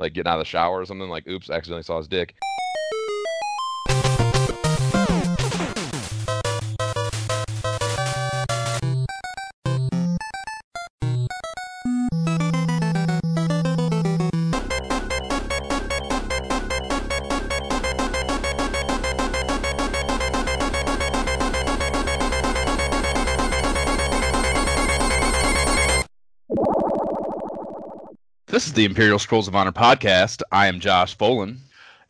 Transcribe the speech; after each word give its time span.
like 0.00 0.14
getting 0.14 0.30
out 0.30 0.38
of 0.38 0.40
the 0.40 0.46
shower 0.46 0.80
or 0.80 0.86
something. 0.86 1.08
Like, 1.08 1.28
oops, 1.28 1.50
accidentally 1.50 1.82
saw 1.82 1.98
his 1.98 2.08
dick. 2.08 2.34
The 28.80 28.86
Imperial 28.86 29.18
Scrolls 29.18 29.46
of 29.46 29.54
Honor 29.54 29.72
podcast. 29.72 30.40
I 30.50 30.66
am 30.66 30.80
Josh 30.80 31.14
Folan, 31.14 31.58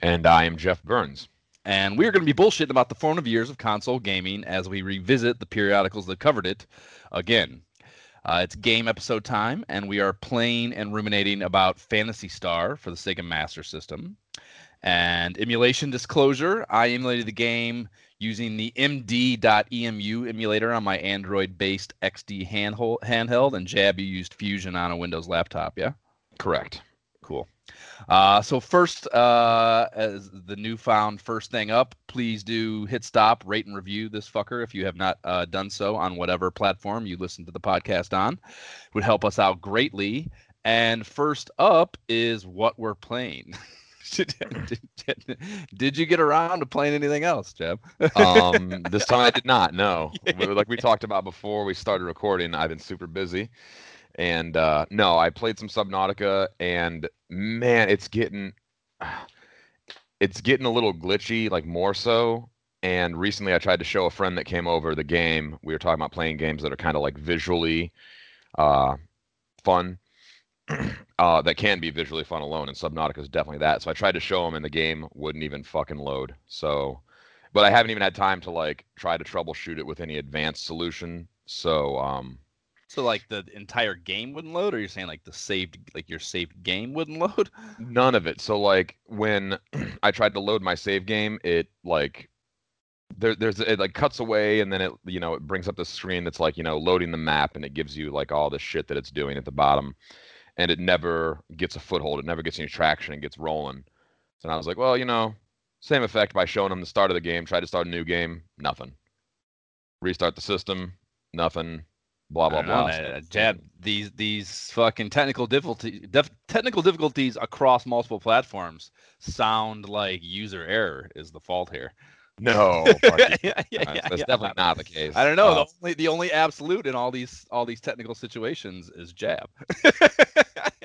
And 0.00 0.24
I 0.24 0.44
am 0.44 0.56
Jeff 0.56 0.80
Burns. 0.84 1.26
and 1.64 1.98
we're 1.98 2.12
going 2.12 2.24
to 2.24 2.32
be 2.32 2.42
bullshitting 2.42 2.70
about 2.70 2.88
the 2.88 2.94
formative 2.94 3.26
years 3.26 3.50
of 3.50 3.58
console 3.58 3.98
gaming 3.98 4.44
as 4.44 4.68
we 4.68 4.80
revisit 4.80 5.40
the 5.40 5.46
periodicals 5.46 6.06
that 6.06 6.20
covered 6.20 6.46
it 6.46 6.68
again. 7.10 7.62
Uh, 8.24 8.42
it's 8.44 8.54
game 8.54 8.86
episode 8.86 9.24
time, 9.24 9.64
and 9.68 9.88
we 9.88 9.98
are 9.98 10.12
playing 10.12 10.72
and 10.72 10.94
ruminating 10.94 11.42
about 11.42 11.80
Phantasy 11.80 12.28
Star 12.28 12.76
for 12.76 12.90
the 12.90 12.96
Sega 12.96 13.24
Master 13.26 13.64
System. 13.64 14.16
And 14.80 15.36
emulation 15.38 15.90
disclosure 15.90 16.64
I 16.70 16.90
emulated 16.90 17.26
the 17.26 17.32
game 17.32 17.88
using 18.20 18.56
the 18.56 18.72
MD.EMU 18.76 20.28
emulator 20.28 20.72
on 20.72 20.84
my 20.84 20.98
Android 20.98 21.58
based 21.58 21.94
XD 22.00 22.48
handheld, 22.48 22.98
handheld, 23.02 23.54
and 23.54 23.66
Jab, 23.66 23.98
you 23.98 24.06
used 24.06 24.34
Fusion 24.34 24.76
on 24.76 24.92
a 24.92 24.96
Windows 24.96 25.26
laptop, 25.26 25.76
yeah? 25.76 25.94
Correct. 26.40 26.82
Cool. 27.22 27.46
Uh, 28.08 28.42
so 28.42 28.58
first, 28.58 29.06
uh, 29.14 29.88
as 29.92 30.30
the 30.32 30.56
newfound 30.56 31.20
first 31.20 31.50
thing 31.50 31.70
up, 31.70 31.94
please 32.08 32.42
do 32.42 32.86
hit 32.86 33.04
stop, 33.04 33.44
rate 33.46 33.66
and 33.66 33.76
review 33.76 34.08
this 34.08 34.28
fucker 34.28 34.64
if 34.64 34.74
you 34.74 34.84
have 34.86 34.96
not 34.96 35.18
uh, 35.22 35.44
done 35.44 35.70
so 35.70 35.94
on 35.96 36.16
whatever 36.16 36.50
platform 36.50 37.06
you 37.06 37.16
listen 37.16 37.44
to 37.44 37.52
the 37.52 37.60
podcast 37.60 38.16
on. 38.16 38.34
It 38.34 38.94
would 38.94 39.04
help 39.04 39.24
us 39.24 39.38
out 39.38 39.60
greatly. 39.60 40.28
And 40.64 41.06
first 41.06 41.50
up 41.58 41.96
is 42.08 42.46
what 42.46 42.78
we're 42.78 42.94
playing. 42.96 43.54
did, 44.10 44.34
did- 44.66 45.38
did 45.74 45.96
you 45.96 46.06
get 46.06 46.20
around 46.20 46.60
to 46.60 46.66
playing 46.66 46.94
anything 46.94 47.22
else, 47.24 47.52
Jeb? 47.52 47.80
Um, 48.16 48.82
this 48.90 49.04
time 49.06 49.20
I 49.20 49.30
did 49.30 49.44
not. 49.44 49.72
No, 49.74 50.12
We- 50.38 50.46
like 50.46 50.68
we 50.68 50.76
talked 50.76 51.04
about 51.04 51.22
before 51.24 51.64
we 51.64 51.74
started 51.74 52.04
recording, 52.04 52.54
I've 52.54 52.70
been 52.70 52.78
super 52.80 53.06
busy, 53.06 53.50
and 54.16 54.56
uh, 54.56 54.86
no, 54.90 55.18
I 55.18 55.30
played 55.30 55.58
some 55.58 55.68
Subnautica, 55.68 56.48
and 56.58 57.08
man, 57.28 57.88
it's 57.88 58.08
getting, 58.08 58.52
it's 60.20 60.40
getting 60.40 60.66
a 60.66 60.70
little 60.70 60.94
glitchy, 60.94 61.50
like 61.50 61.64
more 61.66 61.94
so. 61.94 62.48
And 62.82 63.18
recently, 63.18 63.54
I 63.54 63.58
tried 63.58 63.78
to 63.80 63.84
show 63.84 64.06
a 64.06 64.10
friend 64.10 64.38
that 64.38 64.44
came 64.44 64.66
over 64.66 64.94
the 64.94 65.04
game. 65.04 65.58
We 65.62 65.74
were 65.74 65.78
talking 65.78 66.00
about 66.00 66.12
playing 66.12 66.38
games 66.38 66.62
that 66.62 66.72
are 66.72 66.76
kind 66.76 66.96
of 66.96 67.02
like 67.02 67.18
visually, 67.18 67.92
uh, 68.58 68.96
fun. 69.64 69.98
Uh, 71.18 71.42
that 71.42 71.58
can 71.58 71.80
be 71.80 71.90
visually 71.90 72.24
fun 72.24 72.40
alone, 72.40 72.70
and 72.70 72.78
Subnautica 72.78 73.18
is 73.18 73.28
definitely 73.28 73.58
that. 73.58 73.82
So 73.82 73.90
I 73.90 73.92
tried 73.92 74.12
to 74.12 74.20
show 74.20 74.48
him, 74.48 74.54
and 74.54 74.64
the 74.64 74.70
game 74.70 75.06
wouldn't 75.12 75.44
even 75.44 75.62
fucking 75.62 75.98
load. 75.98 76.34
So 76.46 77.02
but 77.52 77.64
I 77.64 77.70
haven't 77.70 77.90
even 77.90 78.02
had 78.02 78.14
time 78.14 78.40
to 78.42 78.50
like 78.50 78.84
try 78.96 79.16
to 79.16 79.24
troubleshoot 79.24 79.78
it 79.78 79.86
with 79.86 80.00
any 80.00 80.18
advanced 80.18 80.64
solution. 80.64 81.28
So 81.46 81.98
um 81.98 82.38
So 82.90 83.04
like 83.04 83.28
the 83.28 83.44
entire 83.54 83.94
game 83.94 84.32
wouldn't 84.32 84.52
load, 84.52 84.74
or 84.74 84.80
you're 84.80 84.88
saying 84.88 85.06
like 85.06 85.22
the 85.22 85.32
saved, 85.32 85.78
like 85.94 86.10
your 86.10 86.18
saved 86.18 86.60
game 86.64 86.92
wouldn't 86.92 87.18
load? 87.20 87.48
none 87.78 88.16
of 88.16 88.26
it. 88.26 88.40
So 88.40 88.58
like 88.58 88.98
when 89.06 89.56
I 90.02 90.10
tried 90.10 90.34
to 90.34 90.40
load 90.40 90.60
my 90.60 90.74
save 90.74 91.06
game, 91.06 91.38
it 91.44 91.68
like 91.84 92.28
there 93.16 93.36
there's 93.36 93.60
it 93.60 93.78
like 93.78 93.94
cuts 93.94 94.18
away 94.18 94.58
and 94.58 94.72
then 94.72 94.80
it 94.80 94.92
you 95.04 95.20
know 95.20 95.34
it 95.34 95.46
brings 95.46 95.68
up 95.68 95.76
the 95.76 95.84
screen 95.84 96.24
that's 96.24 96.40
like 96.40 96.56
you 96.56 96.64
know 96.64 96.78
loading 96.78 97.12
the 97.12 97.16
map 97.16 97.54
and 97.54 97.64
it 97.64 97.74
gives 97.74 97.96
you 97.96 98.10
like 98.10 98.32
all 98.32 98.50
the 98.50 98.58
shit 98.58 98.88
that 98.88 98.96
it's 98.96 99.12
doing 99.12 99.36
at 99.36 99.44
the 99.44 99.52
bottom. 99.52 99.94
And 100.56 100.68
it 100.68 100.80
never 100.80 101.44
gets 101.56 101.76
a 101.76 101.80
foothold. 101.80 102.18
It 102.18 102.26
never 102.26 102.42
gets 102.42 102.58
any 102.58 102.66
traction. 102.66 103.12
And 103.12 103.22
gets 103.22 103.38
rolling. 103.38 103.84
So 104.40 104.48
i 104.48 104.56
was 104.56 104.66
like 104.66 104.78
well 104.78 104.96
you 104.96 105.04
know 105.04 105.32
same 105.78 106.02
effect 106.02 106.34
by 106.34 106.44
showing 106.44 106.70
them 106.70 106.80
the 106.80 106.86
start 106.86 107.12
of 107.12 107.14
the 107.14 107.20
game. 107.20 107.44
Try 107.44 107.60
to 107.60 107.68
start 107.68 107.86
a 107.86 107.90
new 107.90 108.04
game. 108.04 108.42
Nothing. 108.58 108.94
Restart 110.02 110.34
the 110.34 110.40
system. 110.40 110.94
Nothing 111.32 111.84
blah 112.30 112.48
blah 112.48 112.58
I 112.58 112.62
don't 112.62 112.68
know, 112.68 112.74
blah 112.74 112.86
man. 112.86 113.26
Jab, 113.30 113.60
these 113.80 114.10
these 114.12 114.70
fucking 114.72 115.10
technical 115.10 115.46
difficulty 115.46 116.06
def, 116.10 116.30
technical 116.48 116.82
difficulties 116.82 117.36
across 117.40 117.86
multiple 117.86 118.20
platforms 118.20 118.90
sound 119.18 119.88
like 119.88 120.20
user 120.22 120.64
error 120.64 121.10
is 121.16 121.30
the 121.30 121.40
fault 121.40 121.70
here. 121.70 121.92
no 122.38 122.84
yeah, 123.02 123.36
yeah, 123.42 123.52
that's, 123.54 123.68
yeah, 123.70 124.08
that's 124.08 124.24
definitely 124.24 124.52
not 124.56 124.78
the 124.78 124.84
case 124.84 125.14
I 125.14 125.24
don't 125.24 125.36
know. 125.36 125.48
Uh, 125.48 125.54
the 125.54 125.66
only 125.82 125.94
the 125.94 126.08
only 126.08 126.32
absolute 126.32 126.86
in 126.86 126.94
all 126.94 127.10
these 127.10 127.46
all 127.50 127.66
these 127.66 127.80
technical 127.80 128.14
situations 128.14 128.90
is 128.94 129.12
jab. 129.12 129.48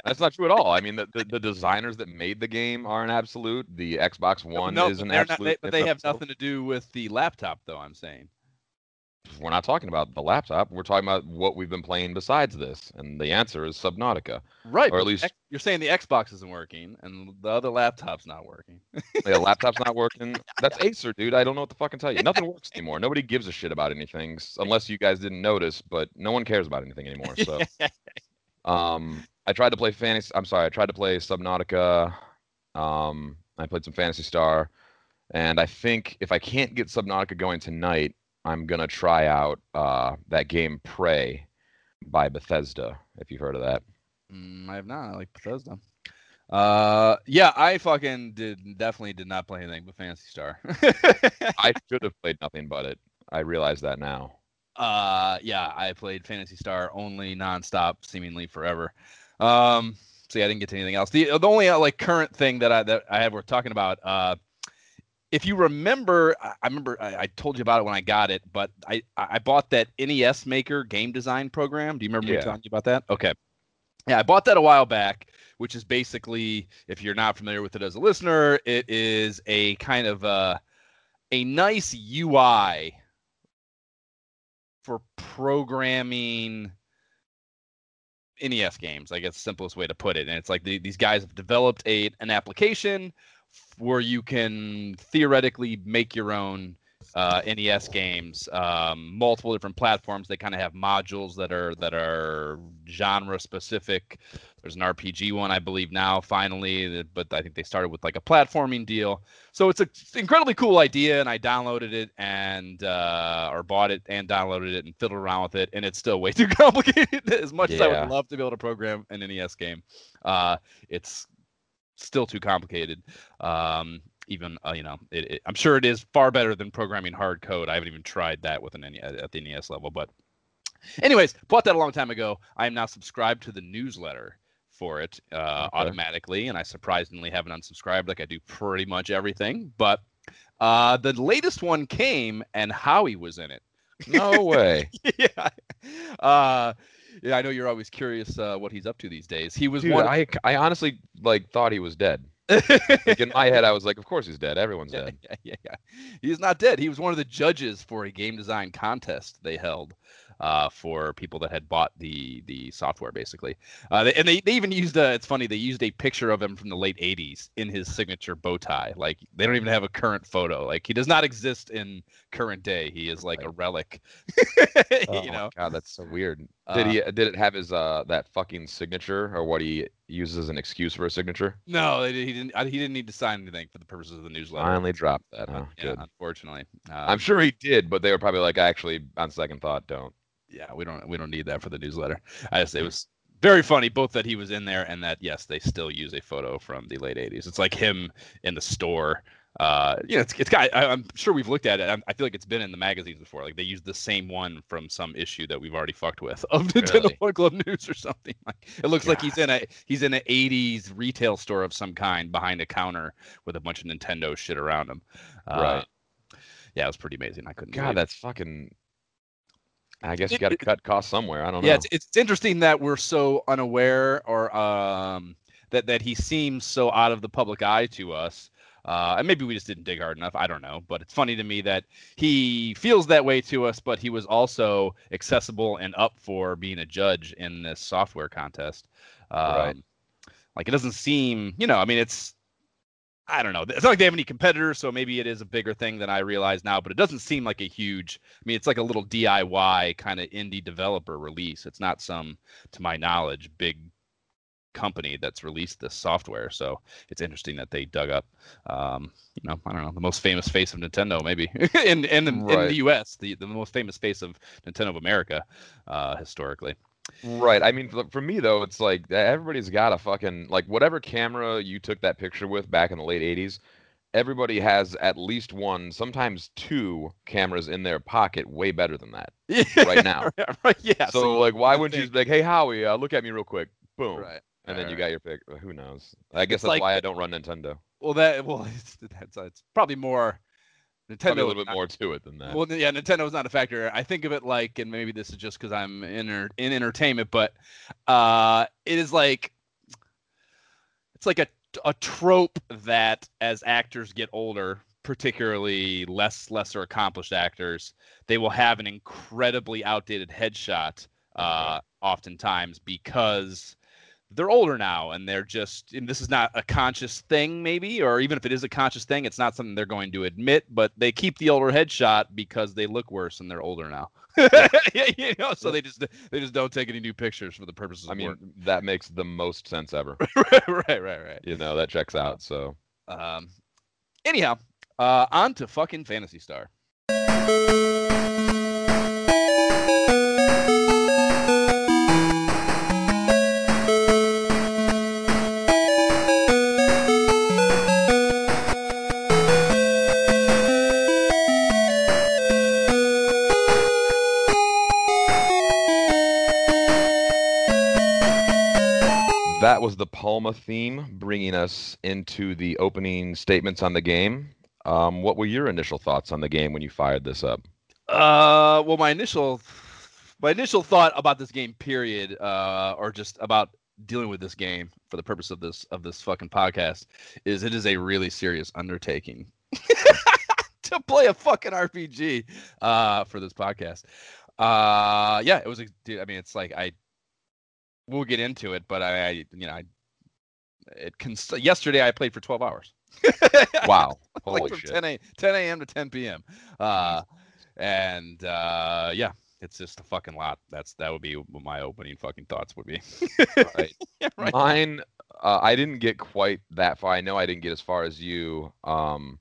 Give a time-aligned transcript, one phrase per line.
[0.06, 0.70] That's not true at all.
[0.72, 3.66] I mean, the, the, the designers that made the game are an absolute.
[3.76, 5.50] The Xbox One no, is an they're not- absolute.
[5.50, 6.14] they- but they have absolute.
[6.14, 7.80] nothing to do with the laptop, though.
[7.80, 8.28] I'm saying.
[9.40, 10.72] We're not talking about the laptop.
[10.72, 14.42] We're talking about what we've been playing besides this, and the answer is Subnautica.
[14.66, 14.92] Right.
[14.92, 18.80] Or at least- you're saying the Xbox isn't working and the other laptop's not working.
[19.24, 20.36] The laptop's not working.
[20.62, 21.34] That's Acer, dude.
[21.34, 22.22] I don't know what to fucking tell you.
[22.24, 23.00] Nothing works anymore.
[23.00, 25.82] Nobody gives a shit about anything, unless you guys didn't notice.
[25.82, 27.36] But no one cares about anything anymore.
[27.38, 27.60] So,
[28.66, 30.32] um, I tried to play fantasy.
[30.36, 30.66] I'm sorry.
[30.66, 32.14] I tried to play Subnautica.
[32.74, 34.70] Um, I played some Phantasy Star,
[35.32, 40.16] and I think if I can't get Subnautica going tonight, I'm gonna try out uh,
[40.30, 41.48] that game Prey
[42.06, 43.00] by Bethesda.
[43.18, 43.84] If you've heard of that.
[44.32, 45.10] Mm, I have not.
[45.12, 45.78] I like Bethesda.
[46.52, 50.60] Uh, yeah, I fucking did definitely did not play anything but Phantasy Star.
[51.58, 53.00] I should have played nothing but it.
[53.32, 54.38] I realize that now.
[54.76, 58.94] uh, yeah, I played Phantasy Star only nonstop, seemingly forever.
[59.40, 59.96] Um,
[60.30, 61.10] so yeah, I didn't get to anything else.
[61.10, 64.00] The the only uh, like current thing that I that I have we're talking about.
[64.04, 64.36] Uh,
[65.36, 68.42] if you remember, I remember I, I told you about it when I got it,
[68.54, 71.98] but I I bought that NES Maker game design program.
[71.98, 72.44] Do you remember me Yeah.
[72.46, 73.04] telling you about that?
[73.10, 73.34] Okay.
[74.08, 77.76] Yeah, I bought that a while back, which is basically, if you're not familiar with
[77.76, 80.58] it as a listener, it is a kind of uh,
[81.34, 82.96] a nice UI
[84.86, 86.72] for programming
[88.42, 89.12] NES games.
[89.12, 90.30] I guess the simplest way to put it.
[90.30, 93.12] And it's like the, these guys have developed a an application
[93.78, 96.76] where you can theoretically make your own
[97.14, 100.28] uh, NES games, um, multiple different platforms.
[100.28, 104.20] They kind of have modules that are that are genre specific.
[104.62, 108.16] There's an RPG one, I believe, now finally, but I think they started with like
[108.16, 109.22] a platforming deal.
[109.52, 114.02] So it's an incredibly cool idea, and I downloaded it and uh, or bought it
[114.08, 117.32] and downloaded it and fiddled around with it, and it's still way too complicated.
[117.32, 119.84] as much as I would love to be able to program an NES game,
[120.24, 120.58] uh,
[120.90, 121.28] it's
[121.96, 123.02] still too complicated.
[123.40, 127.14] Um, even uh, you know, it, it, I'm sure it is far better than programming
[127.14, 127.70] hard code.
[127.70, 130.10] I haven't even tried that with an NES, at the NES level, but
[131.02, 132.40] anyways, bought that a long time ago.
[132.58, 134.38] I am now subscribed to the newsletter
[134.70, 135.74] for it uh, Okay.
[135.74, 139.72] automatically, and I surprisingly haven't unsubscribed like I do pretty much everything.
[139.78, 140.02] But
[140.60, 143.62] uh, the latest one came, and Howie was in it.
[144.08, 144.92] No way.
[145.18, 145.50] yeah.
[146.20, 146.74] Uh,
[147.24, 149.56] yeah, I know you're always curious uh, what he's up to these days.
[149.56, 150.08] He was Dude, one.
[150.08, 152.24] I, I honestly like thought he was dead.
[152.48, 154.58] Like in my head, I was like, of course he's dead.
[154.58, 155.18] Everyone's yeah, dead.
[155.24, 155.76] yeah, yeah, yeah.
[156.22, 156.80] He's not dead.
[156.80, 159.96] He was one of the judges for a game design contest they held
[160.40, 163.56] uh, for people that had bought the the software, basically.
[163.90, 165.14] Uh, they, and they, they even used a.
[165.14, 165.48] It's funny.
[165.48, 168.94] They used a picture of him from the late '80s in his signature bow tie.
[168.96, 170.66] Like they don't even have a current photo.
[170.66, 172.92] Like he does not exist in current day.
[172.92, 174.02] He is like a relic.
[175.08, 175.50] Oh you know.
[175.56, 176.48] God, that's so weird.
[176.68, 177.02] Uh, Did he?
[177.12, 180.94] Did it have his uh that fucking signature or what he uses as an excuse
[180.96, 181.58] for a signature?
[181.68, 182.52] No, he didn't.
[182.56, 184.66] uh, He didn't need to sign anything for the purposes of the newsletter.
[184.66, 185.66] Finally dropped that, huh?
[185.78, 186.00] yeah, Good.
[186.00, 186.66] unfortunately.
[186.90, 190.14] Uh, I'm sure he did, but they were probably like, actually, on second thought, don't.
[190.50, 192.20] yeah, we don't we don't need that for the newsletter.
[192.52, 193.08] I just it was
[193.42, 196.22] very funny both that he was in there and that yes, they still use a
[196.22, 197.46] photo from the late '80s.
[197.48, 198.12] It's like him
[198.44, 199.22] in the store.
[199.60, 200.70] Uh, you know, it's it's got.
[200.74, 201.90] I, I'm sure we've looked at it.
[201.90, 203.44] I'm, I feel like it's been in the magazines before.
[203.44, 206.68] Like they used the same one from some issue that we've already fucked with of
[206.68, 207.34] Nintendo Really?
[207.34, 208.36] Club News or something.
[208.46, 211.94] Like it looks like he's in a he's in an '80s retail store of some
[211.94, 213.14] kind behind a counter
[213.46, 215.02] with a bunch of Nintendo shit around him.
[215.48, 215.86] Uh, Right.
[216.76, 217.48] Yeah, it was pretty amazing.
[217.48, 217.74] I couldn't.
[217.74, 217.96] God, believe it.
[217.96, 218.76] that's fucking.
[220.04, 221.46] I guess you got to cut costs somewhere.
[221.46, 221.76] I don't yeah, know.
[221.76, 225.36] it's, it's interesting that we're so unaware or um
[225.72, 228.52] that that he seems so out of the public eye to us.
[228.86, 230.36] Uh, and maybe we just didn't dig hard enough.
[230.36, 231.86] I don't know, but it's funny to me that
[232.18, 236.80] he feels that way to us, but he was also accessible and up for being
[236.80, 238.88] a judge in this software contest.
[239.32, 239.76] Um, Right.
[240.56, 242.34] Like it doesn't seem, you know, I mean, it's
[243.28, 243.64] I don't know.
[243.64, 246.10] It's not like they have any competitors, so maybe it is a bigger thing than
[246.12, 246.80] I realize now.
[246.80, 248.20] But it doesn't seem like a huge.
[248.24, 251.66] I mean, it's like a little DIY kind of indie developer release.
[251.66, 252.38] It's not some,
[252.72, 253.80] to my knowledge, big
[254.76, 256.52] company that's released this software.
[256.52, 256.80] So
[257.10, 258.26] it's interesting that they dug up,
[258.68, 261.50] um, you know, I don't know, the most famous face of Nintendo, maybe
[261.86, 262.68] in in, in Right.
[262.68, 265.44] the U.S., the the most famous face of Nintendo of America,
[265.88, 266.76] uh, historically.
[267.24, 267.62] Right.
[267.64, 271.80] I mean, for, me though, it's like everybody's got a fucking like whatever camera you
[271.80, 273.60] took that picture with back in the late '80s.
[274.14, 279.34] Everybody has at least one, sometimes two cameras in their pocket, way better than that.
[279.86, 280.30] Right now.
[280.64, 280.78] right?
[280.82, 281.10] Yeah.
[281.10, 283.44] so, like, why wouldn't you just be like, "Hey, Howie, uh, look at me real
[283.44, 284.42] quick," boom, Right.
[284.68, 285.42] And then you got your pick.
[285.62, 286.16] Who knows?
[286.34, 287.78] I guess It's that's like why I don't run Nintendo.
[288.00, 290.40] Well, that well, it's, that's it's probably more
[291.10, 291.20] Nintendo.
[291.20, 292.56] Probably a little bit not- more to it than that.
[292.56, 293.92] Well, yeah, Nintendo's not a factor.
[293.94, 297.30] I think of it like, and maybe this is just because I'm in in entertainment,
[297.32, 297.54] but
[298.08, 299.52] uh, it is like
[301.16, 301.48] it's like a
[301.84, 307.94] a trope that as actors get older, particularly less lesser accomplished actors,
[308.28, 311.08] they will have an incredibly outdated headshot.
[311.36, 313.76] Uh, oftentimes because
[314.32, 318.20] they're older now and they're just and this is not a conscious thing maybe or
[318.20, 320.92] even if it is a conscious thing it's not something they're going to admit but
[320.98, 324.10] they keep the older headshot because they look worse and they're older now
[325.18, 328.06] you know so they just they just don't take any new pictures for the purposes
[328.06, 328.38] of I mean, work.
[328.66, 330.18] that makes the most sense ever.
[330.36, 332.42] right right right you know, that checks out.
[332.42, 332.76] So,
[333.08, 333.48] um
[334.26, 334.58] anyhow
[335.00, 336.70] uh on to fucking Phantasy Star
[359.86, 364.50] was the Palma theme, bringing us into the opening statements on the game.
[364.84, 367.62] Um, what were your initial thoughts on the game when you fired this up?
[368.10, 369.62] Uh, well, my initial
[370.42, 373.78] my initial thought about this game, period, uh, or just about
[374.08, 377.06] dealing with this game for the purpose of this of this fucking podcast,
[377.46, 379.46] is it is a really serious undertaking
[380.82, 382.46] to play a fucking RPG
[382.82, 384.06] uh, for this podcast.
[384.58, 386.22] Uh, yeah, it was a dude.
[386.22, 386.92] I mean, it's like I
[388.08, 389.84] we'll get into it, but I, I you know, I
[390.96, 392.94] it cons- yesterday I played for twelve hours.
[393.88, 394.92] Wow, holy like from shit!
[394.92, 395.80] 10 a 10 a.m.
[395.80, 396.44] to 10 p.m.
[396.80, 397.22] Uh,
[397.78, 399.32] and uh, yeah,
[399.62, 400.60] it's just a fucking lot.
[400.72, 403.02] That's that would be what my opening fucking thoughts would be.
[403.76, 403.94] Right.
[404.20, 404.54] Yeah, right.
[404.54, 405.02] Mine,
[405.42, 407.14] uh, I didn't get quite that far.
[407.14, 408.72] I know I didn't get as far as you.
[408.84, 409.40] Um,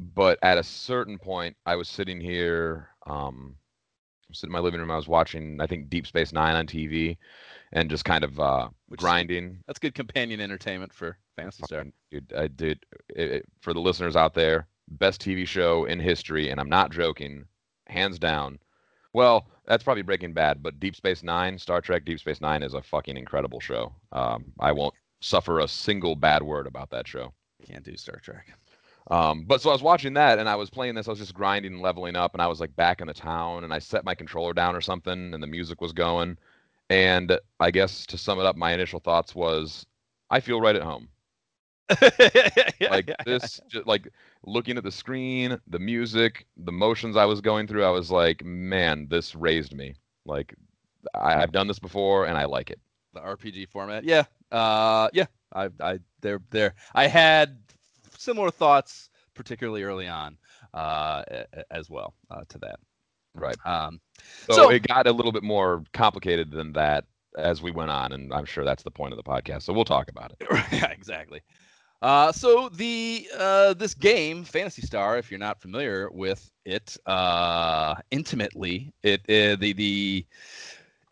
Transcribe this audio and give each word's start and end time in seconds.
but 0.00 0.38
at 0.42 0.58
a 0.58 0.62
certain 0.62 1.18
point, 1.18 1.56
I 1.66 1.76
was 1.76 1.88
sitting 1.88 2.20
here, 2.20 2.88
um, 3.06 3.56
sitting 4.32 4.48
in 4.48 4.52
my 4.52 4.60
living 4.60 4.80
room. 4.80 4.90
I 4.90 4.96
was 4.96 5.08
watching, 5.08 5.60
I 5.60 5.66
think, 5.66 5.88
Deep 5.88 6.06
Space 6.06 6.32
Nine 6.32 6.56
on 6.56 6.66
TV, 6.66 7.16
and 7.72 7.88
just 7.90 8.04
kind 8.04 8.24
of 8.24 8.38
uh, 8.38 8.68
Which 8.88 9.00
is- 9.00 9.04
grinding. 9.04 9.58
That's 9.66 9.78
good 9.78 9.94
companion 9.94 10.40
entertainment 10.40 10.92
for 10.92 11.16
Phantasy 11.36 11.62
Star. 11.64 11.84
Dude, 12.10 12.32
I 12.36 12.48
did 12.48 12.84
it, 13.08 13.30
it- 13.32 13.46
for 13.60 13.72
the 13.74 13.80
listeners 13.80 14.16
out 14.16 14.34
there. 14.34 14.66
Best 14.88 15.20
TV 15.22 15.46
show 15.46 15.84
in 15.86 15.98
history, 16.00 16.50
and 16.50 16.60
I'm 16.60 16.68
not 16.68 16.90
joking, 16.90 17.44
hands 17.86 18.18
down. 18.18 18.58
Well, 19.14 19.46
that's 19.66 19.84
probably 19.84 20.02
Breaking 20.02 20.32
Bad, 20.32 20.62
but 20.62 20.80
Deep 20.80 20.96
Space 20.96 21.22
Nine, 21.22 21.58
Star 21.58 21.80
Trek 21.80 22.04
Deep 22.04 22.18
Space 22.18 22.40
Nine 22.40 22.62
is 22.62 22.74
a 22.74 22.82
fucking 22.82 23.16
incredible 23.16 23.60
show. 23.60 23.94
Um, 24.10 24.44
I 24.58 24.72
won't 24.72 24.94
suffer 25.20 25.60
a 25.60 25.68
single 25.68 26.16
bad 26.16 26.42
word 26.42 26.66
about 26.66 26.90
that 26.90 27.06
show. 27.06 27.32
Can't 27.66 27.84
do 27.84 27.96
Star 27.96 28.18
Trek. 28.22 28.52
Um, 29.10 29.44
but 29.46 29.60
so 29.60 29.70
I 29.70 29.72
was 29.72 29.82
watching 29.82 30.14
that 30.14 30.38
and 30.38 30.48
I 30.48 30.54
was 30.56 30.70
playing 30.70 30.94
this. 30.94 31.08
I 31.08 31.10
was 31.10 31.18
just 31.20 31.34
grinding 31.34 31.74
and 31.74 31.82
leveling 31.82 32.16
up, 32.16 32.34
and 32.34 32.42
I 32.42 32.46
was 32.46 32.60
like 32.60 32.74
back 32.76 33.00
in 33.00 33.06
the 33.06 33.14
town, 33.14 33.64
and 33.64 33.72
I 33.72 33.78
set 33.78 34.04
my 34.04 34.14
controller 34.14 34.52
down 34.52 34.74
or 34.76 34.80
something, 34.80 35.32
and 35.34 35.42
the 35.42 35.46
music 35.46 35.80
was 35.80 35.92
going. 35.92 36.36
And 36.92 37.38
I 37.58 37.70
guess 37.70 38.04
to 38.04 38.18
sum 38.18 38.38
it 38.38 38.44
up, 38.44 38.54
my 38.54 38.74
initial 38.74 39.00
thoughts 39.00 39.34
was, 39.34 39.86
I 40.28 40.40
feel 40.40 40.60
right 40.60 40.76
at 40.76 40.82
home. 40.82 41.08
like 42.90 43.10
this, 43.24 43.62
just 43.66 43.86
like 43.86 44.08
looking 44.44 44.76
at 44.76 44.84
the 44.84 44.92
screen, 44.92 45.58
the 45.68 45.78
music, 45.78 46.46
the 46.58 46.70
motions 46.70 47.16
I 47.16 47.24
was 47.24 47.40
going 47.40 47.66
through, 47.66 47.82
I 47.82 47.90
was 47.90 48.10
like, 48.10 48.44
man, 48.44 49.06
this 49.08 49.34
raised 49.34 49.74
me. 49.74 49.94
Like 50.26 50.54
I, 51.14 51.32
have 51.32 51.50
done 51.50 51.66
this 51.66 51.78
before 51.78 52.26
and 52.26 52.36
I 52.36 52.44
like 52.44 52.70
it. 52.70 52.78
The 53.14 53.20
RPG 53.20 53.70
format, 53.70 54.04
yeah, 54.04 54.24
uh, 54.50 55.08
yeah. 55.14 55.26
I, 55.54 55.70
I, 55.80 55.98
there, 56.20 56.40
there. 56.50 56.74
I 56.94 57.06
had 57.06 57.58
similar 58.18 58.50
thoughts, 58.50 59.08
particularly 59.32 59.82
early 59.82 60.08
on, 60.08 60.36
uh, 60.74 61.22
as 61.70 61.88
well 61.88 62.14
uh, 62.30 62.42
to 62.50 62.58
that. 62.58 62.80
Right. 63.34 63.56
Um, 63.64 64.00
so, 64.48 64.54
so 64.54 64.70
it 64.70 64.86
got 64.86 65.06
a 65.06 65.12
little 65.12 65.32
bit 65.32 65.42
more 65.42 65.84
complicated 65.92 66.50
than 66.50 66.72
that 66.74 67.04
as 67.36 67.62
we 67.62 67.70
went 67.70 67.90
on, 67.90 68.12
and 68.12 68.32
I'm 68.32 68.44
sure 68.44 68.64
that's 68.64 68.82
the 68.82 68.90
point 68.90 69.12
of 69.12 69.16
the 69.16 69.22
podcast. 69.22 69.62
So 69.62 69.72
we'll 69.72 69.84
talk 69.84 70.10
about 70.10 70.32
it. 70.32 70.46
yeah, 70.72 70.90
exactly. 70.90 71.40
Uh, 72.02 72.32
so 72.32 72.68
the 72.68 73.28
uh, 73.38 73.74
this 73.74 73.94
game, 73.94 74.44
Phantasy 74.44 74.82
Star, 74.82 75.18
if 75.18 75.30
you're 75.30 75.38
not 75.38 75.60
familiar 75.60 76.10
with 76.10 76.50
it 76.64 76.96
uh, 77.06 77.94
intimately, 78.10 78.92
it 79.04 79.20
uh, 79.28 79.56
the 79.56 79.72
the 79.72 80.26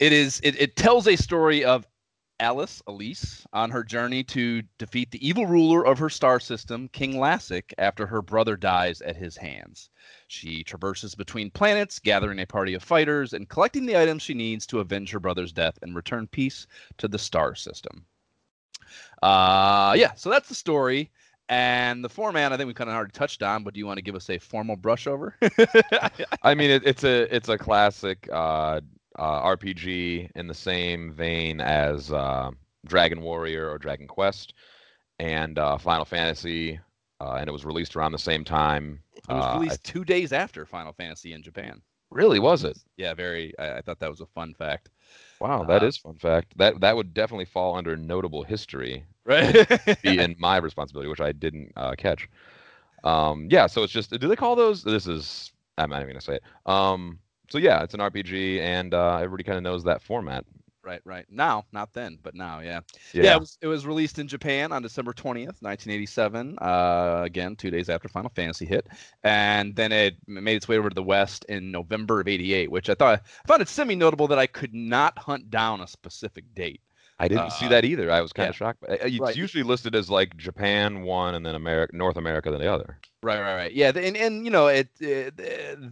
it 0.00 0.12
is 0.12 0.40
it, 0.42 0.60
it 0.60 0.76
tells 0.76 1.06
a 1.06 1.16
story 1.16 1.64
of 1.64 1.86
Alice, 2.40 2.82
Elise, 2.86 3.46
on 3.52 3.70
her 3.70 3.84
journey 3.84 4.24
to 4.24 4.62
defeat 4.78 5.10
the 5.10 5.26
evil 5.26 5.46
ruler 5.46 5.86
of 5.86 5.98
her 5.98 6.08
star 6.08 6.40
system, 6.40 6.88
King 6.88 7.20
Lassic, 7.20 7.74
after 7.76 8.06
her 8.06 8.22
brother 8.22 8.56
dies 8.56 9.02
at 9.02 9.14
his 9.14 9.36
hands. 9.36 9.90
She 10.26 10.64
traverses 10.64 11.14
between 11.14 11.50
planets, 11.50 11.98
gathering 11.98 12.40
a 12.40 12.46
party 12.46 12.74
of 12.74 12.82
fighters 12.82 13.34
and 13.34 13.48
collecting 13.48 13.84
the 13.84 14.00
items 14.00 14.22
she 14.22 14.34
needs 14.34 14.66
to 14.66 14.80
avenge 14.80 15.10
her 15.10 15.20
brother's 15.20 15.52
death 15.52 15.78
and 15.82 15.94
return 15.94 16.26
peace 16.26 16.66
to 16.96 17.08
the 17.08 17.18
star 17.18 17.54
system. 17.54 18.06
Uh, 19.22 19.94
yeah, 19.96 20.14
so 20.14 20.30
that's 20.30 20.48
the 20.48 20.54
story. 20.54 21.10
And 21.50 22.02
the 22.04 22.08
format, 22.08 22.52
I 22.52 22.56
think 22.56 22.68
we 22.68 22.74
kind 22.74 22.88
of 22.88 22.96
already 22.96 23.10
touched 23.10 23.42
on, 23.42 23.64
but 23.64 23.74
do 23.74 23.80
you 23.80 23.86
want 23.86 23.98
to 23.98 24.02
give 24.02 24.14
us 24.14 24.30
a 24.30 24.38
formal 24.38 24.76
brush 24.76 25.06
over? 25.06 25.36
I 26.42 26.54
mean, 26.54 26.70
it, 26.70 26.86
it's 26.86 27.02
a 27.02 27.34
it's 27.34 27.48
a 27.48 27.58
classic 27.58 28.28
uh, 28.32 28.80
uh, 29.18 29.42
RPG 29.42 30.30
in 30.34 30.46
the 30.46 30.54
same 30.54 31.12
vein 31.12 31.60
as 31.60 32.12
uh, 32.12 32.50
Dragon 32.86 33.20
Warrior 33.20 33.70
or 33.70 33.78
Dragon 33.78 34.06
Quest 34.06 34.54
and 35.18 35.58
uh, 35.58 35.76
Final 35.78 36.04
Fantasy, 36.04 36.80
uh, 37.20 37.34
and 37.38 37.48
it 37.48 37.52
was 37.52 37.64
released 37.64 37.96
around 37.96 38.12
the 38.12 38.18
same 38.18 38.44
time. 38.44 39.00
It 39.28 39.32
was 39.32 39.54
released 39.54 39.84
two 39.84 40.04
days 40.04 40.32
after 40.32 40.64
Final 40.64 40.92
Fantasy 40.92 41.34
in 41.34 41.42
Japan. 41.42 41.82
Really, 42.10 42.40
was 42.40 42.64
it? 42.64 42.76
Yeah, 42.96 43.14
very. 43.14 43.56
I, 43.58 43.78
I 43.78 43.80
thought 43.82 44.00
that 44.00 44.10
was 44.10 44.20
a 44.20 44.26
fun 44.26 44.54
fact. 44.54 44.88
Wow, 45.40 45.64
that 45.64 45.82
uh, 45.82 45.86
is 45.86 45.96
fun 45.96 46.16
fact. 46.16 46.56
That 46.56 46.80
that 46.80 46.96
would 46.96 47.14
definitely 47.14 47.44
fall 47.44 47.76
under 47.76 47.96
notable 47.96 48.42
history, 48.42 49.04
right? 49.24 49.68
be 50.02 50.18
in 50.22 50.34
my 50.38 50.56
responsibility, 50.56 51.08
which 51.08 51.20
I 51.20 51.32
didn't 51.32 51.72
uh, 51.76 51.94
catch. 51.96 52.28
Um, 53.04 53.46
yeah, 53.50 53.66
so 53.66 53.82
it's 53.82 53.92
just. 53.92 54.10
Do 54.10 54.26
they 54.26 54.36
call 54.36 54.56
those? 54.56 54.82
This 54.82 55.06
is. 55.06 55.52
I'm 55.78 55.90
not 55.90 56.02
even 56.02 56.14
gonna 56.14 56.20
say 56.20 56.36
it. 56.36 56.42
Um, 56.66 57.18
so 57.50 57.58
yeah, 57.58 57.82
it's 57.82 57.94
an 57.94 58.00
RPG, 58.00 58.60
and 58.60 58.94
uh, 58.94 59.16
everybody 59.16 59.44
kind 59.44 59.56
of 59.56 59.62
knows 59.62 59.84
that 59.84 60.02
format 60.02 60.44
right, 60.90 61.00
right. 61.04 61.26
Now, 61.30 61.64
not 61.72 61.92
then, 61.92 62.18
but 62.22 62.34
now, 62.34 62.60
yeah. 62.60 62.80
Yeah, 63.12 63.22
yeah 63.22 63.36
it, 63.36 63.40
was, 63.40 63.58
it 63.62 63.66
was 63.66 63.86
released 63.86 64.18
in 64.18 64.28
Japan 64.28 64.72
on 64.72 64.82
December 64.82 65.12
20th, 65.12 65.62
1987. 65.62 66.58
Uh, 66.60 67.22
again, 67.24 67.56
two 67.56 67.70
days 67.70 67.88
after 67.88 68.08
Final 68.08 68.30
Fantasy 68.34 68.66
hit. 68.66 68.88
And 69.22 69.74
then 69.76 69.92
it 69.92 70.16
made 70.26 70.56
its 70.56 70.68
way 70.68 70.78
over 70.78 70.88
to 70.88 70.94
the 70.94 71.02
West 71.02 71.44
in 71.48 71.70
November 71.70 72.20
of 72.20 72.28
88, 72.28 72.70
which 72.70 72.90
I 72.90 72.94
thought 72.94 73.20
I 73.20 73.46
found 73.46 73.62
it 73.62 73.68
semi 73.68 73.94
notable 73.94 74.28
that 74.28 74.38
I 74.38 74.46
could 74.46 74.74
not 74.74 75.18
hunt 75.18 75.50
down 75.50 75.80
a 75.80 75.86
specific 75.86 76.44
date. 76.54 76.80
I 77.18 77.28
didn't 77.28 77.48
uh, 77.48 77.50
see 77.50 77.68
that 77.68 77.84
either. 77.84 78.10
I 78.10 78.22
was 78.22 78.32
kind 78.32 78.46
yeah. 78.46 78.50
of 78.50 78.56
shocked. 78.56 78.84
It's 78.88 79.20
right. 79.20 79.36
usually 79.36 79.62
listed 79.62 79.94
as 79.94 80.08
like 80.08 80.38
Japan 80.38 81.02
one 81.02 81.34
and 81.34 81.44
then 81.44 81.54
America, 81.54 81.94
North 81.94 82.16
America, 82.16 82.50
then 82.50 82.60
the 82.60 82.72
other. 82.72 82.98
Right, 83.22 83.38
right, 83.38 83.56
right. 83.56 83.72
Yeah, 83.72 83.92
and 83.94 84.16
and 84.16 84.46
you 84.46 84.50
know 84.50 84.68
it, 84.68 84.88
it 85.00 85.34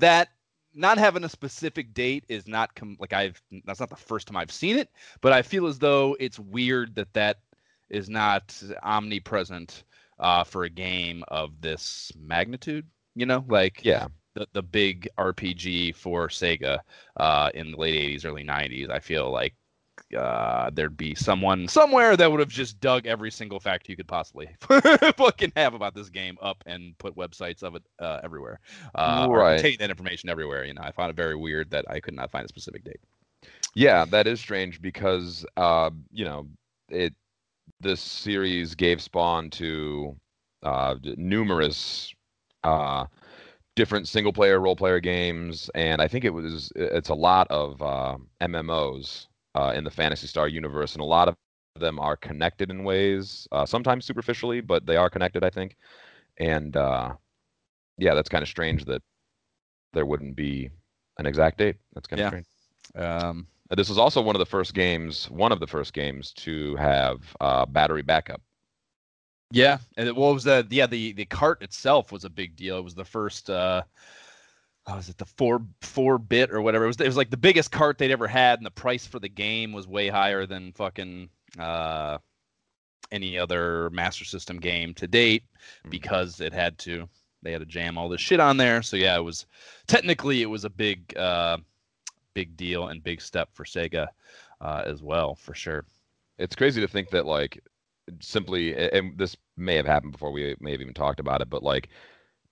that 0.01 0.31
not 0.79 0.97
having 0.97 1.25
a 1.25 1.29
specific 1.29 1.93
date 1.93 2.25
is 2.29 2.47
not 2.47 2.75
com- 2.75 2.97
like 3.01 3.13
I've 3.13 3.43
that's 3.65 3.81
not 3.81 3.91
the 3.91 3.97
first 3.97 4.29
time 4.29 4.37
I've 4.37 4.53
seen 4.53 4.79
it, 4.79 4.91
but 5.21 5.33
I 5.33 5.43
feel 5.43 5.67
as 5.67 5.79
though 5.79 6.17
it's 6.21 6.39
weird 6.39 6.95
that 6.95 7.13
that 7.15 7.39
is 7.91 8.09
not 8.09 8.61
omnipresent 8.83 9.85
uh, 10.19 10.45
for 10.45 10.65
a 10.65 10.71
game 10.71 11.25
of 11.29 11.61
this 11.61 12.13
magnitude. 12.19 12.87
You 13.15 13.27
know, 13.27 13.45
like 13.49 13.85
yeah, 13.85 14.07
the 14.35 14.47
the 14.53 14.63
big 14.63 15.09
RPG 15.19 15.97
for 15.97 16.29
Sega 16.29 16.79
uh, 17.17 17.51
in 17.55 17.73
the 17.73 17.77
late 17.77 18.21
'80s, 18.21 18.25
early 18.25 18.45
'90s. 18.45 18.91
I 18.91 19.01
feel 19.01 19.31
like 19.31 19.55
uh, 20.17 20.71
there'd 20.73 20.97
be 20.97 21.15
someone 21.15 21.69
somewhere 21.69 22.17
that 22.17 22.31
would 22.31 22.41
have 22.41 22.49
just 22.49 22.81
dug 22.81 23.07
every 23.07 23.31
single 23.31 23.61
fact 23.61 23.89
you 23.89 23.97
could 23.97 24.09
possibly 24.09 24.49
fucking 25.17 25.53
have 25.57 25.75
about 25.75 25.95
this 25.95 26.09
game 26.09 26.39
up 26.41 26.63
and 26.67 26.97
put 26.99 27.15
websites 27.17 27.63
of 27.63 27.75
it 27.75 27.83
uh, 27.99 28.21
everywhere. 28.23 28.61
Uh, 28.95 29.27
right. 29.31 29.61
Take 29.61 29.79
that 29.79 29.91
information 29.91 30.29
everywhere. 30.29 30.65
You 30.65 30.75
know, 30.75 30.83
I 30.83 30.93
found 30.93 31.11
it 31.11 31.17
very 31.17 31.37
weird 31.37 31.71
that 31.71 31.85
I 31.91 32.01
could 32.01 32.15
not 32.15 32.31
find 32.31 32.45
a 32.45 32.49
specific 32.49 32.85
date. 32.85 33.01
Yeah, 33.75 34.05
that 34.07 34.27
is 34.27 34.41
strange 34.41 34.81
because 34.81 35.45
uh, 35.57 35.91
you 36.13 36.25
know 36.25 36.49
it. 36.89 37.15
This 37.81 38.01
series 38.01 38.75
gave 38.75 39.01
spawn 39.01 39.51
to 39.51 40.17
uh, 40.63 40.97
numerous 41.17 42.13
uh, 42.65 43.07
different 43.77 44.09
single 44.09 44.33
player 44.33 44.59
role 44.59 44.75
player 44.75 44.99
games 44.99 45.71
and 45.77 46.03
i 46.03 46.09
think 46.09 46.25
it 46.25 46.31
was 46.31 46.73
it's 46.75 47.11
a 47.11 47.15
lot 47.15 47.47
of 47.49 47.81
uh, 47.81 48.17
mmos 48.43 49.29
uh, 49.59 49.73
in 49.73 49.83
the 49.83 49.91
Phantasy 49.91 50.29
Star 50.29 50.47
universe, 50.47 50.93
and 50.93 51.03
a 51.03 51.05
lot 51.05 51.27
of 51.27 51.35
them 51.81 51.99
are 51.99 52.17
connected 52.17 52.71
in 52.71 52.85
ways, 52.85 53.49
uh, 53.51 53.67
sometimes 53.67 54.05
superficially, 54.05 54.61
but 54.61 54.87
they 54.87 54.97
are 54.97 55.11
connected, 55.11 55.43
I 55.43 55.51
think. 55.51 55.77
And 56.39 56.77
uh, 56.77 57.15
yeah, 57.99 58.15
that's 58.15 58.29
kind 58.29 58.43
of 58.43 58.49
strange 58.49 58.85
that 58.85 59.03
there 59.95 60.07
wouldn't 60.07 60.37
be 60.37 60.71
an 61.19 61.27
exact 61.27 61.59
date. 61.59 61.77
That's 61.93 62.07
kind 62.07 62.21
of 62.21 62.25
yeah. 62.25 62.29
strange. 62.29 62.47
Um, 62.95 63.47
this 63.71 63.89
was 63.89 63.99
also 63.99 64.23
one 64.23 64.37
of 64.37 64.41
the 64.41 64.47
first 64.47 64.75
games, 64.75 65.29
one 65.29 65.51
of 65.51 65.59
the 65.59 65.67
first 65.67 65.93
games 65.93 66.33
to 66.35 66.77
have 66.77 67.19
uh, 67.41 67.67
battery 67.67 68.03
backup. 68.03 68.41
Yeah, 69.51 69.79
and 69.97 70.15
what 70.15 70.35
was 70.35 70.45
the 70.45 70.67
yeah 70.71 70.87
the 70.87 71.13
the 71.13 71.25
cart 71.25 71.63
itself 71.63 72.13
was 72.13 72.25
a 72.25 72.31
big 72.31 72.55
deal. 72.55 72.79
It 72.79 72.85
was 72.85 72.95
the 72.95 73.05
first 73.05 73.51
uh, 73.51 73.83
oh, 74.89 74.97
was 74.97 75.09
it 75.09 75.19
the 75.19 75.25
four 75.25 75.63
four 75.83 76.19
bit 76.19 76.51
or 76.51 76.63
whatever? 76.63 76.85
It 76.85 76.89
was 76.89 77.01
it 77.01 77.07
was 77.07 77.17
like 77.17 77.31
the 77.31 77.37
biggest 77.37 77.71
cart 77.71 77.99
they'd 77.99 78.11
ever 78.11 78.27
had, 78.27 78.59
and 78.59 78.67
the 78.67 78.71
price 78.71 79.07
for 79.07 79.19
the 79.19 79.29
game 79.29 79.73
was 79.73 79.87
way 79.87 80.09
higher 80.09 80.47
than 80.47 80.73
fucking 80.73 81.29
uh, 81.59 82.19
any 83.13 83.39
other 83.39 83.91
Master 83.91 84.25
System 84.25 84.59
game 84.59 84.95
to 84.95 85.07
date 85.07 85.45
mm-hmm. 85.45 85.91
because 85.91 86.41
it 86.41 86.53
had 86.53 86.79
to 86.79 87.09
they 87.43 87.53
had 87.53 87.61
to 87.61 87.67
jam 87.67 87.97
all 87.97 88.09
this 88.09 88.21
shit 88.21 88.41
on 88.41 88.57
there. 88.57 88.83
So 88.83 88.97
yeah, 88.97 89.17
it 89.17 89.23
was 89.23 89.47
technically 89.87 90.43
it 90.43 90.47
was 90.51 90.65
a 90.65 90.71
big 90.71 91.17
uh, 91.17 91.59
big 92.35 92.57
deal 92.57 92.89
and 92.89 93.03
big 93.03 93.21
step 93.21 93.51
for 93.53 93.65
Sega 93.65 94.09
uh, 94.61 94.83
as 94.85 95.03
well 95.03 95.35
for 95.35 95.55
sure. 95.55 95.85
It's 96.39 96.57
crazy 96.57 96.81
to 96.81 96.89
think 96.89 97.11
that 97.11 97.27
like 97.27 97.63
simply 98.21 98.75
and 98.75 99.19
this 99.19 99.37
may 99.57 99.77
have 99.77 99.87
happened 99.87 100.13
before 100.13 100.33
we 100.33 100.57
may 100.61 100.73
have 100.73 100.81
even 100.81 100.95
talked 100.95 101.21
about 101.21 101.43
it, 101.43 101.51
but 101.51 101.63
like 101.63 101.89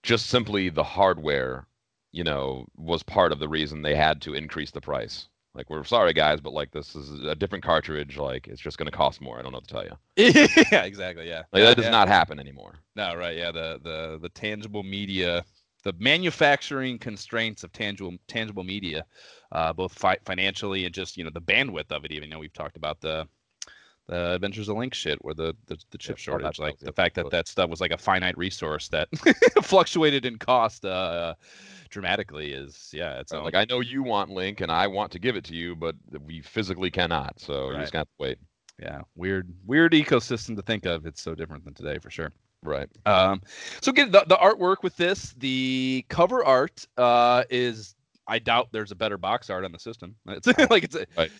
just 0.02 0.26
simply 0.26 0.68
the 0.68 0.84
hardware 0.84 1.66
you 2.16 2.24
know, 2.24 2.66
was 2.78 3.02
part 3.02 3.30
of 3.30 3.38
the 3.38 3.48
reason 3.48 3.82
they 3.82 3.94
had 3.94 4.22
to 4.22 4.32
increase 4.32 4.70
the 4.70 4.80
price. 4.80 5.28
Like, 5.54 5.68
we're 5.68 5.84
sorry, 5.84 6.14
guys, 6.14 6.40
but 6.40 6.54
like 6.54 6.70
this 6.70 6.96
is 6.96 7.10
a 7.24 7.34
different 7.34 7.62
cartridge. 7.62 8.16
Like, 8.16 8.48
it's 8.48 8.60
just 8.60 8.78
going 8.78 8.90
to 8.90 8.96
cost 8.96 9.20
more. 9.20 9.38
I 9.38 9.42
don't 9.42 9.52
know 9.52 9.58
what 9.58 9.68
to 9.68 9.74
tell 9.74 9.84
you. 9.84 9.96
yeah, 10.72 10.84
exactly. 10.84 11.28
Yeah, 11.28 11.42
like, 11.52 11.62
that 11.62 11.76
does 11.76 11.84
yeah. 11.84 11.90
not 11.90 12.08
happen 12.08 12.40
anymore. 12.40 12.76
No, 12.94 13.14
right? 13.14 13.36
Yeah, 13.36 13.52
the 13.52 13.78
the 13.82 14.18
the 14.20 14.30
tangible 14.30 14.82
media, 14.82 15.44
the 15.82 15.92
manufacturing 15.98 16.98
constraints 16.98 17.64
of 17.64 17.72
tangible 17.72 18.16
tangible 18.28 18.64
media, 18.64 19.04
uh, 19.52 19.74
both 19.74 19.92
fi- 19.92 20.18
financially 20.24 20.86
and 20.86 20.94
just 20.94 21.18
you 21.18 21.24
know 21.24 21.30
the 21.32 21.40
bandwidth 21.42 21.92
of 21.92 22.06
it. 22.06 22.12
Even 22.12 22.28
you 22.28 22.34
know 22.34 22.38
we've 22.38 22.52
talked 22.52 22.78
about 22.78 23.00
the 23.02 23.28
the 24.08 24.34
Adventures 24.34 24.68
of 24.68 24.76
Link 24.76 24.94
shit, 24.94 25.22
where 25.22 25.34
the 25.34 25.54
the, 25.66 25.76
the 25.90 25.98
chip 25.98 26.16
yeah, 26.16 26.22
shortage, 26.22 26.58
like 26.58 26.78
the 26.78 26.92
fact 26.92 27.14
that 27.16 27.30
that 27.30 27.48
stuff 27.48 27.68
was 27.68 27.80
like 27.80 27.92
a 27.92 27.98
finite 27.98 28.38
resource 28.38 28.88
that 28.88 29.08
fluctuated 29.62 30.24
in 30.24 30.38
cost. 30.38 30.84
Uh, 30.84 31.34
dramatically 31.96 32.52
is 32.52 32.90
yeah 32.92 33.18
it's 33.18 33.32
like 33.32 33.54
i 33.54 33.64
know 33.70 33.80
you 33.80 34.02
want 34.02 34.28
link 34.30 34.60
and 34.60 34.70
i 34.70 34.86
want 34.86 35.10
to 35.10 35.18
give 35.18 35.34
it 35.34 35.44
to 35.44 35.54
you 35.54 35.74
but 35.74 35.94
we 36.26 36.42
physically 36.42 36.90
cannot 36.90 37.40
so 37.40 37.68
right. 37.68 37.76
you 37.76 37.80
just 37.80 37.92
got 37.92 38.02
to 38.02 38.08
wait 38.18 38.38
yeah 38.78 39.00
weird 39.14 39.50
weird 39.64 39.92
ecosystem 39.92 40.54
to 40.54 40.60
think 40.62 40.84
of 40.84 41.06
it's 41.06 41.22
so 41.22 41.34
different 41.34 41.64
than 41.64 41.72
today 41.72 41.98
for 41.98 42.10
sure 42.10 42.30
right 42.62 42.88
um 43.06 43.40
so 43.80 43.92
get 43.92 44.12
the, 44.12 44.22
the 44.28 44.36
artwork 44.36 44.82
with 44.82 44.94
this 44.98 45.34
the 45.38 46.04
cover 46.10 46.44
art 46.44 46.86
uh 46.98 47.44
is 47.48 47.94
I 48.26 48.38
doubt 48.38 48.68
there's 48.72 48.90
a 48.92 48.96
better 48.96 49.18
box 49.18 49.50
art 49.50 49.64
on 49.64 49.72
the 49.72 49.78
system. 49.78 50.16
It's 50.26 50.46
like 50.70 50.84
it's 50.84 50.96
a, 50.96 51.06
Right. 51.16 51.30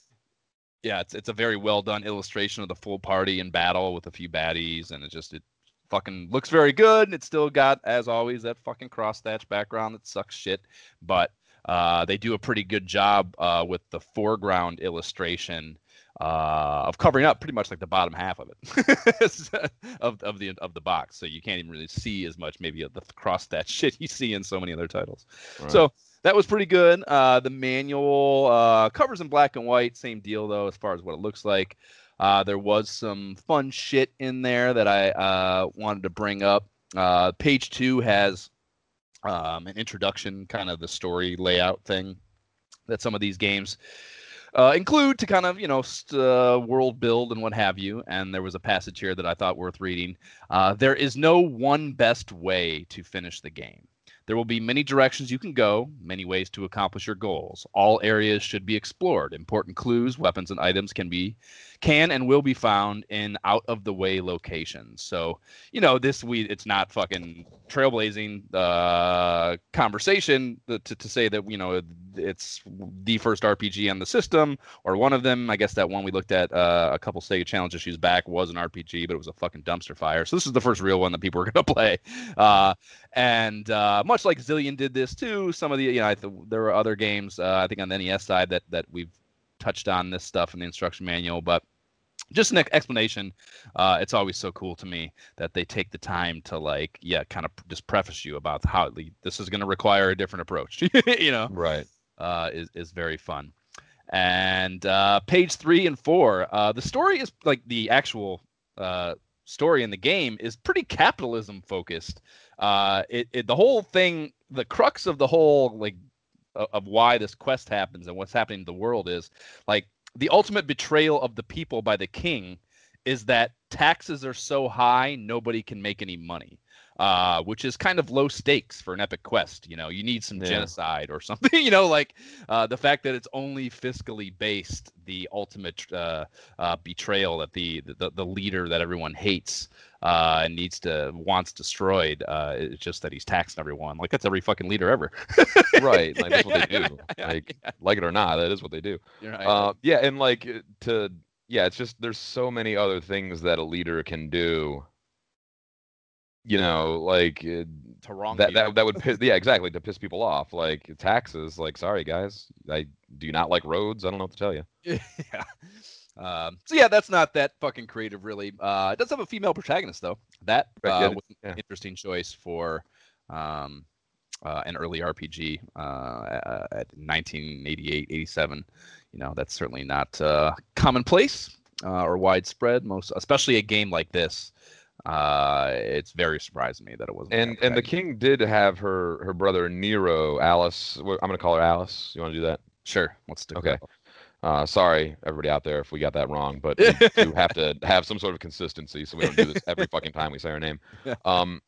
yeah, 0.83 1.01
it's 1.01 1.15
it's 1.15 1.29
a 1.29 1.33
very 1.33 1.57
well 1.57 1.83
done 1.83 2.05
illustration 2.05 2.63
of 2.63 2.69
the 2.69 2.75
full 2.75 2.99
party 2.99 3.41
in 3.41 3.51
battle 3.51 3.93
with 3.95 4.07
a 4.07 4.11
few 4.11 4.29
baddies, 4.29 4.91
and 4.93 5.03
it 5.03 5.11
just 5.11 5.35
it 5.35 5.43
fucking 5.91 6.29
looks 6.31 6.51
very 6.51 6.73
good. 6.73 7.13
It's 7.13 7.27
still 7.27 7.51
got, 7.51 7.81
as 7.85 8.09
always, 8.09 8.43
that 8.43 8.59
fucking 8.65 8.89
cross 8.89 9.21
thatch 9.21 9.49
background 9.49 9.95
that 9.95 10.07
sucks 10.07 10.35
shit, 10.35 10.61
but 11.03 11.33
uh, 11.67 12.05
they 12.05 12.17
do 12.17 12.35
a 12.35 12.39
pretty 12.39 12.65
good 12.65 12.87
job 12.87 13.35
uh, 13.39 13.65
with 13.67 13.83
the 13.91 14.01
foreground 14.01 14.81
illustration 14.81 15.77
uh, 16.21 16.85
of 16.87 16.97
covering 16.97 17.27
up 17.27 17.41
pretty 17.41 17.53
much 17.53 17.71
like 17.71 17.81
the 17.81 17.87
bottom 17.87 18.15
half 18.15 18.39
of 18.39 18.49
it 18.49 19.71
of 20.01 20.23
of 20.23 20.39
the 20.39 20.53
of 20.59 20.73
the 20.73 20.81
box, 20.81 21.17
so 21.17 21.27
you 21.27 21.43
can't 21.43 21.59
even 21.59 21.71
really 21.71 21.89
see 21.89 22.25
as 22.25 22.39
much 22.39 22.59
maybe 22.59 22.83
of 22.83 22.93
the 22.95 23.03
cross 23.17 23.47
that 23.47 23.69
shit 23.69 24.01
you 24.01 24.09
see 24.09 24.33
in 24.33 24.43
so 24.43 24.59
many 24.59 24.73
other 24.73 24.89
titles. 24.89 25.27
Right. 25.61 25.71
So 25.71 25.93
that 26.23 26.35
was 26.35 26.47
pretty 26.47 26.67
good. 26.67 27.03
Uh, 27.07 27.41
the 27.41 27.51
manual 27.51 28.49
uh, 28.51 28.91
covers 28.91 29.21
in 29.21 29.29
black 29.29 29.57
and 29.57 29.67
white, 29.67 29.97
same 29.97 30.21
deal 30.21 30.49
though 30.49 30.69
as 30.69 30.77
far 30.77 30.95
as 30.95 31.03
what 31.03 31.13
it 31.13 31.21
looks 31.21 31.45
like. 31.45 31.77
Uh, 32.19 32.43
there 32.43 32.59
was 32.59 32.89
some 32.89 33.37
fun 33.47 33.71
shit 33.71 34.13
in 34.19 34.43
there 34.43 34.73
that 34.73 34.89
I 34.89 35.11
uh, 35.11 35.69
wanted 35.75 36.03
to 36.05 36.11
bring 36.11 36.43
up. 36.43 36.67
Uh, 36.97 37.33
page 37.33 37.71
two 37.71 38.01
has 38.01 38.51
um, 39.23 39.67
an 39.67 39.77
introduction, 39.77 40.47
kind 40.47 40.71
of 40.71 40.81
the 40.81 40.89
story 40.89 41.37
layout 41.37 41.83
thing 41.85 42.17
that 42.87 43.03
some 43.03 43.15
of 43.15 43.21
these 43.21 43.37
games 43.37 43.77
uh, 44.55 44.73
include 44.75 45.19
to 45.19 45.27
kind 45.27 45.45
of 45.45 45.61
you 45.61 45.69
know 45.69 45.83
st- 45.83 46.21
uh, 46.21 46.61
world 46.65 46.99
build 46.99 47.33
and 47.33 47.43
what 47.43 47.53
have 47.53 47.79
you. 47.79 48.03
And 48.07 48.33
there 48.33 48.43
was 48.43 48.55
a 48.55 48.61
passage 48.61 48.99
here 48.99 49.15
that 49.15 49.27
I 49.27 49.35
thought 49.35 49.59
worth 49.59 49.81
reading. 49.81 50.17
Uh, 50.51 50.75
there 50.75 50.95
is 50.95 51.17
no 51.17 51.41
one 51.41 51.93
best 51.93 52.33
way 52.33 52.87
to 52.89 53.03
finish 53.03 53.41
the 53.41 53.51
game. 53.51 53.87
There 54.27 54.37
will 54.37 54.45
be 54.45 54.59
many 54.59 54.83
directions 54.83 55.31
you 55.31 55.39
can 55.39 55.53
go, 55.53 55.89
many 56.03 56.25
ways 56.25 56.51
to 56.51 56.65
accomplish 56.65 57.07
your 57.07 57.15
goals. 57.15 57.65
All 57.75 58.01
areas 58.03 58.43
should 58.43 58.67
be 58.67 58.75
explored. 58.75 59.33
Important 59.33 59.77
clues, 59.77 60.19
weapons, 60.19 60.51
and 60.51 60.59
items 60.59 60.93
can 60.93 61.09
be 61.09 61.37
can 61.81 62.11
and 62.11 62.27
will 62.27 62.43
be 62.43 62.55
found 62.55 63.05
in 63.09 63.37
out 63.45 63.65
of 63.69 63.85
the 63.85 63.93
way 63.93 64.21
locations. 64.21 65.03
So, 65.03 65.41
you 65.73 65.81
know, 65.81 65.99
this 65.99 66.25
we 66.25 66.43
it's 66.43 66.67
not 66.67 66.93
fucking 66.93 67.47
trailblazing 67.69 68.43
uh 68.55 69.57
conversation 69.73 70.61
to, 70.69 70.79
to 70.79 71.09
say 71.09 71.29
that 71.29 71.51
you 71.51 71.59
know 71.59 71.83
it's 72.17 72.63
the 73.05 73.19
first 73.19 73.43
RPG 73.43 73.91
on 73.91 73.99
the 73.99 74.07
system 74.07 74.59
or 74.85 74.97
one 74.97 75.13
of 75.13 75.23
them. 75.23 75.51
I 75.51 75.57
guess 75.57 75.75
that 75.75 75.91
one 75.91 76.05
we 76.05 76.11
looked 76.11 76.33
at 76.33 76.53
uh, 76.53 76.91
a 76.93 76.99
couple 76.99 77.21
Sega 77.21 77.45
Challenge 77.45 77.75
issues 77.75 77.97
back 77.97 78.29
was 78.29 78.51
an 78.51 78.57
RPG, 78.57 79.07
but 79.07 79.15
it 79.15 79.19
was 79.19 79.29
a 79.29 79.33
fucking 79.35 79.63
dumpster 79.63 79.97
fire. 79.97 80.25
So 80.25 80.37
this 80.37 80.47
is 80.47 80.53
the 80.53 80.61
first 80.61 80.81
real 80.81 81.01
one 81.01 81.13
that 81.13 81.21
people 81.21 81.43
are 81.43 81.51
to 81.51 81.65
play. 81.65 81.99
Uh, 82.37 82.75
and 83.13 83.69
uh, 83.71 84.03
much 84.07 84.25
like 84.25 84.41
Zillion 84.41 84.77
did 84.77 84.95
this 84.95 85.15
too, 85.15 85.53
some 85.53 85.73
of 85.73 85.79
the 85.79 85.85
you 85.85 86.01
know 86.01 86.15
th- 86.15 86.33
there 86.49 86.63
were 86.63 86.73
other 86.73 86.97
games 86.97 87.39
uh, 87.39 87.61
I 87.63 87.67
think 87.67 87.81
on 87.81 87.89
the 87.89 87.99
NES 87.99 88.25
side 88.25 88.51
that 88.51 88.63
that 88.71 88.87
we've 88.91 89.11
touched 89.59 89.89
on 89.89 90.11
this 90.11 90.25
stuff 90.25 90.55
in 90.55 90.61
the 90.61 90.67
instruction 90.67 91.07
manual, 91.07 91.41
but 91.41 91.63
just 92.33 92.51
an 92.51 92.59
explanation. 92.59 93.33
Uh, 93.75 93.99
it's 94.01 94.15
always 94.15 94.37
so 94.37 94.53
cool 94.53 94.75
to 94.77 94.87
me 94.87 95.13
that 95.37 95.55
they 95.55 95.65
take 95.65 95.91
the 95.91 95.99
time 95.99 96.41
to 96.43 96.59
like, 96.59 96.99
yeah, 97.01 97.25
kind 97.25 97.47
of 97.47 97.53
just 97.69 97.87
preface 97.87 98.25
you 98.25 98.37
about 98.37 98.65
how 98.65 98.91
this 99.23 99.41
is 99.41 99.49
going 99.49 99.61
to 99.61 99.67
require 99.67 100.11
a 100.11 100.17
different 100.17 100.43
approach. 100.43 100.83
you 101.19 101.31
know, 101.31 101.49
right. 101.51 101.87
uh, 102.19 102.51
is 102.53 102.69
is 102.75 102.93
very 102.93 103.17
fun. 103.17 103.53
And 104.11 104.87
uh, 104.87 105.21
page 105.21 105.57
three 105.57 105.87
and 105.87 105.99
four, 105.99 106.47
uh, 106.53 106.73
the 106.73 106.83
story 106.83 107.19
is 107.19 107.33
like 107.45 107.61
the 107.67 107.91
actual 107.91 108.41
uh, 108.79 109.15
story 109.45 109.83
in 109.83 109.91
the 109.91 109.97
game 109.97 110.37
is 110.41 110.57
pretty 110.57 110.83
capitalism 110.83 111.63
focused. 111.67 112.21
Uh, 112.59 113.03
it, 113.09 113.29
it 113.33 113.47
the 113.47 113.57
whole 113.57 113.83
thing, 113.83 114.33
the 114.51 114.65
crux 114.65 115.07
of 115.07 115.19
the 115.19 115.27
whole 115.27 115.77
like 115.77 115.97
o- 116.57 116.67
of 116.73 116.87
why 116.87 117.19
this 117.19 117.35
quest 117.35 117.69
happens 117.69 118.07
and 118.07 118.17
what's 118.17 118.33
happening 118.33 118.61
to 118.61 118.67
the 118.67 118.73
world 118.73 119.09
is 119.09 119.31
like 119.69 119.87
the 120.17 120.29
ultimate 120.31 120.67
betrayal 120.67 121.21
of 121.21 121.35
the 121.35 121.43
people 121.43 121.83
by 121.83 121.97
the 121.97 122.07
king 122.07 122.59
is 123.05 123.25
that 123.27 123.53
taxes 123.71 124.25
are 124.25 124.35
so 124.35 124.69
high 124.69 125.15
nobody 125.17 125.63
can 125.63 125.81
make 125.81 126.03
any 126.03 126.17
money 126.17 126.59
uh, 126.99 127.43
which 127.43 127.65
is 127.65 127.77
kind 127.77 127.99
of 127.99 128.11
low 128.11 128.29
stakes 128.29 128.81
for 128.81 128.95
an 128.95 129.01
epic 129.01 129.23
quest 129.23 129.69
you 129.69 129.77
know 129.77 129.89
you 129.89 130.03
need 130.03 130.23
some 130.25 130.41
Yeah. 130.41 130.47
genocide 130.49 131.11
or 131.11 131.21
something 131.31 131.63
you 131.63 131.71
know 131.71 131.87
like 131.87 132.15
uh, 132.49 132.67
the 132.67 132.77
fact 132.77 133.03
that 133.05 133.15
it's 133.15 133.29
only 133.33 133.69
fiscally 133.71 134.33
based 134.39 134.93
the 135.05 135.29
ultimate 135.33 135.91
uh, 135.93 136.25
uh, 136.59 136.77
betrayal 136.83 137.39
that 137.39 137.53
the, 137.53 137.81
the 137.99 138.11
the 138.15 138.25
leader 138.25 138.69
that 138.69 138.81
everyone 138.81 139.15
hates 139.15 139.69
uh, 140.03 140.43
and 140.45 140.55
needs 140.55 140.79
to 140.81 141.11
wants 141.15 141.53
destroyed 141.53 142.23
uh, 142.29 142.55
it's 142.57 142.81
just 142.81 143.03
that 143.03 143.13
he's 143.13 143.25
taxing 143.25 143.61
everyone 143.61 143.97
like 143.99 144.11
that's 144.11 144.25
every 144.25 144.41
fucking 144.41 144.69
leader 144.69 144.89
ever 144.91 145.11
Right. 145.79 146.17
Like 146.17 146.33
that's 146.33 146.45
what 146.45 146.55
they 146.55 146.63
do. 146.87 146.99
Like 147.19 147.57
like 147.81 147.99
it 147.99 148.05
or 148.05 148.13
not, 148.13 148.37
that 148.37 148.51
is 148.51 148.63
what 148.63 148.71
they 148.71 148.81
do. 148.81 148.99
Right. 149.23 149.45
Uh, 149.45 149.75
yeah, 149.83 149.99
and 150.03 150.19
like 150.19 150.47
to 150.81 151.11
yeah, 151.49 151.67
it's 151.67 151.77
just 151.77 152.01
there's 152.01 152.19
so 152.19 152.51
many 152.51 152.77
other 152.77 153.01
things 153.01 153.41
that 153.43 153.59
a 153.59 153.63
leader 153.65 154.03
can 154.03 154.29
do. 154.31 154.85
You 156.47 156.59
know, 156.59 157.01
like 157.01 157.45
uh, 157.45 157.65
to 158.03 158.15
wrong 158.15 158.37
that, 158.37 158.55
that 158.55 158.75
that 158.77 158.85
would 158.85 158.97
piss 158.97 159.19
yeah 159.21 159.35
exactly 159.35 159.71
to 159.71 159.81
piss 159.81 159.99
people 159.99 160.23
off. 160.23 160.53
Like 160.53 160.91
taxes, 160.99 161.59
like 161.59 161.77
sorry 161.77 162.05
guys, 162.05 162.47
I 162.71 162.87
do 163.19 163.33
not 163.33 163.51
like 163.51 163.65
roads. 163.65 164.05
I 164.05 164.11
don't 164.11 164.19
know 164.19 164.25
what 164.25 164.33
to 164.33 164.39
tell 164.39 164.55
you. 164.55 164.63
yeah. 164.85 165.45
Um, 166.19 166.59
so 166.65 166.75
yeah, 166.75 166.89
that's 166.89 167.11
not 167.11 167.35
that 167.35 167.53
fucking 167.61 167.87
creative, 167.87 168.25
really. 168.25 168.53
Uh, 168.59 168.91
it 168.93 168.99
does 168.99 169.11
have 169.11 169.21
a 169.21 169.27
female 169.27 169.53
protagonist 169.53 170.01
though. 170.01 170.19
That 170.43 170.69
uh, 170.85 171.13
was 171.15 171.23
an 171.29 171.37
yeah. 171.43 171.55
interesting 171.57 171.95
choice 171.95 172.33
for 172.33 172.85
um, 173.29 173.85
uh, 174.43 174.63
an 174.67 174.77
early 174.77 175.01
RPG 175.01 175.61
uh, 175.77 175.79
uh, 175.79 176.67
at 176.73 176.87
1988, 176.95 178.07
87. 178.11 178.65
You 179.13 179.19
know, 179.19 179.33
that's 179.37 179.55
certainly 179.55 179.85
not 179.85 180.19
uh, 180.21 180.53
commonplace 180.75 181.57
uh, 181.85 182.05
or 182.05 182.17
widespread. 182.17 182.85
Most, 182.85 183.13
especially 183.17 183.57
a 183.57 183.63
game 183.63 183.91
like 183.91 184.11
this. 184.13 184.53
Uh, 185.07 185.71
it's 185.73 186.11
very 186.11 186.41
surprising 186.41 186.85
me 186.85 186.97
that 186.99 187.09
it 187.09 187.15
wasn't. 187.15 187.35
And 187.35 187.57
and 187.63 187.77
the 187.77 187.83
king 187.83 188.19
did 188.19 188.41
have 188.41 188.77
her 188.79 189.25
her 189.25 189.33
brother 189.33 189.69
Nero, 189.69 190.41
Alice. 190.41 190.97
I'm 190.99 191.17
gonna 191.21 191.39
call 191.39 191.55
her 191.55 191.63
Alice. 191.63 192.13
You 192.15 192.23
want 192.23 192.35
to 192.35 192.41
do 192.41 192.47
that? 192.47 192.61
sure, 192.83 193.17
let's 193.29 193.43
stick. 193.43 193.59
Okay. 193.59 193.79
that. 193.81 193.83
Uh, 194.43 194.67
sorry, 194.67 195.17
everybody 195.25 195.49
out 195.49 195.65
there, 195.65 195.81
if 195.81 195.93
we 195.93 195.99
got 195.99 196.13
that 196.13 196.29
wrong, 196.29 196.59
but 196.61 196.79
we 197.17 197.25
do 197.25 197.33
have 197.33 197.53
to 197.55 197.77
have 197.83 198.05
some 198.05 198.19
sort 198.19 198.35
of 198.35 198.41
consistency, 198.41 199.05
so 199.05 199.17
we 199.17 199.25
don't 199.25 199.37
do 199.37 199.45
this 199.45 199.63
every 199.67 199.87
fucking 199.87 200.13
time 200.13 200.33
we 200.33 200.39
say 200.39 200.51
her 200.51 200.61
name. 200.61 200.81
Um, 201.25 201.63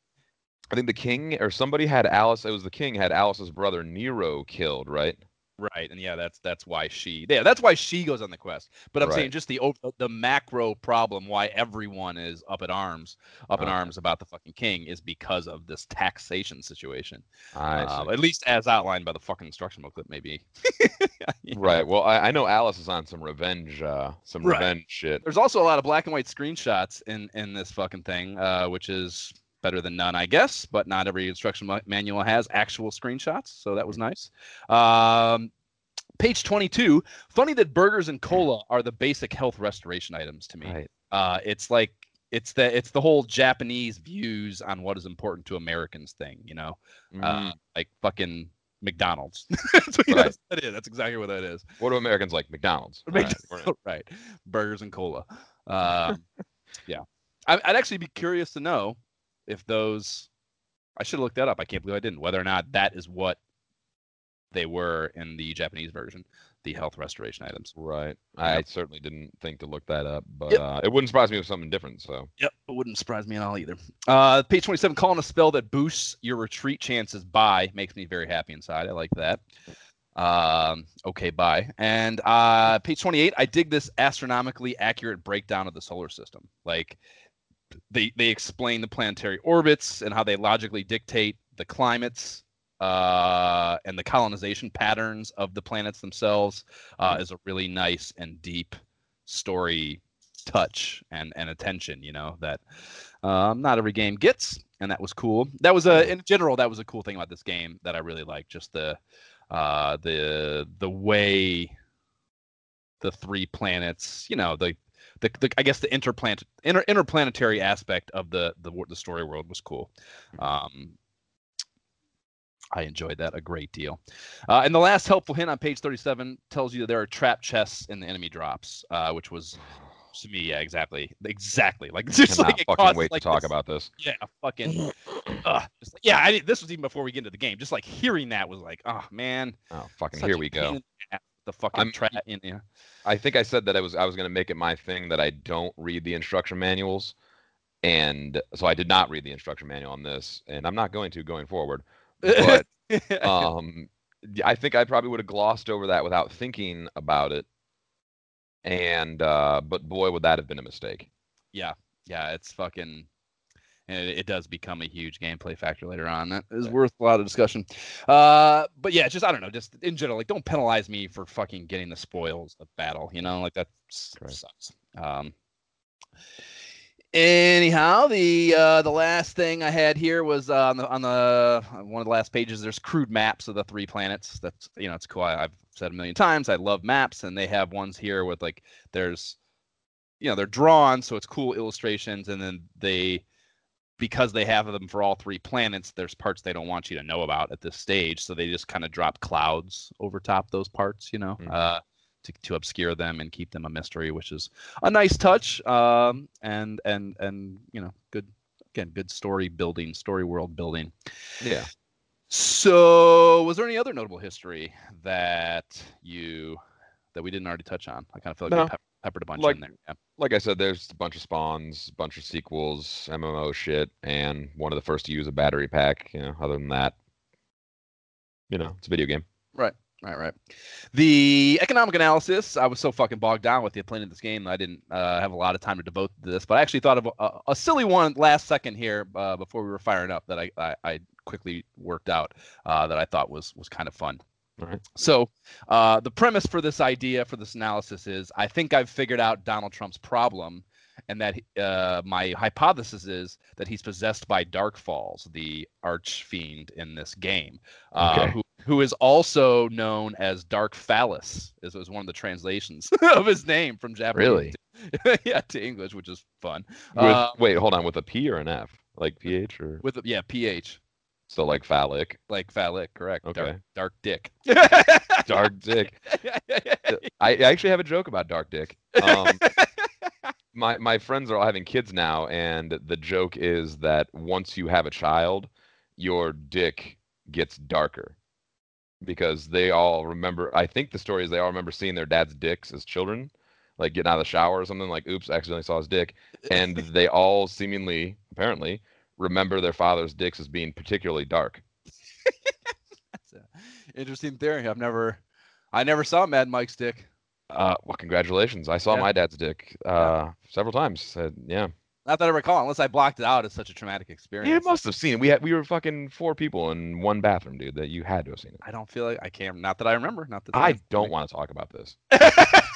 I 0.71 0.75
think 0.75 0.87
the 0.87 0.93
king 0.93 1.41
or 1.41 1.51
somebody 1.51 1.87
had 1.87 2.07
Alice. 2.07 2.45
It 2.45 2.51
was 2.51 2.63
the 2.63 2.71
king 2.71 2.95
had 2.95 3.11
Alice's 3.11 3.51
brother 3.51 3.83
Nero 3.83 4.45
killed, 4.45 4.89
right? 4.89 5.17
Right, 5.59 5.91
and 5.91 5.99
yeah, 5.99 6.15
that's 6.15 6.39
that's 6.39 6.69
why 6.69 6.87
she 6.87 7.27
yeah 7.29 7.43
that's 7.43 7.61
why 7.61 7.75
she 7.75 8.05
goes 8.05 8.23
on 8.23 8.31
the 8.31 8.37
quest. 8.37 8.73
But 8.93 9.03
I'm 9.03 9.11
saying 9.11 9.33
just 9.33 9.49
the 9.49 9.61
the 9.99 10.09
macro 10.09 10.77
problem 10.77 11.27
why 11.27 11.47
everyone 11.49 12.17
is 12.17 12.45
up 12.49 12.63
at 12.63 12.71
arms, 12.71 13.17
up 13.51 13.61
in 13.61 13.69
Okay. 13.69 13.73
arms 13.73 13.97
about 13.99 14.21
the 14.21 14.25
fucking 14.25 14.53
king 14.53 14.85
is 14.85 15.01
because 15.01 15.49
of 15.49 15.67
this 15.67 15.85
taxation 15.87 16.63
situation. 16.63 17.25
Uh, 17.55 18.07
at 18.13 18.21
least 18.21 18.45
as 18.47 18.69
outlined 18.69 19.05
by 19.05 19.13
the 19.13 19.19
fucking 19.19 19.47
instruction 19.49 19.83
booklet, 19.83 20.09
maybe. 20.09 20.41
Know? 21.45 21.61
Right. 21.61 21.87
Well, 21.87 22.03
I, 22.05 22.19
I 22.19 22.31
know 22.31 22.47
Alice 22.47 22.79
is 22.79 22.89
on 22.89 23.07
some 23.07 23.23
revenge, 23.23 23.83
uh, 23.83 24.13
some 24.25 24.45
Right. 24.45 24.61
revenge 24.61 24.85
shit. 24.89 25.23
There's 25.25 25.37
also 25.37 25.61
a 25.61 25.65
lot 25.65 25.79
of 25.79 25.85
black 25.85 26.07
and 26.07 26.13
white 26.13 26.27
screenshots 26.27 27.03
in 27.07 27.29
in 27.35 27.53
this 27.53 27.73
fucking 27.73 28.03
thing, 28.05 28.39
uh, 28.39 28.69
which 28.69 28.89
is 28.89 29.33
better 29.63 29.81
than 29.81 29.97
none, 29.97 30.15
I 30.15 30.27
guess. 30.27 30.67
But 30.67 30.87
not 30.87 31.07
every 31.07 31.29
instruction 31.29 31.71
manual 31.87 32.23
has 32.23 32.47
actual 32.51 32.91
screenshots, 32.91 33.63
so 33.63 33.75
that 33.75 33.87
was 33.87 33.99
nice. 33.99 34.31
Um, 34.69 35.51
page 36.19 36.43
22. 36.45 37.03
Funny 37.31 37.55
that 37.55 37.73
burgers 37.75 38.09
and 38.09 38.21
cola 38.21 38.63
are 38.71 38.83
the 38.83 38.93
basic 38.93 39.33
health 39.33 39.59
restoration 39.59 40.15
items 40.15 40.47
to 40.49 40.59
me. 40.59 40.67
Right. 40.73 40.91
Uh, 41.11 41.39
it's 41.45 41.71
like 41.71 41.93
it's 42.31 42.53
the 42.53 42.77
it's 42.77 42.91
the 42.91 43.01
whole 43.01 43.23
Japanese 43.23 43.97
views 43.99 44.61
on 44.61 44.83
what 44.83 44.99
is 44.99 45.07
important 45.07 45.47
to 45.47 45.57
Americans 45.57 46.13
thing, 46.13 46.39
you 46.45 46.55
know, 46.55 46.77
Mm, 47.15 47.25
uh, 47.25 47.53
like 47.75 47.89
fucking 48.03 48.51
McDonald's. 48.83 49.47
that's, 49.73 49.97
what, 49.97 50.07
Right. 50.09 50.17
that's 50.17 50.39
that 50.51 50.63
is. 50.63 50.73
That's 50.75 50.87
exactly 50.89 51.17
what 51.17 51.29
that 51.29 51.43
is. 51.43 51.65
what 51.79 51.91
do 51.91 51.97
Americans 51.97 52.33
like? 52.35 52.51
McDonald's. 52.51 53.03
All 53.13 53.15
right, 53.15 53.35
right. 53.87 54.09
Burgers 54.47 54.83
and 54.83 54.93
cola. 54.93 55.25
Um, 55.67 56.23
yeah. 56.87 57.01
I, 57.47 57.55
I'd 57.65 57.77
actually 57.77 57.97
be 57.99 58.09
curious 58.15 58.53
to 58.53 58.61
know 58.61 58.97
if 59.49 59.67
those. 59.67 60.29
I 61.01 61.05
should 61.05 61.19
have 61.19 61.25
looked 61.25 61.37
that 61.37 61.49
up. 61.49 61.61
I 61.61 61.65
can't 61.65 61.83
believe 61.83 61.97
I 61.97 62.01
didn't. 62.01 62.21
Whether 62.21 62.41
or 62.41 62.45
not 62.45 62.73
that 62.73 62.97
is 62.97 63.09
what 63.09 63.39
they 64.53 64.67
were 64.67 65.13
in 65.15 65.37
the 65.37 65.53
Japanese 65.55 65.91
version, 65.91 66.25
the 66.65 66.73
health 66.73 66.97
restoration 66.99 67.47
items. 67.47 67.73
Right. 67.77 68.17
I 68.37 68.57
Yep. 68.57 68.67
certainly 68.67 68.99
didn't 68.99 69.31
think 69.41 69.61
to 69.61 69.67
look 69.67 69.85
that 69.87 70.07
up, 70.07 70.25
but 70.39 70.53
Yep. 70.53 70.61
uh, 70.61 70.81
it 70.83 70.91
wouldn't 70.93 71.09
surprise 71.09 71.31
me 71.31 71.37
with 71.37 71.47
something 71.47 71.71
different. 71.71 72.03
So. 72.03 72.29
Yep, 72.41 72.53
it 72.69 72.73
wouldn't 72.73 72.99
surprise 72.99 73.27
me 73.27 73.37
at 73.37 73.43
all 73.43 73.59
either. 73.59 73.77
Uh, 74.09 74.43
page 74.43 74.65
27, 74.65 74.95
calling 74.95 75.19
a 75.19 75.23
spell 75.23 75.51
that 75.53 75.71
boosts 75.71 76.17
your 76.23 76.37
retreat 76.37 76.81
chances 76.81 77.25
by 77.25 77.71
makes 77.75 77.95
me 77.95 78.07
very 78.07 78.27
happy 78.27 78.55
inside. 78.55 78.89
I 78.89 78.93
like 78.93 79.11
that. 79.17 79.41
Um, 80.17 80.87
okay, 81.07 81.31
bye. 81.31 81.71
And 81.79 82.21
uh, 82.25 82.81
page 82.81 83.01
28, 83.01 83.35
I 83.39 83.47
dig 83.47 83.71
this 83.71 83.89
astronomically 83.99 84.77
accurate 84.79 85.23
breakdown 85.23 85.69
of 85.69 85.75
the 85.75 85.83
solar 85.83 86.09
system. 86.09 86.49
Like 86.65 86.99
they 87.91 88.13
they 88.17 88.29
explain 88.29 88.81
the 88.81 88.89
planetary 88.89 89.39
orbits 89.45 90.03
and 90.03 90.13
how 90.15 90.25
they 90.25 90.37
logically 90.37 90.85
dictate 90.85 91.37
the 91.57 91.65
climates 91.65 92.45
uh, 92.81 93.79
and 93.85 93.99
the 93.99 94.05
colonization 94.05 94.71
patterns 94.71 95.31
of 95.33 95.55
the 95.55 95.63
planets 95.63 96.01
themselves 96.01 96.65
uh, 96.99 97.17
Mhm. 97.17 97.21
is 97.21 97.31
a 97.33 97.39
really 97.45 97.69
nice 97.69 98.13
and 98.17 98.41
deep 98.41 98.77
story 99.25 100.01
touch 100.47 101.03
and, 101.11 101.33
and 101.37 101.51
attention, 101.51 102.03
you 102.03 102.13
know, 102.13 102.37
that 102.41 102.61
um, 103.23 103.61
not 103.61 103.79
every 103.79 103.93
game 103.93 104.15
gets. 104.15 104.59
And 104.81 104.91
that 104.91 105.01
was 105.01 105.13
cool. 105.13 105.49
That 105.61 105.75
was 105.75 105.87
a, 105.87 106.09
in 106.11 106.23
general, 106.25 106.57
that 106.57 106.71
was 106.71 106.79
a 106.79 106.85
cool 106.85 107.03
thing 107.03 107.17
about 107.17 107.29
this 107.29 107.43
game 107.43 107.81
that 107.83 107.97
I 107.97 107.99
really 107.99 108.23
liked. 108.23 108.49
Just 108.49 108.73
the, 108.73 108.97
uh, 109.51 109.97
the, 110.03 110.67
the 110.79 110.89
way 110.89 111.77
the 113.01 113.11
three 113.11 113.47
planets, 113.47 114.27
you 114.31 114.37
know, 114.37 114.57
the, 114.57 114.75
the, 115.21 115.31
the 115.41 115.51
I 115.59 115.63
guess 115.63 115.81
the 115.81 115.89
interplanet, 115.89 116.45
inter, 116.65 116.85
interplanetary 116.89 117.61
aspect 117.61 118.11
of 118.13 118.31
the, 118.31 118.55
the, 118.63 118.71
the 118.89 118.97
story 118.97 119.25
world 119.25 119.49
was 119.49 119.61
cool. 119.61 119.91
Um, 120.39 120.93
I 122.73 122.83
enjoyed 122.83 123.19
that 123.19 123.35
a 123.35 123.41
great 123.41 123.73
deal. 123.73 123.99
Uh, 124.49 124.63
and 124.65 124.75
the 124.75 124.79
last 124.79 125.09
helpful 125.09 125.35
hint 125.35 125.49
on 125.49 125.59
page 125.59 125.81
37 125.81 126.39
tells 126.51 126.75
you 126.75 126.81
that 126.81 126.87
there 126.87 127.01
are 127.01 127.07
trap 127.07 127.41
chests 127.41 127.87
in 127.87 128.01
the 128.01 128.07
enemy 128.07 128.29
drops, 128.29 128.85
uh, 128.91 129.13
which 129.13 129.31
was 129.31 129.59
to 130.23 130.29
me, 130.29 130.41
yeah, 130.41 130.61
exactly, 130.61 131.11
exactly. 131.25 131.91
Like 131.91 132.07
just 132.11 132.39
like 132.39 132.59
fucking 132.59 132.77
causes, 132.77 132.97
wait 132.97 133.13
like, 133.13 133.23
to 133.23 133.29
talk 133.29 133.41
this- 133.41 133.47
about 133.49 133.67
this. 133.67 133.91
Yeah, 133.99 134.15
fucking. 134.43 134.93
uh, 135.45 135.67
just 135.81 135.99
yeah, 136.03 136.19
I, 136.19 136.41
this 136.41 136.63
was 136.63 136.73
even 136.73 136.83
before 136.83 137.03
we 137.03 137.13
get 137.13 137.19
into 137.19 137.31
the 137.31 137.39
game. 137.39 137.59
Just 137.59 137.73
like 137.73 137.85
hearing 137.85 138.29
that 138.31 138.49
was 138.49 138.61
like, 138.61 138.83
oh 138.85 139.05
man, 139.11 139.57
Oh, 139.71 139.87
fucking 139.99 140.21
here 140.21 140.39
we 140.39 140.51
go. 140.51 140.79
The 141.49 141.53
fucking 141.55 141.81
I'm- 141.81 141.93
trap 141.93 142.13
in 142.27 142.39
there. 142.43 142.63
I 143.07 143.17
think 143.17 143.35
I 143.35 143.43
said 143.43 143.65
that 143.65 143.77
I 143.77 143.81
was 143.81 143.95
I 143.95 144.05
was 144.05 144.17
gonna 144.17 144.29
make 144.29 144.51
it 144.51 144.57
my 144.57 144.77
thing 144.77 145.09
that 145.09 145.19
I 145.19 145.31
don't 145.31 145.73
read 145.79 146.05
the 146.05 146.13
instruction 146.13 146.59
manuals, 146.59 147.15
and 147.83 148.41
so 148.55 148.67
I 148.67 148.75
did 148.75 148.87
not 148.87 149.09
read 149.09 149.25
the 149.25 149.33
instruction 149.33 149.67
manual 149.67 149.93
on 149.93 150.03
this, 150.03 150.43
and 150.47 150.67
I'm 150.67 150.75
not 150.75 150.93
going 150.93 151.11
to 151.13 151.23
going 151.23 151.47
forward. 151.47 151.83
But 152.21 152.67
um, 153.23 153.89
I 154.45 154.55
think 154.55 154.75
I 154.75 154.85
probably 154.85 155.09
would 155.09 155.21
have 155.21 155.27
glossed 155.27 155.71
over 155.71 155.87
that 155.87 156.05
without 156.05 156.31
thinking 156.31 156.87
about 156.97 157.33
it, 157.33 157.47
and 158.63 159.23
uh, 159.23 159.63
but 159.65 159.89
boy, 159.89 160.11
would 160.11 160.23
that 160.25 160.39
have 160.39 160.47
been 160.47 160.59
a 160.59 160.63
mistake. 160.63 161.11
yeah, 161.53 161.73
yeah, 162.07 162.33
it's 162.33 162.53
fucking. 162.53 163.07
And 163.89 163.99
it, 164.09 164.19
it 164.19 164.27
does 164.27 164.47
become 164.47 164.83
a 164.83 164.87
huge 164.87 165.19
gameplay 165.19 165.57
factor 165.57 165.87
later 165.87 166.07
on. 166.07 166.29
That 166.29 166.45
is 166.51 166.69
worth 166.69 166.93
a 167.01 167.05
lot 167.05 167.21
of 167.21 167.27
discussion. 167.27 167.65
Uh, 168.07 168.67
but 168.81 168.93
yeah, 168.93 169.09
just 169.09 169.25
I 169.25 169.33
don't 169.33 169.41
know, 169.41 169.51
just 169.51 169.75
in 169.83 169.97
general, 169.97 170.19
like 170.19 170.27
don't 170.27 170.45
penalize 170.45 170.89
me 170.89 171.09
for 171.09 171.27
fucking 171.27 171.67
getting 171.67 171.89
the 171.89 171.97
spoils 171.97 172.57
of 172.61 172.69
battle. 172.77 173.11
You 173.15 173.23
know, 173.23 173.41
like 173.41 173.55
that 173.55 173.69
Right. 174.21 174.31
sucks. 174.33 174.73
Um, 174.97 175.33
anyhow, 177.13 178.07
the 178.07 178.55
uh, 178.57 178.83
the 178.83 178.91
last 178.91 179.37
thing 179.37 179.63
I 179.63 179.71
had 179.71 179.97
here 179.97 180.25
was 180.25 180.51
uh, 180.51 180.69
on 180.71 180.77
the 180.77 180.89
on 180.89 181.03
the 181.03 181.65
on 181.73 181.91
one 181.91 182.01
of 182.01 182.07
the 182.07 182.11
last 182.11 182.33
pages. 182.33 182.61
There's 182.61 182.79
crude 182.79 183.11
maps 183.11 183.49
of 183.49 183.55
the 183.55 183.65
three 183.65 183.87
planets. 183.87 184.39
That's 184.41 184.69
you 184.77 184.89
know, 184.89 184.95
it's 184.95 185.07
cool. 185.07 185.23
I, 185.23 185.45
I've 185.45 185.53
said 185.75 185.93
a 185.93 185.95
million 185.95 186.15
times. 186.15 186.49
I 186.49 186.57
love 186.57 186.85
maps, 186.85 187.25
and 187.25 187.37
they 187.37 187.47
have 187.47 187.73
ones 187.73 187.97
here 187.99 188.25
with 188.25 188.43
like 188.43 188.63
there's 188.93 189.37
you 190.21 190.29
know 190.29 190.35
they're 190.35 190.47
drawn, 190.47 191.03
so 191.03 191.17
it's 191.17 191.27
cool 191.27 191.55
illustrations, 191.55 192.29
and 192.29 192.41
then 192.41 192.63
they 192.77 193.25
because 193.99 194.33
they 194.33 194.45
have 194.45 194.67
them 194.67 194.89
for 194.89 195.03
all 195.03 195.15
three 195.15 195.39
planets, 195.39 195.93
there's 195.93 196.15
parts 196.15 196.43
they 196.43 196.53
don't 196.53 196.69
want 196.69 196.91
you 196.91 196.97
to 196.97 197.03
know 197.03 197.23
about 197.23 197.51
at 197.53 197.61
this 197.61 197.77
stage, 197.77 198.25
so 198.25 198.35
they 198.35 198.49
just 198.51 198.69
kind 198.69 198.85
of 198.85 198.91
drop 198.93 199.21
clouds 199.21 199.93
over 200.01 200.21
top 200.21 200.51
those 200.51 200.69
parts, 200.69 201.13
you 201.13 201.19
know, 201.19 201.37
Mhm. 201.41 201.53
uh, 201.53 201.81
to 202.25 202.33
to 202.43 202.55
obscure 202.55 202.95
them 202.95 203.21
and 203.21 203.33
keep 203.33 203.51
them 203.51 203.65
a 203.65 203.69
mystery, 203.71 204.11
which 204.11 204.33
is 204.33 204.51
a 204.83 204.91
nice 204.91 205.17
touch, 205.17 205.61
um, 205.67 206.29
and 206.43 206.81
and 206.85 207.17
and 207.21 207.61
you 207.73 207.81
know, 207.81 207.93
good 208.11 208.27
again, 208.71 208.91
good 208.91 209.11
story 209.11 209.49
building, 209.49 209.95
story 209.95 210.25
world 210.25 210.55
building. 210.57 210.93
Yeah. 211.41 211.65
So, 212.31 213.43
was 213.45 213.57
there 213.57 213.67
any 213.67 213.79
other 213.79 213.93
notable 213.95 214.19
history 214.19 214.75
that 215.03 215.83
you 216.03 216.57
that 217.15 217.23
we 217.23 217.31
didn't 217.31 217.47
already 217.47 217.65
touch 217.65 217.89
on? 217.89 218.07
I 218.15 218.21
kind 218.21 218.33
of 218.33 218.39
feel 218.39 218.49
like 218.49 218.55
No. 218.55 218.69
We 219.03 219.07
pep- 219.07 219.13
peppered 219.13 219.23
a 219.23 219.27
bunch 219.27 219.43
Like- 219.43 219.55
in 219.57 219.61
there. 219.61 219.71
Yeah. 219.89 219.95
Like 220.19 220.33
I 220.33 220.39
said, 220.39 220.59
there's 220.59 220.91
a 220.91 220.95
bunch 220.97 221.17
of 221.17 221.23
spawns, 221.23 221.89
a 221.89 221.95
bunch 221.95 222.17
of 222.17 222.25
sequels, 222.25 223.09
MMO 223.11 223.53
shit, 223.55 223.91
and 224.03 224.51
one 224.57 224.73
of 224.73 224.77
the 224.77 224.83
first 224.83 225.07
to 225.07 225.13
use 225.13 225.27
a 225.27 225.33
battery 225.33 225.69
pack. 225.69 226.11
You 226.13 226.23
know, 226.23 226.35
other 226.41 226.55
than 226.55 226.69
that, 226.69 226.97
you 228.51 228.59
know, 228.59 228.75
it's 228.79 228.87
a 228.87 228.91
video 228.91 229.07
game. 229.07 229.25
Right. 229.55 229.75
Right, 230.01 230.17
right. 230.17 230.35
The 230.93 231.59
economic 231.61 231.97
analysis, 231.97 232.57
I 232.57 232.67
was 232.67 232.79
so 232.79 232.93
fucking 232.93 233.19
bogged 233.19 233.43
down 233.43 233.65
with 233.65 233.73
the 233.73 233.83
playing 233.83 234.05
of 234.05 234.11
this 234.11 234.21
game 234.21 234.45
that 234.45 234.51
I 234.51 234.57
didn't 234.57 234.81
uh, 234.93 235.19
have 235.21 235.33
a 235.33 235.37
lot 235.37 235.57
of 235.57 235.61
time 235.61 235.77
to 235.77 235.83
devote 235.83 236.13
to 236.23 236.31
this. 236.31 236.47
But 236.47 236.57
I 236.57 236.63
actually 236.63 236.81
thought 236.81 236.99
of 236.99 237.09
a, 237.19 237.31
a 237.49 237.57
silly 237.57 237.85
one 237.85 238.15
last 238.17 238.47
second 238.47 238.77
here 238.77 239.09
uh, 239.17 239.37
before 239.37 239.65
we 239.65 239.71
were 239.71 239.79
firing 239.81 240.13
up 240.13 240.23
that 240.29 240.39
I, 240.39 240.51
I, 240.57 240.75
I 240.85 241.01
quickly 241.25 241.65
worked 241.77 242.09
out 242.09 242.35
uh, 242.65 242.87
that 242.87 242.97
I 242.97 243.07
thought 243.07 243.29
was 243.29 243.53
was 243.57 243.69
kind 243.69 243.89
of 243.89 243.95
fun. 243.95 244.21
All 244.61 244.69
right. 244.69 244.81
So 244.97 245.29
uh, 245.69 246.01
the 246.01 246.11
premise 246.11 246.47
for 246.47 246.61
this 246.61 246.81
idea 246.81 247.25
for 247.25 247.37
this 247.37 247.55
analysis 247.55 248.07
is 248.07 248.33
I 248.37 248.47
think 248.47 248.75
I've 248.75 248.91
figured 248.91 249.21
out 249.21 249.45
Donald 249.45 249.73
Trump's 249.73 249.99
problem. 249.99 250.65
And 251.09 251.21
that 251.21 251.39
uh, 251.57 252.03
my 252.05 252.31
hypothesis 252.37 253.07
is 253.07 253.39
that 253.57 253.69
he's 253.69 253.81
possessed 253.81 254.27
by 254.27 254.43
Dark 254.43 254.77
Falz, 254.77 255.31
the 255.33 255.67
arch 255.85 256.25
fiend 256.25 256.73
in 256.77 256.97
this 256.97 257.15
game, 257.15 257.61
uh, 257.93 258.17
Okay. 258.19 258.33
who, 258.33 258.43
who 258.65 258.81
is 258.81 258.93
also 258.95 259.69
known 259.69 260.17
as 260.19 260.43
Dark 260.43 260.75
Phallus, 260.75 261.53
is, 261.63 261.77
is 261.77 261.89
one 261.89 262.01
of 262.01 262.09
the 262.09 262.13
translations 262.13 262.91
of 263.15 263.27
his 263.27 263.47
name 263.47 263.77
from 263.79 263.95
Japanese. 263.95 264.27
Really? 264.29 264.53
to- 265.05 265.19
yeah, 265.25 265.41
to 265.49 265.65
English, 265.65 265.95
which 265.95 266.09
is 266.09 266.25
fun. 266.43 266.65
With, 266.97 267.05
Uh, 267.05 267.31
wait, 267.39 267.57
hold 267.57 267.75
on. 267.75 267.85
With 267.85 267.97
a 267.97 268.03
P 268.03 268.29
or 268.29 268.39
an 268.39 268.49
F? 268.49 268.71
Like 268.97 269.21
PH 269.21 269.61
or 269.61 269.79
with 269.85 269.99
a, 269.99 270.03
yeah, 270.05 270.23
PH, 270.27 270.81
so 271.29 271.45
like 271.45 271.65
phallic? 271.65 272.19
like 272.29 272.51
phallic, 272.51 272.93
correct. 272.95 273.25
Dark, 273.25 273.39
Okay. 273.39 273.59
dark 273.75 273.93
dick. 274.03 274.33
Dark 275.27 275.61
dick. 275.61 275.93
I, 277.21 277.31
I 277.31 277.35
actually 277.43 277.71
have 277.71 277.81
a 277.81 277.85
joke 277.85 278.09
about 278.09 278.29
Dark 278.29 278.51
Dick. 278.51 278.77
Um, 279.03 279.39
my 280.55 280.79
my 280.79 280.99
friends 280.99 281.31
are 281.31 281.37
all 281.37 281.45
having 281.45 281.65
kids 281.65 281.93
now, 281.93 282.27
and 282.29 282.79
the 282.87 282.97
joke 282.97 283.37
is 283.37 283.77
that 283.79 284.09
once 284.15 284.57
you 284.57 284.69
have 284.69 284.87
a 284.87 284.91
child, 284.91 285.49
your 285.97 286.33
dick 286.33 286.97
gets 287.31 287.57
darker 287.59 288.17
because 289.05 289.49
they 289.49 289.71
all 289.71 290.07
remember. 290.07 290.51
I 290.57 290.67
think 290.67 290.91
the 290.91 290.99
story 290.99 291.25
is 291.25 291.31
they 291.31 291.39
all 291.39 291.49
remember 291.49 291.71
seeing 291.71 291.95
their 291.95 292.07
dad's 292.07 292.35
dicks 292.35 292.73
as 292.73 292.85
children, 292.87 293.31
like 293.77 293.93
getting 293.93 294.09
out 294.11 294.19
of 294.19 294.25
the 294.25 294.29
shower 294.29 294.61
or 294.61 294.65
something. 294.65 294.89
Like, 294.89 295.07
oops, 295.07 295.29
accidentally 295.31 295.63
saw 295.63 295.77
his 295.79 295.89
dick, 295.89 296.15
and 296.51 296.77
they 296.77 297.07
all 297.07 297.47
seemingly, 297.47 298.17
apparently, 298.33 298.81
remember 299.19 299.61
their 299.61 299.73
father's 299.73 300.15
dicks 300.15 300.41
as 300.41 300.49
being 300.49 300.73
particularly 300.73 301.25
dark. 301.25 301.63
That's 303.13 303.33
an 303.33 303.43
interesting 303.95 304.37
theory. 304.39 304.67
I've 304.69 304.77
never, 304.77 305.19
I 305.73 305.85
never 305.85 306.05
saw 306.05 306.27
Mad 306.27 306.49
Mike's 306.49 306.77
dick. 306.77 307.07
Uh, 307.51 307.75
well, 307.85 307.97
congratulations! 307.97 308.69
I 308.69 308.77
saw 308.79 308.95
Yeah. 308.95 309.01
my 309.01 309.13
dad's 309.13 309.37
dick 309.37 309.77
uh, 309.87 310.31
several 310.49 310.73
times. 310.73 311.17
Uh, 311.17 311.31
yeah. 311.47 311.69
Not 312.05 312.19
that 312.21 312.27
I 312.27 312.29
recall, 312.29 312.63
unless 312.63 312.79
I 312.79 312.87
blocked 312.87 313.21
it 313.21 313.25
out 313.27 313.45
It's 313.45 313.55
such 313.55 313.69
a 313.69 313.75
traumatic 313.75 314.09
experience. 314.09 314.49
You 314.49 314.61
must 314.71 314.85
have 314.85 314.95
seen 314.95 315.13
it. 315.15 315.21
We 315.21 315.29
had 315.29 315.43
we 315.43 315.53
were 315.53 315.63
fucking 315.65 316.09
four 316.09 316.35
people 316.35 316.71
in 316.73 317.01
one 317.01 317.21
bathroom, 317.21 317.59
dude. 317.59 317.75
That 317.75 317.89
you 317.89 318.03
had 318.03 318.25
to 318.27 318.31
have 318.33 318.41
seen 318.41 318.53
it. 318.53 318.61
I 318.63 318.71
don't 318.71 318.89
feel 318.89 319.05
like 319.05 319.19
I 319.23 319.29
can't. 319.31 319.59
Not 319.61 319.79
that 319.79 319.87
I 319.87 319.93
remember. 319.95 320.27
Not 320.29 320.45
that 320.47 320.57
I 320.57 320.73
that's- 320.73 320.85
don't 320.91 321.11
want 321.11 321.29
to 321.29 321.35
talk 321.35 321.51
about 321.51 321.71
this. 321.71 321.97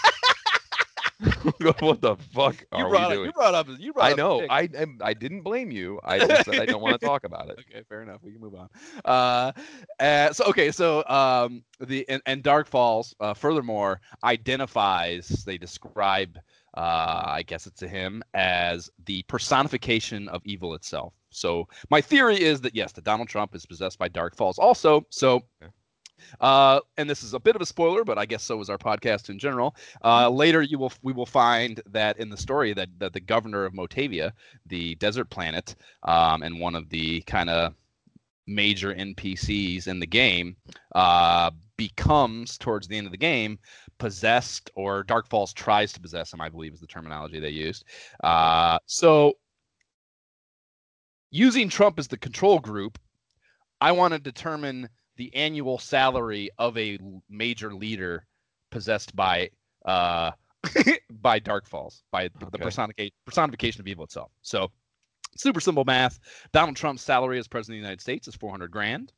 what 1.81 2.01
the 2.01 2.17
fuck 2.33 2.65
You 2.77 2.85
are 2.85 2.89
brought 2.91 2.91
we 2.91 2.97
up. 2.97 3.13
doing? 3.13 3.27
You 3.27 3.33
brought 3.33 3.55
up. 3.55 3.69
You 3.79 3.93
brought 3.93 4.13
I 4.13 4.15
know. 4.15 4.45
I 4.51 4.69
am. 4.75 4.99
I 5.01 5.15
didn't 5.15 5.43
blame 5.43 5.71
you. 5.71 6.01
I 6.03 6.19
just 6.19 6.45
said 6.45 6.61
I 6.61 6.67
don't 6.67 6.83
want 6.83 7.01
to 7.01 7.07
talk 7.07 7.25
about 7.25 7.49
it. 7.49 7.61
Okay, 7.61 7.83
fair 7.89 8.03
enough. 8.03 8.21
We 8.23 8.33
can 8.33 8.41
move 8.41 8.55
on. 8.55 8.69
Uh, 9.05 9.53
uh, 10.01 10.33
so 10.33 10.45
okay, 10.47 10.73
so 10.73 11.05
um, 11.07 11.63
the 11.81 12.09
and, 12.09 12.23
and 12.27 12.43
Dark 12.43 12.69
Falz, 12.69 13.15
uh, 13.21 13.35
furthermore, 13.35 14.01
identifies. 14.25 15.29
They 15.45 15.59
describe, 15.59 16.39
uh, 16.75 17.23
I 17.27 17.45
guess 17.47 17.67
it's 17.67 17.79
to 17.81 17.89
him 17.89 18.23
as 18.35 18.91
the 19.07 19.23
personification 19.29 20.29
of 20.29 20.43
evil 20.45 20.75
itself. 20.75 21.15
So 21.31 21.69
my 21.89 22.01
theory 22.01 22.41
is 22.41 22.61
that 22.63 22.75
yes, 22.75 22.93
that 22.93 23.05
Donald 23.05 23.29
Trump 23.29 23.55
is 23.55 23.65
possessed 23.65 23.99
by 23.99 24.09
Dark 24.09 24.37
Falz. 24.37 24.59
Also, 24.59 25.07
so. 25.11 25.43
Uh, 26.41 26.81
and 26.97 27.09
this 27.09 27.23
is 27.23 27.35
a 27.35 27.41
bit 27.41 27.57
of 27.57 27.63
a 27.63 27.67
spoiler, 27.67 28.05
but 28.05 28.19
I 28.19 28.27
guess 28.27 28.43
so 28.43 28.61
is 28.61 28.71
our 28.71 28.79
podcast 28.79 29.31
in 29.31 29.39
general. 29.39 29.77
Uh, 30.05 30.29
later, 30.29 30.63
you 30.63 30.79
will 30.79 30.93
we 31.03 31.13
will 31.13 31.27
find 31.27 31.81
that 31.87 32.19
in 32.19 32.31
the 32.31 32.37
story 32.37 32.73
that, 32.75 32.89
that 32.99 33.13
the 33.13 33.21
governor 33.21 33.65
of 33.65 33.73
Motavia, 33.73 34.33
the 34.67 34.95
desert 34.97 35.31
planet, 35.31 35.75
um, 36.03 36.43
and 36.43 36.61
one 36.61 36.75
of 36.75 36.89
the 36.89 37.23
kind 37.23 37.51
of 37.51 37.75
major 38.47 38.95
NPCs 38.95 39.87
in 39.87 40.01
the 40.01 40.07
game 40.07 40.57
uh, 40.95 41.51
becomes 41.77 42.59
towards 42.59 42.89
the 42.89 42.97
end 42.97 43.07
of 43.07 43.13
the 43.13 43.19
game 43.19 43.59
possessed, 43.99 44.71
or 44.75 45.05
Dark 45.05 45.29
Falz 45.29 45.55
tries 45.55 45.93
to 45.93 46.01
possess 46.01 46.33
him. 46.33 46.41
I 46.41 46.49
believe 46.49 46.73
is 46.73 46.81
the 46.81 46.87
terminology 46.87 47.39
they 47.39 47.51
used. 47.51 47.85
Uh, 48.23 48.79
so, 48.87 49.35
using 51.31 51.69
Trump 51.69 51.99
as 51.99 52.09
the 52.09 52.17
control 52.17 52.59
group, 52.59 52.99
I 53.81 53.93
want 53.93 54.13
to 54.13 54.19
determine 54.19 54.89
the 55.23 55.35
annual 55.37 55.79
salary 55.79 56.51
of 56.59 56.77
a 56.77 56.99
major 57.31 57.73
leader 57.73 58.27
possessed 58.73 59.15
by 59.15 59.49
uh, 59.85 60.33
by 61.11 61.39
Dark 61.39 61.69
Falz, 61.69 62.03
by 62.11 62.29
the, 62.41 62.51
the 62.51 62.59
personification 62.59 63.15
personification 63.25 63.81
of 63.81 63.87
evil 63.87 64.05
itself. 64.05 64.33
So, 64.43 64.73
super 65.37 65.61
simple 65.61 65.85
math. 65.85 66.19
Donald 66.53 66.77
Trump's 66.77 67.03
salary 67.03 67.39
as 67.39 67.47
president 67.47 67.77
of 67.77 67.83
the 67.83 67.87
United 67.87 68.01
States 68.01 68.27
is 68.27 68.35
400 68.35 68.73
grand, 68.73 69.13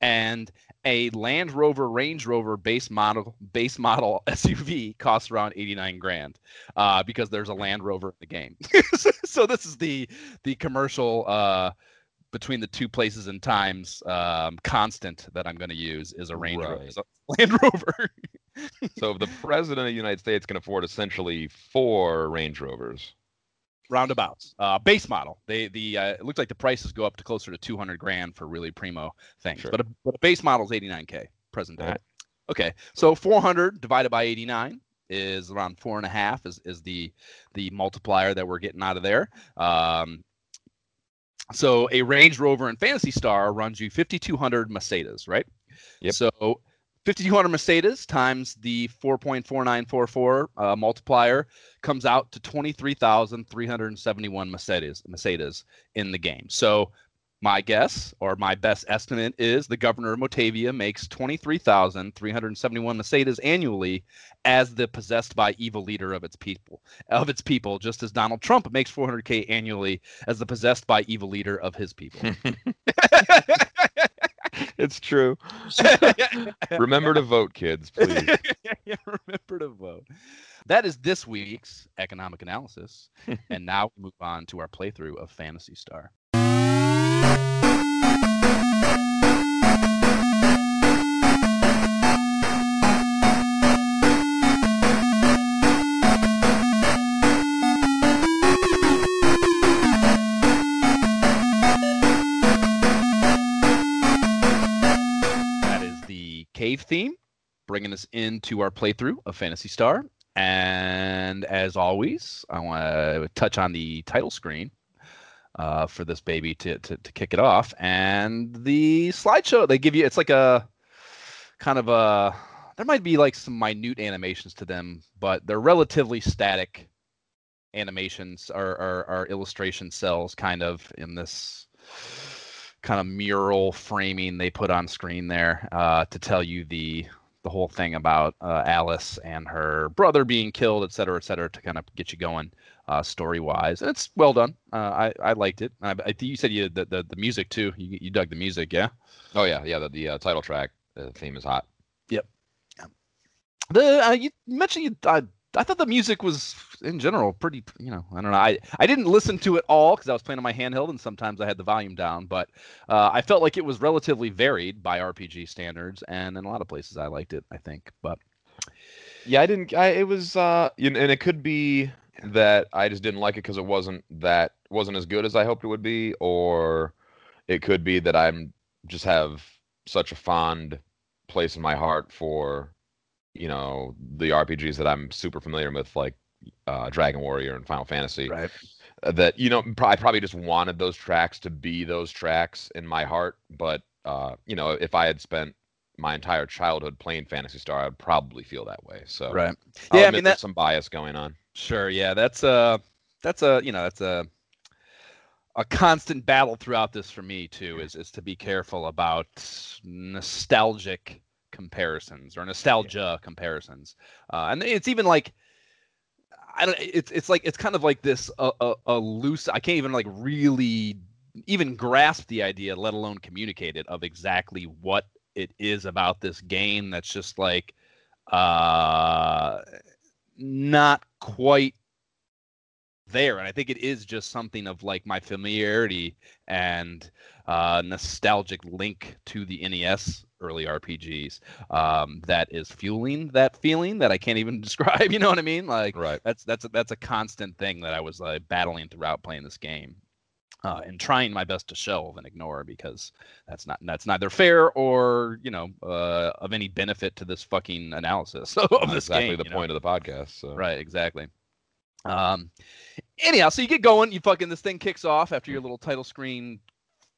and 0.00 0.50
a 0.86 1.10
Land 1.10 1.52
Rover 1.52 1.90
Range 1.90 2.24
Rover 2.24 2.56
base 2.56 2.90
model 2.90 3.36
base 3.52 3.78
model 3.78 4.22
SUV 4.28 4.96
costs 4.96 5.30
around 5.30 5.52
89 5.54 5.98
grand 5.98 6.38
uh, 6.76 7.02
because 7.02 7.28
there's 7.28 7.50
a 7.50 7.54
Land 7.54 7.82
Rover 7.82 8.08
in 8.08 8.14
the 8.20 8.26
game. 8.26 8.56
so 9.26 9.46
this 9.46 9.66
is 9.66 9.76
the 9.76 10.08
the 10.44 10.54
commercial 10.54 11.26
uh, 11.28 11.72
between 12.32 12.60
the 12.60 12.66
two 12.66 12.88
places 12.88 13.26
and 13.28 13.42
times 13.42 14.02
um, 14.06 14.58
constant 14.64 15.28
that 15.34 15.46
I'm 15.46 15.54
going 15.56 15.68
to 15.70 15.76
use 15.76 16.12
is 16.14 16.30
a 16.30 16.36
Range 16.36 16.62
Rover, 16.62 16.76
Right. 16.76 16.92
so 16.92 17.02
Land 17.38 17.52
Rover. 17.62 18.08
So 18.98 19.12
if 19.12 19.18
the 19.18 19.30
president 19.40 19.78
of 19.86 19.86
the 19.86 19.92
United 19.96 20.18
States 20.20 20.44
can 20.44 20.58
afford 20.58 20.84
essentially 20.84 21.48
four 21.48 22.28
Range 22.28 22.60
Rovers. 22.60 23.14
roundabouts. 23.88 24.54
Uh, 24.58 24.78
base 24.78 25.08
model. 25.08 25.38
They 25.46 25.68
the 25.68 25.96
uh, 25.96 26.06
it 26.08 26.24
looks 26.26 26.38
like 26.38 26.48
the 26.48 26.54
prices 26.54 26.92
go 26.92 27.04
up 27.06 27.16
to 27.16 27.24
closer 27.24 27.50
to 27.50 27.56
200 27.56 27.98
grand 27.98 28.36
for 28.36 28.46
really 28.46 28.70
primo 28.70 29.10
things, 29.42 29.60
Sure. 29.60 29.70
but 29.70 29.80
a, 29.80 29.86
but 30.04 30.14
a 30.14 30.18
base 30.18 30.42
model 30.42 30.66
is 30.66 30.70
89k 30.72 31.26
present 31.50 31.78
day. 31.78 31.84
Alright. 31.86 32.00
Okay, 32.50 32.72
so 32.94 33.14
400 33.14 33.80
divided 33.80 34.10
by 34.10 34.24
89 34.24 34.80
is 35.08 35.50
around 35.50 35.78
four 35.80 35.96
and 35.96 36.04
a 36.04 36.10
half 36.10 36.44
is 36.44 36.60
is 36.66 36.82
the 36.82 37.10
the 37.54 37.70
multiplier 37.70 38.34
that 38.34 38.46
we're 38.46 38.58
getting 38.58 38.82
out 38.82 38.98
of 38.98 39.02
there. 39.02 39.30
Um, 39.56 40.22
so 41.54 41.88
a 41.92 42.02
Range 42.02 42.38
Rover 42.38 42.68
and 42.68 42.78
Phantasy 42.78 43.10
Star 43.10 43.52
runs 43.52 43.80
you 43.80 43.90
5200 43.90 44.70
Meseta, 44.70 45.28
right? 45.28 45.46
Yep. 46.00 46.14
So 46.14 46.30
5200 47.04 47.48
Meseta 47.48 48.06
times 48.06 48.54
the 48.56 48.88
4.4944 49.02 50.46
uh, 50.56 50.76
multiplier 50.76 51.46
comes 51.82 52.06
out 52.06 52.30
to 52.32 52.40
23,371 52.40 54.50
Meseta 54.50 55.02
Meseta 55.08 55.64
in 55.94 56.10
the 56.12 56.18
game. 56.18 56.46
So 56.48 56.90
my 57.42 57.60
guess 57.60 58.14
or 58.20 58.36
my 58.36 58.54
best 58.54 58.84
estimate 58.88 59.34
is 59.36 59.66
the 59.66 59.76
governor 59.76 60.12
of 60.12 60.20
Motavia 60.20 60.74
makes 60.74 61.08
23,371 61.08 62.98
Meseta 62.98 63.38
annually 63.42 64.04
as 64.44 64.74
the 64.74 64.86
possessed 64.88 65.34
by 65.34 65.54
evil 65.58 65.82
leader 65.82 66.12
of 66.12 66.22
its 66.24 66.36
people 66.36 66.80
of 67.08 67.28
its 67.28 67.40
people 67.40 67.78
just 67.80 68.02
as 68.02 68.12
Donald 68.12 68.40
Trump 68.40 68.72
makes 68.72 68.90
400k 68.92 69.44
annually 69.48 70.00
as 70.26 70.38
the 70.38 70.46
possessed 70.46 70.86
by 70.86 71.02
evil 71.02 71.28
leader 71.28 71.56
of 71.56 71.74
his 71.74 71.92
people. 71.92 72.30
it's 74.78 75.00
true. 75.00 75.36
Remember 76.78 77.14
to 77.14 77.22
vote, 77.22 77.54
kids, 77.54 77.90
please. 77.90 78.28
yeah, 78.84 78.94
remember 79.06 79.58
to 79.58 79.68
vote. 79.68 80.06
That 80.66 80.86
is 80.86 80.96
this 80.98 81.26
week's 81.26 81.88
economic 81.98 82.42
analysis. 82.42 83.10
and 83.50 83.66
now 83.66 83.90
we 83.96 84.04
move 84.04 84.12
on 84.20 84.46
to 84.46 84.60
our 84.60 84.68
playthrough 84.68 85.16
of 85.20 85.30
Phantasy 85.30 85.74
Star. 85.74 86.12
Cave 106.62 106.82
theme, 106.82 107.14
bringing 107.66 107.92
us 107.92 108.06
into 108.12 108.60
our 108.60 108.70
playthrough 108.70 109.16
of 109.26 109.34
Phantasy 109.34 109.68
Star. 109.68 110.04
And 110.36 111.44
as 111.46 111.76
always, 111.76 112.44
I 112.50 112.60
want 112.60 112.84
to 112.84 113.28
touch 113.34 113.58
on 113.58 113.72
the 113.72 114.02
title 114.02 114.30
screen 114.30 114.70
uh, 115.58 115.88
for 115.88 116.04
this 116.04 116.20
baby 116.20 116.54
to, 116.54 116.78
to, 116.78 116.96
to 116.96 117.12
kick 117.14 117.34
it 117.34 117.40
off. 117.40 117.74
And 117.80 118.54
the 118.54 119.08
slideshow, 119.08 119.66
they 119.66 119.76
give 119.76 119.96
you, 119.96 120.06
it's 120.06 120.16
like 120.16 120.30
a 120.30 120.68
kind 121.58 121.80
of 121.80 121.88
a, 121.88 122.32
there 122.76 122.86
might 122.86 123.02
be 123.02 123.16
like 123.16 123.34
some 123.34 123.58
minute 123.58 123.98
animations 123.98 124.54
to 124.54 124.64
them, 124.64 125.02
but 125.18 125.44
they're 125.44 125.58
relatively 125.58 126.20
static 126.20 126.88
animations 127.74 128.52
or, 128.54 128.66
or, 128.80 129.04
or 129.08 129.26
illustration 129.26 129.90
cells 129.90 130.36
kind 130.36 130.62
of 130.62 130.92
in 130.96 131.16
this 131.16 131.66
kind 132.82 133.00
of 133.00 133.06
mural 133.06 133.72
framing 133.72 134.38
they 134.38 134.50
put 134.50 134.70
on 134.70 134.88
screen 134.88 135.28
there 135.28 135.68
uh, 135.72 136.04
to 136.06 136.18
tell 136.18 136.42
you 136.42 136.64
the 136.64 137.06
the 137.42 137.50
whole 137.50 137.68
thing 137.68 137.96
about 137.96 138.36
uh, 138.40 138.62
Alice 138.66 139.18
and 139.24 139.48
her 139.48 139.88
brother 139.90 140.24
being 140.24 140.52
killed, 140.52 140.84
et 140.84 140.92
cetera, 140.92 141.16
et 141.16 141.24
cetera, 141.24 141.50
to 141.50 141.60
kind 141.60 141.76
of 141.76 141.84
get 141.96 142.12
you 142.12 142.18
going 142.18 142.52
uh, 142.86 143.02
story 143.02 143.40
wise. 143.40 143.82
And 143.82 143.90
it's 143.90 144.10
well 144.14 144.32
done. 144.32 144.54
Uh, 144.72 144.76
I 144.76 145.12
I 145.22 145.32
liked 145.32 145.60
it. 145.60 145.72
I, 145.82 145.94
I 146.06 146.14
you 146.20 146.36
said 146.36 146.52
you 146.52 146.68
the, 146.68 146.84
the 146.84 147.04
the 147.08 147.16
music 147.16 147.48
too. 147.48 147.72
You 147.76 147.98
you 148.00 148.10
dug 148.10 148.30
the 148.30 148.36
music, 148.36 148.72
yeah. 148.72 148.88
Oh 149.34 149.44
yeah, 149.44 149.64
yeah. 149.64 149.78
The, 149.78 149.88
the 149.88 150.08
uh, 150.10 150.18
title 150.18 150.42
track 150.42 150.70
the 150.94 151.10
theme 151.12 151.36
is 151.36 151.44
hot. 151.44 151.66
Yep. 152.10 152.26
The 153.70 154.06
uh, 154.06 154.12
you 154.12 154.30
mentioned 154.46 154.84
you. 154.84 155.22
I, 155.56 155.64
thought 155.64 155.78
the 155.78 155.86
music 155.86 156.22
was 156.22 156.54
in 156.82 156.98
general 156.98 157.32
pretty. 157.32 157.62
You 157.78 157.90
know, 157.90 158.04
I 158.12 158.20
don't 158.20 158.30
know. 158.30 158.36
I 158.36 158.58
I 158.78 158.86
didn't 158.86 159.06
listen 159.06 159.38
to 159.40 159.56
it 159.56 159.64
all 159.68 159.96
because 159.96 160.08
I 160.08 160.12
was 160.12 160.22
playing 160.22 160.38
on 160.38 160.42
my 160.42 160.52
handheld, 160.52 160.90
and 160.90 161.00
sometimes 161.00 161.40
I 161.40 161.46
had 161.46 161.56
the 161.56 161.64
volume 161.64 161.94
down. 161.94 162.26
But 162.26 162.48
uh, 162.88 163.10
I 163.12 163.22
felt 163.22 163.42
like 163.42 163.56
it 163.56 163.64
was 163.64 163.80
relatively 163.80 164.30
varied 164.30 164.82
by 164.82 164.98
RPG 165.00 165.48
standards, 165.48 166.02
and 166.08 166.36
in 166.36 166.44
a 166.44 166.48
lot 166.48 166.60
of 166.60 166.68
places 166.68 166.96
I 166.96 167.06
liked 167.06 167.32
it. 167.32 167.44
I 167.50 167.58
think, 167.58 167.90
but 168.02 168.18
Yeah, 169.26 169.42
I 169.42 169.46
didn't. 169.46 169.74
I, 169.74 169.88
it 169.88 170.08
was, 170.08 170.36
uh, 170.36 170.70
and 170.78 170.96
it 170.96 171.20
could 171.20 171.42
be 171.42 171.90
that 172.22 172.68
I 172.72 172.88
just 172.88 173.02
didn't 173.02 173.20
like 173.20 173.34
it 173.34 173.42
because 173.42 173.58
it 173.58 173.64
wasn't 173.64 174.04
that 174.20 174.52
wasn't 174.70 174.96
as 174.96 175.06
good 175.06 175.24
as 175.24 175.36
I 175.36 175.44
hoped 175.44 175.64
it 175.64 175.68
would 175.68 175.82
be, 175.82 176.14
or 176.20 176.94
it 177.48 177.62
could 177.62 177.84
be 177.84 177.98
that 178.00 178.16
I'm 178.16 178.52
just 178.86 179.04
have 179.04 179.42
such 179.86 180.12
a 180.12 180.16
fond 180.16 180.78
place 181.28 181.56
in 181.56 181.62
my 181.62 181.74
heart 181.74 182.12
for, 182.12 182.72
you 183.34 183.48
know, 183.48 183.94
the 184.16 184.30
RPGs 184.30 184.76
that 184.76 184.86
I'm 184.86 185.10
super 185.10 185.40
familiar 185.40 185.70
with, 185.70 185.94
like 185.96 186.14
uh, 186.66 186.90
Dragon 186.90 187.20
Warrior 187.20 187.56
and 187.56 187.66
Final 187.66 187.84
Fantasy. 187.84 188.28
right. 188.28 188.50
uh, 189.02 189.12
that 189.12 189.38
you 189.38 189.50
know 189.50 189.62
I 189.78 189.96
probably 189.96 190.20
just 190.20 190.34
wanted 190.34 190.78
those 190.78 190.96
tracks 190.96 191.38
to 191.40 191.50
be 191.50 191.84
those 191.84 192.10
tracks 192.10 192.70
in 192.74 192.86
my 192.86 193.04
heart 193.04 193.36
but 193.56 193.82
uh 194.04 194.34
you 194.46 194.56
know 194.56 194.70
if 194.70 194.94
I 194.94 195.06
had 195.06 195.20
spent 195.20 195.54
my 195.98 196.14
entire 196.14 196.46
childhood 196.46 196.98
playing 196.98 197.26
Phantasy 197.26 197.58
Star 197.58 197.84
I'd 197.86 197.98
probably 197.98 198.42
feel 198.42 198.64
that 198.64 198.84
way 198.84 199.02
so 199.06 199.32
Right. 199.32 199.56
I'll 199.92 200.00
Yeah, 200.00 200.06
I 200.08 200.10
mean 200.10 200.24
there's 200.24 200.36
that. 200.36 200.40
some 200.40 200.52
bias 200.52 200.88
going 200.88 201.14
on 201.14 201.36
Sure. 201.54 201.90
Yeah, 201.90 202.14
that's 202.14 202.42
a 202.42 202.80
that's 203.22 203.42
a 203.42 203.60
you 203.62 203.72
know 203.72 203.82
that's 203.82 204.00
a 204.00 204.26
a 205.56 205.64
constant 205.64 206.24
battle 206.24 206.56
throughout 206.56 206.92
this 206.92 207.10
for 207.10 207.22
me 207.22 207.46
too. 207.46 207.78
Is 207.80 207.94
is 207.94 208.10
to 208.12 208.22
be 208.22 208.34
careful 208.34 208.86
about 208.86 209.26
nostalgic 209.84 211.20
comparisons 211.52 212.36
or 212.36 212.44
nostalgia 212.44 213.18
comparisons, 213.22 213.96
uh, 214.32 214.48
and 214.50 214.62
it's 214.62 214.88
even 214.88 215.06
like. 215.06 215.32
I 216.54 216.66
don't. 216.66 216.76
It's 216.78 217.10
it's 217.10 217.30
like 217.30 217.42
it's 217.44 217.56
kind 217.56 217.74
of 217.74 217.82
like 217.82 218.02
this 218.02 218.30
uh, 218.38 218.50
uh, 218.60 218.74
a 218.86 218.98
loose. 218.98 219.48
I 219.48 219.58
can't 219.58 219.78
even 219.78 219.92
like 219.92 220.06
really 220.10 220.98
even 221.46 221.76
grasp 221.76 222.26
the 222.28 222.42
idea, 222.42 222.76
let 222.76 222.92
alone 222.94 223.18
communicate 223.18 223.76
it 223.76 223.88
of 223.88 224.02
exactly 224.02 224.64
what 224.64 225.06
it 225.34 225.52
is 225.58 225.86
about 225.86 226.20
this 226.20 226.40
game. 226.42 226.90
That's 226.90 227.08
just 227.12 227.38
like 227.38 227.74
uh 228.30 229.60
not 230.36 231.02
quite 231.20 231.74
there 233.12 233.38
and 233.38 233.46
i 233.46 233.52
think 233.52 233.70
it 233.70 233.78
is 233.78 234.04
just 234.04 234.30
something 234.30 234.66
of 234.66 234.82
like 234.82 235.06
my 235.06 235.20
familiarity 235.20 236.16
and 236.48 237.10
uh 237.46 237.82
nostalgic 237.84 238.60
link 238.64 239.16
to 239.24 239.44
the 239.44 239.66
nes 239.68 240.24
early 240.40 240.64
rpgs 240.64 241.40
um 241.70 242.20
that 242.26 242.48
is 242.50 242.70
fueling 242.70 243.28
that 243.28 243.56
feeling 243.56 243.98
that 243.98 244.10
i 244.10 244.18
can't 244.18 244.38
even 244.38 244.60
describe 244.62 245.12
you 245.12 245.18
know 245.18 245.28
what 245.28 245.38
i 245.38 245.42
mean 245.42 245.66
like 245.66 245.96
right 245.96 246.20
that's 246.24 246.44
that's 246.44 246.64
a, 246.64 246.68
that's 246.68 246.92
a 246.92 246.96
constant 246.96 247.56
thing 247.58 247.80
that 247.80 247.94
i 247.94 248.00
was 248.00 248.20
uh, 248.20 248.38
battling 248.48 248.88
throughout 248.88 249.22
playing 249.22 249.44
this 249.44 249.58
game 249.58 249.94
uh, 250.64 250.80
and 250.84 251.00
trying 251.00 251.32
my 251.32 251.44
best 251.44 251.68
to 251.68 251.74
shelve 251.74 252.16
and 252.16 252.26
ignore 252.26 252.64
because 252.64 253.12
that's 253.48 253.66
not 253.66 253.78
that's 253.82 254.06
neither 254.06 254.30
fair 254.30 254.70
or 254.72 255.38
you 255.42 255.50
know 255.50 255.68
uh, 255.82 256.30
of 256.38 256.52
any 256.52 256.68
benefit 256.68 257.16
to 257.16 257.24
this 257.24 257.42
fucking 257.42 257.92
analysis 257.92 258.56
of 258.70 258.90
this 258.90 259.06
exactly 259.06 259.30
game, 259.30 259.38
the 259.38 259.44
you 259.44 259.50
know? 259.50 259.56
point 259.56 259.72
of 259.72 259.80
the 259.80 259.86
podcast 259.86 260.38
so 260.40 260.54
Right, 260.54 260.78
exactly. 260.78 261.26
Um, 262.04 262.50
anyhow, 263.22 263.48
so 263.48 263.62
you 263.62 263.68
get 263.68 263.82
going, 263.82 264.12
you 264.12 264.20
fucking 264.20 264.48
this 264.48 264.60
thing 264.60 264.78
kicks 264.78 265.04
off 265.04 265.32
after 265.32 265.50
your 265.50 265.60
little 265.60 265.78
title 265.78 266.04
screen 266.04 266.60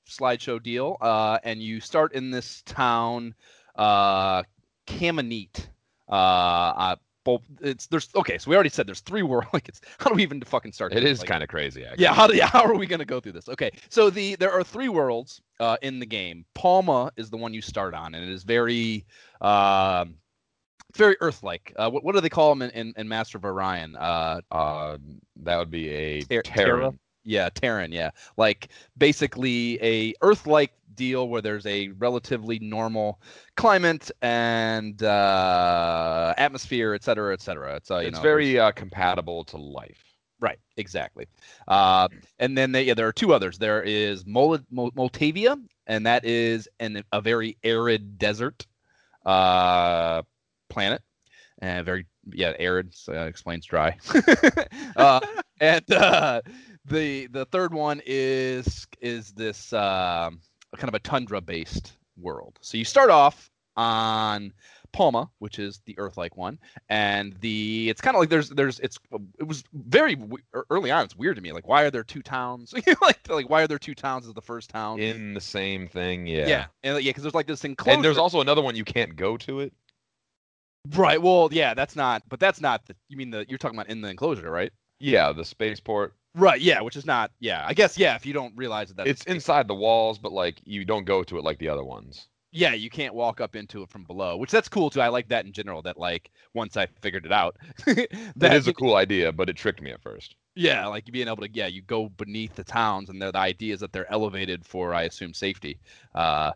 slideshow 0.09 0.63
deal, 0.63 0.97
uh, 1.01 1.39
and 1.45 1.63
you 1.63 1.81
start 1.81 2.13
in 2.15 2.31
this 2.31 2.63
town, 2.67 3.35
uh, 3.77 4.43
Camineet. 4.87 5.69
Uh, 6.09 6.15
uh, 6.15 6.97
both 7.25 7.43
it's 7.63 7.87
there's 7.87 8.11
okay, 8.15 8.37
so 8.37 8.51
we 8.51 8.55
already 8.55 8.69
said 8.69 8.87
there's 8.87 9.01
three 9.01 9.23
worlds. 9.23 9.49
Like 9.55 9.69
it's 9.69 9.81
how 9.99 10.11
do 10.11 10.17
we 10.17 10.23
even 10.23 10.41
fucking 10.43 10.73
start? 10.73 10.93
It 10.93 11.05
is 11.05 11.21
Like, 11.21 11.29
kind 11.29 11.43
of 11.43 11.49
crazy 11.49 11.85
actually 11.85 12.03
yeah, 12.05 12.13
how 12.13 12.27
do, 12.27 12.37
yeah, 12.37 12.47
how 12.47 12.65
are 12.65 12.75
we 12.75 12.87
gonna 12.87 13.05
go 13.05 13.21
through 13.21 13.33
this? 13.33 13.49
Okay, 13.49 13.71
so 13.89 14.11
the 14.11 14.37
there 14.37 14.53
are 14.53 14.63
three 14.63 14.89
worlds 14.89 15.41
uh, 15.59 15.77
in 15.83 15.99
the 15.99 16.07
game. 16.07 16.45
Palma 16.55 17.11
is 17.17 17.31
the 17.31 17.37
one 17.37 17.55
you 17.55 17.63
start 17.63 17.95
on, 17.95 18.15
and 18.15 18.23
it 18.23 18.31
is 18.31 18.43
very, 18.43 19.07
um, 19.41 20.17
very 20.97 21.17
Earth-like. 21.21 21.73
Uh, 21.77 21.91
what, 21.91 22.05
what 22.05 22.15
do 22.15 22.21
they 22.21 22.29
call 22.29 22.51
them 22.51 22.63
in, 22.63 22.71
in, 22.71 22.95
in 22.97 23.09
Master 23.09 23.39
of 23.39 23.45
Orion? 23.45 23.97
Uh, 23.97 24.41
uh 24.51 24.99
that 25.37 25.59
would 25.59 25.71
be 25.71 25.89
a 25.91 26.23
Ter- 26.23 26.43
Terran 26.43 26.81
Terra? 26.81 26.95
Yeah, 27.25 27.49
Terran. 27.49 27.93
Yeah, 27.93 28.11
like 28.37 28.69
basically 28.97 29.79
a 29.83 30.15
Earth-like 30.23 30.73
deal 30.95 31.29
where 31.29 31.43
there's 31.43 31.67
a 31.67 31.89
relatively 31.99 32.59
normal 32.59 33.21
climate 33.57 34.11
and 34.23 35.03
uh, 35.03 36.35
atmosphere, 36.39 36.95
et 36.95 37.03
cetera, 37.03 37.33
et 37.33 37.41
cetera. 37.41 37.77
It's 37.77 37.91
uh, 37.91 37.99
you 37.99 38.09
it's 38.09 38.19
know, 38.19 38.23
very 38.23 38.59
uh, 38.59 38.73
compatible 38.73 39.45
to 39.45 39.57
life. 39.57 40.03
Right, 40.41 40.59
exactly. 40.77 41.27
Uh, 41.67 42.09
and 42.39 42.59
then 42.59 42.73
they, 42.73 42.83
yeah, 42.83 42.95
there 42.95 43.07
are 43.07 43.13
two 43.13 43.33
others. 43.33 43.57
There 43.57 43.83
is 43.83 44.27
Mol- 44.27 44.59
Moltavia, 44.71 45.57
and 45.87 46.07
that 46.07 46.25
is 46.25 46.69
an, 46.81 47.03
a 47.13 47.21
very 47.23 47.57
arid 47.65 48.19
desert 48.19 48.67
uh, 49.25 50.23
planet, 50.75 51.03
and 51.61 51.87
very 51.87 52.07
yeah 52.33 52.53
arid 52.59 52.95
so, 52.95 53.15
uh, 53.15 53.25
explains 53.25 53.65
dry. 53.65 53.97
uh, 54.97 55.21
and 55.61 55.91
uh, 55.93 56.43
the 56.85 57.27
the 57.29 57.47
third 57.47 57.73
one 57.73 58.03
is 58.05 58.87
is 59.01 59.33
this 59.33 59.73
um 59.73 60.41
kind 60.77 60.89
of 60.89 60.95
a 60.95 61.01
tundra 61.01 61.41
based 61.41 61.97
world. 62.17 62.59
So 62.61 62.77
you 62.77 62.85
start 62.85 63.11
off 63.11 63.51
on 63.77 64.53
Palma, 64.93 65.29
which 65.41 65.59
is 65.59 65.81
the 65.87 65.99
Earth-like 65.99 66.37
one, 66.37 66.59
and 66.89 67.35
the 67.41 67.91
it's 67.91 68.01
kind 68.01 68.17
of 68.17 68.21
like 68.21 68.29
there's 68.29 68.49
there's 68.49 68.79
it's 68.81 68.99
it 69.39 69.47
was 69.47 69.65
very 69.73 70.15
w- 70.15 70.43
early 70.71 70.91
on. 70.91 71.05
It's 71.05 71.17
weird 71.17 71.37
to 71.37 71.43
me. 71.43 71.53
Like, 71.53 71.67
why 71.67 71.83
are 71.83 71.91
there 71.91 72.05
two 72.05 72.23
towns? 72.23 72.73
like 73.03 73.29
like 73.29 73.51
why 73.51 73.63
are 73.63 73.67
there 73.67 73.79
two 73.79 73.95
towns 73.95 74.27
as 74.27 74.35
the 74.35 74.41
first 74.41 74.71
town? 74.71 75.01
In 75.01 75.35
the 75.35 75.41
same 75.41 75.89
thing, 75.89 76.27
yeah. 76.27 76.47
yeah, 76.47 76.67
and 76.85 77.03
yeah, 77.03 77.11
because 77.11 77.25
there's 77.25 77.35
like 77.35 77.49
this 77.49 77.65
enclosure. 77.65 77.97
And 77.97 78.05
there's 78.05 78.19
also 78.19 78.41
another 78.41 78.63
one 78.63 78.77
you 78.77 78.85
can't 78.85 79.17
go 79.17 79.37
to 79.39 79.61
it. 79.61 79.73
Right. 80.93 81.21
Well, 81.21 81.49
yeah, 81.53 81.75
that's 81.75 81.97
not. 81.97 82.23
But 82.29 82.41
that's 82.41 82.61
not 82.61 82.87
the. 82.87 82.95
You 83.09 83.17
mean 83.17 83.31
the 83.31 83.45
you're 83.49 83.59
talking 83.59 83.77
about 83.79 83.89
in 83.91 84.01
the 84.01 84.09
enclosure, 84.09 84.51
right? 84.51 84.73
Yeah, 85.01 85.33
the 85.33 85.45
spaceport. 85.45 86.15
Right. 86.37 86.61
Yeah, 86.61 86.81
which 86.81 86.97
is 86.97 87.07
not. 87.07 87.31
Yeah, 87.41 87.65
I 87.67 87.75
guess. 87.75 87.97
Yeah, 87.97 88.15
if 88.17 88.27
you 88.27 88.33
don't 88.33 88.57
realize 88.57 88.93
that, 88.95 89.07
It's 89.07 89.25
inside 89.25 89.69
the 89.69 89.75
walls, 89.75 90.19
but 90.19 90.33
like 90.33 90.57
you 90.65 90.85
don't 90.85 91.05
go 91.05 91.23
to 91.23 91.39
it 91.39 91.45
like 91.45 91.59
the 91.59 91.69
other 91.69 91.85
ones. 91.85 92.29
yeah 92.57 92.73
you 92.73 92.89
can't 92.89 93.15
walk 93.15 93.41
up 93.41 93.57
into 93.57 93.83
it 93.83 93.89
from 93.91 94.05
below 94.05 94.37
which 94.37 94.53
that's 94.53 94.69
cool 94.69 94.89
too 94.89 95.01
i 95.01 95.09
like 95.09 95.27
that 95.29 95.45
in 95.45 95.53
general 95.53 95.83
that 95.83 95.99
like 95.99 96.31
once 96.55 96.77
i 96.77 96.87
figured 97.03 97.27
it 97.27 97.33
out 97.33 97.57
that 97.87 98.09
That 98.37 98.55
is 98.55 98.69
a 98.69 98.73
cool 98.73 98.95
idea, 98.95 99.33
but 99.33 99.49
it 99.51 99.57
tricked 99.57 99.83
me 99.83 99.91
at 99.91 100.01
first. 100.01 100.37
yeah 100.55 100.87
like 100.87 101.05
being 101.11 101.27
able 101.27 101.43
to 101.43 101.51
yeah 101.53 101.67
you 101.67 101.83
go 101.83 102.09
beneath 102.11 102.55
the 102.55 102.63
towns 102.63 103.09
and 103.11 103.21
the, 103.21 103.33
the 103.33 103.39
idea 103.39 103.75
is 103.75 103.81
that 103.81 103.93
they're 103.93 104.09
elevated 104.13 104.65
for 104.65 104.95
i 104.95 105.03
assume 105.03 105.35
safety 105.35 105.81
uh 106.15 106.53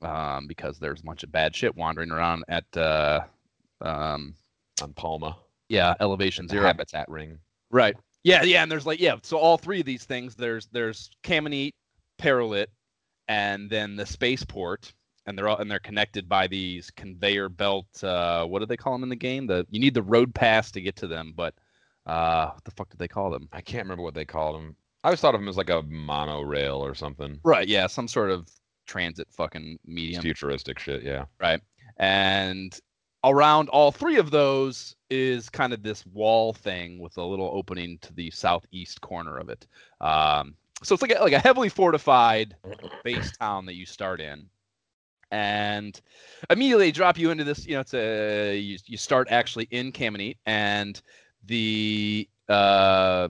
um 0.00 0.46
because 0.46 0.78
there's 0.78 1.00
a 1.00 1.04
bunch 1.04 1.22
of 1.24 1.30
bad 1.30 1.54
shit 1.54 1.76
wandering 1.76 2.10
around 2.10 2.42
at 2.48 2.64
uh 2.76 3.20
um 3.80 4.34
On 4.82 4.92
Palma, 4.94 5.36
yeah 5.68 5.94
elevation 6.00 6.48
zero 6.48 6.64
habitat 6.64 7.08
ring. 7.08 7.38
Right. 7.70 7.96
Yeah, 8.24 8.42
yeah, 8.42 8.62
and 8.62 8.70
there's 8.70 8.84
like 8.86 9.00
yeah, 9.00 9.16
so 9.22 9.38
all 9.38 9.56
three 9.58 9.80
of 9.80 9.86
these 9.86 10.04
things 10.04 10.34
there's 10.34 10.66
there's 10.72 11.10
Camineet, 11.22 11.72
Parolit, 12.20 12.66
and 13.28 13.70
then 13.70 13.94
the 13.96 14.04
spaceport, 14.04 14.92
and 15.24 15.38
they're 15.38 15.48
all 15.48 15.56
and 15.58 15.70
they're 15.70 15.78
connected 15.78 16.28
by 16.28 16.46
these 16.48 16.90
conveyor 16.90 17.48
belt. 17.48 17.86
Uh, 18.02 18.44
what 18.44 18.58
do 18.58 18.66
they 18.66 18.76
call 18.76 18.92
them 18.92 19.04
in 19.04 19.08
the 19.08 19.16
game? 19.16 19.46
The 19.46 19.66
you 19.70 19.80
need 19.80 19.94
the 19.94 20.02
road 20.02 20.34
pass 20.34 20.70
to 20.72 20.80
get 20.80 20.96
to 20.96 21.06
them, 21.06 21.32
but 21.36 21.54
uh, 22.06 22.50
what 22.50 22.64
the 22.64 22.70
fuck 22.72 22.88
did 22.90 22.98
they 22.98 23.08
call 23.08 23.30
them? 23.30 23.48
I 23.52 23.60
can't 23.60 23.84
remember 23.84 24.02
what 24.02 24.14
they 24.14 24.24
called 24.24 24.56
them. 24.56 24.74
I 25.04 25.08
always 25.08 25.20
thought 25.20 25.34
of 25.34 25.40
them 25.40 25.48
as 25.48 25.56
like 25.56 25.70
a 25.70 25.82
monorail 25.82 26.84
or 26.84 26.94
something. 26.94 27.38
Right. 27.44 27.68
Yeah, 27.68 27.86
some 27.86 28.08
sort 28.08 28.30
of 28.30 28.48
transit 28.86 29.28
fucking 29.30 29.74
It's 29.74 29.80
medium. 29.86 30.22
futuristic 30.22 30.78
shit, 30.78 31.02
yeah. 31.04 31.26
right? 31.40 31.60
And 31.98 32.76
around 33.24 33.68
all 33.70 33.90
three 33.90 34.16
of 34.16 34.30
those 34.30 34.94
is 35.10 35.48
kind 35.48 35.72
of 35.72 35.82
this 35.82 36.06
wall 36.06 36.52
thing 36.52 36.98
with 36.98 37.16
a 37.16 37.24
little 37.24 37.50
opening 37.52 37.98
to 37.98 38.12
the 38.12 38.30
southeast 38.30 39.00
corner 39.00 39.38
of 39.38 39.48
it. 39.48 39.66
Um, 40.00 40.54
so 40.82 40.94
it's 40.94 41.02
like 41.02 41.14
a, 41.16 41.20
like 41.20 41.32
a 41.32 41.38
heavily 41.38 41.68
fortified 41.68 42.54
base 43.02 43.36
town 43.36 43.66
that 43.66 43.74
you 43.74 43.86
start 43.86 44.20
in, 44.20 44.46
and 45.30 46.00
immediately 46.50 46.92
drop 46.92 47.18
you 47.18 47.30
into 47.30 47.44
this. 47.44 47.66
You 47.66 47.74
know, 47.74 47.80
it's 47.80 47.94
a 47.94 48.56
you, 48.56 48.78
you 48.86 48.96
start 48.96 49.28
actually 49.30 49.66
in 49.70 49.90
Camineet, 49.90 50.36
and 50.46 51.00
the 51.46 52.28
uh, 52.48 53.28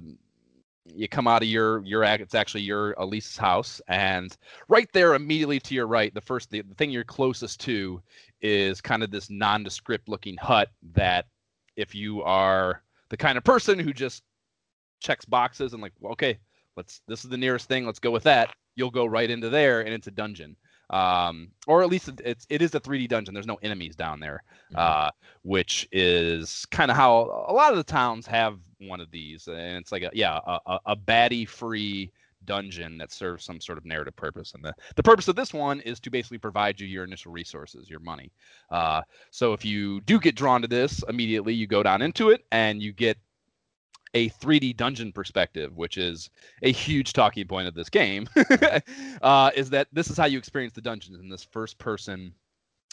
you 0.94 1.08
come 1.08 1.26
out 1.26 1.42
of 1.42 1.48
your 1.48 1.82
your 1.84 2.04
it's 2.04 2.34
actually 2.34 2.62
your 2.62 2.98
Alis's 2.98 3.36
house, 3.36 3.80
and 3.88 4.36
right 4.68 4.88
there 4.92 5.14
immediately 5.14 5.60
to 5.60 5.74
your 5.74 5.86
right, 5.86 6.12
the 6.14 6.20
first 6.20 6.50
the, 6.50 6.62
the 6.62 6.74
thing 6.74 6.90
you're 6.90 7.04
closest 7.04 7.60
to 7.60 8.02
is 8.40 8.80
kind 8.80 9.02
of 9.02 9.10
this 9.10 9.30
nondescript 9.30 10.08
looking 10.08 10.36
hut 10.36 10.70
that 10.94 11.26
if 11.76 11.94
you 11.94 12.22
are 12.22 12.82
the 13.08 13.16
kind 13.16 13.38
of 13.38 13.44
person 13.44 13.78
who 13.78 13.92
just 13.92 14.22
checks 15.00 15.24
boxes 15.24 15.72
and 15.72 15.82
like 15.82 15.92
well, 16.00 16.12
okay 16.12 16.38
let's 16.76 17.02
this 17.06 17.24
is 17.24 17.30
the 17.30 17.36
nearest 17.36 17.68
thing 17.68 17.86
let's 17.86 17.98
go 17.98 18.10
with 18.10 18.24
that 18.24 18.50
you'll 18.74 18.90
go 18.90 19.06
right 19.06 19.30
into 19.30 19.48
there 19.48 19.80
and 19.80 19.90
it's 19.90 20.06
a 20.08 20.10
dungeon 20.10 20.56
um 20.90 21.48
or 21.66 21.82
at 21.82 21.88
least 21.88 22.10
it's 22.24 22.46
it 22.48 22.62
is 22.62 22.74
a 22.74 22.80
3d 22.80 23.08
dungeon 23.08 23.34
there's 23.34 23.46
no 23.46 23.58
enemies 23.62 23.94
down 23.94 24.18
there 24.20 24.42
Mhm. 24.72 24.78
uh 24.78 25.10
which 25.42 25.88
is 25.92 26.66
kind 26.66 26.90
of 26.90 26.96
how 26.96 27.46
a 27.48 27.52
lot 27.52 27.70
of 27.72 27.76
the 27.76 27.84
towns 27.84 28.26
have 28.26 28.58
one 28.80 29.00
of 29.00 29.10
these 29.10 29.48
and 29.48 29.76
it's 29.76 29.92
like 29.92 30.02
a 30.02 30.10
yeah 30.12 30.38
a, 30.46 30.78
a, 30.86 30.96
baddie 30.96 31.48
free 31.48 32.10
dungeon 32.44 32.96
that 32.98 33.12
serves 33.12 33.44
some 33.44 33.60
sort 33.60 33.76
of 33.76 33.84
narrative 33.84 34.14
purpose 34.14 34.54
and 34.54 34.64
the, 34.64 34.72
the 34.94 35.02
purpose 35.02 35.26
of 35.28 35.36
this 35.36 35.52
one 35.52 35.80
is 35.80 35.98
to 35.98 36.10
basically 36.10 36.38
provide 36.38 36.78
you 36.78 36.86
your 36.86 37.04
initial 37.04 37.32
resources 37.32 37.90
your 37.90 38.00
money. 38.00 38.30
Uh, 38.70 39.02
so 39.30 39.52
if 39.52 39.64
you 39.64 40.00
do 40.02 40.20
get 40.20 40.36
drawn 40.36 40.62
to 40.62 40.68
this 40.68 41.02
immediately 41.08 41.52
you 41.52 41.66
go 41.66 41.82
down 41.82 42.02
into 42.02 42.30
it 42.30 42.44
and 42.52 42.80
you 42.80 42.92
get 42.92 43.18
a 44.14 44.30
3d 44.30 44.76
dungeon 44.76 45.12
perspective 45.12 45.76
which 45.76 45.98
is 45.98 46.30
a 46.62 46.72
huge 46.72 47.12
talking 47.12 47.46
point 47.46 47.68
of 47.68 47.74
this 47.74 47.88
game. 47.88 48.28
Uh, 49.20 49.50
is 49.56 49.68
that 49.68 49.88
this 49.92 50.10
is 50.10 50.16
how 50.16 50.26
you 50.26 50.38
experience 50.38 50.72
the 50.72 50.80
dungeons 50.80 51.18
in 51.18 51.28
this 51.28 51.42
first 51.50 51.76
person 51.78 52.32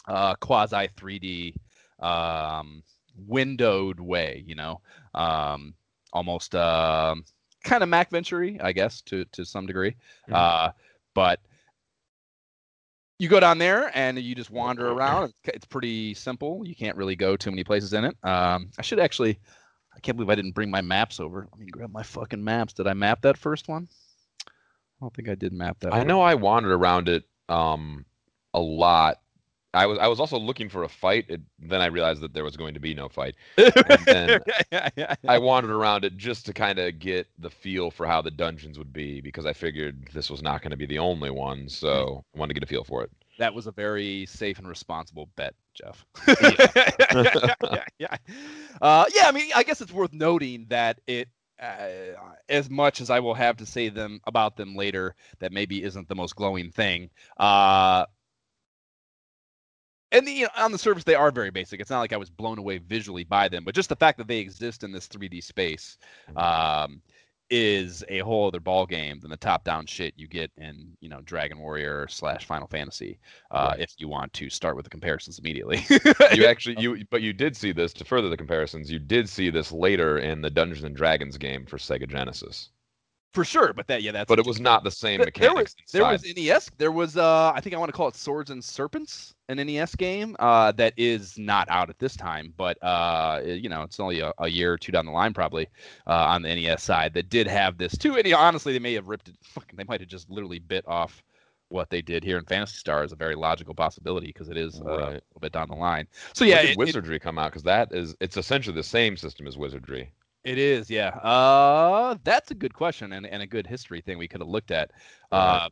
uh, 0.08 0.34
quasi 0.40 0.88
3d 0.96 1.54
um, 2.00 2.82
windowed 3.26 4.00
way 4.00 4.42
you 4.46 4.54
know? 4.54 4.80
Um, 5.14 5.74
almost 6.12 6.54
um 6.54 7.24
kind 7.64 7.82
of 7.82 7.88
MacVenture 7.88 8.62
i 8.62 8.72
guess 8.72 9.00
to 9.02 9.24
to 9.32 9.44
some 9.44 9.66
degree. 9.66 9.94
Mhm. 10.28 10.34
uh, 10.34 10.70
but 11.14 11.40
you 13.18 13.28
go 13.28 13.40
down 13.40 13.58
there 13.58 13.90
and 13.96 14.18
you 14.18 14.34
just 14.34 14.50
wander 14.50 14.90
around. 14.90 15.24
It's, 15.24 15.54
it's 15.54 15.64
pretty 15.64 16.12
simple. 16.14 16.62
You 16.66 16.74
can't 16.76 16.96
really 16.96 17.16
go 17.16 17.34
too 17.36 17.50
many 17.50 17.64
places 17.64 17.92
in 17.94 18.04
it. 18.04 18.16
Um, 18.22 18.70
i 18.78 18.82
should 18.82 19.00
actually 19.00 19.38
i 19.94 20.00
can't 20.00 20.16
believe 20.16 20.30
i 20.30 20.34
didn't 20.34 20.54
bring 20.54 20.70
my 20.70 20.82
maps 20.82 21.18
over. 21.18 21.48
Let 21.50 21.58
me 21.58 21.66
grab 21.66 21.90
my 21.90 22.02
fucking 22.02 22.42
maps. 22.42 22.74
Did 22.74 22.86
i 22.86 22.94
map 22.94 23.22
that 23.22 23.38
first 23.38 23.68
one? 23.68 23.88
I 24.46 24.50
don't 25.00 25.14
think 25.14 25.28
i 25.28 25.34
did 25.34 25.52
map 25.52 25.78
that 25.80 25.92
I 25.92 25.98
one. 25.98 26.06
know 26.06 26.20
I 26.20 26.34
wandered 26.34 26.72
around 26.72 27.08
it 27.08 27.24
um 27.48 28.04
a 28.54 28.60
lot. 28.60 29.20
I 29.74 29.86
was 29.86 29.98
I 29.98 30.06
was 30.08 30.20
also 30.20 30.38
looking 30.38 30.68
for 30.68 30.84
a 30.84 30.88
fight. 30.88 31.26
It, 31.28 31.40
then 31.58 31.80
I 31.82 31.86
realized 31.86 32.22
that 32.22 32.32
there 32.32 32.44
was 32.44 32.56
going 32.56 32.74
to 32.74 32.80
be 32.80 32.94
no 32.94 33.08
fight. 33.08 33.36
then 34.06 34.40
yeah, 34.72 34.88
yeah, 34.96 35.14
I 35.26 35.38
wandered 35.38 35.70
around 35.70 36.04
it 36.04 36.16
just 36.16 36.46
to 36.46 36.52
kind 36.54 36.78
of 36.78 36.98
get 36.98 37.28
the 37.38 37.50
feel 37.50 37.90
for 37.90 38.06
how 38.06 38.22
the 38.22 38.30
dungeons 38.30 38.78
would 38.78 38.92
be 38.92 39.20
because 39.20 39.44
I 39.46 39.52
figured 39.52 40.08
this 40.14 40.30
was 40.30 40.42
not 40.42 40.62
going 40.62 40.70
to 40.70 40.76
be 40.76 40.86
the 40.86 40.98
only 40.98 41.30
one, 41.30 41.68
so 41.68 42.24
I 42.34 42.38
wanted 42.38 42.54
to 42.54 42.60
get 42.60 42.64
a 42.68 42.70
feel 42.70 42.84
for 42.84 43.02
it. 43.04 43.10
that 43.38 43.52
was 43.54 43.66
a 43.66 43.72
very 43.72 44.24
safe 44.26 44.58
and 44.58 44.68
responsible 44.68 45.28
bet, 45.36 45.54
Jeff. 45.74 46.04
Yeah. 47.12 47.54
yeah, 47.70 47.84
yeah. 47.98 48.16
Uh, 48.80 49.04
yeah, 49.14 49.24
I 49.28 49.32
mean, 49.32 49.50
I 49.54 49.62
guess 49.62 49.80
it's 49.80 49.92
worth 49.92 50.12
noting 50.12 50.66
that 50.70 51.00
it, 51.06 51.28
uh, 51.60 52.16
as 52.48 52.68
much 52.70 53.00
as 53.00 53.10
I 53.10 53.20
will 53.20 53.34
have 53.34 53.56
to 53.58 53.66
say 53.66 53.88
them 53.88 54.20
about 54.26 54.56
them 54.56 54.74
later, 54.76 55.14
that 55.40 55.52
maybe 55.52 55.82
isn't 55.82 56.08
the 56.08 56.14
most 56.14 56.36
glowing 56.36 56.70
thing. 56.70 57.10
Uh, 57.38 58.06
and 60.12 60.26
the, 60.26 60.32
you 60.32 60.42
know, 60.44 60.50
on 60.56 60.72
the 60.72 60.78
surface, 60.78 61.04
they 61.04 61.14
are 61.14 61.30
very 61.30 61.50
basic. 61.50 61.80
It's 61.80 61.90
not 61.90 62.00
like 62.00 62.12
I 62.12 62.16
was 62.16 62.30
blown 62.30 62.58
away 62.58 62.78
visually 62.78 63.24
by 63.24 63.48
them, 63.48 63.64
but 63.64 63.74
just 63.74 63.88
the 63.88 63.96
fact 63.96 64.18
that 64.18 64.28
they 64.28 64.38
exist 64.38 64.84
in 64.84 64.92
this 64.92 65.08
3D 65.08 65.42
space 65.42 65.98
um, 66.36 67.00
is 67.50 68.04
a 68.08 68.18
whole 68.20 68.48
other 68.48 68.60
ball 68.60 68.86
game 68.86 69.20
than 69.20 69.30
the 69.30 69.36
top-down 69.36 69.86
shit 69.86 70.14
you 70.16 70.26
get 70.26 70.50
in, 70.56 70.96
you 71.00 71.08
know, 71.08 71.20
Dragon 71.22 71.58
Warrior 71.58 72.06
slash 72.08 72.44
Final 72.44 72.66
Fantasy. 72.66 73.18
Uh, 73.50 73.68
Right. 73.70 73.80
If 73.80 73.94
you 73.98 74.08
want 74.08 74.32
to 74.34 74.48
start 74.50 74.76
with 74.76 74.84
the 74.84 74.90
comparisons 74.90 75.38
immediately. 75.38 75.84
you 76.34 76.46
actually 76.46 76.80
you 76.80 77.04
but 77.10 77.22
you 77.22 77.32
did 77.32 77.56
see 77.56 77.72
this 77.72 77.92
to 77.94 78.04
further 78.04 78.28
the 78.28 78.36
comparisons. 78.36 78.90
You 78.90 78.98
did 78.98 79.28
see 79.28 79.50
this 79.50 79.72
later 79.72 80.18
in 80.18 80.40
the 80.40 80.50
Dungeons 80.50 80.84
and 80.84 80.94
Dragons 80.96 81.36
game 81.36 81.66
for 81.66 81.78
Sega 81.78 82.08
Genesis, 82.08 82.70
for 83.34 83.44
sure, 83.44 83.72
but 83.74 83.86
that 83.88 84.02
yeah, 84.02 84.12
that's 84.12 84.28
but 84.28 84.38
it 84.38 84.46
was 84.46 84.60
not 84.60 84.82
the 84.82 84.90
same 84.90 85.18
There- 85.18 85.26
there 85.34 85.50
mechanics. 85.50 85.74
was 85.84 85.92
there 85.92 86.04
was 86.04 86.24
NES. 86.24 86.70
There 86.78 86.90
was 86.92 87.16
uh, 87.16 87.52
I 87.54 87.60
think 87.60 87.74
I 87.74 87.78
want 87.78 87.90
to 87.90 87.96
call 87.96 88.08
it 88.08 88.16
Swords 88.16 88.50
and 88.50 88.64
Serpents, 88.64 89.34
an 89.48 89.58
NES 89.58 89.94
game 89.94 90.36
uh, 90.38 90.72
that 90.72 90.94
is 90.96 91.36
not 91.38 91.68
out 91.68 91.90
at 91.90 91.98
this 91.98 92.16
time, 92.16 92.54
but 92.56 92.82
uh, 92.82 93.42
you 93.44 93.68
know, 93.68 93.82
it's 93.82 94.00
only 94.00 94.20
a, 94.20 94.32
a 94.38 94.48
year 94.48 94.72
or 94.72 94.78
two 94.78 94.90
down 94.92 95.04
the 95.04 95.12
line 95.12 95.34
probably 95.34 95.66
uh, 96.06 96.12
on 96.14 96.42
the 96.42 96.48
NES 96.54 96.82
side 96.82 97.12
that 97.14 97.28
did 97.28 97.46
have 97.46 97.76
this 97.76 97.96
too. 97.98 98.16
And 98.16 98.24
you 98.24 98.32
know, 98.32 98.38
honestly, 98.38 98.72
they 98.72 98.78
may 98.78 98.94
have 98.94 99.08
ripped 99.08 99.28
it. 99.28 99.36
Fucking, 99.42 99.76
they 99.76 99.84
might 99.84 100.00
have 100.00 100.08
just 100.08 100.30
literally 100.30 100.58
bit 100.58 100.84
off 100.88 101.22
what 101.68 101.90
they 101.90 102.00
did 102.00 102.22
here 102.22 102.38
in 102.38 102.44
Phantasy 102.44 102.76
Star 102.76 103.02
is 103.02 103.10
a 103.10 103.16
very 103.16 103.34
logical 103.34 103.74
possibility 103.74 104.28
because 104.28 104.48
it 104.48 104.56
is 104.56 104.80
uh, 104.80 104.84
a 104.84 104.94
little 105.06 105.20
bit 105.40 105.50
down 105.50 105.68
the 105.68 105.74
line. 105.74 106.06
So 106.32 106.44
yeah, 106.44 106.60
did 106.62 106.70
it- 106.70 106.72
it- 106.72 106.78
Wizardry 106.78 107.18
come 107.18 107.38
out 107.38 107.50
because 107.50 107.64
that 107.64 107.92
is 107.92 108.14
it's 108.20 108.36
essentially 108.36 108.74
the 108.76 108.82
same 108.84 109.16
system 109.16 109.46
as 109.48 109.58
Wizardry. 109.58 110.10
It 110.46 110.58
is, 110.58 110.88
yeah. 110.88 111.08
Uh, 111.08 112.16
that's 112.22 112.52
a 112.52 112.54
good 112.54 112.72
question 112.72 113.12
and, 113.12 113.26
and 113.26 113.42
a 113.42 113.48
good 113.48 113.66
history 113.66 114.00
thing 114.00 114.16
we 114.16 114.28
could 114.28 114.40
have 114.40 114.48
looked 114.48 114.70
at. 114.70 114.92
Uh, 115.32 115.68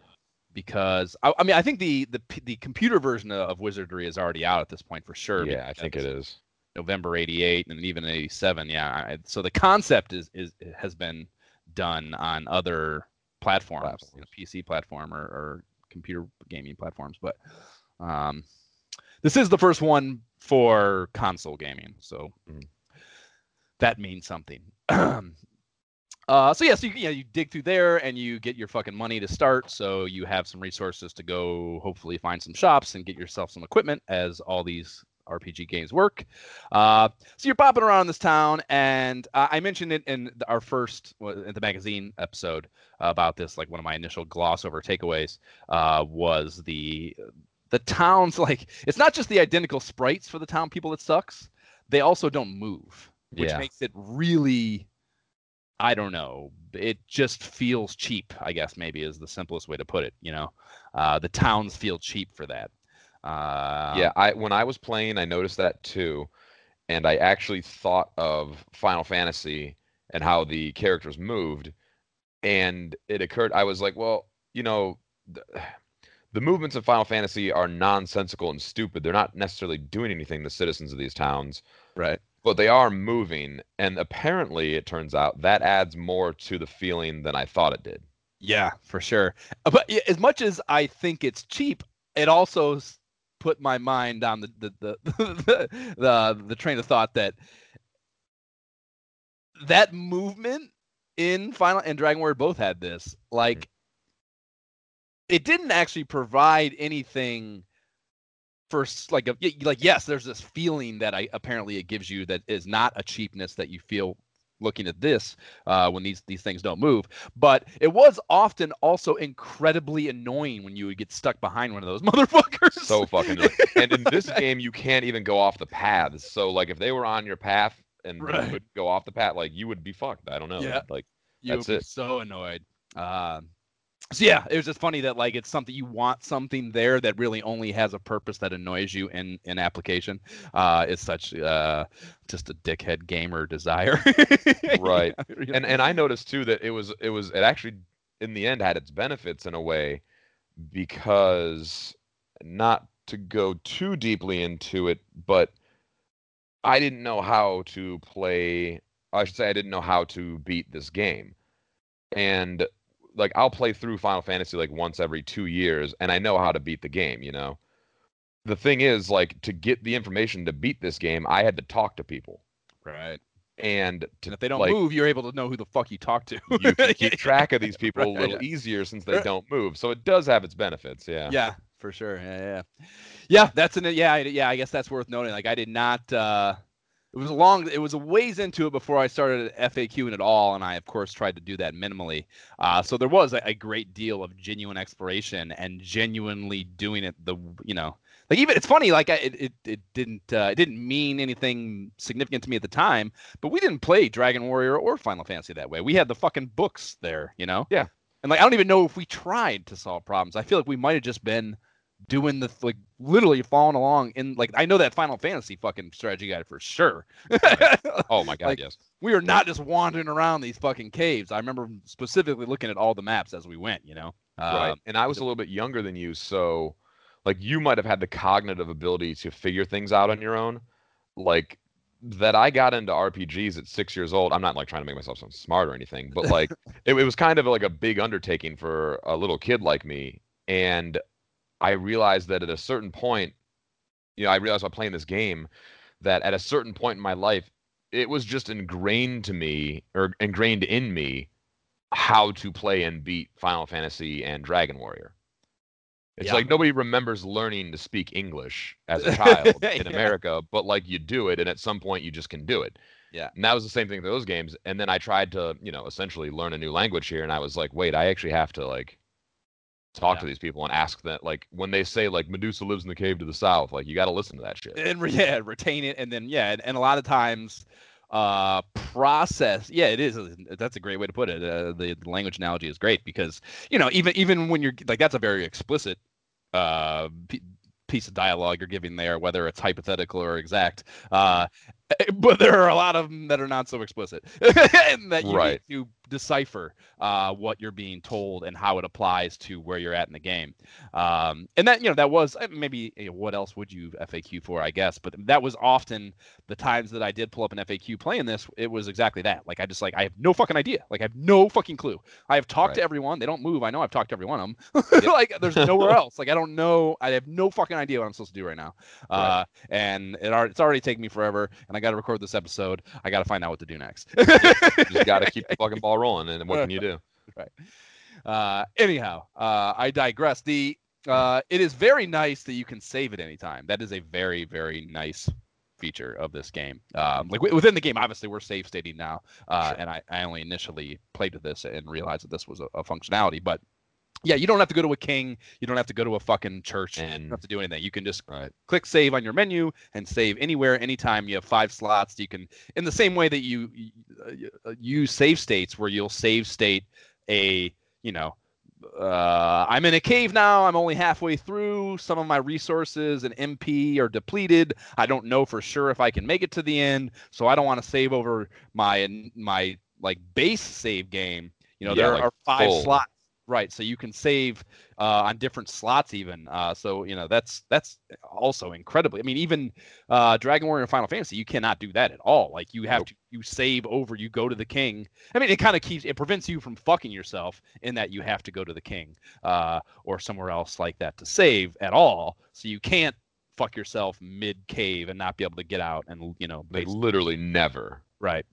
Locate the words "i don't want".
367.46-367.82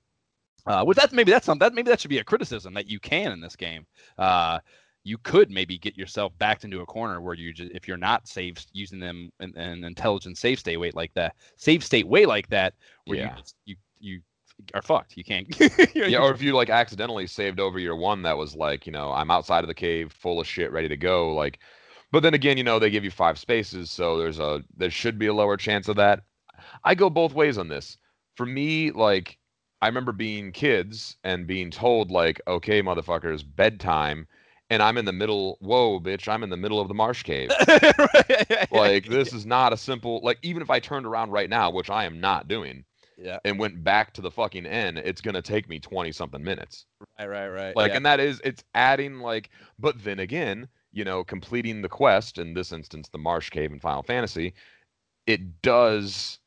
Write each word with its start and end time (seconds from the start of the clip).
Uh, 0.67 0.83
which 0.83 0.97
that's 0.97 1.13
maybe 1.13 1.31
that's 1.31 1.45
something 1.45 1.65
that 1.65 1.73
maybe 1.73 1.89
that 1.89 1.99
should 1.99 2.09
be 2.09 2.19
a 2.19 2.23
criticism 2.23 2.73
that 2.73 2.87
you 2.87 2.99
can 2.99 3.31
in 3.31 3.41
this 3.41 3.55
game. 3.55 3.85
Uh, 4.17 4.59
you 5.03 5.17
could 5.17 5.49
maybe 5.49 5.77
get 5.79 5.97
yourself 5.97 6.31
backed 6.37 6.63
into 6.63 6.81
a 6.81 6.85
corner 6.85 7.19
where 7.21 7.33
you 7.33 7.51
just 7.51 7.71
if 7.71 7.87
you're 7.87 7.97
not 7.97 8.27
safe 8.27 8.63
using 8.71 8.99
them 8.99 9.31
in 9.39 9.55
an 9.57 9.83
intelligent 9.83 10.37
save 10.37 10.59
state 10.59 10.77
way 10.77 10.91
like 10.91 11.13
that, 11.15 11.35
save 11.55 11.83
state 11.83 12.07
way 12.07 12.25
like 12.25 12.47
that, 12.49 12.75
where 13.05 13.17
Yeah. 13.17 13.35
you 13.35 13.41
just, 13.41 13.55
you 13.65 13.75
you 13.99 14.21
are 14.75 14.81
fucked. 14.83 15.17
You 15.17 15.23
can't. 15.23 15.47
Yeah, 15.95 16.19
or 16.19 16.31
if 16.31 16.41
you 16.41 16.53
like 16.53 16.69
accidentally 16.69 17.25
saved 17.25 17.59
over 17.59 17.79
your 17.79 17.95
one 17.95 18.21
that 18.23 18.37
was 18.37 18.55
like, 18.55 18.85
you 18.85 18.91
know, 18.91 19.11
I'm 19.11 19.31
outside 19.31 19.63
of 19.63 19.67
the 19.67 19.73
cave, 19.73 20.11
full 20.11 20.39
of 20.39 20.45
shit, 20.47 20.71
ready 20.71 20.87
to 20.87 20.97
go. 20.97 21.33
Like, 21.33 21.59
but 22.11 22.21
then 22.21 22.35
again, 22.35 22.57
you 22.57 22.63
know, 22.63 22.77
they 22.77 22.91
give 22.91 23.03
you 23.03 23.09
five 23.11 23.39
spaces, 23.39 23.89
so 23.89 24.17
there's 24.19 24.37
a 24.39 24.61
there 24.77 24.91
should 24.91 25.17
be 25.17 25.27
a 25.27 25.33
lower 25.33 25.57
chance 25.57 25.87
of 25.87 25.95
that. 25.95 26.21
I 26.83 26.93
go 26.93 27.09
both 27.09 27.33
ways 27.33 27.57
on 27.57 27.67
this. 27.69 27.97
For 28.35 28.45
me, 28.45 28.91
like, 28.91 29.37
I 29.81 29.87
remember 29.87 30.11
being 30.11 30.51
kids 30.51 31.17
and 31.23 31.47
being 31.47 31.71
told 31.71 32.11
like, 32.11 32.39
okay, 32.47 32.81
motherfuckers, 32.81 33.43
bedtime, 33.55 34.27
and 34.69 34.81
I'm 34.81 34.97
in 34.97 35.05
the 35.05 35.11
middle. 35.11 35.57
Whoa, 35.59 35.99
bitch, 35.99 36.27
I'm 36.27 36.43
in 36.43 36.49
the 36.49 36.57
middle 36.57 36.79
of 36.79 36.87
the 36.87 36.93
marsh 36.93 37.23
cave. 37.23 37.49
like, 38.71 39.05
this 39.09 39.33
is 39.33 39.45
not 39.45 39.73
a 39.73 39.77
simple. 39.77 40.21
Like, 40.23 40.37
even 40.41 40.61
if 40.61 40.69
I 40.69 40.79
turned 40.79 41.05
around 41.05 41.31
right 41.31 41.49
now, 41.49 41.71
which 41.71 41.89
I 41.89 42.05
am 42.05 42.19
not 42.19 42.47
doing, 42.47 42.85
yeah. 43.17 43.39
and 43.43 43.59
went 43.59 43.83
back 43.83 44.13
to 44.13 44.21
the 44.21 44.31
fucking 44.31 44.65
end, 44.65 44.99
it's 44.99 45.21
gonna 45.21 45.41
take 45.41 45.67
me 45.67 45.79
twenty 45.79 46.11
something 46.11 46.43
minutes. 46.43 46.85
Right. 47.19 47.27
Right. 47.27 47.47
Right. 47.49 47.75
Like, 47.75 47.91
yeah. 47.91 47.97
and 47.97 48.05
that 48.05 48.19
is 48.19 48.41
it's 48.43 48.63
adding 48.75 49.19
like, 49.19 49.49
but 49.79 50.03
then 50.03 50.19
again, 50.19 50.67
you 50.91 51.03
know, 51.03 51.23
completing 51.23 51.81
the 51.81 51.89
quest 51.89 52.37
in 52.37 52.53
this 52.53 52.71
instance, 52.71 53.09
the 53.09 53.17
Marsh 53.17 53.49
Cave 53.49 53.71
in 53.71 53.79
Final 53.79 54.03
Fantasy, 54.03 54.53
it 55.25 55.61
does, 55.61 56.39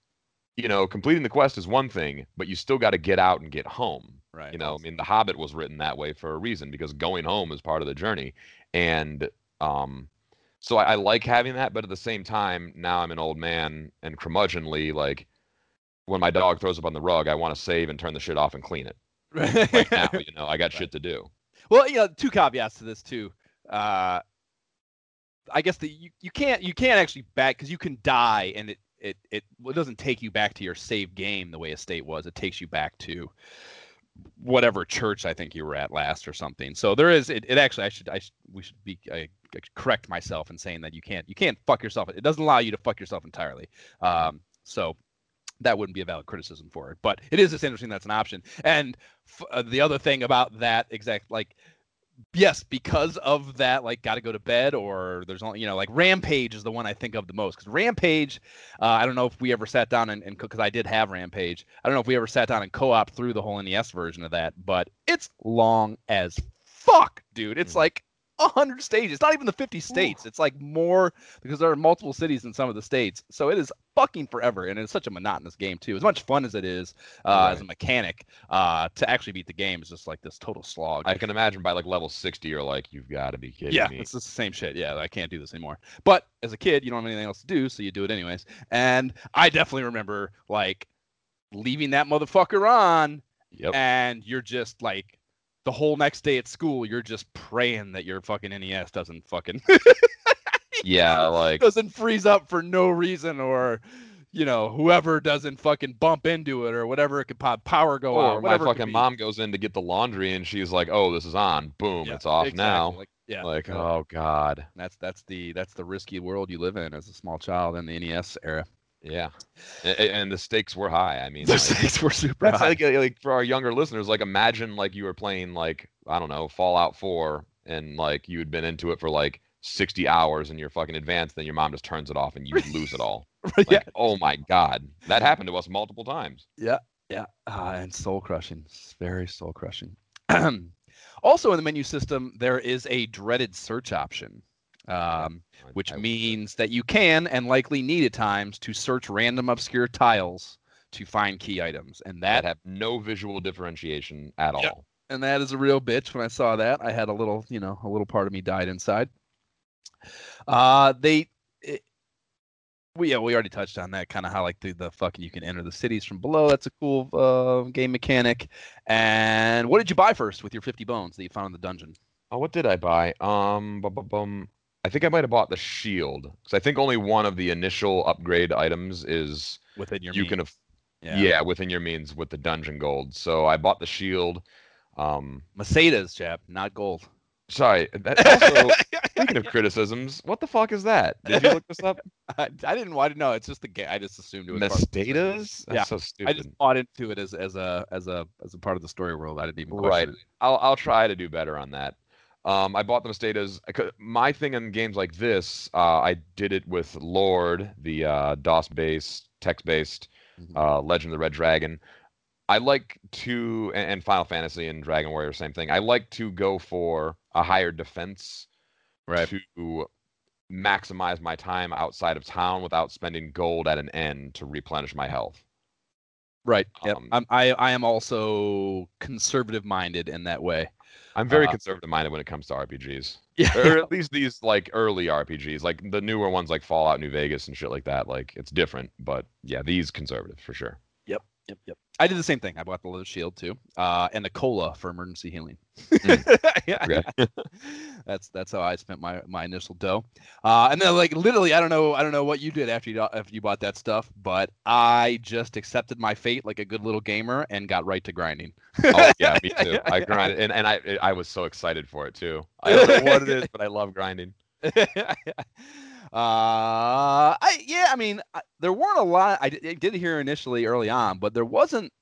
you 0.56 0.68
know, 0.68 0.86
completing 0.86 1.22
the 1.22 1.28
quest 1.28 1.58
is 1.58 1.66
one 1.66 1.88
thing, 1.88 2.26
but 2.36 2.46
you 2.48 2.54
still 2.56 2.78
got 2.78 2.90
to 2.90 2.98
get 2.98 3.18
out 3.18 3.40
and 3.40 3.50
get 3.50 3.66
home. 3.66 4.20
right. 4.32 4.52
You 4.52 4.58
know, 4.58 4.76
I 4.78 4.82
mean, 4.82 4.96
The 4.96 5.02
Hobbit 5.02 5.36
was 5.36 5.54
written 5.54 5.78
that 5.78 5.98
way 5.98 6.12
for 6.12 6.32
a 6.32 6.38
reason 6.38 6.70
because 6.70 6.92
going 6.92 7.24
home 7.24 7.50
is 7.52 7.60
part 7.60 7.82
of 7.82 7.88
the 7.88 7.94
journey, 7.94 8.34
and 8.72 9.28
um, 9.60 10.08
so 10.60 10.76
I, 10.76 10.92
I 10.92 10.94
like 10.94 11.24
having 11.24 11.54
that, 11.54 11.72
but 11.72 11.84
at 11.84 11.90
the 11.90 11.96
same 11.96 12.24
time, 12.24 12.72
now 12.76 13.00
I'm 13.00 13.10
an 13.10 13.18
old 13.18 13.36
man 13.36 13.90
and 14.02 14.16
curmudgeonly. 14.18 14.94
Like, 14.94 15.26
when 16.06 16.20
my 16.20 16.30
dog 16.30 16.60
throws 16.60 16.78
up 16.78 16.84
on 16.84 16.92
the 16.92 17.00
rug, 17.00 17.28
I 17.28 17.34
want 17.34 17.54
to 17.54 17.60
save 17.60 17.88
and 17.88 17.98
turn 17.98 18.14
the 18.14 18.20
shit 18.20 18.38
off 18.38 18.54
and 18.54 18.62
clean 18.62 18.86
it. 18.86 18.96
Right 19.72 19.90
now, 19.90 20.10
you 20.14 20.32
know, 20.36 20.46
I 20.46 20.56
got 20.56 20.72
Right. 20.72 20.74
shit 20.74 20.92
to 20.92 21.00
do. 21.00 21.28
Well, 21.70 21.88
you 21.88 21.96
know, 21.96 22.08
two 22.08 22.30
caveats 22.30 22.78
to 22.78 22.84
this 22.84 23.02
too. 23.02 23.32
Uh, 23.68 24.20
I 25.52 25.62
guess 25.62 25.76
that 25.78 25.88
you, 25.88 26.10
you 26.20 26.30
can't 26.30 26.62
you 26.62 26.72
can't 26.72 26.98
actually 26.98 27.22
back 27.34 27.56
because 27.56 27.70
you 27.70 27.78
can 27.78 27.98
die 28.02 28.52
and 28.56 28.70
it 28.70 28.78
it 29.04 29.16
it 29.30 29.44
well, 29.60 29.70
it 29.70 29.76
doesn't 29.76 29.98
take 29.98 30.22
you 30.22 30.30
back 30.30 30.54
to 30.54 30.64
your 30.64 30.74
save 30.74 31.14
game 31.14 31.50
the 31.50 31.58
way 31.58 31.72
a 31.72 31.76
state 31.76 32.04
was. 32.04 32.26
It 32.26 32.34
takes 32.34 32.60
you 32.60 32.66
back 32.66 32.96
to 32.98 33.30
whatever 34.42 34.84
church 34.84 35.26
I 35.26 35.34
think 35.34 35.54
you 35.54 35.64
were 35.64 35.74
at 35.74 35.92
last 35.92 36.26
or 36.26 36.32
something. 36.32 36.74
So 36.74 36.94
there 36.94 37.10
is 37.10 37.30
it, 37.30 37.44
it 37.48 37.58
actually 37.58 37.84
I 37.84 37.88
should 37.90 38.08
I 38.08 38.18
should, 38.18 38.32
we 38.52 38.62
should 38.62 38.82
be 38.82 38.98
I, 39.12 39.28
I 39.54 39.58
correct 39.74 40.08
myself 40.08 40.50
in 40.50 40.58
saying 40.58 40.80
that 40.80 40.94
you 40.94 41.02
can't 41.02 41.28
you 41.28 41.34
can't 41.34 41.58
fuck 41.66 41.82
yourself. 41.82 42.08
It 42.08 42.24
doesn't 42.24 42.42
allow 42.42 42.58
you 42.58 42.70
to 42.70 42.78
fuck 42.78 42.98
yourself 42.98 43.24
entirely. 43.24 43.68
Um, 44.00 44.40
so 44.64 44.96
that 45.60 45.78
wouldn't 45.78 45.94
be 45.94 46.00
a 46.00 46.04
valid 46.04 46.26
criticism 46.26 46.68
for 46.72 46.90
it, 46.90 46.98
but 47.02 47.20
it 47.30 47.38
is 47.38 47.50
just 47.50 47.64
interesting 47.64 47.88
that's 47.88 48.04
an 48.04 48.10
option. 48.10 48.42
And 48.64 48.96
f- 49.28 49.46
uh, 49.50 49.62
the 49.62 49.80
other 49.80 49.98
thing 49.98 50.22
about 50.22 50.58
that 50.58 50.86
exact 50.90 51.30
like 51.30 51.54
yes 52.32 52.62
because 52.62 53.16
of 53.18 53.56
that 53.56 53.84
like 53.84 54.02
got 54.02 54.14
to 54.14 54.20
go 54.20 54.32
to 54.32 54.38
bed 54.38 54.74
or 54.74 55.24
there's 55.26 55.42
only 55.42 55.60
you 55.60 55.66
know 55.66 55.76
like 55.76 55.88
rampage 55.90 56.54
is 56.54 56.62
the 56.62 56.70
one 56.70 56.86
i 56.86 56.92
think 56.92 57.14
of 57.14 57.26
the 57.26 57.32
most 57.32 57.56
because 57.56 57.66
rampage 57.72 58.40
uh, 58.80 58.86
i 58.86 59.04
don't 59.06 59.14
know 59.14 59.26
if 59.26 59.40
we 59.40 59.52
ever 59.52 59.66
sat 59.66 59.88
down 59.88 60.10
and 60.10 60.22
because 60.38 60.60
i 60.60 60.70
did 60.70 60.86
have 60.86 61.10
rampage 61.10 61.66
i 61.84 61.88
don't 61.88 61.94
know 61.94 62.00
if 62.00 62.06
we 62.06 62.16
ever 62.16 62.26
sat 62.26 62.48
down 62.48 62.62
and 62.62 62.72
co-op 62.72 63.10
through 63.10 63.32
the 63.32 63.42
whole 63.42 63.60
nes 63.62 63.90
version 63.90 64.22
of 64.24 64.30
that 64.30 64.54
but 64.64 64.88
it's 65.06 65.30
long 65.44 65.96
as 66.08 66.38
fuck 66.64 67.22
dude 67.34 67.58
it's 67.58 67.72
Mm. 67.72 67.76
like 67.76 68.04
100 68.36 68.82
stages 68.82 69.12
it's 69.12 69.20
not 69.22 69.32
even 69.32 69.46
the 69.46 69.52
50 69.52 69.78
states 69.80 70.26
it's 70.26 70.38
like 70.38 70.60
more 70.60 71.12
because 71.40 71.58
there 71.58 71.70
are 71.70 71.76
multiple 71.76 72.12
cities 72.12 72.44
in 72.44 72.52
some 72.52 72.68
of 72.68 72.74
the 72.74 72.82
states 72.82 73.22
so 73.30 73.48
it 73.48 73.58
is 73.58 73.72
fucking 73.94 74.26
forever 74.26 74.66
and 74.66 74.78
it's 74.78 74.90
such 74.90 75.06
a 75.06 75.10
monotonous 75.10 75.54
game 75.54 75.78
too 75.78 75.94
as 75.96 76.02
much 76.02 76.22
fun 76.22 76.44
as 76.44 76.54
it 76.54 76.64
is 76.64 76.94
uh, 77.24 77.50
as 77.52 77.60
a 77.60 77.64
mechanic 77.64 78.26
uh, 78.50 78.88
to 78.96 79.08
actually 79.08 79.32
beat 79.32 79.46
the 79.46 79.52
game 79.52 79.80
is 79.82 79.88
just 79.88 80.08
like 80.08 80.20
this 80.20 80.36
total 80.38 80.62
slog 80.62 81.04
I 81.06 81.14
can 81.14 81.30
imagine 81.30 81.62
by 81.62 81.72
like 81.72 81.86
level 81.86 82.08
60, 82.08 82.48
you're 82.48 82.62
like, 82.62 82.92
you've 82.92 83.08
got 83.08 83.30
to 83.30 83.38
be 83.38 83.50
kidding 83.50 83.74
yeah, 83.74 83.88
me. 83.88 83.98
it's 83.98 84.12
just 84.12 84.26
the 84.26 84.32
same 84.32 84.52
shit. 84.52 84.76
Yeah, 84.76 84.96
I 84.96 85.08
can't 85.08 85.30
do 85.30 85.38
this 85.38 85.54
anymore. 85.54 85.78
But 86.04 86.26
as 86.42 86.52
a 86.52 86.56
kid, 86.56 86.84
you 86.84 86.90
don't 86.90 87.02
have 87.02 87.06
anything 87.10 87.26
else 87.26 87.40
to 87.40 87.46
do, 87.46 87.68
so 87.68 87.82
you 87.82 87.90
do 87.90 88.04
it 88.04 88.10
anyways. 88.10 88.46
And 88.70 89.12
I 89.34 89.48
definitely 89.48 89.84
remember 89.84 90.32
like 90.48 90.86
leaving 91.52 91.90
that 91.90 92.06
motherfucker 92.06 92.68
on, 92.68 93.22
Yep. 93.56 93.74
and 93.74 94.24
you're 94.24 94.42
just 94.42 94.82
like 94.82 95.18
the 95.64 95.72
whole 95.72 95.96
next 95.96 96.22
day 96.22 96.38
at 96.38 96.48
school, 96.48 96.86
you're 96.86 97.02
just 97.02 97.32
praying 97.32 97.92
that 97.92 98.04
your 98.04 98.20
fucking 98.20 98.50
NES 98.50 98.90
doesn't 98.90 99.26
fucking 99.28 99.62
Yeah, 100.84 101.26
like 101.28 101.60
doesn't 101.60 101.90
freeze 101.90 102.26
up 102.26 102.48
for 102.48 102.62
no 102.62 102.88
reason 102.88 103.40
or. 103.40 103.80
You 104.36 104.44
know, 104.44 104.68
whoever 104.68 105.20
doesn't 105.20 105.60
fucking 105.60 105.92
bump 106.00 106.26
into 106.26 106.66
it 106.66 106.74
or 106.74 106.88
whatever, 106.88 107.20
it 107.20 107.26
could 107.26 107.38
pop 107.38 107.62
power 107.62 108.00
go 108.00 108.16
or 108.16 108.24
out. 108.24 108.42
my 108.42 108.56
it 108.56 108.58
could 108.58 108.66
fucking 108.66 108.90
mom 108.90 109.14
goes 109.14 109.38
in 109.38 109.52
to 109.52 109.58
get 109.58 109.74
the 109.74 109.80
laundry 109.80 110.32
and 110.32 110.44
she's 110.44 110.72
like, 110.72 110.88
"Oh, 110.90 111.12
this 111.12 111.24
is 111.24 111.36
on. 111.36 111.72
Boom, 111.78 112.08
Yeah, 112.08 112.14
it's 112.14 112.26
off 112.26 112.48
exactly. 112.48 112.64
now." 112.64 112.90
Like, 112.98 113.08
yeah, 113.28 113.44
Like, 113.44 113.70
oh 113.70 114.04
god. 114.08 114.66
That's 114.74 114.96
that's 114.96 115.22
the 115.28 115.52
that's 115.52 115.72
the 115.74 115.84
risky 115.84 116.18
world 116.18 116.50
you 116.50 116.58
live 116.58 116.76
in 116.76 116.94
as 116.94 117.06
a 117.08 117.12
small 117.14 117.38
child 117.38 117.76
in 117.76 117.86
the 117.86 117.96
NES 117.96 118.36
era. 118.42 118.64
Yeah. 119.04 119.28
And, 119.84 120.32
the 120.32 120.38
stakes 120.38 120.74
were 120.74 120.88
high. 120.88 121.18
I 121.20 121.28
mean, 121.28 121.44
The 121.46 121.52
like, 121.52 121.60
stakes 121.60 122.02
were 122.02 122.10
super 122.10 122.46
that's 122.46 122.58
high. 122.58 122.68
like 122.68 122.80
like 122.80 123.20
for 123.20 123.32
our 123.32 123.44
younger 123.44 123.72
listeners, 123.72 124.08
like 124.08 124.22
imagine 124.22 124.76
like 124.76 124.94
you 124.94 125.04
were 125.04 125.14
playing 125.14 125.52
like 125.52 125.90
I 126.06 126.18
don't 126.18 126.30
know 126.30 126.48
Fallout 126.48 126.96
4 126.96 127.44
and 127.66 127.96
like 127.96 128.28
you 128.28 128.38
had 128.38 128.50
been 128.50 128.64
into 128.64 128.90
it 128.92 129.00
for 129.00 129.10
like 129.10 129.40
60 129.60 130.08
hours 130.08 130.50
and 130.50 130.58
you're 130.58 130.70
fucking 130.70 130.94
advanced, 130.96 131.36
then 131.36 131.44
your 131.44 131.54
mom 131.54 131.72
just 131.72 131.84
turns 131.84 132.10
it 132.10 132.16
off 132.16 132.36
and 132.36 132.48
you 132.48 132.54
lose 132.72 132.92
it 132.92 133.00
all. 133.00 133.26
Like, 133.58 133.70
yeah, 133.70 133.82
Oh 133.94 134.16
my 134.16 134.36
god, 134.48 134.88
that 135.06 135.20
happened 135.20 135.48
to 135.48 135.56
us 135.56 135.68
multiple 135.68 136.02
times. 136.04 136.46
yeah, 136.56 136.78
uh, 137.46 137.74
and 137.76 137.92
soul 137.94 138.22
crushing. 138.22 138.62
It's 138.64 138.96
very 138.98 139.28
soul 139.28 139.52
crushing. 139.52 139.94
also, 141.22 141.50
in 141.52 141.58
the 141.58 141.62
menu 141.62 141.82
system, 141.82 142.32
there 142.38 142.58
is 142.58 142.86
a 142.90 143.04
dreaded 143.06 143.54
search 143.54 143.92
option. 143.92 144.40
Um, 144.86 145.42
which 145.72 145.94
means 145.94 146.54
that 146.56 146.70
you 146.70 146.82
can 146.82 147.26
and 147.26 147.46
likely 147.46 147.80
need 147.80 148.04
at 148.04 148.12
times 148.12 148.58
to 148.58 148.74
search 148.74 149.08
random 149.08 149.48
obscure 149.48 149.88
tiles 149.88 150.58
to 150.92 151.06
find 151.06 151.40
key 151.40 151.62
items, 151.62 152.02
and 152.04 152.22
that 152.22 152.42
that 152.42 152.48
have 152.48 152.58
no 152.64 152.98
visual 152.98 153.40
differentiation 153.40 154.32
at 154.38 154.54
Yep. 154.54 154.72
all. 154.72 154.84
and 155.10 155.22
that 155.22 155.40
is 155.40 155.52
a 155.52 155.58
real 155.58 155.80
bitch. 155.80 156.12
When 156.14 156.22
I 156.24 156.28
saw 156.28 156.56
that, 156.56 156.80
I 156.84 156.92
had 156.92 157.08
a 157.08 157.12
little, 157.12 157.44
you 157.48 157.60
know, 157.60 157.78
a 157.82 157.88
little 157.88 158.06
part 158.06 158.26
of 158.26 158.32
me 158.32 158.40
died 158.42 158.68
inside. 158.68 159.08
Uh, 160.46 160.92
they, 160.98 161.28
it, 161.62 161.82
we 162.96 163.10
yeah, 163.10 163.18
we 163.18 163.34
already 163.34 163.48
touched 163.48 163.78
on 163.78 163.90
that 163.92 164.08
kind 164.08 164.26
of 164.26 164.32
how 164.32 164.42
like 164.42 164.60
the 164.60 164.72
the 164.72 164.90
fucking 164.90 165.24
you 165.24 165.30
can 165.30 165.42
enter 165.44 165.62
the 165.62 165.72
cities 165.72 166.04
from 166.04 166.18
below. 166.18 166.48
That's 166.48 166.66
a 166.66 166.70
cool 166.80 167.08
uh, 167.12 167.62
game 167.70 167.90
mechanic. 167.92 168.48
And 168.86 169.68
what 169.68 169.78
did 169.78 169.90
you 169.90 169.96
buy 169.96 170.12
first 170.12 170.44
with 170.44 170.52
your 170.54 170.62
fifty 170.62 170.84
bones 170.84 171.16
that 171.16 171.22
you 171.22 171.28
found 171.30 171.46
in 171.46 171.52
the 171.52 171.58
dungeon? 171.58 171.94
Oh, 172.30 172.38
what 172.38 172.52
did 172.52 172.66
I 172.66 172.76
buy? 172.76 173.14
Um, 173.20 173.80
bum, 173.80 173.94
bum, 173.94 174.06
bum. 174.08 174.48
I 174.84 174.88
think 174.90 175.04
I 175.04 175.08
might 175.08 175.24
have 175.24 175.30
bought 175.30 175.50
the 175.50 175.56
shield 175.56 176.22
because 176.22 176.52
I 176.54 176.58
think 176.58 176.78
only 176.78 176.96
one 176.96 177.24
of 177.26 177.36
the 177.36 177.50
initial 177.50 178.06
upgrade 178.06 178.52
items 178.52 179.04
is 179.04 179.58
Within 179.78 180.02
your 180.02 180.12
you 180.14 180.22
means? 180.22 180.30
can 180.30 180.40
af- 180.40 180.56
yeah. 181.02 181.40
within 181.40 181.70
your 181.70 181.80
means 181.80 182.14
with 182.14 182.30
the 182.30 182.38
dungeon 182.38 182.78
gold. 182.78 183.14
So 183.14 183.46
I 183.46 183.56
bought 183.56 183.80
the 183.80 183.86
shield. 183.86 184.42
Um, 184.96 185.42
Mercedes, 185.54 186.14
chap, 186.14 186.40
not 186.48 186.72
gold. 186.74 187.02
sorry. 187.48 187.88
That 187.94 188.24
also 188.42 188.70
speaking 189.10 189.36
of 189.38 189.46
criticisms, 189.46 190.20
what 190.24 190.40
the 190.40 190.46
fuck 190.46 190.70
is 190.72 190.82
that? 190.84 191.16
Did 191.24 191.42
you 191.42 191.50
look 191.50 191.66
this 191.66 191.80
up? 191.82 191.98
I, 192.38 192.48
I 192.64 192.74
didn't 192.74 192.94
want 192.94 193.12
to 193.12 193.18
know. 193.18 193.32
It's 193.32 193.46
just 193.46 193.62
the 193.62 193.68
game. 193.68 193.86
I 193.90 193.98
just 193.98 194.18
assumed 194.18 194.48
it 194.48 194.52
was. 194.52 194.60
part 194.60 194.72
of 194.72 194.90
the 194.90 195.02
story. 195.04 195.06
Mesetas? 195.14 195.64
That's 195.66 195.74
Yeah, 195.76 195.82
so 195.84 195.96
stupid. 195.98 196.30
I 196.30 196.32
just 196.34 196.56
bought 196.58 196.76
into 196.76 197.10
it 197.10 197.18
as 197.18 197.32
as 197.34 197.56
a 197.56 197.84
as 197.90 198.06
a 198.06 198.26
as 198.44 198.54
a 198.54 198.58
part 198.58 198.76
of 198.76 198.82
the 198.82 198.88
story 198.88 199.16
world. 199.16 199.40
I 199.40 199.46
didn't 199.46 199.60
even 199.60 199.74
Right. 199.76 200.08
it. 200.08 200.14
I'll 200.40 200.58
I'll 200.58 200.76
try 200.76 201.06
to 201.08 201.16
do 201.16 201.28
better 201.28 201.58
on 201.58 201.70
that. 201.72 201.94
Um, 202.44 202.76
I 202.76 202.82
bought 202.82 203.02
the. 203.04 203.60
I 203.66 203.72
could- 203.72 203.92
My 203.98 204.32
thing 204.32 204.54
in 204.54 204.70
games 204.70 204.96
like 204.96 205.14
this, 205.14 205.70
uh, 205.72 206.00
I 206.00 206.14
did 206.36 206.52
it 206.52 206.66
with 206.68 206.94
Lord, 206.96 207.70
the 207.78 208.04
uh, 208.04 208.34
DOS-based, 208.36 209.28
text-based 209.40 210.08
Mhm. 210.40 210.56
uh, 210.56 210.80
Legend 210.82 211.12
of 211.12 211.18
the 211.18 211.22
Red 211.22 211.32
Dragon. 211.32 211.80
I 212.48 212.58
like 212.58 212.98
to, 213.12 213.72
and, 213.74 213.90
and 213.92 214.04
Final 214.04 214.24
Fantasy 214.24 214.68
and 214.68 214.82
Dragon 214.82 215.10
Warrior, 215.10 215.32
same 215.32 215.52
thing. 215.54 215.70
I 215.70 215.78
like 215.78 216.10
to 216.10 216.30
go 216.32 216.58
for 216.58 217.16
a 217.34 217.42
higher 217.42 217.72
defense 217.72 218.48
Right. 219.08 219.28
to 219.56 219.86
maximize 220.52 221.20
my 221.20 221.36
time 221.36 221.72
outside 221.72 222.16
of 222.18 222.24
town 222.24 222.62
without 222.62 222.92
spending 222.92 223.32
gold 223.32 223.66
at 223.66 223.78
an 223.78 223.88
end 223.90 224.34
to 224.34 224.44
replenish 224.46 224.94
my 224.94 225.08
health. 225.08 225.42
Right. 226.44 226.66
Yep. 226.84 226.96
Um, 226.96 227.08
I'm, 227.12 227.26
I 227.30 227.52
I 227.52 227.70
am 227.70 227.84
also 227.84 228.88
conservative 229.00 229.64
minded 229.64 230.10
in 230.10 230.24
that 230.24 230.42
way. 230.42 230.68
I'm 231.16 231.28
very 231.28 231.46
Uh, 231.46 231.50
conservative 231.52 231.88
minded 231.88 232.10
when 232.10 232.20
it 232.20 232.26
comes 232.26 232.46
to 232.48 232.54
RPGs. 232.54 233.18
Yeah. 233.36 233.50
or 233.58 233.78
at 233.78 233.90
least 233.90 234.12
these 234.12 234.40
like 234.44 234.70
early 234.72 235.06
RPGs, 235.06 235.62
like 235.62 235.90
the 235.90 236.00
newer 236.00 236.28
ones 236.30 236.50
like 236.50 236.62
Fallout 236.62 237.00
New 237.00 237.10
Vegas 237.10 237.48
and 237.48 237.56
shit 237.56 237.68
like 237.70 237.82
that. 237.84 238.06
Like 238.06 238.32
it's 238.36 238.50
different, 238.52 238.90
but 239.00 239.26
yeah, 239.42 239.60
these 239.62 239.90
conservative 239.90 240.38
for 240.38 240.54
sure. 240.54 240.78
Yep. 241.06 241.20
Yep. 241.48 241.58
Yep. 241.66 241.78
I 242.00 242.08
did 242.08 242.18
the 242.18 242.24
same 242.24 242.40
thing. 242.40 242.54
I 242.58 242.64
bought 242.64 242.82
the 242.82 242.88
leather 242.88 243.04
shield 243.04 243.36
too, 243.36 243.56
uh, 243.76 244.08
and 244.12 244.26
a 244.26 244.30
cola 244.30 244.74
for 244.74 244.90
emergency 244.90 245.30
healing. 245.30 245.56
yeah, 246.66 247.02
that's 248.06 248.28
that's 248.28 248.50
how 248.50 248.62
I 248.62 248.74
spent 248.74 249.00
my 249.00 249.20
my 249.28 249.44
initial 249.44 249.76
dough. 249.76 250.04
Uh, 250.42 250.68
and 250.72 250.80
then 250.80 250.96
like 250.96 251.14
literally, 251.14 251.54
I 251.54 251.60
don't 251.60 251.68
know, 251.68 251.94
I 251.94 252.02
don't 252.02 252.10
know 252.10 252.24
what 252.24 252.40
you 252.40 252.50
did 252.50 252.68
after 252.68 252.90
you 252.90 253.00
after 253.00 253.32
you 253.32 253.40
bought 253.40 253.60
that 253.60 253.78
stuff, 253.78 254.10
but 254.20 254.50
I 254.66 255.20
just 255.22 255.56
accepted 255.56 256.00
my 256.00 256.14
fate 256.14 256.44
like 256.44 256.58
a 256.58 256.64
good 256.64 256.82
little 256.82 257.00
gamer 257.00 257.46
and 257.48 257.68
got 257.68 257.86
right 257.86 258.02
to 258.04 258.12
grinding. 258.12 258.52
Oh 258.82 259.12
yeah, 259.20 259.38
me 259.42 259.50
too. 259.60 259.78
I 259.84 260.00
grinded, 260.00 260.40
and, 260.40 260.52
and 260.52 260.66
I 260.66 260.80
I 261.00 261.12
was 261.12 261.28
so 261.28 261.44
excited 261.44 261.88
for 261.88 262.08
it 262.08 262.14
too. 262.14 262.42
I 262.60 262.70
don't 262.70 262.88
know 262.88 263.12
what 263.12 263.22
it 263.22 263.28
is, 263.28 263.46
but 263.52 263.60
I 263.60 263.68
love 263.68 263.94
grinding. 263.94 264.34
Uh, 266.14 267.36
I 267.40 267.62
yeah, 267.66 267.88
I 267.90 267.96
mean, 267.96 268.20
I, 268.34 268.40
there 268.60 268.72
weren't 268.72 268.98
a 268.98 269.02
lot. 269.02 269.38
I 269.40 269.48
did, 269.50 269.66
I 269.66 269.74
did 269.74 269.94
hear 269.94 270.20
initially 270.20 270.64
early 270.66 270.88
on, 270.88 271.18
but 271.18 271.34
there 271.34 271.44
wasn't 271.44 271.92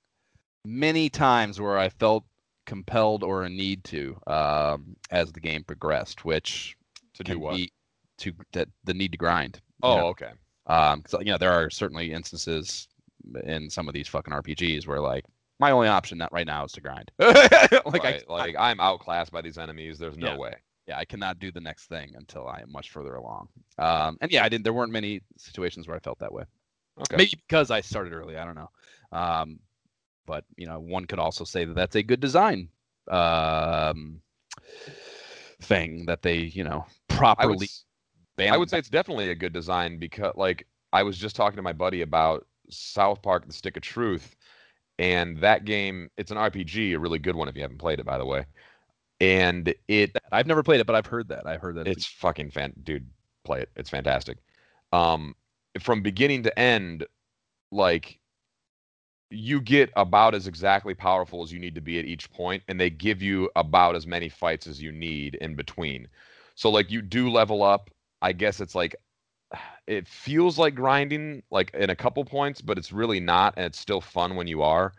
many 0.65 1.09
times 1.09 1.61
where 1.61 1.79
I 1.79 1.89
felt 1.89 2.25
compelled 2.67 3.23
or 3.25 3.43
a 3.45 3.49
need 3.51 3.83
to 3.85 4.17
um, 4.27 4.97
as 5.11 5.33
the 5.33 5.41
game 5.41 5.65
progressed, 5.65 6.25
which 6.25 6.77
To 7.15 7.25
do 7.25 7.39
what? 7.39 7.59
to 8.19 8.33
that 8.53 8.69
the 8.85 8.95
need 8.95 9.13
to 9.13 9.19
grind. 9.19 9.61
you 9.83 9.89
Oh 9.91 9.97
know? 9.97 10.07
okay. 10.09 10.31
um, 10.67 11.01
because 11.01 11.21
you 11.25 11.33
know 11.33 11.39
there 11.39 11.53
are 11.53 11.71
certainly 11.71 12.13
instances 12.13 12.89
in 13.45 13.71
some 13.71 13.89
of 13.89 13.95
these 13.95 14.09
fucking 14.09 14.35
RPGs 14.35 14.87
where 14.87 15.01
like 15.01 15.25
my 15.59 15.71
only 15.71 15.89
option 15.89 16.19
not 16.19 16.33
right 16.33 16.47
now 16.47 16.65
is 16.65 16.73
to 16.73 16.81
grind. 16.81 17.11
like 17.19 17.53
I, 17.53 17.81
Right, 18.03 18.29
like 18.29 18.57
I'm 18.59 18.79
outclassed 18.81 19.33
by 19.33 19.41
these 19.43 19.59
enemies. 19.59 19.99
There's 19.99 20.19
no 20.19 20.33
Yeah. 20.33 20.37
way. 20.39 20.55
Yeah, 20.87 20.99
I 20.99 21.05
cannot 21.05 21.39
do 21.39 21.53
the 21.53 21.61
next 21.61 21.87
thing 21.87 22.13
until 22.15 22.47
I 22.47 22.61
am 22.61 22.73
much 22.73 22.91
further 22.91 23.15
along. 23.15 23.49
Um, 23.79 24.19
and 24.21 24.33
yeah, 24.33 24.45
I 24.45 24.49
didn't. 24.49 24.65
There 24.65 24.73
weren't 24.73 24.93
many 24.93 25.23
situations 25.37 25.87
where 25.87 25.97
I 25.97 26.01
felt 26.01 26.19
that 26.19 26.33
way. 26.33 26.45
Okay. 26.99 27.17
Maybe 27.17 27.33
because 27.49 27.71
I 27.71 27.81
started 27.81 28.13
early. 28.13 28.37
I 28.37 28.45
don't 28.45 28.57
know. 28.57 28.71
Um, 29.13 29.61
but 30.27 30.45
you 30.57 30.67
know, 30.67 30.81
one 30.81 31.07
could 31.07 31.19
also 31.19 31.45
say 31.45 31.65
that 31.65 31.75
that's 31.75 31.97
a 31.97 32.03
good 32.03 32.21
design 32.21 32.69
um, 33.11 34.21
thing 35.63 36.07
that 36.07 36.23
they 36.23 36.39
you 36.39 36.65
know 36.65 36.85
I 37.11 37.15
properly. 37.17 37.69
would, 38.39 38.49
I 38.49 38.57
would 38.57 38.71
say 38.71 38.79
it's 38.79 38.91
definitely 38.91 39.31
a 39.31 39.35
good 39.35 39.53
design 39.53 39.99
because 39.99 40.33
like 40.37 40.67
I 40.93 41.03
was 41.03 41.17
just 41.19 41.37
talking 41.37 41.57
to 41.57 41.63
my 41.63 41.73
buddy 41.73 42.03
about 42.03 42.47
South 42.71 43.23
Park: 43.23 43.47
The 43.47 43.53
Stick 43.53 43.77
of 43.77 43.83
Truth, 43.83 44.37
and 44.99 45.39
that 45.39 45.65
game. 45.65 46.09
It's 46.17 46.31
an 46.31 46.39
RPG, 46.39 46.95
a 46.95 46.99
really 46.99 47.19
good 47.19 47.37
one 47.37 47.49
if 47.49 47.57
you 47.57 47.63
haven't 47.63 47.79
played 47.79 48.01
it, 48.01 48.07
by 48.07 48.19
the 48.19 48.27
way. 48.27 48.45
And 49.23 49.75
it 49.89 50.17
I've 50.33 50.47
never 50.47 50.63
played 50.63 50.81
it, 50.81 50.87
but 50.87 50.97
I've 50.97 51.07
heard 51.07 51.29
that. 51.29 51.47
I've 51.47 51.61
heard 51.61 51.77
that 51.77 51.87
it's 51.89 52.07
fucking 52.07 52.51
fan 52.51 52.75
dude 52.83 53.09
play 53.45 53.61
it 53.61 53.71
it's 53.77 53.91
fantastic 53.91 54.39
um 54.93 55.35
from 55.81 56.03
beginning 56.03 56.43
to 56.45 56.59
end 56.59 57.07
like 57.73 58.19
you 59.31 59.61
get 59.61 59.91
about 59.97 60.35
as 60.35 60.47
exactly 60.47 60.95
powerful 60.95 61.43
as 61.43 61.53
you 61.53 61.59
need 61.59 61.75
to 61.75 61.81
be 61.81 61.99
at 61.99 62.05
each 62.05 62.31
point 62.31 62.63
and 62.69 62.79
they 62.79 62.91
give 62.91 63.23
you 63.23 63.51
about 63.57 63.97
as 63.97 64.07
many 64.07 64.29
fights 64.29 64.67
as 64.67 64.83
you 64.83 64.93
need 64.93 65.35
in 65.37 65.55
between 65.57 66.07
so 66.55 66.71
like 66.71 66.91
you 66.91 67.01
do 67.01 67.31
level 67.31 67.63
up 67.63 67.91
i 68.21 68.33
guess 68.33 68.61
it's 68.61 68.75
like 68.75 68.95
it 69.87 70.07
feels 70.07 70.59
like 70.59 70.75
grinding 70.75 71.43
like 71.51 71.71
in 71.75 71.91
a 71.91 71.97
couple 71.97 72.25
points 72.25 72.61
but 72.61 72.79
it's 72.79 72.93
really 72.93 73.21
not 73.21 73.55
and 73.57 73.67
it's 73.67 73.81
still 73.81 74.01
fun 74.01 74.37
when 74.37 74.47
you 74.47 74.63
are 74.63 74.93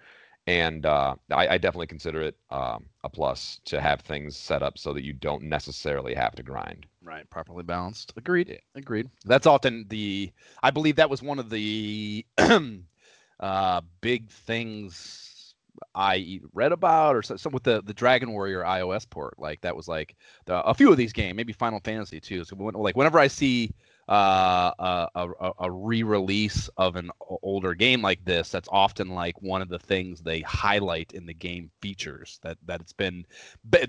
and 0.48 0.86
uh, 0.86 1.16
I, 1.32 1.48
I 1.50 1.58
definitely 1.58 1.88
consider 1.88 2.22
it 2.22 2.36
um, 2.52 2.86
a 3.04 3.10
plus 3.10 3.60
to 3.66 3.80
have 3.80 4.02
things 4.02 4.36
set 4.36 4.62
up 4.64 4.78
so 4.78 4.94
that 4.94 5.04
you 5.04 5.14
don't 5.14 5.44
necessarily 5.44 6.14
have 6.16 6.36
to 6.36 6.44
grind 6.44 6.86
Right, 7.04 7.30
properly 7.30 7.64
balanced. 7.64 8.14
Agreed. 8.16 8.60
Agreed. 8.76 9.10
That's 9.26 9.46
often 9.46 9.86
the. 9.89 10.32
I 10.64 10.72
believe 10.72 10.96
that 10.96 11.10
was 11.10 11.22
one 11.22 11.38
of 11.38 11.50
the 11.50 12.26
uh, 13.39 13.82
big 14.02 14.30
things 14.30 15.54
I 15.96 16.39
read 16.54 16.72
about, 16.72 17.16
or 17.16 17.22
so- 17.22 17.36
some 17.36 17.52
with 17.52 17.64
the 17.64 17.82
the 17.84 17.94
Dragon 17.94 18.32
Warrior 18.32 18.64
iOS 18.64 19.10
port. 19.10 19.38
Like 19.38 19.60
that 19.62 19.76
was 19.76 19.88
like 19.88 20.16
the, 20.46 20.62
a 20.64 20.74
few 20.74 20.91
of 20.91 20.98
these 20.98 21.12
games, 21.14 21.36
maybe 21.36 21.52
Final 21.54 21.82
Fantasy 21.82 22.22
too. 22.22 22.46
So 22.46 22.56
when, 22.56 22.74
like 22.76 22.96
whenever 22.96 23.20
I 23.20 23.28
see 23.28 23.72
uh, 24.10 24.72
a, 24.80 25.08
a, 25.16 25.51
a 25.60 25.72
re-release 25.72 26.70
of 26.78 26.95
an 26.95 27.12
older 27.41 27.74
game 27.74 28.01
like 28.01 28.24
this, 28.26 28.49
that's 28.49 28.70
often 28.72 29.10
like 29.10 29.41
one 29.41 29.62
of 29.62 29.70
the 29.70 29.80
things 29.80 30.22
they 30.22 30.41
highlight 30.41 31.14
in 31.14 31.26
the 31.26 31.34
game 31.34 31.72
features 31.82 32.39
that 32.43 32.58
that 32.66 32.82
it's 32.82 32.93
been 32.93 33.26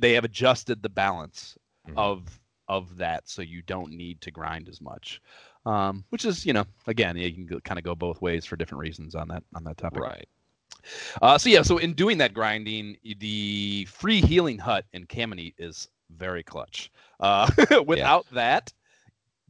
they 0.01 0.13
have 0.13 0.25
adjusted 0.25 0.83
the 0.83 0.89
balance 0.89 1.57
Mhm. 1.89 1.99
of 1.99 2.41
of 2.69 2.97
that 2.97 3.29
so 3.29 3.43
you 3.43 3.61
don't 3.63 3.93
need 3.93 4.21
to 4.23 4.31
grind 4.31 4.69
as 4.71 4.81
much 4.81 5.21
um, 5.67 6.05
which 6.09 6.25
is 6.25 6.47
you 6.47 6.53
know 6.53 6.65
again 6.87 7.17
you 7.17 7.47
can 7.47 7.61
kind 7.61 7.79
of 7.79 7.85
go 7.85 7.95
both 7.95 8.23
ways 8.23 8.45
for 8.47 8.57
different 8.57 8.81
reasons 8.81 9.15
on 9.15 9.29
that 9.29 9.43
on 9.55 9.65
that 9.65 9.77
topic. 9.77 10.01
Right. 10.01 10.29
Uh, 11.21 11.39
so 11.39 11.49
yeah 11.51 11.63
so 11.63 11.79
in 11.79 11.93
doing 11.93 12.19
that 12.19 12.33
grinding 12.35 12.97
the 13.19 13.85
free 13.87 14.21
healing 14.21 14.59
hut 14.59 14.87
in 14.93 15.07
Camineet 15.07 15.55
is 15.59 15.89
very 16.11 16.43
clutch. 16.43 16.91
Uh, 17.21 17.51
without 17.87 18.27
that 18.33 18.73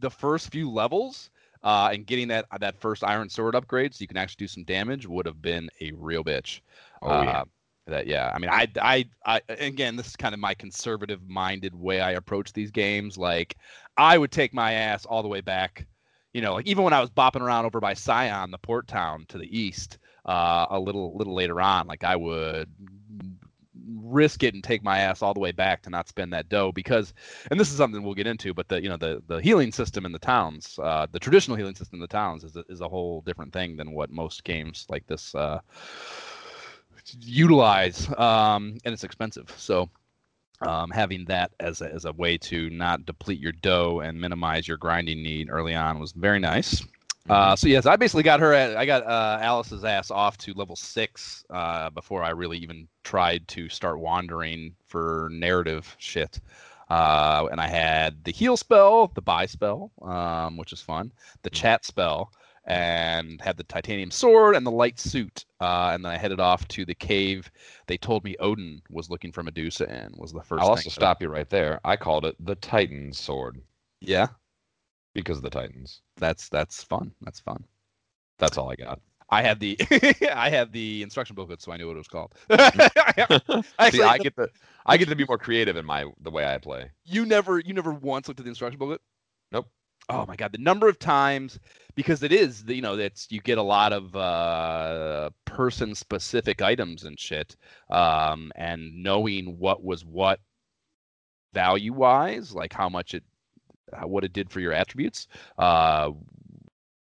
the 0.05 0.11
first 0.11 0.53
few 0.53 0.71
levels 0.71 1.31
uh, 1.63 1.89
and 1.93 2.07
getting 2.07 2.29
that 2.29 2.45
that 2.61 2.79
first 2.79 3.03
iron 3.03 3.29
sword 3.29 3.55
upgrade 3.55 3.95
so 3.95 4.03
you 4.03 4.07
can 4.07 4.19
actually 4.19 4.45
do 4.45 4.49
some 4.49 4.65
damage 4.65 5.07
would 5.07 5.25
have 5.25 5.41
been 5.41 5.69
a 5.81 5.93
real 5.93 6.23
bitch. 6.23 6.61
Oh 7.03 7.23
yeah. 7.23 7.41
Uh, 7.41 7.45
that 7.87 8.07
yeah 8.07 8.33
i 8.35 8.39
mean 8.39 8.49
I, 8.49 8.67
I 8.81 9.05
i 9.27 9.43
again 9.49 9.97
this 9.97 10.07
is 10.07 10.17
kind 10.17 10.33
of 10.33 10.41
my 10.41 10.55
conservative 10.55 11.21
minded 11.29 11.75
way 11.75 12.01
i 12.01 12.13
approach 12.13 12.53
these 12.53 12.71
games. 12.71 13.19
Like 13.19 13.57
i 13.99 14.17
would 14.17 14.31
take 14.31 14.55
my 14.55 14.73
ass 14.73 15.05
all 15.05 15.23
the 15.23 15.29
way 15.29 15.43
back 15.43 15.87
you 16.33 16.41
know 16.41 16.55
like 16.55 16.67
even 16.67 16.85
when 16.85 16.95
i 16.95 17.01
was 17.01 17.11
bopping 17.11 17.43
around 17.43 17.67
over 17.67 17.81
by 17.81 17.93
Scion, 17.93 18.51
the 18.51 18.59
port 18.59 18.89
town 18.89 19.27
to 19.29 19.39
the 19.39 19.59
east 19.59 19.99
uh 20.25 20.67
a 20.71 20.81
little 20.81 21.15
little 21.15 21.35
later 21.35 21.61
on 21.61 21.87
like 21.87 22.05
i 22.05 22.17
would 22.17 22.71
risk 24.01 24.43
it 24.43 24.55
and 24.55 24.64
take 24.64 24.82
my 24.82 24.99
ass 24.99 25.22
all 25.22 25.35
the 25.35 25.41
way 25.41 25.53
back 25.53 25.82
to 25.82 25.91
not 25.91 26.09
spend 26.09 26.32
that 26.32 26.49
dough 26.49 26.72
because 26.72 27.12
and 27.51 27.59
this 27.59 27.70
is 27.70 27.76
something 27.76 28.03
we'll 28.03 28.14
get 28.14 28.26
into 28.26 28.55
but 28.55 28.68
the 28.68 28.82
you 28.82 28.89
know 28.89 28.97
the 28.97 29.22
the 29.26 29.41
healing 29.41 29.72
system 29.72 30.07
in 30.07 30.12
the 30.12 30.18
towns 30.18 30.78
uh, 30.82 31.07
the 31.12 31.18
traditional 31.18 31.57
healing 31.57 31.74
system 31.74 31.97
in 31.97 32.01
the 32.01 32.07
towns 32.07 32.45
is 32.45 32.57
a, 32.57 32.64
is 32.68 32.80
a 32.80 32.89
whole 32.89 33.20
different 33.22 33.53
thing 33.53 33.76
than 33.76 33.93
what 33.93 34.11
most 34.11 34.45
games 34.45 34.87
like 34.89 35.07
this 35.07 35.35
uh, 35.35 35.61
utilize 37.20 38.09
um, 38.18 38.76
and 38.85 38.93
it's 38.93 39.05
expensive. 39.05 39.53
So 39.57 39.89
um, 40.61 40.91
having 40.91 41.24
that 41.26 41.53
as 41.61 41.80
a, 41.80 41.93
as 41.93 42.05
a 42.05 42.12
way 42.12 42.39
to 42.39 42.70
not 42.70 43.05
deplete 43.07 43.41
your 43.41 43.53
dough 43.53 44.01
and 44.01 44.20
minimize 44.20 44.66
your 44.66 44.76
grinding 44.76 45.22
need 45.22 45.51
early 45.51 45.74
on 45.74 45.99
was 45.99 46.12
very 46.12 46.39
nice 46.39 46.82
uh, 47.29 47.47
mm-hmm. 47.47 47.55
so 47.57 47.68
yes, 47.68 47.87
I 47.87 47.97
basically 47.97 48.22
got 48.22 48.41
her 48.41 48.53
at 48.53 48.77
I 48.77 48.85
got 48.85 49.07
uh, 49.07 49.39
Alis's 49.41 49.85
ass 49.85 50.11
off 50.11 50.37
to 50.39 50.53
level 50.55 50.77
six 50.77 51.45
uh, 51.51 51.91
before 51.91 52.22
I 52.22 52.31
really 52.31 52.59
even 52.59 52.87
tried 53.03 53.49
to 53.49 53.68
start 53.68 53.99
wandering 53.99 54.75
for 54.87 55.29
narrative 55.33 55.95
shit. 55.99 56.41
Uh, 56.91 57.49
and 57.51 57.61
I 57.61 57.66
had 57.66 58.22
the 58.25 58.31
heal 58.31 58.59
spell, 58.59 59.11
the 59.14 59.22
buy 59.22 59.47
spell, 59.47 59.91
um, 60.03 60.59
which 60.59 60.72
is 60.72 60.83
fun, 60.83 61.12
the 61.43 61.49
mm-hmm. 61.49 61.62
chat 61.62 61.87
spell, 61.87 62.31
and 62.66 63.41
had 63.41 63.57
the 63.57 63.64
titanium 63.64 64.11
sword 64.11 64.55
and 64.55 64.66
the 64.66 64.70
light 64.70 65.01
suit. 65.01 65.47
Uh, 65.61 65.93
and 65.95 66.05
then 66.05 66.12
I 66.12 66.18
headed 66.18 66.41
off 66.41 66.68
to 66.68 66.85
the 66.85 66.95
cave. 66.95 67.51
They 67.87 67.97
told 67.97 68.22
me 68.22 68.37
Odin 68.39 68.83
was 68.91 69.09
looking 69.09 69.33
for 69.33 69.43
Medusa 69.43 69.89
and 69.89 70.14
was 70.18 70.33
the 70.33 70.41
1st 70.41 70.61
I'll 70.61 70.68
also 70.68 70.91
stop 70.91 71.22
you 71.22 71.29
right 71.29 71.49
there. 71.49 71.81
I 71.85 71.97
called 71.97 72.27
it 72.27 72.37
the 72.39 72.57
Titan 72.57 73.14
sword. 73.14 73.62
Yeah 74.01 74.29
because 75.15 75.37
of 75.37 75.43
the 75.43 75.51
Titans. 75.51 76.03
That's 76.17 76.49
that's 76.49 76.83
fun. 76.83 77.12
That's 77.23 77.41
fun. 77.41 77.65
That's 78.39 78.59
all 78.59 78.71
I 78.71 78.77
got. 78.77 79.01
I 79.31 79.43
had 79.43 79.59
the 79.59 79.79
I 80.35 80.51
had 80.51 80.73
the 80.73 81.03
instruction 81.03 81.35
booklet, 81.35 81.62
so 81.62 81.73
I 81.73 81.77
knew 81.77 81.87
what 81.87 81.97
it 81.97 81.99
was 81.99 82.09
called. 82.09 82.35
Actually, 82.51 83.65
See, 83.91 84.03
I 84.03 84.19
get 84.19 84.37
the 84.37 84.51
I 84.87 84.97
get 84.97 85.09
to 85.09 85.17
be 85.17 85.25
more 85.27 85.39
creative 85.39 85.77
in 85.77 85.85
my 85.87 86.05
the 86.21 86.31
way 86.31 86.47
I 86.47 86.59
play. 86.59 86.91
You 87.05 87.25
never 87.25 87.59
you 87.59 87.73
never 87.73 87.93
once 87.93 88.29
looked 88.29 88.41
at 88.41 88.45
the 88.45 88.51
instruction 88.51 88.79
booklet. 88.79 89.01
Nope. 89.51 89.69
Oh 90.11 90.27
my 90.27 90.37
god, 90.37 90.53
the 90.53 90.59
number 90.59 90.89
of 90.89 90.99
times 90.99 91.59
because 91.95 92.23
it 92.23 92.33
is 92.33 92.65
you 92.67 92.83
know 92.83 92.97
that's 92.97 93.27
you 93.31 93.41
get 93.41 93.57
a 93.57 93.62
lot 93.62 93.93
of 93.93 94.15
uh, 94.15 95.31
person 95.47 95.95
specific 95.95 96.61
items 96.61 97.05
and 97.05 97.19
shit, 97.19 97.57
um, 97.91 98.53
and 98.57 99.03
knowing 99.03 99.59
what 99.59 99.83
was 99.83 100.05
what 100.05 100.41
value 101.55 101.93
wise, 101.95 102.55
like 102.55 102.73
how 102.73 102.89
much 102.89 103.15
it 103.15 103.25
what 104.03 104.24
it 104.24 104.32
did 104.32 104.51
for 104.51 104.61
your 104.61 104.72
attributes. 104.72 105.28
Uh, 105.59 106.11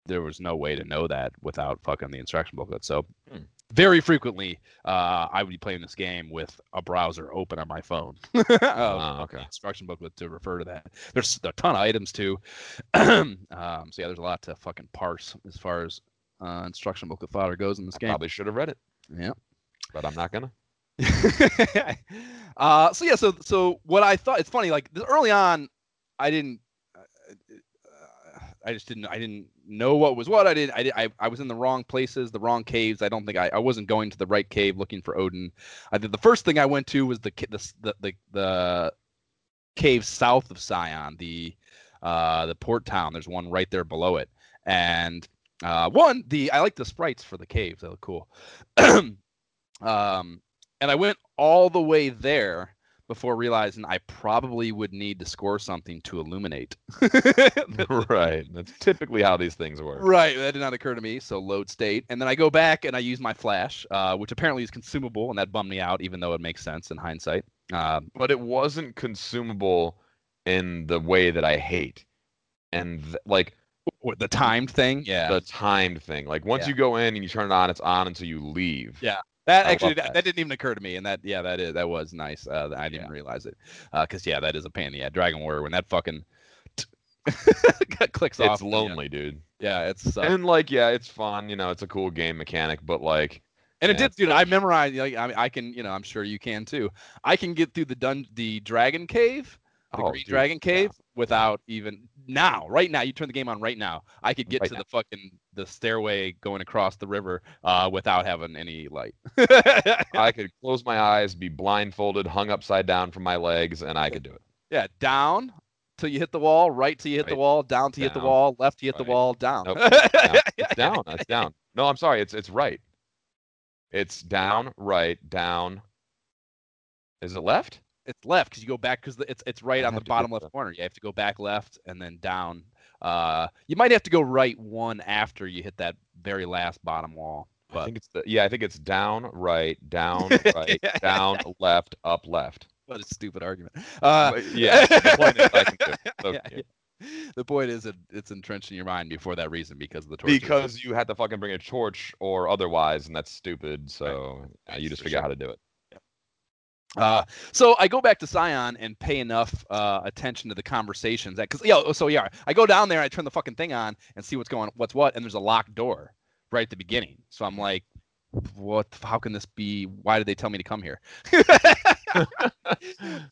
there 0.05 0.21
was 0.21 0.39
no 0.39 0.55
way 0.55 0.75
to 0.75 0.83
know 0.83 1.07
that 1.07 1.31
without 1.41 1.79
fucking 1.83 2.11
the 2.11 2.19
instruction 2.19 2.55
booklet. 2.55 2.83
So 2.83 3.05
hmm. 3.31 3.43
very 3.71 4.01
frequently, 4.01 4.59
uh, 4.85 5.27
I 5.31 5.43
would 5.43 5.49
be 5.49 5.57
playing 5.57 5.81
this 5.81 5.95
game 5.95 6.29
with 6.29 6.59
a 6.73 6.81
browser 6.81 7.33
open 7.33 7.59
on 7.59 7.67
my 7.67 7.81
phone. 7.81 8.15
oh, 8.35 9.19
okay. 9.21 9.41
Instruction 9.41 9.87
booklet 9.87 10.15
to 10.17 10.29
refer 10.29 10.59
to 10.59 10.65
that. 10.65 10.87
There's 11.13 11.39
a 11.43 11.53
ton 11.53 11.75
of 11.75 11.81
items 11.81 12.11
too. 12.11 12.37
um, 12.93 13.37
so 13.49 14.01
yeah, 14.01 14.07
there's 14.07 14.19
a 14.19 14.23
lot 14.23 14.41
to 14.43 14.55
fucking 14.55 14.89
parse 14.93 15.35
as 15.47 15.57
far 15.57 15.83
as 15.83 16.01
uh, 16.41 16.63
instruction 16.65 17.07
booklet 17.07 17.31
fodder 17.31 17.55
goes 17.55 17.79
in 17.79 17.85
this 17.85 17.95
I 17.95 17.99
game. 17.99 18.09
Probably 18.09 18.27
should 18.27 18.47
have 18.47 18.55
read 18.55 18.69
it. 18.69 18.77
Yeah, 19.09 19.31
but 19.93 20.05
I'm 20.05 20.15
not 20.15 20.31
gonna. 20.31 20.51
uh, 22.57 22.93
so 22.93 23.05
yeah, 23.05 23.15
so 23.15 23.35
so 23.41 23.79
what 23.83 24.03
I 24.03 24.15
thought 24.15 24.39
it's 24.39 24.49
funny 24.49 24.69
like 24.69 24.89
early 25.07 25.31
on, 25.31 25.69
I 26.19 26.29
didn't 26.29 26.59
I 28.65 28.73
just 28.73 28.87
didn't 28.87 29.05
I 29.07 29.17
didn't 29.17 29.47
know 29.67 29.95
what 29.95 30.15
was 30.15 30.29
what. 30.29 30.47
I 30.47 30.53
did 30.53 30.71
I 30.71 30.83
did, 30.83 30.93
I, 30.95 31.09
I 31.19 31.27
was 31.27 31.39
in 31.39 31.47
the 31.47 31.55
wrong 31.55 31.83
places, 31.83 32.31
the 32.31 32.39
wrong 32.39 32.63
caves. 32.63 33.01
I 33.01 33.09
don't 33.09 33.25
think 33.25 33.37
I, 33.37 33.49
I 33.53 33.59
wasn't 33.59 33.87
going 33.87 34.09
to 34.09 34.17
the 34.17 34.25
right 34.25 34.49
cave 34.49 34.77
looking 34.77 35.01
for 35.01 35.17
Odin. 35.17 35.51
I 35.91 35.97
did 35.97 36.11
the 36.11 36.17
first 36.17 36.45
thing 36.45 36.59
I 36.59 36.65
went 36.65 36.87
to 36.87 37.05
was 37.05 37.19
the 37.19 37.31
the 37.49 37.73
the 37.81 37.95
the, 38.01 38.13
the 38.31 38.93
cave 39.75 40.05
south 40.05 40.49
of 40.51 40.59
Scion, 40.59 41.17
the 41.17 41.55
uh 42.01 42.45
the 42.45 42.55
port 42.55 42.85
town. 42.85 43.13
There's 43.13 43.27
one 43.27 43.49
right 43.49 43.69
there 43.69 43.83
below 43.83 44.17
it. 44.17 44.29
And 44.65 45.27
uh 45.63 45.89
one, 45.89 46.23
the 46.27 46.51
I 46.51 46.61
like 46.61 46.75
the 46.75 46.85
sprites 46.85 47.23
for 47.23 47.37
the 47.37 47.45
caves. 47.45 47.81
They 47.81 47.89
look 47.89 48.01
cool. 48.01 48.29
um 48.77 49.17
and 49.81 50.91
I 50.91 50.95
went 50.95 51.17
all 51.37 51.69
the 51.69 51.81
way 51.81 52.09
there 52.09 52.75
before 53.07 53.35
realizing 53.35 53.85
I 53.85 53.97
probably 54.07 54.71
would 54.71 54.93
need 54.93 55.19
to 55.19 55.25
score 55.25 55.59
something 55.59 56.01
to 56.01 56.19
illuminate. 56.19 56.75
right. 58.09 58.45
That's 58.53 58.71
typically 58.79 59.21
how 59.21 59.37
these 59.37 59.55
things 59.55 59.81
work. 59.81 59.99
Right. 60.01 60.35
That 60.37 60.53
did 60.53 60.59
not 60.59 60.73
occur 60.73 60.95
to 60.95 61.01
me. 61.01 61.19
So 61.19 61.39
load 61.39 61.69
state. 61.69 62.05
And 62.09 62.21
then 62.21 62.27
I 62.27 62.35
go 62.35 62.49
back 62.49 62.85
and 62.85 62.95
I 62.95 62.99
use 62.99 63.19
my 63.19 63.33
flash, 63.33 63.85
uh, 63.91 64.15
which 64.15 64.31
apparently 64.31 64.63
is 64.63 64.71
consumable. 64.71 65.29
And 65.29 65.37
that 65.37 65.51
bummed 65.51 65.69
me 65.69 65.79
out, 65.79 66.01
even 66.01 66.19
though 66.19 66.33
it 66.33 66.41
makes 66.41 66.63
sense 66.63 66.91
in 66.91 66.97
hindsight. 66.97 67.43
Uh, 67.71 68.01
but 68.15 68.31
it 68.31 68.39
wasn't 68.39 68.95
consumable 68.95 69.97
in 70.45 70.87
the 70.87 70.99
way 70.99 71.31
that 71.31 71.43
I 71.43 71.57
hate. 71.57 72.05
And 72.71 73.03
th- 73.03 73.17
like, 73.25 73.55
the 74.17 74.27
timed 74.27 74.71
thing, 74.71 75.03
yeah. 75.05 75.29
The 75.29 75.41
timed 75.41 76.01
thing. 76.01 76.25
Like 76.25 76.45
once 76.45 76.63
yeah. 76.63 76.69
you 76.69 76.75
go 76.75 76.95
in 76.95 77.15
and 77.15 77.23
you 77.23 77.29
turn 77.29 77.51
it 77.51 77.53
on, 77.53 77.69
it's 77.69 77.81
on 77.81 78.07
until 78.07 78.27
you 78.27 78.45
leave. 78.45 78.97
Yeah. 79.01 79.17
That 79.45 79.65
actually 79.65 79.95
that. 79.95 80.13
that. 80.13 80.23
didn't 80.23 80.39
even 80.39 80.51
occur 80.51 80.73
to 80.73 80.81
me, 80.81 80.95
and 80.95 81.05
that 81.05 81.19
yeah, 81.23 81.41
that 81.41 81.59
is 81.59 81.73
that 81.73 81.89
was 81.89 82.13
nice. 82.13 82.47
Uh, 82.47 82.73
I 82.77 82.87
didn't 82.87 83.07
yeah. 83.07 83.11
realize 83.11 83.45
it 83.45 83.57
because 83.91 84.25
uh, 84.25 84.31
yeah, 84.31 84.39
that 84.39 84.55
is 84.55 84.65
a 84.65 84.69
pain. 84.69 84.93
Yeah, 84.93 85.09
Dragon 85.09 85.41
Warrior 85.41 85.61
when 85.61 85.73
that 85.73 85.89
fucking 85.89 86.23
clicks 88.13 88.39
it's 88.39 88.47
off. 88.47 88.53
It's 88.55 88.61
lonely, 88.61 89.09
dude. 89.09 89.41
Yeah, 89.59 89.89
it's 89.89 90.17
uh, 90.17 90.21
and 90.21 90.45
like 90.45 90.71
yeah, 90.71 90.89
it's 90.89 91.07
fun. 91.07 91.49
You 91.49 91.55
know, 91.55 91.71
it's 91.71 91.81
a 91.81 91.87
cool 91.87 92.09
game 92.09 92.37
mechanic, 92.37 92.79
but 92.83 93.01
like. 93.01 93.41
And 93.81 93.91
it 93.91 93.97
did, 93.97 94.15
dude. 94.15 94.29
I 94.29 94.45
memorized. 94.45 94.95
Like, 94.95 95.17
I 95.17 95.27
mean, 95.27 95.35
I 95.35 95.49
can, 95.49 95.73
you 95.73 95.83
know, 95.83 95.91
I'm 95.91 96.03
sure 96.03 96.23
you 96.23 96.39
can 96.39 96.63
too. 96.63 96.89
I 97.25 97.35
can 97.35 97.53
get 97.53 97.73
through 97.73 97.85
the 97.85 97.95
dun- 97.95 98.25
the 98.33 98.61
Dragon 98.61 99.07
Cave, 99.07 99.59
the 99.91 100.01
oh, 100.01 100.11
Green 100.11 100.21
dude, 100.21 100.29
Dragon 100.29 100.59
Cave, 100.59 100.91
yeah. 100.93 101.03
without 101.15 101.59
even 101.67 102.07
now, 102.27 102.65
right 102.69 102.89
now. 102.89 103.01
You 103.01 103.13
turn 103.13 103.27
the 103.27 103.33
game 103.33 103.49
on 103.49 103.59
right 103.59 103.77
now. 103.77 104.03
I 104.21 104.33
could 104.33 104.49
get 104.49 104.61
right 104.61 104.67
to 104.69 104.75
now. 104.75 104.79
the 104.81 104.85
fucking 104.85 105.31
the 105.53 105.65
stairway 105.65 106.33
going 106.41 106.61
across 106.61 106.95
the 106.95 107.07
river 107.07 107.41
uh, 107.63 107.89
without 107.91 108.25
having 108.25 108.55
any 108.55 108.87
light. 108.89 109.15
I 109.37 110.31
could 110.33 110.51
close 110.61 110.83
my 110.85 110.99
eyes, 110.99 111.35
be 111.35 111.49
blindfolded, 111.49 112.27
hung 112.27 112.49
upside 112.49 112.85
down 112.85 113.11
from 113.11 113.23
my 113.23 113.35
legs, 113.35 113.81
and 113.81 113.97
I 113.97 114.09
could 114.09 114.23
do 114.23 114.31
it. 114.31 114.41
Yeah, 114.71 114.87
down 114.99 115.51
till 115.97 116.09
you 116.09 116.19
hit 116.19 116.31
the 116.31 116.39
wall, 116.39 116.71
right 116.71 116.97
till 116.97 117.11
you 117.11 117.17
hit 117.17 117.27
right. 117.27 117.31
the 117.31 117.37
wall, 117.37 117.63
down 117.63 117.91
till 117.91 118.03
you 118.03 118.09
hit 118.09 118.13
the 118.13 118.25
wall, 118.25 118.55
left 118.59 118.79
till 118.79 118.87
you 118.87 118.91
hit 118.91 118.99
right. 118.99 119.05
the 119.05 119.11
wall, 119.11 119.33
down. 119.33 119.65
Nope. 119.65 119.77
down. 120.11 120.37
It's 120.57 120.75
down. 120.75 121.03
It's 121.07 121.25
down. 121.25 121.53
No, 121.75 121.85
I'm 121.85 121.97
sorry. 121.97 122.21
It's 122.21 122.33
it's 122.33 122.49
right. 122.49 122.81
It's 123.91 124.21
down, 124.23 124.71
right, 124.77 125.19
down. 125.29 125.81
Is 127.21 127.35
it 127.35 127.43
left? 127.43 127.79
It's 128.05 128.25
left 128.25 128.49
because 128.49 128.61
you 128.63 128.67
go 128.67 128.77
back 128.77 129.01
because 129.01 129.17
it's 129.27 129.43
it's 129.47 129.63
right 129.63 129.83
I 129.83 129.87
on 129.87 129.95
the 129.95 130.01
bottom 130.01 130.31
left 130.31 130.51
corner. 130.51 130.71
You 130.71 130.83
have 130.83 130.93
to 130.93 131.01
go 131.01 131.11
back 131.11 131.39
left 131.39 131.79
and 131.85 132.01
then 132.01 132.17
down 132.21 132.63
uh, 133.03 133.47
you 133.67 133.75
might 133.75 133.91
have 133.91 134.03
to 134.03 134.09
go 134.09 134.21
right 134.21 134.57
one 134.57 135.01
after 135.01 135.45
you 135.45 135.61
hit 135.61 135.75
that 135.77 135.95
very 136.21 136.45
last 136.45 136.83
bottom 136.83 137.13
wall. 137.13 137.49
But... 137.71 137.81
I 137.81 137.85
think 137.85 137.97
it's 137.97 138.07
the 138.07 138.23
yeah. 138.25 138.43
I 138.43 138.49
think 138.49 138.63
it's 138.63 138.79
down, 138.79 139.29
right, 139.33 139.77
down, 139.89 140.29
right, 140.55 140.79
down, 141.01 141.39
left, 141.59 141.95
up, 142.03 142.27
left. 142.27 142.67
What 142.85 143.01
a 143.01 143.05
stupid 143.05 143.43
argument. 143.43 143.75
Uh, 144.01 144.39
yeah. 144.53 144.85
The 144.85 145.15
point 145.17 145.37
is, 145.37 145.49
I 145.53 145.63
can 145.63 145.77
do. 146.23 146.31
yeah, 146.33 146.39
yeah. 146.51 146.61
The 147.35 147.43
point 147.43 147.69
is, 147.69 147.85
it, 147.85 147.95
it's 148.11 148.31
entrenched 148.31 148.71
in 148.71 148.75
your 148.75 148.85
mind 148.85 149.09
before 149.09 149.35
that 149.35 149.51
reason 149.51 149.77
because 149.77 150.05
of 150.05 150.11
the 150.11 150.17
torch. 150.17 150.31
Because 150.31 150.83
you 150.83 150.93
had 150.93 151.07
to 151.07 151.15
fucking 151.15 151.39
bring 151.39 151.53
a 151.53 151.57
torch 151.57 152.13
or 152.19 152.47
otherwise, 152.47 153.07
and 153.07 153.15
that's 153.15 153.31
stupid. 153.31 153.89
So 153.89 154.45
right. 154.67 154.75
uh, 154.75 154.77
you 154.79 154.89
just 154.89 155.01
figure 155.01 155.17
sure. 155.17 155.19
out 155.19 155.23
how 155.23 155.29
to 155.29 155.35
do 155.35 155.49
it. 155.49 155.59
Uh, 156.97 157.23
so 157.51 157.75
I 157.79 157.87
go 157.87 158.01
back 158.01 158.19
to 158.19 158.27
Scion 158.27 158.77
and 158.77 158.97
pay 158.99 159.19
enough 159.19 159.65
uh, 159.69 160.01
attention 160.03 160.49
to 160.49 160.55
the 160.55 160.63
conversations 160.63 161.37
that 161.37 161.49
because 161.49 161.65
yeah, 161.65 161.91
so 161.91 162.07
yeah, 162.07 162.27
I 162.45 162.53
go 162.53 162.65
down 162.65 162.89
there, 162.89 163.01
I 163.01 163.07
turn 163.07 163.25
the 163.25 163.31
fucking 163.31 163.55
thing 163.55 163.73
on 163.73 163.95
and 164.15 164.23
see 164.23 164.35
what's 164.35 164.49
going, 164.49 164.69
what's 164.75 164.93
what, 164.93 165.15
and 165.15 165.23
there's 165.23 165.33
a 165.33 165.39
locked 165.39 165.73
door 165.73 166.13
right 166.51 166.63
at 166.63 166.69
the 166.69 166.75
beginning. 166.75 167.17
So 167.29 167.45
I'm 167.45 167.57
like, 167.57 167.83
what? 168.55 168.87
How 169.03 169.19
can 169.19 169.31
this 169.31 169.45
be? 169.45 169.85
Why 169.85 170.17
did 170.17 170.27
they 170.27 170.35
tell 170.35 170.49
me 170.49 170.57
to 170.57 170.63
come 170.63 170.81
here? 170.81 170.99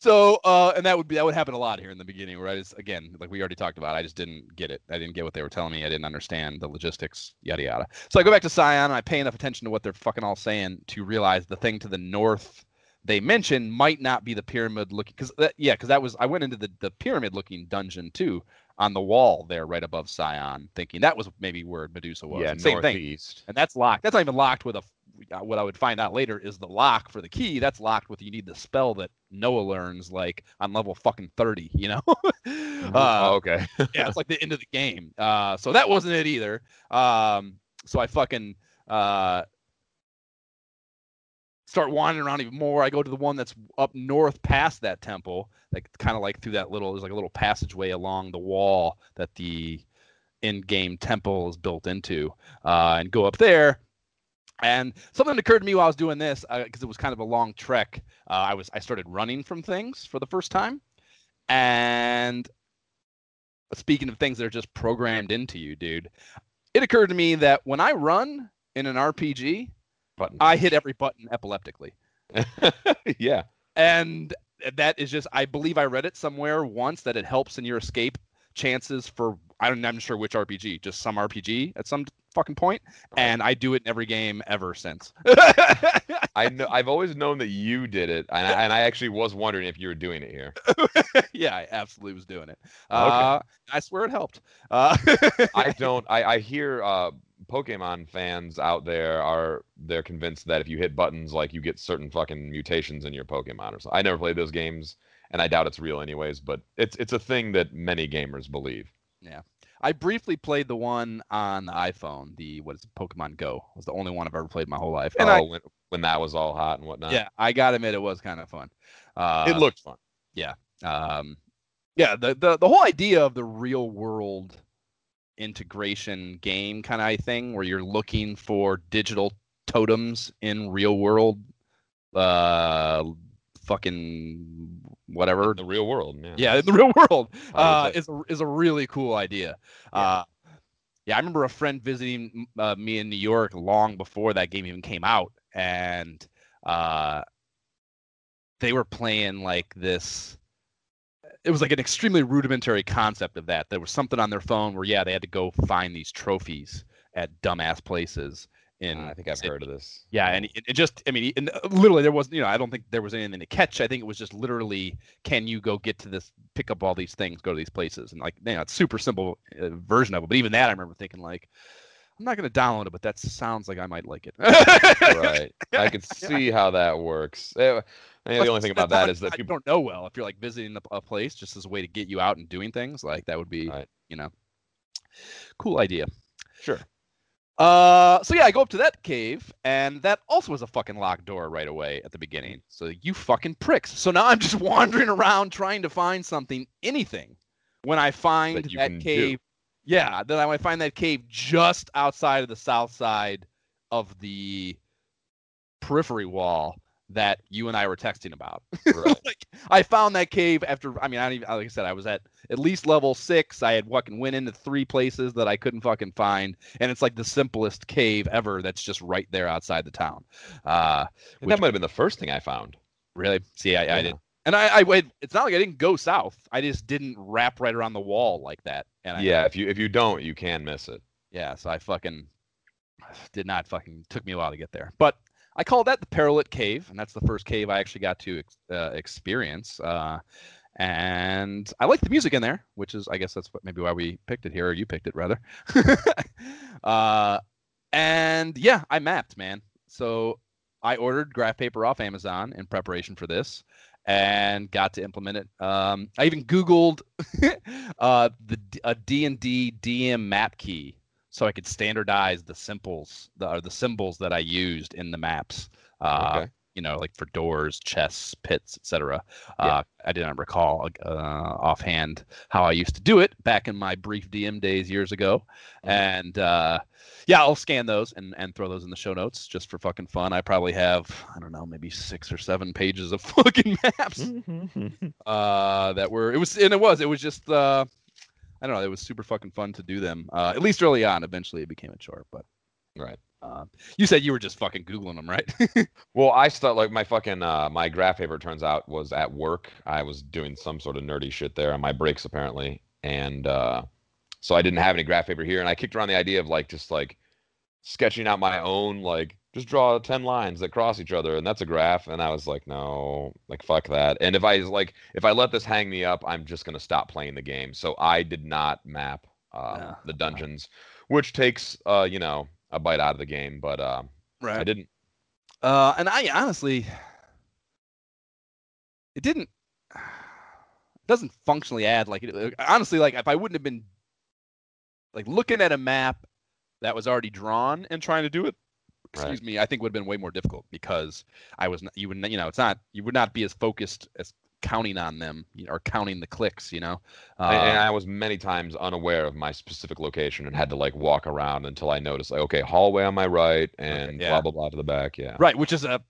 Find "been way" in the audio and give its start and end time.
339.92-340.16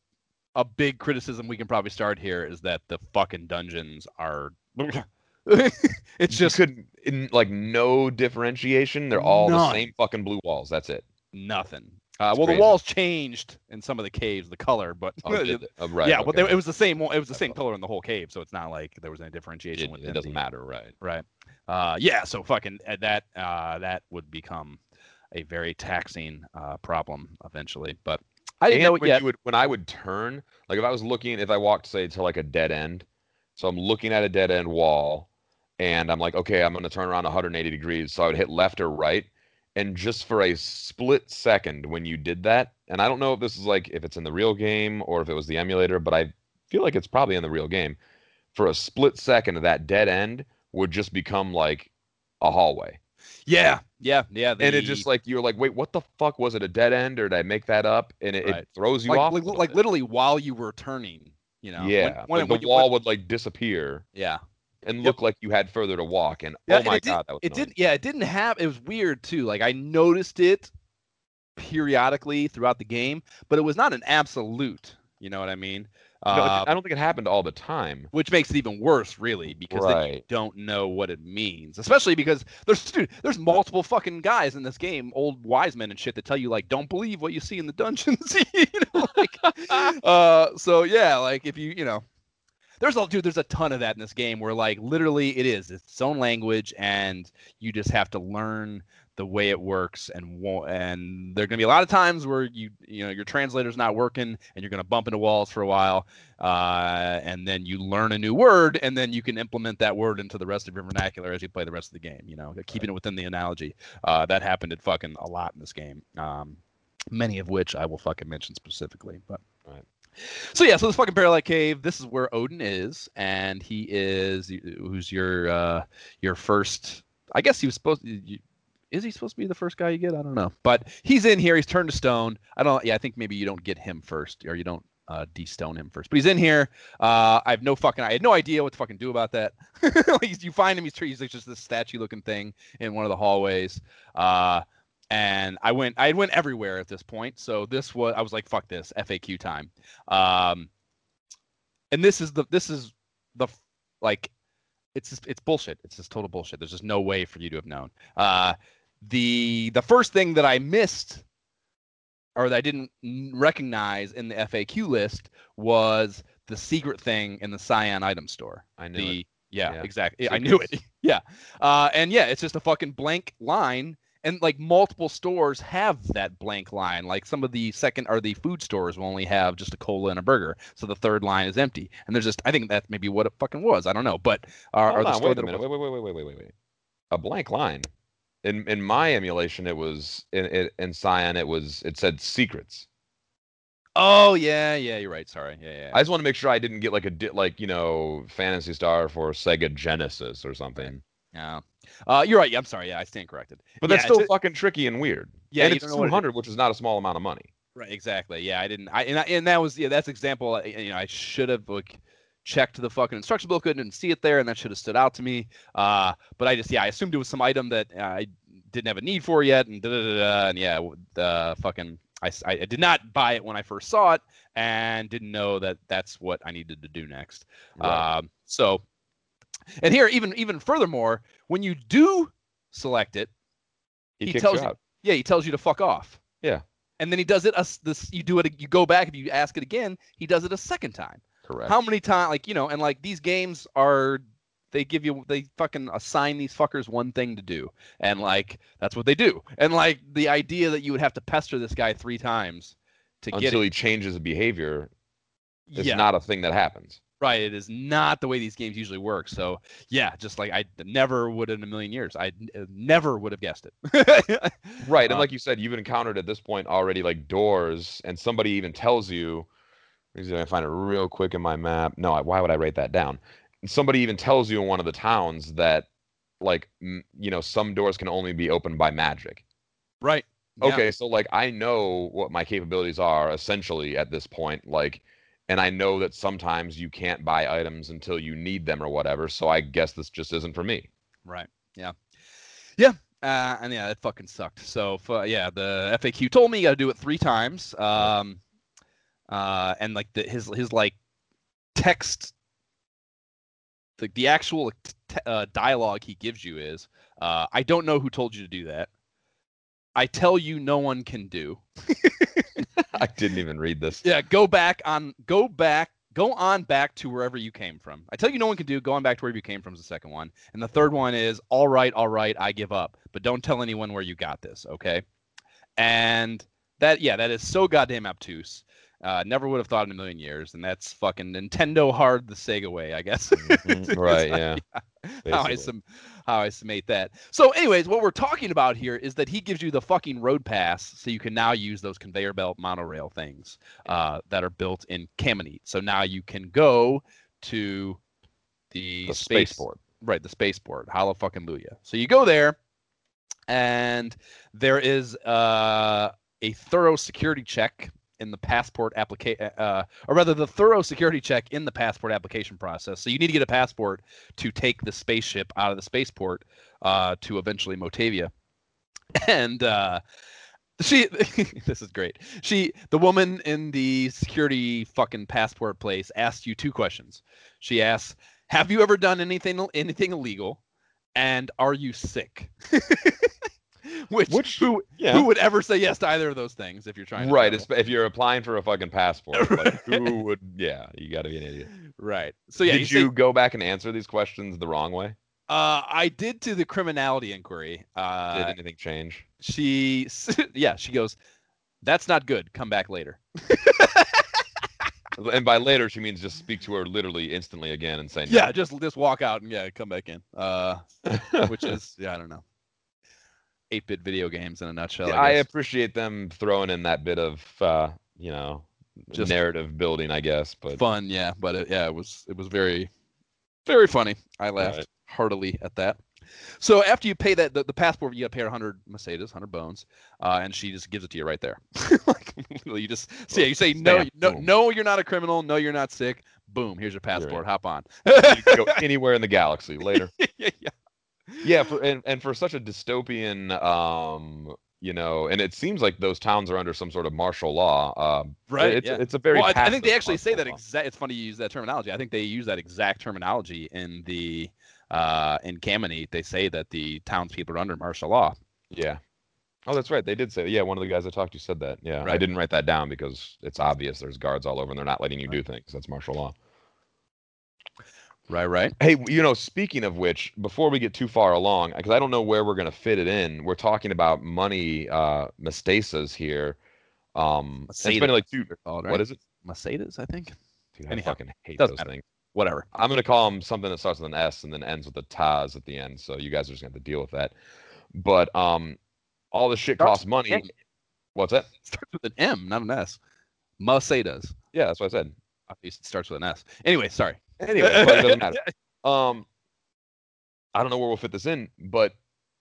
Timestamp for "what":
55.75-55.93, 75.39-75.49, 80.89-81.11, 87.21-87.33, 138.63-138.73, 183.09-183.27, 205.97-206.07, 226.21-226.41, 248.97-249.05, 282.13-282.31, 337.89-338.01, 478.89-479.03, 494.81-494.87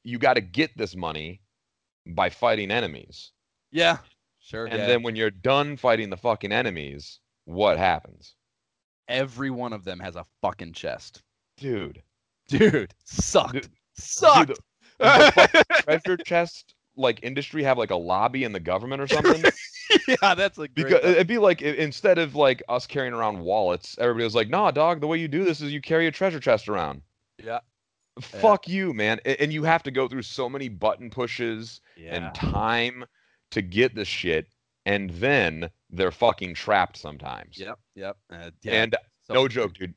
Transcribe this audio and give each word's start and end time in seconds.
you 0.04 0.18
got 0.18 0.34
to 0.34 0.42
get 0.42 0.76
this 0.76 0.96
money 0.96 1.40
by 2.08 2.30
fighting 2.32 2.72
enemies, 2.72 3.32
Yeah. 3.72 4.00
Sure. 4.40 4.66
and 4.66 4.80
yeah. 4.80 4.88
then 4.88 5.04
when 5.04 5.16
you're 5.16 5.30
done 5.30 5.78
fighting 5.78 6.10
the 6.10 6.18
fucking 6.18 6.52
enemies, 6.52 7.20
what 7.46 7.78
happens, 7.78 8.34
every 9.08 9.52
one 9.52 9.72
of 9.72 9.84
them 9.84 10.00
has 10.00 10.16
a 10.16 10.26
fucking 10.42 10.74
chest. 10.74 11.22
dude? 11.58 12.02
Dude, 12.48 12.92
sucked. 13.06 13.54
Dude, 13.54 13.70
sucked. 13.96 14.48
Dude, 14.48 14.58
the 14.98 15.32
fucking 15.36 15.62
treasure 15.84 16.18
chest 16.18 16.74
like 16.98 17.20
industry 17.24 17.62
have 17.64 17.78
like 17.78 17.92
a 17.92 17.96
lobby 17.96 18.44
in 18.46 18.52
the 18.52 18.60
government 18.60 19.00
or 19.02 19.08
something? 19.08 19.44
yeah, 20.22 20.36
that's 20.36 20.58
great. 20.58 20.74
Because 20.76 21.04
it'd 21.04 21.28
be 21.28 21.38
like 21.38 21.62
instead 21.62 22.18
of 22.18 22.36
like 22.36 22.62
us 22.70 22.86
carrying 22.88 23.14
around 23.14 23.40
wallets, 23.40 23.96
everybody 24.00 24.24
was 24.24 24.36
like, 24.36 24.50
"Nah, 24.50 24.72
dog. 24.72 25.02
The 25.02 25.08
way 25.08 25.18
you 25.20 25.28
do 25.28 25.44
this 25.44 25.62
is 25.62 25.72
you 25.72 25.82
carry 25.82 26.08
a 26.08 26.12
treasure 26.12 26.40
chest 26.40 26.68
around." 26.70 27.02
yeah. 27.44 27.60
Fuck 28.20 28.68
you, 28.68 28.94
man. 28.94 29.20
And 29.26 29.54
you 29.54 29.64
have 29.64 29.84
to 29.84 29.92
go 29.92 30.08
through 30.08 30.24
so 30.24 30.50
many 30.50 30.68
button 30.68 31.10
pushes 31.10 31.80
Yeah. 31.96 32.16
and 32.16 32.36
time 32.36 33.06
to 33.52 33.62
get 33.62 33.96
the 33.96 34.04
shit, 34.06 34.48
and 34.86 35.10
then 35.12 35.70
they're 35.90 36.12
fucking 36.12 36.54
trapped 36.56 36.98
sometimes. 36.98 37.58
Yep. 37.58 37.80
Yep. 37.96 38.18
Uh, 38.32 38.52
yeah. 38.64 38.84
And 38.84 38.96
so- 39.24 39.34
no 39.34 39.48
joke, 39.48 39.74
dude. 39.76 39.94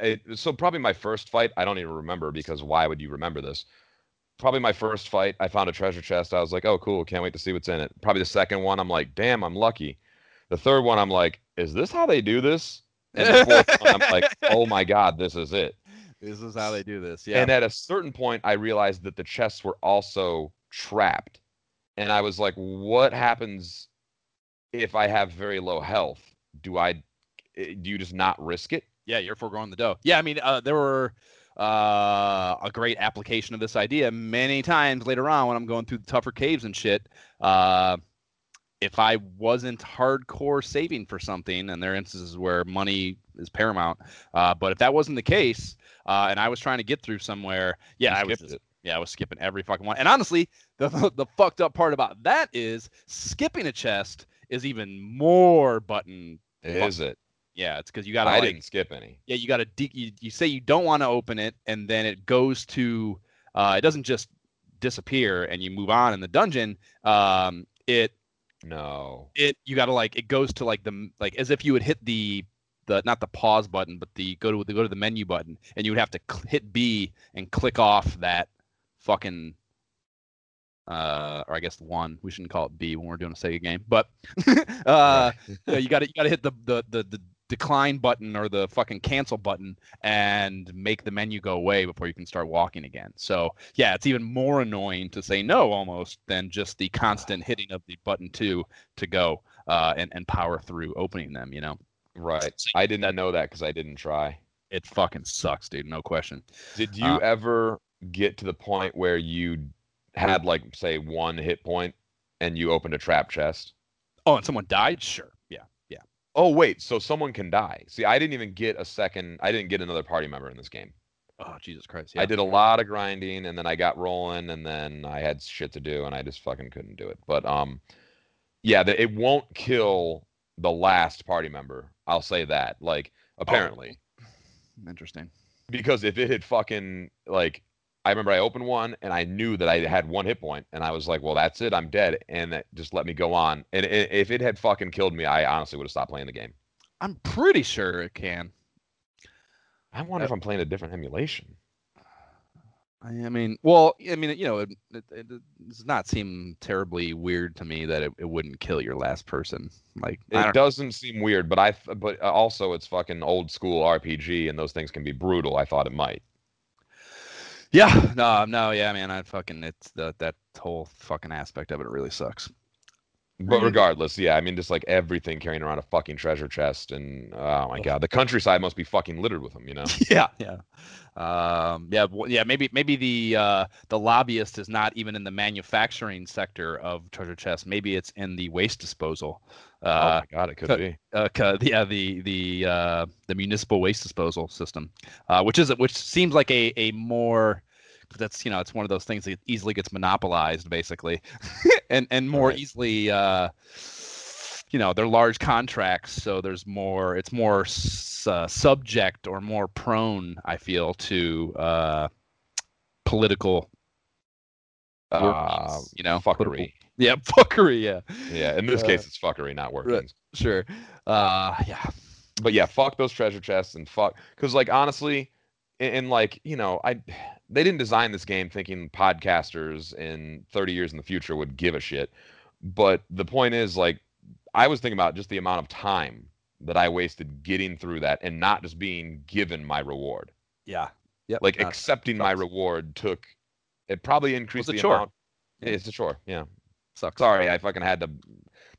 It, 0.00 0.20
so 0.34 0.52
probably 0.52 0.78
my 0.78 0.92
first 0.92 1.28
fight, 1.28 1.50
I 1.56 1.64
don't 1.64 1.78
even 1.78 1.92
remember 1.92 2.30
because 2.30 2.62
why 2.62 2.86
would 2.86 3.00
you 3.00 3.10
remember 3.10 3.40
this? 3.40 3.64
Probably 4.38 4.60
my 4.60 4.72
first 4.72 5.08
fight, 5.08 5.34
I 5.40 5.48
found 5.48 5.68
a 5.68 5.72
treasure 5.72 6.00
chest. 6.00 6.32
I 6.32 6.40
was 6.40 6.52
like, 6.52 6.64
oh, 6.64 6.78
cool, 6.78 7.04
can't 7.04 7.22
wait 7.22 7.32
to 7.32 7.38
see 7.38 7.52
what's 7.52 7.68
in 7.68 7.80
it. 7.80 7.92
Probably 8.00 8.20
the 8.20 8.26
second 8.26 8.62
one, 8.62 8.78
I'm 8.78 8.88
like, 8.88 9.14
damn, 9.14 9.42
I'm 9.42 9.56
lucky. 9.56 9.98
The 10.48 10.56
third 10.56 10.82
one, 10.82 10.98
I'm 10.98 11.10
like, 11.10 11.40
is 11.56 11.72
this 11.74 11.90
how 11.90 12.06
they 12.06 12.20
do 12.20 12.40
this? 12.40 12.82
And 13.14 13.28
the 13.28 13.44
fourth 13.44 13.80
one, 13.80 14.02
I'm 14.02 14.12
like, 14.12 14.32
oh 14.44 14.66
my 14.66 14.84
god, 14.84 15.18
this 15.18 15.34
is 15.34 15.52
it. 15.52 15.74
This 16.20 16.40
is 16.40 16.54
how 16.54 16.70
they 16.70 16.82
do 16.82 17.00
this. 17.00 17.26
Yeah. 17.26 17.42
And 17.42 17.50
at 17.50 17.62
a 17.62 17.70
certain 17.70 18.12
point, 18.12 18.40
I 18.44 18.52
realized 18.52 19.02
that 19.04 19.16
the 19.16 19.24
chests 19.24 19.62
were 19.62 19.76
also 19.82 20.52
trapped. 20.70 21.40
And 21.96 22.12
I 22.12 22.20
was 22.20 22.38
like, 22.38 22.54
what 22.54 23.12
happens 23.12 23.88
if 24.72 24.94
I 24.94 25.08
have 25.08 25.32
very 25.32 25.60
low 25.60 25.80
health? 25.80 26.20
Do 26.62 26.78
I, 26.78 27.02
eh, 27.56 27.74
do 27.80 27.90
you 27.90 27.98
just 27.98 28.14
not 28.14 28.44
risk 28.44 28.72
it? 28.72 28.84
yeah, 29.08 29.18
you're 29.18 29.34
foregoing 29.34 29.70
the 29.70 29.76
dough. 29.76 29.96
Yeah, 30.04 30.18
I 30.18 30.22
mean, 30.22 30.38
uh, 30.40 30.60
there 30.60 30.74
were 30.74 31.14
uh, 31.58 32.56
a 32.62 32.70
great 32.72 32.96
application 32.98 33.54
of 33.54 33.60
this 33.60 33.76
idea 33.76 34.10
many 34.10 34.62
times 34.62 35.06
later 35.06 35.28
on 35.28 35.48
when 35.48 35.56
I'm 35.56 35.66
going 35.66 35.84
through 35.84 35.98
the 35.98 36.06
tougher 36.06 36.32
caves 36.32 36.64
and 36.64 36.74
shit. 36.74 37.08
Uh, 37.40 37.96
if 38.80 38.98
I 38.98 39.16
wasn't 39.36 39.80
hardcore 39.80 40.62
saving 40.62 41.06
for 41.06 41.18
something, 41.18 41.70
and 41.70 41.82
there 41.82 41.92
are 41.92 41.96
instances 41.96 42.38
where 42.38 42.64
money 42.64 43.16
is 43.36 43.48
paramount, 43.48 43.98
uh, 44.34 44.54
but 44.54 44.70
if 44.72 44.78
that 44.78 44.94
wasn't 44.94 45.16
the 45.16 45.22
case, 45.22 45.76
uh, 46.06 46.28
and 46.30 46.38
I 46.38 46.48
was 46.48 46.60
trying 46.60 46.78
to 46.78 46.84
get 46.84 47.02
through 47.02 47.18
somewhere, 47.18 47.76
yeah, 47.98 48.14
I 48.14 48.24
was 48.24 48.40
it. 48.40 48.62
yeah, 48.84 48.94
I 48.94 48.98
was 48.98 49.10
skipping 49.10 49.38
every 49.40 49.62
fucking 49.62 49.84
one. 49.84 49.96
And 49.96 50.06
honestly, 50.06 50.48
the 50.78 50.88
the 51.16 51.26
fucked 51.36 51.60
up 51.60 51.74
part 51.74 51.92
about 51.92 52.22
that 52.22 52.50
is 52.52 52.88
skipping 53.06 53.66
a 53.66 53.72
chest 53.72 54.26
is 54.48 54.64
even 54.64 55.00
more 55.00 55.80
button. 55.80 56.38
Is 56.62 57.00
it? 57.00 57.18
Yeah, 57.58 57.80
it's 57.80 57.90
because 57.90 58.06
you 58.06 58.14
got 58.14 58.24
to. 58.24 58.30
I 58.30 58.34
like, 58.34 58.44
didn't 58.44 58.62
skip 58.62 58.92
any. 58.92 59.18
Yeah, 59.26 59.34
you 59.34 59.48
got 59.48 59.56
to. 59.56 59.64
De- 59.64 59.90
you, 59.92 60.12
you 60.20 60.30
say 60.30 60.46
you 60.46 60.60
don't 60.60 60.84
want 60.84 61.02
to 61.02 61.08
open 61.08 61.40
it, 61.40 61.56
and 61.66 61.88
then 61.88 62.06
it 62.06 62.24
goes 62.24 62.64
to. 62.66 63.18
Uh, 63.52 63.74
it 63.76 63.80
doesn't 63.80 64.04
just 64.04 64.28
disappear 64.80 65.44
and 65.44 65.60
you 65.60 65.68
move 65.68 65.90
on 65.90 66.14
in 66.14 66.20
the 66.20 66.28
dungeon. 66.28 66.78
Um, 67.02 67.66
it 67.88 68.12
no. 68.62 69.30
It 69.34 69.56
you 69.64 69.74
got 69.74 69.86
to 69.86 69.92
like 69.92 70.16
it 70.16 70.28
goes 70.28 70.52
to 70.54 70.64
like 70.64 70.84
the 70.84 71.10
like 71.18 71.34
as 71.34 71.50
if 71.50 71.64
you 71.64 71.72
would 71.72 71.82
hit 71.82 72.04
the 72.04 72.44
the 72.86 73.02
not 73.04 73.18
the 73.18 73.26
pause 73.26 73.68
button 73.68 73.98
but 73.98 74.08
the 74.14 74.36
go 74.36 74.52
to 74.52 74.64
the 74.64 74.72
go 74.72 74.82
to 74.82 74.88
the 74.88 74.96
menu 74.96 75.24
button 75.24 75.58
and 75.76 75.84
you 75.84 75.92
would 75.92 75.98
have 75.98 76.10
to 76.10 76.20
cl- 76.30 76.44
hit 76.46 76.72
B 76.72 77.12
and 77.34 77.50
click 77.50 77.78
off 77.78 78.18
that 78.20 78.48
fucking 79.00 79.54
uh, 80.88 81.44
or 81.46 81.54
I 81.54 81.60
guess 81.60 81.80
one. 81.80 82.18
We 82.22 82.30
shouldn't 82.30 82.50
call 82.50 82.66
it 82.66 82.78
B 82.78 82.96
when 82.96 83.06
we're 83.06 83.18
doing 83.18 83.32
a 83.32 83.34
Sega 83.34 83.62
game, 83.62 83.84
but 83.88 84.08
uh, 84.86 85.32
you 85.66 85.88
got 85.88 85.98
to 85.98 86.06
you 86.06 86.14
got 86.14 86.22
to 86.22 86.30
hit 86.30 86.42
the, 86.42 86.52
the 86.64 86.82
the 86.88 87.02
the 87.02 87.20
decline 87.48 87.98
button 87.98 88.36
or 88.36 88.48
the 88.48 88.68
fucking 88.68 89.00
cancel 89.00 89.38
button 89.38 89.76
and 90.02 90.72
make 90.74 91.02
the 91.02 91.10
menu 91.10 91.40
go 91.40 91.54
away 91.54 91.84
before 91.84 92.06
you 92.06 92.14
can 92.14 92.26
start 92.26 92.48
walking 92.48 92.84
again. 92.84 93.12
So 93.16 93.54
yeah, 93.74 93.94
it's 93.94 94.06
even 94.06 94.22
more 94.22 94.60
annoying 94.60 95.10
to 95.10 95.22
say 95.22 95.42
no 95.42 95.72
almost 95.72 96.18
than 96.26 96.50
just 96.50 96.78
the 96.78 96.88
constant 96.90 97.42
hitting 97.42 97.72
of 97.72 97.82
the 97.86 97.98
button 98.04 98.28
two 98.30 98.64
to 98.96 99.06
go 99.06 99.42
uh, 99.66 99.94
and 99.96 100.12
and 100.14 100.26
power 100.28 100.58
through 100.58 100.94
opening 100.94 101.32
them. 101.32 101.52
You 101.52 101.62
know. 101.62 101.78
Right. 102.14 102.52
I 102.74 102.86
didn't 102.86 103.14
know 103.14 103.30
that 103.32 103.44
because 103.44 103.62
I 103.62 103.72
didn't 103.72 103.96
try. 103.96 104.38
It 104.70 104.84
fucking 104.86 105.24
sucks, 105.24 105.68
dude. 105.68 105.86
No 105.86 106.02
question. 106.02 106.42
Did 106.76 106.96
you 106.96 107.06
uh, 107.06 107.18
ever 107.18 107.80
get 108.12 108.36
to 108.38 108.44
the 108.44 108.52
point 108.52 108.96
where 108.96 109.16
you 109.16 109.66
had 110.14 110.44
like 110.44 110.62
say 110.74 110.98
one 110.98 111.38
hit 111.38 111.62
point 111.62 111.94
and 112.40 112.58
you 112.58 112.72
opened 112.72 112.94
a 112.94 112.98
trap 112.98 113.30
chest? 113.30 113.74
Oh, 114.26 114.36
and 114.36 114.44
someone 114.44 114.66
died? 114.68 115.02
Sure. 115.02 115.30
Oh 116.38 116.50
wait, 116.50 116.80
so 116.80 117.00
someone 117.00 117.32
can 117.32 117.50
die. 117.50 117.82
See, 117.88 118.04
I 118.04 118.16
didn't 118.16 118.32
even 118.32 118.54
get 118.54 118.76
a 118.78 118.84
second. 118.84 119.40
I 119.42 119.50
didn't 119.50 119.70
get 119.70 119.80
another 119.80 120.04
party 120.04 120.28
member 120.28 120.48
in 120.48 120.56
this 120.56 120.68
game. 120.68 120.92
Oh 121.40 121.56
Jesus 121.60 121.84
Christ! 121.84 122.14
Yeah. 122.14 122.22
I 122.22 122.26
did 122.26 122.38
a 122.38 122.44
lot 122.44 122.78
of 122.78 122.86
grinding, 122.86 123.46
and 123.46 123.58
then 123.58 123.66
I 123.66 123.74
got 123.74 123.98
rolling, 123.98 124.50
and 124.50 124.64
then 124.64 125.04
I 125.04 125.18
had 125.18 125.42
shit 125.42 125.72
to 125.72 125.80
do, 125.80 126.04
and 126.04 126.14
I 126.14 126.22
just 126.22 126.44
fucking 126.44 126.70
couldn't 126.70 126.94
do 126.94 127.08
it. 127.08 127.18
But 127.26 127.44
um, 127.44 127.80
yeah, 128.62 128.84
the, 128.84 129.02
it 129.02 129.12
won't 129.12 129.52
kill 129.56 130.28
the 130.58 130.70
last 130.70 131.26
party 131.26 131.48
member. 131.48 131.90
I'll 132.06 132.22
say 132.22 132.44
that. 132.44 132.76
Like 132.80 133.10
apparently. 133.38 133.98
Oh, 134.20 134.88
interesting. 134.88 135.30
Because 135.70 136.04
if 136.04 136.18
it 136.18 136.30
had 136.30 136.44
fucking 136.44 137.10
like 137.26 137.64
I 138.08 138.10
remember 138.12 138.30
I 138.30 138.38
opened 138.38 138.64
one 138.64 138.96
and 139.02 139.12
I 139.12 139.24
knew 139.24 139.58
that 139.58 139.68
I 139.68 139.80
had 139.80 140.08
one 140.08 140.24
hit 140.24 140.40
point, 140.40 140.66
and 140.72 140.82
I 140.82 140.92
was 140.92 141.06
like, 141.06 141.22
"Well, 141.22 141.34
that's 141.34 141.60
it. 141.60 141.74
I'm 141.74 141.90
dead." 141.90 142.16
And 142.30 142.50
that 142.54 142.64
just 142.72 142.94
let 142.94 143.04
me 143.04 143.12
go 143.12 143.34
on. 143.34 143.66
And 143.74 143.84
if 143.84 144.30
it 144.30 144.40
had 144.40 144.58
fucking 144.58 144.92
killed 144.92 145.12
me, 145.12 145.26
I 145.26 145.44
honestly 145.44 145.76
would 145.76 145.84
have 145.84 145.90
stopped 145.90 146.08
playing 146.08 146.24
the 146.24 146.32
game. 146.32 146.54
I'm 147.02 147.16
pretty 147.16 147.62
sure 147.62 148.00
it 148.00 148.14
can. 148.14 148.50
I 149.92 150.00
wonder 150.00 150.24
uh, 150.24 150.26
if 150.26 150.32
I'm 150.32 150.40
playing 150.40 150.60
a 150.60 150.64
different 150.64 150.94
emulation. 150.94 151.54
I 153.02 153.28
mean, 153.28 153.58
well, 153.62 153.94
I 154.10 154.16
mean, 154.16 154.36
you 154.38 154.46
know, 154.46 154.58
it, 154.58 154.70
it, 154.92 155.04
it, 155.12 155.28
does 155.68 155.84
not 155.84 156.08
seem 156.08 156.56
terribly 156.60 157.12
weird 157.12 157.54
to 157.56 157.64
me 157.64 157.84
that 157.84 158.02
it, 158.02 158.12
it 158.18 158.24
wouldn't 158.24 158.58
kill 158.58 158.80
your 158.80 158.96
last 158.96 159.26
person. 159.26 159.70
Like, 160.00 160.20
it 160.30 160.52
doesn't 160.54 160.92
seem 160.92 161.20
weird, 161.20 161.48
but 161.48 161.58
I, 161.58 161.74
but 161.94 162.20
also 162.22 162.72
it's 162.72 162.86
fucking 162.86 163.22
old 163.22 163.50
school 163.50 163.84
RPG, 163.84 164.48
and 164.48 164.58
those 164.58 164.72
things 164.72 164.90
can 164.90 165.04
be 165.04 165.12
brutal. 165.12 165.58
I 165.58 165.64
thought 165.66 165.86
it 165.86 165.92
might. 165.92 166.22
Yeah, 167.72 168.12
no, 168.16 168.44
no, 168.44 168.70
yeah, 168.72 168.92
man. 168.92 169.10
I 169.10 169.22
fucking 169.22 169.62
it's 169.64 169.90
the 169.92 170.14
that 170.18 170.34
whole 170.58 170.86
fucking 170.98 171.32
aspect 171.32 171.70
of 171.72 171.80
it 171.80 171.88
really 171.88 172.10
sucks. 172.10 172.50
But 173.40 173.62
regardless, 173.62 174.18
yeah, 174.18 174.34
I 174.34 174.40
mean, 174.40 174.56
just 174.56 174.68
like 174.68 174.84
everything 174.88 175.38
carrying 175.38 175.62
around 175.62 175.78
a 175.78 175.82
fucking 175.82 176.16
treasure 176.16 176.48
chest, 176.48 176.90
and 176.90 177.32
oh 177.32 177.68
my 177.68 177.80
god, 177.80 178.00
the 178.00 178.08
countryside 178.08 178.60
must 178.60 178.74
be 178.74 178.82
fucking 178.82 179.22
littered 179.22 179.42
with 179.42 179.52
them, 179.52 179.68
you 179.68 179.74
know? 179.74 179.84
yeah, 180.10 180.26
yeah, 180.38 180.56
um, 181.16 181.88
yeah, 181.92 182.06
yeah. 182.26 182.42
Maybe, 182.42 182.68
maybe 182.72 182.96
the 182.96 183.36
uh, 183.36 183.66
the 183.90 183.98
lobbyist 183.98 184.58
is 184.58 184.68
not 184.68 184.92
even 184.96 185.14
in 185.14 185.22
the 185.22 185.30
manufacturing 185.30 186.26
sector 186.26 186.78
of 186.78 187.08
treasure 187.12 187.36
chests. 187.36 187.64
Maybe 187.64 187.94
it's 187.94 188.10
in 188.16 188.34
the 188.34 188.48
waste 188.48 188.80
disposal. 188.80 189.40
Uh, 189.84 189.86
oh 189.86 190.18
my 190.20 190.26
god, 190.36 190.50
it 190.50 190.56
could 190.56 190.76
be. 190.76 190.98
Uh, 191.12 191.28
yeah, 191.60 191.84
the 191.84 192.20
the 192.22 192.66
uh, 192.66 193.06
the 193.28 193.36
municipal 193.36 193.80
waste 193.80 194.02
disposal 194.02 194.48
system, 194.48 194.90
uh, 195.28 195.44
which 195.44 195.60
is 195.60 195.70
which 195.76 195.96
seems 195.96 196.34
like 196.34 196.50
a 196.50 196.72
a 196.76 196.90
more 196.90 197.62
that's 198.16 198.44
you 198.44 198.50
know 198.50 198.58
it's 198.58 198.72
one 198.72 198.84
of 198.84 198.88
those 198.88 199.04
things 199.04 199.24
that 199.24 199.38
easily 199.46 199.74
gets 199.74 199.92
monopolized 199.92 200.70
basically 200.70 201.20
and 201.90 202.06
and 202.10 202.28
more 202.28 202.48
right. 202.48 202.58
easily 202.58 203.10
uh 203.10 203.48
you 204.70 204.78
know 204.78 204.92
they're 204.92 205.06
large 205.06 205.38
contracts 205.38 206.12
so 206.22 206.40
there's 206.40 206.66
more 206.66 207.16
it's 207.16 207.32
more 207.32 207.64
uh, 208.26 208.46
subject 208.46 209.26
or 209.26 209.40
more 209.40 209.68
prone 209.68 210.36
i 210.44 210.56
feel 210.56 210.94
to 210.94 211.54
uh 211.56 212.08
political 213.04 213.70
uh, 215.10 215.80
you 215.96 216.04
know 216.04 216.18
fuckery. 216.18 216.72
yeah 216.98 217.16
fuckery 217.16 217.80
yeah. 217.82 218.00
Yeah 218.30 218.58
in 218.58 218.66
this 218.66 218.82
uh, 218.82 218.86
case 218.86 219.06
it's 219.06 219.18
fuckery 219.18 219.54
not 219.54 219.72
working 219.72 219.94
right, 219.94 220.12
sure. 220.34 220.66
Uh 221.06 221.54
yeah. 221.66 221.82
But 222.42 222.52
yeah 222.52 222.66
fuck 222.66 222.98
those 222.98 223.12
treasure 223.12 223.40
chests 223.40 223.74
and 223.74 223.88
fuck 223.88 224.16
because 224.36 224.54
like 224.54 224.70
honestly 224.70 225.30
and, 225.80 225.94
and 225.94 226.10
like 226.10 226.40
you 226.44 226.56
know 226.56 226.80
i 226.84 227.00
they 227.50 227.64
didn't 227.64 227.78
design 227.78 228.12
this 228.12 228.24
game 228.24 228.50
thinking 228.50 228.90
podcasters 228.90 229.94
in 229.94 230.44
30 230.50 230.72
years 230.72 230.92
in 230.92 230.96
the 230.96 231.02
future 231.02 231.36
would 231.36 231.56
give 231.56 231.74
a 231.74 231.80
shit. 231.80 232.12
But 232.62 233.02
the 233.10 233.24
point 233.24 233.54
is, 233.54 233.76
like, 233.76 234.00
I 234.54 234.66
was 234.66 234.80
thinking 234.80 234.96
about 234.96 235.14
just 235.14 235.28
the 235.28 235.38
amount 235.38 235.60
of 235.60 235.68
time 235.68 236.26
that 236.60 236.76
I 236.76 236.88
wasted 236.88 237.42
getting 237.42 237.76
through 237.76 238.00
that 238.00 238.18
and 238.22 238.40
not 238.40 238.62
just 238.62 238.78
being 238.78 239.22
given 239.26 239.64
my 239.64 239.78
reward. 239.78 240.32
Yeah. 240.66 240.88
yeah 241.28 241.38
Like 241.40 241.60
accepting 241.60 242.18
my 242.18 242.32
reward 242.32 242.96
took 242.96 243.26
it 243.88 244.02
probably 244.02 244.34
increased 244.34 244.70
the 244.70 244.78
amount. 244.78 245.12
Yeah. 245.60 245.70
It's 245.70 245.86
a 245.86 245.92
chore. 245.92 246.18
Yeah. 246.26 246.44
Sucks. 246.94 247.18
Sorry, 247.18 247.48
I 247.48 247.58
fucking 247.58 247.82
had 247.82 248.00
to. 248.00 248.10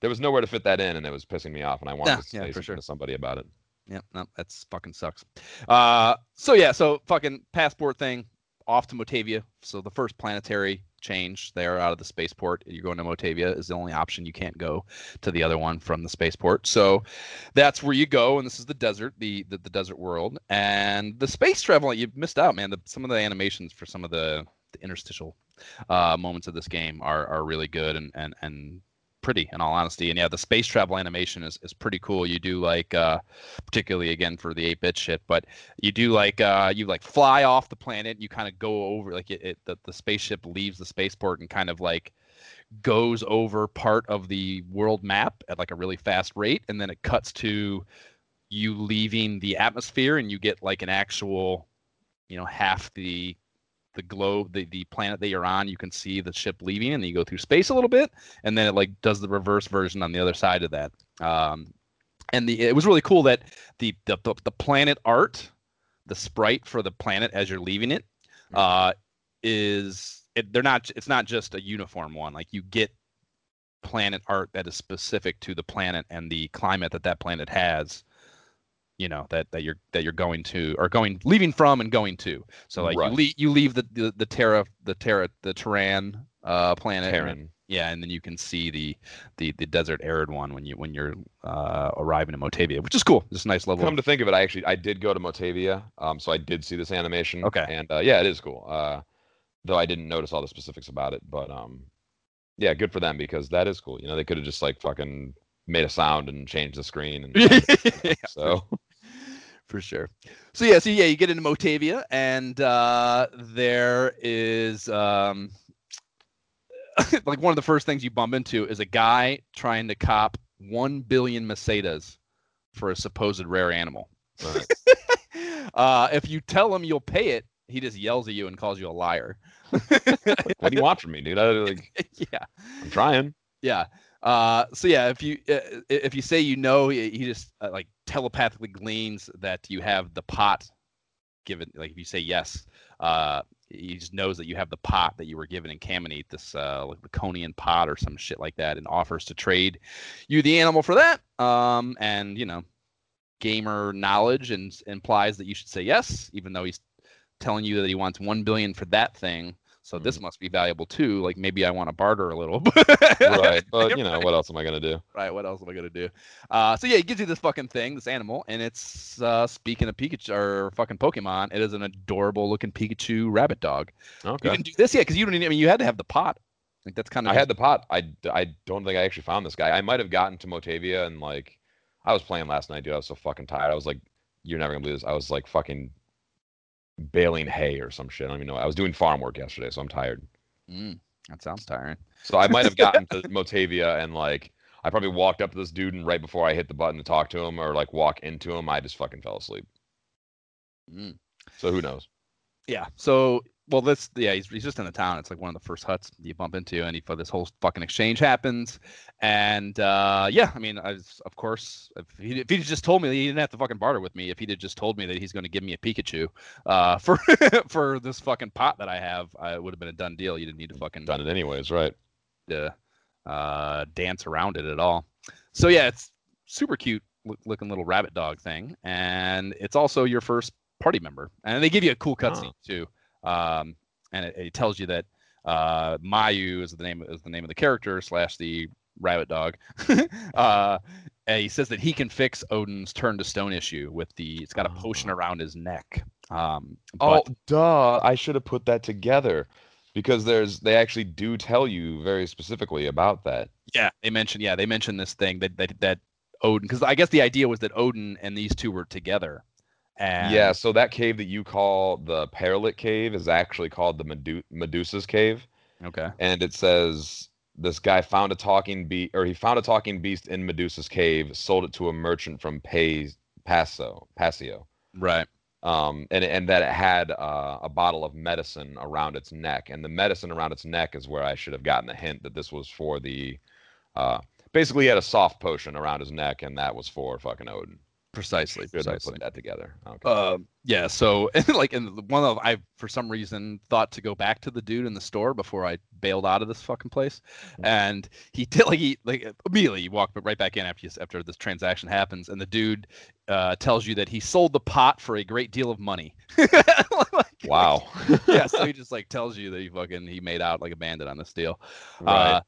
There 0.02 0.10
was 0.10 0.20
nowhere 0.20 0.42
to 0.42 0.48
fit 0.48 0.64
that 0.66 0.80
in, 0.80 0.98
and 0.98 1.06
it 1.06 1.12
was 1.12 1.26
pissing 1.26 1.52
me 1.52 1.64
off, 1.64 1.82
and 1.82 1.90
I 1.90 1.94
wanted 1.94 2.12
yeah, 2.12 2.18
to 2.18 2.24
say 2.24 2.46
yeah, 2.48 2.62
sure. 2.62 2.76
to 2.76 2.82
somebody 2.82 3.14
about 3.14 3.38
it. 3.38 3.46
Yeah, 3.90 4.02
no, 4.14 4.26
that's 4.38 4.66
fucking 4.70 4.94
sucks. 4.94 5.26
Uh, 5.68 6.16
so 6.36 6.54
yeah, 6.54 6.72
so 6.72 7.02
fucking 7.08 7.42
passport 7.54 7.98
thing 7.98 8.26
off 8.68 8.86
to 8.88 8.96
Motavia. 8.96 9.42
So 9.64 9.82
the 9.82 9.90
first 9.90 10.18
planetary 10.20 10.84
change 11.02 11.54
there 11.54 11.80
out 11.80 11.92
of 11.92 11.98
the 11.98 12.06
spaceport, 12.06 12.64
you're 12.68 12.84
going 12.84 12.98
to 12.98 13.04
Motavia 13.04 13.58
is 13.58 13.68
the 13.68 13.74
only 13.74 13.92
option. 13.92 14.28
You 14.28 14.34
can't 14.34 14.58
go 14.58 14.86
to 15.22 15.32
the 15.32 15.42
other 15.42 15.58
one 15.58 15.80
from 15.80 16.04
the 16.04 16.10
spaceport. 16.10 16.68
So 16.68 17.04
that's 17.56 17.82
where 17.82 17.96
you 17.96 18.06
go, 18.06 18.38
and 18.38 18.46
this 18.46 18.60
is 18.60 18.66
the 18.66 18.76
desert, 18.76 19.16
the 19.18 19.44
the, 19.50 19.58
the 19.58 19.72
desert 19.72 19.98
world, 19.98 20.38
and 20.50 21.20
the 21.20 21.28
space 21.28 21.62
travel. 21.62 21.94
You 21.94 22.12
missed 22.16 22.38
out, 22.38 22.56
man. 22.56 22.70
The, 22.70 22.80
some 22.86 23.04
of 23.04 23.10
the 23.10 23.18
animations 23.18 23.74
for 23.74 23.88
some 23.88 24.04
of 24.04 24.12
the, 24.12 24.46
the 24.74 24.84
interstitial 24.84 25.36
uh, 25.90 26.16
moments 26.18 26.48
of 26.48 26.54
this 26.54 26.68
game 26.68 27.02
are 27.02 27.26
are 27.26 27.44
really 27.44 27.68
good 27.68 27.96
and 27.96 28.12
and 28.14 28.36
and 28.44 28.82
pretty 29.22 29.50
in 29.52 29.62
all 29.62 29.74
honesty 29.74 30.10
and 30.10 30.18
yeah 30.18 30.28
the 30.28 30.38
space 30.38 30.66
travel 30.66 30.98
animation 30.98 31.44
is, 31.44 31.60
is 31.62 31.74
pretty 31.74 32.00
cool. 32.00 32.26
You 32.26 32.40
do 32.40 32.60
like 32.60 32.94
uh 32.94 33.20
particularly 33.66 34.12
again 34.12 34.38
for 34.38 34.54
the 34.54 34.76
8-bit 34.76 34.98
shit 34.98 35.22
but 35.28 35.46
you 35.82 35.92
do 35.92 36.12
like 36.12 36.42
uh 36.42 36.72
you 36.76 36.86
like 36.86 37.04
fly 37.04 37.44
off 37.44 37.70
the 37.70 37.76
planet 37.76 38.22
you 38.22 38.30
kind 38.30 38.48
of 38.48 38.58
go 38.60 38.86
over 38.86 39.14
like 39.14 39.30
it, 39.32 39.44
it 39.44 39.58
the, 39.66 39.78
the 39.86 39.94
spaceship 39.94 40.46
leaves 40.46 40.78
the 40.78 40.86
spaceport 40.86 41.40
and 41.40 41.50
kind 41.50 41.70
of 41.70 41.80
like 41.80 42.14
goes 42.82 43.24
over 43.28 43.68
part 43.68 44.06
of 44.08 44.28
the 44.28 44.64
world 44.72 45.04
map 45.04 45.44
at 45.50 45.60
like 45.60 45.72
a 45.72 45.76
really 45.76 45.98
fast 45.98 46.32
rate 46.36 46.64
and 46.70 46.80
then 46.80 46.90
it 46.90 47.02
cuts 47.02 47.32
to 47.34 47.86
you 48.50 48.76
leaving 48.76 49.40
the 49.40 49.58
atmosphere 49.58 50.18
and 50.18 50.32
you 50.32 50.40
get 50.40 50.62
like 50.64 50.82
an 50.82 50.90
actual 50.90 51.68
you 52.30 52.38
know 52.38 52.46
half 52.46 52.94
the 52.94 53.36
the 53.96 54.02
globe, 54.02 54.54
the, 54.54 54.66
the 54.66 54.84
planet 54.86 55.20
that 55.20 55.28
you're 55.28 55.46
on, 55.46 55.68
you 55.68 55.78
can 55.78 55.92
see 55.92 56.22
the 56.22 56.34
ship 56.34 56.58
leaving, 56.62 56.94
and 56.94 57.04
then 57.04 57.08
you 57.08 57.14
go 57.14 57.24
through 57.24 57.38
space 57.38 57.70
a 57.70 57.74
little 57.74 57.90
bit, 57.90 58.12
and 58.44 58.58
then 58.58 58.68
it 58.68 58.76
like 58.76 58.92
does 59.02 59.20
the 59.20 59.28
reverse 59.28 59.68
version 59.68 60.04
on 60.04 60.12
the 60.12 60.20
other 60.20 60.34
side 60.34 60.64
of 60.64 60.72
that. 60.72 60.92
Um, 61.20 61.74
and 62.32 62.48
the 62.48 62.62
it 62.62 62.76
was 62.76 62.86
really 62.86 63.02
cool 63.02 63.24
that 63.24 63.42
the 63.80 63.96
the 64.06 64.18
the 64.44 64.52
planet 64.52 64.98
art, 65.06 65.50
the 66.06 66.16
sprite 66.16 66.66
for 66.66 66.82
the 66.82 66.92
planet 66.92 67.32
as 67.34 67.50
you're 67.50 67.60
leaving 67.60 67.92
it, 67.92 68.06
mm-hmm. 68.54 68.58
uh, 68.58 68.94
is 69.44 70.24
it, 70.36 70.54
they're 70.54 70.64
not 70.64 70.90
it's 70.96 71.08
not 71.08 71.26
just 71.26 71.56
a 71.56 71.62
uniform 71.62 72.14
one. 72.14 72.34
Like 72.34 72.48
you 72.52 72.62
get 72.62 72.92
planet 73.82 74.22
art 74.28 74.50
that 74.54 74.68
is 74.68 74.76
specific 74.76 75.40
to 75.40 75.56
the 75.56 75.64
planet 75.64 76.06
and 76.10 76.30
the 76.30 76.48
climate 76.50 76.92
that 76.92 77.04
that 77.04 77.20
planet 77.20 77.50
has 77.50 78.04
you 79.00 79.10
know 79.10 79.26
that 79.30 79.48
that 79.52 79.64
you're 79.64 79.78
that 79.94 80.04
you're 80.04 80.12
going 80.14 80.44
to 80.44 80.76
or 80.78 80.88
going 80.90 81.20
leaving 81.26 81.52
from 81.52 81.82
and 81.82 81.92
going 81.92 82.16
to. 82.18 82.46
So 82.68 82.84
like 82.84 82.98
Right. 82.98 83.10
you 83.10 83.16
leave 83.18 83.34
you 83.38 83.50
leave 83.50 83.74
the 83.74 83.86
the, 83.94 84.14
the 84.16 84.26
Terra 84.28 84.66
the 84.84 84.94
Terra 84.94 85.30
the 85.42 85.54
Terran 85.54 86.26
uh 86.44 86.76
planet. 86.76 87.12
Terran. 87.12 87.50
yeah, 87.68 87.90
and 87.92 88.02
then 88.04 88.10
you 88.10 88.22
can 88.22 88.38
see 88.38 88.70
the 88.72 88.96
the 89.38 89.52
the 89.58 89.66
desert 89.66 90.02
arid 90.04 90.30
one 90.32 90.54
when 90.54 90.66
you 90.66 90.76
when 90.76 90.94
you're 90.94 91.14
uh, 91.44 91.92
arriving 91.98 92.34
in 92.36 92.40
Motavia, 92.42 92.82
which 92.84 92.94
is 92.96 93.04
cool. 93.04 93.24
It's 93.32 93.46
a 93.46 93.48
nice 93.48 93.68
level. 93.68 93.86
Come 93.86 93.96
to 93.98 94.04
think 94.04 94.22
of 94.22 94.28
it, 94.28 94.34
I 94.34 94.42
actually 94.42 94.66
I 94.66 94.76
did 94.76 95.00
go 95.02 95.14
to 95.14 95.20
Motavia, 95.20 95.82
um, 95.98 96.20
so 96.20 96.32
I 96.32 96.38
did 96.38 96.64
see 96.66 96.76
this 96.76 96.92
animation. 96.92 97.44
Okay. 97.46 97.66
And 97.68 97.90
uh, 97.92 98.00
yeah, 98.00 98.20
it 98.20 98.26
is 98.26 98.40
cool. 98.42 98.66
Uh, 98.70 99.02
though 99.66 99.78
I 99.78 99.86
didn't 99.86 100.08
notice 100.08 100.34
all 100.34 100.42
the 100.42 100.48
specifics 100.48 100.88
about 100.90 101.14
it, 101.14 101.22
but 101.30 101.50
um, 101.52 101.84
yeah, 102.58 102.74
good 102.74 102.92
for 102.92 103.00
them 103.00 103.18
because 103.18 103.48
that 103.50 103.68
is 103.68 103.80
cool. 103.80 104.00
You 104.02 104.08
know, 104.08 104.16
they 104.18 104.24
could 104.26 104.38
have 104.38 104.46
just 104.46 104.62
like 104.62 104.82
fucking 104.82 105.34
made 105.68 105.86
a 105.86 105.90
sound 105.90 106.30
and 106.30 106.48
changed 106.48 106.78
the 106.78 106.84
screen, 106.84 107.26
and 107.26 107.36
yeah, 108.04 108.14
so 108.28 108.64
for 109.70 109.80
sure. 109.80 110.10
So 110.54 110.66
yeah, 110.66 110.80
so 110.80 110.90
yeah, 110.90 111.06
you 111.06 111.16
get 111.16 111.30
into 111.30 111.44
Motavia, 111.44 112.04
and 112.10 112.60
uh, 112.60 113.28
there 113.34 114.16
is 114.22 114.90
um, 114.90 115.52
like 117.26 117.40
one 117.40 117.52
of 117.52 117.56
the 117.56 117.62
first 117.62 117.86
things 117.86 118.04
you 118.04 118.10
bump 118.10 118.34
into 118.34 118.66
is 118.66 118.80
a 118.80 118.86
guy 118.86 119.40
trying 119.56 119.88
to 119.88 119.96
cop 119.96 120.38
one 120.60 121.02
billion 121.02 121.48
Mercedes 121.48 122.18
for 122.74 122.92
a 122.92 122.96
supposed 122.96 123.46
rare 123.46 123.72
animal. 123.72 124.10
Right. 124.44 124.66
uh, 125.74 126.10
if 126.12 126.30
you 126.30 126.42
tell 126.42 126.74
him 126.74 126.84
you'll 126.84 127.00
pay 127.00 127.30
it, 127.30 127.46
he 127.68 127.80
just 127.80 127.98
yells 127.98 128.28
at 128.28 128.34
you 128.34 128.48
and 128.48 128.58
calls 128.58 128.80
you 128.80 128.90
a 128.90 128.92
liar. 128.92 129.38
what 129.70 130.72
do 130.72 130.76
you 130.76 130.82
want 130.82 131.00
from 131.00 131.12
me, 131.12 131.22
dude? 131.22 131.38
I, 131.38 131.52
like, 131.52 131.92
yeah. 132.32 132.46
I'm 132.82 132.90
trying. 132.90 133.34
Yeah. 133.62 133.86
Uh, 134.22 134.66
so 134.74 134.88
yeah, 134.88 135.10
if 135.10 135.24
you 135.24 135.38
uh, 135.50 135.82
if 135.90 136.14
you 136.14 136.22
say 136.22 136.40
you 136.40 136.56
know, 136.58 136.90
he 136.90 137.18
just 137.20 137.54
uh, 137.62 137.70
like 137.72 137.88
telepathically 138.06 138.68
gleans 138.68 139.30
that 139.40 139.66
you 139.70 139.82
have 139.82 140.14
the 140.14 140.22
pot 140.24 140.68
given. 141.46 141.72
Like 141.76 141.92
if 141.92 141.98
you 141.98 142.06
say 142.06 142.20
yes, 142.20 142.66
uh, 143.00 143.42
he 143.70 143.96
just 143.96 144.14
knows 144.14 144.38
that 144.38 144.48
you 144.48 144.56
have 144.56 144.70
the 144.70 144.78
pot 144.78 145.16
that 145.18 145.26
you 145.26 145.38
were 145.38 145.46
given 145.46 145.72
in 145.72 145.80
Camineet, 145.80 146.26
this 146.30 146.54
uh, 146.56 146.86
like 146.86 147.02
Laconian 147.02 147.54
pot 147.56 147.88
or 147.88 147.96
some 147.96 148.18
shit 148.18 148.40
like 148.40 148.56
that, 148.58 148.78
and 148.78 148.88
offers 148.88 149.26
to 149.26 149.34
trade 149.34 149.80
you 150.28 150.42
the 150.42 150.60
animal 150.60 150.84
for 150.84 150.96
that. 150.96 151.22
Um, 151.44 151.96
and 152.00 152.38
you 152.38 152.46
know, 152.46 152.64
gamer 153.40 153.94
knowledge 153.94 154.52
and 154.52 154.74
implies 154.88 155.38
that 155.38 155.48
you 155.48 155.56
should 155.56 155.70
say 155.70 155.82
yes, 155.82 156.30
even 156.34 156.52
though 156.52 156.66
he's 156.66 156.82
telling 157.40 157.64
you 157.64 157.82
that 157.82 157.88
he 157.88 157.96
wants 157.96 158.20
one 158.20 158.44
billion 158.44 158.74
for 158.74 158.86
that 158.86 159.16
thing. 159.16 159.56
So 159.90 159.98
this 159.98 160.22
must 160.22 160.40
be 160.40 160.50
valuable 160.50 160.86
too. 160.86 161.20
Like 161.24 161.36
maybe 161.36 161.66
I 161.66 161.72
want 161.72 161.90
to 161.90 161.94
barter 161.94 162.30
a 162.30 162.38
little. 162.38 162.62
right, 163.20 163.64
but 163.72 163.98
you 163.98 164.04
know 164.04 164.20
what 164.20 164.36
else 164.36 164.52
am 164.52 164.58
I 164.58 164.64
gonna 164.64 164.80
do? 164.80 165.02
right. 165.16 165.34
What 165.34 165.48
else 165.48 165.64
am 165.64 165.70
I 165.70 165.74
gonna 165.74 165.90
do? 165.90 166.10
Uh, 166.52 166.78
so 166.78 166.86
yeah, 166.86 166.98
it 166.98 167.08
gives 167.08 167.20
you 167.20 167.26
this 167.26 167.40
fucking 167.40 167.70
thing, 167.70 167.96
this 167.96 168.06
animal, 168.06 168.46
and 168.48 168.62
it's 168.62 169.20
uh, 169.20 169.48
speaking 169.48 169.90
of 169.90 169.98
Pikachu 169.98 170.30
or 170.30 170.72
fucking 170.76 171.00
Pokemon, 171.00 171.56
it 171.56 171.60
is 171.60 171.74
an 171.74 171.82
adorable 171.82 172.48
looking 172.48 172.72
Pikachu 172.72 173.30
rabbit 173.32 173.62
dog. 173.62 173.92
Okay. 174.24 174.50
You 174.50 174.54
can 174.54 174.62
do 174.62 174.72
this, 174.78 174.94
yeah, 174.94 175.02
because 175.02 175.18
you 175.18 175.26
don't. 175.26 175.34
Need, 175.34 175.44
I 175.44 175.50
mean, 175.50 175.58
you 175.58 175.68
had 175.68 175.80
to 175.80 175.86
have 175.86 175.98
the 175.98 176.04
pot. 176.04 176.38
Like 176.86 176.94
that's 176.94 177.10
kind 177.10 177.26
of. 177.26 177.32
I 177.32 177.34
had 177.34 177.48
the 177.48 177.56
pot. 177.56 177.88
I, 177.90 178.04
I 178.32 178.54
don't 178.68 178.86
think 178.86 178.96
I 178.96 179.02
actually 179.02 179.24
found 179.24 179.44
this 179.44 179.56
guy. 179.56 179.72
I 179.72 179.82
might 179.82 180.00
have 180.00 180.12
gotten 180.12 180.38
to 180.38 180.48
Motavia 180.48 181.08
and 181.08 181.20
like 181.20 181.58
I 182.06 182.14
was 182.14 182.22
playing 182.22 182.46
last 182.46 182.70
night, 182.70 182.84
dude. 182.84 182.94
I 182.94 182.98
was 182.98 183.08
so 183.08 183.16
fucking 183.16 183.48
tired. 183.48 183.72
I 183.72 183.76
was 183.76 183.88
like, 183.88 184.00
you're 184.44 184.60
never 184.60 184.74
gonna 184.74 184.84
believe 184.84 184.98
this. 184.98 185.04
I 185.04 185.14
was 185.14 185.32
like 185.32 185.48
fucking 185.48 185.90
baling 187.00 187.48
hay 187.48 187.80
or 187.80 187.92
some 187.92 188.10
shit. 188.10 188.26
I 188.26 188.30
don't 188.30 188.38
even 188.38 188.48
know. 188.48 188.56
I 188.56 188.66
was 188.66 188.76
doing 188.76 188.94
farm 188.94 189.22
work 189.22 189.38
yesterday, 189.38 189.70
so 189.70 189.82
I'm 189.82 189.88
tired. 189.88 190.22
Mm, 190.70 191.00
that 191.30 191.42
sounds 191.42 191.66
tiring. 191.66 191.98
So 192.24 192.38
I 192.38 192.48
might 192.48 192.66
have 192.66 192.78
gotten 192.78 193.06
to 193.12 193.22
Motavia 193.24 194.04
and 194.04 194.14
like 194.14 194.52
I 194.84 194.90
probably 194.90 195.10
walked 195.10 195.42
up 195.42 195.52
to 195.52 195.58
this 195.58 195.72
dude 195.72 195.94
and 195.94 196.06
right 196.06 196.22
before 196.22 196.48
I 196.48 196.54
hit 196.54 196.68
the 196.68 196.74
button 196.74 196.98
to 196.98 197.04
talk 197.04 197.30
to 197.32 197.40
him 197.40 197.60
or 197.60 197.74
like 197.74 197.94
walk 197.94 198.20
into 198.22 198.56
him, 198.56 198.70
I 198.70 198.80
just 198.80 198.98
fucking 198.98 199.22
fell 199.22 199.38
asleep. 199.38 199.66
Mm. 200.94 201.18
So 201.58 201.72
who 201.72 201.82
knows? 201.82 202.08
Yeah. 202.68 202.86
So 202.96 203.42
well, 203.70 203.82
this 203.82 204.10
yeah, 204.16 204.34
he's, 204.34 204.48
he's 204.48 204.64
just 204.64 204.80
in 204.80 204.86
the 204.86 204.92
town. 204.92 205.20
It's 205.20 205.30
like 205.30 205.40
one 205.40 205.50
of 205.56 205.62
the 205.62 205.66
first 205.66 205.84
huts 205.84 206.12
you 206.22 206.34
bump 206.34 206.56
into, 206.56 206.84
and 206.84 206.96
he 206.96 207.04
this 207.16 207.30
whole 207.30 207.48
fucking 207.62 207.84
exchange 207.84 208.20
happens. 208.20 208.80
And 209.22 209.80
uh, 209.80 210.28
yeah, 210.32 210.52
I 210.56 210.60
mean, 210.60 210.80
I 210.80 210.94
was, 210.94 211.22
of 211.26 211.36
course, 211.36 211.92
if 211.96 212.06
he 212.18 212.40
if 212.40 212.50
he 212.50 212.58
just 212.58 212.84
told 212.84 213.02
me 213.02 213.12
he 213.12 213.28
didn't 213.28 213.40
have 213.40 213.52
to 213.52 213.58
fucking 213.58 213.78
barter 213.78 214.00
with 214.00 214.16
me, 214.16 214.30
if 214.30 214.40
he'd 214.40 214.50
have 214.50 214.60
just 214.60 214.78
told 214.78 214.98
me 214.98 215.06
that 215.06 215.18
he's 215.18 215.32
going 215.32 215.44
to 215.44 215.50
give 215.50 215.64
me 215.64 215.74
a 215.74 215.78
Pikachu 215.78 216.28
uh, 216.66 216.98
for 217.00 217.18
for 217.68 218.00
this 218.00 218.20
fucking 218.20 218.52
pot 218.52 218.78
that 218.80 218.90
I 218.90 219.00
have, 219.00 219.30
I 219.40 219.54
it 219.54 219.64
would 219.64 219.74
have 219.74 219.80
been 219.80 219.90
a 219.90 219.94
done 219.94 220.16
deal. 220.16 220.38
You 220.38 220.46
didn't 220.46 220.58
need 220.58 220.70
to 220.70 220.78
fucking 220.78 221.06
Done 221.06 221.22
it 221.22 221.28
anyways, 221.28 221.72
right? 221.72 221.94
Yeah, 222.48 222.70
uh, 223.26 223.86
dance 223.94 224.26
around 224.26 224.58
it 224.58 224.66
at 224.66 224.80
all. 224.80 225.06
So 225.54 225.68
yeah, 225.68 225.88
it's 225.88 226.12
super 226.46 226.76
cute 226.76 227.04
looking 227.46 227.70
little 227.70 227.86
rabbit 227.86 228.14
dog 228.14 228.40
thing, 228.40 228.76
and 228.84 229.54
it's 229.60 229.76
also 229.76 230.06
your 230.06 230.22
first 230.22 230.54
party 230.80 231.00
member. 231.00 231.30
And 231.44 231.64
they 231.64 231.70
give 231.70 231.84
you 231.84 231.92
a 231.92 231.96
cool 231.96 232.16
cutscene 232.16 232.54
too, 232.66 232.88
um, 233.24 233.76
and 234.12 234.26
it, 234.26 234.36
it 234.38 234.54
tells 234.54 234.80
you 234.80 234.86
that 234.88 235.06
uh, 235.46 235.98
Myau 236.00 236.62
is 236.64 236.72
the 236.72 236.84
name 236.84 237.04
is 237.10 237.22
the 237.22 237.30
name 237.30 237.44
of 237.44 237.48
the 237.48 237.56
character 237.56 238.02
slash 238.02 238.38
the 238.38 238.68
rabbit 239.00 239.30
dog. 239.30 239.56
uh, 240.36 240.78
and 241.28 241.42
he 241.42 241.48
says 241.48 241.70
that 241.70 241.80
he 241.80 241.94
can 241.94 242.10
fix 242.10 242.44
Odin's 242.52 242.92
turn 242.92 243.18
to 243.18 243.24
stone 243.24 243.54
issue 243.54 243.90
with 243.94 244.14
the 244.16 244.42
it's 244.42 244.54
got 244.54 244.66
a 244.66 244.70
potion 244.70 245.10
Oh. 245.10 245.14
around 245.14 245.40
his 245.40 245.56
neck. 245.56 246.04
Um, 246.30 246.78
Oh, 247.00 247.24
duh! 247.48 248.00
I 248.04 248.16
should 248.16 248.36
have 248.36 248.46
put 248.46 248.66
that 248.66 248.84
together 248.84 249.48
because 249.94 250.26
there's 250.26 250.60
they 250.60 250.76
actually 250.76 251.06
do 251.06 251.38
tell 251.38 251.68
you 251.68 252.04
very 252.04 252.28
specifically 252.28 252.88
about 252.88 253.24
that. 253.24 253.50
Yeah, 253.74 253.90
they 254.04 254.10
mentioned 254.10 254.44
yeah, 254.44 254.56
they 254.56 254.66
mentioned 254.66 255.00
this 255.00 255.14
thing 255.14 255.40
that 255.40 255.56
that 255.58 255.80
that 255.80 256.00
Odin 256.42 256.68
because 256.68 256.84
I 256.84 256.96
guess 256.96 257.10
the 257.10 257.22
idea 257.22 257.48
was 257.48 257.60
that 257.60 257.72
Odin 257.76 258.18
and 258.22 258.38
these 258.38 258.56
two 258.56 258.72
were 258.72 258.86
together. 258.86 259.44
And 260.00 260.32
yeah, 260.32 260.54
so 260.54 260.72
that 260.72 260.92
cave 260.92 261.18
that 261.18 261.26
you 261.26 261.44
call 261.44 261.98
the 261.98 262.28
Parolit 262.30 262.78
Cave 262.78 263.14
is 263.14 263.28
actually 263.28 263.70
called 263.70 263.98
the 263.98 264.06
Medu- 264.06 264.44
Medusa's 264.50 265.06
Cave, 265.06 265.46
Okay. 265.84 266.10
and 266.20 266.42
it 266.42 266.54
says 266.54 267.28
this 267.58 267.80
guy 267.80 268.00
found 268.02 268.32
a 268.32 268.36
talking 268.36 268.88
beast, 268.88 269.12
or 269.14 269.26
he 269.26 269.34
found 269.34 269.60
a 269.60 269.62
talking 269.62 270.02
beast 270.02 270.30
in 270.30 270.46
Medusa's 270.46 270.88
cave, 270.88 271.36
sold 271.36 271.66
it 271.66 271.74
to 271.74 271.90
a 271.90 271.94
merchant 271.94 272.40
from 272.42 272.62
Pay- 272.62 273.10
Paso, 273.44 274.08
Pasio, 274.18 274.66
Right. 274.96 275.28
um, 275.64 276.08
and 276.12 276.24
and 276.24 276.48
that 276.48 276.62
it 276.62 276.70
had 276.72 277.12
uh, 277.12 277.60
a 277.62 277.68
bottle 277.68 278.06
of 278.06 278.16
medicine 278.16 278.78
around 278.80 279.18
its 279.18 279.34
neck, 279.34 279.70
and 279.70 279.84
the 279.84 279.90
medicine 279.90 280.32
around 280.32 280.54
its 280.54 280.64
neck 280.64 280.96
is 280.96 281.10
where 281.10 281.24
I 281.24 281.36
should 281.36 281.52
have 281.52 281.64
gotten 281.64 281.88
the 281.88 281.94
hint 281.96 282.24
that 282.24 282.34
this 282.34 282.54
was 282.54 282.70
for 282.70 283.02
the, 283.02 283.38
uh, 283.98 284.20
basically 284.54 284.86
he 284.86 284.90
had 284.90 284.98
a 284.98 285.02
soft 285.02 285.42
potion 285.42 285.76
around 285.76 286.00
his 286.00 286.12
neck, 286.14 286.42
and 286.44 286.58
that 286.58 286.74
was 286.74 286.88
for 286.88 287.20
fucking 287.20 287.50
Odin. 287.50 287.80
Precisely. 288.12 288.68
Precisely. 288.68 289.14
put 289.14 289.22
that 289.22 289.36
together. 289.36 289.76
Okay. 289.86 290.00
Uh, 290.04 290.38
yeah. 290.64 290.88
So, 290.88 291.30
like, 291.48 291.74
and 291.74 291.96
the- 291.96 292.02
one 292.02 292.24
of 292.24 292.40
I 292.42 292.58
for 292.78 292.88
some 292.88 293.08
reason 293.10 293.60
thought 293.70 293.92
to 293.92 294.02
go 294.02 294.16
back 294.16 294.42
to 294.42 294.52
the 294.52 294.62
dude 294.62 294.88
in 294.88 294.94
the 294.96 295.02
store 295.02 295.34
before 295.36 295.66
I 295.66 295.78
bailed 296.02 296.26
out 296.26 296.42
of 296.42 296.48
this 296.48 296.62
fucking 296.62 296.90
place, 296.90 297.22
and 297.64 298.10
he 298.34 298.46
did 298.46 298.66
like 298.66 298.80
he 298.80 298.98
like 299.06 299.32
immediately 299.46 299.82
you 299.82 299.92
walk 299.92 300.10
right 300.24 300.38
back 300.38 300.58
in 300.58 300.66
after 300.66 300.88
you, 300.88 300.92
after 301.00 301.22
this 301.22 301.38
transaction 301.38 301.88
happens, 301.88 302.30
and 302.30 302.42
the 302.42 302.48
dude 302.48 302.88
uh, 303.28 303.56
tells 303.58 303.86
you 303.86 303.94
that 303.96 304.10
he 304.10 304.20
sold 304.20 304.54
the 304.54 304.60
pot 304.60 305.00
for 305.00 305.18
a 305.18 305.24
great 305.24 305.52
deal 305.52 305.70
of 305.72 305.80
money. 305.80 306.16
Like, 307.14 307.26
wow. 307.46 307.88
yeah. 308.28 308.46
So 308.48 308.66
he 308.66 308.74
just 308.74 308.92
like 308.92 309.08
tells 309.08 309.38
you 309.38 309.50
that 309.52 309.60
he 309.62 309.70
fucking 309.70 310.06
he 310.06 310.20
made 310.20 310.42
out 310.42 310.62
like 310.62 310.74
a 310.74 310.76
bandit 310.76 311.08
on 311.08 311.18
this 311.18 311.32
deal. 311.32 311.60
right. 312.02 312.34
Uh, 312.34 312.42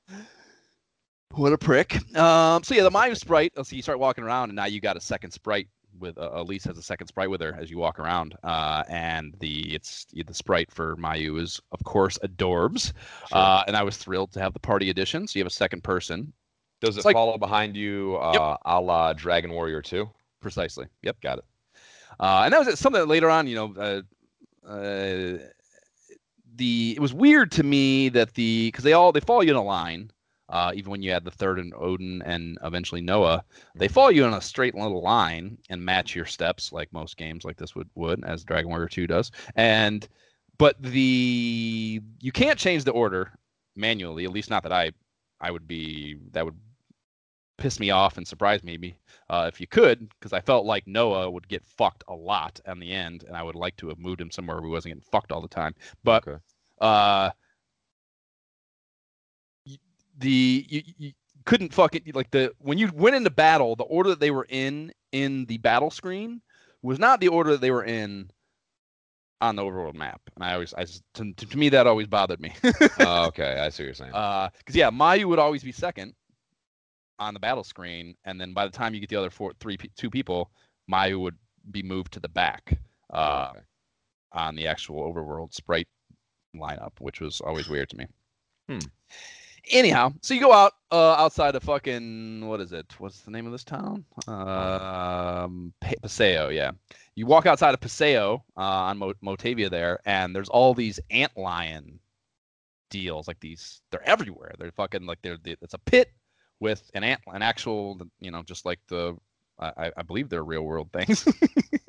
what 1.33 1.53
a 1.53 1.57
prick. 1.57 1.95
Um, 2.17 2.63
so 2.63 2.75
yeah, 2.75 2.83
the 2.83 2.91
Myau 2.91 3.15
sprite. 3.17 3.53
So 3.55 3.75
you 3.75 3.81
start 3.81 3.99
walking 3.99 4.23
around, 4.23 4.49
and 4.49 4.55
now 4.55 4.65
you 4.65 4.79
got 4.81 4.97
a 4.97 5.01
second 5.01 5.31
sprite 5.31 5.67
with 5.99 6.17
uh, 6.17 6.31
Alis 6.33 6.63
has 6.65 6.77
a 6.77 6.81
second 6.81 7.07
sprite 7.07 7.29
with 7.29 7.41
her 7.41 7.55
as 7.59 7.69
you 7.69 7.77
walk 7.77 7.99
around. 7.99 8.35
Uh, 8.43 8.83
and 8.89 9.35
the 9.39 9.73
it's 9.73 10.05
the 10.13 10.33
sprite 10.33 10.71
for 10.71 10.95
Myau 10.97 11.39
is 11.39 11.61
of 11.71 11.83
course 11.83 12.17
Adorbs. 12.23 12.93
Sure. 13.29 13.37
Uh, 13.37 13.63
and 13.67 13.75
I 13.75 13.83
was 13.83 13.97
thrilled 13.97 14.31
to 14.33 14.41
have 14.41 14.53
the 14.53 14.59
party 14.59 14.89
edition. 14.89 15.27
So 15.27 15.37
you 15.37 15.41
have 15.43 15.51
a 15.51 15.55
second 15.55 15.83
person. 15.83 16.33
Does 16.81 16.97
it 16.97 17.05
like- 17.05 17.13
follow 17.13 17.37
behind 17.37 17.77
you, 17.77 18.17
uh, 18.17 18.57
a 18.65 18.81
la 18.81 19.13
Dragon 19.13 19.51
Warrior 19.51 19.81
2? 19.83 20.09
Precisely. 20.41 20.87
Yep. 21.03 21.21
Got 21.21 21.37
it. 21.39 21.45
Uh, 22.19 22.41
and 22.45 22.53
that 22.53 22.65
was 22.65 22.79
something 22.79 22.99
that 22.99 23.07
later 23.07 23.29
on, 23.29 23.47
you 23.47 23.55
know, 23.55 23.73
uh, 23.77 24.67
uh, 24.67 25.37
the 26.55 26.93
it 26.95 26.99
was 26.99 27.13
weird 27.13 27.51
to 27.53 27.63
me 27.63 28.09
that 28.09 28.33
the 28.33 28.67
because 28.67 28.83
they 28.83 28.93
all 28.93 29.11
they 29.11 29.19
follow 29.19 29.41
you 29.41 29.51
in 29.51 29.55
a 29.55 29.63
line. 29.63 30.11
Uh, 30.51 30.71
even 30.75 30.91
when 30.91 31.01
you 31.01 31.11
add 31.11 31.25
the 31.25 31.31
third 31.31 31.59
and 31.59 31.73
Odin 31.75 32.21
and 32.23 32.59
eventually 32.63 33.01
Noah, 33.01 33.43
they 33.79 33.87
Mhm. 33.87 33.91
follow 33.91 34.09
you 34.09 34.25
in 34.25 34.33
a 34.33 34.41
straight 34.41 34.75
little 34.75 35.01
line 35.01 35.57
and 35.69 35.83
match 35.83 36.15
your 36.15 36.25
steps 36.25 36.71
like 36.73 36.93
most 36.93 37.17
games 37.17 37.45
like 37.45 37.57
this 37.57 37.75
would 37.75 37.89
would 37.95 38.23
as 38.25 38.43
Dragon 38.45 38.69
Warrior 38.69 38.89
2 38.89 39.07
does. 39.07 39.31
And 39.55 40.07
but 40.59 40.81
the 40.83 42.01
you 42.21 42.31
can't 42.33 42.59
change 42.59 42.83
the 42.83 42.91
order 42.91 43.39
manually, 43.75 44.25
at 44.25 44.31
least 44.31 44.49
not 44.51 44.63
that 44.63 44.73
I 44.73 44.91
I 45.41 45.51
would 45.51 45.67
be 45.67 46.17
that 46.31 46.45
would 46.45 46.59
piss 47.57 47.79
me 47.79 47.91
off 47.91 48.17
and 48.17 48.27
surprise 48.27 48.63
me 48.63 48.95
uh, 49.29 49.49
if 49.51 49.61
you 49.61 49.67
could, 49.67 50.09
because 50.09 50.33
I 50.33 50.41
felt 50.41 50.65
like 50.65 50.87
Noah 50.87 51.29
would 51.29 51.47
get 51.47 51.65
fucked 51.65 52.03
a 52.07 52.13
lot 52.15 52.59
in 52.67 52.79
the 52.79 52.91
end, 52.91 53.23
and 53.27 53.37
I 53.37 53.43
would 53.43 53.55
like 53.55 53.77
to 53.77 53.89
have 53.89 53.99
moved 53.99 54.19
him 54.21 54.31
somewhere 54.31 54.57
where 54.57 54.65
he 54.65 54.71
wasn't 54.71 54.95
getting 54.95 55.09
fucked 55.11 55.31
all 55.31 55.41
the 55.41 55.47
time. 55.47 55.75
But 56.03 56.23
Okay. 56.27 56.41
uh, 56.81 57.31
the 60.21 60.65
you, 60.69 60.81
you, 60.97 61.11
couldn't 61.45 61.73
fucking 61.73 62.03
like 62.13 62.31
the 62.31 62.53
when 62.59 62.77
you 62.77 62.91
went 62.93 63.15
into 63.15 63.29
battle, 63.29 63.75
the 63.75 63.83
order 63.83 64.09
that 64.09 64.19
they 64.19 64.31
were 64.31 64.45
in 64.49 64.93
in 65.11 65.45
the 65.45 65.57
battle 65.57 65.89
screen 65.89 66.41
was 66.81 66.99
not 66.99 67.19
the 67.19 67.27
order 67.27 67.51
that 67.51 67.61
they 67.61 67.71
were 67.71 67.83
in 67.83 68.31
on 69.41 69.55
the 69.55 69.63
overworld 69.63 69.95
map. 69.95 70.21
And 70.35 70.43
I 70.43 70.53
always, 70.53 70.73
I 70.73 70.83
just, 70.83 71.03
to, 71.15 71.33
to 71.33 71.57
me 71.57 71.69
that 71.69 71.87
always 71.87 72.07
bothered 72.07 72.39
me. 72.39 72.53
oh, 72.99 73.25
okay, 73.27 73.59
I 73.59 73.69
see 73.69 73.83
what 73.83 73.85
you're 73.87 73.93
saying. 73.95 74.13
Uh, 74.13 74.49
because 74.57 74.75
yeah, 74.75 74.91
Myau 74.91 75.25
would 75.25 75.39
always 75.39 75.63
be 75.63 75.71
second 75.71 76.13
on 77.19 77.33
the 77.33 77.39
battle 77.39 77.63
screen, 77.63 78.15
and 78.23 78.39
then 78.39 78.53
by 78.53 78.65
the 78.65 78.71
time 78.71 78.93
you 78.93 78.99
get 78.99 79.09
the 79.09 79.15
other 79.15 79.29
four, 79.29 79.53
three, 79.59 79.77
two 79.97 80.09
people, 80.09 80.51
Myau 80.89 81.19
would 81.19 81.37
be 81.71 81.83
moved 81.83 82.13
to 82.13 82.19
the 82.19 82.29
back 82.29 82.77
uh, 83.11 83.49
Okay. 83.51 83.59
on 84.33 84.55
the 84.55 84.67
actual 84.67 85.11
overworld 85.11 85.53
sprite 85.53 85.87
lineup, 86.55 86.93
which 86.99 87.19
was 87.19 87.41
always 87.41 87.67
weird 87.67 87.89
to 87.89 87.97
me. 87.97 88.05
Hmm. 88.69 88.79
Anyhow, 89.69 90.13
so 90.21 90.33
you 90.33 90.39
go 90.41 90.51
out 90.51 90.73
uh, 90.91 91.13
outside 91.13 91.55
of 91.55 91.63
fucking 91.63 92.45
what 92.47 92.59
is 92.61 92.71
it? 92.73 92.85
What's 92.97 93.21
the 93.21 93.31
name 93.31 93.45
of 93.45 93.51
this 93.51 93.63
town? 93.63 94.05
Um, 94.27 95.73
Paseo. 96.01 96.49
Yeah, 96.49 96.71
you 97.15 97.25
walk 97.27 97.45
outside 97.45 97.73
of 97.73 97.79
Paseo 97.79 98.43
uh, 98.57 98.61
on 98.61 98.97
Mo- 98.97 99.13
Motavia 99.23 99.69
there, 99.69 99.99
and 100.05 100.35
there's 100.35 100.49
all 100.49 100.73
these 100.73 100.99
ant 101.11 101.37
lion 101.37 101.99
deals. 102.89 103.27
Like 103.27 103.39
these, 103.39 103.81
they're 103.91 104.07
everywhere. 104.07 104.53
They're 104.57 104.71
fucking 104.71 105.05
like 105.05 105.19
they're. 105.21 105.37
they- 105.37 105.57
It's 105.61 105.75
a 105.75 105.79
pit 105.79 106.11
with 106.59 106.89
an 106.93 107.03
ant, 107.03 107.21
an 107.27 107.41
actual, 107.41 107.99
you 108.19 108.31
know, 108.31 108.41
just 108.43 108.65
like 108.65 108.79
the. 108.87 109.15
I, 109.59 109.91
I 109.95 110.01
believe 110.01 110.27
they're 110.27 110.43
real 110.43 110.63
world 110.63 110.89
things. 110.91 111.27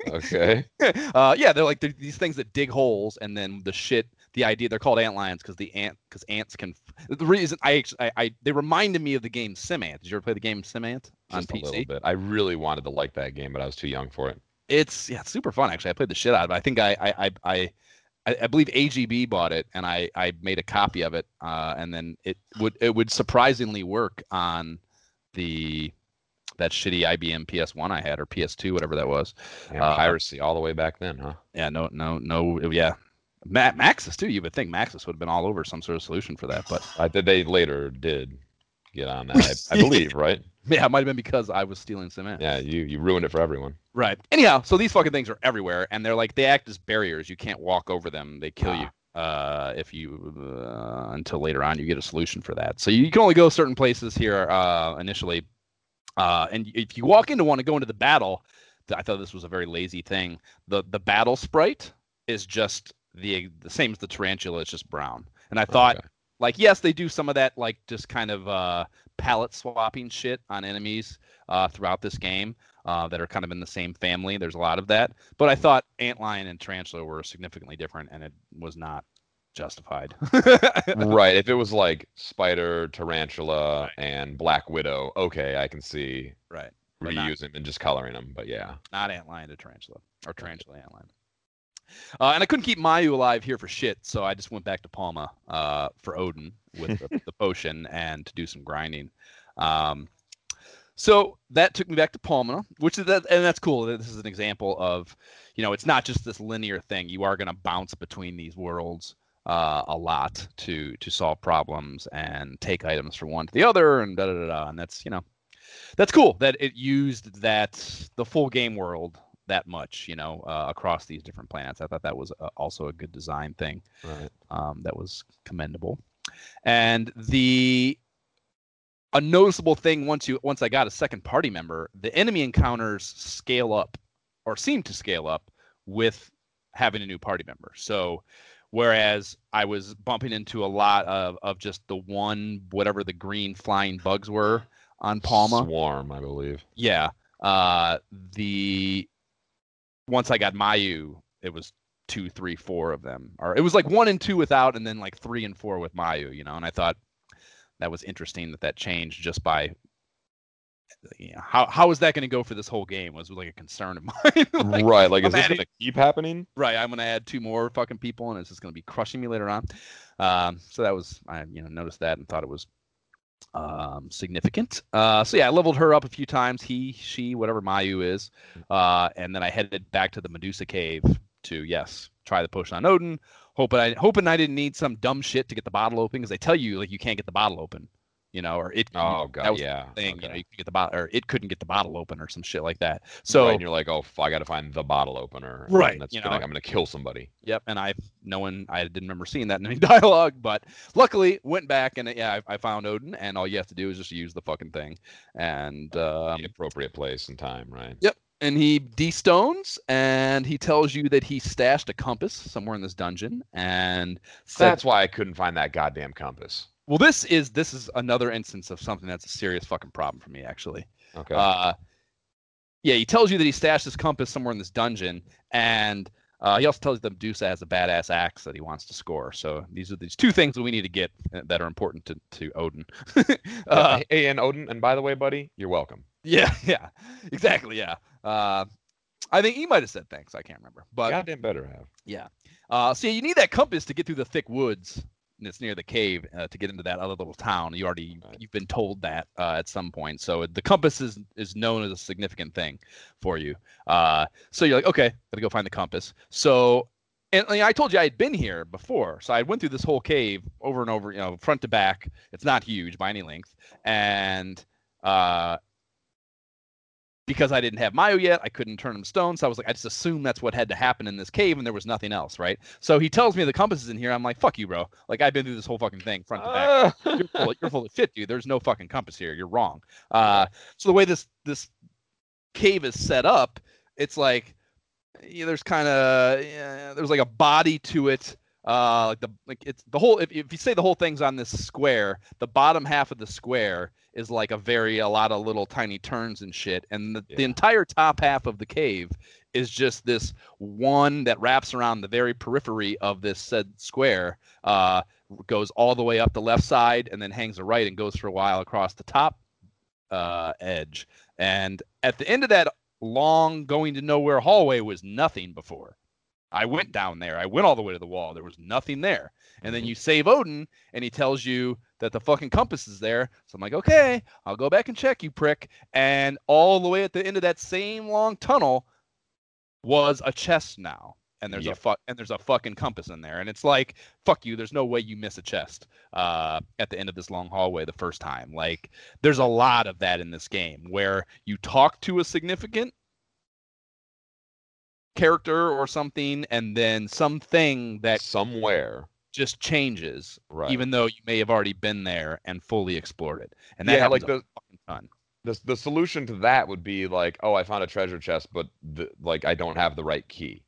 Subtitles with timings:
[0.09, 0.65] Okay.
[1.15, 4.05] uh, yeah, they're like they're these things that dig holes, and then the shit.
[4.33, 6.73] The idea they're called ant lions because the ant because ants can.
[7.09, 10.01] The reason I, actually, I I they reminded me of the game SimAnt.
[10.01, 11.87] Did you ever play the game SimAnt on Just a little PC?
[11.87, 12.01] bit.
[12.03, 14.41] I really wanted to like that game, but I was too young for it.
[14.69, 15.91] It's yeah, it's super fun actually.
[15.91, 16.53] I played the shit out of it.
[16.53, 17.31] I think I I I.
[17.43, 17.71] I
[18.25, 21.93] I, believe AGB bought it, and I, I made a copy of it, uh, and
[21.93, 24.79] then it would it would surprisingly work on
[25.33, 25.91] the
[26.57, 29.33] that shitty IBM PS1 I had or PS2, whatever that was.
[29.71, 31.33] And Uh, piracy all the way back then, huh?
[31.53, 32.61] Yeah, no, no, no.
[32.71, 32.93] Yeah,
[33.45, 34.29] Ma- Maxis too.
[34.29, 36.65] You would think Maxis would have been all over some sort of solution for that,
[36.69, 37.25] but I did.
[37.25, 38.37] They later did
[38.93, 39.65] get on that.
[39.71, 40.41] I, I believe, right?
[40.67, 42.41] yeah, it might have been because I was stealing SimAnt.
[42.41, 43.75] Yeah, you you ruined it for everyone.
[43.93, 44.17] Right.
[44.31, 47.29] Anyhow, so these fucking things are everywhere, and they're like they act as barriers.
[47.29, 48.87] You can't walk over them; they kill you.
[49.15, 52.79] Uh, if you uh, until later on you get a solution for that.
[52.79, 55.43] So you can only go certain places here uh, initially.
[56.17, 58.43] Uh, and if you walk into want to go into the battle,
[58.95, 60.39] I thought this was a very lazy thing.
[60.67, 61.93] the The battle sprite
[62.27, 64.61] is just the the same as the tarantula.
[64.61, 65.25] It's just brown.
[65.51, 66.07] And I thought Okay.
[66.39, 68.85] like yes they do some of that like just kind of uh
[69.17, 73.59] palette swapping shit on enemies uh throughout this game uh that are kind of in
[73.59, 77.21] the same family there's a lot of that but i thought antlion and tarantula were
[77.21, 79.05] significantly different and it was not
[79.55, 80.15] justified
[80.95, 81.35] right.
[81.35, 87.13] If it was like spider, tarantula, and black widow, okay, I can see right But
[87.13, 88.33] not- reusing and just coloring them.
[88.35, 91.05] But yeah, not antlion to tarantula or tarantula antlion
[92.19, 94.81] uh, and I couldn't keep Myau alive here for shit, so I just went back
[94.81, 99.09] to Palma uh, for Odin with the, the potion and to do some grinding.
[99.57, 100.07] Um,
[100.95, 103.85] so that took me back to Palma, which is that, and that's cool.
[103.85, 105.15] This is an example of,
[105.55, 107.09] you know, it's not just this linear thing.
[107.09, 109.15] You are going to bounce between these worlds
[109.45, 114.01] uh, a lot to to solve problems and take items from one to the other,
[114.01, 114.47] and da da da.
[114.47, 114.69] da.
[114.69, 115.21] And that's you know,
[115.97, 117.73] that's cool that it used that
[118.15, 121.81] the full game world that much, you know, uh, across these different planets.
[121.81, 124.29] I thought that was uh, also a good design thing right.
[124.51, 125.99] um, that was commendable.
[126.63, 127.97] And the
[129.13, 133.13] a noticeable thing once you once I got a second party member, the enemy encounters
[133.15, 133.97] scale up
[134.45, 135.51] or seem to scale up
[135.85, 136.31] with
[136.73, 137.71] having a new party member.
[137.75, 138.23] So
[138.71, 143.53] whereas I was bumping into a lot of, of just the one whatever the green
[143.53, 144.63] flying bugs were
[144.99, 145.63] on Palma.
[145.63, 146.63] Swarm, I believe.
[146.75, 147.09] Yeah.
[147.41, 147.99] Uh
[148.33, 149.07] the
[150.07, 151.73] once I got Myau, it was
[152.07, 153.31] two, three, four of them.
[153.39, 155.95] Or it was like one and two without, and then like three and four with
[155.95, 156.55] Myau, you know.
[156.55, 156.97] And I thought
[157.79, 159.73] that was interesting that that changed just by
[161.17, 163.49] you know, how how is that going to go for this whole game was like
[163.49, 164.45] a concern of mine.
[164.71, 165.09] Like, right.
[165.09, 166.47] Like, I'm is this gonna keep happening?
[166.55, 168.83] right, I'm going to add two more fucking people, and it's just going to be
[168.83, 169.65] crushing me later on.
[170.19, 172.67] Um, so that was I you know noticed that and thought it was
[173.53, 174.81] um, significant.
[174.91, 176.61] Uh, so yeah, I leveled her up a few times.
[176.61, 178.31] He, she, whatever Myau is,
[178.69, 181.03] uh, and then I headed back to the Medusa cave
[181.43, 183.19] to yes, try the potion on Odin.
[183.55, 186.29] Hoping I hoping I didn't need some dumb shit to get the bottle open because
[186.29, 187.87] they tell you like you can't get the bottle open,
[188.33, 188.89] you know, or it.
[188.95, 189.89] Oh that god, the yeah.
[189.93, 192.19] Thing, you know, you could get the bottle, or it couldn't get the bottle open,
[192.19, 193.03] or some shit like that.
[193.23, 195.67] So So and you're like, oh, f- I got to find the bottle opener.
[195.69, 196.29] Right, And that's you know.
[196.29, 197.29] I'm gonna kill somebody.
[197.45, 197.93] Yep, and I
[198.23, 200.65] no one I didn't remember seeing that in any dialogue, but
[200.95, 203.89] luckily went back and yeah, I, I found Odin, and all you have to do
[203.89, 204.97] is just use the fucking thing,
[205.35, 207.95] and um, the appropriate place and time, right?
[208.01, 208.15] Yep.
[208.41, 212.93] and he destones, and he tells you that he stashed a compass somewhere in this
[212.93, 216.67] dungeon, and said, That's why I couldn't find that goddamn compass.
[216.87, 220.29] Well, this is this is another instance of something that's a serious fucking problem for
[220.29, 220.85] me actually.
[221.15, 221.35] Okay.
[221.35, 221.73] Uh,
[222.83, 226.11] yeah, he tells you that he stashed his compass somewhere in this dungeon, and
[226.41, 228.93] uh, he also tells you that Medusa has a badass axe that he wants to
[228.93, 229.31] score.
[229.31, 232.05] So these are these two things that we need to get uh, that are important
[232.05, 232.85] to, to Odin.
[233.67, 236.03] uh, hey, and Odin, and by the way, buddy, you're welcome.
[236.23, 236.89] yeah, yeah,
[237.31, 237.77] exactly.
[237.77, 237.95] Yeah.
[238.25, 238.65] Uh,
[239.31, 240.35] I think he might have said thanks.
[240.35, 241.85] I can't remember, but Goddamn better have.
[242.05, 242.27] yeah.
[242.69, 245.01] Uh, so yeah, you need that compass to get through the thick woods
[245.39, 247.73] and it's near the cave uh, to get into that other little town.
[247.75, 248.35] You already Right.
[248.39, 250.21] you've been told that uh, at some point.
[250.21, 252.79] So the compass is is known as a significant thing
[253.21, 253.55] for you.
[253.87, 256.13] Uh, so you're like, okay, gotta go find the compass.
[256.29, 256.87] So
[257.31, 259.99] and I told you I had been here before, so I went through this whole
[259.99, 262.07] cave over and over, you know, front to back.
[262.31, 263.55] It's not huge by any length,
[263.85, 264.63] and
[265.03, 265.57] uh,
[267.25, 269.37] because I didn't have Mayo yet, I couldn't turn him stone.
[269.37, 271.57] So I was like, I just assumed that's what had to happen in this cave,
[271.57, 272.59] and there was nothing else, right?
[272.79, 274.11] So he tells me the compass is in here.
[274.11, 274.87] I'm like, fuck you, bro.
[275.07, 276.95] Like I've been through this whole fucking thing front to back.
[277.05, 277.15] Ah.
[277.15, 278.27] You're full, of, you're full of shit, dude.
[278.27, 279.33] There's no fucking compass here.
[279.33, 279.81] You're wrong.
[280.11, 280.47] Uh,
[280.77, 281.69] so the way this this
[282.53, 283.59] cave is set up,
[283.95, 284.55] it's like
[285.27, 288.35] yeah, there's kind of yeah, there's like a body to it.
[288.65, 290.19] Uh, like the like it's the whole.
[290.19, 293.27] If, if you say the whole thing's on this square, the bottom half of the
[293.27, 297.25] square is like a very a lot of little tiny turns and shit, and the,
[297.35, 299.11] the entire top half of the cave
[299.53, 304.37] is just this one that wraps around the very periphery of this said square.
[304.63, 305.01] Uh,
[305.47, 308.15] goes all the way up the left side and then hangs a right and goes
[308.15, 309.39] for a while across the top
[310.11, 311.07] uh, edge.
[311.37, 315.97] And at the end of that long going to nowhere hallway was nothing before.
[316.51, 317.37] I went down there.
[317.37, 318.33] I went all the way to the wall.
[318.33, 319.31] There was nothing there.
[319.63, 323.29] And then you save Odin and he tells you that the fucking compass is there.
[323.47, 325.69] So I'm like, okay, I'll go back and check you, prick.
[325.93, 328.85] And all the way at the end of that same long tunnel
[329.83, 331.15] was a chest now.
[331.41, 333.41] And there's a fuck and there's a fucking compass in there.
[333.41, 333.95] And it's like,
[334.25, 337.29] fuck you, there's no way you miss a chest uh at the end of this
[337.31, 338.53] long hallway the first time.
[338.53, 338.91] Like
[339.21, 342.93] there's a lot of that in this game where you talk to a significant
[345.15, 349.07] character or something and then something that somewhere.
[349.33, 350.69] Just changes Right.
[350.69, 354.07] even though you may have already been there and fully explored it and that yeah,
[354.07, 355.09] like a the fucking ton
[355.45, 358.67] the the solution to that would be like, oh, I found a treasure chest, but
[358.81, 360.63] the, like I don't have the right key.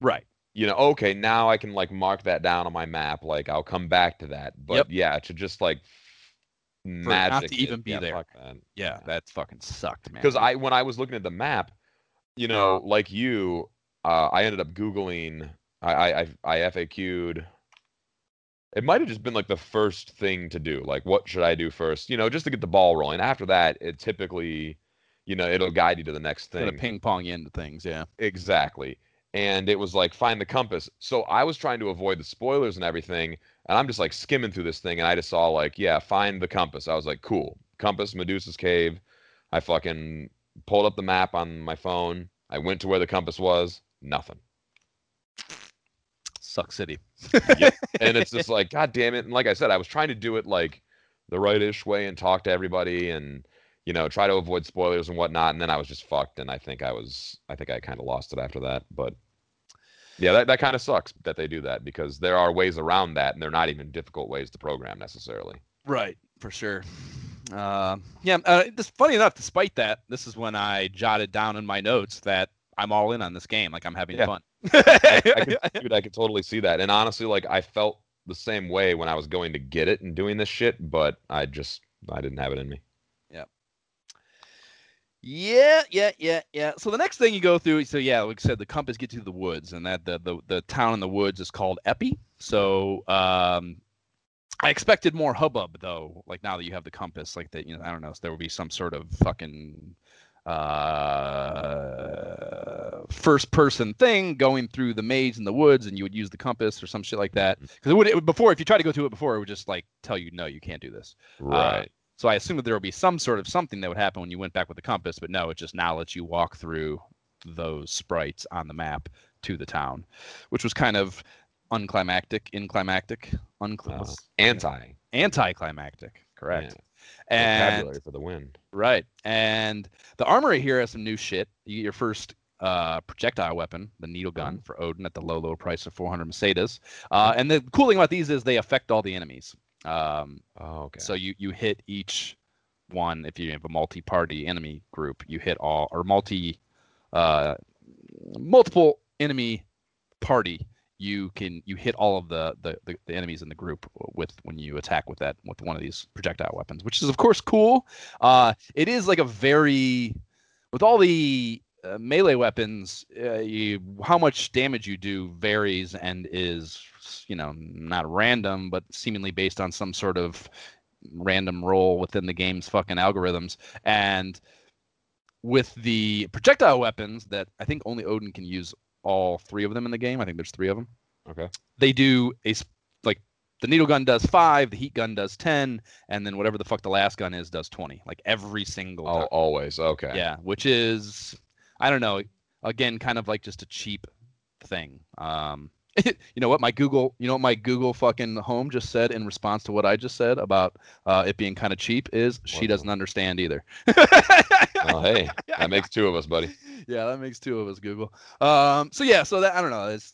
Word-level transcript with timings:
right 0.00 0.26
You 0.54 0.68
know, 0.68 0.74
okay, 0.76 1.14
now 1.14 1.50
I 1.50 1.56
can 1.56 1.72
like 1.74 1.90
mark 1.90 2.22
that 2.24 2.42
down 2.42 2.66
on 2.66 2.72
my 2.72 2.86
map. 2.86 3.24
Like 3.24 3.48
I'll 3.48 3.62
come 3.64 3.88
back 3.88 4.18
to 4.20 4.28
that. 4.28 4.54
But 4.66 4.84
Yep. 4.84 4.88
yeah, 4.88 5.18
to 5.20 5.34
just 5.34 5.60
like 5.60 5.80
not 7.06 7.46
magic 7.46 7.48
to 7.48 7.56
it, 7.62 7.62
even 7.62 7.80
be 7.80 7.92
yeah, 7.92 8.00
there. 8.00 8.24
that. 8.34 8.56
yeah 8.76 9.00
that 9.04 9.28
fucking 9.28 9.60
sucked 9.60 10.10
man 10.12 10.22
because 10.22 10.36
I 10.36 10.54
when 10.54 10.72
I 10.72 10.82
was 10.82 10.98
looking 10.98 11.14
at 11.16 11.22
the 11.22 11.30
map, 11.30 11.70
you 12.36 12.48
know, 12.48 12.80
like 12.84 13.10
you, 13.12 13.70
uh, 14.04 14.28
I 14.32 14.44
ended 14.44 14.60
up 14.60 14.74
googling. 14.74 15.50
I 15.82 15.92
I 15.94 16.20
I, 16.20 16.28
I 16.44 16.58
FAQ'd. 16.70 17.46
It 18.74 18.84
might 18.84 19.00
have 19.00 19.08
just 19.08 19.22
been 19.22 19.34
like 19.34 19.46
the 19.46 19.56
first 19.56 20.10
thing 20.10 20.48
to 20.50 20.58
do. 20.58 20.82
Like, 20.84 21.06
what 21.06 21.28
should 21.28 21.42
I 21.42 21.54
do 21.54 21.70
first? 21.70 22.10
You 22.10 22.16
know, 22.16 22.28
just 22.28 22.44
to 22.44 22.50
get 22.50 22.60
the 22.60 22.66
ball 22.66 22.96
rolling. 22.96 23.20
After 23.20 23.46
that, 23.46 23.78
it 23.80 23.98
typically, 23.98 24.76
you 25.26 25.36
know, 25.36 25.48
it'll 25.48 25.70
guide 25.70 25.98
you 25.98 26.04
to 26.04 26.12
the 26.12 26.20
next 26.20 26.50
thing. 26.50 26.76
ping 26.76 26.98
pong 26.98 27.24
you 27.24 27.34
into 27.34 27.50
things 27.50 27.84
yeah 27.84 28.04
Exactly. 28.18 28.98
And 29.32 29.68
it 29.68 29.78
was 29.78 29.94
like 29.94 30.14
find 30.14 30.40
the 30.40 30.46
compass. 30.46 30.88
So 30.98 31.22
I 31.22 31.44
was 31.44 31.56
trying 31.56 31.80
to 31.80 31.88
avoid 31.88 32.18
the 32.18 32.24
spoilers 32.24 32.76
and 32.76 32.84
everything, 32.84 33.36
and 33.66 33.78
I'm 33.78 33.86
just 33.86 33.98
like 33.98 34.12
skimming 34.12 34.52
through 34.52 34.64
this 34.64 34.78
thing, 34.78 35.00
and 35.00 35.08
I 35.08 35.14
just 35.16 35.28
saw 35.28 35.48
like, 35.48 35.78
yeah, 35.78 35.98
find 35.98 36.40
the 36.40 36.48
compass. 36.48 36.86
I 36.86 36.94
was 36.94 37.06
like, 37.06 37.20
cool, 37.22 37.58
compass, 37.78 38.14
Medusa's 38.14 38.56
cave. 38.56 39.00
I 39.52 39.60
fucking 39.60 40.30
pulled 40.66 40.86
up 40.86 40.96
the 40.96 41.02
map 41.02 41.34
on 41.34 41.60
my 41.60 41.74
phone. 41.74 42.28
I 42.50 42.58
went 42.58 42.80
to 42.82 42.88
where 42.88 42.98
the 42.98 43.06
compass 43.06 43.38
was. 43.38 43.80
Nothing. 44.02 44.38
Suck 46.54 46.72
city 46.72 46.98
And 48.00 48.16
it's 48.16 48.30
just 48.30 48.48
like, 48.48 48.70
god 48.70 48.92
damn 48.92 49.14
it. 49.14 49.24
And 49.24 49.32
like 49.32 49.46
I 49.46 49.54
said, 49.54 49.70
I 49.70 49.76
was 49.76 49.86
trying 49.86 50.08
to 50.08 50.14
do 50.14 50.36
it 50.36 50.46
like 50.46 50.82
the 51.28 51.40
rightish 51.40 51.84
way 51.84 52.06
and 52.06 52.16
talk 52.16 52.44
to 52.44 52.50
everybody 52.50 53.10
and 53.10 53.46
you 53.86 53.92
know 53.92 54.08
try 54.08 54.26
to 54.26 54.34
avoid 54.34 54.64
spoilers 54.66 55.08
and 55.08 55.18
whatnot. 55.18 55.54
And 55.54 55.60
then 55.60 55.70
I 55.70 55.76
was 55.76 55.88
just 55.88 56.08
fucked. 56.08 56.38
And 56.38 56.50
I 56.50 56.58
think 56.58 56.82
I 56.82 56.92
was, 56.92 57.38
I 57.48 57.56
think 57.56 57.70
I 57.70 57.80
kind 57.80 57.98
of 57.98 58.06
lost 58.06 58.32
it 58.32 58.38
after 58.38 58.60
that. 58.60 58.84
But 58.90 59.14
yeah, 60.18 60.32
that, 60.32 60.46
that 60.46 60.58
kind 60.60 60.74
of 60.74 60.82
sucks 60.82 61.12
that 61.24 61.36
they 61.36 61.48
do 61.48 61.60
that 61.62 61.84
because 61.84 62.18
there 62.18 62.38
are 62.38 62.52
ways 62.52 62.78
around 62.78 63.14
that, 63.14 63.34
and 63.34 63.42
they're 63.42 63.50
not 63.50 63.68
even 63.68 63.90
difficult 63.90 64.28
ways 64.28 64.50
to 64.50 64.58
program 64.58 64.98
necessarily. 64.98 65.56
Right, 65.86 66.16
for 66.38 66.50
sure. 66.50 66.84
Uh, 67.52 67.96
yeah, 68.22 68.38
uh, 68.44 68.64
this, 68.76 68.90
funny 68.90 69.16
enough, 69.16 69.34
despite 69.34 69.74
that, 69.74 70.00
this 70.08 70.26
is 70.26 70.36
when 70.36 70.54
I 70.54 70.88
jotted 70.88 71.32
down 71.32 71.56
in 71.56 71.66
my 71.66 71.80
notes 71.80 72.20
that 72.20 72.50
I'm 72.78 72.92
all 72.92 73.12
in 73.12 73.22
on 73.22 73.32
this 73.32 73.46
game. 73.46 73.72
Like 73.72 73.86
I'm 73.86 73.94
having 73.94 74.16
Yeah. 74.16 74.26
fun. 74.26 74.40
I, 74.72 75.22
I 75.24 75.44
could, 75.44 75.58
dude, 75.82 75.92
I 75.92 76.00
could 76.00 76.14
totally 76.14 76.42
see 76.42 76.60
that. 76.60 76.80
And 76.80 76.90
honestly, 76.90 77.26
like 77.26 77.46
I 77.48 77.60
felt 77.60 78.00
the 78.26 78.34
same 78.34 78.68
way 78.68 78.94
when 78.94 79.08
I 79.08 79.14
was 79.14 79.26
going 79.26 79.52
to 79.52 79.58
get 79.58 79.88
it 79.88 80.00
and 80.00 80.14
doing 80.14 80.36
this 80.36 80.48
shit, 80.48 80.76
but 80.90 81.16
I 81.28 81.46
just 81.46 81.82
I 82.10 82.20
didn't 82.20 82.38
have 82.38 82.52
it 82.52 82.58
in 82.58 82.68
me. 82.68 82.80
Yeah, 85.26 85.82
yeah, 85.90 86.10
yeah, 86.18 86.42
yeah. 86.52 86.72
So 86.76 86.90
the 86.90 86.98
next 86.98 87.16
thing 87.16 87.32
you 87.32 87.40
go 87.40 87.58
through, 87.58 87.86
so 87.86 87.96
yeah, 87.96 88.20
like 88.20 88.40
I 88.44 88.46
said, 88.46 88.58
the 88.58 88.66
compass 88.66 88.98
gets 88.98 89.14
you 89.14 89.20
to 89.20 89.24
the 89.24 89.32
woods, 89.32 89.72
and 89.72 89.86
that 89.86 90.04
the 90.04 90.18
the, 90.22 90.38
the 90.48 90.60
town 90.62 90.92
in 90.92 91.00
the 91.00 91.08
woods 91.08 91.40
is 91.40 91.50
called 91.50 91.78
Eppi. 91.86 92.18
So 92.38 93.04
um, 93.08 93.76
I 94.60 94.68
expected 94.68 95.14
more 95.14 95.32
hubbub 95.32 95.78
though. 95.80 96.22
Like 96.26 96.42
now 96.42 96.58
that 96.58 96.64
you 96.64 96.72
have 96.72 96.84
the 96.84 96.90
compass, 96.90 97.36
like 97.36 97.50
that, 97.52 97.66
you 97.66 97.74
know, 97.74 97.82
I 97.82 97.90
don't 97.90 98.02
know, 98.02 98.12
so 98.12 98.18
there 98.20 98.32
would 98.32 98.38
be 98.38 98.50
some 98.50 98.68
sort 98.68 98.92
of 98.92 99.10
fucking 99.22 99.96
uh 100.46 102.34
first 103.10 103.50
person 103.50 103.94
thing 103.94 104.34
going 104.34 104.68
through 104.68 104.94
the 104.94 105.02
maze 105.02 105.38
in 105.38 105.44
the 105.44 105.52
woods 105.52 105.86
and 105.86 105.96
you 105.98 106.04
would 106.04 106.14
use 106.14 106.30
the 106.30 106.36
compass 106.36 106.82
or 106.82 106.86
some 106.86 107.02
shit 107.02 107.18
like 107.18 107.32
that 107.32 107.58
because 107.60 107.90
it 107.90 107.94
would, 107.94 108.06
it 108.06 108.24
before 108.26 108.52
if 108.52 108.58
you 108.58 108.64
try 108.64 108.76
to 108.78 108.84
go 108.84 108.92
through 108.92 109.06
it 109.06 109.10
before 109.10 109.36
it 109.36 109.38
would 109.38 109.48
just 109.48 109.68
like 109.68 109.84
tell 110.02 110.18
you 110.18 110.30
no 110.32 110.46
you 110.46 110.60
can't 110.60 110.82
do 110.82 110.90
this 110.90 111.16
Right. 111.38 111.90
so 112.16 112.28
I 112.28 112.34
assumed 112.34 112.58
that 112.58 112.64
there 112.64 112.74
would 112.74 112.82
be 112.82 112.90
some 112.90 113.18
sort 113.18 113.38
of 113.38 113.48
something 113.48 113.80
that 113.80 113.88
would 113.88 113.96
happen 113.96 114.20
when 114.20 114.30
you 114.30 114.38
went 114.38 114.52
back 114.52 114.68
with 114.68 114.76
the 114.76 114.82
compass, 114.82 115.18
but 115.18 115.30
no, 115.30 115.50
it 115.50 115.56
just 115.56 115.74
now 115.74 115.96
lets 115.98 116.14
you 116.14 116.24
walk 116.24 116.56
through 116.56 117.00
those 117.44 117.90
sprites 117.90 118.46
on 118.52 118.68
the 118.68 118.74
map 118.74 119.08
to 119.42 119.56
the 119.56 119.66
town, 119.66 120.06
which 120.50 120.62
was 120.64 120.72
kind 120.72 120.96
of 120.96 121.22
unclimactic, 121.72 122.48
inclimactic, 122.52 123.34
uncl- 123.60 124.08
Uh, 124.08 124.14
anti. 124.38 124.92
anticlimactic, 125.12 126.24
correct. 126.36 126.76
And 127.28 128.00
for 128.02 128.10
the 128.10 128.20
win. 128.20 128.50
right, 128.72 129.04
and 129.24 129.88
the 130.16 130.24
armory 130.24 130.60
here 130.60 130.80
has 130.80 130.90
some 130.90 131.04
new 131.04 131.16
shit. 131.16 131.48
You 131.64 131.76
get 131.76 131.82
your 131.82 131.92
first 131.92 132.34
uh, 132.60 133.00
projectile 133.02 133.56
weapon, 133.56 133.90
the 134.00 134.06
needle 134.06 134.32
gun 134.32 134.60
for 134.64 134.80
Odin 134.80 135.04
at 135.06 135.14
the 135.14 135.20
low, 135.20 135.38
low 135.38 135.56
price 135.56 135.86
of 135.86 135.94
400 135.94 136.24
Mercedes. 136.24 136.80
Uh, 137.10 137.34
and 137.36 137.50
the 137.50 137.60
cool 137.72 137.88
thing 137.88 137.98
about 137.98 138.10
these 138.10 138.30
is 138.30 138.42
they 138.44 138.56
affect 138.56 138.90
all 138.90 139.02
the 139.02 139.14
enemies. 139.14 139.54
Um, 139.84 140.40
Oh, 140.58 140.84
okay. 140.84 141.00
so 141.00 141.12
you 141.14 141.34
you 141.38 141.50
hit 141.50 141.82
each 141.86 142.36
one 142.90 143.24
if 143.26 143.38
you 143.38 143.50
have 143.52 143.64
a 143.64 143.68
multi-party 143.68 144.46
enemy 144.46 144.82
group. 144.92 145.24
You 145.26 145.38
hit 145.38 145.58
all 145.58 145.88
or 145.90 146.04
multi, 146.04 146.58
uh, 147.12 147.54
multiple 148.38 149.00
enemy 149.20 149.64
party. 150.20 150.66
You 150.98 151.30
can 151.30 151.62
you 151.64 151.76
hit 151.76 151.94
all 151.96 152.18
of 152.18 152.28
the, 152.28 152.54
the 152.62 152.78
the 152.84 152.96
the 153.06 153.14
enemies 153.14 153.42
in 153.42 153.48
the 153.48 153.54
group 153.54 153.90
with 154.14 154.32
when 154.42 154.58
you 154.58 154.76
attack 154.76 155.08
with 155.08 155.18
that 155.18 155.36
with 155.44 155.60
one 155.62 155.76
of 155.76 155.82
these 155.82 156.06
projectile 156.14 156.52
weapons, 156.54 156.84
which 156.84 157.02
is 157.02 157.08
of 157.08 157.16
course 157.16 157.40
cool. 157.40 157.86
Uh, 158.20 158.54
it 158.74 158.88
is 158.88 159.08
like 159.08 159.18
a 159.18 159.24
very 159.24 160.14
with 160.72 160.82
all 160.82 160.98
the 160.98 161.60
uh, 161.84 161.98
melee 161.98 162.34
weapons, 162.34 163.04
uh, 163.20 163.40
you, 163.40 163.80
how 164.02 164.16
much 164.16 164.52
damage 164.52 164.86
you 164.86 164.96
do 164.96 165.30
varies 165.38 165.94
and 165.94 166.26
is 166.32 166.80
you 167.26 167.36
know 167.36 167.54
not 167.56 168.10
random, 168.10 168.70
but 168.70 168.84
seemingly 168.90 169.30
based 169.30 169.60
on 169.60 169.70
some 169.70 169.92
sort 169.92 170.16
of 170.16 170.48
random 171.12 171.64
roll 171.64 171.98
within 171.98 172.26
the 172.26 172.32
game's 172.32 172.68
fucking 172.68 172.96
algorithms. 172.96 173.56
And 173.84 174.40
with 175.42 175.74
the 175.74 176.26
projectile 176.28 176.80
weapons 176.80 177.26
that 177.26 177.48
I 177.60 177.66
think 177.66 177.82
only 177.84 178.04
Odin 178.04 178.32
can 178.32 178.44
use 178.44 178.74
all 179.04 179.38
three 179.38 179.64
of 179.64 179.72
them 179.74 179.84
in 179.84 179.90
the 179.92 179.98
game. 179.98 180.20
I 180.20 180.24
think 180.24 180.36
there's 180.36 180.50
three 180.50 180.68
of 180.68 180.76
them. 180.76 180.88
okay. 181.30 181.48
They 181.78 181.92
do 181.92 182.32
a 182.44 182.54
like 183.04 183.20
the 183.60 183.68
needle 183.68 183.86
gun 183.86 184.04
does 184.04 184.24
five, 184.26 184.70
the 184.70 184.76
heat 184.76 184.94
gun 184.94 185.14
does 185.14 185.36
ten, 185.36 185.80
and 186.08 186.26
then 186.26 186.36
whatever 186.36 186.58
the 186.58 186.64
fuck 186.64 186.82
the 186.82 186.88
last 186.90 187.16
gun 187.16 187.32
is 187.34 187.50
does 187.50 187.68
twenty. 187.68 188.02
Like 188.06 188.20
every 188.24 188.64
single 188.64 189.08
Oh, 189.08 189.18
time. 189.20 189.28
always. 189.30 189.78
Okay. 189.78 190.12
Yeah, 190.14 190.36
which 190.42 190.66
is 190.66 191.36
I 191.80 191.90
don't 191.90 192.00
know. 192.00 192.22
Again, 192.62 192.98
kind 192.98 193.18
of 193.18 193.28
like 193.28 193.42
just 193.42 193.62
a 193.62 193.66
cheap 193.66 194.06
thing. 194.64 194.98
Um, 195.18 195.70
you 196.04 196.12
know 196.38 196.48
what 196.48 196.60
my 196.60 196.70
Google, 196.72 197.14
you 197.18 197.26
know 197.28 197.34
what 197.34 197.40
my 197.42 197.54
Google 197.54 197.92
fucking 197.94 198.36
home 198.36 198.70
just 198.70 198.90
said 198.90 199.12
in 199.12 199.24
response 199.26 199.62
to 199.64 199.72
what 199.72 199.84
I 199.86 199.96
just 199.96 200.16
said 200.16 200.38
about 200.38 200.76
uh, 201.06 201.24
it 201.26 201.36
being 201.36 201.54
kind 201.54 201.72
of 201.72 201.78
cheap 201.78 202.08
is 202.12 202.40
she 202.44 202.66
doesn't 202.66 202.88
understand 202.88 203.38
either. 203.38 203.62
Well, 204.84 205.02
hey, 205.02 205.30
that 205.58 205.70
makes 205.70 205.88
two 205.88 206.06
of 206.08 206.14
us, 206.14 206.26
buddy. 206.26 206.54
yeah, 206.86 207.06
that 207.06 207.18
makes 207.20 207.38
two 207.38 207.60
of 207.60 207.68
us 207.68 207.78
Google. 207.78 208.12
Um, 208.40 208.90
so 208.92 209.04
yeah, 209.04 209.22
so 209.22 209.40
that 209.40 209.54
I 209.54 209.60
don't 209.60 209.70
know. 209.70 209.88
It's, 209.88 210.12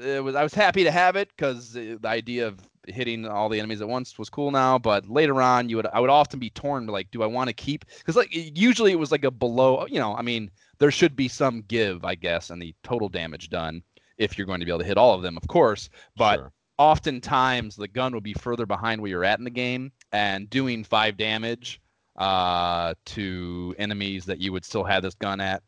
it 0.00 0.22
was 0.22 0.34
I 0.34 0.42
was 0.42 0.54
happy 0.54 0.84
to 0.84 0.90
have 0.90 1.16
it 1.16 1.28
because 1.36 1.72
the 1.72 1.98
idea 2.04 2.46
of 2.46 2.60
hitting 2.86 3.26
all 3.26 3.48
the 3.48 3.58
enemies 3.58 3.80
at 3.82 3.88
once 3.88 4.18
was 4.18 4.30
cool 4.30 4.50
now. 4.50 4.78
But 4.78 5.08
later 5.08 5.40
on, 5.42 5.68
you 5.68 5.76
would 5.76 5.86
I 5.86 6.00
would 6.00 6.10
often 6.10 6.38
be 6.38 6.50
torn 6.50 6.86
like, 6.86 7.10
do 7.10 7.22
I 7.22 7.26
want 7.26 7.48
to 7.48 7.54
keep? 7.54 7.84
Because 7.98 8.16
like 8.16 8.28
usually 8.32 8.92
it 8.92 8.98
was 8.98 9.10
like 9.10 9.24
a 9.24 9.30
below. 9.30 9.86
You 9.88 9.98
know, 9.98 10.14
I 10.14 10.22
mean, 10.22 10.50
there 10.78 10.90
should 10.90 11.16
be 11.16 11.28
some 11.28 11.62
give, 11.68 12.04
I 12.04 12.14
guess, 12.14 12.50
and 12.50 12.60
the 12.60 12.74
total 12.84 13.08
damage 13.08 13.48
done 13.50 13.82
if 14.18 14.36
you're 14.36 14.46
going 14.46 14.60
to 14.60 14.66
be 14.66 14.70
able 14.72 14.80
to 14.80 14.84
hit 14.84 14.98
all 14.98 15.14
of 15.14 15.22
them, 15.22 15.36
of 15.36 15.46
course. 15.48 15.88
But 16.16 16.36
Sure. 16.36 16.52
oftentimes 16.78 17.76
the 17.76 17.88
gun 17.88 18.12
would 18.14 18.24
be 18.24 18.34
further 18.34 18.66
behind 18.66 19.00
where 19.00 19.10
you're 19.10 19.24
at 19.24 19.38
in 19.38 19.44
the 19.44 19.50
game 19.50 19.92
and 20.12 20.50
doing 20.50 20.84
five 20.84 21.16
damage 21.16 21.80
uh, 22.18 22.94
to 23.06 23.74
enemies 23.78 24.24
that 24.26 24.38
you 24.40 24.52
would 24.52 24.64
still 24.64 24.84
have 24.84 25.02
this 25.02 25.14
gun 25.14 25.40
at 25.40 25.62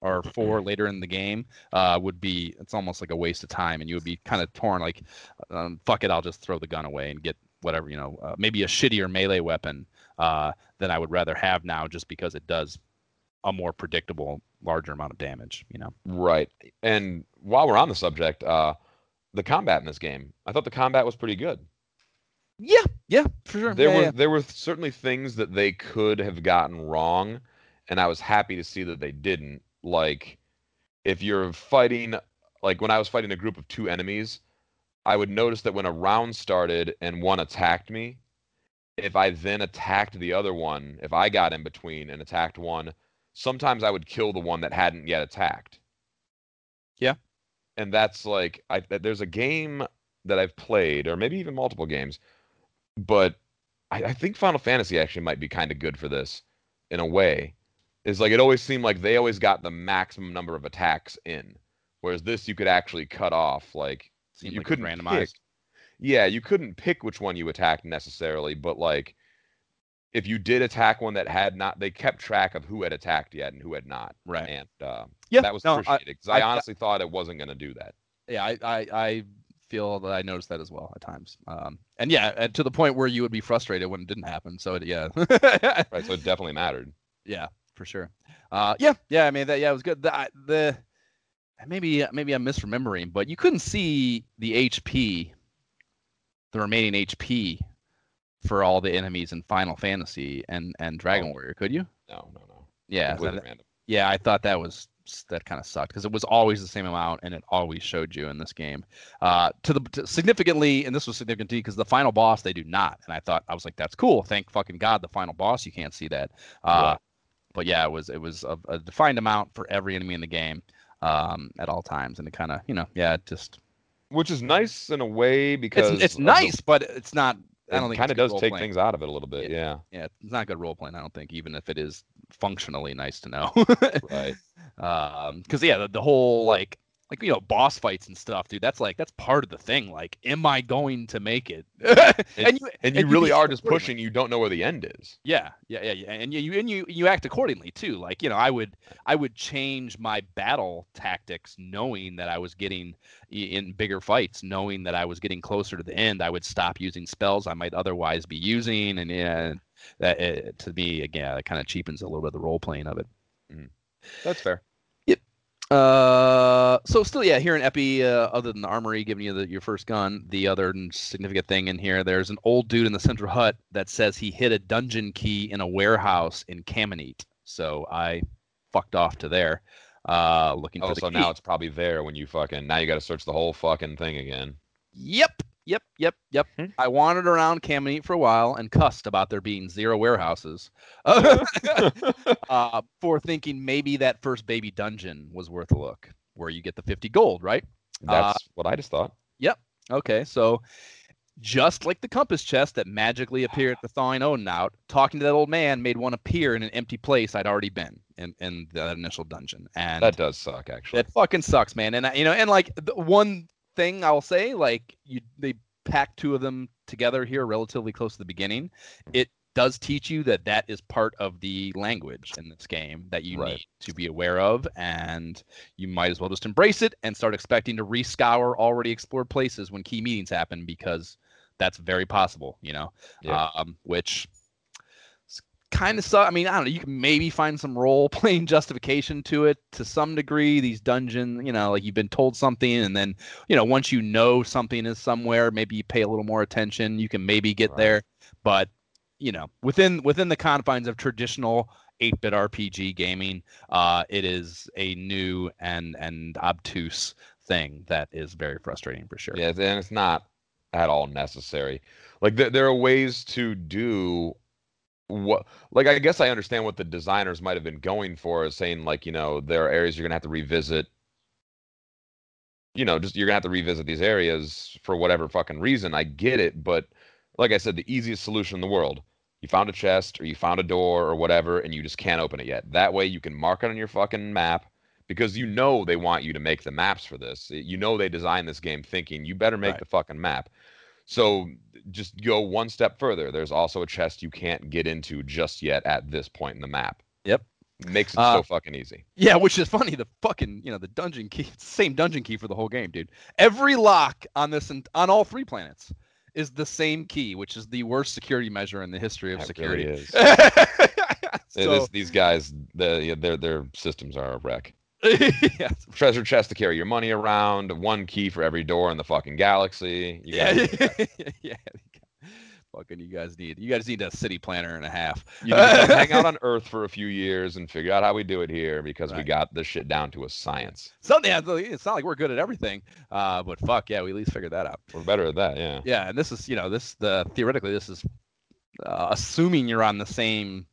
or 0.00 0.22
four 0.34 0.60
later 0.60 0.86
in 0.86 1.00
the 1.00 1.06
game 1.06 1.46
uh, 1.72 1.98
would 2.00 2.20
be 2.20 2.54
it's 2.60 2.74
almost 2.74 3.00
like 3.00 3.10
a 3.10 3.16
waste 3.16 3.42
of 3.42 3.48
time 3.48 3.80
and 3.80 3.88
you 3.88 3.96
would 3.96 4.04
be 4.04 4.20
kind 4.24 4.42
of 4.42 4.52
torn 4.52 4.82
like 4.82 5.02
um, 5.50 5.80
fuck 5.86 6.04
it 6.04 6.10
i'll 6.10 6.20
just 6.20 6.42
throw 6.42 6.58
the 6.58 6.66
gun 6.66 6.84
away 6.84 7.10
and 7.10 7.22
get 7.22 7.36
whatever 7.62 7.88
you 7.88 7.96
know 7.96 8.18
uh, 8.22 8.34
maybe 8.36 8.64
a 8.64 8.66
shittier 8.66 9.10
melee 9.10 9.40
weapon 9.40 9.86
uh, 10.18 10.52
that 10.78 10.90
i 10.90 10.98
would 10.98 11.10
rather 11.10 11.34
have 11.34 11.64
now 11.64 11.88
just 11.88 12.06
because 12.08 12.34
it 12.34 12.46
does 12.46 12.78
a 13.44 13.52
more 13.52 13.72
predictable 13.72 14.42
larger 14.62 14.92
amount 14.92 15.12
of 15.12 15.16
damage 15.16 15.64
you 15.70 15.78
know 15.78 15.92
Right. 16.06 16.50
And 16.82 17.24
while 17.40 17.66
we're 17.66 17.76
on 17.76 17.88
the 17.88 17.94
subject, 17.94 18.42
uh, 18.42 18.74
the 19.34 19.42
combat 19.42 19.80
in 19.80 19.86
this 19.86 19.98
game, 19.98 20.32
I 20.46 20.52
thought 20.52 20.64
the 20.64 20.70
combat 20.70 21.04
was 21.04 21.16
pretty 21.16 21.36
good. 21.36 21.58
Yeah 22.58 22.84
yeah 23.08 23.26
for 23.44 23.58
sure 23.58 23.74
There 23.74 23.90
Yeah, 23.90 23.90
were 23.90 24.06
yeah. 24.06 24.10
there 24.10 24.30
were 24.30 24.42
certainly 24.42 24.90
things 24.90 25.36
that 25.36 25.52
they 25.54 25.72
could 25.72 26.18
have 26.18 26.42
gotten 26.42 26.80
wrong, 26.80 27.40
and 27.88 28.00
I 28.00 28.06
was 28.06 28.20
happy 28.20 28.56
to 28.56 28.64
see 28.64 28.82
that 28.84 29.00
they 29.00 29.12
didn't. 29.12 29.62
Like, 29.82 30.38
if 31.04 31.22
you're 31.22 31.52
fighting, 31.52 32.14
like 32.62 32.80
when 32.80 32.90
I 32.90 32.98
was 32.98 33.08
fighting 33.08 33.32
a 33.32 33.36
group 33.36 33.58
of 33.58 33.68
two 33.68 33.88
enemies, 33.88 34.40
I 35.06 35.16
would 35.16 35.30
notice 35.30 35.62
that 35.62 35.74
when 35.74 35.86
a 35.86 35.92
round 35.92 36.36
started 36.36 36.96
and 37.00 37.22
one 37.22 37.40
attacked 37.40 37.90
me, 37.90 38.18
if 38.96 39.16
I 39.16 39.30
then 39.30 39.60
attacked 39.62 40.18
the 40.18 40.32
other 40.32 40.54
one, 40.54 40.98
if 41.02 41.12
I 41.12 41.28
got 41.30 41.52
in 41.52 41.62
between 41.64 42.10
and 42.10 42.22
attacked 42.22 42.58
one, 42.58 42.94
sometimes 43.34 43.82
I 43.84 43.90
would 43.90 44.06
kill 44.06 44.32
the 44.32 44.40
one 44.40 44.60
that 44.62 44.72
hadn't 44.74 45.08
yet 45.08 45.22
attacked. 45.22 45.80
Yeah. 46.98 47.14
And 47.76 47.92
that's 47.92 48.24
like 48.24 48.64
I 48.70 48.80
there's 48.80 49.20
a 49.20 49.26
game 49.26 49.86
that 50.24 50.38
I've 50.38 50.56
played, 50.56 51.06
or 51.06 51.16
maybe 51.16 51.38
even 51.38 51.54
multiple 51.54 51.86
games, 51.86 52.18
but 52.96 53.36
I, 53.90 54.04
I 54.04 54.12
think 54.12 54.36
Final 54.36 54.58
Fantasy 54.58 54.98
actually 54.98 55.22
might 55.22 55.40
be 55.40 55.48
kind 55.48 55.70
of 55.70 55.78
good 55.78 55.96
for 55.96 56.08
this 56.08 56.42
in 56.90 57.00
a 57.00 57.06
way. 57.06 57.54
Is 58.04 58.20
like 58.20 58.32
it 58.32 58.40
always 58.40 58.60
seemed 58.60 58.84
like 58.84 59.00
they 59.00 59.16
always 59.16 59.38
got 59.38 59.62
the 59.62 59.70
maximum 59.70 60.32
number 60.32 60.54
of 60.54 60.64
attacks 60.64 61.18
in, 61.24 61.56
whereas 62.02 62.22
this 62.22 62.46
you 62.46 62.54
could 62.54 62.66
actually 62.68 63.06
cut 63.06 63.32
off. 63.32 63.74
Like 63.74 64.10
Seemed 64.34 64.52
you 64.52 64.60
like 64.60 64.66
couldn't 64.66 64.84
randomize. 64.84 65.18
pick. 65.20 65.28
Yeah, 66.00 66.26
you 66.26 66.40
couldn't 66.40 66.76
pick 66.76 67.02
which 67.02 67.20
one 67.20 67.36
you 67.36 67.48
attacked 67.48 67.84
necessarily, 67.84 68.54
but 68.54 68.78
like 68.78 69.14
if 70.12 70.26
you 70.26 70.38
did 70.38 70.60
attack 70.62 71.00
one 71.00 71.14
that 71.14 71.26
had 71.26 71.56
not, 71.56 71.78
they 71.80 71.90
kept 71.90 72.20
track 72.20 72.54
of 72.54 72.64
who 72.64 72.82
had 72.82 72.92
attacked 72.92 73.34
yet 73.34 73.52
and 73.52 73.62
who 73.62 73.74
had 73.74 73.86
not, 73.86 74.14
right 74.26 74.48
and 74.48 74.68
uh, 74.82 75.04
yeah 75.30 75.40
that 75.40 75.52
was 75.54 75.64
no, 75.64 75.76
I, 75.76 75.80
appreciated 75.80 76.06
because 76.20 76.28
I, 76.28 76.38
I- 76.40 76.42
honestly 76.42 76.74
thought 76.74 77.00
it 77.00 77.10
wasn't 77.10 77.38
going 77.38 77.48
to 77.48 77.54
do 77.54 77.72
that. 77.74 77.94
yeah 78.28 78.44
I, 78.44 78.58
I 78.62 78.86
i 78.92 79.24
feel 79.74 79.98
that 80.00 80.12
i 80.12 80.22
noticed 80.22 80.48
that 80.48 80.60
as 80.60 80.70
well 80.70 80.92
at 80.94 81.00
times. 81.00 81.36
Um 81.48 81.78
and 81.98 82.10
yeah 82.10 82.46
to 82.46 82.62
the 82.62 82.70
point 82.70 82.94
where 82.94 83.06
you 83.08 83.22
would 83.22 83.32
be 83.32 83.40
frustrated 83.40 83.88
when 83.88 84.02
it 84.02 84.06
didn't 84.06 84.28
happen. 84.28 84.58
So 84.58 84.74
it, 84.76 84.84
yeah. 84.84 85.08
Right, 85.16 86.06
so 86.06 86.12
it 86.12 86.22
definitely 86.24 86.52
mattered. 86.52 86.92
yeah 87.24 87.48
for 87.74 87.84
sure. 87.84 88.10
Uh 88.52 88.74
yeah 88.78 88.94
yeah 89.08 89.26
i 89.26 89.30
mean 89.32 89.46
that 89.48 89.58
yeah 89.60 89.70
it 89.70 89.72
was 89.72 89.82
good. 89.82 90.00
The 90.02 90.28
the 90.46 90.76
maybe 91.66 92.04
maybe 92.12 92.32
i'm 92.34 92.44
misremembering 92.44 93.12
but 93.12 93.28
you 93.28 93.36
couldn't 93.36 93.60
see 93.60 94.24
the 94.38 94.68
hp 94.68 95.30
the 96.52 96.60
remaining 96.60 97.06
hp 97.06 97.58
for 98.46 98.62
all 98.62 98.80
the 98.82 98.92
enemies 98.92 99.32
in 99.32 99.42
final 99.44 99.74
fantasy 99.76 100.44
and 100.48 100.74
and 100.78 100.98
dragon 100.98 101.28
Oh. 101.28 101.32
warrior 101.32 101.54
could 101.54 101.72
you? 101.72 101.86
No, 102.08 102.28
no, 102.34 102.40
no. 102.48 102.66
yeah 102.88 103.16
that- 103.16 103.60
yeah 103.86 104.08
i 104.10 104.18
thought 104.18 104.42
that 104.42 104.60
was 104.60 104.88
that 105.28 105.44
kind 105.44 105.60
of 105.60 105.66
sucked 105.66 105.88
because 105.88 106.04
it 106.04 106.12
was 106.12 106.24
always 106.24 106.62
the 106.62 106.68
same 106.68 106.86
amount 106.86 107.20
and 107.22 107.34
it 107.34 107.44
always 107.50 107.82
showed 107.82 108.14
you 108.16 108.28
in 108.28 108.38
this 108.38 108.52
game 108.54 108.82
uh 109.20 109.50
to 109.62 109.72
the 109.74 109.80
to 109.92 110.06
significantly 110.06 110.84
and 110.86 110.94
this 110.96 111.06
was 111.06 111.16
significant 111.16 111.50
to 111.50 111.56
you 111.56 111.60
because 111.62 111.76
the 111.76 111.84
final 111.84 112.10
boss 112.10 112.40
they 112.42 112.52
do 112.54 112.64
not 112.64 112.98
and 113.06 113.12
i 113.14 113.20
thought 113.20 113.44
i 113.48 113.54
was 113.54 113.64
like 113.66 113.76
that's 113.76 113.94
cool 113.94 114.22
thank 114.22 114.50
fucking 114.50 114.78
god 114.78 115.02
the 115.02 115.08
final 115.08 115.34
boss 115.34 115.66
you 115.66 115.72
can't 115.72 115.92
see 115.92 116.08
that 116.08 116.30
uh 116.64 116.92
Right. 116.92 116.98
but 117.52 117.66
yeah 117.66 117.84
it 117.84 117.90
was 117.92 118.08
it 118.08 118.20
was 118.20 118.44
a, 118.44 118.56
a 118.68 118.78
defined 118.78 119.18
amount 119.18 119.52
for 119.54 119.70
every 119.70 119.94
enemy 119.94 120.14
in 120.14 120.20
the 120.22 120.26
game 120.26 120.62
um 121.02 121.50
at 121.58 121.68
all 121.68 121.82
times 121.82 122.18
and 122.18 122.26
it 122.26 122.32
kind 122.32 122.50
of 122.50 122.60
you 122.66 122.74
know 122.74 122.86
yeah 122.94 123.12
it 123.14 123.26
just 123.26 123.58
Which 124.08 124.30
is 124.30 124.42
nice 124.42 124.88
in 124.88 125.00
a 125.02 125.06
way 125.06 125.56
because 125.56 125.90
it's, 125.90 126.02
it's 126.02 126.14
of 126.14 126.20
the- 126.20 126.24
nice 126.24 126.60
but 126.62 126.82
it's 126.82 127.12
not 127.14 127.36
i 127.70 127.76
don't 127.76 127.84
it 127.86 127.88
think 127.90 127.98
kind 127.98 128.10
of 128.10 128.16
does 128.16 128.30
take 128.32 128.42
role-playing. 128.42 128.62
things 128.62 128.76
out 128.76 128.94
of 128.94 129.02
it 129.02 129.08
a 129.08 129.12
little 129.12 129.28
bit. 129.28 129.50
Yeah. 129.50 129.78
yeah 129.90 130.04
it's 130.22 130.32
not 130.32 130.46
good 130.46 130.58
role 130.60 130.74
playing 130.74 130.94
i 130.94 131.00
don't 131.00 131.12
think 131.14 131.32
even 131.32 131.54
if 131.54 131.68
it 131.68 131.76
is 131.78 132.04
functionally 132.30 132.94
nice 132.94 133.20
to 133.20 133.28
know 133.28 133.52
Right. 134.10 134.34
Um 134.78 135.40
because 135.40 135.62
yeah 135.62 135.78
the, 135.78 135.88
the 135.88 136.02
whole 136.02 136.44
like 136.46 136.78
like 137.10 137.22
you 137.22 137.30
know 137.32 137.40
boss 137.40 137.78
fights 137.78 138.06
and 138.08 138.16
stuff 138.16 138.48
dude 138.48 138.62
that's 138.62 138.80
like 138.80 138.96
that's 138.96 139.12
part 139.12 139.44
of 139.44 139.50
the 139.50 139.58
thing 139.58 139.90
like 139.90 140.16
am 140.24 140.44
i 140.46 140.60
going 140.60 141.06
to 141.06 141.20
make 141.20 141.50
it 141.50 141.64
and 142.36 142.58
you 142.58 142.68
And 142.82 142.96
you 142.96 143.06
really 143.06 143.30
are 143.30 143.46
just 143.46 143.64
pushing. 143.64 143.98
You 143.98 144.10
don't 144.10 144.30
know 144.30 144.38
where 144.38 144.48
the 144.48 144.64
end 144.64 144.90
is. 144.98 145.18
yeah 145.22 145.50
yeah 145.68 145.82
yeah, 145.82 145.92
yeah. 145.92 146.12
and 146.12 146.32
you, 146.32 146.40
you 146.40 146.58
and 146.58 146.68
you 146.68 146.84
you 146.88 147.06
act 147.06 147.24
accordingly 147.24 147.70
too 147.70 147.96
like 147.96 148.22
you 148.22 148.28
know 148.28 148.36
i 148.36 148.50
would 148.50 148.74
i 149.06 149.14
would 149.14 149.34
change 149.34 149.98
my 149.98 150.22
battle 150.34 150.86
tactics 150.94 151.54
knowing 151.58 152.16
that 152.16 152.28
i 152.28 152.38
was 152.38 152.54
getting 152.54 152.94
in 153.30 153.72
bigger 153.72 154.00
fights 154.00 154.42
knowing 154.42 154.82
that 154.82 154.94
i 154.94 155.04
was 155.04 155.20
getting 155.20 155.40
closer 155.40 155.76
to 155.76 155.82
the 155.82 155.94
end 155.94 156.22
i 156.22 156.30
would 156.30 156.44
stop 156.44 156.80
using 156.80 157.06
spells 157.06 157.46
i 157.46 157.54
might 157.54 157.74
otherwise 157.74 158.26
be 158.26 158.36
using 158.36 158.98
and 158.98 159.10
yeah 159.10 159.52
that 159.98 160.20
uh, 160.20 160.50
to 160.58 160.72
me 160.72 161.02
again 161.02 161.36
it 161.36 161.44
kind 161.44 161.60
of 161.60 161.66
cheapens 161.66 162.00
a 162.02 162.06
little 162.06 162.22
bit 162.22 162.28
of 162.28 162.32
the 162.32 162.38
role 162.38 162.58
playing 162.60 162.86
of 162.86 162.98
it 162.98 163.06
That's 164.22 164.40
fair. 164.40 164.62
Yep. 165.06 165.18
Uh, 165.70 166.78
so 166.86 167.02
still, 167.02 167.24
yeah, 167.24 167.38
here 167.38 167.56
in 167.56 167.62
Eppi, 167.62 168.02
uh, 168.02 168.30
other 168.32 168.52
than 168.52 168.62
the 168.62 168.68
armory 168.68 169.02
giving 169.04 169.24
you 169.24 169.32
the, 169.32 169.48
your 169.48 169.60
first 169.60 169.86
gun, 169.86 170.24
the 170.28 170.46
other 170.46 170.74
significant 170.92 171.46
thing 171.46 171.68
in 171.68 171.78
here, 171.78 172.04
there's 172.04 172.30
an 172.30 172.38
old 172.44 172.68
dude 172.68 172.86
in 172.86 172.92
the 172.92 173.00
central 173.00 173.30
hut 173.30 173.56
that 173.72 173.88
says 173.88 174.16
he 174.16 174.30
hid 174.30 174.52
a 174.52 174.58
dungeon 174.58 175.12
key 175.12 175.50
in 175.50 175.60
a 175.60 175.66
warehouse 175.66 176.44
in 176.48 176.62
Camineet. 176.64 177.24
So 177.44 177.86
I 177.90 178.22
fucked 178.72 178.94
off 178.94 179.16
to 179.18 179.28
there, 179.28 179.62
uh, 180.08 180.54
looking 180.54 180.82
Oh, 180.82 180.88
for 180.88 180.94
the 180.94 181.00
so 181.00 181.10
key. 181.10 181.18
now 181.18 181.30
it's 181.30 181.40
probably 181.40 181.68
there 181.68 182.02
when 182.04 182.14
you 182.14 182.26
fucking 182.26 182.66
now 182.66 182.76
you 182.78 182.86
got 182.86 182.94
to 182.94 183.00
search 183.00 183.24
the 183.24 183.32
whole 183.32 183.52
fucking 183.52 183.96
thing 183.96 184.18
again. 184.18 184.54
Yep, 184.92 185.42
yep, 185.66 185.82
yep, 185.98 186.14
yep. 186.30 186.46
Hmm. 186.58 186.66
I 186.78 186.88
wandered 186.88 187.26
around 187.26 187.62
Camineet 187.62 188.04
for 188.04 188.12
a 188.12 188.18
while 188.18 188.54
and 188.54 188.70
cussed 188.70 189.06
about 189.06 189.30
there 189.30 189.40
being 189.40 189.68
zero 189.68 189.96
warehouses. 189.96 190.70
uh, 191.04 192.82
for 193.00 193.20
thinking 193.20 193.64
maybe 193.64 193.96
that 193.98 194.22
first 194.22 194.46
baby 194.46 194.70
dungeon 194.70 195.28
was 195.32 195.50
worth 195.50 195.72
a 195.72 195.78
look, 195.78 196.08
where 196.34 196.50
you 196.50 196.62
get 196.62 196.76
the 196.76 196.82
50 196.82 197.08
gold, 197.08 197.42
right? 197.42 197.64
That's 198.02 198.48
what 198.54 198.66
I 198.66 198.76
just 198.76 198.90
thought. 198.90 199.12
Yep. 199.38 199.58
Okay, 199.90 200.24
so 200.24 200.60
just 201.40 201.84
like 201.84 202.00
the 202.00 202.08
compass 202.08 202.42
chest 202.42 202.76
that 202.76 202.86
magically 202.86 203.44
appeared 203.44 203.72
at 203.76 203.82
the 203.82 203.88
thawing 203.88 204.22
Odin 204.22 204.46
out, 204.46 204.72
talking 204.88 205.18
to 205.20 205.24
that 205.24 205.32
old 205.32 205.48
man 205.48 205.82
made 205.82 205.96
one 205.96 206.14
appear 206.14 206.54
in 206.54 206.62
an 206.62 206.70
empty 206.70 206.96
place 206.96 207.34
I'd 207.34 207.46
already 207.46 207.70
been 207.70 207.98
in, 208.18 208.34
in 208.40 208.68
that 208.72 208.96
initial 208.96 209.24
dungeon. 209.24 209.66
And 209.74 210.02
That 210.02 210.16
does 210.16 210.38
suck, 210.38 210.70
actually. 210.70 211.02
that 211.02 211.12
fucking 211.12 211.42
sucks, 211.42 211.74
man. 211.74 211.94
And 211.94 212.06
I- 212.06 212.14
you 212.14 212.24
know, 212.24 212.32
and 212.32 212.48
like 212.48 212.70
the 212.76 212.94
one 212.94 213.48
thing 213.76 214.04
I'll 214.04 214.20
say, 214.20 214.54
like 214.54 214.96
you 215.04 215.20
they 215.38 215.54
pack 215.84 216.16
two 216.16 216.34
of 216.34 216.40
them 216.40 216.68
together 216.86 217.24
here 217.24 217.46
relatively 217.46 217.92
close 217.92 218.12
to 218.12 218.18
the 218.18 218.24
beginning. 218.24 218.70
It 219.12 219.28
does 219.54 219.78
teach 219.78 220.10
you 220.10 220.22
that 220.24 220.44
that 220.46 220.64
is 220.66 220.80
part 220.80 221.14
of 221.20 221.38
the 221.40 221.72
language 221.76 222.34
in 222.36 222.48
this 222.48 222.66
game 222.66 223.06
that 223.10 223.22
you 223.24 223.38
Right. 223.38 223.52
need 223.52 223.66
to 223.80 223.94
be 223.94 224.06
aware 224.06 224.40
of, 224.40 224.66
and 224.76 225.42
you 225.76 225.86
might 225.88 226.10
as 226.10 226.20
well 226.20 226.30
just 226.30 226.46
embrace 226.46 226.82
it 226.82 226.94
and 227.04 227.16
start 227.16 227.34
expecting 227.34 227.76
to 227.76 227.86
rescour 227.86 228.56
already 228.56 228.90
explored 228.90 229.30
places 229.30 229.70
when 229.70 229.82
key 229.84 230.00
meetings 230.00 230.30
happen 230.30 230.64
because 230.66 231.18
that's 231.58 231.78
very 231.78 232.04
possible, 232.06 232.58
you 232.62 232.72
know. 232.72 232.92
Yeah. 233.22 233.38
Um, 233.54 233.76
which 233.84 234.26
kind 235.74 235.98
of 235.98 236.04
suck. 236.04 236.26
I 236.26 236.30
mean, 236.30 236.46
I 236.46 236.54
don't 236.54 236.64
know. 236.64 236.70
You 236.70 236.80
can 236.80 237.00
maybe 237.00 237.28
find 237.28 237.58
some 237.58 237.76
role 237.76 238.08
playing 238.08 238.46
justification 238.54 239.22
to 239.24 239.46
it 239.46 239.58
to 239.72 239.84
some 239.84 240.14
degree. 240.14 240.60
These 240.60 240.80
dungeon, 240.80 241.44
you 241.44 241.52
know, 241.52 241.72
like 241.72 241.82
you've 241.82 241.94
been 241.94 242.08
told 242.08 242.36
something, 242.36 242.76
and 242.76 242.96
then 242.96 243.14
you 243.48 243.56
know 243.56 243.64
once 243.64 243.92
you 243.92 244.00
know 244.00 244.42
something 244.42 244.86
is 244.86 244.98
somewhere, 244.98 245.50
maybe 245.50 245.76
you 245.76 245.84
pay 245.84 246.02
a 246.02 246.08
little 246.08 246.24
more 246.24 246.42
attention. 246.42 246.98
You 246.98 247.08
can 247.08 247.26
maybe 247.26 247.52
get 247.52 247.70
right. 247.70 247.78
there, 247.78 248.02
but 248.42 248.68
you 249.18 249.32
know, 249.32 249.48
within 249.62 250.02
within 250.02 250.28
the 250.28 250.36
confines 250.36 250.88
of 250.88 250.96
traditional 250.96 251.68
8-bit 252.00 252.32
RPG 252.32 252.96
gaming, 252.96 253.42
uh, 253.70 254.04
it 254.08 254.24
is 254.24 254.68
a 254.76 254.94
new 254.94 255.50
and 255.60 255.96
and 255.98 256.36
obtuse 256.38 257.14
thing 257.46 257.84
that 257.88 258.08
is 258.12 258.34
very 258.34 258.58
frustrating 258.62 259.06
for 259.08 259.18
sure. 259.18 259.34
Yeah, 259.36 259.48
and 259.48 259.78
it's 259.78 259.90
not 259.90 260.24
at 260.72 260.88
all 260.88 261.06
necessary. 261.06 261.80
Like 262.20 262.36
th- 262.36 262.52
there 262.52 262.66
are 262.66 262.74
ways 262.74 263.24
to 263.26 263.54
do 263.54 264.34
what 265.08 265.46
like 265.70 265.86
I 265.86 265.98
guess 265.98 266.20
I 266.20 266.30
understand 266.30 266.64
what 266.64 266.76
the 266.76 266.84
designers 266.84 267.42
might 267.42 267.56
have 267.56 267.64
been 267.64 267.80
going 267.80 268.16
for 268.16 268.44
is 268.44 268.56
saying 268.56 268.84
like, 268.84 269.06
you 269.06 269.12
know, 269.12 269.40
there 269.40 269.64
are 269.66 269.70
areas 269.70 269.98
you're 269.98 270.08
to 270.08 270.14
have 270.14 270.22
to 270.22 270.28
revisit 270.28 270.86
you 272.74 272.84
know, 272.84 272.98
just 272.98 273.14
you're 273.14 273.28
to 273.28 273.32
have 273.32 273.42
to 273.42 273.48
revisit 273.48 273.86
these 273.86 274.02
areas 274.02 274.76
for 274.82 274.96
whatever 274.96 275.28
fucking 275.28 275.60
reason. 275.60 275.94
I 275.94 276.02
get 276.04 276.40
it, 276.40 276.64
but 276.64 276.86
like 277.38 277.52
I 277.52 277.58
said, 277.58 277.76
the 277.76 277.92
easiest 277.92 278.24
solution 278.24 278.56
in 278.56 278.60
the 278.60 278.66
world. 278.66 279.02
You 279.42 279.48
found 279.48 279.68
a 279.68 279.72
chest 279.72 280.20
or 280.20 280.24
you 280.24 280.34
found 280.34 280.58
a 280.58 280.64
door 280.64 281.04
or 281.04 281.14
whatever 281.14 281.60
and 281.60 281.74
you 281.74 281.82
just 281.82 281.98
can't 281.98 282.20
open 282.20 282.40
it 282.40 282.46
yet. 282.46 282.64
That 282.72 282.92
way 282.92 283.06
you 283.06 283.20
can 283.20 283.34
mark 283.34 283.62
it 283.62 283.70
on 283.70 283.76
your 283.76 283.88
fucking 283.88 284.32
map 284.32 284.66
because 285.06 285.36
you 285.36 285.46
know 285.46 285.84
they 285.84 285.96
want 285.96 286.24
you 286.24 286.32
to 286.32 286.40
make 286.40 286.62
the 286.62 286.70
maps 286.70 287.04
for 287.04 287.18
this. 287.18 287.50
You 287.50 287.76
know 287.76 287.96
they 287.96 288.08
designed 288.08 288.48
this 288.48 288.60
game 288.60 288.82
thinking 288.82 289.24
you 289.24 289.34
better 289.34 289.58
make 289.58 289.72
right. 289.72 289.78
the 289.78 289.84
fucking 289.84 290.20
map. 290.20 290.48
So 291.04 291.46
just 291.90 292.20
go 292.22 292.40
one 292.40 292.68
step 292.68 292.98
further. 292.98 293.30
There's 293.30 293.52
also 293.52 293.82
a 293.82 293.86
chest 293.86 294.22
you 294.22 294.30
can't 294.30 294.70
get 294.70 294.86
into 294.86 295.22
just 295.22 295.62
yet 295.62 295.84
at 295.86 296.10
this 296.10 296.28
point 296.28 296.56
in 296.56 296.60
the 296.60 296.68
map. 296.68 297.02
Yep. 297.24 297.42
Makes 297.86 298.14
it 298.14 298.18
uh, 298.18 298.36
so 298.36 298.42
fucking 298.42 298.74
easy. 298.74 299.04
Yeah, 299.16 299.36
which 299.36 299.58
is 299.58 299.68
funny. 299.68 299.94
The 299.94 300.06
fucking 300.22 300.62
you 300.64 300.70
know 300.70 300.78
the 300.78 300.88
dungeon 300.88 301.28
key, 301.28 301.48
same 301.58 301.94
dungeon 301.94 302.22
key 302.22 302.36
for 302.36 302.48
the 302.48 302.54
whole 302.54 302.68
game, 302.68 302.90
dude. 302.90 303.10
Every 303.38 303.76
lock 303.76 304.24
on 304.36 304.50
this 304.50 304.70
and 304.70 304.88
on 304.94 305.10
all 305.10 305.24
three 305.24 305.44
planets 305.44 305.92
is 306.34 306.50
the 306.50 306.66
same 306.66 307.04
key, 307.06 307.34
which 307.34 307.56
is 307.56 307.66
the 307.66 307.82
worst 307.82 308.14
security 308.14 308.50
measure 308.50 308.82
in 308.82 308.90
the 308.90 308.98
history 308.98 309.32
of 309.32 309.40
that 309.40 309.46
security. 309.46 309.84
Really 309.84 310.04
so, 311.48 311.86
these 311.92 312.10
guys, 312.10 312.52
the, 312.74 313.16
their 313.18 313.36
their 313.36 313.66
systems 313.74 314.16
are 314.16 314.34
a 314.34 314.38
wreck. 314.38 314.74
yeah. 315.58 315.68
Treasure 315.92 316.22
chest 316.22 316.48
to 316.48 316.54
carry 316.54 316.76
your 316.76 316.86
money 316.86 317.10
around. 317.10 317.70
One 317.72 318.06
key 318.06 318.30
for 318.30 318.42
every 318.42 318.64
door 318.64 318.90
in 318.90 318.96
the 318.96 319.04
fucking 319.04 319.36
galaxy. 319.36 320.20
You 320.24 320.36
yeah, 320.36 320.66
yeah. 321.42 321.56
Fucking, 322.74 322.98
you 322.98 323.08
guys 323.08 323.38
need 323.38 323.58
you 323.58 323.70
guys 323.70 323.86
need 323.86 324.02
a 324.02 324.10
city 324.10 324.38
planner 324.38 324.76
and 324.76 324.84
a 324.84 324.88
half. 324.88 325.24
You 325.44 325.54
hang 325.54 326.10
out 326.12 326.24
on 326.26 326.38
Earth 326.42 326.66
for 326.66 326.84
a 326.84 326.88
few 326.88 327.06
years 327.06 327.56
and 327.56 327.70
figure 327.70 327.92
out 327.92 328.02
how 328.02 328.14
we 328.14 328.24
do 328.24 328.40
it 328.40 328.50
here 328.50 328.82
because 328.82 329.12
right. 329.12 329.18
we 329.18 329.24
got 329.24 329.52
this 329.54 329.66
shit 329.66 329.86
down 329.86 330.10
to 330.12 330.24
a 330.24 330.28
science. 330.28 330.92
So 331.00 331.20
yeah, 331.22 331.40
it's 331.46 331.86
not 331.86 331.94
like 331.94 332.04
we're 332.04 332.16
good 332.16 332.32
at 332.32 332.38
everything, 332.38 332.82
uh, 333.12 333.42
but 333.44 333.60
fuck 333.60 333.90
yeah, 333.90 334.02
we 334.02 334.10
at 334.10 334.16
least 334.16 334.32
figured 334.32 334.52
that 334.52 334.66
out. 334.66 334.80
We're 334.92 335.02
better 335.02 335.26
at 335.26 335.36
that, 335.36 335.56
yeah. 335.56 335.82
Yeah, 335.84 336.08
and 336.08 336.18
this 336.18 336.32
is 336.32 336.48
you 336.48 336.56
know 336.56 336.68
this 336.68 336.94
the 336.94 337.24
theoretically 337.34 337.70
this 337.70 337.88
is 337.88 338.04
uh, 338.84 339.08
assuming 339.10 339.68
you're 339.68 339.84
on 339.84 339.98
the 339.98 340.06
same 340.06 340.66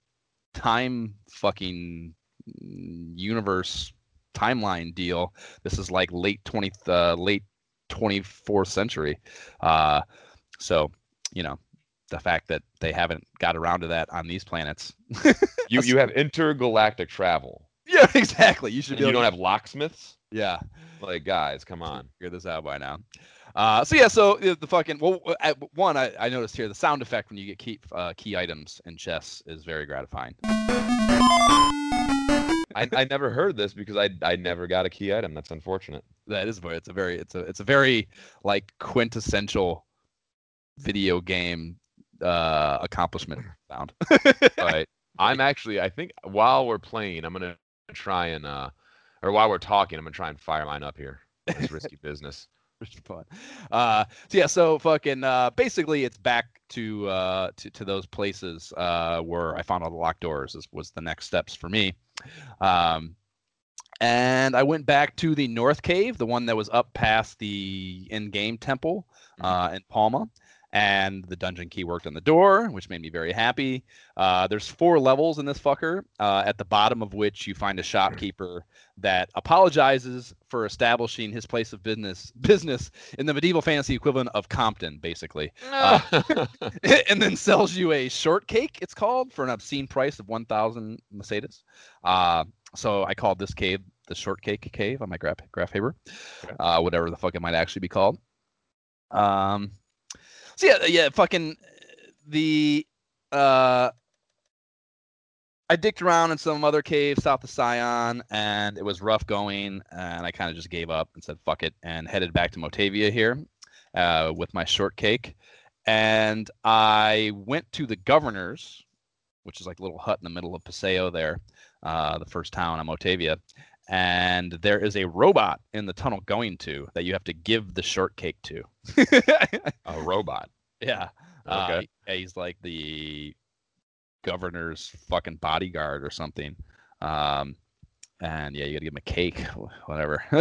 time 0.53 1.13
fucking 1.29 2.15
universe 2.55 3.93
timeline 4.33 4.93
deal. 4.93 5.33
This 5.63 5.77
is 5.77 5.91
like 5.91 6.09
late 6.11 6.43
20th, 6.45 6.87
uh, 6.87 7.15
late 7.15 7.43
24th 7.89 8.67
century. 8.67 9.17
Uh, 9.61 10.01
so, 10.59 10.91
you 11.33 11.43
know, 11.43 11.57
the 12.09 12.19
fact 12.19 12.47
that 12.49 12.61
they 12.79 12.91
haven't 12.91 13.25
got 13.39 13.55
around 13.55 13.81
to 13.81 13.87
that 13.87 14.09
on 14.11 14.27
these 14.27 14.43
planets. 14.43 14.93
you 15.69 15.81
you 15.81 15.97
have 15.97 16.11
intergalactic 16.11 17.09
travel. 17.09 17.67
Yeah, 17.87 18.07
exactly. 18.15 18.71
You 18.71 18.81
should. 18.81 18.99
you 18.99 19.11
don't 19.11 19.23
have 19.23 19.35
locksmiths. 19.35 20.17
Yeah. 20.31 20.59
Like 21.01 21.23
guys, 21.23 21.63
come 21.65 21.81
on. 21.81 22.07
Figure 22.19 22.29
this 22.29 22.45
out 22.45 22.63
by 22.63 22.77
now. 22.77 22.99
Uh, 23.55 23.83
so 23.83 23.95
yeah, 23.95 24.07
so 24.07 24.35
the 24.37 24.67
fucking 24.67 24.99
well, 24.99 25.21
one 25.73 25.97
I, 25.97 26.13
I 26.19 26.29
noticed 26.29 26.55
here 26.55 26.67
the 26.67 26.75
sound 26.75 27.01
effect 27.01 27.29
when 27.29 27.37
you 27.37 27.45
get 27.45 27.57
key 27.57 27.79
uh, 27.91 28.13
key 28.15 28.37
items 28.37 28.79
in 28.85 28.95
chess 28.95 29.41
is 29.45 29.63
very 29.63 29.85
gratifying. 29.85 30.35
I, 32.75 32.89
I 32.93 33.03
never 33.05 33.29
heard 33.29 33.57
this 33.57 33.73
because 33.73 33.97
I 33.97 34.09
I 34.21 34.35
never 34.35 34.67
got 34.67 34.85
a 34.85 34.89
key 34.89 35.13
item. 35.13 35.33
That's 35.33 35.51
unfortunate. 35.51 36.03
That 36.27 36.47
is 36.47 36.59
very. 36.59 36.77
It's 36.77 36.89
a 36.89 36.93
very. 36.93 37.17
It's 37.17 37.35
a. 37.35 37.39
It's 37.39 37.59
a 37.59 37.63
very 37.63 38.07
like 38.43 38.71
quintessential 38.79 39.85
video 40.77 41.21
game 41.21 41.77
uh 42.21 42.77
accomplishment 42.81 43.41
sound. 43.69 43.93
right. 44.57 44.87
I'm 45.19 45.41
actually. 45.41 45.79
I 45.79 45.89
think 45.89 46.11
while 46.23 46.67
we're 46.67 46.79
playing, 46.79 47.25
I'm 47.25 47.33
gonna 47.33 47.57
try 47.93 48.27
and 48.27 48.45
uh, 48.45 48.69
or 49.21 49.31
while 49.31 49.49
we're 49.49 49.57
talking, 49.57 49.97
I'm 49.97 50.05
gonna 50.05 50.13
try 50.13 50.29
and 50.29 50.39
fire 50.39 50.65
mine 50.65 50.83
up 50.83 50.97
here. 50.97 51.19
It's 51.47 51.71
risky 51.71 51.97
business. 52.01 52.47
fun. 53.03 53.25
Uh, 53.71 54.05
so 54.29 54.37
yeah, 54.37 54.47
so 54.47 54.79
fucking 54.79 55.23
uh, 55.23 55.51
basically, 55.51 56.05
it's 56.05 56.17
back 56.17 56.45
to 56.69 57.07
uh, 57.07 57.51
to 57.57 57.69
to 57.69 57.85
those 57.85 58.05
places 58.05 58.73
uh, 58.77 59.21
where 59.21 59.55
I 59.55 59.61
found 59.61 59.83
all 59.83 59.89
the 59.89 59.95
locked 59.95 60.21
doors. 60.21 60.55
Is, 60.55 60.67
was 60.71 60.91
the 60.91 61.01
next 61.01 61.25
steps 61.25 61.55
for 61.55 61.69
me. 61.69 61.93
Um, 62.59 63.15
and 63.99 64.55
I 64.55 64.63
went 64.63 64.85
back 64.85 65.15
to 65.17 65.35
the 65.35 65.47
North 65.47 65.81
Cave, 65.83 66.17
the 66.17 66.25
one 66.25 66.47
that 66.47 66.57
was 66.57 66.69
up 66.69 66.93
past 66.93 67.37
the 67.39 68.07
in-game 68.09 68.57
temple 68.57 69.05
mm-hmm. 69.39 69.45
uh, 69.45 69.69
in 69.69 69.81
Palma 69.89 70.27
and 70.73 71.25
the 71.25 71.35
dungeon 71.35 71.69
key 71.69 71.83
worked 71.83 72.07
on 72.07 72.13
the 72.13 72.21
door, 72.21 72.69
which 72.69 72.89
made 72.89 73.01
me 73.01 73.09
very 73.09 73.31
happy. 73.31 73.83
Uh, 74.15 74.47
there's 74.47 74.67
four 74.67 74.99
levels 74.99 75.37
in 75.37 75.45
this 75.45 75.59
fucker, 75.59 76.03
uh, 76.19 76.43
at 76.45 76.57
the 76.57 76.65
bottom 76.65 77.01
of 77.01 77.13
which 77.13 77.45
you 77.45 77.53
find 77.53 77.79
a 77.79 77.83
shopkeeper 77.83 78.63
that 78.97 79.29
apologizes 79.35 80.33
for 80.49 80.65
establishing 80.65 81.31
his 81.31 81.45
place 81.45 81.73
of 81.73 81.83
business 81.83 82.31
business 82.41 82.91
in 83.19 83.25
the 83.25 83.33
medieval 83.33 83.61
fantasy 83.61 83.95
equivalent 83.95 84.29
of 84.33 84.47
Compton, 84.47 84.97
basically, 84.99 85.51
uh, 85.71 85.99
and 87.09 87.21
then 87.21 87.35
sells 87.35 87.75
you 87.75 87.91
a 87.91 88.07
shortcake. 88.07 88.79
It's 88.81 88.93
called 88.93 89.33
for 89.33 89.43
an 89.43 89.49
obscene 89.49 89.87
price 89.87 90.19
of 90.19 90.27
one 90.29 90.45
thousand 90.45 91.01
Mesetas. 91.13 91.63
Uh, 92.03 92.45
so 92.75 93.03
I 93.03 93.13
called 93.13 93.39
this 93.39 93.53
cave 93.53 93.81
the 94.07 94.15
shortcake 94.15 94.69
cave 94.71 95.01
on 95.01 95.09
my 95.09 95.17
graph 95.17 95.37
graph 95.51 95.71
paper, 95.71 95.95
uh, 96.59 96.79
whatever 96.79 97.09
the 97.09 97.17
fuck 97.17 97.35
it 97.35 97.41
might 97.41 97.55
actually 97.55 97.81
be 97.81 97.89
called. 97.89 98.17
Um, 99.11 99.71
so 100.61 100.67
yeah, 100.67 100.85
yeah, 100.85 101.09
fucking 101.09 101.57
the 102.27 102.85
uh 103.31 103.89
I 105.69 105.75
dicked 105.77 106.01
around 106.01 106.31
in 106.31 106.37
some 106.37 106.63
other 106.65 106.81
cave 106.81 107.17
south 107.17 107.45
of 107.45 107.49
Scion, 107.49 108.21
and 108.29 108.77
it 108.77 108.83
was 108.83 109.01
rough 109.01 109.25
going, 109.25 109.81
and 109.89 110.25
I 110.25 110.31
kind 110.31 110.49
of 110.49 110.55
just 110.57 110.69
gave 110.69 110.89
up 110.89 111.09
and 111.13 111.23
said 111.23 111.37
fuck 111.45 111.63
it, 111.63 111.73
and 111.81 112.07
headed 112.07 112.33
back 112.33 112.51
to 112.51 112.59
Motavia 112.59 113.11
here 113.11 113.39
uh, 113.95 114.33
with 114.35 114.53
my 114.53 114.65
shortcake. 114.65 115.35
And 115.87 116.49
I 116.63 117.31
went 117.33 117.71
to 117.71 117.87
the 117.87 117.95
governor's, 117.95 118.83
which 119.43 119.61
is 119.61 119.67
like 119.67 119.79
a 119.79 119.83
little 119.83 119.97
hut 119.97 120.19
in 120.21 120.25
the 120.25 120.29
middle 120.29 120.53
of 120.53 120.63
Paseo 120.63 121.09
there, 121.09 121.39
uh, 121.81 122.19
the 122.19 122.25
first 122.25 122.53
town 122.53 122.79
on 122.79 122.85
Motavia. 122.85 123.37
And 123.91 124.53
there 124.53 124.79
is 124.79 124.95
a 124.95 125.05
robot 125.05 125.59
in 125.73 125.85
the 125.85 125.91
tunnel 125.91 126.21
going 126.25 126.57
to 126.59 126.87
that 126.93 127.03
you 127.03 127.11
have 127.11 127.25
to 127.25 127.33
give 127.33 127.73
the 127.73 127.81
shortcake 127.83 128.41
to. 128.43 128.63
a 129.85 130.01
robot. 130.01 130.49
Yeah. 130.79 131.09
Okay. 131.45 131.89
Uh, 132.07 132.11
he's 132.13 132.37
like 132.37 132.55
the 132.61 133.35
governor's 134.23 134.95
fucking 135.09 135.35
bodyguard 135.35 136.05
or 136.05 136.09
something. 136.09 136.55
Um, 137.01 137.57
and 138.21 138.55
yeah, 138.55 138.63
you 138.63 138.73
gotta 138.73 138.85
give 138.85 138.93
him 138.93 138.97
a 138.97 139.01
cake, 139.01 139.39
whatever. 139.87 140.23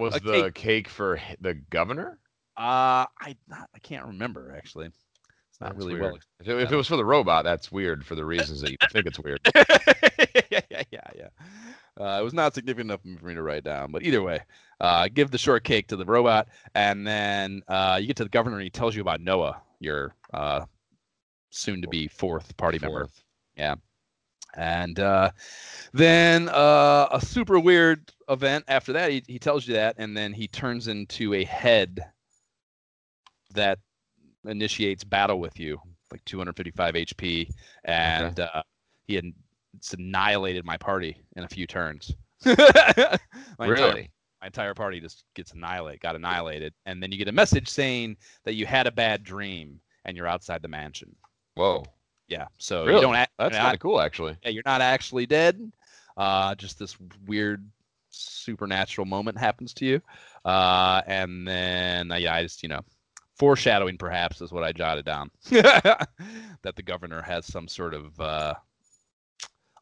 Was 0.00 0.16
a 0.16 0.20
the 0.20 0.42
cake. 0.44 0.54
cake. 0.54 0.88
for 0.88 1.20
the 1.42 1.54
governor? 1.70 2.18
Uh, 2.56 3.04
I 3.20 3.36
not, 3.48 3.68
I 3.74 3.78
can't 3.80 4.06
remember 4.06 4.54
actually. 4.56 4.86
It's 4.86 5.60
not 5.60 5.74
that's 5.74 5.78
really 5.78 6.00
weird. 6.00 6.12
well. 6.12 6.18
If 6.40 6.48
it, 6.48 6.58
if 6.62 6.72
it, 6.72 6.76
was 6.76 6.86
for 6.86 6.96
the 6.96 7.04
robot, 7.04 7.44
that's 7.44 7.70
weird 7.70 8.06
for 8.06 8.14
the 8.14 8.24
reasons 8.24 8.62
that 8.62 8.70
you 8.70 8.78
think 8.92 9.06
it's 9.06 9.18
weird. 9.18 9.40
yeah, 10.34 10.60
yeah, 10.70 10.82
yeah, 10.90 11.10
yeah. 11.16 11.28
Uh, 12.00 12.20
it 12.20 12.24
was 12.24 12.34
not 12.34 12.54
significant 12.54 12.90
enough 12.90 13.00
for 13.20 13.26
me 13.26 13.34
to 13.34 13.42
write 13.42 13.64
down, 13.64 13.90
but 13.90 14.02
either 14.02 14.22
way, 14.22 14.40
uh, 14.80 15.08
give 15.12 15.30
the 15.30 15.38
shortcake 15.38 15.88
to 15.88 15.96
the 15.96 16.04
robot, 16.04 16.48
and 16.74 17.06
then 17.06 17.62
uh, 17.68 17.98
you 18.00 18.06
get 18.06 18.16
to 18.16 18.24
the 18.24 18.30
governor, 18.30 18.56
and 18.56 18.64
he 18.64 18.70
tells 18.70 18.94
you 18.94 19.02
about 19.02 19.20
Noah, 19.20 19.60
your 19.80 20.14
uh, 20.32 20.64
soon 21.50 21.82
to 21.82 21.88
be 21.88 22.08
fourth 22.08 22.56
party 22.56 22.78
fourth. 22.78 22.92
member. 22.92 23.08
Yeah. 23.56 23.74
And 24.56 24.98
uh, 24.98 25.30
then 25.92 26.48
uh, 26.48 27.08
a 27.12 27.20
super 27.20 27.58
weird 27.58 28.10
event 28.28 28.64
after 28.68 28.92
that, 28.94 29.10
he, 29.10 29.22
he 29.26 29.38
tells 29.38 29.66
you 29.66 29.74
that, 29.74 29.96
and 29.98 30.16
then 30.16 30.32
he 30.32 30.48
turns 30.48 30.88
into 30.88 31.34
a 31.34 31.44
head 31.44 32.00
that 33.54 33.78
initiates 34.44 35.04
battle 35.04 35.38
with 35.38 35.58
you, 35.60 35.80
like 36.10 36.24
255 36.24 36.94
HP, 36.94 37.50
and 37.84 38.38
okay. 38.38 38.48
uh, 38.54 38.62
he 39.06 39.14
had 39.14 39.32
annihilated 39.94 40.64
my 40.64 40.76
party 40.76 41.16
in 41.36 41.44
a 41.44 41.48
few 41.48 41.66
turns. 41.66 42.14
really? 42.44 42.58
Entire, 43.58 44.08
my 44.40 44.46
entire 44.46 44.74
party 44.74 45.00
just 45.00 45.24
gets 45.34 45.52
annihilated, 45.52 46.00
got 46.00 46.16
annihilated, 46.16 46.72
and 46.86 47.02
then 47.02 47.10
you 47.12 47.18
get 47.18 47.28
a 47.28 47.32
message 47.32 47.68
saying 47.68 48.16
that 48.44 48.54
you 48.54 48.66
had 48.66 48.86
a 48.86 48.92
bad 48.92 49.24
dream 49.24 49.80
and 50.04 50.16
you're 50.16 50.26
outside 50.26 50.62
the 50.62 50.68
mansion. 50.68 51.14
Whoa. 51.54 51.84
Yeah. 52.28 52.46
So 52.58 52.84
Really? 52.84 52.96
you 52.96 53.02
don't. 53.02 53.16
Act, 53.16 53.32
That's 53.38 53.56
kind 53.56 53.74
of 53.74 53.80
cool, 53.80 54.00
actually. 54.00 54.36
yeah, 54.42 54.50
you're 54.50 54.62
not 54.66 54.80
actually 54.80 55.26
dead. 55.26 55.72
Uh, 56.16 56.54
just 56.54 56.78
this 56.78 56.96
weird 57.26 57.66
supernatural 58.10 59.04
moment 59.06 59.38
happens 59.38 59.72
to 59.74 59.86
you. 59.86 60.00
Uh, 60.44 61.02
and 61.06 61.46
then 61.46 62.12
uh, 62.12 62.16
yeah, 62.16 62.34
I 62.34 62.42
just 62.42 62.62
you 62.62 62.68
know, 62.68 62.80
foreshadowing 63.36 63.96
perhaps 63.98 64.40
is 64.40 64.52
what 64.52 64.64
I 64.64 64.72
jotted 64.72 65.04
down 65.04 65.30
that 65.50 66.08
the 66.76 66.82
governor 66.82 67.22
has 67.22 67.46
some 67.46 67.68
sort 67.68 67.94
of 67.94 68.18
uh, 68.20 68.54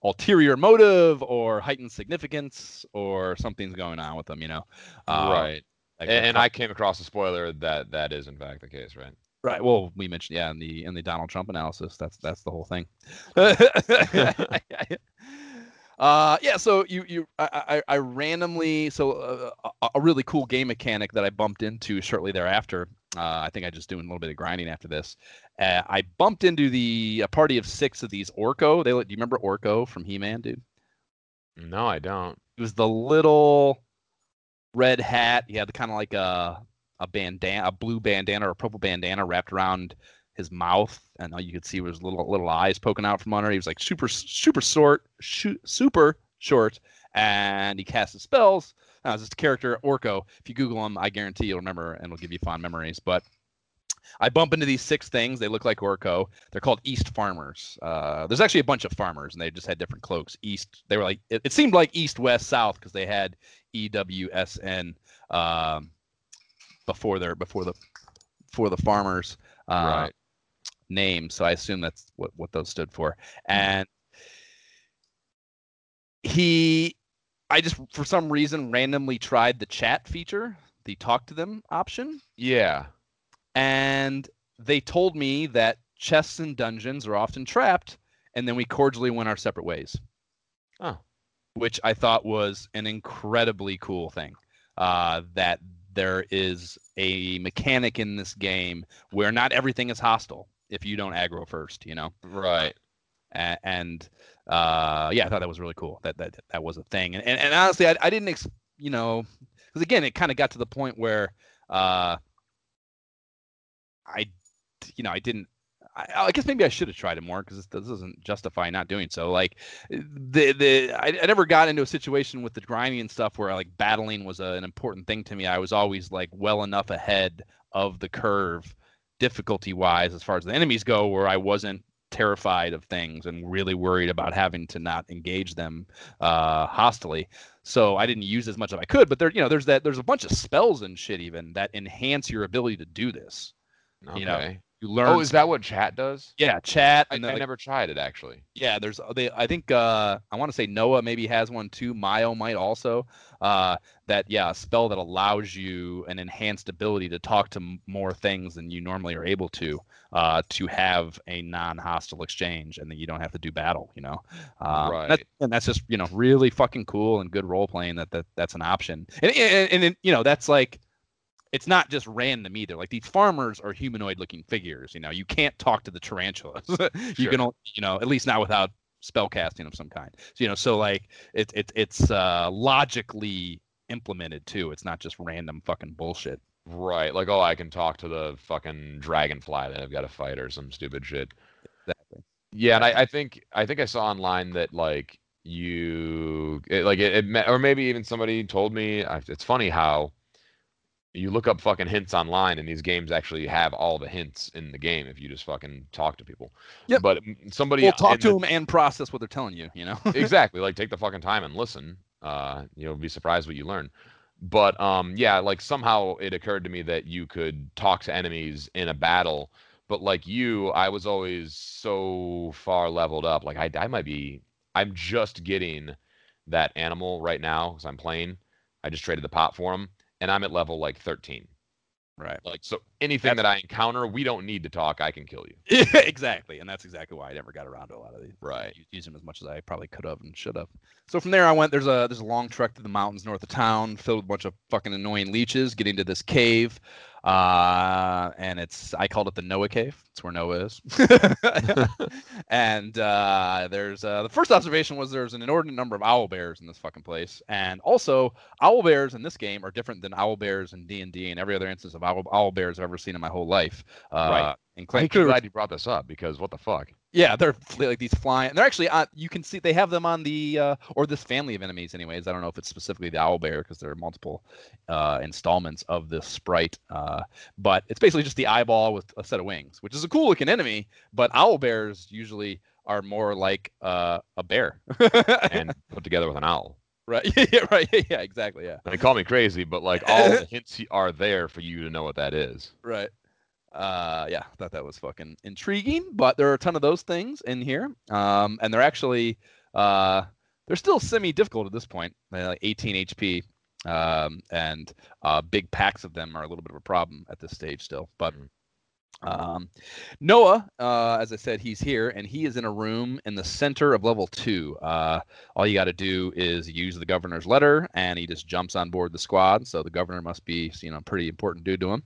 ulterior 0.03 0.57
motive 0.57 1.23
or 1.23 1.61
heightened 1.61 1.93
significance 1.93 2.85
or 2.93 3.37
something's 3.37 3.75
going 3.75 3.99
on 3.99 4.17
with 4.17 4.27
them. 4.27 4.41
You 4.41 4.49
know. 4.49 4.67
Uh, 5.09 5.31
right. 5.33 5.65
like 6.01 6.09
And, 6.09 6.27
and 6.27 6.39
I 6.39 6.49
came 6.49 6.71
across 6.71 7.01
a 7.01 7.05
spoiler 7.05 7.53
that 7.53 7.91
that 7.91 8.13
is 8.13 8.29
in 8.29 8.37
fact 8.37 8.61
the 8.61 8.69
case, 8.69 8.97
right? 8.97 9.15
Right. 9.43 9.63
Well, 9.63 9.93
we 9.95 10.09
mentioned 10.09 10.37
yeah 10.37 10.51
in 10.51 10.59
the 10.59 10.85
in 10.85 10.95
the 10.95 11.03
Donald 11.03 11.31
Trump 11.31 11.49
analysis. 11.49 11.97
That's 11.97 12.17
that's 12.17 12.43
the 12.43 12.51
whole 12.51 12.65
thing. 12.65 12.87
uh, 15.99 16.37
yeah. 16.43 16.57
So 16.57 16.85
you 16.89 17.05
you 17.09 17.27
I 17.39 17.83
I, 17.89 17.95
I 17.95 17.97
randomly 17.99 18.91
so 18.91 19.13
uh, 19.13 19.71
a, 19.83 19.89
a 19.95 20.01
really 20.01 20.23
cool 20.25 20.47
game 20.47 20.69
mechanic 20.69 21.13
that 21.13 21.25
I 21.25 21.31
bumped 21.31 21.63
into 21.63 22.01
shortly 22.01 22.33
thereafter. 22.33 22.89
Uh, 23.17 23.43
I 23.45 23.51
think 23.51 23.65
I 23.65 23.71
just 23.71 23.89
doing 23.89 24.03
a 24.03 24.09
little 24.09 24.19
bit 24.19 24.31
of 24.31 24.37
grinding 24.37 24.69
after 24.69 24.89
this. 24.89 25.17
Uh, 25.59 25.83
I 25.89 26.03
bumped 26.19 26.45
into 26.45 26.69
the 26.69 27.23
a 27.25 27.29
party 27.29 27.57
of 27.57 27.67
six 27.67 28.03
of 28.03 28.11
these 28.11 28.31
Orko. 28.33 28.85
They 28.85 28.91
do 28.91 28.99
you 29.09 29.17
remember 29.17 29.39
Orko 29.39 29.89
from 29.89 30.05
He 30.05 30.19
Man, 30.19 30.43
dude? 30.43 30.61
No, 31.57 31.87
I 31.87 31.99
don't. 31.99 32.39
It 32.59 32.61
was 32.61 32.75
the 32.75 32.89
little 32.89 33.83
red 34.75 35.01
hat. 35.01 35.45
He 35.49 35.57
had 35.57 35.73
kind 35.73 35.91
of 35.91 35.97
like 35.97 36.13
a 36.13 36.61
a 37.01 37.07
bandana, 37.07 37.69
a 37.69 37.73
blue 37.73 38.01
bandana 38.01 38.49
or 38.49 38.51
a 38.51 38.57
purple 38.57 38.79
bandana 38.79 39.25
wrapped 39.25 39.53
around 39.53 39.95
his 40.37 40.53
mouth, 40.53 41.01
and 41.19 41.33
all 41.33 41.41
you 41.41 41.53
could 41.53 41.65
see 41.65 41.81
was 41.81 42.03
little 42.03 42.31
little 42.31 42.49
eyes 42.49 42.79
poking 42.79 43.05
out 43.05 43.21
from 43.21 43.33
under. 43.33 43.51
He 43.51 43.59
was 43.59 43.67
like 43.67 43.81
super 43.81 44.09
super 44.09 44.61
short, 44.61 45.05
super 45.21 46.19
short, 46.39 46.79
and 47.15 47.79
he 47.79 47.85
casted 47.85 48.21
spells. 48.21 48.75
Now, 49.05 49.17
this 49.17 49.29
character 49.31 49.79
Orko. 49.85 50.23
If 50.41 50.49
you 50.49 50.55
Google 50.55 50.85
him, 50.85 50.99
I 50.99 51.11
guarantee 51.11 51.47
you'll 51.47 51.59
remember, 51.59 51.95
and 51.95 52.07
it'll 52.07 52.17
give 52.17 52.33
you 52.33 52.39
fond 52.45 52.63
memories. 52.63 52.99
But 52.99 53.23
I 54.21 54.29
bump 54.29 54.53
into 54.53 54.67
these 54.67 54.83
six 54.83 55.09
things. 55.09 55.39
They 55.39 55.49
look 55.49 55.65
like 55.65 55.79
Orko. 55.79 56.27
They're 56.51 56.61
called 56.61 56.81
East 56.85 57.15
Farmers. 57.15 57.79
Uh, 57.83 58.27
there's 58.27 58.41
actually 58.41 58.61
a 58.61 58.65
bunch 58.65 58.85
of 58.85 58.93
farmers, 58.93 59.35
and 59.35 59.41
they 59.41 59.51
just 59.51 59.67
had 59.67 59.79
different 59.79 60.03
cloaks. 60.03 60.37
East. 60.43 60.85
They 60.89 60.97
were 60.97 61.05
like 61.05 61.21
it, 61.31 61.43
it 61.45 61.53
seemed 61.53 61.73
like 61.73 61.91
East, 61.95 62.19
West, 62.19 62.47
South 62.47 62.75
because 62.75 62.93
they 62.93 63.07
had 63.07 63.37
E 63.73 63.89
W 63.89 64.29
S 64.33 64.59
N 64.63 64.95
um, 65.31 65.91
before 66.87 67.19
their 67.19 67.35
before 67.35 67.65
the 67.65 67.75
for 68.53 68.71
the 68.71 68.77
farmers 68.79 69.37
uh, 69.69 69.73
right. 70.05 70.15
Name. 70.89 71.31
So 71.31 71.45
I 71.45 71.53
assume 71.53 71.81
that's 71.81 72.07
what 72.17 72.31
what 72.37 72.53
those 72.53 72.69
stood 72.69 72.93
for. 72.93 73.17
And 73.47 73.87
he, 76.23 76.97
I 77.51 77.61
just 77.61 77.77
for 77.93 78.05
some 78.05 78.31
reason 78.33 78.71
randomly 78.73 79.19
tried 79.19 79.59
the 79.59 79.67
chat 79.67 80.09
feature, 80.09 80.57
the 80.85 80.97
talk 80.97 81.27
to 81.27 81.35
them 81.35 81.63
option 81.71 82.21
Yeah. 82.37 82.87
and 83.55 84.29
they 84.59 84.81
told 84.81 85.17
me 85.17 85.47
that 85.49 85.79
chests 85.97 86.39
and 86.39 86.57
dungeons 86.57 87.07
are 87.07 87.17
often 87.17 87.45
trapped, 87.45 87.99
and 88.35 88.47
then 88.49 88.57
we 88.57 88.65
cordially 88.65 89.11
went 89.11 89.29
our 89.29 89.37
separate 89.37 89.65
ways. 89.67 89.97
Oh. 90.81 90.99
Which 91.55 91.81
I 91.85 91.95
thought 91.95 92.25
was 92.25 92.69
an 92.75 92.87
incredibly 92.87 93.79
cool 93.79 94.11
thing. 94.11 94.35
Uh, 94.77 95.23
that 95.35 95.61
there 95.95 96.25
is 96.31 96.77
a 96.99 97.39
mechanic 97.39 97.99
in 97.99 98.17
this 98.17 98.35
game 98.35 98.85
where 99.13 99.33
not 99.33 99.53
everything 99.53 99.89
is 99.91 99.99
hostile 99.99 100.49
if 100.71 100.85
you 100.85 100.97
don't 100.97 101.13
aggro 101.13 101.47
first, 101.47 101.87
you 101.87 101.95
know? 101.95 102.13
Right. 102.23 102.75
A- 103.35 103.59
and 103.67 104.09
uh, 104.47 105.11
yeah, 105.13 105.27
I 105.27 105.29
thought 105.29 105.41
that 105.41 105.49
was 105.49 105.61
really 105.61 105.75
cool. 105.75 106.01
That 106.03 106.17
that 106.19 106.37
that 106.51 106.63
was 106.63 106.77
a 106.77 106.83
thing. 106.85 107.15
And 107.15 107.25
and, 107.25 107.41
and 107.41 107.55
honestly, 107.55 107.87
I, 107.87 107.97
I 108.01 108.11
didn't, 108.11 108.29
ex- 108.29 108.49
you 108.79 108.91
know, 108.91 109.25
because 109.69 109.83
again, 109.83 110.05
it 110.05 110.15
kind 110.15 110.31
of 110.31 110.37
got 110.37 110.53
to 110.53 110.59
the 110.59 110.67
point 110.67 110.99
where 110.99 111.33
uh, 111.69 112.17
I, 114.07 114.27
you 114.97 115.05
know, 115.05 115.11
I 115.11 115.19
didn't. 115.19 115.49
I, 115.97 116.07
I 116.27 116.33
guess 116.33 116.47
maybe 116.47 116.65
I 116.65 116.69
should 116.69 116.89
have 116.89 116.97
tried 116.97 117.17
it 117.19 117.23
more 117.23 117.43
because 117.43 117.57
this, 117.57 117.67
this 117.67 117.89
doesn't 117.89 118.23
justify 118.23 118.69
not 118.71 118.89
doing 118.89 119.09
so. 119.11 119.31
Like 119.31 119.59
the 119.91 120.53
the 120.53 120.93
I, 120.93 121.19
I 121.23 121.27
never 121.27 121.47
got 121.47 121.69
into 121.69 121.83
a 121.83 121.87
situation 121.87 122.43
with 122.43 122.55
the 122.55 122.61
grinding 122.61 123.01
and 123.01 123.11
stuff 123.11 123.39
where 123.39 123.55
like 123.55 123.69
battling 123.79 124.25
was 124.25 124.41
a, 124.41 124.53
an 124.53 124.65
important 124.65 125.07
thing 125.07 125.25
to 125.25 125.37
me. 125.37 125.47
I 125.47 125.59
was 125.59 125.73
always 125.73 126.13
like 126.13 126.29
well 126.33 126.63
enough 126.65 126.91
ahead 126.91 127.43
of 127.73 127.99
the 127.99 128.09
curve 128.09 128.75
difficulty 129.19 129.73
wise 129.73 130.15
as 130.15 130.23
far 130.23 130.37
as 130.37 130.45
the 130.45 130.55
enemies 130.55 130.85
go 130.85 131.07
where 131.07 131.29
I 131.29 131.37
wasn't 131.37 131.83
terrified 132.11 132.73
of 132.73 132.85
things 132.85 133.27
and 133.27 133.51
really 133.51 133.75
worried 133.75 134.09
about 134.09 134.33
having 134.33 134.67
to 134.69 134.79
not 134.79 135.05
engage 135.11 135.57
them 135.57 135.85
uh 136.21 136.65
hostily 136.69 137.27
so 137.65 137.97
i 137.97 138.07
didn't 138.07 138.23
use 138.23 138.47
as 138.47 138.57
much 138.57 138.73
as 138.73 138.79
i 138.79 138.85
could 138.85 139.09
but 139.09 139.19
there 139.19 139.29
you 139.33 139.41
know 139.41 139.49
there's 139.49 139.67
that 139.67 139.83
there's 139.83 139.99
a 139.99 140.05
bunch 140.05 140.25
of 140.25 140.31
spells 140.31 140.83
and 140.83 140.97
shit 140.97 141.21
even 141.21 141.53
that 141.53 141.69
enhance 141.75 142.31
your 142.31 142.45
ability 142.45 142.77
to 142.77 142.87
do 142.87 143.11
this 143.11 143.55
Okay. 144.09 144.21
You 144.21 144.27
know, 144.27 144.55
you 144.83 144.89
learn 144.91 145.09
oh, 145.09 145.21
is 145.21 145.31
that 145.31 145.49
what 145.49 145.63
chat 145.63 145.95
does? 145.97 146.35
yeah 146.39 146.61
chat 146.61 147.07
I, 147.11 147.15
and 147.17 147.25
I 147.27 147.31
like, 147.31 147.39
never 147.39 147.57
tried 147.57 147.89
it 147.91 147.97
actually. 147.99 148.43
yeah 148.55 148.79
there's 148.79 149.01
they 149.15 149.31
i 149.31 149.47
think 149.47 149.71
uh 149.71 150.19
i 150.31 150.37
want 150.37 150.51
to 150.51 150.55
say 150.55 150.67
noah 150.67 151.03
maybe 151.03 151.27
has 151.27 151.51
one 151.51 151.69
too 151.71 151.95
Myau 151.95 152.37
might 152.37 152.57
also 152.57 153.07
uh 153.41 153.77
that 154.07 154.27
yeah 154.29 154.51
a 154.51 154.55
spell 154.55 154.89
that 154.91 154.99
allows 154.99 155.55
you 155.55 156.05
an 156.07 156.19
enhanced 156.19 156.69
ability 156.69 157.09
to 157.09 157.19
talk 157.19 157.49
to 157.51 157.59
m- 157.61 157.81
more 157.87 158.13
things 158.13 158.55
than 158.55 158.71
you 158.71 158.81
normally 158.81 159.15
are 159.15 159.25
able 159.25 159.49
to 159.51 159.79
uh 160.13 160.43
to 160.51 160.67
have 160.67 161.19
a 161.27 161.43
non-hostile 161.43 162.23
exchange 162.23 162.79
and 162.79 162.91
then 162.91 162.99
you 162.99 163.07
don't 163.07 163.21
have 163.21 163.33
to 163.33 163.39
do 163.39 163.51
battle 163.51 163.93
you 163.97 164.03
know 164.03 164.21
um, 164.61 164.93
and 164.93 165.11
that- 165.11 165.11
Right. 165.11 165.27
and 165.41 165.53
that's 165.53 165.67
just 165.67 165.83
you 165.89 165.97
know 165.97 166.07
really 166.13 166.51
fucking 166.51 166.85
cool 166.85 167.21
and 167.21 167.31
good 167.31 167.45
role 167.45 167.67
playing 167.67 167.97
that, 167.97 168.11
that 168.11 168.27
that's 168.37 168.55
an 168.55 168.63
option 168.63 169.07
and, 169.23 169.33
and, 169.35 169.73
and, 169.73 169.85
and 169.85 169.97
you 170.03 170.13
know 170.13 170.23
that's 170.23 170.49
like 170.49 170.81
it's 171.57 171.67
not 171.67 171.91
just 171.91 172.07
random 172.07 172.57
either. 172.57 172.77
Like 172.77 172.91
these 172.91 173.07
farmers 173.07 173.61
are 173.61 173.73
humanoid 173.73 174.19
looking 174.21 174.45
figures. 174.45 174.95
You 174.95 175.01
know, 175.01 175.11
you 175.11 175.25
can't 175.25 175.59
talk 175.59 175.85
to 175.85 175.91
the 175.91 176.01
tarantulas. 176.01 176.65
you 177.19 177.29
Sure. 177.29 177.31
can, 177.31 177.41
only, 177.41 177.55
you 177.75 177.83
know, 177.83 177.97
at 177.97 178.09
least 178.09 178.27
not 178.27 178.41
without 178.41 178.71
spell 179.01 179.29
casting 179.29 179.67
of 179.67 179.75
some 179.75 179.89
kind. 179.91 180.11
So, 180.19 180.45
you 180.45 180.49
know, 180.49 180.55
so 180.55 180.77
like 180.79 181.09
it's 181.35 181.53
it's 181.57 181.73
it's 181.77 182.11
uh, 182.11 182.51
logically 182.53 183.61
implemented 183.89 184.47
too. 184.47 184.73
It's 184.73 184.85
not 184.85 185.01
just 185.01 185.17
random 185.19 185.63
fucking 185.65 185.95
bullshit. 185.95 186.41
Right. 186.67 187.15
Like, 187.15 187.29
oh, 187.29 187.41
I 187.41 187.55
can 187.55 187.71
talk 187.71 187.97
to 187.99 188.09
the 188.09 188.37
fucking 188.39 189.01
dragonfly 189.01 189.71
that 189.71 189.81
I've 189.81 189.93
got 189.93 190.03
to 190.03 190.09
fight 190.09 190.39
or 190.39 190.51
some 190.51 190.73
stupid 190.73 191.07
shit. 191.07 191.33
Exactly. 191.87 192.23
Yeah, 192.53 192.77
and 192.77 192.85
I, 192.85 193.03
I 193.03 193.07
think 193.07 193.45
I 193.53 193.67
think 193.67 193.81
I 193.81 193.85
saw 193.87 194.07
online 194.07 194.53
that 194.53 194.73
like 194.73 195.19
you 195.45 196.63
it, 196.69 196.85
like 196.85 196.99
it, 196.99 197.25
it 197.27 197.49
or 197.49 197.59
maybe 197.59 197.85
even 197.85 198.05
somebody 198.05 198.45
told 198.45 198.73
me 198.73 199.05
it's 199.29 199.45
funny 199.45 199.69
how 199.69 200.13
you 201.17 201.31
look 201.31 201.47
up 201.49 201.61
fucking 201.61 201.87
hints 201.87 202.15
online 202.15 202.59
and 202.59 202.69
these 202.69 202.83
games 202.83 203.11
actually 203.11 203.47
have 203.47 203.73
all 203.73 203.99
the 203.99 204.09
hints 204.09 204.51
in 204.55 204.71
the 204.71 204.79
game 204.79 205.07
if 205.07 205.21
you 205.21 205.29
just 205.29 205.45
fucking 205.45 205.87
talk 205.93 206.17
to 206.19 206.25
people. 206.25 206.53
Yep. 206.89 207.03
But 207.03 207.23
somebody 207.51 207.83
Well, 207.85 207.93
talk 207.93 208.19
to 208.21 208.29
the- 208.29 208.35
them 208.35 208.45
and 208.45 208.69
process 208.69 209.13
what 209.13 209.21
they're 209.21 209.29
telling 209.29 209.57
you. 209.57 209.71
You 209.75 209.87
know. 209.87 209.99
exactly 210.15 210.61
like 210.61 210.77
take 210.77 210.91
the 210.91 210.97
fucking 210.97 211.21
time 211.23 211.45
and 211.45 211.55
listen 211.55 211.97
uh 212.23 212.65
you'll 212.77 212.97
be 212.97 213.09
surprised 213.09 213.47
what 213.47 213.57
you 213.57 213.65
learn 213.67 213.91
but 214.41 214.79
um 214.81 215.15
yeah 215.17 215.39
like 215.39 215.61
somehow 215.61 216.15
it 216.17 216.33
occurred 216.33 216.65
to 216.65 216.71
me 216.71 216.81
that 216.83 217.07
you 217.07 217.27
could 217.27 217.69
talk 217.77 218.03
to 218.03 218.15
enemies 218.15 218.71
in 218.75 218.89
a 218.89 218.95
battle 218.95 219.51
but 219.87 220.01
like 220.03 220.27
you 220.27 220.69
i 220.71 220.89
was 220.89 221.07
always 221.07 221.55
so 221.55 222.51
far 222.55 222.89
leveled 222.89 223.27
up 223.27 223.45
like 223.45 223.59
i, 223.59 223.71
I 223.79 223.87
might 223.87 224.07
be 224.07 224.41
i'm 224.75 224.93
just 224.95 225.45
getting 225.45 225.95
that 226.47 226.73
animal 226.75 227.21
right 227.21 227.41
now 227.41 227.71
because 227.71 227.85
i'm 227.85 227.99
playing 227.99 228.39
i 228.83 228.89
just 228.89 229.05
traded 229.05 229.23
the 229.23 229.29
pot 229.29 229.55
for 229.55 229.75
him 229.75 229.89
and 230.21 230.31
i'm 230.31 230.45
at 230.45 230.53
level 230.53 230.79
like 230.79 230.99
13 230.99 231.47
right. 232.19 232.39
like 232.45 232.61
so 232.63 232.79
anything 233.01 233.37
that 233.37 233.47
i 233.47 233.57
encounter 233.57 234.07
we 234.07 234.25
don't 234.25 234.47
need 234.47 234.63
to 234.63 234.69
talk 234.69 235.01
i 235.01 235.11
can 235.11 235.25
kill 235.27 235.45
you 235.47 235.57
exactly, 235.95 236.61
and 236.61 236.69
that's 236.69 236.85
exactly 236.85 237.19
why 237.19 237.31
I 237.31 237.35
never 237.35 237.51
got 237.51 237.67
around 237.67 237.89
to 237.89 237.97
a 237.97 237.99
lot 237.99 238.15
of 238.15 238.23
these. 238.23 238.35
Right. 238.41 238.73
Use, 238.77 238.87
use 238.93 239.05
them 239.05 239.17
as 239.17 239.25
much 239.25 239.43
as 239.43 239.49
I 239.49 239.61
probably 239.63 239.89
could 239.89 240.05
have 240.05 240.21
and 240.21 240.37
should 240.37 240.57
have. 240.57 240.69
So 241.09 241.19
from 241.19 241.33
there, 241.33 241.45
I 241.45 241.51
went. 241.51 241.73
There's 241.73 241.89
a 241.89 242.07
there's 242.09 242.21
a 242.21 242.25
long 242.25 242.49
trek 242.49 242.75
through 242.75 242.85
the 242.85 242.89
mountains 242.89 243.25
north 243.25 243.43
of 243.43 243.49
town, 243.49 243.97
filled 243.97 244.19
with 244.19 244.25
a 244.25 244.29
bunch 244.29 244.45
of 244.45 244.55
fucking 244.71 244.95
annoying 244.95 245.33
leeches. 245.33 245.75
Getting 245.75 245.97
to 245.97 246.05
this 246.05 246.23
cave, 246.23 246.79
uh, 247.27 248.31
and 248.39 248.61
it's 248.61 248.95
I 248.95 249.09
called 249.09 249.27
it 249.29 249.35
the 249.35 249.43
Noah 249.43 249.69
Cave. 249.69 250.01
It's 250.13 250.23
where 250.23 250.33
Noah 250.33 250.67
is. 250.67 250.81
and 252.49 252.97
uh, 252.99 253.69
there's 253.71 254.05
uh, 254.05 254.23
the 254.23 254.29
first 254.29 254.53
observation 254.53 254.97
was 254.97 255.11
there's 255.11 255.35
an 255.35 255.43
inordinate 255.43 255.75
number 255.75 255.97
of 255.97 256.03
owl 256.03 256.29
bears 256.29 256.61
in 256.61 256.69
this 256.69 256.79
fucking 256.79 257.03
place, 257.03 257.43
and 257.49 257.81
also 257.81 258.33
owl 258.63 258.83
bears 258.83 259.15
in 259.15 259.23
this 259.23 259.37
game 259.37 259.65
are 259.65 259.73
different 259.73 260.03
than 260.03 260.15
owl 260.15 260.37
bears 260.37 260.73
in 260.73 260.87
D 260.87 261.03
and 261.03 261.13
D 261.13 261.31
and 261.33 261.41
every 261.41 261.57
other 261.57 261.69
instance 261.69 261.95
of 261.95 262.05
owl, 262.05 262.23
owl 262.33 262.53
bears 262.53 262.79
I've 262.79 262.85
ever 262.85 262.99
seen 262.99 263.17
in 263.17 263.21
my 263.21 263.29
whole 263.29 263.49
life. 263.49 263.85
Uh, 264.13 264.29
Right. 264.31 264.57
And 264.77 264.87
I'm 264.93 265.07
glad 265.07 265.45
you 265.45 265.51
brought 265.51 265.71
this 265.71 265.87
up 265.87 266.07
because 266.07 266.39
what 266.39 266.51
the 266.51 266.59
fuck? 266.59 266.93
yeah, 267.17 267.35
they're 267.35 267.55
like 267.79 267.99
these 267.99 268.13
flying. 268.13 268.53
They're 268.55 268.67
actually 268.67 268.91
on. 268.91 269.07
You 269.15 269.31
can 269.31 269.43
see 269.43 269.59
they 269.59 269.73
have 269.73 269.89
them 269.89 270.05
on 270.05 270.23
the 270.23 270.59
uh, 270.59 270.77
or 270.95 271.07
this 271.07 271.25
family 271.25 271.55
of 271.55 271.63
enemies. 271.63 271.95
Anyways, 271.95 272.27
I 272.27 272.33
don't 272.33 272.43
know 272.43 272.49
if 272.49 272.59
it's 272.59 272.69
specifically 272.69 273.09
the 273.09 273.19
owl 273.19 273.39
bear 273.39 273.63
because 273.63 273.79
there 273.79 273.91
are 273.91 273.95
multiple 273.95 274.45
uh, 274.91 275.21
installments 275.23 275.83
of 275.89 276.11
this 276.11 276.27
sprite. 276.27 276.79
Uh, 276.91 277.23
but 277.57 277.85
it's 277.89 277.99
basically 277.99 278.23
just 278.23 278.37
the 278.37 278.47
eyeball 278.47 278.93
with 278.93 279.07
a 279.17 279.25
set 279.25 279.41
of 279.41 279.47
wings, 279.47 279.83
which 279.83 279.95
is 279.95 280.05
a 280.05 280.09
cool 280.09 280.29
looking 280.29 280.51
enemy. 280.51 280.89
But 281.15 281.31
owl 281.33 281.57
bears 281.57 282.07
usually 282.11 282.61
are 282.85 283.01
more 283.01 283.35
like 283.35 283.73
uh, 283.81 284.19
a 284.37 284.43
bear. 284.43 284.81
And 285.51 285.75
put 285.91 286.05
together 286.05 286.29
with 286.29 286.37
an 286.37 286.45
owl. 286.45 286.77
right, 287.07 287.27
yeah, 287.53 287.67
right, 287.71 287.89
yeah, 288.11 288.21
exactly, 288.21 288.67
yeah. 288.67 288.77
Mean, 288.85 288.99
call 288.99 289.15
me 289.15 289.25
crazy, 289.25 289.65
but 289.65 289.83
like 289.83 290.03
all 290.07 290.29
the 290.29 290.45
hints 290.51 290.79
are 290.91 291.13
there 291.13 291.49
for 291.49 291.63
you 291.63 291.83
to 291.85 291.89
know 291.91 292.03
what 292.03 292.17
that 292.17 292.35
is. 292.35 292.73
Right. 292.83 293.09
Uh, 293.77 294.27
yeah, 294.31 294.43
thought 294.59 294.73
that 294.73 294.85
was 294.85 294.99
fucking 294.99 295.37
intriguing. 295.45 296.07
But 296.13 296.37
there 296.37 296.49
are 296.51 296.55
a 296.55 296.59
ton 296.59 296.77
of 296.77 296.83
those 296.83 297.03
things 297.03 297.43
in 297.43 297.61
here, 297.61 297.91
um, 298.11 298.59
and 298.63 298.73
they're 298.73 298.83
actually 298.83 299.39
uh, 299.75 300.23
they're 300.67 300.77
still 300.77 301.01
semi 301.01 301.33
difficult 301.33 301.67
at 301.67 301.73
this 301.73 301.87
point. 301.87 302.15
They're 302.31 302.49
like 302.49 302.59
18 302.63 303.07
HP, 303.07 303.43
um, 303.87 304.41
and 304.51 304.93
uh, 305.23 305.43
big 305.43 305.71
packs 305.71 306.05
of 306.05 306.15
them 306.15 306.37
are 306.37 306.43
a 306.43 306.49
little 306.49 306.63
bit 306.63 306.73
of 306.73 306.77
a 306.77 306.81
problem 306.81 307.27
at 307.31 307.39
this 307.39 307.53
stage 307.53 307.83
still. 307.83 308.09
But 308.19 308.35
Mm. 309.25 309.41
um, 309.41 309.69
Noah, 310.21 310.69
uh, 310.79 311.19
as 311.21 311.33
I 311.33 311.37
said, 311.37 311.61
he's 311.61 311.81
here, 311.81 312.11
and 312.11 312.27
he 312.27 312.45
is 312.45 312.57
in 312.57 312.65
a 312.65 312.73
room 312.73 313.21
in 313.25 313.35
the 313.35 313.45
center 313.45 313.95
of 313.95 314.05
level 314.05 314.27
two. 314.27 314.77
Uh, 314.83 315.21
all 315.55 315.67
you 315.67 315.75
got 315.75 315.85
to 315.85 315.93
do 315.93 316.33
is 316.37 316.71
use 316.71 316.99
the 316.99 317.07
governor's 317.07 317.47
letter, 317.47 317.89
and 317.95 318.19
he 318.19 318.27
just 318.27 318.47
jumps 318.47 318.77
on 318.77 318.91
board 318.91 319.13
the 319.13 319.19
squad. 319.19 319.67
So 319.67 319.83
the 319.83 319.91
governor 319.91 320.23
must 320.23 320.45
be, 320.45 320.73
you 320.83 320.91
know, 320.91 321.01
pretty 321.01 321.29
important 321.29 321.65
dude 321.65 321.81
to 321.81 321.93
him. 321.93 322.03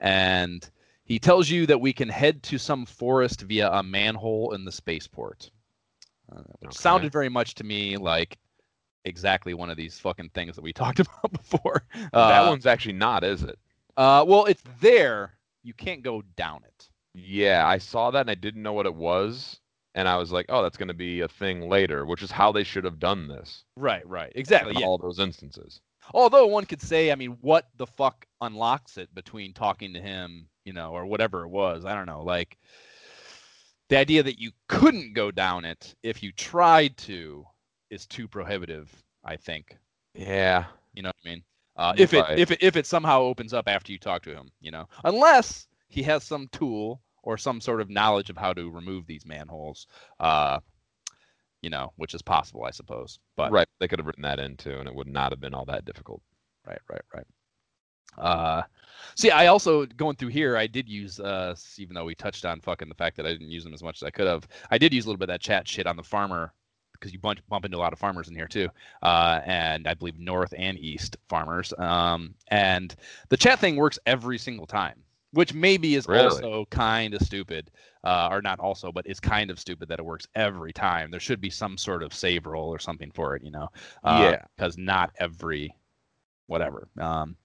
And 0.00 0.68
he 1.08 1.18
tells 1.18 1.48
you 1.48 1.66
that 1.66 1.80
we 1.80 1.92
can 1.92 2.08
head 2.08 2.42
to 2.44 2.58
some 2.58 2.84
forest 2.86 3.40
via 3.42 3.70
a 3.72 3.82
manhole 3.82 4.52
in 4.54 4.64
the 4.64 4.72
spaceport, 4.72 5.50
uh, 6.30 6.42
which 6.60 6.72
Okay. 6.72 6.78
sounded 6.82 7.10
very 7.12 7.30
much 7.30 7.54
to 7.56 7.64
me 7.64 7.96
like 7.96 8.38
exactly 9.04 9.54
one 9.54 9.70
of 9.70 9.76
these 9.76 9.98
fucking 9.98 10.28
things 10.34 10.54
that 10.54 10.62
we 10.62 10.72
talked 10.74 11.00
about 11.00 11.32
before. 11.32 11.82
that 12.12 12.12
Uh, 12.12 12.48
one's 12.48 12.66
actually 12.66 12.92
not, 12.92 13.24
is 13.24 13.42
it? 13.42 13.58
uh, 13.96 14.24
well, 14.28 14.44
it's 14.44 14.62
there. 14.80 15.34
You 15.62 15.72
can't 15.74 16.02
go 16.02 16.22
down 16.36 16.62
it. 16.64 16.88
Yeah, 17.14 17.66
I 17.66 17.78
saw 17.78 18.10
that 18.10 18.20
and 18.20 18.30
I 18.30 18.34
didn't 18.34 18.62
know 18.62 18.74
what 18.74 18.86
it 18.86 18.94
was. 18.94 19.60
And 19.94 20.06
I 20.06 20.16
was 20.18 20.30
like, 20.30 20.46
oh, 20.50 20.62
that's 20.62 20.76
going 20.76 20.88
to 20.88 20.94
be 20.94 21.20
a 21.22 21.28
thing 21.28 21.68
later, 21.68 22.06
which 22.06 22.22
is 22.22 22.30
how 22.30 22.52
they 22.52 22.62
should 22.62 22.84
have 22.84 23.00
done 23.00 23.26
this 23.26 23.64
Right, 23.76 24.06
right, 24.06 24.30
exactly. 24.36 24.74
in 24.74 24.80
Yeah. 24.80 24.86
all 24.86 24.98
those 24.98 25.18
instances. 25.18 25.80
Although 26.14 26.46
one 26.46 26.64
could 26.64 26.82
say, 26.82 27.12
I 27.12 27.14
mean, 27.14 27.38
what 27.40 27.68
the 27.76 27.86
fuck 27.86 28.26
unlocks 28.40 28.96
it 28.96 29.14
between 29.14 29.52
talking 29.52 29.94
to 29.94 30.00
him, 30.00 30.48
you 30.64 30.72
know, 30.72 30.92
or 30.92 31.06
whatever 31.06 31.44
it 31.44 31.48
was? 31.48 31.84
I 31.84 31.94
don't 31.94 32.06
know. 32.06 32.22
Like 32.22 32.58
the 33.88 33.98
idea 33.98 34.22
that 34.22 34.40
you 34.40 34.52
couldn't 34.68 35.14
go 35.14 35.30
down 35.30 35.64
it 35.64 35.94
if 36.02 36.22
you 36.22 36.32
tried 36.32 36.96
to 36.98 37.44
is 37.90 38.06
too 38.06 38.28
prohibitive. 38.28 38.90
I 39.24 39.36
think. 39.36 39.76
Yeah. 40.14 40.64
You 40.94 41.02
know 41.02 41.08
what 41.08 41.16
I 41.24 41.28
mean? 41.28 41.42
Uh, 41.76 41.94
if 41.96 42.12
it 42.12 42.24
if 42.36 42.50
it 42.50 42.62
if 42.62 42.76
it 42.76 42.86
somehow 42.86 43.20
opens 43.20 43.52
up 43.52 43.68
after 43.68 43.92
you 43.92 43.98
talk 43.98 44.22
to 44.22 44.34
him, 44.34 44.50
you 44.60 44.70
know, 44.70 44.88
unless 45.04 45.68
he 45.88 46.02
has 46.02 46.24
some 46.24 46.48
tool 46.50 47.02
or 47.22 47.36
some 47.36 47.60
sort 47.60 47.80
of 47.80 47.90
knowledge 47.90 48.30
of 48.30 48.36
how 48.36 48.52
to 48.52 48.70
remove 48.70 49.06
these 49.06 49.26
manholes, 49.26 49.86
uh, 50.18 50.58
you 51.62 51.70
know, 51.70 51.92
which 51.96 52.14
is 52.14 52.22
possible, 52.22 52.64
I 52.64 52.70
suppose. 52.72 53.18
But 53.36 53.52
right. 53.52 53.68
They 53.80 53.88
could 53.88 53.98
have 53.98 54.06
written 54.06 54.22
that 54.22 54.40
in 54.40 54.56
too, 54.56 54.78
and 54.78 54.88
it 54.88 54.94
would 54.94 55.08
not 55.08 55.32
have 55.32 55.40
been 55.40 55.54
all 55.54 55.66
that 55.66 55.84
difficult. 55.84 56.22
right 56.66 56.80
right 56.90 57.02
right 57.14 57.26
uh 58.18 58.62
see 59.16 59.30
i 59.30 59.46
also 59.46 59.86
going 59.86 60.16
through 60.16 60.28
here 60.28 60.56
i 60.56 60.66
did 60.66 60.88
use 60.88 61.20
uh 61.20 61.54
even 61.78 61.94
though 61.94 62.04
we 62.04 62.14
touched 62.14 62.44
on 62.44 62.60
fucking 62.60 62.88
the 62.88 62.94
fact 62.94 63.16
that 63.16 63.26
i 63.26 63.30
didn't 63.32 63.50
use 63.50 63.64
them 63.64 63.74
as 63.74 63.82
much 63.82 63.98
as 64.02 64.06
i 64.06 64.10
could 64.10 64.26
have 64.26 64.48
i 64.70 64.78
did 64.78 64.92
use 64.92 65.04
a 65.04 65.08
little 65.08 65.18
bit 65.18 65.28
of 65.28 65.34
that 65.34 65.40
chat 65.40 65.68
shit 65.68 65.86
on 65.86 65.96
the 65.96 66.02
farmer 66.02 66.52
because 66.94 67.12
you 67.12 67.18
bump, 67.20 67.38
bump 67.48 67.64
into 67.64 67.76
a 67.76 67.78
lot 67.80 67.92
of 67.92 67.98
farmers 67.98 68.28
in 68.28 68.34
here 68.34 68.48
too 68.48 68.68
uh 69.02 69.40
and 69.46 69.86
i 69.86 69.94
believe 69.94 70.18
north 70.18 70.52
and 70.58 70.78
east 70.78 71.16
farmers 71.28 71.72
um 71.78 72.34
and 72.48 72.96
the 73.28 73.36
chat 73.36 73.60
thing 73.60 73.76
works 73.76 73.98
every 74.06 74.38
single 74.38 74.66
time 74.66 75.02
which 75.32 75.52
maybe 75.54 75.94
is 75.94 76.06
Really? 76.06 76.40
also 76.42 76.64
kind 76.70 77.14
of 77.14 77.20
stupid 77.22 77.70
uh, 78.04 78.28
or 78.30 78.40
not 78.40 78.58
also 78.60 78.90
but 78.92 79.06
is 79.06 79.20
kind 79.20 79.50
of 79.50 79.58
stupid 79.58 79.88
that 79.88 79.98
it 79.98 80.04
works 80.04 80.26
every 80.34 80.72
time 80.72 81.10
there 81.10 81.20
should 81.20 81.40
be 81.40 81.50
some 81.50 81.76
sort 81.76 82.02
of 82.02 82.14
save 82.14 82.46
roll 82.46 82.68
or 82.68 82.78
something 82.78 83.10
for 83.12 83.36
it 83.36 83.42
you 83.42 83.50
know 83.50 83.68
Yeah. 84.04 84.42
because 84.56 84.78
not 84.78 85.10
every 85.18 85.74
whatever 86.46 86.88
um 87.00 87.36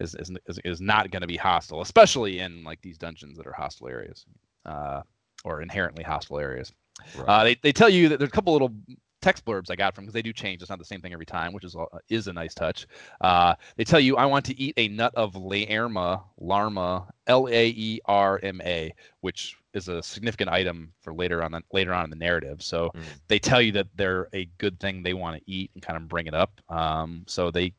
is 0.00 0.14
is, 0.14 0.30
is, 0.46 0.58
is 0.64 0.80
not 0.80 1.10
going 1.10 1.22
to 1.22 1.26
be 1.28 1.36
hostile 1.36 1.80
especially 1.80 2.38
in 2.38 2.62
like 2.64 2.80
these 2.82 2.98
dungeons 2.98 3.36
that 3.36 3.46
are 3.46 3.52
hostile 3.52 3.88
areas 3.88 4.24
uh 4.66 5.02
or 5.44 5.62
inherently 5.62 6.02
hostile 6.04 6.38
areas 6.38 6.72
Right. 7.14 7.28
uh 7.28 7.44
they, 7.44 7.56
they 7.56 7.72
tell 7.72 7.88
you 7.88 8.08
that 8.08 8.18
there's 8.18 8.28
a 8.28 8.32
couple 8.32 8.52
little 8.52 8.72
text 9.24 9.44
blurbs 9.46 9.70
i 9.70 9.74
got 9.76 9.94
from 9.94 10.04
because 10.04 10.12
they 10.12 10.20
do 10.20 10.34
change 10.34 10.60
it's 10.60 10.68
not 10.68 10.78
the 10.78 10.84
same 10.84 11.00
thing 11.00 11.14
every 11.14 11.24
time 11.24 11.52
which 11.54 11.64
is 11.64 11.74
a- 11.74 11.86
is 12.10 12.26
a 12.28 12.32
nice 12.32 12.52
touch 12.54 12.86
uh 13.22 13.54
they 13.76 13.82
tell 13.84 13.98
you 13.98 14.16
i 14.18 14.26
want 14.26 14.44
to 14.44 14.54
eat 14.60 14.74
a 14.76 14.86
nut 14.88 15.14
of 15.16 15.32
laerma 15.32 16.22
larma 16.40 17.06
l-a-e-r-m-a 17.26 18.92
which 19.20 19.56
is 19.72 19.88
a 19.88 20.02
significant 20.02 20.50
item 20.50 20.92
for 21.00 21.14
later 21.14 21.42
on 21.42 21.58
later 21.72 21.94
on 21.94 22.04
in 22.04 22.10
the 22.10 22.16
narrative 22.16 22.62
so 22.62 22.90
Mm. 22.94 23.02
they 23.28 23.38
tell 23.38 23.62
you 23.62 23.72
that 23.72 23.86
they're 23.96 24.28
a 24.34 24.44
good 24.58 24.78
thing 24.78 25.02
they 25.02 25.14
want 25.14 25.36
to 25.38 25.50
eat 25.50 25.70
and 25.74 25.82
kind 25.82 25.96
of 25.96 26.06
bring 26.06 26.26
it 26.26 26.34
up 26.34 26.60
um 26.68 27.24
so 27.26 27.50
they 27.50 27.72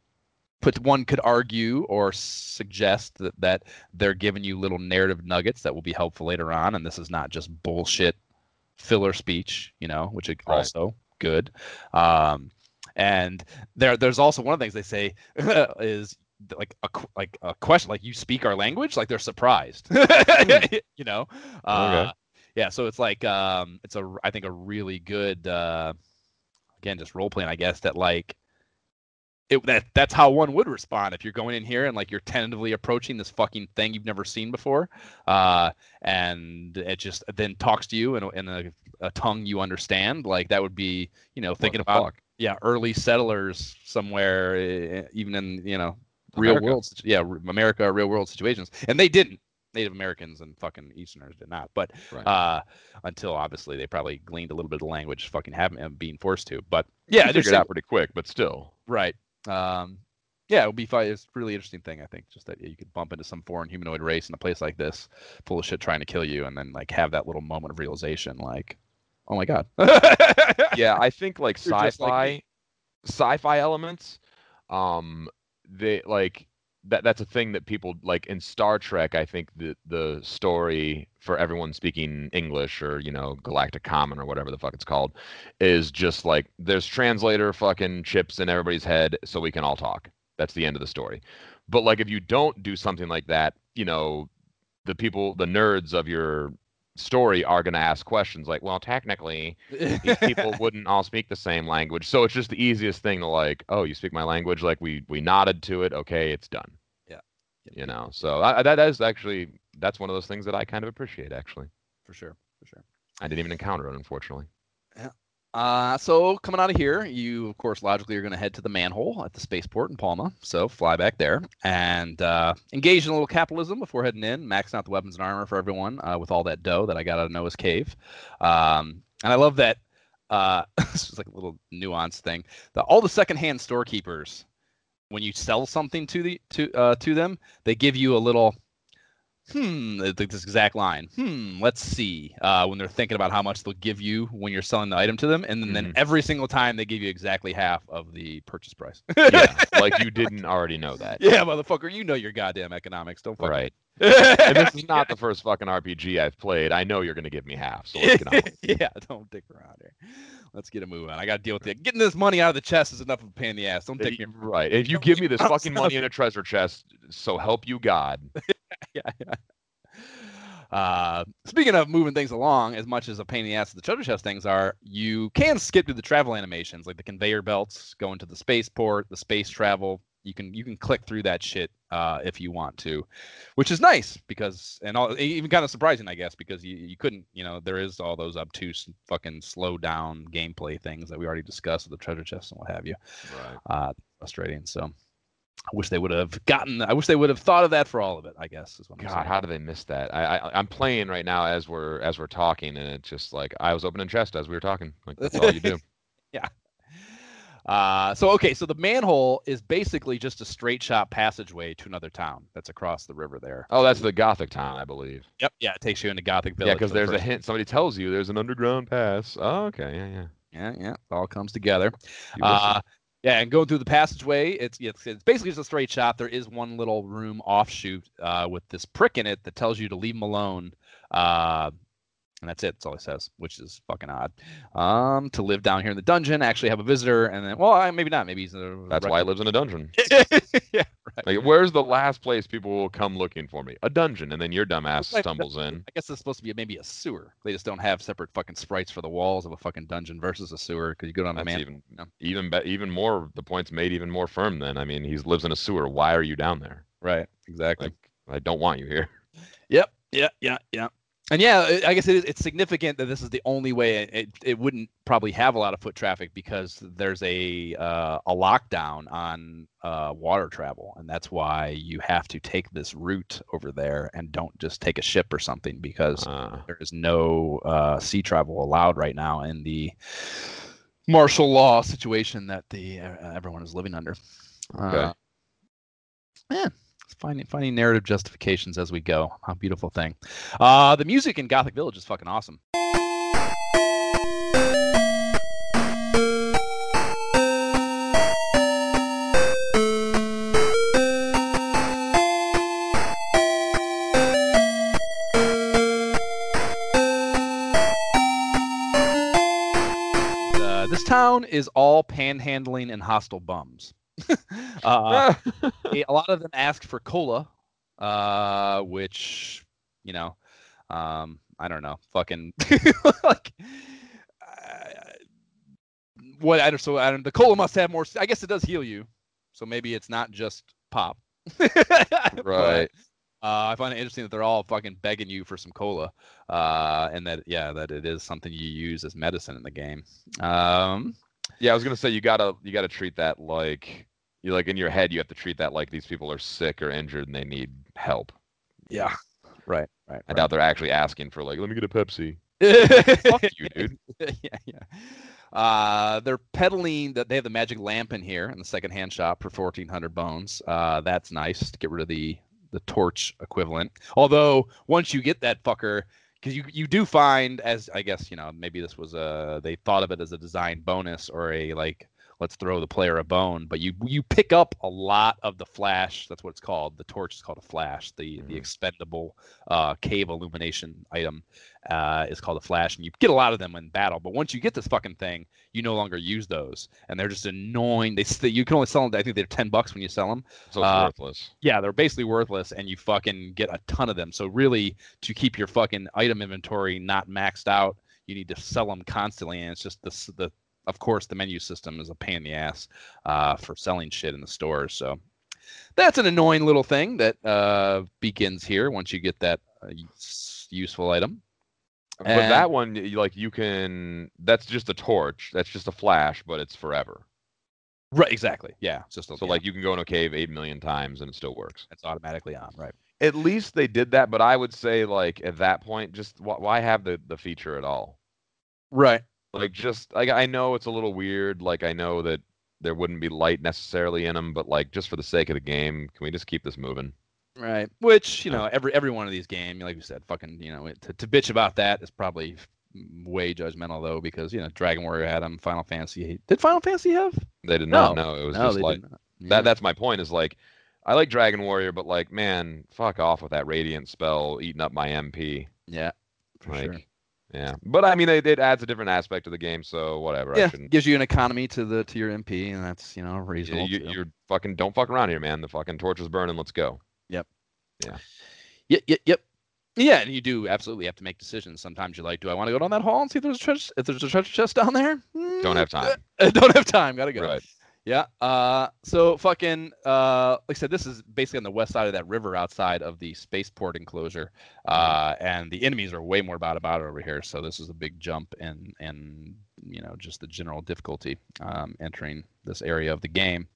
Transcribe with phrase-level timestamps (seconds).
[0.62, 3.64] put one could argue or suggest that, that
[3.94, 7.10] they're giving you little narrative nuggets that will be helpful later on and this is
[7.12, 8.16] not just bullshit
[8.78, 10.40] filler speech you know which Right.
[10.48, 10.96] also
[11.26, 11.52] good.
[11.94, 12.52] Um
[12.96, 13.44] and
[13.76, 15.16] there there's also one of the things they say
[15.80, 16.16] is
[16.58, 18.98] like a like a question like you speak our language?
[18.98, 19.90] Like they're surprised.
[20.98, 21.28] You know?
[21.64, 22.12] Uh,
[22.56, 25.94] yeah so it's like um it's a i think a really good uh
[26.82, 28.36] again just role playing i guess that like
[29.48, 32.22] it, that that's how one would respond if you're going in here and like you're
[32.22, 34.90] tentatively approaching this fucking thing you've never seen before
[35.28, 35.70] uh
[36.02, 38.64] and it just then talks to you in a, in a,
[39.02, 42.16] a tongue you understand like that would be you know thinking about fuck?
[42.38, 45.96] yeah early settlers somewhere eh, even in you know
[46.38, 48.72] real world yeah america real world situations.
[48.88, 49.40] And they didn't.
[49.74, 51.70] Native americans and fucking easterners did not.
[51.74, 52.26] But Right.
[52.26, 52.62] uh
[53.04, 56.62] until obviously they probably gleaned a little bit of language fucking haven't being forced to.
[56.70, 58.74] But yeah figured it out pretty quick, but still.
[58.88, 59.16] right.
[59.48, 59.98] Um
[60.48, 62.76] yeah it would be fun it's a really interesting thing i think just that you
[62.76, 65.10] could bump into some foreign humanoid race in a place like this
[65.48, 67.80] full of shit trying to kill you and then like have that little moment of
[67.80, 68.78] realization like
[69.28, 69.66] oh my god
[70.78, 72.46] yeah, I think like You're sci-fi, like
[73.06, 74.20] sci-fi elements,
[74.70, 75.30] um,
[75.70, 76.48] they like
[76.86, 77.04] that.
[77.04, 79.16] That's a thing that people like in Star Trek.
[79.16, 84.26] I think the the story for everyone speaking English or you know Galactic Common or
[84.26, 85.14] whatever the fuck it's called,
[85.60, 90.10] is just like there's translator fucking chips in everybody's head, so we can all talk.
[90.38, 91.22] That's the end of the story.
[91.70, 94.30] But like if you don't do something like that, you know,
[94.86, 96.54] the people, the nerds of your
[96.98, 101.36] story are going to ask questions like, well, technically, these people wouldn't all speak the
[101.36, 102.08] same language.
[102.08, 104.64] So it's just the easiest thing to like, oh, you speak my language.
[104.64, 105.94] Like we we nodded to it.
[105.94, 106.72] Okay, it's done.
[107.08, 107.20] Yeah.
[107.72, 109.50] You know, so I, I- that is actually
[109.80, 111.32] that's one of those things that I kind of appreciate.
[111.34, 111.68] Actually,
[112.06, 112.84] for sure for sure
[113.22, 114.46] I didn't even encounter it, unfortunately.
[115.56, 118.60] Uh, so coming out of here, you of course logically are going to head to
[118.60, 120.34] the manhole at the spaceport in Palma.
[120.42, 124.74] So fly back there and uh, engage in a little capitalism before heading in, maxing
[124.74, 127.20] out the weapons and armor for everyone uh, with all that dough that I got
[127.20, 127.96] out of Noah's cave.
[128.42, 129.78] Um, and I love that.
[130.30, 132.44] Uh, this is like a little nuance thing.
[132.74, 134.44] The, all the secondhand storekeepers,
[135.08, 138.56] when you sell something to the to uh, to them, they give you a little
[139.52, 141.08] hmm, this exact line.
[141.16, 142.36] Hmm, let's see.
[142.42, 145.18] Uh, when they're thinking about how much they'll give you when you're selling the item
[145.18, 145.74] to them, and then, Mhm.
[145.74, 149.04] then every single time they give you exactly half of the purchase price.
[149.18, 151.18] Yeah, like you didn't already know that.
[151.22, 153.22] yeah, motherfucker, you know your goddamn economics.
[153.22, 153.74] Don't fuck Right.
[154.02, 156.72] and this is not the first fucking RPG I've played.
[156.74, 158.42] I know you're gonna give me half, so let's get on.
[158.80, 159.94] yeah, don't dick around here.
[160.54, 161.20] Let's get a move on.
[161.20, 161.84] I got to deal with it.
[161.84, 163.86] Getting this money out of the chest is enough of a pain in the ass.
[163.86, 164.26] Don't take me.
[164.34, 164.72] Right.
[164.72, 168.22] If you give me this fucking money in a treasure chest, so help you God.
[168.94, 169.34] yeah, yeah.
[170.72, 173.82] Uh, speaking of moving things along, as much as a pain in the ass the
[173.82, 177.94] treasure chest things are, you can skip through the travel animations, like the conveyor belts
[177.94, 180.02] going to the spaceport, the space travel.
[180.26, 183.06] You can you can click through that shit uh, if you want to,
[183.56, 186.98] which is nice because and all even kind of surprising, I guess, because you, you
[186.98, 191.26] couldn't you know there is all those obtuse fucking slow down gameplay things that we
[191.26, 192.96] already discussed with the treasure chests and what have you
[193.32, 193.58] Right.
[193.70, 194.66] uh, frustrating.
[194.66, 194.82] So
[195.68, 196.82] I wish they would have gotten.
[196.82, 198.34] I wish they would have thought of that for all of it.
[198.38, 199.26] I guess is what I'm God, saying.
[199.26, 200.14] how do they miss that?
[200.14, 203.54] I, I I'm playing right now as we're as we're talking, and it's just like
[203.60, 204.94] I was opening chest as we were talking.
[205.08, 205.80] Like that's all you do.
[207.66, 212.10] Uh, so okay, so the manhole is basically just a straight shot passageway to another
[212.10, 213.66] town that's across the river there.
[213.72, 215.24] Oh, that's the Gothic town, I believe.
[215.42, 215.54] Yep.
[215.60, 216.70] Yeah, it takes you into Gothic Village.
[216.70, 217.44] Yeah, because the there's a hint.
[217.44, 219.36] Somebody tells you there's an underground pass.
[219.40, 220.28] Oh, okay, yeah, yeah.
[220.52, 221.92] Yeah, yeah, it all comes together.
[222.42, 222.80] Uh,
[223.24, 226.18] yeah, and going through the passageway, it's it's, it's basically just a straight shot.
[226.18, 229.90] There is one little room offshoot uh, with this prick in it that tells you
[229.90, 230.72] to leave him alone.
[231.12, 231.72] Uh,
[232.42, 232.76] and that's it.
[232.76, 234.32] That's all he says, which is fucking odd.
[234.74, 237.72] Um, to live down here in the dungeon, actually have a visitor, and then well,
[237.72, 238.26] I, maybe not.
[238.26, 239.92] Maybe he's a that's why he lives in a dungeon.
[240.12, 240.24] yeah,
[240.74, 241.26] right.
[241.26, 243.78] Like, where's the last place people will come looking for me?
[243.84, 245.84] A dungeon, and then your dumbass Like, stumbles in.
[245.88, 247.34] I guess it's supposed to be maybe a sewer.
[247.44, 250.52] They just don't have separate fucking sprites for the walls of a fucking dungeon versus
[250.52, 251.62] a sewer because you go down a That's man.
[251.62, 251.82] even
[252.20, 253.30] even be- even more.
[253.36, 254.60] The point's made even more firm.
[254.60, 255.88] Then I mean, he lives in a sewer.
[255.88, 256.86] Why are you down there?
[257.02, 257.28] Right.
[257.48, 257.88] Exactly.
[258.28, 259.10] Like, I don't want you here.
[259.70, 259.92] Yep.
[260.12, 260.30] Yeah.
[260.42, 260.58] Yeah.
[260.72, 260.88] Yeah.
[261.32, 264.30] And yeah, I- guess it is, it's significant that this is the only way it,
[264.44, 269.12] it, wouldn't probably have a lot of foot traffic because there's a uh, a lockdown
[269.12, 274.12] on uh, water travel, and that's why you have to take this route over there
[274.14, 278.22] and don't just take a ship or something because Uh, there is no uh, sea
[278.22, 279.92] travel allowed right now in the
[281.08, 284.16] martial law situation that the uh, everyone is living under.
[284.80, 284.98] Okay.
[284.98, 285.14] Uh,
[286.52, 286.70] yeah,
[287.20, 289.34] finding finding narrative justifications as we go.
[289.44, 290.16] How beautiful thing.
[290.60, 292.60] Uh, the music in Gothic Village is fucking awesome.
[310.56, 313.94] Uh, this town is all panhandling and hostile bums.
[314.84, 315.34] uh,
[316.08, 317.48] a lot of them asked for cola,
[318.00, 319.66] uh, which
[320.04, 320.36] you know,
[320.90, 322.54] um, I don't know, fucking
[323.24, 323.52] like.
[324.42, 324.90] Uh,
[326.40, 328.06] what I don't so I don't, the cola must have more.
[328.20, 329.06] I guess it does heal you,
[329.52, 331.18] so maybe it's not just pop.
[331.60, 332.90] But, right.
[333.44, 336.12] uh, I find it interesting that they're all fucking begging you for some cola,
[336.50, 340.04] uh, and that yeah, that it is something you use as medicine in the game.
[340.40, 341.16] Um,
[341.60, 344.08] Yeah, I was gonna say you gotta you gotta treat that like
[344.46, 346.82] you like in your head you have to treat that like these people are sick
[346.82, 348.32] or injured and they need help.
[348.90, 349.16] yeah,
[349.66, 350.22] right, right.
[350.30, 352.38] I doubt they're actually asking for like let me get a Pepsi.
[353.30, 353.98] Fuck you, dude.
[354.20, 354.80] yeah, yeah.
[355.52, 359.42] Uh, they're peddling that they have the magic lamp in here in the secondhand shop
[359.42, 360.62] for fourteen hundred bones.
[360.68, 362.38] Uh, that's nice to get rid of the
[362.72, 363.92] the torch equivalent.
[364.16, 366.04] Although once you get that fucker,
[366.36, 369.76] because you you do find as I guess you know maybe this was a they
[369.76, 372.08] thought of it as a design bonus or a like
[372.40, 375.66] let's throw the player a bone, but you you pick up a lot of the
[375.66, 376.28] flash.
[376.28, 376.98] That's what it's called.
[376.98, 378.12] The torch is called a flash.
[378.12, 378.58] The the Mhm.
[378.58, 379.36] expendable
[379.68, 381.44] uh, cave illumination item
[381.90, 384.20] uh, is called a flash, and you get a lot of them in battle.
[384.20, 387.46] But once you get this fucking thing, you no longer use those, and they're just
[387.46, 388.16] annoying.
[388.16, 389.18] They you can only sell them.
[389.20, 390.44] I think they're ten bucks when you sell them.
[390.72, 391.52] So it's Uh, worthless.
[391.62, 394.32] Yeah, they're basically worthless, and you fucking get a ton of them.
[394.32, 397.98] So really, to keep your fucking item inventory not maxed out,
[398.28, 400.52] you need to sell them constantly, and it's just this the.
[400.88, 402.88] Of course, the menu system is a pain in the ass
[403.26, 404.94] uh, for selling shit in the stores.
[404.94, 405.20] So
[405.96, 409.90] that's an annoying little thing that uh, begins here once you get that uh,
[410.70, 411.42] useful item.
[412.20, 414.32] But And- that one, like you can.
[414.40, 415.52] That's just a torch.
[415.54, 417.22] That's just a flash, but it's forever.
[418.12, 418.74] Right, exactly.
[418.80, 421.30] Yeah, a, So yeah, like you can go in a cave eight million times and
[421.30, 421.88] it still works.
[421.92, 422.70] it's automatically on.
[422.78, 422.94] Right.
[423.20, 426.62] At least they did that, but I would say like at that point, just wh-
[426.62, 428.20] why have the the feature at all?
[428.92, 429.22] Right.
[429.56, 431.62] Like just like I know it's a little weird.
[431.62, 432.42] Like I know that
[432.82, 435.60] there wouldn't be light necessarily in them, but like just for the sake of the
[435.62, 437.14] game, can we just keep this moving?
[437.58, 437.90] Right.
[438.02, 440.92] Which you know, every every one of these games, like we said, fucking, you know,
[441.02, 442.58] to, to bitch about that is probably
[443.24, 445.58] way judgmental though, because you know, Dragon Warrior had them.
[445.58, 447.34] Final Fantasy did Final Fantasy have?
[447.66, 448.24] They did not No.
[448.24, 448.42] know.
[448.42, 449.20] It was no, just like not.
[449.50, 449.64] that.
[449.64, 450.20] That's my point.
[450.20, 450.58] Is like
[451.06, 454.92] I like Dragon Warrior, but like man, fuck off with that radiant spell eating up
[454.92, 455.68] my MP.
[455.88, 456.12] yeah,
[456.60, 457.02] for like, sure.
[457.56, 460.54] Yeah, but I mean, it, it adds a different aspect to the game, so whatever.
[460.58, 463.42] Yeah, gives you an economy to the to your MP, and that's you know You,
[463.42, 463.88] reasonable.
[463.88, 464.06] you, too.
[464.12, 465.62] you're fucking don't fuck around here, man.
[465.62, 466.58] The fucking torch is burning.
[466.58, 467.00] Let's go.
[467.30, 467.48] Yep,
[468.06, 468.18] Yeah.
[468.90, 469.42] yep, yep.
[469.96, 471.80] Yeah, and you do absolutely have to make decisions.
[471.80, 473.56] Sometimes you're like, do I want to go down that hall and see if there's
[473.56, 475.22] a treasure if there's a treasure chest down there?
[475.62, 476.18] Don't have Mm, time.
[476.40, 477.16] uh, don't have time.
[477.16, 477.42] Gotta go.
[477.42, 477.64] Right.
[478.06, 478.26] Yeah.
[478.40, 478.88] Uh.
[479.04, 479.92] So fucking.
[480.06, 480.58] Uh.
[480.68, 483.20] Like I said, this is basically on the west side of that river outside of
[483.20, 484.52] the spaceport enclosure.
[484.88, 485.34] Uh.
[485.40, 487.42] And the enemies are way more bad about it over here.
[487.42, 489.56] So this is a big jump in in
[489.88, 493.68] you know just the general difficulty um entering this area of the game.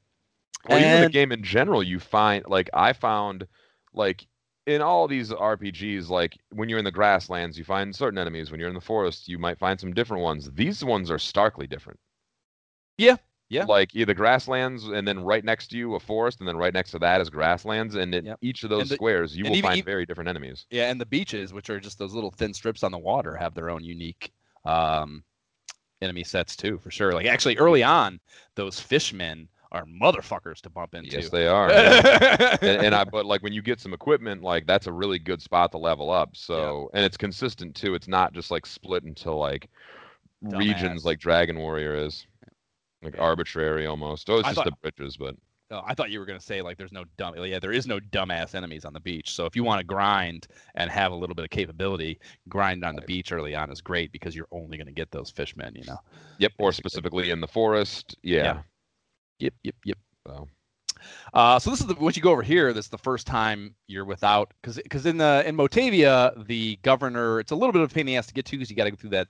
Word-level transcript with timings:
Or 0.69 0.77
even 0.77 1.01
the 1.01 1.09
game 1.09 1.31
in 1.31 1.43
general, 1.43 1.81
you 1.81 1.99
find 1.99 2.45
like 2.47 2.69
I 2.73 2.93
found 2.93 3.47
like 3.93 4.27
in 4.67 4.81
all 4.81 5.07
these 5.07 5.31
RPGs, 5.31 6.09
like 6.09 6.37
when 6.51 6.69
you're 6.69 6.79
in 6.79 6.85
the 6.85 6.91
grasslands, 6.91 7.57
you 7.57 7.63
find 7.63 7.95
certain 7.95 8.19
enemies. 8.19 8.51
When 8.51 8.59
you're 8.59 8.69
in 8.69 8.75
the 8.75 8.81
forest, 8.81 9.27
you 9.27 9.39
might 9.39 9.57
find 9.57 9.79
some 9.79 9.93
different 9.93 10.21
ones. 10.21 10.51
These 10.51 10.83
ones 10.83 11.09
are 11.09 11.17
starkly 11.17 11.65
different. 11.65 11.99
Yeah, 12.97 13.15
yeah. 13.49 13.65
Like 13.65 13.95
either 13.95 14.13
grasslands, 14.13 14.85
and 14.85 15.07
then 15.07 15.23
right 15.23 15.43
next 15.43 15.69
to 15.69 15.77
you 15.77 15.95
a 15.95 15.99
forest, 15.99 16.39
and 16.39 16.47
then 16.47 16.55
right 16.55 16.73
next 16.73 16.91
to 16.91 16.99
that 16.99 17.19
is 17.19 17.29
grasslands, 17.29 17.95
and 17.95 18.13
in 18.13 18.25
Yep. 18.25 18.37
each 18.41 18.63
of 18.63 18.69
those 18.69 18.89
the- 18.89 18.95
squares, 18.95 19.35
you 19.35 19.43
will 19.43 19.51
even- 19.51 19.61
find 19.63 19.77
even- 19.79 19.85
very 19.85 20.05
different 20.05 20.29
enemies. 20.29 20.65
Yeah, 20.69 20.89
and 20.91 21.01
the 21.01 21.05
beaches, 21.05 21.51
which 21.51 21.69
are 21.69 21.79
just 21.79 21.97
those 21.97 22.13
little 22.13 22.31
thin 22.31 22.53
strips 22.53 22.83
on 22.83 22.91
the 22.91 22.97
water, 22.99 23.35
have 23.35 23.53
their 23.55 23.69
own 23.69 23.83
unique 23.83 24.31
um, 24.65 25.23
enemy 26.01 26.23
sets 26.23 26.55
too, 26.55 26.77
for 26.77 26.91
sure. 26.91 27.13
Like 27.13 27.25
actually, 27.25 27.57
early 27.57 27.81
on, 27.83 28.19
those 28.55 28.79
fishmen 28.79 29.47
are 29.71 29.85
motherfuckers 29.85 30.61
to 30.61 30.69
bump 30.69 30.95
into. 30.95 31.11
Yes, 31.11 31.29
they 31.29 31.47
are. 31.47 31.69
yeah. 31.71 32.57
and, 32.61 32.85
and 32.85 32.95
I 32.95 33.03
but 33.03 33.25
like 33.25 33.41
when 33.43 33.53
you 33.53 33.61
get 33.61 33.79
some 33.79 33.93
equipment, 33.93 34.41
like 34.43 34.65
that's 34.65 34.87
a 34.87 34.91
really 34.91 35.19
good 35.19 35.41
spot 35.41 35.71
to 35.71 35.77
level 35.77 36.09
up. 36.09 36.35
So 36.35 36.89
and 36.93 37.05
it's 37.05 37.17
consistent 37.17 37.75
too. 37.75 37.93
It's 37.95 38.07
not 38.07 38.33
just 38.33 38.49
like 38.51 38.65
split 38.65 39.03
into 39.03 39.31
like 39.31 39.69
regions 40.41 41.05
like 41.05 41.19
Dragon 41.19 41.57
Warrior 41.59 41.95
is. 41.95 42.25
Like 43.01 43.15
Yeah. 43.15 43.21
arbitrary 43.21 43.85
almost. 43.85 44.29
Oh, 44.29 44.39
it's 44.39 44.47
I 44.47 44.51
just 44.51 44.55
thought- 44.63 44.65
the 44.81 44.91
bridges, 44.91 45.17
but 45.17 45.35
Oh, 45.71 45.83
I 45.85 45.93
thought 45.93 46.09
you 46.09 46.17
were 46.17 46.25
gonna 46.25 46.39
say 46.39 46.63
like 46.63 46.77
there's 46.79 46.91
no 46.91 47.03
dumb. 47.17 47.35
Yeah, 47.45 47.59
there 47.59 47.71
is 47.71 47.85
no 47.85 47.99
dumbass 47.99 48.55
enemies 48.55 48.85
on 48.85 48.93
the 48.93 48.99
beach. 48.99 49.31
So 49.35 49.45
if 49.45 49.55
you 49.55 49.63
want 49.63 49.79
to 49.79 49.83
grind 49.85 50.47
and 50.73 50.89
have 50.89 51.11
a 51.11 51.15
little 51.15 51.35
bit 51.35 51.43
of 51.45 51.51
capability, 51.51 52.19
grind 52.47 52.83
on 52.83 52.95
the 52.95 53.03
beach 53.03 53.31
early 53.31 53.53
on 53.53 53.71
is 53.71 53.79
great 53.79 54.11
because 54.11 54.35
you're 54.35 54.47
only 54.51 54.79
gonna 54.79 54.91
get 54.91 55.11
those 55.11 55.29
fishmen. 55.29 55.75
You 55.75 55.83
know. 55.85 55.97
yep. 56.39 56.53
Or 56.57 56.71
specifically 56.73 57.29
in 57.29 57.39
the 57.39 57.47
forest. 57.47 58.15
Yeah. 58.23 58.43
Yeah. 58.43 58.61
Yep. 59.37 59.53
Yep. 59.63 59.75
Yep. 59.85 59.97
So 60.25 60.47
Uh, 61.33 61.59
so 61.59 61.69
this 61.69 61.79
is 61.79 61.85
the 61.85 61.95
once 61.95 62.15
you 62.15 62.21
go 62.21 62.31
over 62.31 62.41
here, 62.41 62.73
this 62.73 62.85
is 62.85 62.91
the 62.91 62.97
first 62.97 63.27
time 63.27 63.75
you're 63.87 64.05
without 64.05 64.53
because 64.61 64.77
because 64.77 65.05
in 65.05 65.17
the 65.17 65.43
in 65.45 65.55
Motavia 65.55 66.45
the 66.47 66.77
governor 66.81 67.39
it's 67.39 67.51
a 67.51 67.55
little 67.55 67.73
bit 67.73 67.81
of 67.81 67.91
a 67.91 67.93
pain 67.93 68.01
in 68.01 68.07
the 68.07 68.17
ass 68.17 68.27
to 68.27 68.33
get 68.33 68.45
to 68.45 68.51
because 68.57 68.69
you 68.69 68.75
got 68.75 68.85
to 68.85 68.91
go 68.91 68.97
through 68.97 69.11
that 69.11 69.27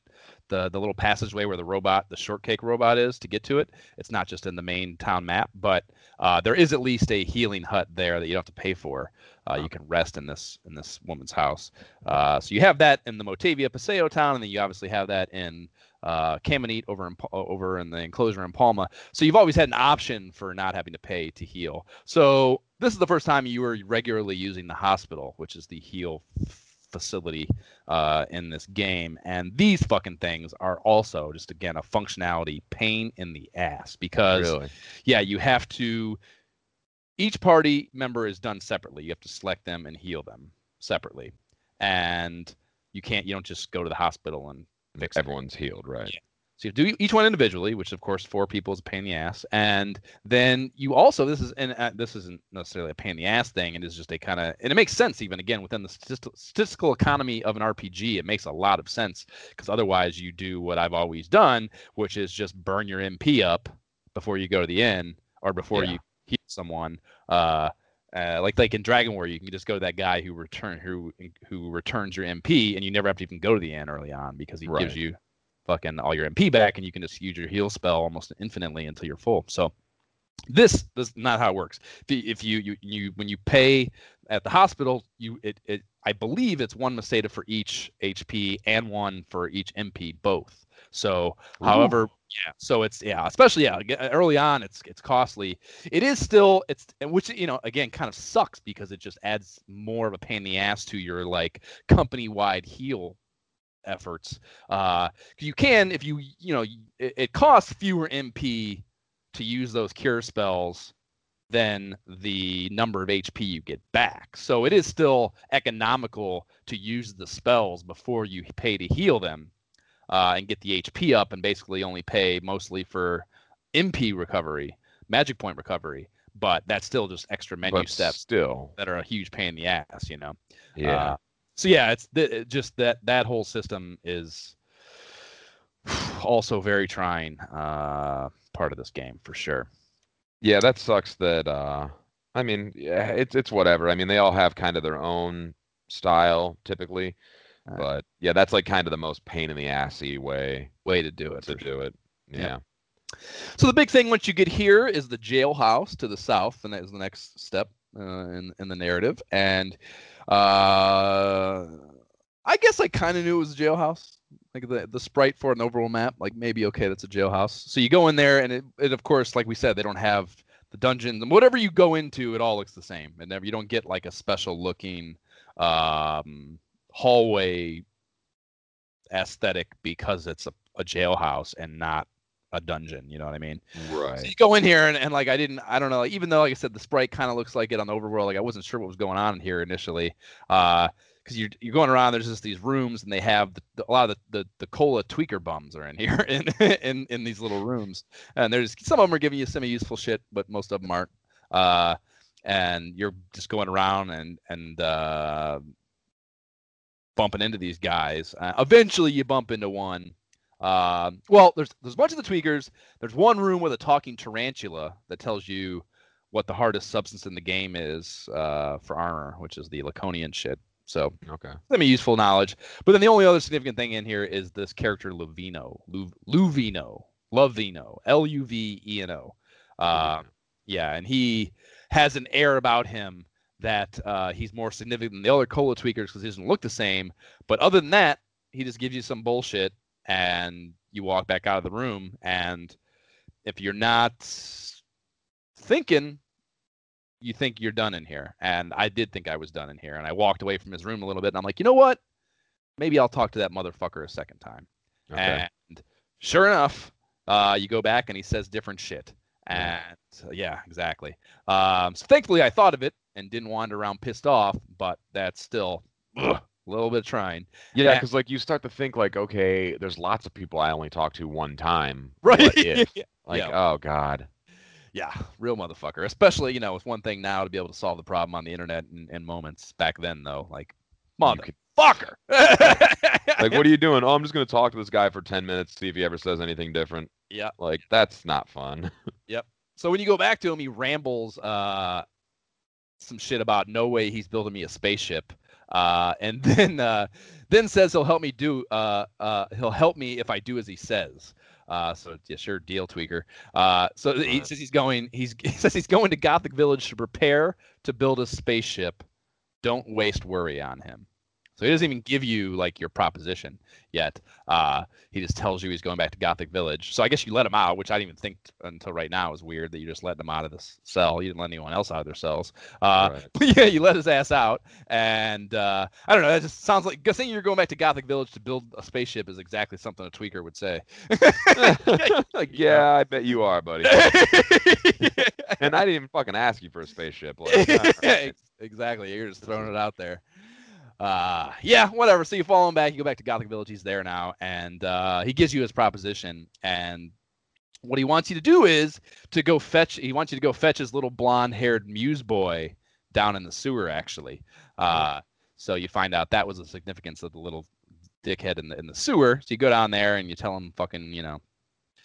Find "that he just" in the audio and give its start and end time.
237.92-238.80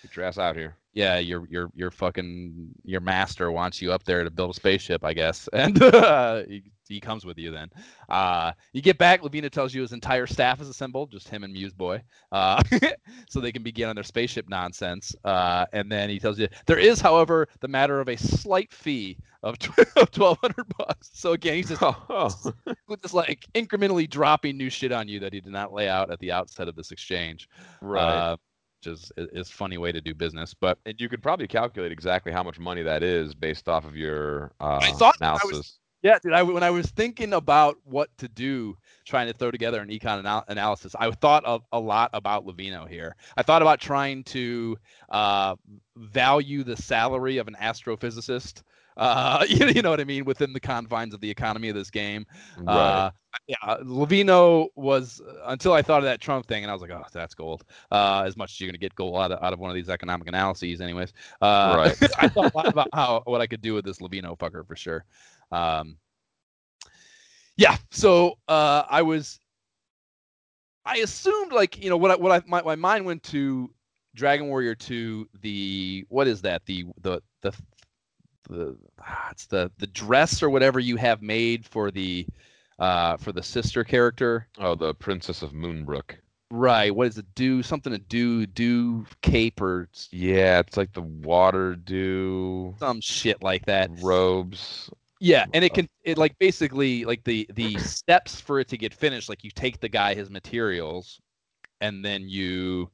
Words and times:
Get 0.04 0.16
your 0.16 0.26
ass 0.26 0.36
out 0.36 0.54
here. 0.54 0.76
Yeah, 0.94 1.18
your 1.18 1.46
your 1.50 1.70
your 1.74 1.90
fucking 1.90 2.70
your 2.84 3.00
master 3.00 3.50
wants 3.50 3.82
you 3.82 3.92
up 3.92 4.04
there 4.04 4.22
to 4.22 4.30
build 4.30 4.50
a 4.50 4.54
spaceship, 4.54 5.04
I 5.04 5.12
guess, 5.12 5.48
and 5.52 5.82
uh, 5.82 6.44
he, 6.48 6.62
he 6.88 7.00
comes 7.00 7.24
with 7.24 7.36
you. 7.36 7.50
Then 7.50 7.68
uh, 8.08 8.52
you 8.72 8.80
get 8.80 8.96
back. 8.96 9.22
Luveno 9.22 9.50
tells 9.50 9.74
you 9.74 9.82
his 9.82 9.92
entire 9.92 10.28
staff 10.28 10.60
is 10.60 10.68
assembled, 10.68 11.10
just 11.10 11.28
him 11.28 11.42
and 11.42 11.52
Muse 11.52 11.72
Boy, 11.72 12.00
uh, 12.30 12.62
so 13.28 13.40
they 13.40 13.50
can 13.50 13.64
begin 13.64 13.88
on 13.88 13.96
their 13.96 14.04
spaceship 14.04 14.48
nonsense. 14.48 15.16
Uh, 15.24 15.66
and 15.72 15.90
then 15.90 16.08
he 16.08 16.20
tells 16.20 16.38
you 16.38 16.46
there 16.66 16.78
is, 16.78 17.00
however, 17.00 17.48
the 17.60 17.68
matter 17.68 17.98
of 18.00 18.08
a 18.08 18.16
slight 18.16 18.72
fee 18.72 19.18
of 19.42 19.58
twelve 20.12 20.38
hundred 20.38 20.66
bucks. 20.78 21.10
So 21.12 21.32
again, 21.32 21.56
he's 21.56 21.70
just 21.70 21.82
Oh, 21.82 22.52
with 22.86 23.02
this 23.02 23.12
like 23.12 23.46
incrementally 23.54 24.08
dropping 24.08 24.56
new 24.56 24.70
shit 24.70 24.92
on 24.92 25.08
you 25.08 25.18
that 25.20 25.32
he 25.32 25.40
did 25.40 25.52
not 25.52 25.72
lay 25.72 25.88
out 25.88 26.10
at 26.12 26.20
the 26.20 26.30
outset 26.30 26.68
of 26.68 26.76
this 26.76 26.92
exchange. 26.92 27.48
right. 27.80 28.38
Which 28.84 28.92
is 28.92 29.12
is 29.16 29.50
funny 29.50 29.78
way 29.78 29.92
to 29.92 30.00
do 30.00 30.14
business, 30.14 30.54
but. 30.54 30.78
and 30.86 31.00
you 31.00 31.08
could 31.08 31.22
probably 31.22 31.46
calculate 31.46 31.92
exactly 31.92 32.32
how 32.32 32.42
much 32.42 32.58
money 32.58 32.82
that 32.82 33.02
is 33.02 33.34
based 33.34 33.68
off 33.68 33.84
of 33.84 33.96
your 33.96 34.52
uh, 34.60 34.78
I 34.82 34.92
thought 34.92 35.16
I 35.20 35.32
was- 35.32 35.42
analysis. 35.42 35.78
Yeah, 36.02 36.18
dude. 36.22 36.34
I, 36.34 36.42
when 36.42 36.62
I 36.62 36.68
was 36.68 36.84
thinking 36.90 37.32
about 37.32 37.78
what 37.84 38.10
to 38.18 38.28
do, 38.28 38.76
trying 39.06 39.26
to 39.26 39.32
throw 39.32 39.50
together 39.50 39.80
an 39.80 39.88
econ 39.88 40.18
anal- 40.18 40.44
analysis, 40.48 40.94
I 41.00 41.10
thought 41.10 41.46
of 41.46 41.62
a 41.72 41.80
lot 41.80 42.10
about 42.12 42.44
Luveno 42.44 42.86
here. 42.86 43.16
I 43.38 43.42
thought 43.42 43.62
about 43.62 43.80
trying 43.80 44.22
to 44.24 44.76
uh, 45.08 45.56
value 45.96 46.62
the 46.62 46.76
salary 46.76 47.38
of 47.38 47.48
an 47.48 47.56
astrophysicist. 47.58 48.64
Uh, 48.96 49.44
you, 49.48 49.66
you 49.66 49.82
know 49.82 49.90
what 49.90 50.00
I 50.00 50.04
mean 50.04 50.24
within 50.24 50.52
the 50.52 50.60
confines 50.60 51.14
of 51.14 51.20
the 51.20 51.30
economy 51.30 51.68
of 51.68 51.74
this 51.74 51.90
game. 51.90 52.26
right. 52.58 52.74
Uh, 52.74 53.10
yeah, 53.48 53.78
Luveno 53.82 54.68
was 54.76 55.20
until 55.46 55.72
I 55.72 55.82
thought 55.82 55.98
of 55.98 56.04
that 56.04 56.20
Trump 56.20 56.46
thing, 56.46 56.62
and 56.62 56.70
I 56.70 56.72
was 56.72 56.82
like, 56.82 56.92
oh, 56.92 57.02
that's 57.12 57.34
gold. 57.34 57.64
Uh, 57.90 58.22
as 58.24 58.36
much 58.36 58.52
as 58.52 58.60
you're 58.60 58.68
gonna 58.68 58.78
get 58.78 58.94
gold 58.94 59.16
out 59.16 59.32
of, 59.32 59.42
out 59.42 59.52
of 59.52 59.58
one 59.58 59.70
of 59.70 59.74
these 59.74 59.88
economic 59.88 60.28
analyses, 60.28 60.80
anyways. 60.80 61.12
Uh, 61.42 61.74
Right. 61.76 62.10
I 62.18 62.28
thought 62.28 62.54
a 62.54 62.56
lot 62.56 62.68
about 62.68 62.88
how 62.92 63.22
what 63.24 63.40
I 63.40 63.46
could 63.46 63.60
do 63.60 63.74
with 63.74 63.84
this 63.84 63.98
Luveno 63.98 64.38
fucker 64.38 64.66
for 64.66 64.76
sure. 64.76 65.04
Um, 65.50 65.96
yeah, 67.56 67.76
so 67.90 68.38
uh, 68.48 68.84
I 68.88 69.02
was, 69.02 69.38
I 70.84 70.98
assumed 70.98 71.52
like 71.52 71.82
you 71.82 71.90
know 71.90 71.96
what 71.96 72.12
I, 72.12 72.16
what 72.16 72.32
I 72.32 72.42
my, 72.46 72.62
my 72.62 72.76
mind 72.76 73.04
went 73.04 73.22
to 73.24 73.70
Dragon 74.14 74.48
Warrior 74.48 74.74
2, 74.74 75.28
the 75.42 76.06
what 76.08 76.28
is 76.28 76.40
that 76.42 76.64
the 76.66 76.86
the 77.00 77.20
the 77.42 77.52
the 78.48 78.76
ah, 79.00 79.28
it's 79.30 79.46
the 79.46 79.70
the 79.78 79.86
dress 79.88 80.42
or 80.42 80.50
whatever 80.50 80.80
you 80.80 80.96
have 80.96 81.22
made 81.22 81.66
for 81.66 81.90
the 81.90 82.26
uh, 82.78 83.16
for 83.16 83.32
the 83.32 83.42
sister 83.42 83.84
character. 83.84 84.48
Oh, 84.58 84.74
the 84.74 84.94
Princess 84.94 85.42
of 85.42 85.52
Moonbrook. 85.52 86.16
Right. 86.50 86.94
What 86.94 87.08
is 87.08 87.18
it? 87.18 87.26
Do 87.34 87.62
something 87.62 87.92
to 87.92 87.98
do? 87.98 88.46
Do 88.46 89.06
cape 89.22 89.60
or 89.60 89.88
Yeah, 90.10 90.60
it's 90.60 90.76
like 90.76 90.92
the 90.92 91.02
water 91.02 91.74
do 91.74 92.74
some 92.78 93.00
shit 93.00 93.42
like 93.42 93.66
that. 93.66 93.90
robes. 94.02 94.90
Yeah, 95.20 95.46
and 95.54 95.64
it 95.64 95.72
can 95.72 95.88
it 96.02 96.18
like 96.18 96.38
basically 96.38 97.04
like 97.04 97.24
the 97.24 97.48
the 97.54 97.78
steps 97.78 98.40
for 98.40 98.60
it 98.60 98.68
to 98.68 98.76
get 98.76 98.92
finished. 98.92 99.28
Like 99.28 99.42
you 99.42 99.50
take 99.50 99.80
the 99.80 99.88
guy 99.88 100.14
his 100.14 100.30
materials, 100.30 101.20
and 101.80 102.04
then 102.04 102.28
you. 102.28 102.90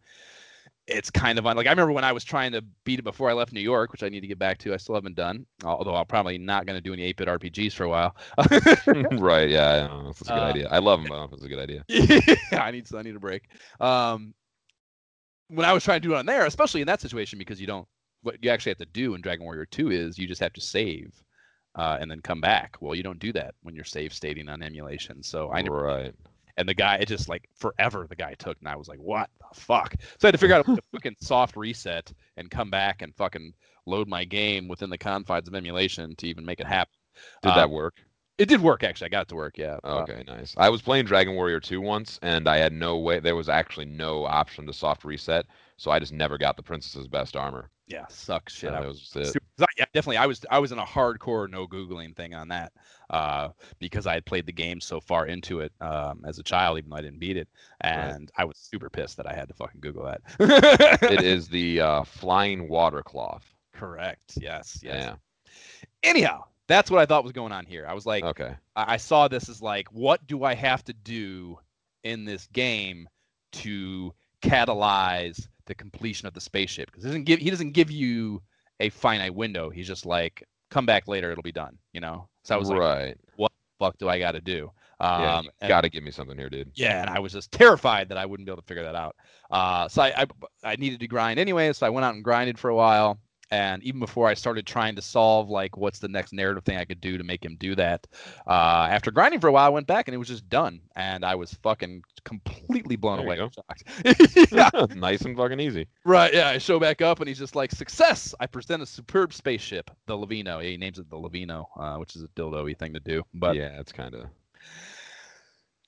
It's 0.90 1.10
kind 1.10 1.38
of 1.38 1.46
on 1.46 1.56
like 1.56 1.66
I 1.66 1.70
remember 1.70 1.92
when 1.92 2.04
I 2.04 2.12
was 2.12 2.24
trying 2.24 2.52
to 2.52 2.62
beat 2.84 2.98
it 2.98 3.02
before 3.02 3.30
I 3.30 3.32
left 3.32 3.52
New 3.52 3.60
York, 3.60 3.92
which 3.92 4.02
I 4.02 4.08
need 4.08 4.20
to 4.20 4.26
get 4.26 4.38
back 4.38 4.58
to. 4.58 4.74
I 4.74 4.76
still 4.76 4.96
haven't 4.96 5.14
done, 5.16 5.46
although 5.64 5.94
I'm 5.94 6.06
probably 6.06 6.36
not 6.38 6.66
going 6.66 6.76
to 6.76 6.80
do 6.82 6.92
any 6.92 7.12
8-bit 7.12 7.28
RPGs 7.28 7.74
for 7.74 7.84
a 7.84 7.88
while. 7.88 8.16
right, 9.10 9.48
yeah, 9.48 9.68
I 9.68 9.80
know. 9.86 10.06
That's 10.06 10.28
a 10.28 10.32
good 10.32 10.42
Uh, 10.42 10.44
idea. 10.44 10.68
I 10.70 10.78
love 10.78 11.00
them, 11.00 11.08
but 11.08 11.14
I 11.14 11.18
don't 11.18 11.30
know 11.30 11.36
if 11.36 11.38
it's 11.38 11.44
a 11.44 11.48
good 11.48 11.58
idea. 11.58 11.84
yeah, 11.88 12.62
I 12.62 12.70
need 12.70 12.92
I 12.94 13.02
need 13.02 13.16
a 13.16 13.20
break. 13.20 13.48
Um, 13.80 14.34
when 15.48 15.66
I 15.66 15.72
was 15.72 15.84
trying 15.84 16.00
to 16.00 16.08
do 16.08 16.14
it 16.14 16.18
on 16.18 16.26
there, 16.26 16.46
especially 16.46 16.80
in 16.80 16.86
that 16.86 17.00
situation, 17.00 17.38
because 17.38 17.60
you 17.60 17.66
don't 17.66 17.86
what 18.22 18.42
you 18.42 18.50
actually 18.50 18.70
have 18.70 18.78
to 18.78 18.86
do 18.86 19.14
in 19.14 19.20
Dragon 19.22 19.44
Warrior 19.44 19.64
2 19.66 19.90
is 19.90 20.18
you 20.18 20.26
just 20.28 20.40
have 20.42 20.52
to 20.52 20.60
save 20.60 21.12
uh, 21.74 21.96
and 22.00 22.10
then 22.10 22.20
come 22.20 22.40
back. 22.40 22.76
Well, 22.80 22.94
you 22.94 23.02
don't 23.02 23.18
do 23.18 23.32
that 23.32 23.54
when 23.62 23.74
you're 23.74 23.84
save 23.84 24.12
stating 24.12 24.48
on 24.48 24.62
emulation. 24.62 25.22
So 25.22 25.50
I 25.50 25.62
never 25.62 25.70
Right. 25.82 26.14
And 26.56 26.68
the 26.68 26.74
guy 26.74 26.96
it 26.96 27.06
just 27.06 27.28
like 27.28 27.48
forever 27.54 28.06
the 28.08 28.16
guy 28.16 28.34
took 28.34 28.58
and 28.60 28.68
I 28.68 28.76
was 28.76 28.88
like, 28.88 28.98
what 28.98 29.30
the 29.38 29.60
fuck? 29.60 29.94
So 30.18 30.26
I 30.26 30.28
had 30.28 30.32
to 30.32 30.38
figure 30.38 30.56
out 30.56 30.68
a 30.68 30.76
fucking 30.92 31.16
soft 31.20 31.56
reset 31.56 32.12
and 32.36 32.50
come 32.50 32.70
back 32.70 33.02
and 33.02 33.14
fucking 33.16 33.52
load 33.86 34.08
my 34.08 34.24
game 34.24 34.68
within 34.68 34.90
the 34.90 34.98
confines 34.98 35.48
of 35.48 35.54
emulation 35.54 36.14
to 36.16 36.26
even 36.26 36.44
make 36.44 36.60
it 36.60 36.66
happen. 36.66 36.92
Did 37.42 37.52
Uh, 37.52 37.56
that 37.56 37.70
work? 37.70 37.94
It 38.38 38.48
did 38.48 38.60
work 38.62 38.84
actually. 38.84 39.06
I 39.06 39.08
got 39.10 39.22
it 39.22 39.28
to 39.28 39.34
work, 39.34 39.58
yeah. 39.58 39.78
Uh, 39.84 39.98
Okay, 40.08 40.24
nice. 40.26 40.54
I 40.56 40.70
was 40.70 40.80
playing 40.80 41.04
Dragon 41.04 41.34
Warrior 41.34 41.60
2 41.60 41.80
once, 41.80 42.18
and 42.22 42.48
I 42.48 42.56
had 42.56 42.72
no 42.72 42.96
way. 42.98 43.20
There 43.20 43.36
was 43.36 43.48
actually 43.50 43.84
no 43.86 44.24
option 44.24 44.66
to 44.66 44.72
soft 44.72 45.04
reset, 45.04 45.44
so 45.76 45.90
I 45.90 45.98
just 45.98 46.12
never 46.12 46.38
got 46.38 46.56
the 46.56 46.62
princess's 46.62 47.06
best 47.06 47.36
armor. 47.36 47.70
Yeah, 47.90 48.06
sucks 48.08 48.54
shit. 48.54 48.70
I 48.72 48.80
that 48.80 48.88
was 48.88 49.12
it. 49.16 49.26
Super- 49.26 49.44
yeah, 49.76 49.84
definitely. 49.92 50.16
I 50.18 50.26
was 50.26 50.44
I 50.50 50.58
was 50.60 50.72
in 50.72 50.78
a 50.78 50.84
hardcore 50.84 51.50
no 51.50 51.66
googling 51.66 52.14
thing 52.14 52.34
on 52.34 52.48
that 52.48 52.72
uh, 53.10 53.48
because 53.78 54.06
I 54.06 54.14
had 54.14 54.24
played 54.24 54.46
the 54.46 54.52
game 54.52 54.80
so 54.80 55.00
far 55.00 55.26
into 55.26 55.60
it 55.60 55.72
um, 55.80 56.24
as 56.24 56.38
a 56.38 56.42
child, 56.42 56.78
even 56.78 56.90
though 56.90 56.96
I 56.96 57.02
didn't 57.02 57.18
beat 57.18 57.36
it, 57.36 57.48
and 57.80 58.30
I 58.36 58.44
was 58.44 58.56
super 58.56 58.88
pissed 58.88 59.16
that 59.16 59.26
I 59.26 59.34
had 59.34 59.48
to 59.48 59.54
fucking 59.54 59.80
Google 59.80 60.04
that. 60.04 60.20
it 61.02 61.22
is 61.22 61.48
the 61.48 61.80
uh, 61.80 62.04
flying 62.04 62.68
water 62.68 63.02
cloth. 63.02 63.44
correct. 63.74 64.34
Yes. 64.40 64.80
Yes. 64.82 65.02
Yeah. 65.04 65.14
Anyhow, 66.02 66.44
that's 66.68 66.90
what 66.90 67.00
I 67.00 67.06
thought 67.06 67.24
was 67.24 67.32
going 67.32 67.52
on 67.52 67.66
here. 67.66 67.86
I 67.88 67.94
was 67.94 68.06
like, 68.06 68.24
Okay. 68.24 68.54
I 68.76 68.94
I 68.94 68.96
saw 68.98 69.26
this 69.28 69.48
as 69.48 69.60
like, 69.60 69.88
what 69.92 70.26
do 70.26 70.44
I 70.44 70.54
have 70.54 70.84
to 70.84 70.92
do 70.92 71.58
in 72.04 72.24
this 72.24 72.46
game 72.52 73.08
to 73.52 74.14
catalyze 74.42 75.48
the 75.70 75.74
completion 75.74 76.26
of 76.26 76.34
the 76.34 76.40
spaceship? 76.40 76.86
Because 76.86 77.04
doesn't 77.04 77.24
give 77.24 77.38
he 77.38 77.48
doesn't 77.48 77.72
give 77.72 77.90
you 77.90 78.42
a 78.80 78.90
finite 78.90 79.34
window. 79.34 79.70
He's 79.70 79.86
just 79.86 80.04
like, 80.04 80.46
come 80.70 80.84
back 80.84 81.08
later, 81.08 81.30
it'll 81.30 81.42
be 81.42 81.52
done. 81.52 81.78
You 81.92 82.00
know. 82.00 82.28
So 82.42 82.54
I 82.54 82.58
was 82.58 82.68
like, 82.68 82.78
right. 82.78 83.16
fuck 83.78 83.96
do 83.98 84.08
I 84.08 84.18
got 84.18 84.32
to 84.32 84.40
do? 84.40 84.70
Um, 84.98 85.22
yeah, 85.22 85.42
you 85.62 85.68
got 85.68 85.80
to 85.82 85.88
give 85.88 86.02
me 86.02 86.10
something 86.10 86.36
here, 86.36 86.50
dude. 86.50 86.72
yeah, 86.74 87.00
and 87.00 87.08
I 87.08 87.20
was 87.20 87.32
just 87.32 87.52
terrified 87.52 88.10
that 88.10 88.18
I 88.18 88.26
wouldn't 88.26 88.46
be 88.46 88.52
able 88.52 88.60
to 88.60 88.66
figure 88.66 88.82
that 88.82 88.94
out. 88.94 89.16
Uh, 89.50 89.88
so 89.88 90.02
I, 90.02 90.12
I 90.22 90.26
I 90.62 90.76
needed 90.76 91.00
to 91.00 91.08
grind 91.08 91.38
anyway, 91.38 91.72
so 91.72 91.86
I 91.86 91.90
went 91.90 92.04
out 92.04 92.14
and 92.14 92.24
grinded 92.24 92.58
for 92.58 92.68
a 92.68 92.74
while. 92.74 93.18
And 93.50 93.82
even 93.82 94.00
before 94.00 94.28
I 94.28 94.34
started 94.34 94.66
trying 94.66 94.96
to 94.96 95.02
solve 95.02 95.48
like 95.48 95.76
what's 95.76 95.98
the 95.98 96.08
next 96.08 96.32
narrative 96.32 96.64
thing 96.64 96.76
I 96.76 96.84
could 96.84 97.00
do 97.00 97.18
to 97.18 97.24
make 97.24 97.44
him 97.44 97.56
do 97.58 97.74
that, 97.74 98.06
uh, 98.46 98.88
after 98.90 99.10
grinding 99.10 99.40
for 99.40 99.48
a 99.48 99.52
while, 99.52 99.66
I 99.66 99.70
went 99.70 99.86
back 99.86 100.08
and 100.08 100.14
it 100.14 100.18
was 100.18 100.28
just 100.28 100.48
done, 100.48 100.80
and 100.96 101.24
I 101.24 101.34
was 101.34 101.54
fucking 101.54 102.02
completely 102.24 102.96
blown 102.96 103.24
There 103.26 103.40
away. 103.40 103.50
yeah, 104.52 104.70
nice 104.94 105.22
and 105.22 105.36
fucking 105.36 105.60
easy. 105.60 105.86
right. 106.04 106.32
Yeah, 106.32 106.48
I 106.48 106.58
show 106.58 106.78
back 106.78 107.02
up 107.02 107.20
and 107.20 107.28
he's 107.28 107.38
just 107.38 107.56
like, 107.56 107.72
"Success! 107.72 108.34
I 108.40 108.46
present 108.46 108.82
a 108.82 108.86
superb 108.86 109.32
spaceship, 109.32 109.90
the 110.06 110.16
Luveno." 110.16 110.62
He 110.62 110.76
names 110.76 110.98
it 110.98 111.10
the 111.10 111.16
Luveno, 111.16 111.66
uh, 111.78 111.96
which 111.96 112.16
is 112.16 112.22
a 112.22 112.28
dildo-y 112.28 112.74
thing 112.74 112.94
to 112.94 113.00
do, 113.00 113.22
but 113.34 113.56
yeah, 113.56 113.80
it's 113.80 113.92
kind 113.92 114.14
of. 114.14 114.26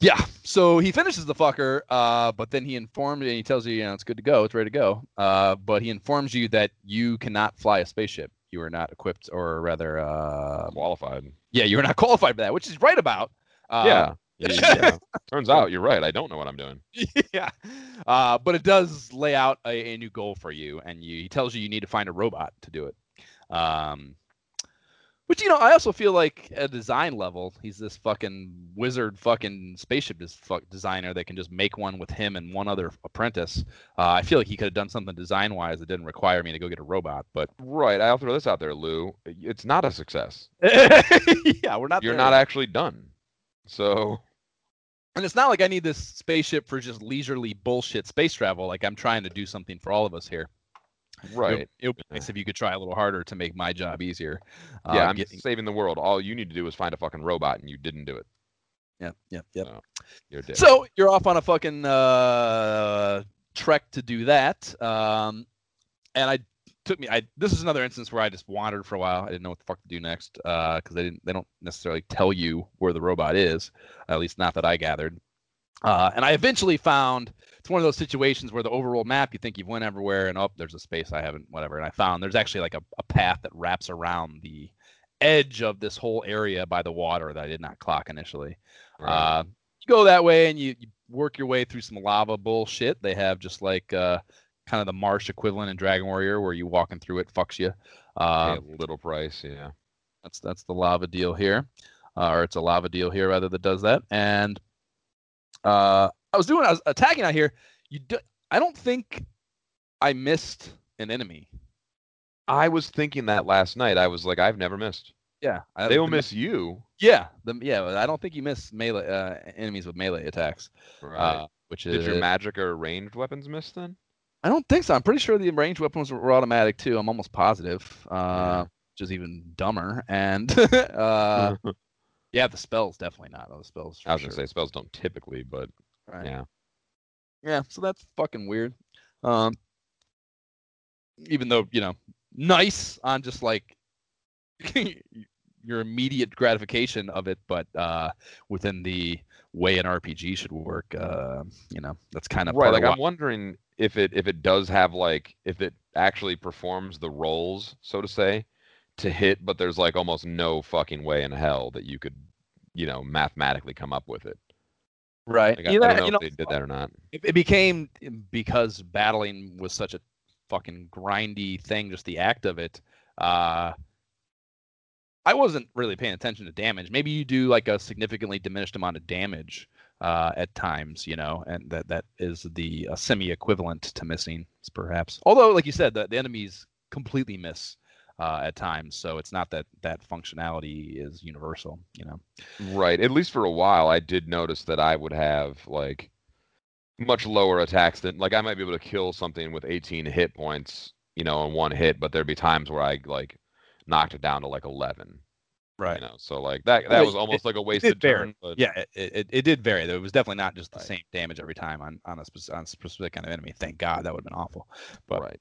Yeah. 0.02 0.20
So 0.42 0.80
he 0.80 0.90
finishes 0.90 1.24
the 1.24 1.34
fucker, 1.34 1.80
uh, 1.88 2.32
but 2.32 2.50
then 2.50 2.64
he 2.64 2.74
informs 2.76 3.22
and 3.22 3.30
he 3.30 3.42
tells 3.42 3.64
you, 3.64 3.74
you 3.74 3.84
know, 3.84 3.94
it's 3.94 4.04
good 4.04 4.16
to 4.16 4.22
go, 4.22 4.44
it's 4.44 4.52
ready 4.52 4.68
to 4.68 4.76
go. 4.76 5.02
Uh, 5.16 5.54
but 5.54 5.80
he 5.80 5.90
informs 5.90 6.34
you 6.34 6.48
that 6.48 6.72
you 6.84 7.16
cannot 7.18 7.56
fly 7.56 7.78
a 7.78 7.86
spaceship. 7.86 8.30
You 8.50 8.60
are 8.62 8.70
not 8.70 8.92
equipped, 8.92 9.30
or 9.32 9.62
rather, 9.62 9.98
uh, 9.98 10.68
qualified. 10.72 11.24
yeah, 11.52 11.64
you 11.64 11.78
are 11.78 11.82
not 11.82 11.96
qualified 12.04 12.34
for 12.34 12.42
that, 12.42 12.52
which 12.52 12.66
is 12.66 12.80
right 12.82 12.98
about. 12.98 13.30
Uh, 13.70 13.84
yeah. 13.86 14.14
Yeah. 14.38 14.98
Turns 15.30 15.48
out 15.48 15.70
you're 15.70 15.80
right. 15.80 16.02
I 16.02 16.10
don't 16.10 16.28
know 16.28 16.36
what 16.36 16.48
I'm 16.48 16.56
doing. 16.56 16.80
yeah. 17.32 17.50
Uh, 18.04 18.38
but 18.38 18.56
it 18.56 18.64
does 18.64 19.12
lay 19.12 19.36
out 19.36 19.58
a, 19.64 19.94
a 19.94 19.96
new 19.96 20.10
goal 20.10 20.34
for 20.34 20.50
you, 20.50 20.80
and 20.84 21.02
you, 21.02 21.22
he 21.22 21.28
tells 21.28 21.54
you 21.54 21.62
you 21.62 21.68
need 21.68 21.80
to 21.80 21.86
find 21.86 22.08
a 22.08 22.12
robot 22.12 22.52
to 22.62 22.70
do 22.72 22.86
it. 22.86 22.96
Um, 23.54 24.16
which 25.32 25.40
you 25.40 25.48
know, 25.48 25.56
I 25.56 25.72
also 25.72 25.92
feel 25.92 26.12
like 26.12 26.50
at 26.54 26.64
a 26.64 26.68
design 26.68 27.16
level, 27.16 27.54
he's 27.62 27.78
this 27.78 27.96
fucking 27.96 28.52
wizard, 28.76 29.18
fucking 29.18 29.76
spaceship 29.78 30.18
des- 30.18 30.28
fuck 30.28 30.62
designer 30.68 31.14
that 31.14 31.24
can 31.24 31.36
just 31.36 31.50
make 31.50 31.78
one 31.78 31.98
with 31.98 32.10
him 32.10 32.36
and 32.36 32.52
one 32.52 32.68
other 32.68 32.90
apprentice. 33.02 33.64
Uh, 33.96 34.10
I 34.10 34.20
feel 34.20 34.36
like 34.36 34.46
he 34.46 34.59
could 34.59 34.66
have 34.66 34.74
done 34.74 34.90
something 34.90 35.14
design 35.14 35.54
wise 35.54 35.80
that 35.80 35.88
didn't 35.88 36.04
require 36.04 36.42
me 36.42 36.52
to 36.52 36.59
go 36.59 36.68
get 36.68 36.80
a 36.80 36.82
robot. 36.82 37.24
But 37.32 37.48
Right. 37.59 37.98
I'll 37.98 38.18
throw 38.18 38.34
this 38.34 38.46
out 38.46 38.60
there, 38.60 38.74
Lou. 38.74 39.14
It's 39.24 39.64
not 39.64 39.86
a 39.86 39.90
success. 39.90 40.50
yeah, 40.62 41.78
we're 41.78 41.88
not. 41.88 42.02
You're 42.02 42.12
there 42.12 42.18
not 42.18 42.34
actually 42.34 42.66
done. 42.66 43.02
So 43.64 44.20
And 45.16 45.24
it's 45.24 45.34
not 45.34 45.48
like 45.48 45.62
I 45.62 45.66
need 45.66 45.82
this 45.82 45.96
spaceship 45.96 46.66
for 46.68 46.78
just 46.78 47.00
leisurely 47.00 47.54
bullshit 47.54 48.06
space 48.06 48.34
travel. 48.34 48.66
Like 48.66 48.84
I'm 48.84 48.96
trying 48.96 49.22
to 49.22 49.30
do 49.30 49.46
something 49.46 49.78
for 49.78 49.92
all 49.92 50.04
of 50.04 50.12
us 50.12 50.28
here. 50.28 50.50
It 51.24 51.31
would- 51.31 51.36
right. 51.39 51.69
It 51.78 51.89
would 51.89 51.97
be 51.97 52.03
nice 52.11 52.28
if 52.28 52.36
you 52.36 52.44
could 52.44 52.57
try 52.57 52.73
a 52.73 52.78
little 52.78 52.94
harder 52.94 53.23
to 53.24 53.35
make 53.35 53.55
my 53.57 53.73
job 53.73 54.03
easier. 54.03 54.40
Uh, 54.85 54.93
yeah, 54.94 55.09
I'm 55.09 55.16
getting- 55.16 55.39
saving 55.40 55.65
the 55.65 55.73
world. 55.73 55.99
All 55.99 56.20
you 56.20 56.35
need 56.35 56.49
to 56.51 56.55
do 56.55 56.66
is 56.66 56.74
find 56.74 56.93
a 56.94 56.97
fucking 56.97 57.23
robot, 57.23 57.61
and 57.61 57.69
you 57.70 57.77
didn't 57.77 58.05
do 58.05 58.16
it. 58.16 58.27
Yep. 59.01 59.16
Yep. 59.31 59.47
Yep. 59.55 59.66
No. 59.66 59.81
You're 60.31 60.40
a 60.40 60.43
dick. 60.44 60.57
So 60.57 60.86
you're 60.97 61.09
off 61.09 61.27
on 61.27 61.36
a 61.36 61.40
fucking 61.43 61.85
uh, 61.85 63.23
trek 63.55 63.90
to 63.93 64.03
do 64.03 64.27
that. 64.27 64.74
Um, 64.82 65.47
and 66.15 66.31
I 66.31 66.39
took 66.85 67.01
me. 67.01 67.09
I 67.09 67.23
this 67.36 67.53
is 67.53 67.62
another 67.62 67.82
instance 67.85 68.12
where 68.12 68.23
I 68.23 68.28
just 68.28 68.49
wandered 68.49 68.85
for 68.86 68.94
a 68.94 68.99
while. 68.99 69.23
I 69.24 69.28
didn't 69.28 69.43
know 69.43 69.49
what 69.51 69.59
the 69.59 69.65
fuck 69.65 69.81
to 69.82 69.89
do 69.89 69.99
next 70.01 70.35
because 70.35 70.82
they 70.93 71.03
didn't. 71.03 71.24
They 71.24 71.32
don't 71.32 71.47
necessarily 71.61 72.03
tell 72.09 72.32
you 72.32 72.66
where 72.78 72.93
the 72.93 73.01
robot 73.01 73.35
is. 73.36 73.70
At 74.09 74.20
least 74.20 74.39
not 74.39 74.55
that 74.55 74.65
I 74.65 74.77
gathered. 74.77 75.19
Uh, 75.82 76.11
and 76.15 76.24
I 76.24 76.32
eventually 76.32 76.77
found 76.77 77.32
it's 77.62 77.70
one 77.70 77.78
of 77.78 77.84
those 77.84 77.97
situations 77.97 78.51
where 78.51 78.64
the 78.64 78.70
overall 78.70 79.05
map 79.05 79.32
you 79.32 79.39
think 79.39 79.56
you've 79.56 79.68
went 79.68 79.84
everywhere 79.84 80.26
and 80.26 80.36
oh 80.36 80.51
there's 80.56 80.74
a 80.74 80.80
space 80.80 81.12
I 81.12 81.22
haven't 81.22 81.47
whatever 81.48 81.76
and 81.76 81.86
I 81.86 81.90
found 81.90 82.20
there's 82.20 82.34
actually 82.34 82.62
like 82.62 82.74
a, 82.74 82.82
a 82.98 83.05
path 83.05 83.39
that 83.43 83.55
wraps 83.55 83.89
around 83.89 84.40
the 84.43 84.68
edge 85.20 85.62
of 85.62 85.78
this 85.78 85.97
whole 85.97 86.24
area 86.26 86.66
by 86.66 86.82
the 86.82 86.90
water 86.90 87.32
that 87.32 87.44
I 87.44 87.47
did 87.47 87.60
not 87.60 87.78
clock 87.78 88.10
initially. 88.10 88.59
Right. 88.98 89.12
Uh, 89.12 89.44
you 89.44 89.86
go 89.86 90.02
that 90.05 90.24
way 90.24 90.51
and 90.51 90.59
you, 90.59 90.74
you 90.76 90.89
work 91.09 91.39
your 91.39 91.47
way 91.47 91.64
through 91.64 91.82
some 91.82 91.98
lava 91.98 92.36
bullshit. 92.36 93.01
They 93.01 93.14
have 93.14 93.39
just 93.39 93.62
like 93.62 93.93
uh, 93.93 94.18
kind 94.66 94.80
of 94.80 94.86
the 94.86 94.93
marsh 94.93 95.30
equivalent 95.30 95.70
in 95.70 95.76
Dragon 95.76 96.06
Warrior 96.06 96.40
where 96.40 96.52
you 96.52 96.66
walking 96.66 96.98
through 96.98 97.20
it 97.20 97.32
fucks 97.32 97.60
you. 97.60 97.72
Uh, 98.16 98.59
little 98.78 98.98
price, 98.98 99.43
yeah. 99.44 99.70
that's 100.24 100.40
that's 100.40 100.64
the 100.64 100.74
lava 100.74 101.06
deal 101.06 101.32
here, 101.32 101.66
uh, 102.16 102.30
or 102.30 102.43
it's 102.43 102.56
a 102.56 102.60
lava 102.60 102.89
deal 102.89 103.10
here 103.10 103.28
rather 103.28 103.48
that 103.48 103.62
does 103.62 103.82
that. 103.82 104.02
And 104.10 104.60
uh, 105.64 106.10
I 106.32 106.36
was 106.36 106.46
doing 106.46 106.64
I 106.64 106.70
was 106.70 106.80
attacking 106.86 107.24
out 107.24 107.34
here. 107.34 107.52
You 107.90 107.98
do, 108.00 108.18
I 108.50 108.59
don't 108.59 108.76
think 108.76 109.24
I 110.00 110.12
missed 110.12 110.72
an 110.98 111.10
enemy. 111.10 111.48
I 112.48 112.68
was 112.68 112.90
thinking 112.90 113.26
that 113.26 113.46
last 113.46 113.76
night. 113.76 113.98
I 113.98 114.09
was 114.09 114.24
like, 114.26 114.38
I've 114.38 114.59
never 114.59 114.76
missed. 114.76 115.12
Yeah, 115.40 115.60
I, 115.76 115.88
They 115.88 115.98
will 115.98 116.06
the- 116.06 116.16
miss 116.16 116.32
you. 116.32 116.82
Yeah, 117.00 117.26
the, 117.44 117.54
yeah. 117.62 117.84
I 117.84 118.06
don't 118.06 118.20
think 118.20 118.34
you 118.34 118.42
miss 118.42 118.72
melee 118.72 119.06
uh, 119.06 119.34
enemies 119.56 119.86
with 119.86 119.96
melee 119.96 120.26
attacks. 120.26 120.70
Right. 121.02 121.18
Uh, 121.18 121.46
which 121.68 121.84
Did 121.84 121.96
is 121.96 122.06
your 122.06 122.16
magic 122.16 122.59
or 122.59 122.76
ranged 122.76 123.14
weapons 123.14 123.48
miss 123.48 123.72
then? 123.72 123.96
I 124.44 124.48
don't 124.48 124.66
think 124.68 124.84
so. 124.84 124.94
I'm 124.94 125.02
pretty 125.02 125.20
sure 125.20 125.38
the 125.38 125.50
ranged 125.50 125.80
weapons 125.80 126.12
were 126.12 126.32
automatic 126.32 126.76
too. 126.76 126.98
I'm 126.98 127.09
almost 127.09 127.32
positive. 127.32 128.06
Uh, 128.10 128.14
Yeah. 128.14 128.60
which 128.62 129.00
is 129.00 129.12
even 129.12 129.44
dumber. 129.56 130.04
And 130.09 130.50
uh, 130.72 131.56
yeah, 132.32 132.46
the 132.46 132.56
spells 132.56 132.96
definitely 132.96 133.30
not. 133.30 133.48
The 133.48 133.64
spells. 133.64 134.00
I 134.06 134.12
was 134.12 134.22
gonna 134.22 134.34
say 134.34 134.46
spells 134.46 134.70
don't 134.70 134.92
typically, 134.92 135.42
but 135.42 135.70
Right. 136.12 136.26
yeah. 136.26 136.44
Yeah, 137.43 137.62
so 137.68 137.80
that's 137.80 138.05
fucking 138.16 138.47
weird. 138.47 138.74
Um, 139.24 139.55
even 141.26 141.48
though 141.48 141.66
you 141.72 141.80
know, 141.80 141.94
nice 142.34 142.98
on 143.02 143.22
just 143.22 143.43
like 143.43 143.76
your 145.64 145.80
immediate 145.80 146.34
gratification 146.34 147.09
of 147.10 147.26
it, 147.26 147.39
but 147.48 147.66
uh, 147.74 148.10
within 148.48 148.82
the 148.82 149.18
way 149.52 149.78
an 149.78 149.86
RPG 149.86 150.39
should 150.39 150.52
work, 150.52 150.94
uh, 150.98 151.43
you 151.70 151.80
know, 151.80 151.97
that's 152.12 152.28
kind 152.28 152.48
of 152.48 152.55
right. 152.55 152.72
Like 152.72 152.84
I'm 152.84 152.98
wondering 152.98 153.56
if 153.78 153.97
it 153.97 154.12
if 154.14 154.28
it 154.28 154.43
does 154.43 154.68
have 154.68 154.94
like 154.94 155.34
if 155.44 155.60
it 155.60 155.74
actually 155.97 156.36
performs 156.36 156.98
the 156.98 157.10
roles, 157.10 157.74
so 157.80 158.01
to 158.01 158.09
say, 158.09 158.44
to 158.98 159.10
hit, 159.10 159.44
but 159.44 159.59
there's 159.59 159.78
like 159.78 159.97
almost 159.97 160.26
no 160.26 160.62
fucking 160.62 161.02
way 161.02 161.24
in 161.24 161.32
hell 161.32 161.70
that 161.72 161.84
you 161.84 161.98
could 161.98 162.14
you 162.74 162.86
know, 162.86 163.02
mathematically 163.02 163.74
come 163.74 163.93
up 163.93 164.05
with 164.06 164.26
it. 164.26 164.39
Right. 165.27 165.57
Like, 165.57 165.66
I, 165.66 165.70
You 165.70 165.82
I 165.82 165.89
don't 165.89 165.97
know 165.97 166.03
you 166.03 166.09
if 166.09 166.12
know, 166.12 166.19
they 166.20 166.31
did 166.31 166.49
that 166.49 166.62
or 166.62 166.66
not. 166.66 166.90
it, 167.12 167.20
it 167.24 167.32
became 167.32 167.89
because 168.31 168.82
battling 168.82 169.57
was 169.57 169.73
such 169.73 169.94
a 169.94 170.01
fucking 170.49 170.89
grindy 170.90 171.61
thing, 171.61 171.90
just 171.90 172.05
the 172.05 172.19
act 172.19 172.44
of 172.44 172.59
it. 172.59 172.81
Uh, 173.19 173.73
I 175.24 175.35
wasn't 175.35 175.69
really 175.74 175.94
paying 175.97 176.15
attention 176.15 176.47
to 176.47 176.53
damage. 176.53 176.90
Maybe 176.90 177.11
you 177.11 177.24
do 177.24 177.47
like 177.47 177.69
a 177.69 177.78
significantly 177.78 178.39
diminished 178.39 178.74
amount 178.74 178.97
of 178.97 179.07
damage 179.07 179.69
uh, 180.01 180.32
at 180.36 180.53
times, 180.57 181.07
you 181.07 181.15
know, 181.15 181.44
and 181.47 181.70
that 181.70 181.86
that 181.89 182.05
is 182.19 182.44
the 182.55 182.89
uh, 182.90 182.97
semi-equivalent 182.97 183.82
to 183.82 184.05
missing, 184.05 184.44
perhaps. 184.74 185.20
Although, 185.24 185.53
like 185.53 185.65
you 185.66 185.73
said, 185.73 185.94
the, 185.94 186.09
the 186.09 186.19
enemies 186.19 186.66
completely 186.90 187.36
miss 187.36 187.77
uh, 188.23 188.40
at 188.44 188.55
times, 188.57 188.94
so 188.97 189.19
it's 189.19 189.32
not 189.32 189.51
that 189.51 189.66
that 189.82 190.01
functionality 190.09 191.05
is 191.05 191.23
universal, 191.23 191.78
you 191.99 192.05
know. 192.05 192.20
Right. 192.78 193.01
At 193.01 193.11
least 193.11 193.32
for 193.32 193.44
a 193.44 193.51
while, 193.51 193.89
I 193.89 193.99
did 194.01 194.28
notice 194.28 194.62
that 194.65 194.78
I 194.81 194.94
would 194.97 195.12
have 195.12 195.59
like 195.66 196.11
much 196.99 197.27
lower 197.27 197.61
attacks 197.61 198.01
than 198.01 198.19
like 198.19 198.32
I 198.35 198.40
might 198.40 198.57
be 198.57 198.62
able 198.62 198.78
to 198.78 198.78
kill 198.90 199.12
something 199.12 199.51
with 199.53 199.65
18 199.65 200.07
hit 200.07 200.35
points, 200.35 200.93
you 201.16 201.24
know, 201.24 201.47
in 201.47 201.53
one 201.53 201.73
hit, 201.73 201.99
but 201.99 202.12
there'd 202.12 202.27
be 202.27 202.35
times 202.36 202.70
where 202.70 202.82
I 202.82 202.99
like 203.07 203.36
knocked 203.86 204.15
it 204.15 204.20
down 204.20 204.43
to 204.43 204.49
like 204.49 204.65
11. 204.65 205.19
Right. 205.78 206.01
You 206.01 206.07
know, 206.07 206.15
so 206.19 206.40
like 206.40 206.62
that 206.65 206.89
that 206.90 207.05
was 207.05 207.15
it- 207.15 207.19
almost 207.19 207.44
like 207.44 207.57
a 207.57 207.62
wasted 207.62 208.01
turn. 208.01 208.35
But 208.40 208.57
Yeah, 208.59 208.70
it, 208.77 208.89
it, 208.94 209.27
it 209.31 209.43
did 209.43 209.65
vary 209.65 209.86
though. 209.86 209.97
It 209.97 210.03
was 210.03 210.12
definitely 210.12 210.43
not 210.43 210.55
just 210.55 210.70
the 210.70 210.78
Right. 210.78 210.86
same 210.86 211.03
damage 211.12 211.40
every 211.40 211.55
time 211.57 211.81
on 211.82 211.99
on 212.05 212.20
a, 212.20 212.24
spec- 212.24 212.55
on 212.57 212.62
a 212.62 212.66
specific 212.66 213.15
kind 213.15 213.27
of 213.27 213.32
enemy. 213.32 213.53
Thank 213.59 213.78
God, 213.78 214.05
that 214.05 214.12
would 214.15 214.20
have 214.23 214.31
been 214.31 214.39
awful. 214.44 214.69
But 215.09 215.23
right. 215.23 215.40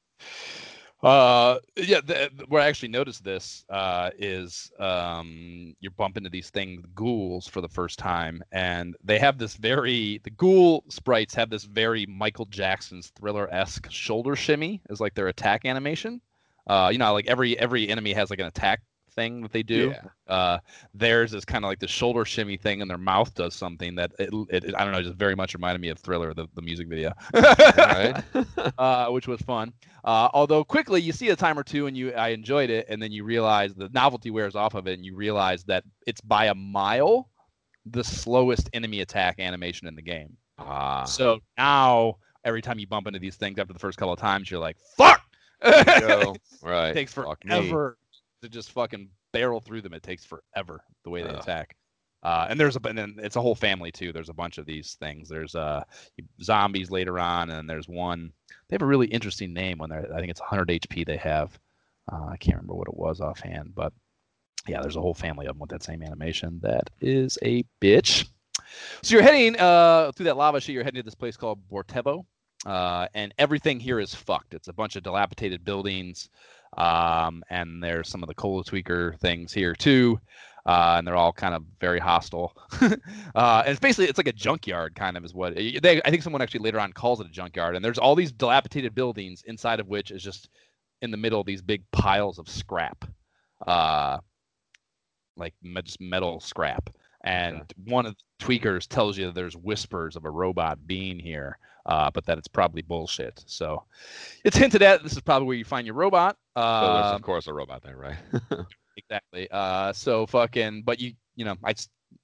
Uh, 1.03 1.57
yeah, 1.78 1.99
the, 2.02 2.30
where 2.48 2.61
I 2.61 2.68
actually 2.68 2.90
noticed 2.90 3.23
this 3.23 3.65
uh, 3.69 4.11
is 4.19 4.72
um, 4.80 5.76
you 5.80 5.90
bump 5.90 6.18
into 6.18 6.30
these 6.30 6.52
things, 6.52 6.84
ghouls, 6.94 7.48
for 7.48 7.60
the 7.61 7.69
first 7.69 7.98
time, 7.98 8.44
and 8.52 8.95
they 9.03 9.18
have 9.18 9.40
this 9.40 9.56
very 9.56 10.19
the 10.23 10.30
ghoul 10.30 10.84
sprites 10.90 11.34
have 11.34 11.49
this 11.49 11.64
very 11.64 12.06
Michael 12.06 12.45
Jackson's 12.45 13.11
Thriller 13.19 13.52
esque 13.52 13.90
shoulder 13.90 14.36
shimmy 14.36 14.82
as 14.90 14.99
like 14.99 15.15
their 15.15 15.28
attack 15.28 15.65
animation. 15.65 16.22
Uh, 16.68 16.90
you 16.91 16.99
know, 16.99 17.14
like 17.14 17.28
every 17.28 17.57
every 17.57 17.90
enemy 17.90 18.14
has 18.14 18.30
like 18.30 18.40
an 18.40 18.45
attack 18.45 18.82
thing 19.15 19.41
that 19.41 19.51
they 19.51 19.63
do 19.63 19.93
Yeah. 19.93 20.33
uh, 20.33 20.59
theirs 20.93 21.33
is 21.33 21.45
kind 21.45 21.63
of 21.65 21.69
like 21.69 21.79
the 21.79 21.88
shoulder 21.88 22.25
shimmy 22.25 22.57
thing, 22.57 22.81
and 22.81 22.89
their 22.89 22.97
mouth 22.97 23.33
does 23.35 23.55
something 23.55 23.95
that 23.95 24.11
it, 24.19 24.29
it, 24.49 24.75
I 24.75 24.83
don't 24.83 24.93
know, 24.93 25.01
just 25.01 25.15
very 25.15 25.35
much 25.35 25.53
reminded 25.53 25.81
me 25.81 25.89
of 25.89 25.99
Thriller, 25.99 26.33
the, 26.33 26.47
the 26.55 26.61
music 26.61 26.88
video, 26.88 27.11
right. 27.33 28.23
uh, 28.77 29.07
which 29.07 29.27
was 29.27 29.41
fun. 29.41 29.73
Uh, 30.03 30.29
although 30.33 30.63
quickly 30.63 31.01
you 31.01 31.11
see 31.11 31.29
a 31.29 31.35
time 31.35 31.57
or 31.59 31.63
two 31.63 31.88
and 31.88 31.95
you 31.95 32.11
I 32.13 32.29
enjoyed 32.29 32.69
it, 32.69 32.88
and 32.89 33.01
then 33.01 33.11
you 33.11 33.23
realize 33.23 33.73
the 33.73 33.89
novelty 33.89 34.31
wears 34.31 34.55
off 34.55 34.73
of 34.75 34.88
it, 34.88 34.93
and 34.93 35.05
you 35.05 35.15
realize 35.15 35.63
that 35.65 35.83
it's 36.07 36.21
by 36.21 36.45
a 36.45 36.55
mile 36.55 37.29
the 37.85 38.03
slowest 38.03 38.69
enemy 38.73 39.01
attack 39.01 39.39
animation 39.39 39.88
in 39.88 39.95
the 39.95 40.01
game. 40.01 40.38
ah. 40.59 41.03
So 41.03 41.39
now 41.57 42.17
every 42.45 42.61
time 42.61 42.79
you 42.79 42.88
bump 42.88 43.07
into 43.07 43.19
these 43.19 43.35
things 43.35 43.57
after 43.59 43.73
the 43.73 43.79
first 43.79 43.97
couple 43.97 44.13
of 44.13 44.19
times, 44.19 44.49
you're 44.49 44.59
like, 44.59 44.77
"Fuck!" 44.97 45.21
right. 45.63 46.89
it 46.89 46.93
takes 46.93 47.13
forever 47.13 47.97
to 48.41 48.49
just 48.49 48.72
fucking 48.72 49.09
barrel 49.34 49.59
through 49.59 49.81
them. 49.81 49.93
It 49.93 50.03
takes 50.03 50.26
forever 50.26 50.84
the 51.03 51.09
way 51.09 51.23
they 51.23 51.30
Ugh. 51.30 51.39
attack. 51.39 51.76
Uh, 52.23 52.45
and 52.49 52.59
there's 52.59 52.76
a 52.76 52.88
and 52.88 52.97
then 52.97 53.15
it's 53.18 53.35
a 53.35 53.41
whole 53.41 53.55
family 53.55 53.91
too. 53.91 54.13
There's 54.13 54.30
a 54.30 54.34
bunch 54.34 54.59
of 54.59 54.65
these 54.68 54.95
things. 54.99 55.27
There's 55.27 55.55
uh 55.55 55.84
zombies 56.43 56.91
later 56.91 57.18
on, 57.18 57.49
and 57.49 57.68
there's 57.68 57.88
one. 57.88 58.31
They 58.69 58.76
have 58.76 58.84
a 58.84 58.85
really 58.88 59.07
interesting 59.07 59.53
name 59.53 59.80
when 59.80 59.89
they're. 59.89 60.13
I 60.13 60.19
think 60.19 60.30
it's 60.30 60.39
100 60.39 60.68
HP. 60.68 61.05
They 61.05 61.18
have. 61.18 61.57
Uh, 62.11 62.27
I 62.27 62.38
can't 62.38 62.57
remember 62.57 62.76
what 62.76 62.88
it 62.88 62.97
was 62.97 63.22
offhand, 63.22 63.73
but 63.76 63.93
yeah, 64.68 64.81
there's 64.81 64.95
a 64.95 65.01
whole 65.01 65.13
family 65.13 65.45
of 65.47 65.55
them 65.55 65.59
with 65.59 65.69
that 65.72 65.84
same 65.84 66.03
animation. 66.03 66.59
That 66.61 66.89
is 66.99 67.38
a 67.41 67.63
bitch. 67.81 68.27
So 69.01 69.15
you're 69.15 69.23
heading 69.23 69.57
uh, 69.57 70.11
through 70.11 70.26
that 70.26 70.38
lava 70.38 70.61
sheet. 70.61 70.73
You're 70.73 70.84
heading 70.84 71.01
to 71.01 71.05
this 71.05 71.15
place 71.15 71.35
called 71.38 71.59
Bortevo, 71.69 72.26
uh, 72.65 73.07
and 73.13 73.34
everything 73.38 73.80
here 73.80 73.99
is 73.99 74.13
fucked. 74.13 74.53
It's 74.53 74.68
a 74.68 74.73
bunch 74.73 74.95
of 74.95 75.03
dilapidated 75.03 75.65
buildings, 75.65 76.30
um, 76.77 77.43
and 77.49 77.84
there's 77.84 78.10
some 78.10 78.23
of 78.23 78.27
the 78.27 78.35
cola 78.35 78.64
tweaker 78.64 79.18
things 79.19 79.52
here 79.53 79.73
too, 79.73 80.19
uh, 80.65 80.95
and 80.98 81.07
they're 81.07 81.15
all 81.15 81.34
kind 81.34 81.53
of 81.53 81.64
very 81.80 81.99
hostile. 81.99 82.56
uh, 82.81 83.64
and 83.65 83.72
it's 83.72 83.80
basically 83.80 84.06
it's 84.06 84.18
like 84.18 84.27
a 84.27 84.34
junkyard 84.34 84.95
kind 84.95 85.18
of 85.18 85.26
is 85.26 85.34
what 85.34 85.56
they. 85.56 86.02
I 86.06 86.10
think 86.10 86.23
someone 86.23 86.41
actually 86.41 86.61
later 86.61 86.80
on 86.80 86.93
calls 86.93 87.19
it 87.19 87.27
a 87.27 87.31
junkyard, 87.31 87.76
and 87.76 87.84
there's 87.84 87.98
all 87.98 88.15
these 88.15 88.31
dilapidated 88.31 88.95
buildings 88.95 89.43
inside 89.48 89.80
of 89.80 89.88
which 89.88 90.11
is 90.11 90.23
just 90.23 90.49
in 91.02 91.11
the 91.11 91.18
middle 91.18 91.43
these 91.43 91.61
big 91.61 91.84
piles 91.91 92.39
of 92.39 92.48
scrap, 92.48 93.06
uh, 93.68 94.19
like 95.35 95.53
just 95.84 95.99
metal 95.99 96.39
scrap. 96.39 96.89
And 97.23 97.72
one 97.85 98.06
of 98.07 98.15
the 98.15 98.45
tweakers 98.45 98.88
tells 98.88 99.18
you 99.18 99.31
there's 99.31 99.56
whispers 99.56 100.15
of 100.15 100.26
a 100.26 100.31
robot 100.31 100.88
being 100.88 101.19
here, 101.19 101.57
uh, 101.86 102.12
but 102.12 102.26
that 102.26 102.38
it's 102.38 102.48
probably 102.48 102.82
bullshit. 102.82 103.44
So 103.45 103.84
it's 104.44 104.58
hinted 104.58 104.82
at 104.82 105.03
this 105.03 105.14
is 105.14 105.22
probably 105.22 105.48
where 105.48 105.58
you 105.58 105.66
find 105.66 105.86
your 105.86 105.95
robot. 105.95 106.38
So 106.56 106.62
there's 106.62 107.12
Uh, 107.12 107.16
of 107.16 107.22
course 107.22 107.48
a 107.48 107.53
robot 107.53 107.84
there, 107.84 107.98
right? 107.98 108.18
exactly. 108.98 109.48
Uh, 109.52 109.94
so 109.94 110.26
fucking, 110.26 110.84
but 110.84 110.99
you, 110.99 111.14
you 111.36 111.45
know, 111.45 111.56
I 111.64 111.74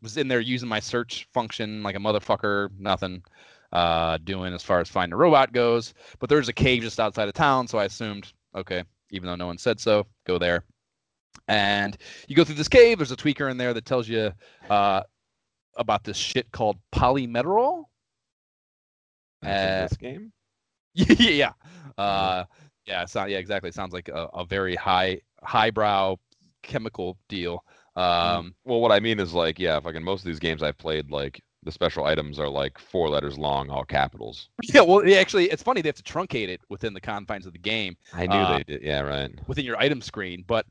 was 0.02 0.18
in 0.18 0.28
there 0.28 0.40
using 0.40 0.70
my 0.70 0.80
search 0.80 1.28
function 1.34 1.82
like 1.84 1.96
a 1.96 2.00
motherfucker, 2.00 2.70
nothing 2.78 3.24
uh, 3.72 4.18
doing 4.24 4.54
as 4.54 4.64
far 4.64 4.80
as 4.80 4.90
finding 4.90 5.14
a 5.14 5.18
robot 5.18 5.54
goes. 5.54 5.94
But 6.20 6.30
there's 6.30 6.50
a 6.50 6.54
cave 6.54 6.84
just 6.84 7.00
outside 7.00 7.28
of 7.28 7.34
town, 7.34 7.68
so 7.68 7.78
I 7.78 7.86
assumed, 7.86 8.32
okay, 8.56 8.84
even 9.12 9.28
though 9.28 9.36
no 9.36 9.48
one 9.48 9.58
said 9.58 9.80
so, 9.80 10.06
go 10.26 10.38
there. 10.38 10.64
And 11.48 11.98
you 12.28 12.36
go 12.36 12.44
through 12.44 12.56
this 12.56 12.68
cave. 12.68 12.98
There's 12.98 13.12
a 13.12 13.16
tweaker 13.18 13.50
in 13.50 13.58
there 13.58 13.74
that 13.74 13.86
tells 13.86 14.08
you 14.08 14.32
uh, 14.70 15.02
about 15.78 16.04
this 16.04 16.18
shit 16.18 16.52
called 16.52 16.78
Polymeteral. 16.94 17.86
Uh, 19.46 19.88
this 19.88 19.98
game. 19.98 20.32
yeah, 20.94 21.52
uh, 21.98 22.44
yeah, 22.86 23.06
not, 23.14 23.30
yeah, 23.30 23.38
exactly. 23.38 23.70
It 23.70 23.76
sounds 23.76 23.94
like 23.94 24.10
a, 24.10 24.30
a 24.34 24.46
very 24.46 24.76
high, 24.76 25.22
highbrow 25.44 26.16
chemical 26.64 27.18
deal. 27.30 27.64
Um, 27.96 28.56
Well, 28.66 28.80
what 28.82 28.92
I 28.92 29.00
mean 29.00 29.20
is 29.20 29.34
like, 29.34 29.60
yeah, 29.60 29.80
fucking 29.80 30.04
most 30.04 30.22
of 30.22 30.26
these 30.26 30.40
games 30.40 30.64
I've 30.64 30.78
played, 30.78 31.12
like 31.12 31.42
the 31.64 31.72
special 31.72 32.06
items 32.06 32.40
are 32.40 32.48
like 32.50 32.78
four 32.80 33.10
letters 33.10 33.38
long, 33.38 33.70
all 33.70 33.84
capitals. 33.84 34.50
Yeah, 34.74 34.82
well, 34.82 35.02
actually, 35.16 35.46
it's 35.52 35.64
funny 35.64 35.82
they 35.82 35.90
have 35.90 35.96
to 35.96 36.04
truncate 36.04 36.48
it 36.50 36.62
within 36.70 36.94
the 36.94 37.02
confines 37.02 37.46
of 37.46 37.54
the 37.54 37.60
game, 37.60 37.96
I 38.14 38.26
knew 38.28 38.36
Uh, 38.36 38.58
they 38.58 38.64
did. 38.64 38.82
Yeah, 38.84 39.02
right. 39.02 39.32
within 39.48 39.66
your 39.66 39.78
item 39.78 40.02
screen, 40.02 40.44
but 40.48 40.66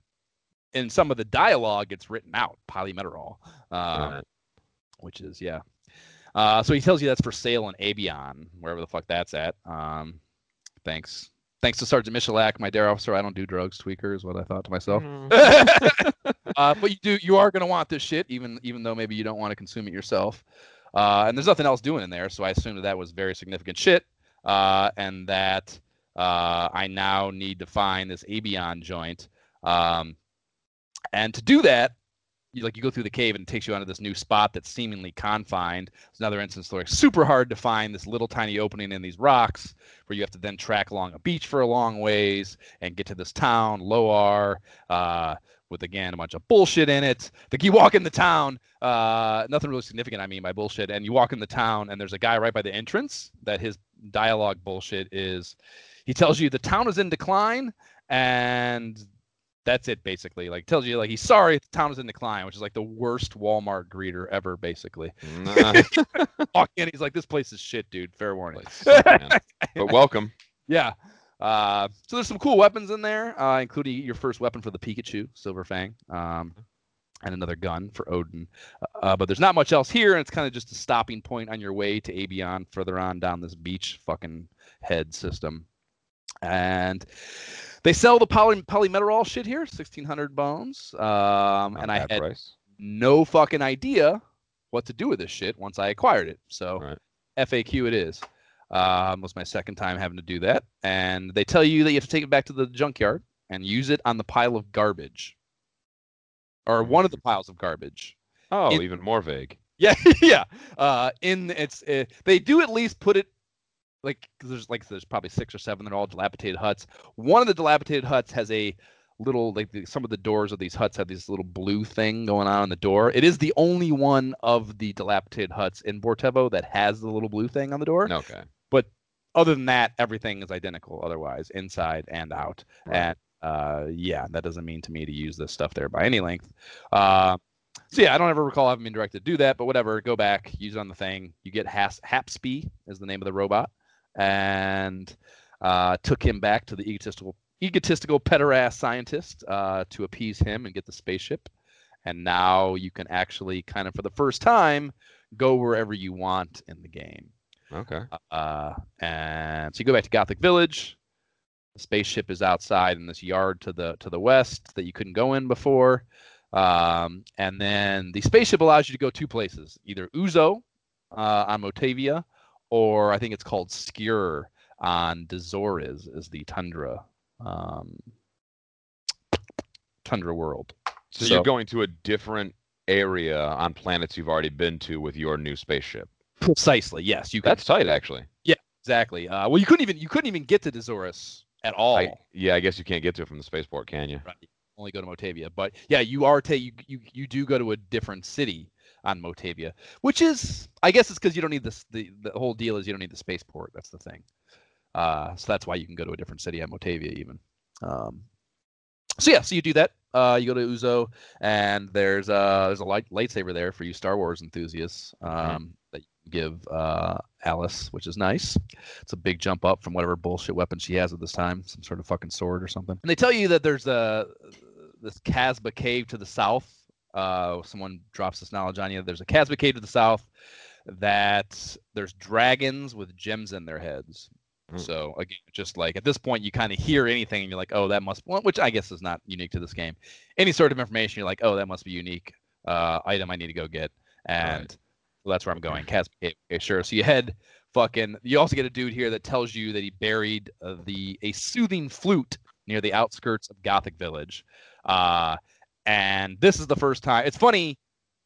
in 0.74 0.90
some 0.90 1.10
of 1.10 1.16
the 1.16 1.24
dialogue, 1.24 1.92
it's 1.92 2.10
written 2.10 2.34
out 2.34 2.58
Polymeteral, 2.68 3.36
um, 3.70 4.12
Right. 4.12 4.24
which 5.00 5.20
is 5.20 5.40
yeah. 5.40 5.60
Uh, 6.36 6.62
so 6.62 6.74
he 6.74 6.80
tells 6.82 7.00
you 7.00 7.08
that's 7.08 7.22
for 7.22 7.32
sale 7.32 7.68
in 7.70 7.74
Abion, 7.80 8.46
wherever 8.60 8.80
the 8.80 8.86
fuck 8.86 9.04
that's 9.08 9.32
at. 9.32 9.54
Um, 9.64 10.20
thanks, 10.84 11.30
thanks 11.62 11.78
to 11.78 11.86
Sergeant 11.86 12.14
Michalak, 12.14 12.60
my 12.60 12.68
dare 12.68 12.90
officer. 12.90 13.14
I 13.14 13.22
don't 13.22 13.34
do 13.34 13.46
drugs, 13.46 13.78
tweaker 13.78 14.14
is 14.14 14.22
what 14.22 14.36
I 14.36 14.42
thought 14.42 14.64
to 14.64 14.70
myself. 14.70 15.02
uh, 16.56 16.74
but 16.78 16.90
you 16.90 16.96
do, 17.02 17.18
you 17.22 17.38
are 17.38 17.50
gonna 17.50 17.66
want 17.66 17.88
this 17.88 18.02
shit, 18.02 18.26
even 18.28 18.60
even 18.62 18.82
though 18.82 18.94
maybe 18.94 19.14
you 19.14 19.24
don't 19.24 19.38
want 19.38 19.50
to 19.50 19.56
consume 19.56 19.88
it 19.88 19.94
yourself. 19.94 20.44
Uh, 20.94 21.24
and 21.26 21.36
there's 21.36 21.46
nothing 21.46 21.66
else 21.66 21.80
doing 21.80 22.04
in 22.04 22.10
there, 22.10 22.28
so 22.28 22.44
I 22.44 22.50
assume 22.50 22.76
that, 22.76 22.82
that 22.82 22.98
was 22.98 23.12
very 23.12 23.34
significant 23.34 23.78
shit, 23.78 24.04
uh, 24.44 24.90
and 24.98 25.26
that 25.28 25.78
uh, 26.16 26.68
I 26.72 26.86
now 26.86 27.30
need 27.30 27.60
to 27.60 27.66
find 27.66 28.10
this 28.10 28.24
Abion 28.28 28.82
joint. 28.82 29.28
Um, 29.62 30.16
and 31.12 31.32
to 31.32 31.42
do 31.42 31.62
that, 31.62 31.92
you 32.56 32.64
like 32.64 32.76
you 32.76 32.82
go 32.82 32.90
through 32.90 33.02
the 33.02 33.10
cave 33.10 33.34
and 33.34 33.42
it 33.42 33.46
takes 33.46 33.66
you 33.66 33.74
onto 33.74 33.84
this 33.84 34.00
new 34.00 34.14
spot 34.14 34.52
that's 34.52 34.70
seemingly 34.70 35.12
confined. 35.12 35.90
It's 36.08 36.20
another 36.20 36.40
instance 36.40 36.72
where 36.72 36.80
it's 36.80 36.96
super 36.96 37.24
hard 37.24 37.50
to 37.50 37.56
find 37.56 37.94
this 37.94 38.06
little 38.06 38.26
tiny 38.26 38.58
opening 38.58 38.92
in 38.92 39.02
these 39.02 39.18
rocks 39.18 39.74
where 40.06 40.16
you 40.16 40.22
have 40.22 40.30
to 40.30 40.38
then 40.38 40.56
track 40.56 40.90
along 40.90 41.12
a 41.12 41.18
beach 41.18 41.46
for 41.46 41.60
a 41.60 41.66
long 41.66 42.00
ways 42.00 42.56
and 42.80 42.96
get 42.96 43.06
to 43.06 43.14
this 43.14 43.30
town, 43.30 43.80
Loar, 43.80 44.60
uh, 44.88 45.34
with 45.68 45.82
again 45.82 46.14
a 46.14 46.16
bunch 46.16 46.32
of 46.32 46.46
bullshit 46.48 46.88
in 46.88 47.04
it. 47.04 47.30
Like 47.52 47.62
you 47.62 47.72
walk 47.72 47.94
in 47.94 48.02
the 48.02 48.10
town, 48.10 48.58
uh, 48.80 49.46
nothing 49.50 49.68
really 49.68 49.82
significant 49.82 50.22
I 50.22 50.26
mean 50.26 50.42
by 50.42 50.52
bullshit, 50.52 50.90
and 50.90 51.04
you 51.04 51.12
walk 51.12 51.32
in 51.32 51.40
the 51.40 51.46
town 51.46 51.90
and 51.90 52.00
there's 52.00 52.14
a 52.14 52.18
guy 52.18 52.38
right 52.38 52.54
by 52.54 52.62
the 52.62 52.74
entrance 52.74 53.32
that 53.42 53.60
his 53.60 53.76
dialogue 54.10 54.58
bullshit 54.64 55.08
is 55.12 55.56
he 56.04 56.14
tells 56.14 56.38
you 56.38 56.48
the 56.48 56.58
town 56.58 56.86
is 56.88 56.98
in 56.98 57.08
decline 57.08 57.72
and 58.08 59.06
that's 59.66 59.88
it 59.88 60.02
basically. 60.02 60.48
Like 60.48 60.64
tells 60.64 60.86
you 60.86 60.96
like 60.96 61.10
he's 61.10 61.20
sorry 61.20 61.58
the 61.58 61.66
town 61.72 61.92
is 61.92 61.98
in 61.98 62.06
decline 62.06 62.46
which 62.46 62.54
is 62.54 62.62
like 62.62 62.72
the 62.72 62.82
worst 62.82 63.38
walmart 63.38 63.88
greeter 63.88 64.26
ever 64.30 64.56
basically. 64.56 65.12
Nah, 65.40 65.82
walk 66.54 66.70
in 66.76 66.88
he's 66.90 67.02
like 67.02 67.12
this 67.12 67.26
place 67.26 67.52
is 67.52 67.60
shit 67.60 67.90
dude. 67.90 68.14
Fair 68.14 68.34
warning. 68.34 68.62
But 69.74 69.92
welcome. 69.92 70.32
yeah. 70.68 70.94
Uh, 71.38 71.88
so 72.06 72.16
there's 72.16 72.26
some 72.26 72.38
cool 72.38 72.56
weapons 72.56 72.90
in 72.90 73.02
there 73.02 73.38
uh, 73.38 73.60
including 73.60 74.02
your 74.02 74.14
first 74.14 74.40
weapon 74.40 74.62
for 74.62 74.70
the 74.70 74.78
pikachu 74.78 75.28
silver 75.34 75.64
fang 75.64 75.94
um, 76.08 76.54
and 77.24 77.34
another 77.34 77.56
gun 77.56 77.90
for 77.92 78.10
odin. 78.10 78.46
Uh, 79.02 79.14
but 79.14 79.28
there's 79.28 79.40
not 79.40 79.54
much 79.54 79.72
else 79.72 79.90
here 79.90 80.12
and 80.12 80.20
it's 80.20 80.30
kind 80.30 80.46
of 80.46 80.52
just 80.54 80.72
a 80.72 80.74
stopping 80.74 81.20
point 81.20 81.50
on 81.50 81.60
your 81.60 81.74
way 81.74 82.00
to 82.00 82.22
abion 82.22 82.64
further 82.70 82.98
on 82.98 83.18
down 83.20 83.40
this 83.40 83.54
beach 83.54 84.00
fucking 84.06 84.48
head 84.80 85.12
system 85.12 85.66
and 86.42 87.04
they 87.82 87.92
sell 87.92 88.18
the 88.18 88.26
poly 88.26 88.62
Polymeteral 88.62 89.26
shit 89.26 89.46
here 89.46 89.60
1600 89.60 90.34
bones 90.34 90.94
um, 90.98 91.76
and 91.76 91.90
i 91.92 91.98
had 91.98 92.08
price. 92.18 92.56
no 92.78 93.24
fucking 93.24 93.62
idea 93.62 94.20
what 94.70 94.84
to 94.86 94.92
do 94.92 95.08
with 95.08 95.18
this 95.20 95.30
shit 95.30 95.56
once 95.58 95.78
I 95.78 95.88
acquired 95.88 96.28
it. 96.28 96.40
So 96.48 96.80
Right. 96.80 96.98
FAQ 97.38 97.86
it 97.86 97.94
is. 97.94 98.20
Um, 98.70 99.20
was 99.20 99.36
my 99.36 99.44
second 99.44 99.76
time 99.76 99.96
having 99.96 100.16
to 100.16 100.22
do 100.24 100.40
that, 100.40 100.64
and 100.82 101.32
they 101.32 101.44
tell 101.44 101.62
you 101.62 101.84
that 101.84 101.92
you 101.92 101.96
have 101.96 102.04
to 102.04 102.10
take 102.10 102.24
it 102.24 102.30
back 102.30 102.46
to 102.46 102.52
the 102.52 102.66
junkyard 102.66 103.22
and 103.48 103.64
use 103.64 103.90
it 103.90 104.00
on 104.04 104.16
the 104.16 104.24
pile 104.24 104.56
of 104.56 104.72
garbage, 104.72 105.36
or 106.66 106.82
one 106.82 107.04
of 107.04 107.12
the 107.12 107.18
piles 107.18 107.48
of 107.48 107.56
garbage. 107.56 108.16
Oh, 108.50 108.74
It- 108.74 108.82
even 108.82 109.00
more 109.00 109.22
vague. 109.22 109.56
Yeah, 109.78 109.94
yeah. 110.22 110.44
Uh, 110.78 111.10
in 111.20 111.50
it's 111.50 111.82
uh, 111.84 112.04
they 112.24 112.38
do 112.38 112.60
at 112.62 112.70
least 112.70 112.98
put 112.98 113.16
it 113.18 113.28
like 114.06 114.28
there's 114.40 114.70
like 114.70 114.88
there's 114.88 115.04
probably 115.04 115.28
six 115.28 115.54
or 115.54 115.58
seven. 115.58 115.84
They're 115.84 115.94
all 115.94 116.06
dilapidated 116.06 116.56
huts. 116.56 116.86
One 117.16 117.42
of 117.42 117.48
the 117.48 117.54
dilapidated 117.54 118.04
huts 118.04 118.32
has 118.32 118.50
a 118.50 118.74
little 119.18 119.52
like 119.52 119.72
the, 119.72 119.84
some 119.84 120.04
of 120.04 120.10
the 120.10 120.16
doors 120.16 120.52
of 120.52 120.58
these 120.58 120.74
huts 120.74 120.96
have 120.96 121.08
this 121.08 121.28
little 121.28 121.44
blue 121.44 121.84
thing 121.84 122.24
going 122.24 122.48
on 122.48 122.62
on 122.62 122.68
the 122.68 122.76
door. 122.76 123.10
It 123.10 123.24
is 123.24 123.38
the 123.38 123.52
only 123.56 123.92
one 123.92 124.34
of 124.42 124.78
the 124.78 124.92
dilapidated 124.94 125.50
huts 125.50 125.82
in 125.82 126.00
Bortevo 126.00 126.50
that 126.50 126.64
has 126.64 127.00
the 127.00 127.10
little 127.10 127.28
blue 127.28 127.48
thing 127.48 127.72
on 127.72 127.80
the 127.80 127.86
door. 127.86 128.10
Okay. 128.10 128.42
But 128.70 128.86
other 129.34 129.54
than 129.54 129.66
that, 129.66 129.92
everything 129.98 130.42
is 130.42 130.50
identical. 130.50 131.02
Otherwise, 131.04 131.50
inside 131.50 132.04
and 132.08 132.32
out. 132.32 132.64
Right. 132.86 132.96
And 132.96 133.16
uh, 133.42 133.86
yeah, 133.90 134.26
that 134.30 134.44
doesn't 134.44 134.64
mean 134.64 134.82
to 134.82 134.92
me 134.92 135.04
to 135.04 135.12
use 135.12 135.36
this 135.36 135.52
stuff 135.52 135.74
there 135.74 135.88
by 135.88 136.04
any 136.04 136.20
length. 136.20 136.50
Uh, 136.92 137.36
so 137.88 138.02
yeah, 138.02 138.14
I 138.14 138.18
don't 138.18 138.30
ever 138.30 138.44
recall 138.44 138.68
having 138.68 138.84
been 138.84 138.92
directed 138.92 139.24
to 139.24 139.30
do 139.30 139.36
that, 139.38 139.56
but 139.56 139.66
whatever. 139.66 140.00
Go 140.00 140.16
back, 140.16 140.52
use 140.58 140.76
it 140.76 140.78
on 140.78 140.88
the 140.88 140.94
thing. 140.94 141.32
You 141.44 141.52
get 141.52 141.66
Has- 141.66 142.00
Hapsby 142.04 142.68
is 142.86 142.98
the 142.98 143.06
name 143.06 143.20
of 143.22 143.26
the 143.26 143.32
robot, 143.32 143.70
and 144.16 145.16
uh, 145.60 145.96
took 146.02 146.22
him 146.22 146.40
back 146.40 146.66
to 146.66 146.76
the 146.76 146.82
egotistical, 146.82 147.36
egotistical 147.62 148.20
pederass 148.20 148.74
scientist 148.74 149.44
uh, 149.48 149.84
to 149.90 150.04
appease 150.04 150.38
him 150.38 150.66
and 150.66 150.74
get 150.74 150.86
the 150.86 150.92
spaceship. 150.92 151.48
And 152.04 152.22
now 152.22 152.74
you 152.76 152.90
can 152.90 153.06
actually 153.10 153.62
kind 153.62 153.88
of, 153.88 153.94
for 153.94 154.02
the 154.02 154.10
first 154.10 154.40
time, 154.42 154.92
go 155.36 155.56
wherever 155.56 155.92
you 155.92 156.12
want 156.12 156.62
in 156.68 156.80
the 156.82 156.88
game. 156.88 157.30
Okay. 157.72 158.02
Uh, 158.30 158.74
and 159.00 159.74
so 159.74 159.80
you 159.80 159.84
go 159.84 159.92
back 159.92 160.04
to 160.04 160.10
Gothic 160.10 160.38
Village. 160.38 160.96
The 161.74 161.80
spaceship 161.80 162.30
is 162.30 162.42
outside 162.42 162.96
in 162.96 163.06
this 163.06 163.22
yard 163.22 163.60
to 163.62 163.72
the 163.72 163.96
to 164.00 164.08
the 164.08 164.20
west 164.20 164.74
that 164.76 164.84
you 164.84 164.92
couldn't 164.92 165.12
go 165.12 165.34
in 165.34 165.48
before. 165.48 166.04
Um, 166.52 167.24
and 167.36 167.60
then 167.60 168.12
the 168.12 168.20
spaceship 168.20 168.60
allows 168.60 168.88
you 168.88 168.92
to 168.94 168.98
go 168.98 169.10
two 169.10 169.26
places, 169.26 169.78
either 169.84 170.08
Uzo 170.14 170.62
uh, 171.14 171.44
on 171.48 171.62
Motavia, 171.62 172.24
or 172.70 173.12
I 173.12 173.18
think 173.18 173.34
it's 173.34 173.44
called 173.44 173.70
Skure 173.70 174.44
on 174.80 175.26
Dezoris, 175.26 176.06
is 176.16 176.28
the 176.28 176.44
tundra 176.44 177.04
um, 177.44 177.98
tundra 180.04 180.34
world. 180.34 180.72
So, 181.10 181.24
So- 181.24 181.34
you're 181.34 181.42
going 181.44 181.66
to 181.66 181.82
a 181.82 181.86
different 181.86 182.54
area 182.88 183.42
on 183.44 183.74
planets 183.74 184.16
you've 184.16 184.28
already 184.28 184.48
been 184.48 184.78
to 184.80 185.00
with 185.00 185.16
your 185.16 185.36
new 185.36 185.56
spaceship. 185.56 186.08
Precisely, 186.40 187.02
yes, 187.02 187.32
you 187.32 187.40
can 187.42 187.50
That's 187.50 187.64
tight, 187.64 187.88
actually. 187.88 188.24
Yeah, 188.44 188.54
exactly. 188.82 189.28
Uh, 189.28 189.48
well, 189.48 189.58
you 189.58 189.66
couldn't 189.66 189.82
even 189.82 189.96
you 189.96 190.08
couldn't 190.08 190.28
even 190.28 190.44
get 190.44 190.62
to 190.62 190.70
Dezoris 190.70 191.42
at 191.64 191.72
all. 191.74 191.96
I, 191.96 192.12
yeah, 192.32 192.54
I 192.54 192.60
guess 192.60 192.78
you 192.78 192.84
can't 192.84 193.02
get 193.02 193.14
to 193.16 193.22
it 193.22 193.28
from 193.28 193.38
the 193.38 193.42
spaceport, 193.42 193.86
can 193.86 194.10
you? 194.10 194.20
Right. 194.24 194.36
Only 194.78 194.92
go 194.92 195.00
to 195.00 195.06
Motavia, 195.06 195.48
but 195.56 195.72
yeah, 195.88 196.00
you 196.00 196.26
are 196.26 196.42
ta- 196.42 196.52
you, 196.52 196.72
you 196.86 197.00
you 197.14 197.26
do 197.26 197.46
go 197.46 197.56
to 197.56 197.72
a 197.72 197.76
different 197.76 198.26
city 198.26 198.70
on 199.04 199.20
Motavia, 199.20 199.72
which 200.00 200.22
is 200.22 200.68
I 200.82 200.90
guess 200.90 201.10
it's 201.10 201.18
because 201.18 201.36
you 201.36 201.42
don't 201.42 201.50
need 201.50 201.64
this. 201.64 201.84
The 201.90 202.10
the 202.22 202.32
whole 202.32 202.54
deal 202.54 202.76
is 202.76 202.86
you 202.86 202.92
don't 202.92 203.00
need 203.00 203.12
the 203.12 203.16
spaceport. 203.16 203.72
That's 203.74 203.90
the 203.90 203.98
thing. 203.98 204.22
Uh, 204.94 205.36
so 205.36 205.52
that's 205.52 205.66
why 205.66 205.74
you 205.74 205.86
can 205.86 205.94
go 205.94 206.04
to 206.04 206.12
a 206.12 206.16
different 206.16 206.40
city 206.40 206.62
at 206.62 206.70
Motavia 206.70 207.12
even. 207.12 207.38
Um, 207.82 208.22
so 209.18 209.30
yeah, 209.30 209.42
so 209.42 209.54
you 209.54 209.62
do 209.62 209.72
that. 209.74 209.92
Uh, 210.14 210.38
you 210.40 210.46
go 210.46 210.54
to 210.54 210.66
Uzo, 210.66 211.08
and 211.40 211.90
there's 211.92 212.30
uh 212.30 212.68
there's 212.68 212.80
a 212.80 212.84
light 212.84 213.06
lightsaber 213.10 213.52
there 213.52 213.72
for 213.72 213.84
you 213.84 213.92
Star 213.92 214.16
Wars 214.16 214.42
enthusiasts. 214.42 215.14
Um, 215.20 215.74
that 215.92 216.02
you 216.24 216.30
give 216.30 216.66
uh 216.68 217.18
Alis, 217.44 217.92
which 217.92 218.06
is 218.06 218.16
nice. 218.16 218.56
It's 219.02 219.12
a 219.12 219.16
big 219.16 219.38
jump 219.38 219.64
up 219.64 219.82
from 219.82 219.92
whatever 219.92 220.16
bullshit 220.16 220.54
weapon 220.54 220.78
she 220.78 220.94
has 220.94 221.12
at 221.12 221.20
this 221.20 221.32
time, 221.32 221.62
some 221.66 221.82
sort 221.82 222.00
of 222.00 222.06
fucking 222.06 222.30
sword 222.30 222.62
or 222.62 222.68
something. 222.68 222.98
And 223.02 223.10
they 223.10 223.14
tell 223.14 223.32
you 223.32 223.48
that 223.48 223.62
there's 223.62 223.86
a 223.86 224.26
this 225.02 225.18
Casba 225.20 225.74
cave 225.74 226.06
to 226.08 226.16
the 226.16 226.26
south. 226.26 226.70
Uh, 227.16 227.62
someone 227.62 228.00
drops 228.12 228.40
this 228.40 228.52
knowledge 228.52 228.78
on 228.78 228.92
you. 228.92 229.02
There's 229.02 229.22
a 229.22 229.26
Casba 229.26 229.58
cave 229.58 229.74
to 229.74 229.80
the 229.80 229.86
south 229.86 230.24
that 230.86 231.76
there's 231.94 232.12
dragons 232.12 232.94
with 232.94 233.16
gems 233.16 233.52
in 233.52 233.64
their 233.64 233.78
heads. 233.78 234.30
Mm. 234.72 234.80
So 234.80 235.14
again, 235.18 235.38
just 235.52 235.76
like 235.76 235.96
at 235.96 236.04
this 236.04 236.18
point, 236.18 236.44
you 236.44 236.50
kind 236.50 236.72
of 236.72 236.78
hear 236.78 237.06
anything 237.06 237.42
and 237.42 237.50
you're 237.50 237.56
like, 237.56 237.72
oh, 237.72 237.88
that 237.88 238.02
must, 238.02 238.22
well, 238.26 238.42
which 238.42 238.58
I 238.58 238.70
guess 238.70 238.92
is 238.92 239.02
not 239.02 239.20
unique 239.26 239.50
to 239.52 239.60
this 239.60 239.72
game. 239.72 239.96
Any 240.36 240.52
sort 240.52 240.72
of 240.72 240.78
information, 240.78 241.20
you're 241.20 241.26
like, 241.26 241.40
oh, 241.42 241.56
that 241.56 241.66
must 241.68 241.84
be 241.84 241.90
unique 241.90 242.32
uh, 242.66 243.00
item 243.06 243.30
I 243.30 243.36
need 243.36 243.46
to 243.46 243.52
go 243.52 243.68
get, 243.68 243.90
and 244.26 244.62
Right. 244.62 244.76
well, 245.24 245.32
that's 245.32 245.46
where 245.46 245.54
I'm 245.54 245.60
going. 245.60 245.84
Casba 245.84 246.08
cave. 246.20 246.34
Okay, 246.50 246.58
sure. 246.58 246.82
So 246.82 246.96
you 246.96 247.04
head 247.04 247.34
fucking. 247.74 248.16
You 248.22 248.38
also 248.38 248.56
get 248.56 248.66
a 248.66 248.70
dude 248.70 248.92
here 248.92 249.10
that 249.10 249.24
tells 249.24 249.54
you 249.54 249.72
that 249.72 249.82
he 249.82 249.90
buried 249.90 250.50
uh, 250.62 250.76
the 250.84 251.18
a 251.22 251.32
soothing 251.32 251.88
flute 251.88 252.38
near 252.66 252.80
the 252.80 252.92
outskirts 252.92 253.48
of 253.48 253.62
Gothic 253.62 253.94
Village, 253.96 254.44
uh, 254.84 255.36
and 255.86 256.36
this 256.40 256.60
is 256.60 256.66
the 256.66 256.76
first 256.76 257.02
time. 257.02 257.26
It's 257.26 257.36
funny 257.36 257.78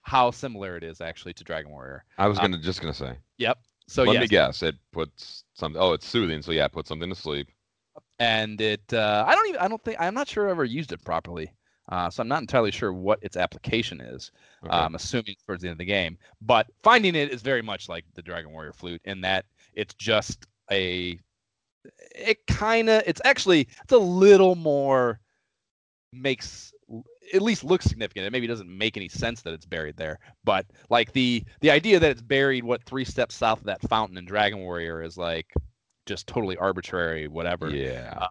how 0.02 0.30
similar 0.30 0.76
it 0.76 0.82
is 0.82 1.00
actually 1.00 1.34
to 1.34 1.44
Dragon 1.44 1.70
Warrior. 1.70 2.04
I 2.18 2.26
was 2.26 2.38
Uh, 2.38 2.42
gonna 2.42 2.58
just 2.58 2.80
gonna 2.80 2.94
say. 2.94 3.16
Yep. 3.38 3.58
So 3.88 4.04
Let 4.04 4.14
yes, 4.14 4.20
me 4.22 4.28
guess. 4.28 4.62
It 4.62 4.76
puts 4.92 5.44
some. 5.54 5.76
Oh, 5.78 5.92
it's 5.92 6.06
soothing. 6.06 6.42
So 6.42 6.52
yeah, 6.52 6.68
put 6.68 6.86
something 6.86 7.08
to 7.08 7.14
sleep. 7.14 7.48
and 8.18 8.60
it 8.60 8.92
uh, 8.92 9.24
I 9.26 9.34
don't 9.34 9.48
even 9.48 9.60
I 9.60 9.68
don't 9.68 9.82
think 9.84 9.96
I'm 10.00 10.14
not 10.14 10.28
sure 10.28 10.48
I 10.48 10.50
ever 10.50 10.64
used 10.64 10.92
it 10.92 11.04
properly. 11.04 11.52
Uh, 11.88 12.08
so 12.08 12.20
I'm 12.22 12.28
not 12.28 12.40
entirely 12.40 12.70
sure 12.70 12.92
what 12.92 13.18
its 13.22 13.36
application 13.36 14.00
is. 14.00 14.30
Okay. 14.64 14.72
I'm 14.76 14.94
assuming 14.94 15.34
towards 15.44 15.62
the 15.62 15.68
end 15.68 15.72
of 15.72 15.78
the 15.78 15.84
game. 15.84 16.18
But 16.40 16.68
finding 16.84 17.16
it 17.16 17.32
is 17.32 17.42
very 17.42 17.62
much 17.62 17.88
like 17.88 18.04
the 18.14 18.22
Dragon 18.22 18.52
Warrior 18.52 18.72
flute 18.72 19.00
in 19.04 19.20
that 19.22 19.44
it's 19.74 19.94
just 19.94 20.46
a 20.70 21.18
it 22.14 22.46
kind 22.46 22.88
of 22.88 23.02
it's 23.06 23.20
actually 23.24 23.62
it's 23.82 23.92
a 23.92 23.98
little 23.98 24.54
more 24.54 25.18
makes 26.12 26.72
at 27.32 27.42
least 27.42 27.64
looks 27.64 27.84
significant. 27.84 28.26
It 28.26 28.32
maybe 28.32 28.46
doesn't 28.46 28.68
make 28.68 28.96
any 28.96 29.08
sense 29.08 29.42
that 29.42 29.54
it's 29.54 29.66
buried 29.66 29.96
there, 29.96 30.18
but 30.44 30.66
like 30.88 31.12
the 31.12 31.44
the 31.60 31.70
idea 31.70 31.98
that 31.98 32.10
it's 32.10 32.22
buried 32.22 32.64
what 32.64 32.82
three 32.84 33.04
steps 33.04 33.34
south 33.34 33.60
of 33.60 33.66
that 33.66 33.82
fountain 33.88 34.16
in 34.16 34.24
Dragon 34.24 34.60
Warrior 34.60 35.02
is 35.02 35.16
like 35.16 35.52
just 36.06 36.26
totally 36.26 36.56
arbitrary, 36.56 37.28
whatever. 37.28 37.70
yeah. 37.70 38.26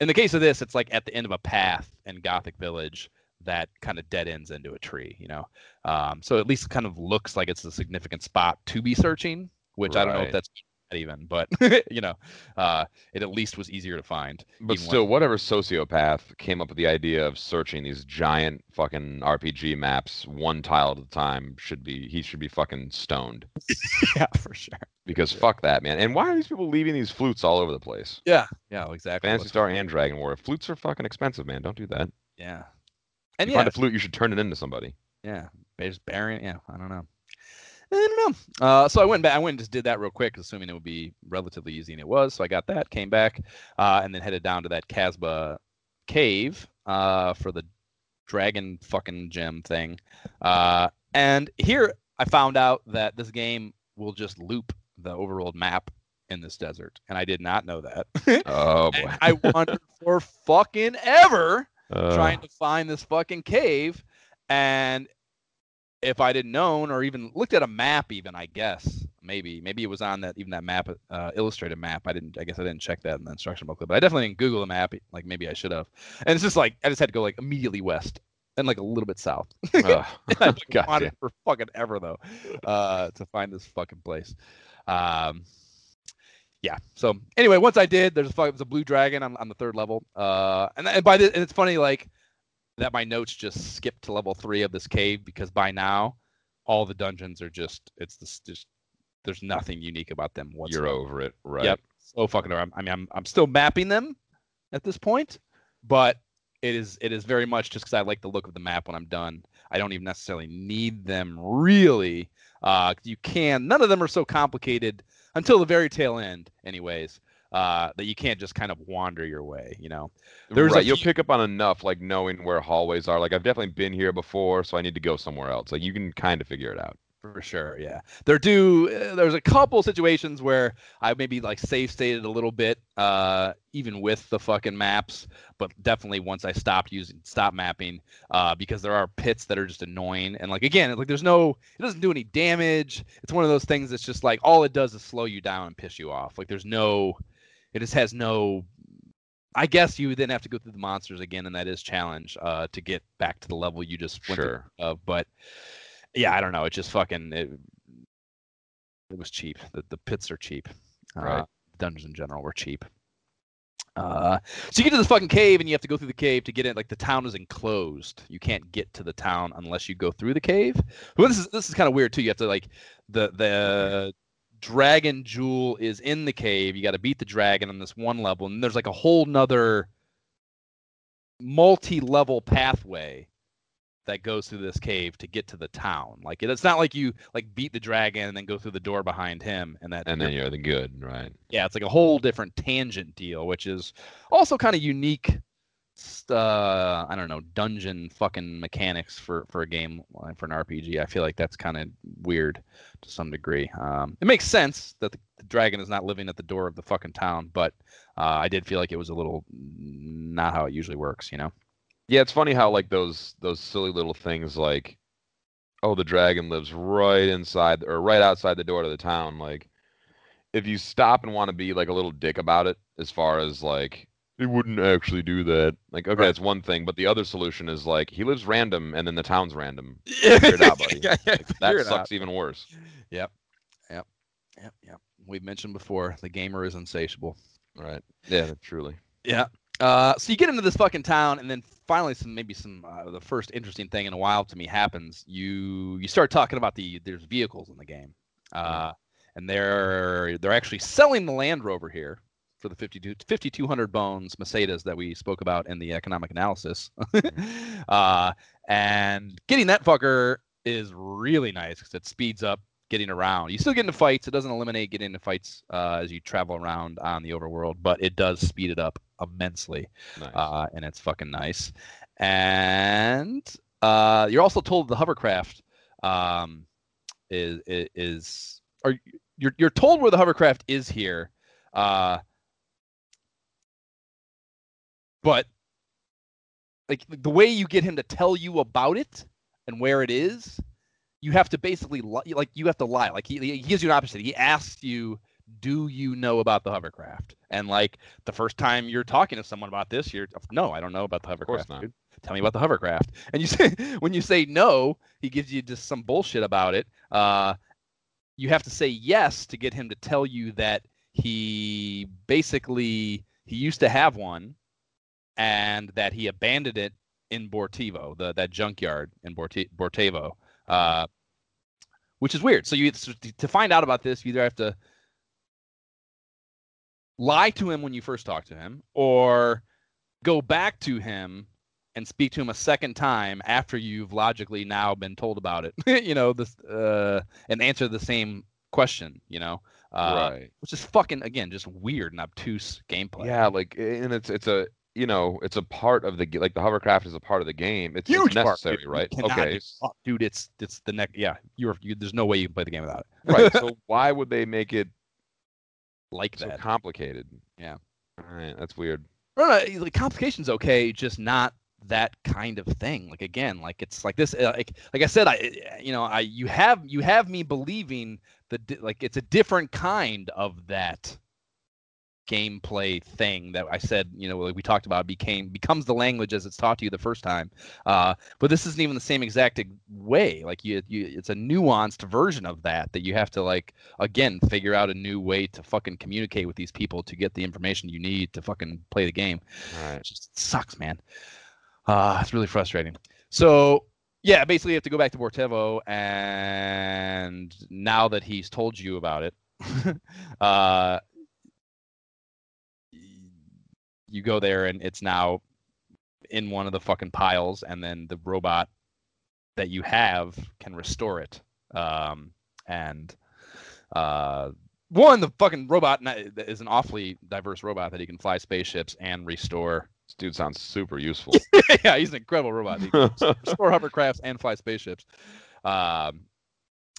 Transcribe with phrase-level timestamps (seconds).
[0.00, 2.56] In the case of this, it's like at the end of a path in Gothic
[2.58, 3.10] Village
[3.44, 5.46] that kind of dead ends into a tree, you know.
[5.84, 9.50] Um, so at least kind of looks like it's a significant spot to be searching,
[9.74, 10.48] which I don't know if that's
[10.92, 11.48] even, but
[11.90, 12.14] you know,
[12.56, 14.44] uh, it at least was easier to find.
[14.60, 18.64] But even when- still, whatever sociopath came up with the idea of searching these giant
[18.72, 23.46] fucking RPG maps one tile at a time should be he should be fucking stoned
[24.16, 24.78] yeah, for sure.
[25.06, 25.98] because fuck that man.
[25.98, 28.20] And why are these people leaving these flutes all over the place?
[28.24, 29.28] Yeah, yeah, exactly.
[29.28, 31.62] Phantasy Star and Dragon Warrior flutes are fucking expensive, man.
[31.62, 32.10] Don't do that.
[32.36, 32.62] Yeah,
[33.38, 34.94] and you yeah, find a flute, you should turn it into somebody.
[35.22, 36.42] Yeah, they just burying.
[36.42, 37.06] Yeah, I don't know.
[37.92, 38.66] I don't know.
[38.66, 39.34] Uh, so I went back.
[39.34, 42.00] I went and just did that real quick, assuming it would be relatively easy, and
[42.00, 42.34] it was.
[42.34, 43.40] So I got that, came back,
[43.78, 45.56] uh, and then headed down to that Casba
[46.06, 47.64] cave uh, for the
[48.26, 49.98] dragon fucking gem thing.
[50.40, 55.90] Uh, and here I found out that this game will just loop the overworld map
[56.28, 58.06] in this desert, and I did not know that.
[58.46, 59.10] Oh boy.
[59.20, 64.04] I wandered for fucking ever Uh, trying to find this fucking cave
[64.48, 65.08] and
[66.02, 69.82] if i didn't known or even looked at a map even i guess maybe maybe
[69.82, 72.62] it was on that even that map uh, illustrated map i didn't i guess i
[72.62, 75.24] didn't check that in the instruction booklet but i definitely didn't google the map like
[75.24, 75.86] maybe i should have
[76.26, 78.20] and it's just like i just had to go like immediately west
[78.56, 80.06] and like a little bit south ugh.
[80.40, 80.54] I
[80.86, 82.18] wandered for fucking ever though,
[82.64, 84.34] uh, to find this fucking place.
[84.86, 85.44] Um,
[86.62, 86.76] yeah.
[86.94, 89.54] So anyway, once I did, there's a fuck, there's a blue dragon on, on the
[89.54, 90.04] third level.
[90.14, 92.08] Uh, and, and by this, and it's funny, like
[92.80, 96.16] that my notes just skipped to level three of this cave because by now
[96.64, 98.66] all the dungeons are just it's this just
[99.24, 100.86] there's nothing unique about them whatsoever.
[100.86, 101.64] You're over it, right?
[101.64, 101.80] Yep.
[101.98, 102.72] So fucking around.
[102.74, 104.16] I mean, I'm I'm still mapping them
[104.72, 105.38] at this point,
[105.84, 106.16] but
[106.62, 108.88] it is it is very much just because I like the look of the map
[108.88, 109.44] when I'm done.
[109.70, 112.30] I don't even necessarily need them really.
[112.62, 113.68] Uh, you can.
[113.68, 115.02] None of them are so complicated
[115.34, 117.20] until the very tail end, anyways.
[117.52, 119.76] Uh, that you can't just kind of wander your way.
[119.80, 120.10] You know,
[120.50, 120.84] There's a right.
[120.84, 123.18] You'll pick up on enough, like knowing where hallways are.
[123.18, 125.72] Like I've definitely been here before, so I need to go somewhere else.
[125.72, 126.96] Like you can kind of figure it out.
[127.22, 128.00] For sure, yeah.
[128.24, 128.88] There do.
[128.88, 133.52] Uh, there's a couple situations where I maybe like save stated a little bit, uh,
[133.74, 135.28] even with the fucking maps.
[135.58, 139.66] But definitely once I stopped using, stop mapping, uh, because there are pits that are
[139.66, 140.36] just annoying.
[140.40, 143.04] And like again, like there's no, it doesn't do any damage.
[143.22, 145.66] It's one of those things that's just like all it does is slow you down
[145.66, 146.38] and piss you off.
[146.38, 147.18] Like there's no,
[147.72, 148.64] it just has no.
[149.56, 152.36] I guess you then have to go through the monsters again, and that is challenge
[152.40, 154.70] uh, to get back to the level you just went through Sure.
[154.78, 155.04] of.
[155.04, 155.26] But
[156.14, 156.64] yeah, I don't know.
[156.64, 157.50] It just fucking it,
[159.10, 159.58] it was cheap.
[159.72, 160.68] The the pits are cheap.
[161.16, 161.40] Right.
[161.40, 161.44] Uh,
[161.78, 162.84] dungeons in general were cheap.
[163.96, 164.38] Uh,
[164.70, 166.44] so you get to this fucking cave and you have to go through the cave
[166.44, 166.76] to get in.
[166.76, 168.22] Like the town is enclosed.
[168.28, 170.80] You can't get to the town unless you go through the cave.
[171.16, 172.22] Well, this is this is kind of weird too.
[172.22, 172.68] You have to like
[173.08, 174.14] the the
[174.60, 176.76] dragon jewel is in the cave.
[176.76, 179.24] You got to beat the dragon on this one level, and there's like a whole
[179.24, 179.88] nother
[181.40, 183.26] multi-level pathway
[184.06, 186.20] that goes through this cave to get to the town.
[186.24, 189.02] Like it's not like you like beat the dragon and then go through the door
[189.02, 191.32] behind him and that And then you're the good, right?
[191.50, 193.92] yeah, it's like a whole different tangent deal, which is
[194.30, 195.38] also kind of unique.
[196.30, 201.00] Uh, I don't know, dungeon fucking mechanics for for a game uh, for an RPG.
[201.00, 201.88] I feel like that's kind of
[202.22, 202.62] weird
[203.02, 203.70] to some degree.
[203.80, 206.76] Um, it makes sense that the, the dragon is not living at the door of
[206.76, 207.74] the fucking town, but
[208.16, 211.32] uh, I did feel like it was a little not how it usually works.
[211.32, 211.52] You know?
[212.08, 214.96] Yeah, it's funny how like those those silly little things like,
[215.82, 219.38] oh, the dragon lives right inside or right outside the door to the town.
[219.38, 219.68] Like,
[220.52, 223.40] if you stop and want to be like a little dick about it, as far
[223.40, 224.06] as like
[224.40, 225.76] it wouldn't actually do that.
[225.92, 226.26] Like, okay, Right.
[226.26, 229.22] that's one thing, but the other solution is like he lives random and then the
[229.22, 229.98] town's random.
[230.06, 231.00] Figure it out, buddy.
[231.02, 232.12] Yeah, yeah, Like, that sucks out.
[232.12, 232.66] even worse.
[233.10, 233.30] Yep,
[233.90, 234.06] yep,
[234.60, 235.00] yep, yep.
[235.26, 237.36] We've mentioned before the gamer is insatiable.
[237.76, 238.02] Right.
[238.28, 238.96] Yeah, truly.
[239.24, 239.46] Yeah.
[239.78, 243.10] Uh, so you get into this fucking town, and then finally, some maybe some uh,
[243.10, 245.24] the first interesting thing in a while to me happens.
[245.26, 248.12] You you start talking about the there's vehicles in the game,
[248.52, 248.92] uh,
[249.36, 252.18] and they're they're actually selling the Land Rover here
[252.60, 256.90] for the 52 5200 bones Mercedes that we spoke about in the economic analysis.
[257.88, 258.32] uh,
[258.68, 263.50] and getting that fucker is really nice because it speeds up getting around.
[263.50, 264.28] You still get into fights.
[264.28, 268.02] It doesn't eliminate getting into fights uh, as you travel around on the overworld, but
[268.02, 269.86] it does speed it up immensely,
[270.18, 270.30] Nice.
[270.34, 271.72] uh, and it's fucking nice.
[272.18, 273.42] And
[273.80, 275.62] uh, you're also told the hovercraft
[276.02, 276.66] um,
[277.30, 278.94] is is, is or
[279.38, 281.30] you're you're told where the hovercraft is here,
[281.72, 282.18] uh,
[285.22, 285.46] but
[286.88, 289.24] like the way you get him to tell you about it
[289.66, 290.60] and where it is
[291.20, 293.10] you have to basically li- like you have to lie.
[293.10, 294.20] Like he, he gives you an opposite.
[294.20, 295.18] He asks you
[295.60, 297.34] do you know about the hovercraft?
[297.50, 300.92] And like the first time you're talking to someone about this you're no i don't
[300.92, 301.80] know about the course hovercraft not.
[301.80, 301.92] dude.
[302.22, 303.10] tell me about the hovercraft.
[303.32, 306.86] And you say when you say no he gives you just some bullshit about it.
[307.10, 307.54] Uh
[308.36, 310.82] you have to say yes to get him to tell you that
[311.12, 314.54] he basically he used to have one
[315.40, 316.92] and that he abandoned it
[317.30, 319.70] in Bortevo, the that junkyard in Borti-
[320.68, 321.06] uh,
[322.18, 322.66] which is weird.
[322.66, 324.76] So you so to find out about this, you either have to
[327.18, 329.62] lie to him when you first talk to him, or
[330.22, 331.46] go back to him
[331.94, 335.74] and speak to him a second time after you've logically now been told about it.
[336.04, 339.22] you know this, uh, and answer the same question.
[339.28, 339.62] You know,
[339.92, 340.50] uh, right.
[340.60, 343.24] which is fucking again just weird and obtuse gameplay.
[343.24, 344.66] Yeah, like and it's it's a
[345.00, 347.54] you know it's a part of the like the hovercraft is a part of the
[347.54, 347.96] game.
[347.96, 348.88] It's, Huge it's necessary.
[348.90, 349.10] You right?
[349.10, 350.22] cannot Okay, up, dude.
[350.22, 351.16] It's it's the next.
[351.16, 353.06] Yeah, you're you, there's no way you can play the game without it.
[353.32, 353.52] right.
[353.52, 354.88] So why would they make it
[356.10, 356.58] Like so that.
[356.58, 357.26] complicated?
[357.58, 357.76] Yeah.
[358.18, 359.04] All right, that's weird.
[359.36, 361.54] No, no, like complication's okay, just not
[361.86, 363.08] that kind of thing.
[363.08, 364.34] Like again, like it's like this.
[364.34, 368.20] Uh, like like I said, I you know I you have you have me believing
[368.50, 371.16] that like it's a different kind of that
[372.30, 376.32] gameplay thing that I said, you know, like we talked about became becomes the language
[376.32, 377.50] as it's taught to you the first time.
[377.86, 379.60] Uh, but this isn't even the same exact
[379.90, 380.44] way.
[380.44, 384.38] Like you, you, it's a nuanced version of that that you have to like again
[384.48, 387.88] figure out a new way to fucking communicate with these people to get the information
[387.88, 389.40] you need to fucking play the game.
[389.82, 389.96] Right.
[389.96, 391.00] It just sucks, man.
[391.86, 392.96] Uh, it's really frustrating.
[393.30, 393.86] So
[394.22, 398.96] yeah, basically you have to go back to Bortevo, and now that he's told you
[398.96, 399.34] about it,
[400.40, 401.00] uh,
[404.10, 405.40] you go there and it's now
[406.30, 408.68] in one of the fucking piles, and then the robot
[409.56, 411.40] that you have can restore it.
[411.74, 412.32] Um,
[412.66, 413.14] and
[413.94, 414.50] uh,
[414.90, 416.00] one, the fucking robot
[416.48, 419.88] is an awfully diverse robot that he can fly spaceships and restore.
[420.06, 421.34] This dude sounds super useful.
[421.84, 422.80] yeah, he's an incredible robot.
[422.80, 423.02] He can
[423.44, 425.04] restore hovercrafts and fly spaceships.
[425.64, 426.20] Um,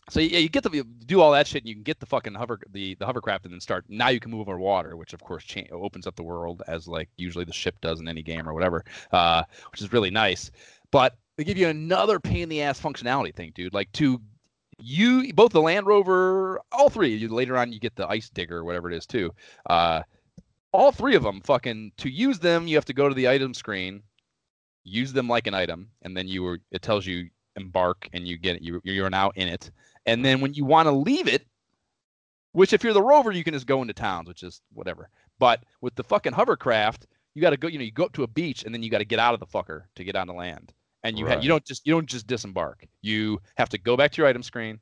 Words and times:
so 0.10 0.20
yeah, 0.20 0.40
you 0.40 0.50
get 0.50 0.64
to 0.64 0.84
do 1.06 1.22
all 1.22 1.32
that 1.32 1.48
shit, 1.48 1.62
and 1.64 1.70
you 1.70 1.76
can 1.76 1.84
get 1.84 2.00
the 2.00 2.06
fucking 2.06 2.34
hover 2.34 2.60
the 2.72 2.96
the 2.96 3.06
hovercraft, 3.06 3.46
and 3.46 3.54
then 3.54 3.62
start. 3.62 3.86
Now 3.88 4.10
you 4.10 4.20
can 4.20 4.32
move 4.32 4.48
over 4.48 4.58
water, 4.58 4.98
which 4.98 5.14
of 5.14 5.22
course 5.22 5.44
cha- 5.44 5.62
opens 5.72 6.08
up 6.08 6.16
the 6.16 6.24
world 6.24 6.64
as 6.68 6.88
like 6.88 7.10
usually 7.18 7.46
the 7.46 7.54
ship 7.54 7.76
does 7.82 8.00
in 8.00 8.08
any 8.08 8.24
game 8.24 8.48
or 8.48 8.54
whatever, 8.54 8.84
uh, 9.12 9.44
which 9.72 9.82
is 9.82 9.94
really 9.94 10.12
nice. 10.12 10.52
But 10.92 11.16
they 11.38 11.44
give 11.44 11.58
you 11.58 11.68
another 11.68 12.20
pain 12.20 12.44
in 12.44 12.50
the 12.50 12.62
ass 12.62 12.82
functionality 12.82 13.34
thing, 13.34 13.52
dude. 13.56 13.74
Like 13.74 13.92
to 13.94 14.22
you, 14.82 15.32
both 15.34 15.52
the 15.52 15.62
Land 15.62 15.86
Rover, 15.86 16.60
all 16.72 16.90
three. 16.90 17.16
You, 17.16 17.30
later 17.30 17.58
on, 17.58 17.72
you 17.72 17.80
get 17.80 17.96
the 17.96 18.08
Ice 18.08 18.30
Digger, 18.30 18.58
or 18.58 18.64
whatever 18.64 18.90
it 18.92 18.98
is, 18.98 19.06
too. 19.06 19.32
Uh, 19.70 20.02
all 20.72 20.92
three 20.92 21.16
of 21.16 21.24
them, 21.24 21.42
fucking 21.42 21.92
to 21.98 22.10
use 22.10 22.40
them, 22.40 22.68
you 22.68 22.76
have 22.76 22.86
to 22.86 22.94
go 22.94 23.10
to 23.10 23.16
the 23.16 23.28
item 23.28 23.54
screen, 23.54 24.02
use 24.84 25.14
them 25.14 25.28
like 25.28 25.48
an 25.48 25.54
item, 25.54 25.90
and 26.02 26.16
then 26.16 26.28
you 26.28 26.44
were 26.44 26.60
it 26.72 26.82
tells 26.82 27.06
you 27.06 27.30
embark, 27.56 28.08
and 28.14 28.28
you 28.28 28.38
get 28.38 28.56
it. 28.56 28.62
You 28.62 28.82
you're 28.84 29.10
now 29.10 29.32
in 29.36 29.48
it, 29.48 29.72
and 30.06 30.26
then 30.26 30.42
when 30.42 30.54
you 30.54 30.66
want 30.66 30.88
to 30.88 30.92
leave 30.92 31.28
it, 31.28 31.46
which 32.54 32.74
if 32.74 32.84
you're 32.84 32.94
the 32.94 33.02
rover, 33.02 33.32
you 33.32 33.44
can 33.44 33.54
just 33.54 33.68
go 33.68 33.82
into 33.82 33.94
towns, 33.94 34.28
which 34.28 34.44
is 34.44 34.62
whatever. 34.74 35.10
But 35.40 35.64
with 35.82 35.96
the 35.96 36.04
fucking 36.04 36.34
hovercraft, 36.34 37.08
you 37.34 37.42
got 37.42 37.52
to 37.52 37.58
go. 37.58 37.68
You 37.68 37.80
know, 37.80 37.86
you 37.86 37.92
go 37.92 38.06
up 38.06 38.14
to 38.14 38.24
a 38.24 38.28
beach, 38.28 38.64
and 38.64 38.74
then 38.74 38.84
you 38.84 38.90
got 38.90 39.00
to 39.00 39.06
get 39.06 39.20
out 39.20 39.34
of 39.34 39.40
the 39.40 39.48
fucker 39.48 39.84
to 39.96 40.04
get 40.04 40.16
onto 40.16 40.34
land 40.34 40.74
and 41.04 41.18
you 41.18 41.26
right. 41.26 41.36
ha- 41.36 41.42
you 41.42 41.50
don't 41.50 41.66
just 41.66 41.86
you 41.86 41.94
don't 41.94 42.08
just 42.08 42.28
disembark. 42.28 42.86
You 43.02 43.42
have 43.58 43.70
to 43.70 43.78
go 43.78 43.98
back 43.98 44.12
to 44.12 44.22
your 44.22 44.28
item 44.28 44.44
screen, 44.44 44.80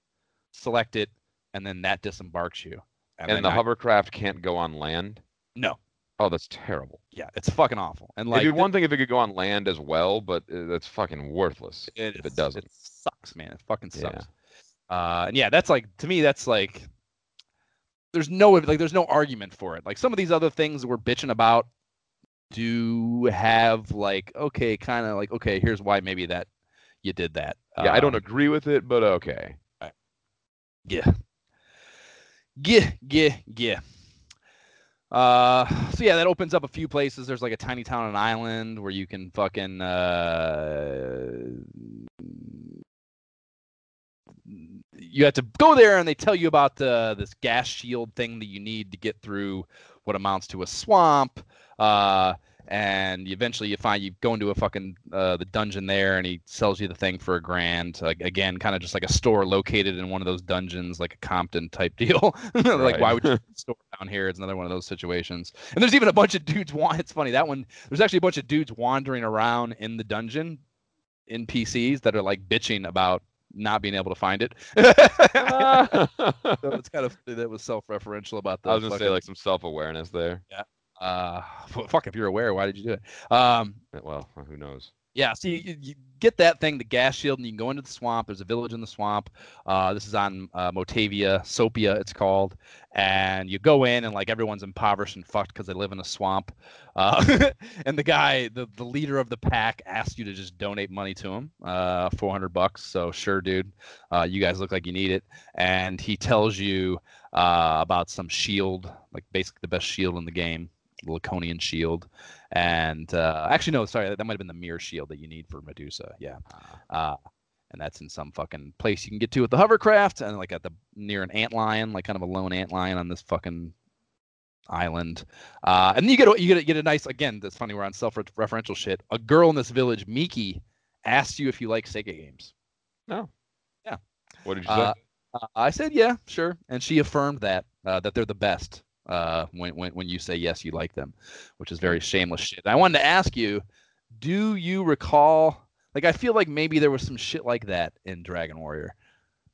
select 0.51 0.95
it, 0.95 1.09
and 1.53 1.65
then 1.65 1.81
that 1.83 2.01
disembarks 2.01 2.65
you. 2.65 2.81
And, 3.17 3.31
and 3.31 3.43
the 3.43 3.49
I, 3.49 3.53
hovercraft 3.53 4.11
can't 4.11 4.41
go 4.41 4.55
on 4.57 4.73
land. 4.73 5.21
No. 5.55 5.77
Oh, 6.19 6.29
that's 6.29 6.47
terrible. 6.49 7.01
Yeah, 7.11 7.29
it's 7.35 7.49
fucking 7.49 7.77
awful. 7.77 8.13
And 8.17 8.29
like, 8.29 8.41
It'd 8.41 8.53
be 8.53 8.59
one 8.59 8.71
thing 8.71 8.83
if 8.83 8.91
it 8.91 8.97
could 8.97 9.09
go 9.09 9.17
on 9.17 9.33
land 9.33 9.67
as 9.67 9.79
well, 9.79 10.19
but 10.19 10.43
uh, 10.53 10.65
that's 10.65 10.87
fucking 10.87 11.31
worthless 11.31 11.89
it 11.95 12.17
if 12.17 12.25
it 12.25 12.35
doesn't. 12.35 12.65
It 12.65 12.71
sucks, 12.73 13.35
man. 13.35 13.51
It 13.51 13.61
fucking 13.67 13.91
sucks. 13.91 14.25
Yeah. 14.25 14.38
Uh, 14.89 15.25
and 15.27 15.37
yeah, 15.37 15.49
that's 15.49 15.69
like 15.69 15.85
to 15.97 16.07
me, 16.07 16.21
that's 16.21 16.47
like 16.47 16.81
there's 18.13 18.29
no 18.29 18.51
like 18.51 18.79
there's 18.79 18.93
no 18.93 19.05
argument 19.05 19.53
for 19.53 19.77
it. 19.77 19.85
Like 19.85 19.97
some 19.97 20.11
of 20.11 20.17
these 20.17 20.31
other 20.31 20.49
things 20.49 20.85
we're 20.85 20.97
bitching 20.97 21.31
about 21.31 21.67
do 22.51 23.25
have 23.25 23.91
like 23.91 24.31
okay, 24.35 24.77
kind 24.77 25.05
of 25.05 25.15
like 25.15 25.31
okay, 25.31 25.59
here's 25.59 25.81
why 25.81 25.99
maybe 25.99 26.25
that 26.25 26.47
you 27.03 27.13
did 27.13 27.35
that. 27.35 27.57
Yeah, 27.77 27.91
um, 27.91 27.95
I 27.95 27.99
don't 27.99 28.15
um, 28.15 28.19
agree 28.19 28.49
with 28.49 28.67
it, 28.67 28.87
but 28.87 29.03
okay. 29.03 29.55
Right. 29.81 29.93
Yeah. 30.85 31.11
Yeah, 32.61 32.91
yeah, 33.07 33.35
yeah. 33.55 33.79
Uh, 35.11 35.65
so 35.91 36.03
yeah, 36.03 36.15
that 36.15 36.27
opens 36.27 36.53
up 36.53 36.63
a 36.63 36.67
few 36.67 36.87
places. 36.87 37.25
There's 37.25 37.41
like 37.41 37.53
a 37.53 37.57
tiny 37.57 37.83
town 37.83 38.03
on 38.03 38.09
an 38.09 38.15
island 38.15 38.79
where 38.79 38.91
you 38.91 39.07
can 39.07 39.31
fucking 39.31 39.81
uh, 39.81 41.31
you 45.01 45.25
have 45.25 45.33
to 45.35 45.45
go 45.57 45.75
there 45.75 45.97
and 45.97 46.07
they 46.07 46.13
tell 46.13 46.35
you 46.35 46.47
about 46.47 46.81
uh, 46.81 47.13
this 47.13 47.33
gas 47.35 47.67
shield 47.67 48.13
thing 48.15 48.39
that 48.39 48.47
you 48.47 48.59
need 48.59 48.91
to 48.91 48.97
get 48.97 49.19
through 49.21 49.65
what 50.03 50.15
amounts 50.15 50.47
to 50.47 50.63
a 50.63 50.67
swamp. 50.67 51.39
Uh, 51.77 52.33
and 52.69 53.27
eventually 53.27 53.67
you 53.67 53.77
find 53.77 54.03
you 54.03 54.11
go 54.21 54.35
into 54.35 54.51
a 54.51 54.55
fucking 54.55 54.95
uh, 55.11 55.35
the 55.37 55.45
dungeon 55.45 55.87
there, 55.87 56.17
and 56.17 56.25
he 56.27 56.39
sells 56.45 56.79
you 56.79 56.87
the 56.87 56.93
thing 56.93 57.17
for 57.17 57.35
a 57.35 57.41
grand. 57.41 57.99
Like, 57.99 58.21
again, 58.21 58.57
kind 58.57 58.75
of 58.75 58.81
just 58.81 58.93
like 58.93 59.03
a 59.03 59.11
store 59.11 59.43
located 59.43 59.97
in 59.97 60.09
one 60.09 60.21
of 60.21 60.27
those 60.27 60.43
dungeons, 60.43 60.99
like 60.99 61.15
a 61.15 61.17
Compton 61.17 61.69
type 61.69 61.97
deal. 61.97 62.35
like, 62.53 62.99
why 62.99 63.13
would 63.13 63.23
you 63.23 63.39
store 63.55 63.75
down 63.99 64.07
here? 64.07 64.29
It's 64.29 64.37
another 64.37 64.55
one 64.55 64.67
of 64.67 64.69
those 64.69 64.85
situations. 64.85 65.51
And 65.73 65.81
there's 65.81 65.95
even 65.95 66.09
a 66.09 66.13
bunch 66.13 66.35
of 66.35 66.45
dudes. 66.45 66.71
It's 66.75 67.11
funny 67.11 67.31
that 67.31 67.47
one. 67.47 67.65
There's 67.89 68.01
actually 68.01 68.17
a 68.17 68.21
bunch 68.21 68.37
of 68.37 68.47
dudes 68.47 68.71
wandering 68.71 69.23
around 69.23 69.75
in 69.79 69.97
the 69.97 70.03
dungeon, 70.03 70.59
NPCs 71.31 72.01
that 72.01 72.15
are 72.15 72.21
like 72.21 72.47
bitching 72.47 72.87
about 72.87 73.23
not 73.53 73.81
being 73.81 73.95
able 73.95 74.13
to 74.13 74.19
find 74.19 74.41
it. 74.41 74.53
so 74.77 74.85
it's 76.71 76.89
kind 76.89 77.05
of 77.05 77.17
that 77.25 77.49
was 77.49 77.61
self-referential 77.61 78.37
about 78.37 78.61
that. 78.63 78.69
I 78.69 78.73
was 78.75 78.83
gonna 78.83 78.95
fucking, 78.95 79.07
say 79.07 79.11
like 79.11 79.23
some 79.23 79.35
self-awareness 79.35 80.09
there. 80.09 80.43
Yeah. 80.51 80.63
Uh, 80.99 81.41
fuck, 81.87 82.07
if 82.07 82.15
you're 82.15 82.27
aware, 82.27 82.53
why 82.53 82.65
did 82.65 82.77
you 82.77 82.83
do 82.83 82.93
it? 82.93 83.01
Um, 83.31 83.75
well, 84.03 84.29
who 84.47 84.57
knows? 84.57 84.91
Yeah, 85.19 85.33
so 85.33 85.49
you, 85.49 85.75
you, 85.81 85.95
get 86.21 86.37
that 86.37 86.61
thing, 86.61 86.77
the 86.77 86.85
gas 86.85 87.13
shield, 87.13 87.39
and 87.39 87.45
you 87.45 87.51
can 87.51 87.57
go 87.57 87.71
into 87.71 87.81
the 87.81 87.89
swamp. 87.89 88.27
There's 88.27 88.39
a 88.39 88.45
village 88.45 88.71
in 88.71 88.79
the 88.79 88.87
swamp. 88.87 89.29
Uh, 89.65 89.93
this 89.93 90.07
is 90.07 90.15
on 90.15 90.47
uh, 90.53 90.71
Motavia, 90.71 91.41
Sopia, 91.41 91.99
it's 91.99 92.13
called. 92.13 92.55
And 92.93 93.49
you 93.49 93.59
go 93.59 93.83
in, 93.83 94.05
and 94.05 94.13
like 94.13 94.29
everyone's 94.29 94.63
impoverished 94.63 95.17
and 95.17 95.27
fucked 95.27 95.53
because 95.53 95.67
they 95.67 95.73
live 95.73 95.91
in 95.91 95.99
a 95.99 96.05
swamp. 96.05 96.53
Uh, 96.95 97.51
and 97.85 97.97
the 97.97 98.03
guy, 98.03 98.47
the, 98.47 98.65
the 98.77 98.85
leader 98.85 99.17
of 99.19 99.29
the 99.29 99.35
pack, 99.35 99.81
asks 99.85 100.17
you 100.17 100.23
to 100.23 100.31
just 100.31 100.57
donate 100.57 100.89
money 100.89 101.13
to 101.15 101.33
him, 101.33 101.51
uh, 101.65 102.09
400 102.11 102.47
bucks. 102.47 102.85
So 102.85 103.11
sure, 103.11 103.41
dude, 103.41 103.73
uh, 104.13 104.23
you 104.23 104.39
guys 104.39 104.61
look 104.61 104.71
like 104.71 104.85
you 104.85 104.93
need 104.93 105.11
it. 105.11 105.25
And 105.55 105.99
he 105.99 106.15
tells 106.15 106.57
you 106.57 106.97
uh, 107.33 107.79
about 107.81 108.09
some 108.09 108.29
shield, 108.29 108.89
like 109.13 109.25
basically 109.33 109.59
the 109.63 109.67
best 109.67 109.85
shield 109.85 110.15
in 110.15 110.23
the 110.23 110.31
game 110.31 110.69
Laconian 111.05 111.59
shield, 111.59 112.07
and 112.51 113.13
uh, 113.13 113.47
actually 113.49 113.73
no, 113.73 113.85
sorry, 113.85 114.15
that 114.15 114.25
might 114.25 114.33
have 114.33 114.39
been 114.39 114.47
the 114.47 114.53
mirror 114.53 114.79
shield 114.79 115.09
that 115.09 115.19
you 115.19 115.27
need 115.27 115.47
for 115.47 115.61
Medusa. 115.61 116.13
Yeah, 116.19 116.37
ah. 116.89 117.13
uh, 117.13 117.17
and 117.71 117.79
that's 117.79 118.01
in 118.01 118.09
some 118.09 118.31
fucking 118.31 118.73
place 118.79 119.05
you 119.05 119.11
can 119.11 119.19
get 119.19 119.31
to 119.31 119.41
with 119.41 119.51
the 119.51 119.57
hovercraft, 119.57 120.21
and 120.21 120.37
like 120.37 120.51
at 120.51 120.63
the 120.63 120.71
near 120.95 121.23
an 121.23 121.31
ant 121.31 121.53
lion, 121.53 121.93
like 121.93 122.05
kind 122.05 122.15
of 122.15 122.21
a 122.21 122.25
lone 122.25 122.53
ant 122.53 122.71
lion 122.71 122.97
on 122.97 123.07
this 123.07 123.21
fucking 123.21 123.73
island. 124.69 125.25
Uh, 125.63 125.93
and 125.95 126.05
then 126.05 126.11
you 126.11 126.17
get 126.17 126.27
a, 126.27 126.41
you 126.41 126.47
get 126.47 126.57
a, 126.57 126.63
get 126.63 126.77
a 126.77 126.83
nice 126.83 127.05
again. 127.05 127.39
That's 127.39 127.57
funny. 127.57 127.73
We're 127.73 127.83
on 127.83 127.93
self-referential 127.93 128.75
shit. 128.75 129.01
A 129.11 129.17
girl 129.19 129.49
in 129.49 129.55
this 129.55 129.69
village, 129.69 130.07
Miki, 130.07 130.61
asked 131.05 131.39
you 131.39 131.47
if 131.49 131.61
you 131.61 131.67
like 131.67 131.87
Sega 131.87 132.05
games. 132.05 132.53
No. 133.07 133.29
Yeah. 133.85 133.97
What 134.43 134.55
did 134.55 134.63
you 134.63 134.69
say? 134.69 134.93
Uh, 135.33 135.47
I 135.55 135.69
said 135.69 135.93
yeah, 135.93 136.15
sure, 136.25 136.57
and 136.69 136.81
she 136.81 136.99
affirmed 136.99 137.41
that 137.41 137.65
uh, 137.85 137.99
that 137.99 138.15
they're 138.15 138.25
the 138.25 138.33
best 138.33 138.81
uh, 139.09 139.47
when, 139.51 139.75
when, 139.75 139.91
when 139.93 140.07
you 140.07 140.19
say 140.19 140.35
yes, 140.35 140.63
you 140.63 140.71
like 140.71 140.93
them, 140.93 141.13
which 141.57 141.71
is 141.71 141.79
very 141.79 141.99
shameless 141.99 142.41
shit. 142.41 142.61
I 142.65 142.75
wanted 142.75 142.99
to 142.99 143.05
ask 143.05 143.35
you, 143.35 143.61
do 144.19 144.55
you 144.55 144.83
recall? 144.83 145.67
Like, 145.95 146.05
I 146.05 146.11
feel 146.11 146.33
like 146.33 146.47
maybe 146.47 146.79
there 146.79 146.91
was 146.91 147.01
some 147.01 147.17
shit 147.17 147.45
like 147.45 147.65
that 147.65 147.93
in 148.05 148.23
Dragon 148.23 148.59
Warrior. 148.59 148.93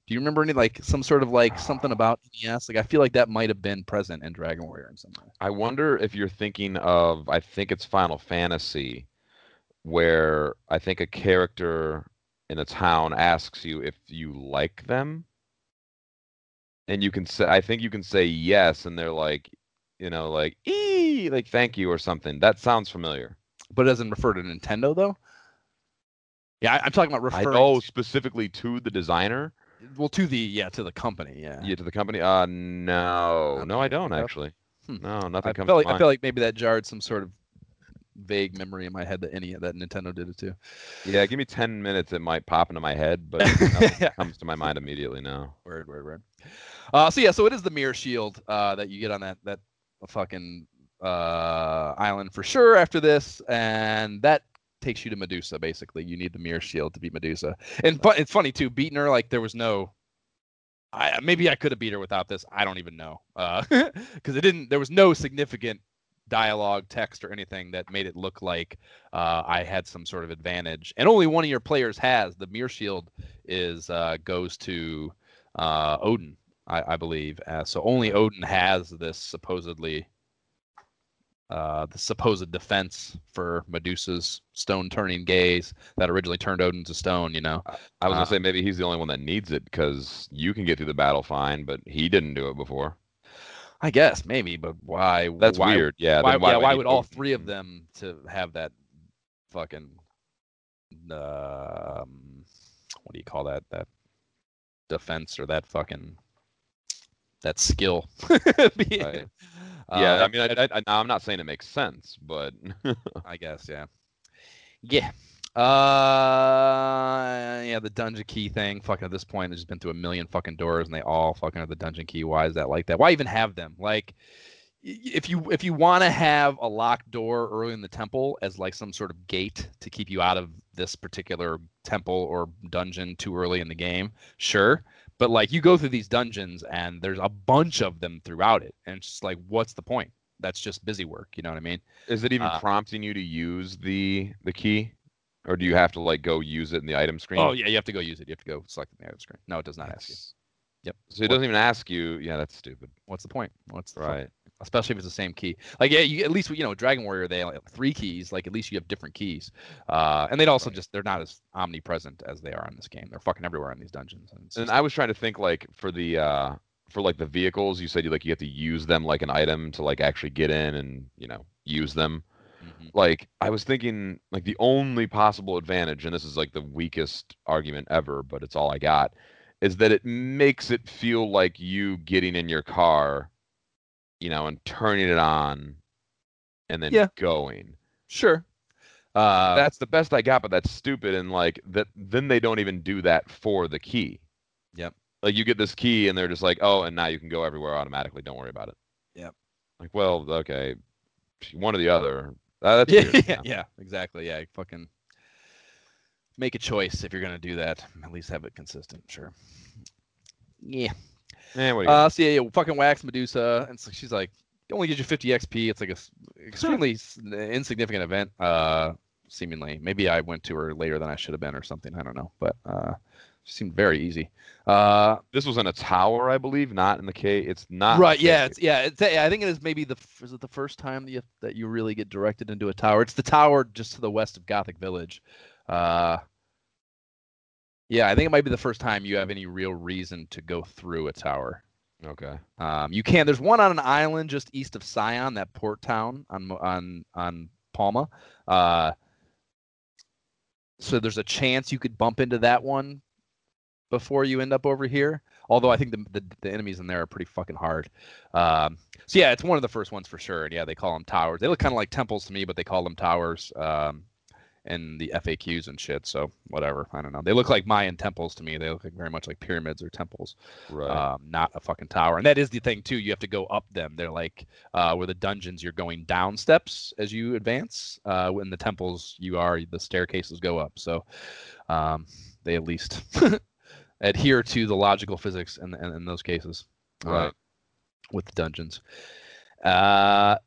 Do 0.08 0.14
you 0.14 0.20
remember 0.20 0.44
any 0.44 0.54
like 0.54 0.84
some 0.84 1.02
sort 1.02 1.24
of 1.24 1.32
like 1.32 1.58
something 1.58 1.92
about 1.92 2.20
NES? 2.44 2.70
Like, 2.70 2.78
I 2.78 2.84
feel 2.84 3.00
like 3.00 3.14
that 3.14 3.30
might 3.30 3.50
have 3.50 3.62
been 3.62 3.84
present 3.86 4.24
in 4.24 4.34
Dragon 4.34 4.66
Warrior 4.66 4.90
in 4.92 4.98
some 4.98 5.12
way. 5.20 5.32
I 5.40 5.50
wonder 5.50 5.98
if 5.98 6.14
you're 6.14 6.30
thinking 6.30 6.76
of. 6.78 7.28
I 7.30 7.40
think 7.40 7.72
it's 7.72 7.86
Final 7.86 8.20
Fantasy, 8.20 9.08
where 9.84 10.54
I 10.70 10.78
think 10.78 11.00
a 11.00 11.08
character 11.08 12.06
in 12.50 12.60
a 12.60 12.66
town 12.66 13.14
asks 13.14 13.66
you 13.66 13.82
if 13.82 13.96
you 14.08 14.34
like 14.34 14.86
them 14.86 15.26
and 16.88 17.04
you 17.04 17.12
can 17.12 17.26
say 17.26 17.46
I 17.46 17.62
think 17.62 17.82
you 17.82 17.90
can 17.90 18.04
say 18.04 18.26
yes, 18.26 18.86
and 18.86 18.98
they're 18.98 19.12
like, 19.12 19.50
you 20.00 20.10
know, 20.10 20.32
like 20.32 20.58
ee, 20.68 21.30
like 21.32 21.48
thank 21.48 21.78
you 21.78 21.90
or 21.92 21.98
something. 21.98 22.40
That 22.40 22.60
sounds 22.60 22.90
familiar. 22.90 23.36
But 23.74 23.84
it 23.84 23.90
doesn't 23.90 24.12
refer 24.12 24.34
to 24.34 24.42
Nintendo 24.42 24.96
though. 24.96 25.18
Yeah, 26.62 26.76
I, 26.76 26.86
am 26.86 26.92
talking 26.92 27.12
about 27.12 27.22
referring. 27.22 27.58
oh, 27.58 27.80
specifically 27.80 28.50
to 28.50 28.80
the 28.80 28.92
designer. 28.92 29.54
Well, 29.98 30.10
to 30.10 30.26
the 30.26 30.38
yeah, 30.38 30.70
to 30.70 30.84
the 30.84 30.92
company, 30.92 31.36
yeah. 31.38 31.62
Yeah, 31.64 31.76
to 31.76 31.84
the 31.84 31.92
company. 31.92 32.22
Uh, 32.22 32.46
no, 32.46 33.64
no, 33.66 33.80
I 33.80 33.88
don't 33.88 34.14
actually. 34.14 34.52
Hmm. 34.88 34.98
No, 35.02 35.20
nothing 35.28 35.50
I 35.50 35.54
comes. 35.54 35.68
Feel 35.68 35.76
like, 35.76 35.88
I 35.88 35.98
feel 35.98 36.08
like 36.08 36.24
maybe 36.24 36.42
that 36.42 36.56
jarred 36.56 36.86
some 36.86 37.02
sort 37.02 37.24
of 37.24 37.32
vague 38.16 38.58
memory 38.58 38.86
in 38.86 38.94
my 38.94 39.04
head 39.04 39.22
that 39.22 39.34
any 39.34 39.54
that 39.56 39.76
Nintendo 39.76 40.14
did 40.14 40.30
it 40.30 40.38
too. 40.38 40.54
Yeah, 41.06 41.26
give 41.26 41.38
me 41.38 41.46
ten 41.46 41.82
minutes, 41.82 42.14
it 42.14 42.22
might 42.22 42.46
pop 42.46 42.70
into 42.70 42.80
my 42.80 42.96
head, 42.96 43.30
but 43.30 43.42
yeah. 44.00 44.10
comes 44.10 44.38
to 44.38 44.46
my 44.46 44.56
mind 44.56 44.78
immediately 44.78 45.22
now. 45.22 45.56
Word, 45.66 45.88
word, 45.88 46.06
word. 46.06 46.24
Uh, 46.94 47.10
so 47.10 47.22
yeah, 47.22 47.32
so 47.32 47.46
it 47.46 47.54
is 47.54 47.62
the 47.62 47.70
mirror 47.70 47.94
shield 47.94 48.42
uh, 48.48 48.76
that 48.76 48.90
you 48.90 49.00
get 49.00 49.12
on 49.12 49.22
that 49.22 49.38
that 49.44 49.60
fucking 50.08 50.68
uh, 51.02 51.94
island 51.98 52.34
for 52.34 52.44
sure 52.44 52.76
after 52.76 53.00
this, 53.00 53.42
and 53.48 54.22
that 54.22 54.44
takes 54.82 55.04
you 55.04 55.12
to 55.12 55.18
Medusa. 55.18 55.60
Basically, 55.60 56.04
you 56.04 56.18
need 56.18 56.34
the 56.34 56.40
mirror 56.40 56.62
shield 56.62 56.94
to 56.94 57.00
beat 57.00 57.14
Medusa. 57.14 57.56
And 57.84 58.02
fu- 58.02 58.12
it's 58.12 58.32
funny 58.32 58.52
too, 58.52 58.70
beating 58.70 58.98
her 58.98 59.10
like 59.10 59.30
there 59.30 59.42
was 59.42 59.56
no. 59.56 59.92
I, 60.94 61.20
maybe 61.22 61.50
I 61.50 61.56
could 61.56 61.74
have 61.74 61.80
beat 61.80 61.92
her 61.92 62.00
without 62.00 62.30
this. 62.30 62.46
I 62.54 62.64
don't 62.64 62.78
even 62.78 62.96
know, 62.96 63.20
because 63.36 63.92
uh, 63.92 63.92
it 64.38 64.42
didn't. 64.42 64.70
There 64.70 64.80
was 64.80 64.90
no 64.90 65.14
significant 65.14 65.82
dialogue, 66.28 66.86
text, 66.90 67.24
or 67.24 67.32
anything 67.32 67.72
that 67.72 67.90
made 67.90 68.06
it 68.08 68.16
look 68.16 68.42
like 68.42 68.78
uh, 69.14 69.44
I 69.46 69.64
had 69.64 69.88
some 69.88 70.06
sort 70.06 70.24
of 70.24 70.32
advantage. 70.32 70.94
And 70.98 71.08
only 71.08 71.28
one 71.28 71.44
of 71.44 71.50
your 71.50 71.60
players 71.60 71.98
has 72.00 72.36
the 72.36 72.48
mirror 72.48 72.70
shield 72.70 73.12
is 73.46 73.90
uh, 73.90 74.18
goes 74.24 74.58
to 74.58 75.14
uh, 75.56 75.98
Odin, 76.02 76.38
I, 76.68 76.94
I 76.94 76.98
believe. 76.98 77.40
Uh, 77.48 77.64
so 77.64 77.82
only 77.84 78.12
Odin 78.14 78.42
has 78.44 78.90
this 78.90 79.18
supposedly 79.18 80.08
uh, 81.50 81.86
the 81.86 81.98
supposed 81.98 82.52
defense 82.52 83.18
for 83.32 83.64
Medusa's 83.68 84.42
stone 84.54 84.90
turning 84.90 85.24
gaze 85.26 85.74
that 85.98 86.10
originally 86.10 86.38
turned 86.40 86.62
Odin 86.62 86.84
to 86.86 86.94
stone. 86.94 87.34
You 87.36 87.42
know, 87.42 87.64
I 88.02 88.08
was 88.10 88.16
Uh, 88.16 88.18
gonna 88.18 88.26
say 88.26 88.40
maybe 88.40 88.64
he's 88.64 88.78
the 88.78 88.84
only 88.84 88.98
one 88.98 89.08
that 89.10 89.20
needs 89.20 89.52
it 89.52 89.64
because 89.66 90.28
you 90.32 90.54
can 90.56 90.66
get 90.66 90.78
through 90.78 90.88
the 90.88 90.94
battle 90.96 91.22
fine, 91.24 91.64
but 91.64 91.82
he 91.86 92.10
didn't 92.10 92.34
do 92.34 92.50
it 92.50 92.58
before. 92.58 92.98
I 93.86 93.92
guess 93.92 94.26
maybe, 94.26 94.58
but 94.58 94.76
why? 94.84 95.30
That's 95.38 95.60
why, 95.60 95.76
weird. 95.76 95.94
Yeah. 96.00 96.22
Why, 96.24 96.32
then 96.32 96.42
yeah, 96.42 96.58
why 96.58 96.74
would 96.74 96.88
all 96.88 97.04
three 97.04 97.34
of 97.34 97.46
them 97.46 97.86
to 98.00 98.18
have 98.28 98.54
that 98.54 98.72
fucking 99.52 99.92
um, 101.12 102.44
what 103.04 103.14
do 103.14 103.20
you 103.20 103.24
call 103.24 103.44
that? 103.44 103.64
That 103.70 103.88
defense 104.90 105.38
or 105.38 105.46
that 105.46 105.68
fucking 105.68 106.18
that 107.44 107.60
skill? 107.60 108.10
Right. 108.90 109.28
Yeah, 109.92 110.14
uh, 110.14 110.26
I 110.26 110.28
mean, 110.30 110.42
I, 110.42 110.64
I, 110.64 110.68
I, 110.72 111.00
I'm 111.00 111.06
not 111.06 111.22
saying 111.22 111.40
it 111.40 111.46
makes 111.46 111.68
sense, 111.68 112.18
but 112.20 112.56
I 113.26 113.38
guess, 113.38 113.68
yeah. 113.70 113.86
Yeah. 114.82 115.12
Uh, 115.56 115.62
yeah, 117.66 117.80
the 117.80 117.90
dungeon 117.90 118.24
key 118.28 118.50
thing. 118.50 118.82
Fucking 118.82 119.06
at 119.06 119.12
this 119.12 119.24
point, 119.24 119.52
it's 119.52 119.62
just 119.62 119.68
been 119.68 119.80
through 119.80 119.92
a 119.92 119.96
million 119.96 120.28
fucking 120.28 120.56
doors, 120.56 120.88
and 120.88 120.94
they 120.94 121.02
all 121.02 121.34
fucking 121.34 121.60
have 121.60 121.70
the 121.70 121.76
dungeon 121.76 122.06
key. 122.06 122.24
Why 122.24 122.46
is 122.46 122.54
that 122.56 122.70
like 122.70 122.86
that? 122.88 123.00
Why 123.00 123.12
even 123.12 123.28
have 123.28 123.56
them? 123.56 123.76
Like, 123.78 124.14
if 124.84 125.30
you 125.30 125.52
if 125.52 125.64
you 125.64 125.74
want 125.74 126.04
to 126.04 126.10
have 126.10 126.58
a 126.62 126.68
locked 126.68 127.10
door 127.12 127.50
early 127.52 127.74
in 127.74 127.82
the 127.82 127.88
temple 127.88 128.38
as 128.42 128.60
like 128.60 128.74
some 128.76 128.94
sort 128.94 129.12
of 129.12 129.28
gate 129.28 129.68
to 129.80 129.90
keep 129.90 130.10
you 130.10 130.22
out 130.22 130.38
of 130.38 130.50
this 130.76 130.96
particular 130.96 131.58
temple 131.84 132.14
or 132.14 132.50
dungeon 132.70 133.16
too 133.16 133.36
early 133.36 133.62
in 133.62 133.68
the 133.68 133.76
game, 133.76 134.12
sure. 134.38 134.84
But 135.18 135.30
like, 135.30 135.52
you 135.54 135.62
go 135.62 135.78
through 135.78 135.90
these 135.90 136.10
dungeons, 136.10 136.64
and 136.64 137.02
there's 137.02 137.20
a 137.20 137.30
bunch 137.30 137.82
of 137.82 138.00
them 138.02 138.22
throughout 138.26 138.62
it, 138.64 138.76
and 138.86 138.98
it's 138.98 139.08
just 139.08 139.24
like, 139.24 139.38
what's 139.48 139.74
the 139.74 139.82
point? 139.82 140.12
That's 140.42 140.60
just 140.60 140.84
busy 140.84 141.06
work. 141.06 141.30
You 141.38 141.44
know 141.44 141.50
what 141.52 141.58
I 141.58 141.62
mean? 141.62 141.80
is 142.08 142.24
it 142.26 142.34
even 142.34 142.48
Uh, 142.48 142.60
prompting 142.60 143.02
you 143.02 143.14
to 143.14 143.22
use 143.22 143.78
the 143.78 144.34
the 144.44 144.52
key, 144.54 144.92
or 145.46 145.56
do 145.56 145.66
you 145.66 145.76
have 145.76 145.92
to 145.94 146.00
like 146.00 146.22
go 146.22 146.40
use 146.40 146.74
it 146.74 146.82
in 146.82 146.86
the 146.88 146.96
item 146.96 147.20
screen? 147.20 147.40
Oh 147.42 147.52
yeah, 147.54 147.68
you 147.68 147.76
have 147.76 147.86
to 147.86 147.92
go 147.94 148.00
use 148.00 148.20
it. 148.20 148.28
You 148.28 148.34
have 148.34 148.44
to 148.44 148.50
go 148.50 148.64
select 148.68 148.92
the 149.00 149.06
item 149.06 149.20
screen. 149.20 149.40
No, 149.48 149.60
it 149.60 149.66
does 149.66 149.78
not 149.78 149.90
ask 149.90 150.10
you. 150.10 150.16
Yep. 150.84 150.96
So 151.10 151.24
it 151.24 151.28
doesn't 151.30 151.44
even 151.44 151.56
ask 151.56 151.90
you. 151.90 152.18
Yeah, 152.20 152.38
that's 152.38 152.56
stupid. 152.56 152.92
What's 153.06 153.24
the 153.24 153.30
point? 153.30 153.52
What's 153.72 153.92
the 153.94 154.02
Right. 154.02 154.30
Especially 154.62 154.94
if 154.94 155.00
it's 155.00 155.08
the 155.08 155.12
same 155.12 155.34
key. 155.34 155.58
Like 155.80 155.92
yeah, 155.92 156.00
you 156.00 156.24
at 156.24 156.32
least 156.32 156.50
you 156.50 156.64
know 156.64 156.74
Dragon 156.76 157.04
Warrior 157.04 157.28
they 157.28 157.40
have 157.40 157.60
three 157.72 157.94
keys. 157.94 158.32
Like 158.32 158.48
at 158.48 158.54
least 158.54 158.72
you 158.72 158.78
have 158.78 158.88
different 158.88 159.16
keys. 159.16 159.52
Uh, 159.90 160.28
and 160.30 160.40
they'd 160.40 160.48
also 160.48 160.70
Right. 160.70 160.76
just 160.76 160.92
they're 160.92 161.04
not 161.04 161.22
as 161.22 161.42
omnipresent 161.56 162.24
as 162.28 162.40
they 162.42 162.54
are 162.54 162.68
in 162.68 162.76
this 162.76 162.88
game. 162.88 163.08
They're 163.10 163.20
fucking 163.20 163.46
everywhere 163.46 163.72
in 163.72 163.80
these 163.80 163.92
dungeons. 163.92 164.32
And 164.32 164.50
And 164.58 164.70
I 164.72 164.82
was 164.82 164.94
trying 164.94 165.10
to 165.10 165.14
think 165.14 165.40
like 165.40 165.66
for 165.74 165.92
the 165.92 166.20
uh 166.20 166.56
for 166.90 167.02
like 167.02 167.18
the 167.18 167.26
vehicles, 167.26 167.82
you 167.82 167.88
said 167.88 168.04
you 168.06 168.12
like 168.12 168.24
you 168.24 168.32
have 168.32 168.40
to 168.40 168.46
use 168.48 168.86
them 168.86 169.04
like 169.04 169.24
an 169.24 169.30
item 169.32 169.72
to 169.72 169.84
like 169.84 170.00
actually 170.02 170.30
get 170.30 170.52
in 170.52 170.76
and 170.76 171.06
you 171.18 171.28
know 171.28 171.46
use 171.66 171.94
them. 171.96 172.24
Mhm. 172.66 172.92
Like 172.94 173.28
I 173.42 173.50
was 173.50 173.64
thinking 173.64 174.20
like 174.32 174.44
the 174.44 174.58
only 174.60 175.08
possible 175.08 175.58
advantage, 175.58 176.06
and 176.06 176.14
this 176.14 176.26
is 176.26 176.38
like 176.38 176.54
the 176.54 176.62
weakest 176.62 177.36
argument 177.46 177.88
ever, 177.92 178.24
but 178.24 178.44
it's 178.44 178.56
all 178.56 178.72
I 178.72 178.78
got, 178.80 179.14
is 179.62 179.78
that 179.78 179.92
it 179.92 180.04
makes 180.06 180.72
it 180.72 180.88
feel 180.90 181.30
like 181.30 181.60
you 181.60 181.98
getting 181.98 182.36
in 182.36 182.50
your 182.50 182.64
car, 182.64 183.30
you 184.20 184.30
know, 184.30 184.48
and 184.48 184.64
turning 184.66 185.10
it 185.10 185.18
on 185.18 185.76
and 186.70 186.82
then 186.82 186.94
Yeah. 186.94 187.08
going. 187.16 187.78
sure. 188.08 188.46
Uh, 189.16 189.56
that's 189.56 189.78
the 189.78 189.88
best 189.88 190.14
I 190.14 190.22
got, 190.22 190.42
but 190.42 190.52
that's 190.52 190.70
stupid. 190.72 191.16
And 191.16 191.32
like 191.32 191.60
that, 191.68 191.88
then 191.96 192.28
they 192.28 192.40
don't 192.40 192.60
even 192.60 192.82
do 192.82 193.02
that 193.04 193.30
for 193.30 193.68
the 193.68 193.80
key. 193.80 194.20
Yep. 194.76 194.94
Like 195.24 195.36
you 195.36 195.44
get 195.46 195.58
this 195.58 195.74
key, 195.76 196.08
and 196.10 196.18
they're 196.18 196.28
just 196.28 196.42
like, 196.44 196.60
oh, 196.62 196.84
and 196.84 196.96
now 196.96 197.08
you 197.08 197.20
can 197.20 197.30
go 197.30 197.44
everywhere 197.44 197.76
automatically. 197.76 198.22
Don't 198.22 198.38
worry 198.38 198.50
about 198.50 198.70
it. 198.70 198.76
Yep. 199.16 199.34
Like, 199.80 199.90
well, 199.94 200.26
okay, 200.30 200.76
one 201.54 201.76
or 201.76 201.78
the 201.78 201.90
other. 201.90 202.34
Uh, 202.66 202.78
that's 202.78 202.92
yeah, 202.92 203.04
weird. 203.04 203.28
yeah, 203.28 203.42
yeah, 203.44 203.64
exactly. 203.78 204.26
Yeah, 204.28 204.44
fucking 204.56 204.88
make 206.38 206.56
a 206.56 206.60
choice 206.60 207.04
if 207.04 207.14
you're 207.14 207.22
gonna 207.22 207.38
do 207.38 207.56
that. 207.58 207.86
At 208.04 208.12
least 208.12 208.30
have 208.30 208.44
it 208.44 208.56
consistent. 208.56 209.04
Sure. 209.08 209.32
Yeah. 210.62 210.92
Eh, 211.56 211.70
you 211.70 211.80
Uh, 211.82 212.10
so 212.10 212.24
yeah, 212.24 212.42
yeah, 212.42 212.50
fucking 212.52 212.76
wax 212.76 213.04
Medusa, 213.04 213.68
and 213.70 213.80
so 213.80 213.92
she's 213.92 214.12
like, 214.12 214.32
it 214.68 214.74
only 214.74 214.88
gives 214.88 214.98
you 214.98 215.06
50 215.06 215.30
XP. 215.30 215.70
It's 215.70 215.80
like 215.80 215.92
a 215.92 215.96
extremely 216.48 216.98
insignificant 217.32 218.04
event. 218.04 218.32
Uh, 218.40 218.94
seemingly, 219.28 219.80
maybe 219.80 220.10
I 220.10 220.22
went 220.22 220.44
to 220.46 220.56
her 220.56 220.74
later 220.74 220.98
than 220.98 221.10
I 221.10 221.16
should 221.16 221.34
have 221.34 221.40
been, 221.40 221.56
or 221.56 221.62
something. 221.62 221.94
I 221.96 222.02
don't 222.02 222.16
know, 222.16 222.32
but 222.40 222.56
uh, 222.66 222.94
seemed 223.46 223.76
very 223.76 224.00
easy. 224.00 224.30
Uh, 224.68 225.18
this 225.32 225.46
was 225.46 225.58
in 225.58 225.68
a 225.68 225.74
tower, 225.74 226.30
I 226.30 226.38
believe, 226.38 226.74
not 226.74 227.00
in 227.00 227.06
the 227.06 227.14
cave. 227.14 227.48
It's 227.48 227.68
not. 227.70 228.00
right? 228.00 228.20
Yeah, 228.20 228.46
it's 228.46 228.60
yeah. 228.60 228.82
It's, 228.82 229.02
I 229.02 229.30
think 229.30 229.44
it 229.44 229.50
is 229.50 229.62
maybe 229.62 229.84
the 229.84 229.96
is 230.22 230.34
it 230.34 230.42
the 230.42 230.48
first 230.48 230.80
time 230.80 231.06
that 231.06 231.12
you 231.12 231.22
that 231.42 231.56
you 231.56 231.68
really 231.68 231.94
get 231.94 232.10
directed 232.10 232.50
into 232.50 232.70
a 232.70 232.74
tower. 232.74 233.04
It's 233.04 233.14
the 233.14 233.24
tower 233.24 233.64
just 233.64 233.94
to 233.94 234.02
the 234.02 234.10
west 234.10 234.38
of 234.38 234.46
Gothic 234.46 234.78
Village. 234.80 235.22
Uh, 235.70 236.18
yeah, 237.90 238.10
I 238.10 238.16
think 238.16 238.26
it 238.26 238.32
might 238.32 238.44
be 238.44 238.50
the 238.50 238.58
first 238.58 238.82
time 238.82 239.06
you 239.06 239.18
have 239.18 239.30
any 239.30 239.46
real 239.46 239.74
reason 239.74 240.28
to 240.32 240.42
go 240.42 240.64
through 240.64 241.08
a 241.08 241.14
tower. 241.14 241.64
Okay. 242.04 242.38
Um, 242.58 242.92
you 242.92 243.04
can. 243.04 243.28
There's 243.28 243.40
one 243.40 243.60
on 243.60 243.72
an 243.72 243.80
island 243.80 244.30
just 244.32 244.50
east 244.52 244.76
of 244.76 244.84
Scion, 244.84 245.36
that 245.36 245.54
port 245.54 245.82
town 245.82 246.26
on 246.30 246.52
on 246.52 247.06
on 247.14 247.50
Palma. 247.74 248.10
Uh, 248.48 248.94
so 250.80 251.00
there's 251.00 251.20
a 251.20 251.24
chance 251.24 251.72
you 251.72 251.80
could 251.80 251.98
bump 251.98 252.20
into 252.20 252.40
that 252.40 252.64
one 252.64 253.02
before 253.98 254.24
you 254.26 254.42
end 254.42 254.52
up 254.54 254.66
over 254.66 254.86
here. 254.88 255.22
Although 255.50 255.72
I 255.72 255.78
think 255.78 255.92
the 255.92 256.06
the, 256.12 256.24
the 256.42 256.52
enemies 256.52 256.80
in 256.80 256.88
there 256.88 257.02
are 257.02 257.06
pretty 257.06 257.26
fucking 257.26 257.56
hard. 257.56 257.90
Um, 258.34 258.78
so 259.06 259.20
yeah, 259.20 259.32
it's 259.32 259.44
one 259.44 259.58
of 259.58 259.62
the 259.62 259.68
first 259.78 259.92
ones 259.92 260.08
for 260.08 260.18
sure. 260.18 260.46
And 260.46 260.54
yeah, 260.54 260.66
they 260.66 260.76
call 260.76 260.94
them 260.94 261.06
towers. 261.06 261.40
They 261.40 261.48
look 261.48 261.60
kind 261.60 261.74
of 261.74 261.78
like 261.78 261.90
temples 261.92 262.26
to 262.26 262.34
me, 262.34 262.44
but 262.46 262.56
they 262.56 262.64
call 262.64 262.84
them 262.84 262.96
towers. 262.96 263.54
Um, 263.56 264.04
in 264.68 264.98
the 264.98 265.12
FAQs 265.14 265.68
and 265.68 265.80
shit. 265.80 266.06
So 266.08 266.32
whatever. 266.48 266.88
I 266.92 267.02
don't 267.02 267.12
know. 267.12 267.22
They 267.24 267.34
look 267.34 267.50
like 267.50 267.68
Mayan 267.68 267.96
temples 267.98 268.34
to 268.36 268.44
me. 268.44 268.58
They 268.58 268.70
look 268.70 268.84
like 268.84 268.94
very 268.94 269.10
much 269.12 269.28
like 269.28 269.40
pyramids 269.40 269.84
or 269.84 269.90
temples 269.90 270.36
Right. 270.72 270.90
um, 270.90 271.22
not 271.30 271.52
a 271.54 271.60
fucking 271.60 271.90
tower. 271.90 272.18
And 272.18 272.26
that 272.26 272.40
is 272.40 272.50
the 272.50 272.60
thing 272.60 272.82
too. 272.82 272.98
You 272.98 273.12
have 273.12 273.20
to 273.20 273.28
go 273.28 273.46
up 273.46 273.66
them. 273.72 273.94
They're 273.96 274.12
like 274.12 274.48
uh, 274.74 274.96
where 274.96 275.08
the 275.08 275.14
dungeons 275.14 275.62
you're 275.62 275.72
going 275.72 276.06
down 276.06 276.36
steps 276.38 276.94
as 276.98 277.14
you 277.14 277.36
advance. 277.36 278.00
Uh, 278.06 278.30
when 278.32 278.50
the 278.50 278.58
temples 278.58 279.16
you 279.20 279.38
are 279.38 279.60
the 279.70 279.80
staircases 279.80 280.40
go 280.40 280.58
up. 280.58 280.74
So 280.78 281.06
um, 281.70 282.06
they 282.44 282.56
at 282.56 282.64
least 282.64 283.04
adhere 284.02 284.44
to 284.44 284.68
the 284.68 284.76
logical 284.76 285.18
physics 285.18 285.58
in, 285.58 285.74
in, 285.76 285.94
in 285.96 286.06
those 286.06 286.22
cases. 286.22 286.66
uh, 287.06 287.10
Right. 287.10 287.34
with 288.12 288.26
the 288.26 288.32
dungeons. 288.34 288.82
Uh, 289.64 290.38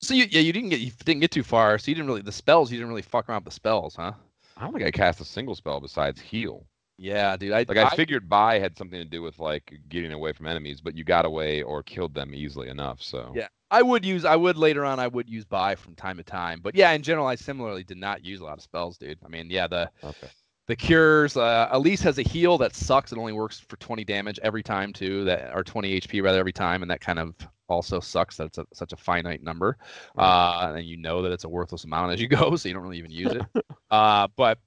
so 0.00 0.14
you, 0.14 0.26
yeah, 0.30 0.40
you 0.40 0.52
didn't 0.52 0.70
get 0.70 0.80
you 0.80 0.90
didn't 1.04 1.20
get 1.20 1.30
too 1.30 1.42
far. 1.42 1.78
So 1.78 1.90
you 1.90 1.94
didn't 1.94 2.08
really 2.08 2.22
the 2.22 2.32
spells. 2.32 2.70
You 2.70 2.78
didn't 2.78 2.88
really 2.90 3.02
fuck 3.02 3.28
around 3.28 3.44
with 3.44 3.52
the 3.52 3.56
spells, 3.56 3.96
huh? 3.96 4.12
I 4.56 4.62
don't 4.62 4.72
think 4.72 4.84
I 4.84 4.90
cast 4.90 5.20
a 5.20 5.24
single 5.24 5.54
spell 5.54 5.80
besides 5.80 6.20
heal. 6.20 6.66
Yeah, 6.98 7.36
dude. 7.36 7.52
I 7.52 7.64
Like 7.66 7.76
I, 7.78 7.90
figured 7.96 8.28
buy 8.28 8.58
had 8.58 8.76
something 8.76 8.98
to 8.98 9.04
do 9.04 9.22
with 9.22 9.38
like 9.38 9.72
getting 9.88 10.12
away 10.12 10.32
from 10.32 10.46
enemies, 10.46 10.80
but 10.80 10.94
you 10.96 11.04
got 11.04 11.24
away 11.24 11.62
or 11.62 11.82
killed 11.82 12.14
them 12.14 12.34
easily 12.34 12.68
enough. 12.68 13.02
So 13.02 13.32
Yeah. 13.34 13.48
I 13.70 13.80
would 13.80 14.04
use 14.04 14.24
I 14.26 14.36
would 14.36 14.58
later 14.58 14.84
on 14.84 15.00
I 15.00 15.08
would 15.08 15.28
use 15.30 15.44
buy 15.46 15.74
from 15.74 15.94
time 15.94 16.18
to 16.18 16.22
time. 16.22 16.60
But 16.62 16.74
yeah, 16.74 16.92
in 16.92 17.02
general 17.02 17.26
I 17.26 17.34
similarly 17.36 17.82
did 17.84 17.96
not 17.96 18.24
use 18.24 18.40
a 18.40 18.44
lot 18.44 18.58
of 18.58 18.62
spells, 18.62 18.98
dude. 18.98 19.18
I 19.24 19.28
mean, 19.28 19.48
yeah, 19.50 19.66
the 19.66 19.90
Okay. 20.04 20.28
The 20.68 20.76
cures, 20.76 21.36
uh 21.36 21.68
Alis 21.72 22.00
has 22.02 22.18
a 22.18 22.22
heal 22.22 22.56
that 22.58 22.74
sucks. 22.74 23.12
It 23.12 23.18
only 23.18 23.32
works 23.32 23.58
for 23.58 23.76
20 23.76 24.04
damage 24.04 24.38
every 24.42 24.62
time 24.62 24.92
too, 24.92 25.24
that 25.24 25.54
or 25.54 25.64
20 25.64 26.00
HP 26.00 26.22
rather 26.22 26.38
every 26.38 26.52
time, 26.52 26.82
and 26.82 26.90
that 26.90 27.00
kind 27.00 27.18
of 27.18 27.34
also 27.68 28.00
sucks 28.00 28.36
that 28.36 28.46
it's 28.46 28.58
a, 28.58 28.66
such 28.72 28.92
a 28.92 28.96
finite 28.96 29.42
number. 29.42 29.76
Uh 30.16 30.72
and 30.76 30.86
you 30.86 30.96
know 30.96 31.22
that 31.22 31.32
it's 31.32 31.44
a 31.44 31.48
worthless 31.48 31.84
amount 31.84 32.12
as 32.12 32.20
you 32.20 32.28
go, 32.38 32.54
so 32.56 32.68
you 32.68 32.74
don't 32.74 32.82
really 32.84 32.98
even 32.98 33.10
use 33.10 33.32
it. 33.32 33.42
uh 33.90 34.28
but 34.36 34.58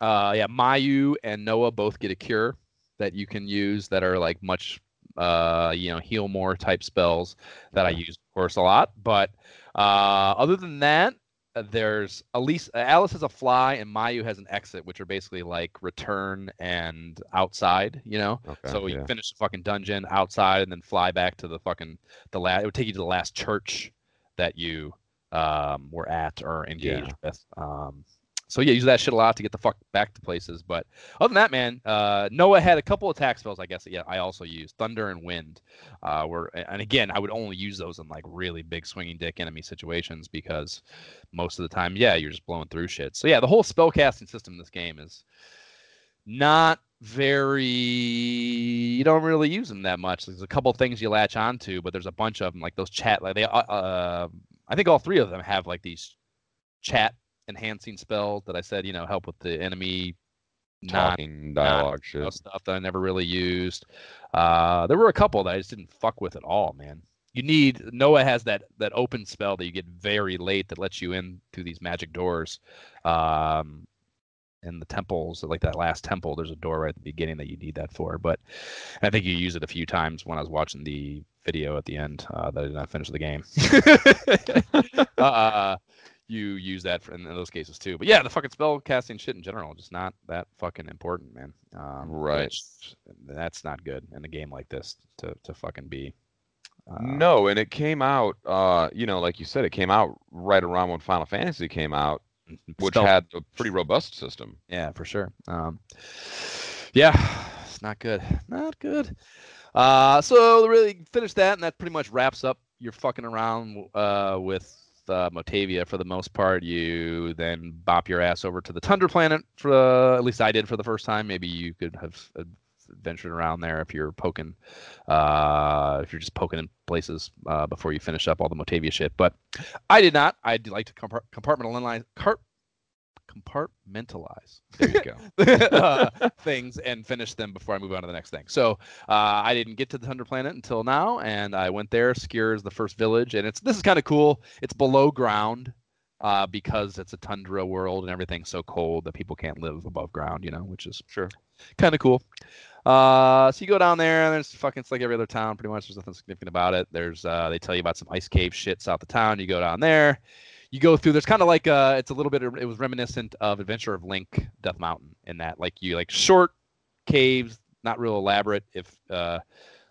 uh 0.00 0.32
yeah, 0.36 0.46
Myau 0.46 1.16
and 1.24 1.44
Noah 1.44 1.72
both 1.72 1.98
get 1.98 2.10
a 2.10 2.16
cure 2.16 2.56
that 2.98 3.14
you 3.14 3.26
can 3.26 3.48
use 3.48 3.88
that 3.88 4.04
are 4.04 4.18
like 4.18 4.40
much 4.42 4.80
uh 5.16 5.72
you 5.74 5.90
know 5.90 5.98
heal 5.98 6.28
more 6.28 6.56
type 6.56 6.84
spells 6.84 7.34
that 7.72 7.86
I 7.86 7.90
use 7.90 8.10
of 8.16 8.34
course 8.34 8.54
a 8.56 8.62
lot 8.62 8.92
but 9.02 9.30
uh 9.74 10.34
other 10.38 10.56
than 10.56 10.78
that 10.80 11.14
there's 11.70 12.22
Alis 12.34 12.70
uh, 12.74 12.78
Alis 12.78 13.12
has 13.12 13.22
a 13.22 13.28
fly 13.28 13.74
and 13.74 13.92
Myau 13.92 14.24
has 14.24 14.38
an 14.38 14.46
exit 14.50 14.84
which 14.86 15.00
are 15.00 15.06
basically 15.06 15.42
like 15.42 15.82
return 15.82 16.50
and 16.60 17.20
outside 17.32 18.00
you 18.04 18.18
know 18.18 18.40
Okay. 18.48 18.70
so 18.70 18.86
you 18.86 18.96
yeah. 18.96 19.04
finish 19.06 19.30
the 19.30 19.36
fucking 19.36 19.62
dungeon 19.62 20.06
outside 20.10 20.62
and 20.62 20.70
then 20.70 20.82
fly 20.82 21.10
back 21.10 21.36
to 21.38 21.48
the 21.48 21.58
fucking 21.58 21.98
the 22.30 22.40
last 22.40 22.62
it 22.62 22.66
would 22.66 22.74
take 22.74 22.86
you 22.86 22.92
to 22.92 22.98
the 22.98 23.04
last 23.04 23.34
church 23.34 23.92
that 24.36 24.56
you 24.56 24.92
um 25.32 25.88
were 25.90 26.08
at 26.08 26.42
or 26.44 26.66
engaged 26.68 27.12
with 27.22 27.44
um 27.56 28.04
so 28.50 28.62
yeah, 28.62 28.72
use 28.72 28.84
that 28.84 28.98
shit 28.98 29.14
a 29.14 29.16
lot 29.16 29.36
to 29.36 29.44
get 29.44 29.52
the 29.52 29.58
fuck 29.58 29.76
back 29.92 30.12
to 30.14 30.20
places. 30.20 30.60
But 30.60 30.84
other 31.20 31.28
than 31.28 31.34
that, 31.36 31.52
man, 31.52 31.80
uh, 31.84 32.28
Noah 32.32 32.60
had 32.60 32.78
a 32.78 32.82
couple 32.82 33.08
attack 33.08 33.38
spells. 33.38 33.60
I 33.60 33.66
guess 33.66 33.86
yeah, 33.88 34.02
I 34.08 34.18
also 34.18 34.42
used 34.42 34.76
thunder 34.76 35.10
and 35.10 35.22
wind. 35.22 35.60
Uh, 36.02 36.26
were 36.28 36.48
and 36.48 36.82
again, 36.82 37.12
I 37.12 37.20
would 37.20 37.30
only 37.30 37.56
use 37.56 37.78
those 37.78 38.00
in 38.00 38.08
like 38.08 38.24
really 38.26 38.62
big 38.62 38.86
swinging 38.86 39.18
dick 39.18 39.38
enemy 39.38 39.62
situations 39.62 40.26
because 40.26 40.82
most 41.32 41.60
of 41.60 41.62
the 41.62 41.74
time, 41.74 41.94
yeah, 41.94 42.16
you're 42.16 42.32
just 42.32 42.44
blowing 42.44 42.66
through 42.68 42.88
shit. 42.88 43.14
So 43.14 43.28
yeah, 43.28 43.38
the 43.38 43.46
whole 43.46 43.62
spell 43.62 43.92
casting 43.92 44.26
system 44.26 44.54
in 44.54 44.58
this 44.58 44.68
game 44.68 44.98
is 44.98 45.22
not 46.26 46.80
very. 47.00 47.64
You 47.64 49.04
don't 49.04 49.22
really 49.22 49.48
use 49.48 49.68
them 49.68 49.82
that 49.82 50.00
much. 50.00 50.26
There's 50.26 50.42
a 50.42 50.48
couple 50.48 50.72
things 50.72 51.00
you 51.00 51.08
latch 51.08 51.36
onto, 51.36 51.80
but 51.82 51.92
there's 51.92 52.06
a 52.06 52.12
bunch 52.12 52.42
of 52.42 52.52
them 52.52 52.60
like 52.60 52.74
those 52.74 52.90
chat. 52.90 53.22
Like 53.22 53.36
they, 53.36 53.44
uh, 53.44 53.58
uh 53.58 54.28
I 54.66 54.74
think 54.74 54.88
all 54.88 54.98
three 54.98 55.18
of 55.18 55.30
them 55.30 55.40
have 55.40 55.68
like 55.68 55.82
these 55.82 56.16
chat 56.82 57.14
enhancing 57.50 57.98
spells 57.98 58.44
that 58.46 58.56
I 58.56 58.62
said, 58.62 58.86
you 58.86 58.94
know, 58.94 59.04
help 59.04 59.26
with 59.26 59.38
the 59.40 59.60
enemy 59.60 60.14
talking 60.88 61.52
not, 61.52 61.62
dialogue 61.62 61.92
not, 61.92 62.04
shit 62.04 62.32
stuff 62.32 62.64
that 62.64 62.72
I 62.72 62.78
never 62.78 63.00
really 63.00 63.24
used. 63.24 63.84
Uh, 64.32 64.86
there 64.86 64.96
were 64.96 65.08
a 65.08 65.12
couple 65.12 65.44
that 65.44 65.54
I 65.54 65.58
just 65.58 65.70
didn't 65.70 65.92
fuck 65.92 66.20
with 66.20 66.36
at 66.36 66.44
all, 66.44 66.74
man. 66.78 67.02
You 67.32 67.42
need 67.42 67.92
Noah 67.92 68.24
has 68.24 68.42
that 68.44 68.62
that 68.78 68.92
open 68.94 69.24
spell 69.24 69.56
that 69.56 69.64
you 69.64 69.70
get 69.70 69.86
very 69.86 70.36
late 70.36 70.68
that 70.68 70.78
lets 70.78 71.00
you 71.00 71.12
in 71.12 71.40
through 71.52 71.64
these 71.64 71.80
magic 71.80 72.12
doors. 72.12 72.58
Um, 73.04 73.86
in 74.62 74.78
the 74.78 74.86
temples, 74.86 75.42
like 75.42 75.62
that 75.62 75.74
last 75.74 76.04
temple, 76.04 76.36
there's 76.36 76.50
a 76.50 76.56
door 76.56 76.80
right 76.80 76.90
at 76.90 76.94
the 76.94 77.00
beginning 77.00 77.38
that 77.38 77.48
you 77.48 77.56
need 77.56 77.74
that 77.76 77.92
for. 77.92 78.18
But 78.18 78.40
I 79.00 79.08
think 79.08 79.24
you 79.24 79.34
use 79.34 79.56
it 79.56 79.62
a 79.62 79.66
few 79.66 79.86
times 79.86 80.26
when 80.26 80.36
I 80.36 80.42
was 80.42 80.50
watching 80.50 80.84
the 80.84 81.22
video 81.46 81.78
at 81.78 81.86
the 81.86 81.96
end 81.96 82.26
uh, 82.30 82.50
that 82.50 82.64
I 82.64 82.66
did 82.66 82.74
not 82.74 82.90
finish 82.90 83.08
the 83.08 83.18
game. 83.18 83.42
uh, 85.18 85.76
you 86.30 86.54
use 86.54 86.82
that 86.84 87.02
for, 87.02 87.14
in 87.14 87.24
those 87.24 87.50
cases 87.50 87.78
too. 87.78 87.98
But 87.98 88.06
yeah, 88.06 88.22
the 88.22 88.30
fucking 88.30 88.50
spell 88.50 88.78
casting 88.80 89.18
shit 89.18 89.36
in 89.36 89.42
general 89.42 89.74
just 89.74 89.92
not 89.92 90.14
that 90.28 90.46
fucking 90.58 90.88
important, 90.88 91.34
man. 91.34 91.52
Um, 91.76 92.10
right. 92.10 92.54
That's 93.26 93.64
not 93.64 93.84
good 93.84 94.06
in 94.14 94.24
a 94.24 94.28
game 94.28 94.50
like 94.50 94.68
this 94.68 94.96
to 95.18 95.34
to 95.42 95.54
fucking 95.54 95.88
be. 95.88 96.14
Uh, 96.90 96.98
no, 97.02 97.48
and 97.48 97.58
it 97.58 97.70
came 97.70 98.02
out, 98.02 98.36
uh, 98.46 98.88
you 98.92 99.06
know, 99.06 99.20
like 99.20 99.38
you 99.38 99.44
said, 99.44 99.64
it 99.64 99.70
came 99.70 99.90
out 99.90 100.18
right 100.30 100.64
around 100.64 100.88
when 100.88 100.98
Final 100.98 101.26
Fantasy 101.26 101.68
came 101.68 101.92
out, 101.92 102.22
which 102.78 102.94
spell- 102.94 103.06
had 103.06 103.26
a 103.34 103.40
pretty 103.56 103.70
robust 103.70 104.16
system. 104.16 104.56
Yeah, 104.68 104.92
for 104.92 105.04
sure. 105.04 105.32
Um, 105.46 105.78
yeah, 106.92 107.12
it's 107.64 107.82
not 107.82 107.98
good. 107.98 108.22
Not 108.48 108.78
good. 108.78 109.14
Uh, 109.74 110.20
so 110.20 110.66
really 110.66 111.04
finish 111.12 111.32
that, 111.34 111.54
and 111.54 111.62
that 111.62 111.78
pretty 111.78 111.92
much 111.92 112.10
wraps 112.10 112.42
up 112.44 112.58
your 112.80 112.92
fucking 112.92 113.24
around 113.24 113.88
uh, 113.94 114.38
with 114.40 114.76
uh, 115.08 115.30
Motavia 115.30 115.86
for 115.86 115.98
the 115.98 116.04
most 116.04 116.32
part. 116.32 116.62
You 116.62 117.34
then 117.34 117.72
bop 117.84 118.08
your 118.08 118.20
ass 118.20 118.44
over 118.44 118.60
to 118.60 118.72
the 118.72 118.80
Tundra 118.80 119.08
planet. 119.08 119.42
For 119.56 119.72
uh, 119.72 120.16
at 120.16 120.24
least 120.24 120.40
I 120.40 120.52
did 120.52 120.68
for 120.68 120.76
the 120.76 120.84
first 120.84 121.04
time. 121.04 121.26
Maybe 121.26 121.48
you 121.48 121.74
could 121.74 121.96
have 122.00 122.30
ventured 123.02 123.32
around 123.32 123.60
there 123.60 123.80
if 123.80 123.94
you're 123.94 124.12
poking, 124.12 124.54
uh, 125.08 126.00
if 126.02 126.12
you're 126.12 126.20
just 126.20 126.34
poking 126.34 126.58
in 126.58 126.68
places 126.86 127.30
uh, 127.46 127.66
before 127.66 127.92
you 127.92 128.00
finish 128.00 128.28
up 128.28 128.40
all 128.40 128.48
the 128.48 128.56
Motavia 128.56 128.92
shit. 128.92 129.12
But 129.16 129.34
I 129.88 130.00
did 130.00 130.14
not. 130.14 130.36
I'd 130.44 130.68
like 130.68 130.86
to 130.86 130.94
compartmentalize, 130.94 132.04
compartmentalize. 133.30 134.60
There 134.78 134.90
you 134.90 135.02
go. 135.02 135.44
uh, 135.76 136.28
things 136.40 136.78
and 136.78 137.06
finish 137.06 137.34
them 137.34 137.52
before 137.52 137.74
I 137.74 137.78
move 137.78 137.92
on 137.92 138.02
to 138.02 138.06
the 138.06 138.12
next 138.12 138.30
thing. 138.30 138.44
So 138.48 138.72
uh, 139.08 139.42
I 139.44 139.54
didn't 139.54 139.74
get 139.74 139.90
to 139.90 139.98
the 139.98 140.06
Tundra 140.06 140.26
Planet 140.26 140.54
until 140.54 140.84
now, 140.84 141.20
and 141.20 141.54
I 141.54 141.70
went 141.70 141.90
there. 141.90 142.12
Skure 142.14 142.54
is 142.54 142.62
the 142.62 142.70
first 142.70 142.98
village, 142.98 143.34
and 143.34 143.46
it's 143.46 143.60
this 143.60 143.76
is 143.76 143.82
kind 143.82 143.98
of 143.98 144.04
cool. 144.04 144.42
It's 144.62 144.74
below 144.74 145.10
ground. 145.10 145.72
Uh, 146.22 146.46
because 146.46 146.98
it's 146.98 147.14
a 147.14 147.16
tundra 147.16 147.64
world 147.64 148.04
and 148.04 148.10
everything's 148.10 148.50
so 148.50 148.62
cold 148.64 149.04
that 149.04 149.14
people 149.14 149.34
can't 149.34 149.58
live 149.62 149.86
above 149.86 150.12
ground, 150.12 150.44
you 150.44 150.50
know, 150.50 150.62
which 150.64 150.84
is 150.84 151.00
sure 151.06 151.30
kind 151.78 151.94
of 151.94 152.00
cool. 152.00 152.22
Uh, 152.84 153.52
so 153.52 153.62
you 153.62 153.66
go 153.66 153.78
down 153.78 153.98
there, 153.98 154.24
and 154.24 154.34
there's 154.34 154.52
fucking 154.54 154.80
it's 154.80 154.90
like 154.90 155.02
every 155.02 155.14
other 155.14 155.26
town, 155.26 155.56
pretty 155.56 155.68
much. 155.68 155.88
There's 155.88 155.96
nothing 155.96 156.14
significant 156.14 156.48
about 156.48 156.74
it. 156.74 156.88
There's 156.90 157.24
uh, 157.24 157.48
they 157.50 157.58
tell 157.58 157.74
you 157.74 157.80
about 157.80 157.96
some 157.96 158.08
ice 158.10 158.28
cave 158.28 158.54
shit 158.54 158.80
south 158.80 159.02
of 159.02 159.08
town. 159.08 159.38
You 159.38 159.46
go 159.46 159.60
down 159.60 159.80
there, 159.80 160.20
you 160.70 160.78
go 160.78 160.96
through 160.96 161.12
there's 161.12 161.26
kind 161.26 161.42
of 161.42 161.48
like 161.48 161.66
uh 161.66 161.94
it's 161.98 162.10
a 162.10 162.14
little 162.14 162.30
bit 162.30 162.42
it 162.42 162.66
was 162.66 162.78
reminiscent 162.78 163.34
of 163.40 163.60
adventure 163.60 163.94
of 163.94 164.04
link 164.04 164.46
death 164.62 164.78
mountain 164.78 165.14
in 165.24 165.38
that 165.38 165.58
like 165.58 165.74
you 165.80 165.96
like 165.96 166.10
short 166.10 166.52
caves 167.06 167.58
not 167.82 167.98
real 167.98 168.16
elaborate 168.16 168.64
if 168.72 168.86
uh, 169.10 169.38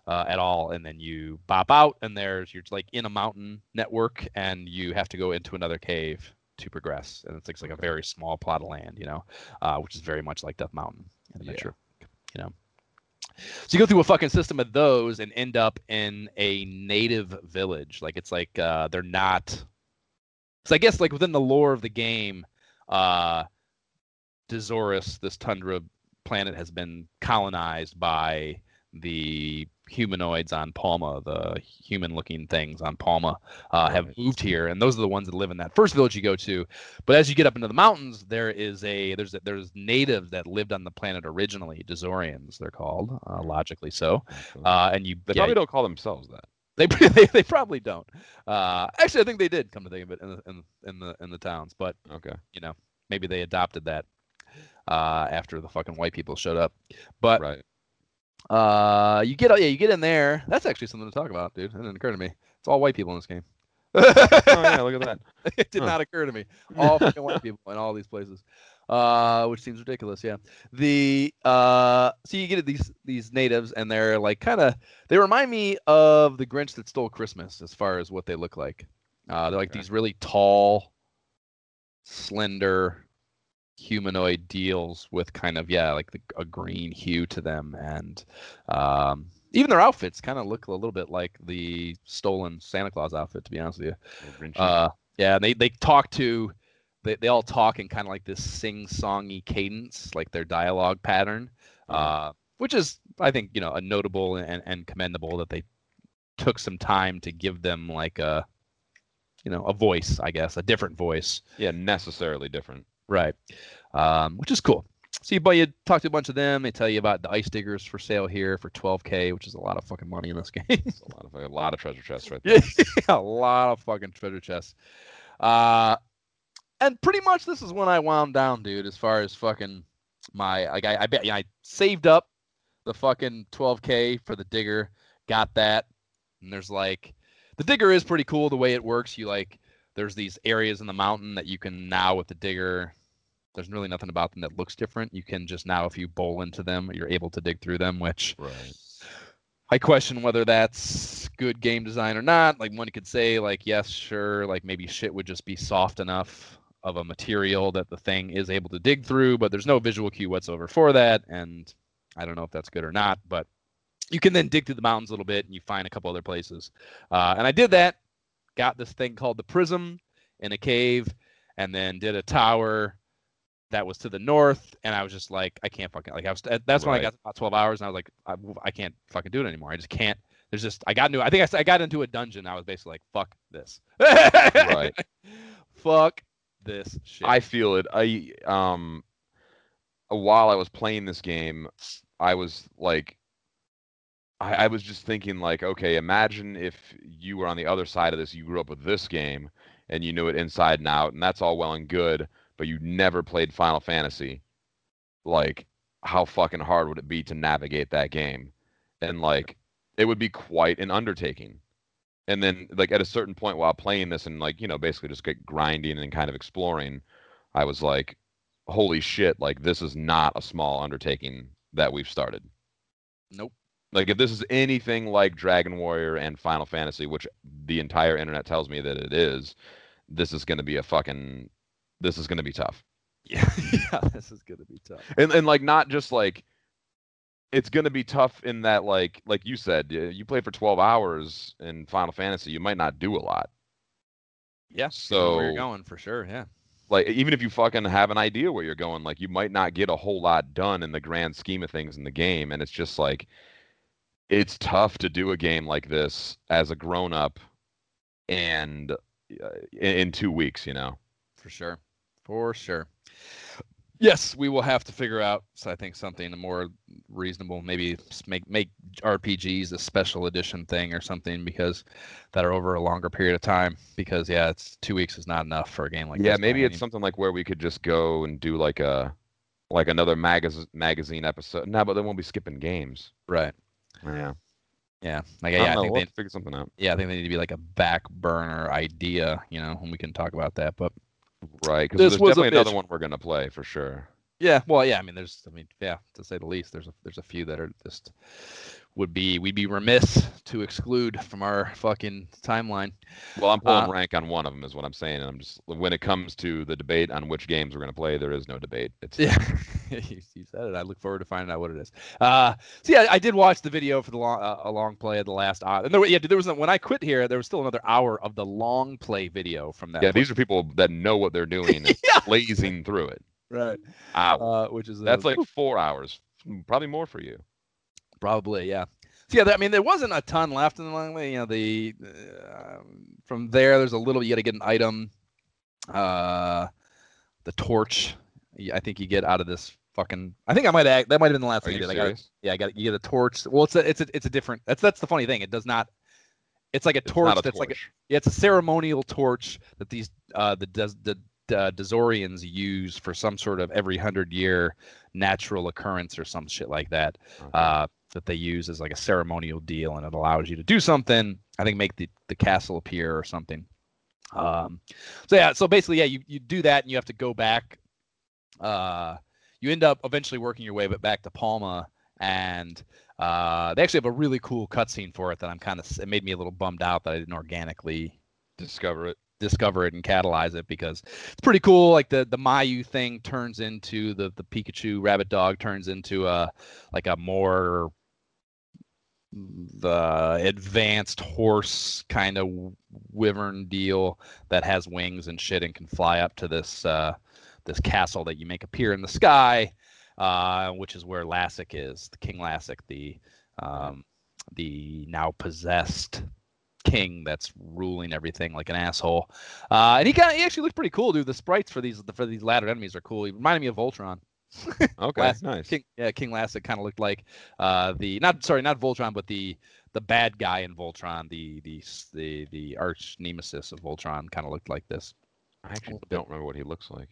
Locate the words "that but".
290.56-290.92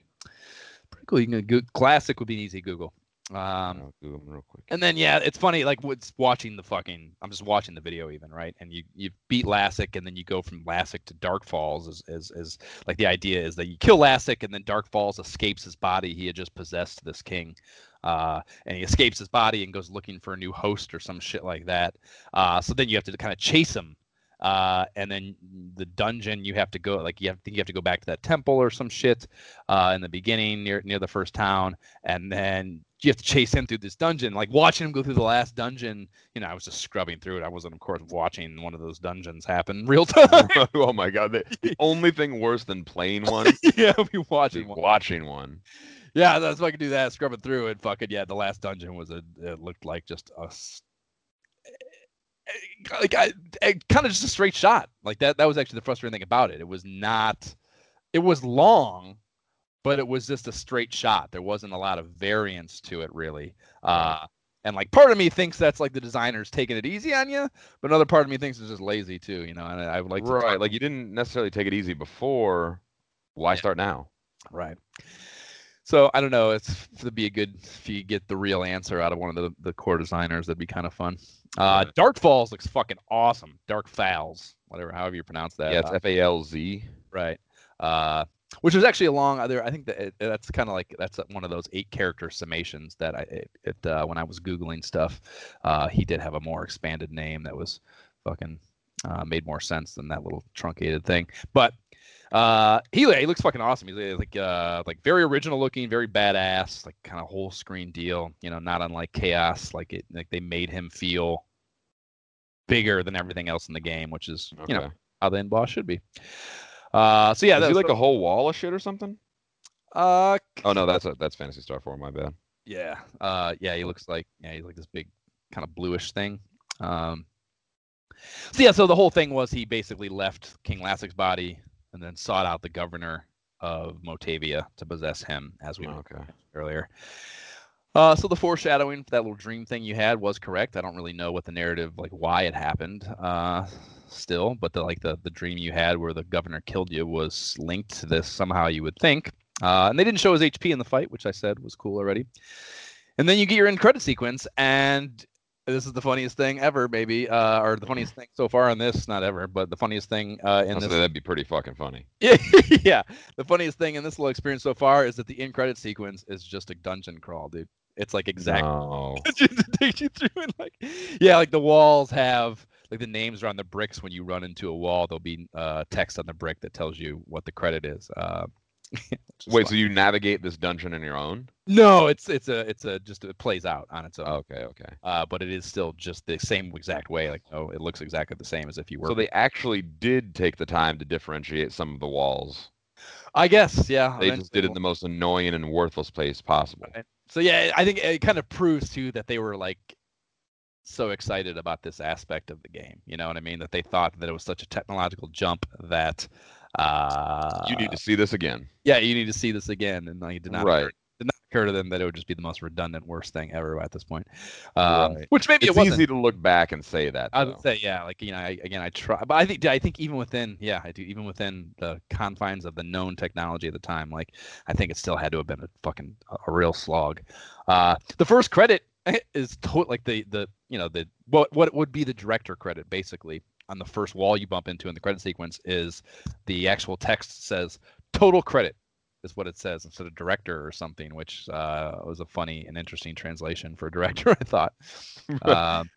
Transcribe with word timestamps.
Pretty 0.91 1.07
cool. 1.07 1.21
You 1.21 1.27
can 1.27 1.47
go, 1.47 1.61
Lassic 1.79 2.19
would 2.19 2.29
be 2.29 2.35
an 2.35 2.41
easy 2.41 2.61
Google. 2.61 2.93
Um, 3.31 3.37
I'll 3.39 3.95
Google 4.03 4.21
him 4.21 4.29
real 4.29 4.45
quick. 4.49 4.65
And 4.71 4.83
then 4.83 4.97
yeah, 4.97 5.19
it's 5.19 5.37
funny 5.37 5.65
like 5.65 5.83
what's 5.83 6.13
watching 6.17 6.57
the 6.57 6.63
fucking 6.63 7.13
I'm 7.21 7.31
just 7.31 7.43
watching 7.43 7.75
the 7.75 7.81
video 7.81 8.11
even, 8.11 8.31
right? 8.31 8.55
And 8.61 8.73
you 8.73 8.83
you 8.95 9.11
beat 9.29 9.47
Lassic 9.47 9.97
and 9.97 10.07
then 10.07 10.17
you 10.17 10.25
go 10.25 10.41
from 10.41 10.63
Lassic 10.65 11.05
to 11.07 11.15
Dark 11.15 11.47
Falz 11.47 11.89
is 11.89 12.03
is, 12.09 12.31
is 12.31 12.59
like 12.87 12.97
the 12.97 13.07
idea 13.07 13.45
is 13.45 13.55
that 13.57 13.67
you 13.67 13.77
kill 13.79 13.99
Lassic 13.99 14.43
and 14.43 14.53
then 14.53 14.63
Dark 14.65 14.91
Falz 14.91 15.21
escapes 15.21 15.65
his 15.65 15.77
body. 15.77 16.15
He 16.15 16.27
had 16.27 16.37
just 16.37 16.55
possessed 16.55 17.05
this 17.05 17.23
king. 17.23 17.55
Uh, 18.05 18.41
and 18.65 18.77
he 18.77 18.85
escapes 18.85 19.19
his 19.19 19.29
body 19.29 19.65
and 19.65 19.73
goes 19.73 19.91
looking 19.91 20.21
for 20.21 20.33
a 20.33 20.37
new 20.37 20.53
host 20.53 20.95
or 20.95 21.01
some 21.01 21.19
shit 21.19 21.45
like 21.45 21.67
that. 21.67 21.97
Uh, 22.33 22.61
so 22.61 22.73
then 22.73 22.89
you 22.89 22.97
have 22.97 23.05
to 23.05 23.17
kind 23.17 23.33
of 23.33 23.39
chase 23.39 23.75
him 23.75 23.97
uh, 24.41 24.85
and 24.97 25.11
then 25.11 25.35
the 25.75 25.87
dungeon 25.87 26.45
you 26.45 26.55
have 26.55 26.71
to 26.71 26.79
go 26.79 26.97
like 26.97 27.21
you 27.21 27.29
have 27.29 27.43
to 27.43 27.51
you 27.51 27.57
have 27.57 27.67
to 27.67 27.73
go 27.73 27.81
back 27.81 28.01
to 28.01 28.07
that 28.07 28.23
temple 28.23 28.55
or 28.55 28.71
some 28.71 28.89
shit 28.89 29.27
uh, 29.69 29.93
in 29.95 30.01
the 30.01 30.09
beginning 30.09 30.63
near 30.63 30.81
near 30.85 30.99
the 30.99 31.09
first 31.09 31.35
town, 31.35 31.77
and 32.05 32.31
then 32.31 32.81
you 33.01 33.11
have 33.11 33.17
to 33.17 33.23
chase 33.23 33.55
him 33.55 33.67
through 33.67 33.79
this 33.79 33.95
dungeon. 33.95 34.35
Like 34.35 34.51
watching 34.51 34.87
him 34.87 34.93
go 34.93 35.03
through 35.03 35.15
the 35.15 35.23
last 35.23 35.55
dungeon, 35.55 36.09
you 36.35 36.41
know, 36.41 36.49
I 36.49 36.55
was 36.55 36.65
just 36.65 36.81
scrubbing 36.81 37.21
through 37.21 37.39
it. 37.39 37.45
I 37.45 37.49
wasn't, 37.49 37.75
of 37.75 37.81
course, 37.81 38.03
watching 38.09 38.61
one 38.61 38.75
of 38.75 38.81
those 38.81 38.99
dungeons 38.99 39.45
happen 39.45 39.87
real 39.87 40.07
time. 40.07 40.49
oh 40.75 40.93
my 40.93 41.11
god! 41.11 41.33
The, 41.33 41.45
the, 41.63 41.77
only 41.79 42.11
thing 42.11 42.41
worse 42.41 42.65
than 42.65 42.85
playing 42.85 43.27
one, 43.27 43.53
yeah, 43.77 43.93
be 44.11 44.19
watching 44.29 44.67
one. 44.67 44.81
watching 44.81 45.27
one. 45.27 45.61
Yeah, 46.15 46.39
that's 46.39 46.59
if 46.59 46.65
I 46.65 46.71
could 46.71 46.81
do 46.81 46.91
that, 46.91 47.13
scrubbing 47.13 47.41
through 47.41 47.69
it. 47.69 47.81
Fucking 47.83 48.09
yeah, 48.11 48.25
the 48.25 48.35
last 48.35 48.63
dungeon 48.63 48.97
was 48.97 49.11
a. 49.11 49.23
It 49.41 49.61
looked 49.61 49.85
like 49.85 50.05
just 50.07 50.33
a 50.37 50.51
eh, 51.67 52.99
like 53.01 53.15
I, 53.15 53.33
eh, 53.63 53.75
kind 53.89 54.07
of 54.07 54.13
just 54.13 54.25
a 54.25 54.29
straight 54.29 54.55
shot. 54.55 54.89
Like 55.05 55.21
that. 55.21 55.37
That 55.39 55.47
was 55.47 55.59
actually 55.59 55.79
the 55.79 55.85
frustrating 55.85 56.15
thing 56.15 56.25
about 56.25 56.51
it. 56.51 56.61
It 56.61 56.67
was 56.67 56.85
not. 56.85 57.55
It 58.13 58.21
was 58.21 58.43
long, 58.43 59.19
but 59.83 59.99
it 59.99 60.07
was 60.07 60.27
just 60.27 60.49
a 60.49 60.53
straight 60.53 60.93
shot. 60.93 61.31
There 61.31 61.43
wasn't 61.43 61.73
a 61.73 61.79
lot 61.79 61.99
of 61.99 62.07
variance 62.09 62.81
to 62.83 63.03
it, 63.03 63.15
really. 63.15 63.55
Uh, 63.83 64.27
and 64.65 64.75
like 64.75 64.91
part 64.91 65.11
of 65.11 65.19
me 65.19 65.31
thinks 65.31 65.57
that's 65.57 65.81
like 65.81 65.93
the 65.93 66.01
designers 66.01 66.51
taking 66.51 66.77
it 66.77 66.85
easy 66.85 67.15
on 67.15 67.31
you, 67.31 67.49
but 67.81 67.91
another 67.91 68.05
part 68.05 68.25
of 68.25 68.29
me 68.29 68.37
thinks 68.37 68.59
it's 68.59 68.69
just 68.69 68.83
lazy 68.83 69.19
too. 69.19 69.45
You 69.45 69.55
know, 69.55 69.65
and 69.65 69.81
I, 69.81 69.97
I 69.97 70.01
would 70.01 70.11
like 70.11 70.25
to 70.25 70.33
right. 70.33 70.61
Like 70.61 70.73
you 70.73 70.79
didn't 70.79 71.15
necessarily 71.15 71.51
take 71.51 71.67
it 71.67 71.75
easy 71.75 71.95
before. 71.95 72.81
Why 73.35 73.53
yeah. 73.53 73.59
start 73.59 73.77
now? 73.77 74.09
Right. 74.51 74.77
So 75.85 76.11
I 76.13 76.21
don't 76.21 76.31
know. 76.31 76.51
It's 76.51 76.89
to 76.99 77.11
be 77.11 77.25
a 77.25 77.31
good 77.31 77.55
if 77.63 77.89
you 77.89 78.03
get 78.03 78.29
the 78.29 78.37
real 78.37 78.63
answer 78.63 79.01
out 79.01 79.13
of 79.13 79.19
one 79.19 79.31
of 79.31 79.37
the, 79.37 79.55
the 79.61 79.73
core 79.73 79.97
designers, 79.97 80.47
that'd 80.47 80.59
be 80.59 80.67
kind 80.67 80.87
of 80.87 80.93
fun. 80.93 81.17
Uh, 81.57 81.87
Dark 81.95 82.21
Falz 82.21 82.51
looks 82.51 82.67
fucking 82.67 82.99
awesome. 83.11 83.59
Dark 83.69 83.91
Falz, 83.91 84.55
whatever, 84.67 84.93
however 84.93 85.17
you 85.17 85.23
pronounce 85.23 85.55
that. 85.55 85.73
Yeah, 85.73 85.81
it's 85.81 85.91
F 85.91 86.05
A 86.05 86.21
L 86.21 86.45
Z. 86.45 86.85
Right. 87.11 87.41
Uh, 87.81 88.27
which 88.61 88.75
is 88.75 88.85
actually 88.85 89.07
a 89.07 89.13
long 89.13 89.39
other. 89.39 89.65
I 89.65 89.71
think 89.71 89.87
that 89.87 89.99
it, 90.01 90.15
that's 90.19 90.51
kind 90.51 90.69
of 90.69 90.75
like 90.75 90.95
that's 90.99 91.19
one 91.31 91.45
of 91.45 91.51
those 91.51 91.69
eight 91.73 91.91
character 91.91 92.29
summations 92.29 92.97
that 92.99 93.15
I 93.15 93.21
it, 93.21 93.51
it 93.65 93.87
uh, 93.87 94.07
when 94.07 94.19
I 94.19 94.25
was 94.25 94.41
googling 94.41 94.85
stuff, 94.85 95.21
uh, 95.65 95.89
he 95.89 96.05
did 96.05 96.21
have 96.21 96.35
a 96.35 96.41
more 96.41 96.65
expanded 96.65 97.13
name 97.13 97.43
that 97.45 97.57
was 97.57 97.81
fucking 98.25 98.59
uh, 99.05 99.25
made 99.25 99.47
more 99.47 99.61
sense 99.61 99.95
than 99.95 100.09
that 100.09 100.25
little 100.25 100.45
truncated 100.55 101.05
thing. 101.05 101.27
But 101.53 101.75
uh, 102.33 102.81
he 102.93 103.13
he 103.15 103.27
looks 103.27 103.41
fucking 103.41 103.61
awesome. 103.61 103.89
He's 103.89 104.19
like 104.19 104.37
uh 104.37 104.83
like 104.87 105.03
very 105.03 105.23
original 105.23 105.59
looking, 105.59 105.89
very 105.89 106.09
badass, 106.09 106.85
like 106.85 106.97
kind 107.05 107.21
of 107.21 107.29
whole 107.29 107.51
screen 107.51 107.91
deal. 107.91 108.31
You 108.41 108.51
know, 108.51 108.59
not 108.59 108.83
unlike 108.83 109.13
Chaos. 109.13 109.75
Like 109.75 109.93
it 109.93 110.05
like 110.13 110.29
they 110.31 110.41
made 110.41 110.71
him 110.71 110.91
feel 110.91 111.45
bigger 112.67 113.03
than 113.03 113.17
everything 113.17 113.49
else 113.49 113.69
in 113.69 113.75
the 113.75 113.81
game, 113.81 114.11
which 114.11 114.29
is 114.29 114.53
okay. 114.61 114.73
you 114.73 114.79
know 114.79 114.91
how 115.21 115.29
the 115.29 115.39
end 115.39 115.51
boss 115.51 115.71
should 115.71 115.87
be. 115.87 116.01
Uh, 116.93 117.35
so 117.35 117.47
yeah, 117.47 117.59
is 117.59 117.69
he 117.69 117.75
like 117.75 117.89
a 117.89 117.95
whole 117.95 118.19
wall 118.19 118.49
of 118.49 118.57
shit 118.57 118.73
or 118.73 118.79
something? 118.79 119.17
Uh, 119.95 120.39
oh 120.65 120.73
no, 120.73 120.87
that's 120.87 121.05
a 121.05 121.15
that's 121.19 121.35
Phantasy 121.35 121.61
Star 121.61 121.81
Four. 121.81 121.97
My 121.97 122.11
bad. 122.11 122.35
Yeah, 122.65 122.97
uh, 123.21 123.55
yeah, 123.61 123.75
he 123.77 123.85
looks 123.85 124.09
like 124.09 124.27
yeah, 124.41 124.53
he's 124.55 124.65
like 124.65 124.77
this 124.77 124.87
big 124.87 125.09
kind 125.53 125.67
of 125.67 125.75
bluish 125.75 126.13
thing. 126.13 126.41
Um, 126.81 127.25
so 128.53 128.63
yeah, 128.63 128.73
so 128.73 128.87
the 128.87 128.95
whole 128.95 129.11
thing 129.11 129.31
was 129.31 129.51
he 129.51 129.65
basically 129.65 130.09
left 130.09 130.55
King 130.65 130.81
Lassic's 130.81 131.15
body 131.15 131.59
and 131.93 132.03
then 132.03 132.17
sought 132.17 132.47
out 132.47 132.63
the 132.63 132.69
governor 132.69 133.27
of 133.61 133.97
Motavia 134.03 134.67
to 134.77 134.87
possess 134.87 135.23
him, 135.23 135.53
as 135.63 135.79
we 135.79 135.87
oh, 135.87 136.03
okay. 136.11 136.23
earlier. 136.55 136.89
Uh, 137.95 138.15
so 138.15 138.29
the 138.29 138.37
foreshadowing 138.37 139.03
for 139.03 139.11
that 139.11 139.23
little 139.23 139.35
dream 139.35 139.65
thing 139.65 139.83
you 139.83 139.95
had 139.95 140.21
was 140.21 140.39
correct. 140.39 140.77
I 140.77 140.81
don't 140.81 140.95
really 140.95 141.13
know 141.13 141.33
what 141.33 141.45
the 141.45 141.53
narrative, 141.53 141.95
like 141.97 142.13
why 142.13 142.43
it 142.43 142.55
happened, 142.55 143.09
uh, 143.19 143.67
still, 144.11 144.55
but 144.55 144.73
the 144.73 144.83
like 144.83 145.01
the 145.01 145.19
the 145.23 145.31
dream 145.31 145.59
you 145.59 145.73
had 145.73 145.97
where 145.97 146.13
the 146.13 146.25
governor 146.25 146.61
killed 146.63 146.91
you 146.91 147.07
was 147.07 147.57
linked 147.59 147.99
to 148.01 148.07
this 148.07 148.27
somehow. 148.29 148.67
You 148.67 148.83
would 148.83 148.97
think, 149.01 149.31
uh, 149.63 149.89
and 149.89 149.99
they 149.99 150.05
didn't 150.05 150.21
show 150.21 150.33
his 150.33 150.43
HP 150.43 150.71
in 150.71 150.79
the 150.79 150.85
fight, 150.85 151.11
which 151.11 151.27
I 151.27 151.31
said 151.31 151.59
was 151.59 151.75
cool 151.75 151.99
already. 151.99 152.27
And 153.19 153.29
then 153.29 153.39
you 153.39 153.47
get 153.47 153.57
your 153.57 153.67
end 153.67 153.81
credit 153.81 154.01
sequence, 154.01 154.47
and 154.57 155.25
this 155.67 155.87
is 155.87 155.93
the 155.93 156.01
funniest 156.01 156.37
thing 156.37 156.61
ever, 156.61 156.89
maybe, 156.89 157.29
uh, 157.29 157.61
or 157.61 157.77
the 157.77 157.87
funniest 157.87 158.15
thing 158.15 158.27
so 158.35 158.49
far 158.49 158.71
on 158.71 158.79
this, 158.79 159.07
not 159.07 159.23
ever, 159.23 159.47
but 159.47 159.69
the 159.69 159.77
funniest 159.77 160.09
thing 160.09 160.39
uh, 160.43 160.65
in 160.67 160.79
this. 160.79 160.89
That'd 160.89 161.13
be 161.13 161.21
pretty 161.21 161.45
fucking 161.45 161.75
funny. 161.75 162.07
Yeah, 162.21 162.37
yeah. 162.85 163.03
The 163.37 163.45
funniest 163.45 163.79
thing 163.79 163.97
in 163.97 164.05
this 164.05 164.19
little 164.19 164.31
experience 164.31 164.63
so 164.63 164.75
far 164.75 165.05
is 165.05 165.17
that 165.17 165.27
the 165.27 165.39
end 165.41 165.55
credit 165.55 165.77
sequence 165.77 166.25
is 166.29 166.43
just 166.43 166.71
a 166.71 166.75
dungeon 166.75 167.19
crawl, 167.19 167.49
dude. 167.49 167.69
It's 167.97 168.15
like 168.15 168.29
exactly 168.29 168.69
no. 168.69 169.17
takes 169.81 170.01
you 170.01 170.09
through 170.09 170.43
and 170.43 170.55
like, 170.59 170.73
yeah, 171.21 171.37
like 171.37 171.51
the 171.51 171.61
walls 171.61 172.11
have 172.11 172.65
like 172.91 173.01
the 173.01 173.07
names 173.07 173.43
are 173.43 173.49
on 173.49 173.57
the 173.57 173.65
bricks. 173.65 174.03
When 174.03 174.13
you 174.13 174.25
run 174.25 174.45
into 174.45 174.69
a 174.71 174.77
wall, 174.77 175.07
there'll 175.07 175.21
be 175.21 175.49
uh, 175.55 175.85
text 175.91 176.19
on 176.19 176.27
the 176.27 176.35
brick 176.35 176.61
that 176.61 176.73
tells 176.73 176.99
you 176.99 177.23
what 177.27 177.45
the 177.45 177.53
credit 177.53 177.85
is. 177.85 178.11
Uh, 178.17 178.47
Wait, 179.47 179.65
fun. 179.65 179.67
so 179.67 179.75
you 179.75 179.89
navigate 179.89 180.43
this 180.43 180.57
dungeon 180.57 180.95
on 180.95 181.03
your 181.03 181.17
own? 181.17 181.49
No, 181.67 182.07
it's 182.07 182.29
it's 182.29 182.49
a 182.49 182.61
it's 182.61 182.85
a 182.85 182.99
just 183.01 183.25
it 183.25 183.37
plays 183.39 183.67
out 183.67 183.87
on 183.91 184.05
its 184.07 184.19
own. 184.19 184.27
Okay, 184.27 184.65
okay. 184.65 184.95
Uh, 185.03 185.27
but 185.27 185.43
it 185.43 185.51
is 185.51 185.67
still 185.67 185.93
just 185.97 186.27
the 186.27 186.39
same 186.39 186.73
exact 186.75 187.11
way. 187.11 187.31
Like, 187.31 187.43
oh, 187.53 187.69
it 187.71 187.81
looks 187.81 188.01
exactly 188.01 188.37
the 188.39 188.45
same 188.45 188.69
as 188.69 188.79
if 188.79 188.91
you 188.91 188.99
were. 188.99 189.09
So 189.09 189.15
they 189.15 189.29
actually 189.29 189.83
did 189.83 190.35
take 190.35 190.57
the 190.57 190.67
time 190.67 190.99
to 190.99 191.05
differentiate 191.05 191.73
some 191.73 191.95
of 191.95 192.01
the 192.01 192.09
walls. 192.09 192.71
I 193.35 193.47
guess, 193.47 193.89
yeah. 193.89 194.17
They 194.19 194.31
just 194.31 194.53
did 194.53 194.65
it 194.65 194.69
in 194.69 194.75
the 194.75 194.81
most 194.81 195.05
annoying 195.05 195.55
and 195.55 195.71
worthless 195.71 196.11
place 196.11 196.41
possible. 196.41 196.87
So 197.29 197.41
yeah, 197.41 197.73
I 197.77 197.85
think 197.85 197.99
it 197.99 198.21
kind 198.21 198.39
of 198.39 198.49
proves 198.49 198.91
too 198.91 199.13
that 199.13 199.27
they 199.27 199.39
were 199.39 199.57
like 199.57 199.79
so 200.89 201.11
excited 201.11 201.57
about 201.57 201.83
this 201.83 202.01
aspect 202.01 202.51
of 202.51 202.63
the 202.63 202.69
game. 202.69 203.01
You 203.07 203.17
know 203.17 203.29
what 203.29 203.37
I 203.37 203.41
mean? 203.41 203.59
That 203.59 203.73
they 203.73 203.83
thought 203.83 204.19
that 204.19 204.29
it 204.29 204.33
was 204.33 204.45
such 204.45 204.63
a 204.63 204.67
technological 204.67 205.29
jump 205.29 205.67
that 205.85 206.27
uh, 206.79 207.65
you 207.69 207.77
need 207.77 207.91
to 207.91 207.97
see 207.97 208.15
this 208.15 208.33
again. 208.33 208.69
Yeah, 208.85 208.99
you 208.99 209.15
need 209.15 209.27
to 209.27 209.33
see 209.33 209.53
this 209.53 209.69
again, 209.69 210.09
and 210.09 210.21
like 210.21 210.43
did 210.43 210.53
not 210.53 210.65
right. 210.65 210.83
occur, 210.83 210.91
did 211.19 211.27
not 211.27 211.35
occur 211.51 211.67
to 211.67 211.73
them 211.73 211.89
that 211.91 212.01
it 212.01 212.05
would 212.05 212.15
just 212.15 212.27
be 212.27 212.35
the 212.35 212.43
most 212.43 212.63
redundant, 212.63 213.07
worst 213.07 213.33
thing 213.33 213.53
ever 213.53 213.81
at 213.81 213.91
this 213.91 214.05
point. 214.05 214.27
Um, 214.77 215.15
right. 215.15 215.27
Which 215.31 215.49
maybe 215.49 215.67
it's 215.67 215.77
it 215.77 215.87
easy 215.87 216.07
to 216.07 216.17
look 216.17 216.41
back 216.41 216.73
and 216.73 216.85
say 216.85 217.11
that. 217.11 217.33
Though. 217.33 217.39
I 217.39 217.45
would 217.45 217.61
say, 217.61 217.79
yeah, 217.83 218.03
like 218.05 218.23
you 218.23 218.33
know, 218.33 218.39
I, 218.39 218.59
again, 218.63 218.83
I 218.83 218.91
try, 218.91 219.23
but 219.27 219.35
I 219.35 219.45
think 219.45 219.65
I 219.65 219.79
think 219.79 219.99
even 219.99 220.17
within, 220.17 220.57
yeah, 220.61 220.81
I 220.85 220.93
do, 220.93 221.03
even 221.03 221.25
within 221.25 221.71
the 221.79 222.01
confines 222.11 222.65
of 222.65 222.75
the 222.75 222.83
known 222.83 223.17
technology 223.17 223.67
at 223.67 223.73
the 223.73 223.79
time, 223.79 224.11
like 224.11 224.35
I 224.67 224.73
think 224.73 224.91
it 224.91 224.97
still 224.97 225.17
had 225.17 225.33
to 225.33 225.39
have 225.39 225.47
been 225.47 225.61
a 225.61 225.69
fucking 225.83 226.15
a 226.47 226.53
real 226.53 226.73
slog. 226.73 227.21
Uh, 227.67 227.97
the 228.19 228.25
first 228.25 228.51
credit 228.51 228.85
is 229.35 229.57
to- 229.59 229.83
like 229.83 230.05
the 230.05 230.25
the 230.31 230.49
you 230.69 230.79
know 230.79 230.89
the 230.89 231.07
what 231.29 231.53
what 231.53 231.73
would 231.75 231.93
be 231.93 232.05
the 232.05 232.15
director 232.15 232.57
credit 232.57 232.89
basically 232.91 233.43
on 233.69 233.79
the 233.79 233.85
first 233.85 234.15
wall 234.15 234.37
you 234.37 234.47
bump 234.47 234.69
into 234.69 234.89
in 234.89 234.95
the 234.95 235.01
credit 235.01 235.21
sequence 235.21 235.61
is 235.65 236.03
the 236.47 236.69
actual 236.69 236.97
text 236.97 237.47
says 237.47 237.79
total 238.13 238.43
credit 238.43 238.75
is 239.25 239.37
what 239.37 239.47
it 239.47 239.59
says 239.59 239.85
instead 239.85 240.07
of 240.07 240.15
director 240.15 240.65
or 240.65 240.73
something, 240.73 241.15
which 241.15 241.49
uh, 241.49 241.97
was 242.05 242.21
a 242.21 242.25
funny 242.25 242.67
and 242.67 242.79
interesting 242.79 243.15
translation 243.15 243.77
for 243.77 243.91
director. 243.91 244.31
I 244.41 244.45
thought. 244.45 244.73
Um, 245.43 245.91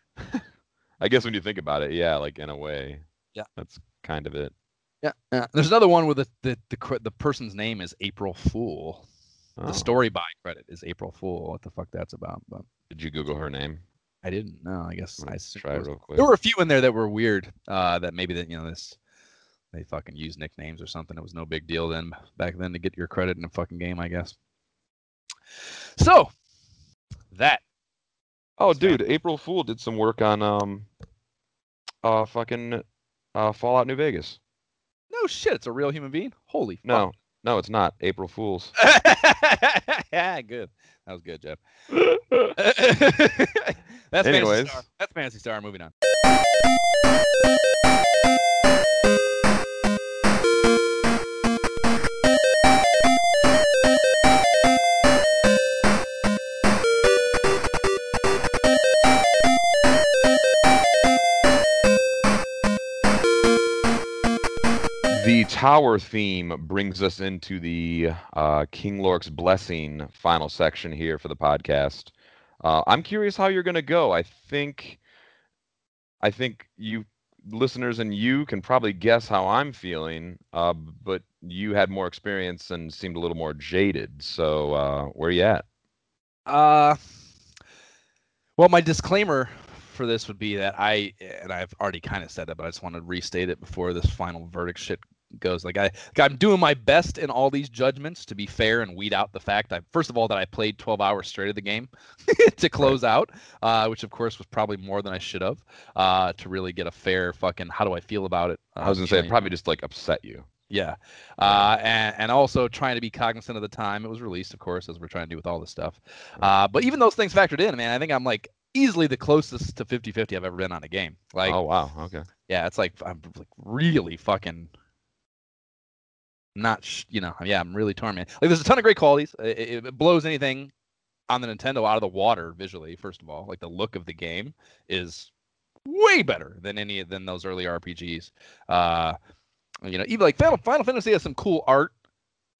I 1.00 1.08
guess 1.08 1.24
when 1.24 1.34
you 1.34 1.40
think 1.40 1.58
about 1.58 1.82
it, 1.82 1.92
yeah, 1.92 2.16
like 2.16 2.38
in 2.38 2.50
a 2.50 2.56
way, 2.56 3.00
yeah, 3.34 3.44
that's 3.56 3.78
kind 4.02 4.26
of 4.26 4.34
it. 4.34 4.52
Yeah, 5.02 5.12
yeah. 5.32 5.46
There's 5.52 5.68
another 5.68 5.88
one 5.88 6.06
where 6.06 6.14
the 6.14 6.26
the 6.42 6.58
the, 6.68 6.98
the 7.02 7.10
person's 7.10 7.54
name 7.54 7.80
is 7.80 7.94
April 8.00 8.34
Fool. 8.34 9.06
Oh. 9.58 9.66
The 9.66 9.74
story 9.74 10.08
by 10.08 10.24
credit 10.42 10.64
is 10.68 10.82
April 10.84 11.12
Fool. 11.12 11.50
What 11.50 11.62
the 11.62 11.70
fuck 11.70 11.88
that's 11.92 12.14
about? 12.14 12.42
But 12.48 12.62
did 12.88 13.02
you 13.02 13.10
Google 13.10 13.36
her 13.36 13.50
name? 13.50 13.80
I 14.24 14.30
didn't 14.30 14.62
know. 14.62 14.86
I 14.88 14.94
guess 14.94 15.22
I 15.26 15.36
try 15.58 15.74
real 15.74 15.96
quick. 15.96 16.16
There 16.16 16.24
were 16.24 16.32
a 16.32 16.38
few 16.38 16.54
in 16.58 16.68
there 16.68 16.80
that 16.80 16.94
were 16.94 17.08
weird. 17.08 17.52
Uh, 17.66 17.98
that 17.98 18.14
maybe 18.14 18.34
that 18.34 18.48
you 18.48 18.56
know 18.56 18.64
this 18.64 18.96
they 19.72 19.82
fucking 19.84 20.16
use 20.16 20.38
nicknames 20.38 20.80
or 20.80 20.86
something. 20.86 21.16
It 21.16 21.22
was 21.22 21.34
no 21.34 21.44
big 21.44 21.66
deal 21.66 21.88
then 21.88 22.12
back 22.36 22.56
then 22.56 22.72
to 22.72 22.78
get 22.78 22.96
your 22.96 23.08
credit 23.08 23.36
in 23.36 23.44
a 23.44 23.48
fucking 23.48 23.78
game, 23.78 23.98
I 23.98 24.08
guess. 24.08 24.36
So 25.96 26.30
that. 27.32 27.60
Oh, 28.58 28.74
dude. 28.74 29.02
April 29.02 29.38
Fool 29.38 29.64
did 29.64 29.80
some 29.80 29.96
work 29.96 30.22
on 30.22 30.42
um, 30.42 30.86
uh, 32.04 32.26
fucking 32.26 32.82
uh, 33.34 33.52
Fallout 33.52 33.86
New 33.86 33.96
Vegas. 33.96 34.38
No 35.10 35.26
shit, 35.26 35.54
it's 35.54 35.66
a 35.66 35.72
real 35.72 35.90
human 35.90 36.10
being. 36.10 36.32
Holy 36.46 36.80
no, 36.84 37.06
fuck. 37.06 37.14
No, 37.44 37.58
it's 37.58 37.70
not. 37.70 37.94
April 38.00 38.28
Fools. 38.28 38.72
yeah, 40.12 40.40
good. 40.42 40.70
That 41.06 41.12
was 41.12 41.22
good, 41.22 41.42
Jeff. 41.42 41.58
That's 44.10 44.28
Anyways, 44.28 44.68
Phantasy 44.68 44.68
Star. 44.68 44.82
That's 44.98 45.12
Phantasy 45.12 45.38
Star. 45.38 45.60
Moving 45.60 45.82
on. 45.82 45.92
The 65.62 65.68
tower 65.68 65.96
theme 66.00 66.52
brings 66.66 67.04
us 67.04 67.20
into 67.20 67.60
the 67.60 68.10
uh, 68.32 68.66
King 68.72 68.98
Lorik's 68.98 69.28
Blessing 69.28 70.08
final 70.12 70.48
section 70.48 70.90
here 70.90 71.18
for 71.20 71.28
the 71.28 71.36
podcast. 71.36 72.10
Uh, 72.64 72.82
I'm 72.88 73.04
curious 73.04 73.36
how 73.36 73.46
you're 73.46 73.62
going 73.62 73.76
to 73.76 73.80
go. 73.80 74.10
I 74.10 74.24
think, 74.24 74.98
I 76.20 76.32
think 76.32 76.66
you 76.76 77.04
listeners 77.48 78.00
and 78.00 78.12
you 78.12 78.44
can 78.44 78.60
probably 78.60 78.92
guess 78.92 79.28
how 79.28 79.46
I'm 79.46 79.72
feeling, 79.72 80.36
uh, 80.52 80.72
but 80.72 81.22
you 81.42 81.74
had 81.74 81.90
more 81.90 82.08
experience 82.08 82.72
and 82.72 82.92
seemed 82.92 83.14
a 83.14 83.20
little 83.20 83.36
more 83.36 83.54
jaded. 83.54 84.20
So 84.20 84.74
uh, 84.74 85.04
where 85.10 85.28
are 85.28 85.30
you 85.30 85.42
at? 85.42 85.64
Uh, 86.44 86.96
well, 88.56 88.68
my 88.68 88.80
disclaimer 88.80 89.48
for 89.92 90.06
this 90.06 90.26
would 90.26 90.40
be 90.40 90.56
that 90.56 90.74
I, 90.76 91.12
and 91.20 91.52
I've 91.52 91.72
already 91.80 92.00
kind 92.00 92.24
of 92.24 92.32
said 92.32 92.48
it, 92.48 92.56
but 92.56 92.64
I 92.64 92.68
just 92.68 92.82
want 92.82 92.96
to 92.96 93.00
restate 93.00 93.48
it 93.48 93.60
before 93.60 93.92
this 93.92 94.06
final 94.06 94.48
verdict 94.48 94.80
shit 94.80 94.98
goes. 95.40 95.64
Like 95.64 95.76
I, 95.78 95.84
like 95.84 96.20
I'm 96.20 96.36
doing 96.36 96.60
my 96.60 96.74
best 96.74 97.18
in 97.18 97.30
all 97.30 97.50
these 97.50 97.68
judgments 97.68 98.24
to 98.26 98.34
be 98.34 98.46
fair 98.46 98.82
and 98.82 98.96
weed 98.96 99.14
out 99.14 99.32
the 99.32 99.40
fact 99.40 99.72
I 99.72 99.80
first 99.92 100.10
of 100.10 100.16
all 100.16 100.28
that 100.28 100.38
I 100.38 100.44
played 100.44 100.78
12 100.78 101.00
hours 101.00 101.28
straight 101.28 101.48
of 101.48 101.54
the 101.54 101.60
game 101.62 101.88
to 102.56 102.68
close 102.68 103.04
out, 103.04 103.30
uh, 103.62 103.86
which 103.88 104.02
of 104.02 104.10
course 104.10 104.38
was 104.38 104.46
probably 104.46 104.76
more 104.76 105.02
than 105.02 105.12
I 105.12 105.18
should 105.18 105.42
have 105.42 105.62
uh, 105.96 106.32
to 106.34 106.48
really 106.48 106.72
get 106.72 106.86
a 106.86 106.92
fair 106.92 107.32
fucking 107.32 107.68
how 107.68 107.84
do 107.84 107.92
I 107.92 108.00
feel 108.00 108.26
about 108.26 108.50
it. 108.50 108.60
Uh, 108.76 108.80
I 108.80 108.88
was 108.88 108.98
gonna 108.98 109.08
say 109.08 109.18
it 109.18 109.28
probably 109.28 109.50
just 109.50 109.66
like 109.66 109.82
upset 109.82 110.24
you. 110.24 110.44
Yeah, 110.68 110.94
uh, 111.38 111.76
and 111.82 112.14
and 112.16 112.32
also 112.32 112.66
trying 112.66 112.94
to 112.94 113.02
be 113.02 113.10
cognizant 113.10 113.56
of 113.56 113.62
the 113.62 113.68
time 113.68 114.06
it 114.06 114.08
was 114.08 114.22
released, 114.22 114.54
of 114.54 114.58
course, 114.58 114.88
as 114.88 114.98
we're 114.98 115.06
trying 115.06 115.26
to 115.26 115.28
do 115.28 115.36
with 115.36 115.46
all 115.46 115.60
this 115.60 115.68
stuff. 115.70 116.00
Uh, 116.40 116.66
but 116.66 116.82
even 116.82 116.98
those 116.98 117.14
things 117.14 117.34
factored 117.34 117.60
in, 117.60 117.76
man, 117.76 117.90
I 117.90 117.98
think 117.98 118.10
I'm 118.10 118.24
like 118.24 118.48
easily 118.72 119.06
the 119.06 119.18
closest 119.18 119.76
to 119.76 119.84
50-50 119.84 120.34
I've 120.34 120.44
ever 120.44 120.56
been 120.56 120.72
on 120.72 120.82
a 120.82 120.88
game. 120.88 121.16
Like, 121.34 121.52
oh 121.52 121.60
wow, 121.60 121.90
okay, 122.00 122.22
yeah, 122.48 122.66
it's 122.66 122.78
like 122.78 122.94
I'm 123.04 123.20
like 123.36 123.48
really 123.58 124.16
fucking 124.16 124.68
not 126.54 126.84
sh- 126.84 127.04
you 127.08 127.20
know 127.20 127.34
yeah 127.44 127.60
i'm 127.60 127.74
really 127.74 127.94
torn 127.94 128.14
man. 128.14 128.26
Like 128.40 128.48
there's 128.48 128.60
a 128.60 128.64
ton 128.64 128.78
of 128.78 128.84
great 128.84 128.96
qualities. 128.96 129.34
It, 129.38 129.86
it, 129.86 129.98
blows 129.98 130.26
anything 130.26 130.72
on 131.28 131.40
the 131.40 131.48
nintendo 131.48 131.88
out 131.88 131.96
of 131.96 132.00
the 132.00 132.08
water 132.08 132.52
visually 132.56 132.96
first 132.96 133.22
of 133.22 133.30
all 133.30 133.46
like 133.46 133.60
the 133.60 133.68
look 133.68 133.96
of 133.96 134.04
the 134.04 134.12
game 134.12 134.52
is 134.88 135.30
way 135.86 136.22
better 136.22 136.56
than 136.60 136.78
any 136.78 137.02
than 137.02 137.24
those 137.24 137.44
early 137.44 137.64
rpgs 137.64 138.30
uh 138.68 139.14
you 139.82 139.98
know 139.98 140.04
even 140.06 140.24
like 140.24 140.36
final, 140.36 140.56
final 140.58 140.84
fantasy 140.84 141.12
has 141.12 141.22
some 141.22 141.34
cool 141.34 141.64
art 141.66 141.92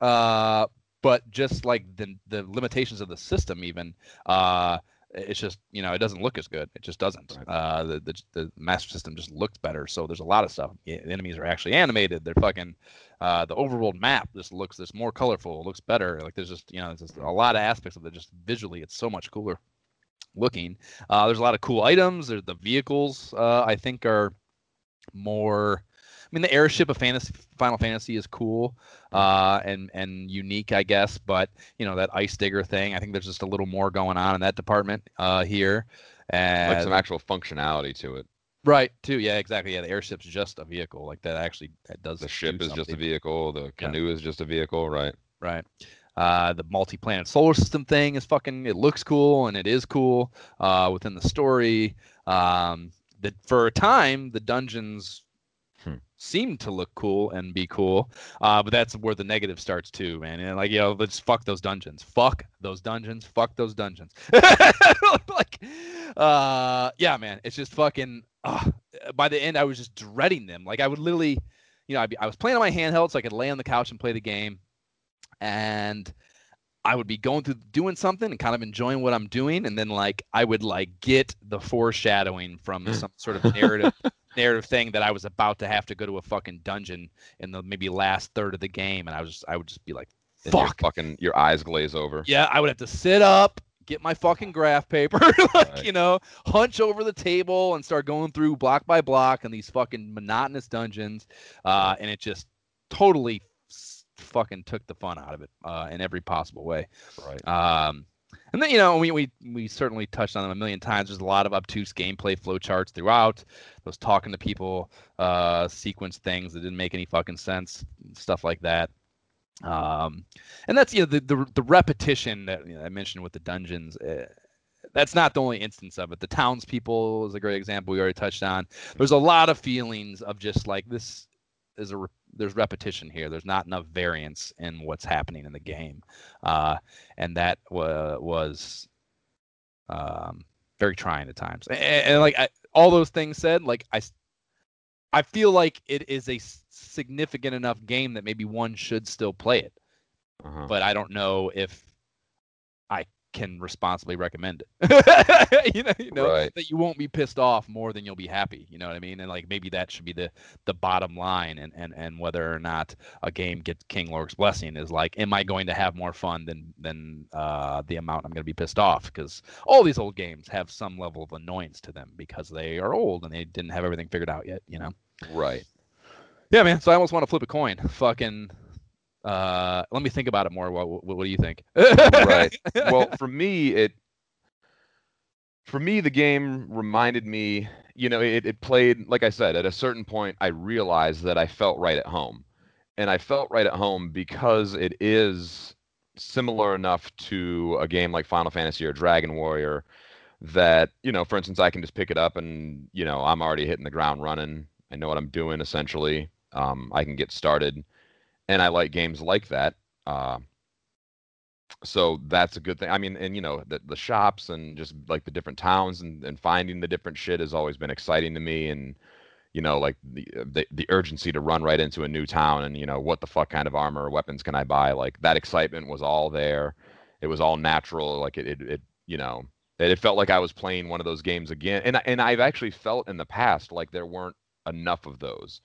uh 0.00 0.66
but 1.02 1.28
just 1.30 1.64
like 1.64 1.84
the 1.96 2.14
the 2.28 2.44
limitations 2.48 3.00
of 3.00 3.08
the 3.08 3.16
system 3.16 3.62
even 3.62 3.94
uh 4.26 4.78
it's 5.14 5.40
just 5.40 5.58
you 5.70 5.82
know 5.82 5.92
it 5.92 5.98
doesn't 5.98 6.22
look 6.22 6.38
as 6.38 6.48
good. 6.48 6.68
It 6.74 6.82
just 6.82 6.98
doesn't. 6.98 7.36
Right. 7.38 7.48
uh 7.54 7.84
the, 7.84 8.00
the, 8.00 8.22
the 8.32 8.52
master 8.56 8.90
system 8.90 9.14
just 9.16 9.30
looks 9.30 9.58
better. 9.58 9.86
So 9.86 10.06
there's 10.06 10.20
a 10.20 10.24
lot 10.24 10.44
of 10.44 10.50
stuff. 10.50 10.70
Yeah, 10.84 10.98
the 11.04 11.12
enemies 11.12 11.38
are 11.38 11.44
actually 11.44 11.74
animated. 11.74 12.24
They're 12.24 12.34
fucking 12.40 12.74
uh 13.20 13.44
the 13.44 13.56
overworld 13.56 14.00
map 14.00 14.28
just 14.34 14.52
looks 14.52 14.76
this 14.76 14.94
more 14.94 15.12
colorful. 15.12 15.64
Looks 15.64 15.80
better. 15.80 16.20
Like 16.22 16.34
there's 16.34 16.48
just 16.48 16.72
you 16.72 16.80
know 16.80 16.88
there's 16.88 17.00
just 17.00 17.16
a 17.16 17.30
lot 17.30 17.56
of 17.56 17.60
aspects 17.60 17.96
of 17.96 18.06
it. 18.06 18.14
Just 18.14 18.30
visually 18.46 18.82
it's 18.82 18.96
so 18.96 19.10
much 19.10 19.30
cooler 19.30 19.58
looking. 20.34 20.76
Uh 21.10 21.26
there's 21.26 21.38
a 21.38 21.42
lot 21.42 21.54
of 21.54 21.60
cool 21.60 21.82
items. 21.82 22.28
There's 22.28 22.44
the 22.44 22.54
vehicles 22.54 23.34
uh 23.36 23.64
i 23.66 23.76
think 23.76 24.06
are 24.06 24.32
more 25.12 25.82
mean, 26.32 26.42
the 26.42 26.52
airship 26.52 26.88
of 26.88 26.96
Fantasy, 26.96 27.34
Final 27.58 27.78
Fantasy 27.78 28.16
is 28.16 28.26
cool 28.26 28.76
uh, 29.12 29.60
and 29.64 29.90
and 29.94 30.30
unique, 30.30 30.72
I 30.72 30.82
guess. 30.82 31.18
But 31.18 31.50
you 31.78 31.86
know 31.86 31.94
that 31.96 32.10
ice 32.14 32.36
digger 32.36 32.64
thing. 32.64 32.94
I 32.94 32.98
think 32.98 33.12
there's 33.12 33.26
just 33.26 33.42
a 33.42 33.46
little 33.46 33.66
more 33.66 33.90
going 33.90 34.16
on 34.16 34.34
in 34.34 34.40
that 34.40 34.56
department 34.56 35.08
uh, 35.18 35.44
here. 35.44 35.86
And, 36.30 36.72
like 36.72 36.82
some 36.82 36.92
actual 36.92 37.18
functionality 37.18 37.94
to 37.96 38.16
it. 38.16 38.26
Right. 38.64 38.92
Too. 39.02 39.18
Yeah. 39.18 39.38
Exactly. 39.38 39.74
Yeah. 39.74 39.82
The 39.82 39.90
airship's 39.90 40.24
just 40.24 40.58
a 40.58 40.64
vehicle. 40.64 41.04
Like 41.06 41.20
that 41.22 41.36
actually 41.36 41.70
that 41.86 42.02
does. 42.02 42.20
The 42.20 42.28
ship 42.28 42.60
is 42.60 42.68
something. 42.68 42.76
just 42.76 42.92
a 42.92 42.96
vehicle. 42.96 43.52
The 43.52 43.72
canoe 43.76 44.06
yeah. 44.06 44.14
is 44.14 44.20
just 44.20 44.40
a 44.40 44.44
vehicle. 44.44 44.88
Right. 44.88 45.14
Right. 45.40 45.64
Uh, 46.16 46.52
the 46.52 46.64
multi-planet 46.70 47.26
solar 47.26 47.54
system 47.54 47.84
thing 47.84 48.16
is 48.16 48.24
fucking. 48.24 48.66
It 48.66 48.76
looks 48.76 49.02
cool 49.02 49.48
and 49.48 49.56
it 49.56 49.66
is 49.66 49.84
cool 49.84 50.32
uh, 50.60 50.90
within 50.92 51.14
the 51.14 51.26
story. 51.26 51.96
Um, 52.26 52.92
that 53.20 53.34
for 53.46 53.66
a 53.66 53.70
time 53.70 54.30
the 54.30 54.40
dungeons. 54.40 55.22
Seem 56.22 56.56
to 56.56 56.70
look 56.70 56.90
cool 56.94 57.30
and 57.32 57.52
be 57.52 57.66
cool. 57.66 58.10
Uh, 58.40 58.62
but 58.62 58.70
that's 58.70 58.94
where 58.96 59.14
the 59.14 59.24
negative 59.24 59.58
starts 59.58 59.90
too, 59.90 60.20
man. 60.20 60.40
And 60.40 60.56
like, 60.56 60.70
you 60.70 60.78
know, 60.78 60.92
let's 60.92 61.18
fuck 61.18 61.44
those 61.44 61.60
dungeons. 61.60 62.02
Fuck 62.02 62.44
those 62.60 62.80
dungeons. 62.80 63.26
Fuck 63.26 63.56
those 63.56 63.74
dungeons. 63.74 64.12
like, 64.32 65.62
uh, 66.16 66.90
yeah, 66.98 67.16
man. 67.16 67.40
It's 67.44 67.56
just 67.56 67.72
fucking. 67.74 68.22
Uh, 68.44 68.70
by 69.14 69.28
the 69.28 69.42
end, 69.42 69.56
I 69.56 69.64
was 69.64 69.78
just 69.78 69.94
dreading 69.94 70.46
them. 70.46 70.64
Like, 70.64 70.80
I 70.80 70.88
would 70.88 70.98
literally, 70.98 71.38
you 71.88 71.94
know, 71.94 72.00
I'd 72.00 72.10
be, 72.10 72.18
I 72.18 72.26
was 72.26 72.36
playing 72.36 72.56
on 72.56 72.60
my 72.60 72.70
handheld, 72.70 73.10
so 73.10 73.18
I 73.18 73.22
could 73.22 73.32
lay 73.32 73.50
on 73.50 73.58
the 73.58 73.64
couch 73.64 73.90
and 73.90 74.00
play 74.00 74.12
the 74.12 74.20
game, 74.20 74.58
and. 75.40 76.12
I 76.84 76.96
would 76.96 77.06
be 77.06 77.16
going 77.16 77.44
through 77.44 77.60
doing 77.70 77.94
something 77.94 78.28
and 78.28 78.40
kind 78.40 78.56
of 78.56 78.62
enjoying 78.62 79.02
what 79.02 79.14
I'm 79.14 79.28
doing, 79.28 79.66
and 79.66 79.78
then 79.78 79.88
like 79.88 80.24
I 80.32 80.42
would 80.42 80.64
like 80.64 80.88
get 81.00 81.32
the 81.40 81.60
foreshadowing 81.60 82.58
from 82.58 82.92
some 82.92 83.12
sort 83.18 83.36
of 83.36 83.54
narrative 83.54 83.92
narrative 84.36 84.64
thing 84.64 84.90
that 84.92 85.02
I 85.02 85.10
was 85.10 85.24
about 85.24 85.58
to 85.60 85.68
have 85.68 85.86
to 85.86 85.94
go 85.94 86.06
to 86.06 86.18
a 86.18 86.22
fucking 86.22 86.60
dungeon 86.64 87.10
in 87.40 87.50
the 87.50 87.62
maybe 87.62 87.88
last 87.88 88.32
third 88.34 88.54
of 88.54 88.60
the 88.60 88.68
game, 88.68 89.08
and 89.08 89.16
I 89.16 89.20
was 89.20 89.30
just, 89.30 89.44
I 89.48 89.56
would 89.56 89.66
just 89.66 89.84
be 89.84 89.92
like, 89.92 90.08
"Fuck!" 90.38 90.80
Your 90.80 90.88
fucking 90.88 91.16
your 91.20 91.36
eyes 91.36 91.62
glaze 91.62 91.94
over. 91.94 92.24
Yeah, 92.26 92.48
I 92.50 92.60
would 92.60 92.68
have 92.68 92.78
to 92.78 92.86
sit 92.86 93.22
up, 93.22 93.60
get 93.86 94.02
my 94.02 94.14
fucking 94.14 94.52
graph 94.52 94.88
paper, 94.88 95.18
like 95.54 95.54
right. 95.54 95.84
you 95.84 95.92
know, 95.92 96.18
hunch 96.46 96.80
over 96.80 97.04
the 97.04 97.12
table 97.12 97.74
and 97.74 97.84
start 97.84 98.06
going 98.06 98.32
through 98.32 98.56
block 98.56 98.86
by 98.86 99.00
block 99.00 99.44
in 99.44 99.50
these 99.50 99.70
fucking 99.70 100.12
monotonous 100.14 100.68
dungeons, 100.68 101.26
uh, 101.64 101.96
and 101.98 102.10
it 102.10 102.20
just 102.20 102.46
totally 102.90 103.42
fucking 104.16 104.64
took 104.64 104.86
the 104.86 104.94
fun 104.94 105.18
out 105.18 105.34
of 105.34 105.42
it 105.42 105.50
uh, 105.64 105.88
in 105.90 106.00
every 106.00 106.20
possible 106.20 106.64
way. 106.64 106.86
Right. 107.26 107.48
Um, 107.48 108.06
and 108.52 108.62
then 108.62 108.70
you 108.70 108.78
know 108.78 108.98
we 108.98 109.10
we 109.10 109.30
we 109.52 109.68
certainly 109.68 110.06
touched 110.06 110.36
on 110.36 110.42
them 110.42 110.50
a 110.50 110.54
million 110.54 110.80
times. 110.80 111.08
There's 111.08 111.20
a 111.20 111.24
lot 111.24 111.46
of 111.46 111.52
obtuse 111.52 111.92
gameplay 111.92 112.38
flowcharts 112.38 112.90
throughout. 112.90 113.44
Those 113.84 113.96
talking 113.96 114.32
to 114.32 114.38
people, 114.38 114.90
uh, 115.18 115.68
sequence 115.68 116.18
things 116.18 116.52
that 116.52 116.60
didn't 116.60 116.76
make 116.76 116.94
any 116.94 117.06
fucking 117.06 117.38
sense, 117.38 117.84
stuff 118.14 118.44
like 118.44 118.60
that. 118.60 118.90
Um, 119.62 120.24
and 120.68 120.76
that's 120.76 120.92
you 120.92 121.00
know 121.00 121.06
the 121.06 121.20
the, 121.20 121.46
the 121.54 121.62
repetition 121.62 122.46
that 122.46 122.66
you 122.66 122.74
know, 122.74 122.84
I 122.84 122.88
mentioned 122.88 123.22
with 123.22 123.32
the 123.32 123.40
dungeons. 123.40 123.96
Uh, 123.96 124.26
that's 124.94 125.14
not 125.14 125.32
the 125.32 125.40
only 125.40 125.58
instance 125.58 125.98
of 125.98 126.12
it. 126.12 126.20
The 126.20 126.26
townspeople 126.26 127.26
is 127.26 127.34
a 127.34 127.40
great 127.40 127.56
example 127.56 127.92
we 127.92 128.00
already 128.00 128.14
touched 128.14 128.42
on. 128.42 128.66
There's 128.96 129.12
a 129.12 129.16
lot 129.16 129.48
of 129.48 129.58
feelings 129.58 130.20
of 130.20 130.38
just 130.38 130.66
like 130.66 130.86
this 130.86 131.28
is 131.82 131.92
a 131.92 132.06
there's 132.34 132.56
repetition 132.56 133.10
here. 133.10 133.28
There's 133.28 133.44
not 133.44 133.66
enough 133.66 133.86
variance 133.86 134.52
in 134.58 134.82
what's 134.82 135.04
happening 135.04 135.44
in 135.44 135.52
the 135.52 135.60
game, 135.60 136.02
uh, 136.42 136.76
and 137.18 137.36
that 137.36 137.58
w- 137.70 138.20
was 138.20 138.88
um, 139.88 140.40
very 140.78 140.96
trying 140.96 141.28
at 141.28 141.36
times. 141.36 141.66
And, 141.68 141.78
and 141.78 142.20
like 142.20 142.38
I, 142.38 142.48
all 142.72 142.90
those 142.90 143.10
things 143.10 143.36
said, 143.36 143.62
like 143.62 143.84
I, 143.92 144.00
I 145.12 145.22
feel 145.22 145.52
like 145.52 145.82
it 145.86 146.08
is 146.08 146.28
a 146.28 146.40
significant 146.70 147.54
enough 147.54 147.84
game 147.84 148.14
that 148.14 148.24
maybe 148.24 148.44
one 148.44 148.74
should 148.74 149.06
still 149.06 149.32
play 149.32 149.58
it, 149.60 149.72
uh-huh. 150.44 150.66
but 150.68 150.82
I 150.82 150.94
don't 150.94 151.10
know 151.10 151.50
if 151.54 151.84
can 153.32 153.58
responsibly 153.60 154.16
recommend 154.16 154.62
it. 154.62 155.74
you 155.74 155.82
know, 155.82 155.92
you 155.98 156.10
know 156.12 156.30
right. 156.30 156.54
that 156.54 156.70
you 156.70 156.76
won't 156.76 156.98
be 156.98 157.08
pissed 157.08 157.38
off 157.38 157.68
more 157.68 157.92
than 157.92 158.04
you'll 158.04 158.16
be 158.16 158.26
happy. 158.26 158.66
You 158.70 158.78
know 158.78 158.86
what 158.86 158.96
I 158.96 159.00
mean? 159.00 159.20
And 159.20 159.28
like 159.28 159.48
maybe 159.48 159.68
that 159.70 159.90
should 159.90 160.04
be 160.04 160.12
the 160.12 160.30
the 160.64 160.74
bottom 160.74 161.16
line. 161.16 161.58
And 161.58 161.72
and 161.74 161.92
and 161.96 162.18
whether 162.18 162.52
or 162.52 162.58
not 162.58 162.94
a 163.22 163.30
game 163.30 163.60
gets 163.60 163.82
King 163.84 164.08
Lorik's 164.08 164.34
blessing 164.34 164.76
is 164.76 164.90
like, 164.90 165.18
am 165.18 165.32
I 165.32 165.42
going 165.42 165.66
to 165.66 165.74
have 165.74 165.94
more 165.94 166.12
fun 166.12 166.44
than 166.44 166.72
than 166.78 167.26
uh, 167.32 167.82
the 167.86 167.96
amount 167.96 168.24
I'm 168.24 168.32
going 168.32 168.42
to 168.42 168.44
be 168.44 168.52
pissed 168.52 168.78
off? 168.78 169.04
Because 169.04 169.42
all 169.66 169.82
these 169.82 169.98
old 169.98 170.16
games 170.16 170.48
have 170.48 170.70
some 170.70 170.98
level 170.98 171.22
of 171.22 171.32
annoyance 171.32 171.80
to 171.82 171.92
them 171.92 172.10
because 172.16 172.48
they 172.48 172.78
are 172.78 172.94
old 172.94 173.24
and 173.24 173.32
they 173.32 173.44
didn't 173.44 173.70
have 173.70 173.84
everything 173.84 174.08
figured 174.08 174.30
out 174.30 174.46
yet. 174.46 174.62
You 174.68 174.78
know? 174.78 174.90
Right. 175.32 175.64
Yeah, 176.50 176.62
man. 176.64 176.80
So 176.80 176.92
I 176.92 176.94
almost 176.94 177.12
want 177.14 177.22
to 177.22 177.26
flip 177.26 177.42
a 177.42 177.46
coin. 177.46 177.76
Fucking 177.76 178.50
uh, 179.24 179.84
let 179.90 180.02
me 180.02 180.10
think 180.10 180.28
about 180.28 180.46
it 180.46 180.52
more. 180.52 180.70
What, 180.70 180.88
what, 180.88 181.04
what 181.04 181.24
do 181.24 181.30
you 181.30 181.36
think? 181.36 181.62
right. 181.76 182.54
Well, 182.74 183.08
for 183.18 183.28
me, 183.28 183.74
it 183.74 183.92
for 185.64 185.78
me 185.78 186.00
the 186.00 186.10
game 186.10 186.66
reminded 186.70 187.26
me. 187.26 187.68
You 187.94 188.08
know, 188.08 188.20
it, 188.20 188.46
it 188.46 188.60
played 188.60 189.06
like 189.08 189.22
I 189.22 189.30
said. 189.30 189.54
At 189.56 189.66
a 189.66 189.72
certain 189.72 190.04
point, 190.04 190.36
I 190.40 190.48
realized 190.48 191.22
that 191.24 191.38
I 191.38 191.46
felt 191.46 191.78
right 191.78 191.98
at 191.98 192.06
home, 192.06 192.44
and 192.96 193.08
I 193.10 193.18
felt 193.18 193.48
right 193.50 193.66
at 193.66 193.74
home 193.74 194.10
because 194.10 194.74
it 194.74 194.94
is 195.00 195.74
similar 196.16 196.74
enough 196.74 197.14
to 197.16 197.78
a 197.80 197.88
game 197.88 198.12
like 198.12 198.26
Final 198.26 198.50
Fantasy 198.50 198.84
or 198.84 198.92
Dragon 198.92 199.34
Warrior 199.34 199.84
that 200.40 200.90
you 201.02 201.12
know, 201.12 201.24
for 201.24 201.36
instance, 201.36 201.60
I 201.60 201.70
can 201.70 201.80
just 201.82 201.94
pick 201.94 202.10
it 202.10 202.18
up 202.18 202.36
and 202.36 202.88
you 202.92 203.04
know 203.04 203.20
I'm 203.24 203.42
already 203.42 203.66
hitting 203.66 203.84
the 203.84 203.90
ground 203.90 204.22
running. 204.22 204.66
I 204.90 204.96
know 204.96 205.08
what 205.08 205.18
I'm 205.18 205.28
doing 205.28 205.60
essentially. 205.60 206.28
Um, 206.52 206.90
I 206.94 207.04
can 207.04 207.16
get 207.16 207.30
started 207.32 207.82
and 208.52 208.60
I 208.60 208.68
like 208.68 208.92
games 208.92 209.22
like 209.22 209.48
that. 209.48 209.74
Uh, 210.06 210.38
so 211.84 212.20
that's 212.28 212.56
a 212.56 212.60
good 212.60 212.78
thing. 212.78 212.90
I 212.90 212.98
mean, 212.98 213.16
and 213.16 213.34
you 213.34 213.40
know, 213.40 213.62
the 213.66 213.80
the 213.86 213.96
shops 213.96 214.50
and 214.50 214.76
just 214.76 214.94
like 215.08 215.24
the 215.24 215.30
different 215.30 215.58
towns 215.58 216.02
and, 216.02 216.22
and 216.24 216.38
finding 216.38 216.80
the 216.80 216.88
different 216.88 217.16
shit 217.16 217.40
has 217.40 217.54
always 217.54 217.76
been 217.78 217.90
exciting 217.90 218.34
to 218.34 218.40
me. 218.40 218.68
And 218.68 218.94
you 219.54 219.62
know, 219.62 219.78
like 219.78 219.96
the, 220.12 220.26
uh, 220.38 220.44
the 220.52 220.66
the 220.70 220.86
urgency 220.90 221.32
to 221.32 221.40
run 221.40 221.62
right 221.62 221.80
into 221.80 222.04
a 222.04 222.08
new 222.08 222.26
town 222.26 222.64
and 222.64 222.76
you 222.76 222.86
know, 222.86 223.00
what 223.00 223.20
the 223.20 223.26
fuck 223.26 223.48
kind 223.50 223.66
of 223.66 223.74
armor 223.74 224.04
or 224.04 224.10
weapons 224.10 224.42
can 224.42 224.54
I 224.54 224.64
buy? 224.64 224.92
Like 224.92 225.20
that 225.22 225.36
excitement 225.36 225.88
was 225.88 226.02
all 226.02 226.28
there. 226.30 226.74
It 227.22 227.28
was 227.28 227.40
all 227.40 227.56
natural. 227.56 228.20
Like 228.20 228.36
it, 228.38 228.46
it, 228.46 228.60
it 228.62 228.80
you 229.06 229.16
know, 229.16 229.44
it, 229.78 229.90
it 229.90 229.98
felt 229.98 230.18
like 230.18 230.30
I 230.30 230.38
was 230.40 230.52
playing 230.52 230.88
one 230.88 231.00
of 231.00 231.06
those 231.06 231.22
games 231.22 231.50
again. 231.50 231.82
And 231.84 232.00
and 232.06 232.20
I've 232.20 232.40
actually 232.40 232.70
felt 232.72 233.08
in 233.08 233.16
the 233.16 233.26
past 233.26 233.72
like 233.72 233.90
there 233.90 234.06
weren't 234.06 234.36
enough 234.66 235.06
of 235.06 235.18
those. 235.18 235.62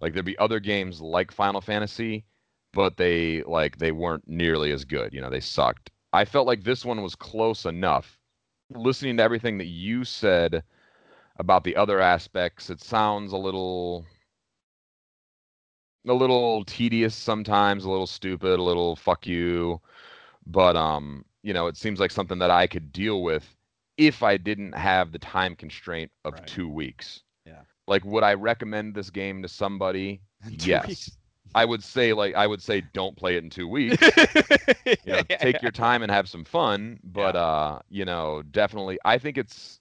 Like 0.00 0.12
there'd 0.12 0.24
be 0.24 0.38
other 0.38 0.60
games 0.60 1.00
like 1.00 1.30
Final 1.32 1.60
Fantasy, 1.60 2.24
but 2.72 2.96
they 2.96 3.42
like 3.44 3.78
they 3.78 3.92
weren't 3.92 4.26
nearly 4.28 4.72
as 4.72 4.84
good. 4.84 5.12
You 5.12 5.20
know, 5.20 5.30
they 5.30 5.40
sucked. 5.40 5.90
I 6.12 6.24
felt 6.24 6.46
like 6.46 6.64
this 6.64 6.84
one 6.84 7.02
was 7.02 7.14
close 7.14 7.64
enough. 7.64 8.18
Listening 8.70 9.16
to 9.18 9.22
everything 9.22 9.58
that 9.58 9.66
you 9.66 10.04
said 10.04 10.62
about 11.38 11.64
the 11.64 11.76
other 11.76 12.00
aspects, 12.00 12.70
it 12.70 12.80
sounds 12.80 13.32
a 13.32 13.36
little 13.38 14.06
a 16.08 16.12
little 16.12 16.64
tedious 16.64 17.14
sometimes, 17.14 17.84
a 17.84 17.90
little 17.90 18.06
stupid, 18.06 18.58
a 18.58 18.62
little 18.62 18.96
fuck 18.96 19.26
you. 19.26 19.80
But 20.46 20.76
um, 20.76 21.24
you 21.42 21.52
know, 21.54 21.66
it 21.66 21.76
seems 21.76 22.00
like 22.00 22.10
something 22.10 22.38
that 22.38 22.50
I 22.50 22.66
could 22.66 22.92
deal 22.92 23.22
with 23.22 23.56
if 23.96 24.22
I 24.22 24.36
didn't 24.36 24.72
have 24.74 25.12
the 25.12 25.18
time 25.18 25.56
constraint 25.56 26.12
of 26.24 26.34
Right. 26.34 26.46
two 26.46 26.68
weeks. 26.68 27.22
Yeah. 27.86 27.92
Like, 27.92 28.04
would 28.04 28.22
I 28.24 28.34
recommend 28.34 28.94
this 28.94 29.10
game 29.10 29.42
to 29.42 29.48
somebody? 29.48 30.20
Yes. 30.50 30.86
weeks. 30.86 31.10
I 31.54 31.64
would 31.64 31.82
say 31.82 32.12
like 32.12 32.34
I 32.34 32.46
would 32.46 32.62
say 32.62 32.82
don't 32.92 33.16
play 33.16 33.36
it 33.36 33.44
in 33.44 33.50
two 33.50 33.66
weeks. 33.68 34.00
you 34.84 34.96
know, 35.06 35.22
take 35.40 35.62
your 35.62 35.70
time 35.70 36.02
and 36.02 36.10
have 36.12 36.28
some 36.28 36.44
fun. 36.44 37.00
But 37.02 37.34
uh, 37.34 37.80
you 37.88 38.04
know, 38.04 38.42
definitely 38.42 38.98
I 39.04 39.18
think 39.18 39.38
it's 39.38 39.80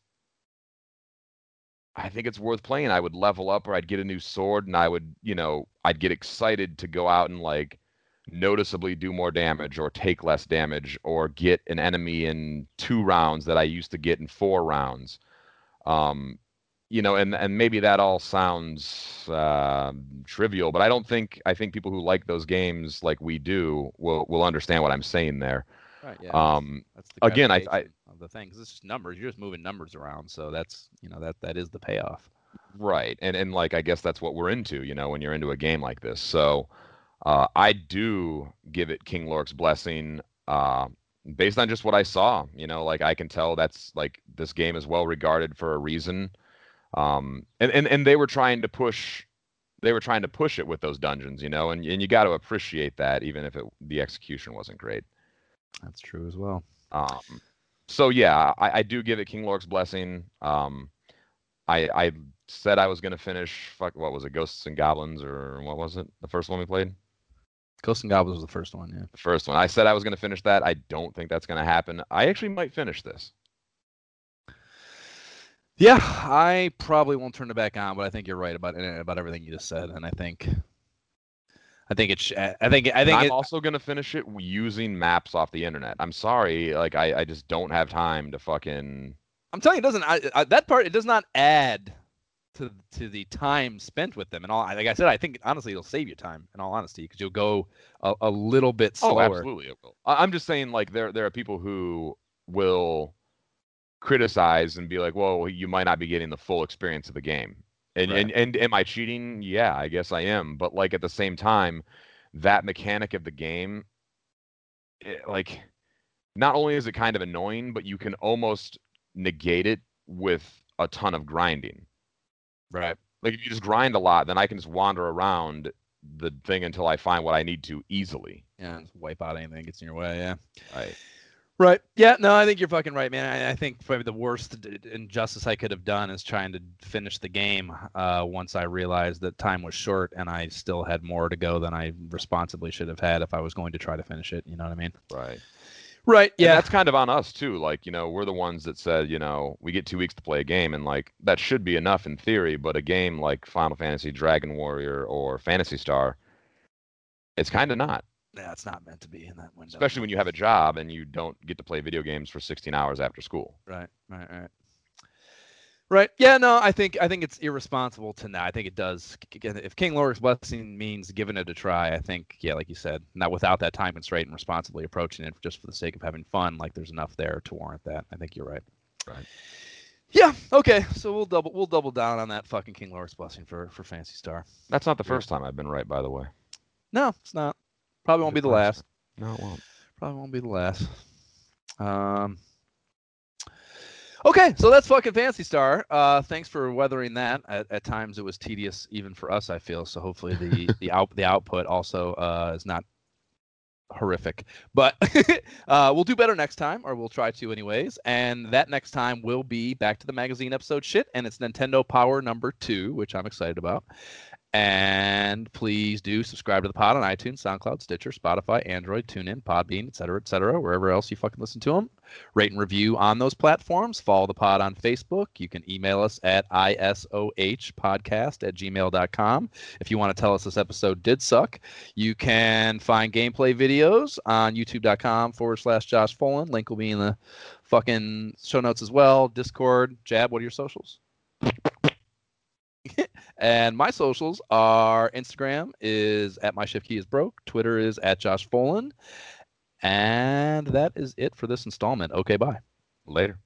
I 1.95 2.09
think 2.09 2.27
it's 2.27 2.39
worth 2.39 2.63
playing. 2.63 2.91
I 2.91 2.99
would 2.99 3.15
level 3.15 3.49
up 3.49 3.67
or 3.67 3.73
I'd 3.75 3.87
get 3.87 3.99
a 3.99 4.05
new 4.05 4.19
sword 4.19 4.67
and 4.67 4.75
I 4.75 4.87
would, 4.87 5.15
you 5.21 5.35
know, 5.35 5.67
I'd 5.83 5.99
get 5.99 6.11
excited 6.11 6.77
to 6.79 6.87
go 6.87 7.07
out 7.07 7.29
and 7.29 7.41
like 7.41 7.79
noticeably 8.31 8.95
do 8.95 9.13
more 9.13 9.31
damage 9.31 9.77
or 9.79 9.89
take 9.89 10.23
less 10.23 10.45
damage 10.45 10.97
or 11.03 11.27
get 11.29 11.61
an 11.67 11.79
enemy 11.79 12.25
in 12.25 12.67
two 12.77 13.03
rounds 13.03 13.45
that 13.45 13.57
I 13.57 13.63
used 13.63 13.91
to 13.91 13.97
get 13.97 14.19
in 14.19 14.27
four 14.27 14.63
rounds. 14.63 15.19
Um, 15.85 16.39
you 16.89 17.01
know, 17.01 17.15
and 17.15 17.35
and 17.35 17.57
maybe 17.57 17.79
that 17.79 17.99
all 17.99 18.19
sounds 18.19 19.27
uh, 19.29 19.91
trivial, 20.25 20.71
but 20.71 20.81
I 20.81 20.87
don't 20.89 21.05
think 21.05 21.41
I 21.45 21.53
think 21.53 21.73
people 21.73 21.91
who 21.91 22.01
like 22.01 22.25
those 22.27 22.45
games 22.45 23.03
like 23.03 23.21
we 23.21 23.39
do 23.39 23.91
will 23.97 24.25
will 24.29 24.43
understand 24.43 24.83
what 24.83 24.91
I'm 24.91 25.03
saying 25.03 25.39
there. 25.39 25.65
Right, 26.01 26.17
yeah. 26.21 26.33
Um, 26.33 26.83
that's 26.95 27.09
the 27.13 27.21
again, 27.21 27.51
I- 27.51 27.65
I- 27.71 27.85
of 28.07 28.19
the 28.19 28.27
thing 28.27 28.49
'cause 28.49 28.59
it's 28.59 28.71
just 28.71 28.83
numbers. 28.83 29.17
You're 29.17 29.29
just 29.29 29.39
moving 29.39 29.61
numbers 29.61 29.95
around, 29.95 30.29
so 30.29 30.51
that's 30.51 30.89
you 31.01 31.09
know 31.09 31.19
that 31.19 31.35
that 31.41 31.57
is 31.57 31.69
the 31.69 31.79
payoff. 31.79 32.29
Right. 32.77 33.17
And 33.21 33.35
and 33.35 33.53
like 33.53 33.73
I 33.73 33.81
guess 33.81 34.01
that's 34.01 34.21
what 34.21 34.35
we're 34.35 34.49
into, 34.49 34.83
you 34.83 34.93
know, 34.95 35.09
when 35.09 35.21
you're 35.21 35.33
into 35.33 35.51
a 35.51 35.57
game 35.57 35.81
like 35.81 36.01
this. 36.01 36.19
So 36.21 36.67
uh, 37.25 37.47
I 37.55 37.73
do 37.73 38.51
give 38.71 38.89
it 38.89 39.05
King 39.05 39.27
Lorik's 39.27 39.53
blessing 39.53 40.21
uh, 40.47 40.87
based 41.35 41.57
on 41.57 41.67
just 41.69 41.83
what 41.83 41.93
I 41.95 42.03
saw. 42.03 42.45
You 42.55 42.67
know, 42.67 42.83
like 42.83 43.01
I 43.01 43.13
can 43.13 43.27
tell 43.27 43.55
that's 43.55 43.91
like 43.95 44.21
this 44.35 44.53
game 44.53 44.75
is 44.75 44.87
well 44.87 45.05
regarded 45.07 45.57
for 45.57 45.73
a 45.73 45.77
reason. 45.77 46.31
Um, 46.95 47.45
and, 47.59 47.71
and 47.71 47.87
and 47.87 48.07
they 48.07 48.15
were 48.15 48.27
trying 48.27 48.61
to 48.61 48.67
push 48.67 49.25
they 49.81 49.93
were 49.93 49.99
trying 49.99 50.23
to 50.23 50.27
push 50.27 50.57
it 50.57 50.65
with 50.65 50.81
those 50.81 50.97
dungeons, 50.97 51.43
you 51.43 51.49
know, 51.49 51.69
and 51.69 51.85
and 51.85 52.01
you 52.01 52.07
got 52.07 52.23
to 52.23 52.31
appreciate 52.31 52.97
that 52.97 53.21
even 53.21 53.45
if 53.45 53.55
it 53.55 53.63
the 53.81 54.01
execution 54.01 54.53
wasn't 54.53 54.77
great. 54.77 55.03
That's 55.83 55.99
true 55.99 56.27
as 56.27 56.35
well. 56.35 56.63
Um, 56.91 57.41
so 57.87 58.09
yeah, 58.09 58.53
I, 58.57 58.79
I 58.79 58.83
do 58.83 59.03
give 59.03 59.19
it 59.19 59.25
King 59.25 59.43
Lorik's 59.43 59.65
blessing. 59.65 60.23
Um, 60.41 60.89
I 61.67 61.89
I 61.93 62.11
said 62.47 62.79
I 62.79 62.87
was 62.87 63.01
gonna 63.01 63.17
finish. 63.17 63.69
Fuck, 63.77 63.95
what 63.95 64.11
was 64.11 64.25
it? 64.25 64.33
Ghosts 64.33 64.65
and 64.65 64.77
Goblins, 64.77 65.23
or 65.23 65.61
what 65.63 65.77
was 65.77 65.97
it? 65.97 66.07
The 66.21 66.27
first 66.27 66.49
one 66.49 66.59
we 66.59 66.65
played. 66.65 66.93
Ghosts 67.83 68.03
and 68.03 68.09
Goblins 68.09 68.37
was 68.37 68.45
the 68.45 68.51
first 68.51 68.73
one, 68.73 68.89
yeah. 68.89 69.05
The 69.11 69.17
first 69.17 69.47
one. 69.47 69.57
I 69.57 69.67
said 69.67 69.85
I 69.85 69.93
was 69.93 70.03
gonna 70.03 70.15
finish 70.15 70.41
that. 70.43 70.65
I 70.65 70.75
don't 70.89 71.13
think 71.13 71.29
that's 71.29 71.45
gonna 71.45 71.65
happen. 71.65 72.01
I 72.09 72.27
actually 72.27 72.49
might 72.49 72.73
finish 72.73 73.03
this. 73.03 73.33
Yeah, 75.77 75.99
I 76.01 76.71
probably 76.77 77.15
won't 77.17 77.33
turn 77.35 77.49
it 77.51 77.53
back 77.55 77.75
on, 77.77 77.95
but 77.97 78.05
I 78.05 78.09
think 78.09 78.27
you're 78.27 78.37
right 78.37 78.55
about 78.55 78.77
eh, 78.77 78.99
about 78.99 79.17
everything 79.17 79.43
you 79.43 79.51
just 79.51 79.67
said, 79.67 79.89
and 79.89 80.05
I 80.05 80.09
think, 80.11 80.47
I 81.89 81.93
think 81.93 82.11
it's, 82.11 82.31
I 82.35 82.69
think, 82.69 82.87
I 82.95 83.03
And 83.05 83.05
think 83.05 83.21
I'm 83.21 83.27
it, 83.27 83.31
also 83.31 83.59
gonna 83.59 83.79
finish 83.79 84.15
it 84.15 84.25
using 84.39 84.97
maps 84.97 85.35
off 85.35 85.51
the 85.51 85.65
internet. 85.65 85.95
I'm 85.99 86.11
sorry, 86.11 86.73
like 86.73 86.95
I 86.95 87.21
I 87.21 87.25
just 87.25 87.47
don't 87.47 87.71
have 87.71 87.89
time 87.89 88.31
to 88.31 88.39
fucking. 88.39 89.15
I'm 89.53 89.61
telling 89.61 89.77
you, 89.77 89.79
it 89.79 89.83
doesn't 89.83 90.03
I, 90.03 90.19
I, 90.33 90.43
that 90.45 90.67
part? 90.67 90.85
It 90.85 90.93
does 90.93 91.05
not 91.05 91.25
add 91.33 91.93
to 92.55 92.71
to 92.91 93.09
the 93.09 93.25
time 93.25 93.79
spent 93.79 94.15
with 94.15 94.29
them. 94.29 94.43
And 94.43 94.51
all, 94.51 94.65
like 94.65 94.87
I 94.87 94.93
said, 94.93 95.07
I 95.07 95.17
think 95.17 95.39
honestly, 95.43 95.71
it'll 95.71 95.83
save 95.83 96.07
you 96.07 96.15
time. 96.15 96.47
In 96.55 96.61
all 96.61 96.73
honesty, 96.73 97.03
because 97.03 97.19
you'll 97.19 97.29
go 97.29 97.67
a, 98.01 98.13
a 98.21 98.29
little 98.31 98.73
bit 98.73 98.97
slower. 98.97 99.23
Oh, 99.23 99.25
slower. 99.25 99.25
absolutely 99.27 99.67
it 99.67 99.77
will. 99.83 99.95
I- 100.05 100.23
I'm 100.23 100.31
just 100.31 100.45
saying, 100.45 100.71
like 100.71 100.91
there 100.91 101.11
there 101.11 101.25
are 101.25 101.31
people 101.31 101.59
who 101.59 102.17
will 102.47 103.13
criticize 103.99 104.77
and 104.77 104.89
be 104.89 104.99
like, 104.99 105.15
"Well, 105.15 105.47
you 105.47 105.67
might 105.67 105.83
not 105.85 105.99
be 105.99 106.07
getting 106.07 106.29
the 106.29 106.37
full 106.37 106.63
experience 106.63 107.07
of 107.07 107.15
the 107.15 107.21
game." 107.21 107.55
And 107.95 108.11
Right. 108.11 108.19
and 108.19 108.31
and 108.31 108.57
am 108.57 108.73
I 108.73 108.83
cheating? 108.83 109.41
Yeah, 109.41 109.75
I 109.75 109.87
guess 109.87 110.11
I 110.11 110.21
am. 110.21 110.57
But 110.57 110.73
like 110.73 110.93
at 110.93 111.01
the 111.01 111.09
same 111.09 111.35
time, 111.35 111.83
that 112.33 112.65
mechanic 112.65 113.13
of 113.13 113.23
the 113.23 113.31
game, 113.31 113.85
it, 115.01 115.27
like, 115.27 115.61
not 116.35 116.55
only 116.55 116.75
is 116.75 116.87
it 116.87 116.91
kind 116.93 117.15
of 117.15 117.21
annoying, 117.21 117.73
but 117.73 117.85
you 117.85 117.97
can 117.97 118.13
almost 118.15 118.77
negate 119.15 119.65
it 119.65 119.79
with 120.07 120.61
a 120.79 120.87
ton 120.87 121.13
of 121.13 121.25
grinding. 121.25 121.85
Right. 122.71 122.97
Like 123.21 123.33
if 123.33 123.43
you 123.43 123.49
just 123.49 123.61
grind 123.61 123.95
a 123.95 123.99
lot, 123.99 124.27
then 124.27 124.37
I 124.37 124.45
can 124.45 124.57
just 124.57 124.67
wander 124.67 125.07
around 125.07 125.71
the 126.17 126.31
thing 126.43 126.63
until 126.65 126.85
I 126.85 126.97
find 126.97 127.23
what 127.23 127.33
I 127.33 127.43
need 127.43 127.63
to 127.63 127.83
easily. 127.89 128.45
Yeah, 128.59 128.79
just 128.81 128.95
wipe 128.95 129.21
out 129.21 129.37
anything 129.37 129.55
that 129.55 129.63
gets 129.63 129.81
in 129.81 129.85
your 129.87 129.95
way. 129.95 130.17
Yeah. 130.17 130.35
Right. 130.75 130.95
Right. 131.57 131.79
Yeah. 131.95 132.17
No, 132.19 132.35
I 132.35 132.45
think 132.45 132.59
you're 132.59 132.67
fucking 132.67 132.93
right, 132.93 133.09
man. 133.09 133.25
I, 133.25 133.51
I 133.51 133.55
think 133.55 133.85
probably 133.85 134.03
the 134.03 134.11
worst 134.11 134.65
injustice 134.91 135.47
I 135.47 135.55
could 135.55 135.71
have 135.71 135.85
done 135.85 136.09
is 136.09 136.21
trying 136.21 136.51
to 136.51 136.59
finish 136.81 137.17
the 137.17 137.29
game. 137.29 137.71
Uh, 137.93 138.25
once 138.27 138.55
I 138.55 138.63
realized 138.63 139.21
that 139.21 139.37
time 139.37 139.61
was 139.61 139.73
short 139.73 140.11
and 140.17 140.29
I 140.29 140.49
still 140.49 140.83
had 140.83 141.01
more 141.01 141.29
to 141.29 141.35
go 141.37 141.59
than 141.59 141.73
I 141.73 141.93
responsibly 142.09 142.71
should 142.71 142.89
have 142.89 142.99
had 142.99 143.21
if 143.21 143.33
I 143.33 143.39
was 143.39 143.53
going 143.53 143.71
to 143.71 143.77
try 143.77 143.95
to 143.95 144.03
finish 144.03 144.33
it. 144.33 144.43
You 144.45 144.57
know 144.57 144.65
what 144.65 144.73
I 144.73 144.75
mean? 144.75 144.91
Right. 145.13 145.39
Right. 146.07 146.33
Yeah, 146.37 146.55
that's 146.55 146.69
kind 146.69 146.87
of 146.87 146.93
on 146.93 147.09
us 147.09 147.33
too. 147.33 147.57
Like, 147.57 147.85
you 147.85 147.91
know, 147.91 148.09
we're 148.09 148.25
the 148.25 148.33
ones 148.33 148.63
that 148.65 148.77
said, 148.77 149.09
you 149.09 149.17
know, 149.17 149.57
we 149.59 149.71
get 149.71 149.87
two 149.87 149.97
weeks 149.97 150.13
to 150.15 150.21
play 150.21 150.41
a 150.41 150.43
game, 150.43 150.73
and 150.75 150.85
like 150.85 151.13
that 151.23 151.39
should 151.39 151.63
be 151.63 151.77
enough 151.77 152.05
in 152.05 152.15
theory. 152.15 152.57
But 152.57 152.75
a 152.75 152.81
game 152.81 153.19
like 153.19 153.45
Final 153.45 153.75
Fantasy, 153.75 154.11
Dragon 154.11 154.55
Warrior, 154.55 155.03
or 155.05 155.39
Phantasy 155.39 155.77
Star, 155.77 156.17
it's 157.37 157.49
kind 157.49 157.71
of 157.71 157.77
not. 157.77 158.05
Yeah, 158.35 158.51
it's 158.51 158.65
not 158.65 158.85
meant 158.85 159.01
to 159.01 159.07
be 159.07 159.25
in 159.25 159.35
that 159.37 159.55
window. 159.55 159.75
Especially 159.77 160.01
when 160.01 160.09
you 160.09 160.17
have 160.17 160.27
a 160.27 160.31
job 160.31 160.77
and 160.77 160.91
you 160.91 161.05
don't 161.05 161.39
get 161.45 161.57
to 161.57 161.63
play 161.63 161.79
video 161.81 162.01
games 162.01 162.29
for 162.29 162.39
16 162.39 162.73
hours 162.73 162.99
after 162.99 163.21
school. 163.21 163.55
Right, 163.65 163.87
right, 164.09 164.29
right. 164.29 164.49
Right. 165.87 166.09
Yeah. 166.17 166.37
No, 166.39 166.57
I 166.59 166.71
think 166.71 166.97
I 166.99 167.07
think 167.07 167.23
it's 167.23 167.37
irresponsible 167.37 168.13
to 168.13 168.27
not. 168.27 168.41
I 168.41 168.49
think 168.49 168.65
it 168.65 168.73
does. 168.73 169.17
If 169.31 169.75
King 169.75 169.93
Lorik's 169.93 170.19
blessing 170.19 170.75
means 170.75 171.11
giving 171.11 171.37
it 171.37 171.47
a 171.47 171.53
try, 171.53 171.91
I 171.93 171.99
think 171.99 172.37
yeah, 172.39 172.55
like 172.55 172.69
you 172.69 172.75
said, 172.75 173.03
not 173.13 173.31
without 173.31 173.59
that 173.59 173.73
time 173.73 173.93
constraint 173.93 174.25
and 174.25 174.33
responsibly 174.33 174.83
approaching 174.83 175.25
it 175.25 175.35
just 175.43 175.61
for 175.61 175.67
the 175.67 175.73
sake 175.73 175.95
of 175.95 176.01
having 176.01 176.25
fun. 176.31 176.57
Like 176.57 176.73
there's 176.73 176.89
enough 176.89 177.15
there 177.17 177.39
to 177.45 177.53
warrant 177.53 177.83
that. 177.85 178.03
I 178.11 178.15
think 178.15 178.35
you're 178.35 178.47
right. 178.47 178.63
Right. 179.07 179.27
Yeah. 180.09 180.33
Okay. 180.51 180.83
So 180.95 181.13
we'll 181.13 181.27
double 181.27 181.53
we'll 181.53 181.67
double 181.67 181.91
down 181.91 182.17
on 182.17 182.29
that 182.29 182.47
fucking 182.47 182.73
King 182.73 182.89
Lorik's 182.91 183.13
blessing 183.13 183.45
for 183.45 183.69
for 183.71 183.83
Phantasy 183.83 184.15
Star. 184.15 184.43
That's 184.69 184.87
not 184.87 184.97
the 184.97 185.03
Yeah. 185.03 185.09
first 185.09 185.29
time 185.29 185.43
I've 185.43 185.55
been 185.55 185.67
right, 185.67 185.87
by 185.87 186.01
the 186.01 186.09
way. 186.09 186.25
No, 186.93 187.09
it's 187.21 187.35
not. 187.35 187.55
Probably 188.05 188.23
won't 188.23 188.35
be 188.35 188.41
the 188.41 188.47
last. 188.47 188.83
No, 189.17 189.33
it 189.33 189.39
won't. 189.39 189.61
Probably 189.97 190.17
won't 190.17 190.31
be 190.31 190.39
the 190.39 190.47
last. 190.47 190.87
Um. 191.79 192.37
Okay, 194.25 194.55
so 194.57 194.71
that's 194.71 194.87
fucking 194.87 195.13
Phantasy 195.13 195.43
Star. 195.43 195.85
Uh, 195.89 196.21
thanks 196.21 196.49
for 196.49 196.71
weathering 196.73 197.13
that. 197.13 197.41
At, 197.47 197.67
at 197.69 197.83
times, 197.83 198.17
it 198.17 198.23
was 198.23 198.37
tedious, 198.37 198.87
even 198.89 199.13
for 199.13 199.31
us. 199.31 199.49
I 199.49 199.59
feel 199.59 199.85
so. 199.85 199.99
Hopefully, 199.99 200.35
the 200.35 200.69
the 200.79 200.91
out 200.91 201.09
the 201.15 201.25
output 201.25 201.65
also 201.65 202.13
uh, 202.13 202.53
is 202.55 202.65
not 202.65 202.83
horrific. 203.91 204.45
But 204.73 204.95
uh, 205.67 205.91
we'll 205.93 206.03
do 206.03 206.15
better 206.15 206.35
next 206.35 206.55
time, 206.55 206.81
or 206.83 206.95
we'll 206.95 207.09
try 207.09 207.31
to, 207.31 207.51
anyways. 207.51 207.97
And 208.05 208.51
that 208.51 208.69
next 208.69 208.91
time 208.91 209.21
will 209.21 209.43
be 209.43 209.73
back 209.73 209.99
to 209.99 210.07
the 210.07 210.13
magazine 210.13 210.53
episode 210.53 210.83
shit, 210.83 211.07
and 211.13 211.25
it's 211.25 211.37
Nintendo 211.37 211.87
Power 211.87 212.21
number 212.21 212.53
two, 212.59 212.93
which 212.93 213.15
I'm 213.15 213.25
excited 213.25 213.57
about. 213.57 213.83
And 214.55 215.51
please 215.51 215.99
do 216.01 216.23
subscribe 216.23 216.63
to 216.63 216.69
the 216.69 216.73
pod 216.73 216.95
on 216.95 217.03
iTunes, 217.03 217.41
SoundCloud, 217.41 217.81
Stitcher, 217.81 218.11
Spotify, 218.11 218.61
Android, 218.65 219.05
TuneIn, 219.05 219.43
Podbean, 219.43 219.85
et 219.85 219.97
cetera, 219.97 220.15
et 220.15 220.29
cetera, 220.29 220.61
wherever 220.61 220.89
else 220.91 221.11
you 221.11 221.17
fucking 221.17 221.41
listen 221.41 221.59
to 221.59 221.73
them. 221.73 221.89
Rate 222.35 222.51
and 222.51 222.59
review 222.61 222.95
on 222.95 223.19
those 223.19 223.33
platforms. 223.33 223.99
Follow 223.99 224.27
the 224.27 224.33
pod 224.33 224.61
on 224.61 224.73
Facebook. 224.73 225.25
You 225.39 225.49
can 225.49 225.69
email 225.69 226.01
us 226.01 226.21
at 226.23 226.49
isohpodcast 226.51 228.47
at 228.47 228.55
gmail.com. 228.55 229.49
If 229.81 229.91
you 229.91 229.97
want 229.97 230.15
to 230.15 230.21
tell 230.21 230.33
us 230.33 230.45
this 230.45 230.55
episode 230.55 231.03
did 231.03 231.21
suck, 231.21 231.59
you 231.95 232.15
can 232.15 232.79
find 232.79 233.11
gameplay 233.11 233.53
videos 233.53 234.17
on 234.25 234.55
youtube.com 234.55 235.33
forward 235.33 235.57
slash 235.57 235.85
Josh 235.85 236.17
Folan. 236.17 236.49
Link 236.49 236.69
will 236.69 236.77
be 236.77 236.91
in 236.91 236.99
the 236.99 237.17
fucking 237.65 238.35
show 238.41 238.61
notes 238.61 238.81
as 238.81 238.89
well. 238.89 239.27
Discord, 239.27 239.97
Jab, 240.05 240.31
what 240.31 240.39
are 240.39 240.43
your 240.43 240.49
socials? 240.51 240.99
And 243.37 243.75
my 243.75 243.91
socials 243.91 244.41
are 244.49 245.11
Instagram 245.11 245.71
is 245.81 246.37
at 246.39 246.55
my 246.55 246.65
shift 246.65 246.87
key 246.87 246.97
is 246.97 247.05
broke. 247.05 247.41
Twitter 247.45 247.77
is 247.77 247.97
at 247.99 248.19
Josh 248.19 248.47
Folan. 248.47 248.91
And 249.81 250.67
that 250.67 250.93
is 250.95 251.13
it 251.17 251.35
for 251.35 251.47
this 251.47 251.65
installment. 251.65 252.11
Okay, 252.13 252.37
bye. 252.37 252.59
Later. 253.05 253.39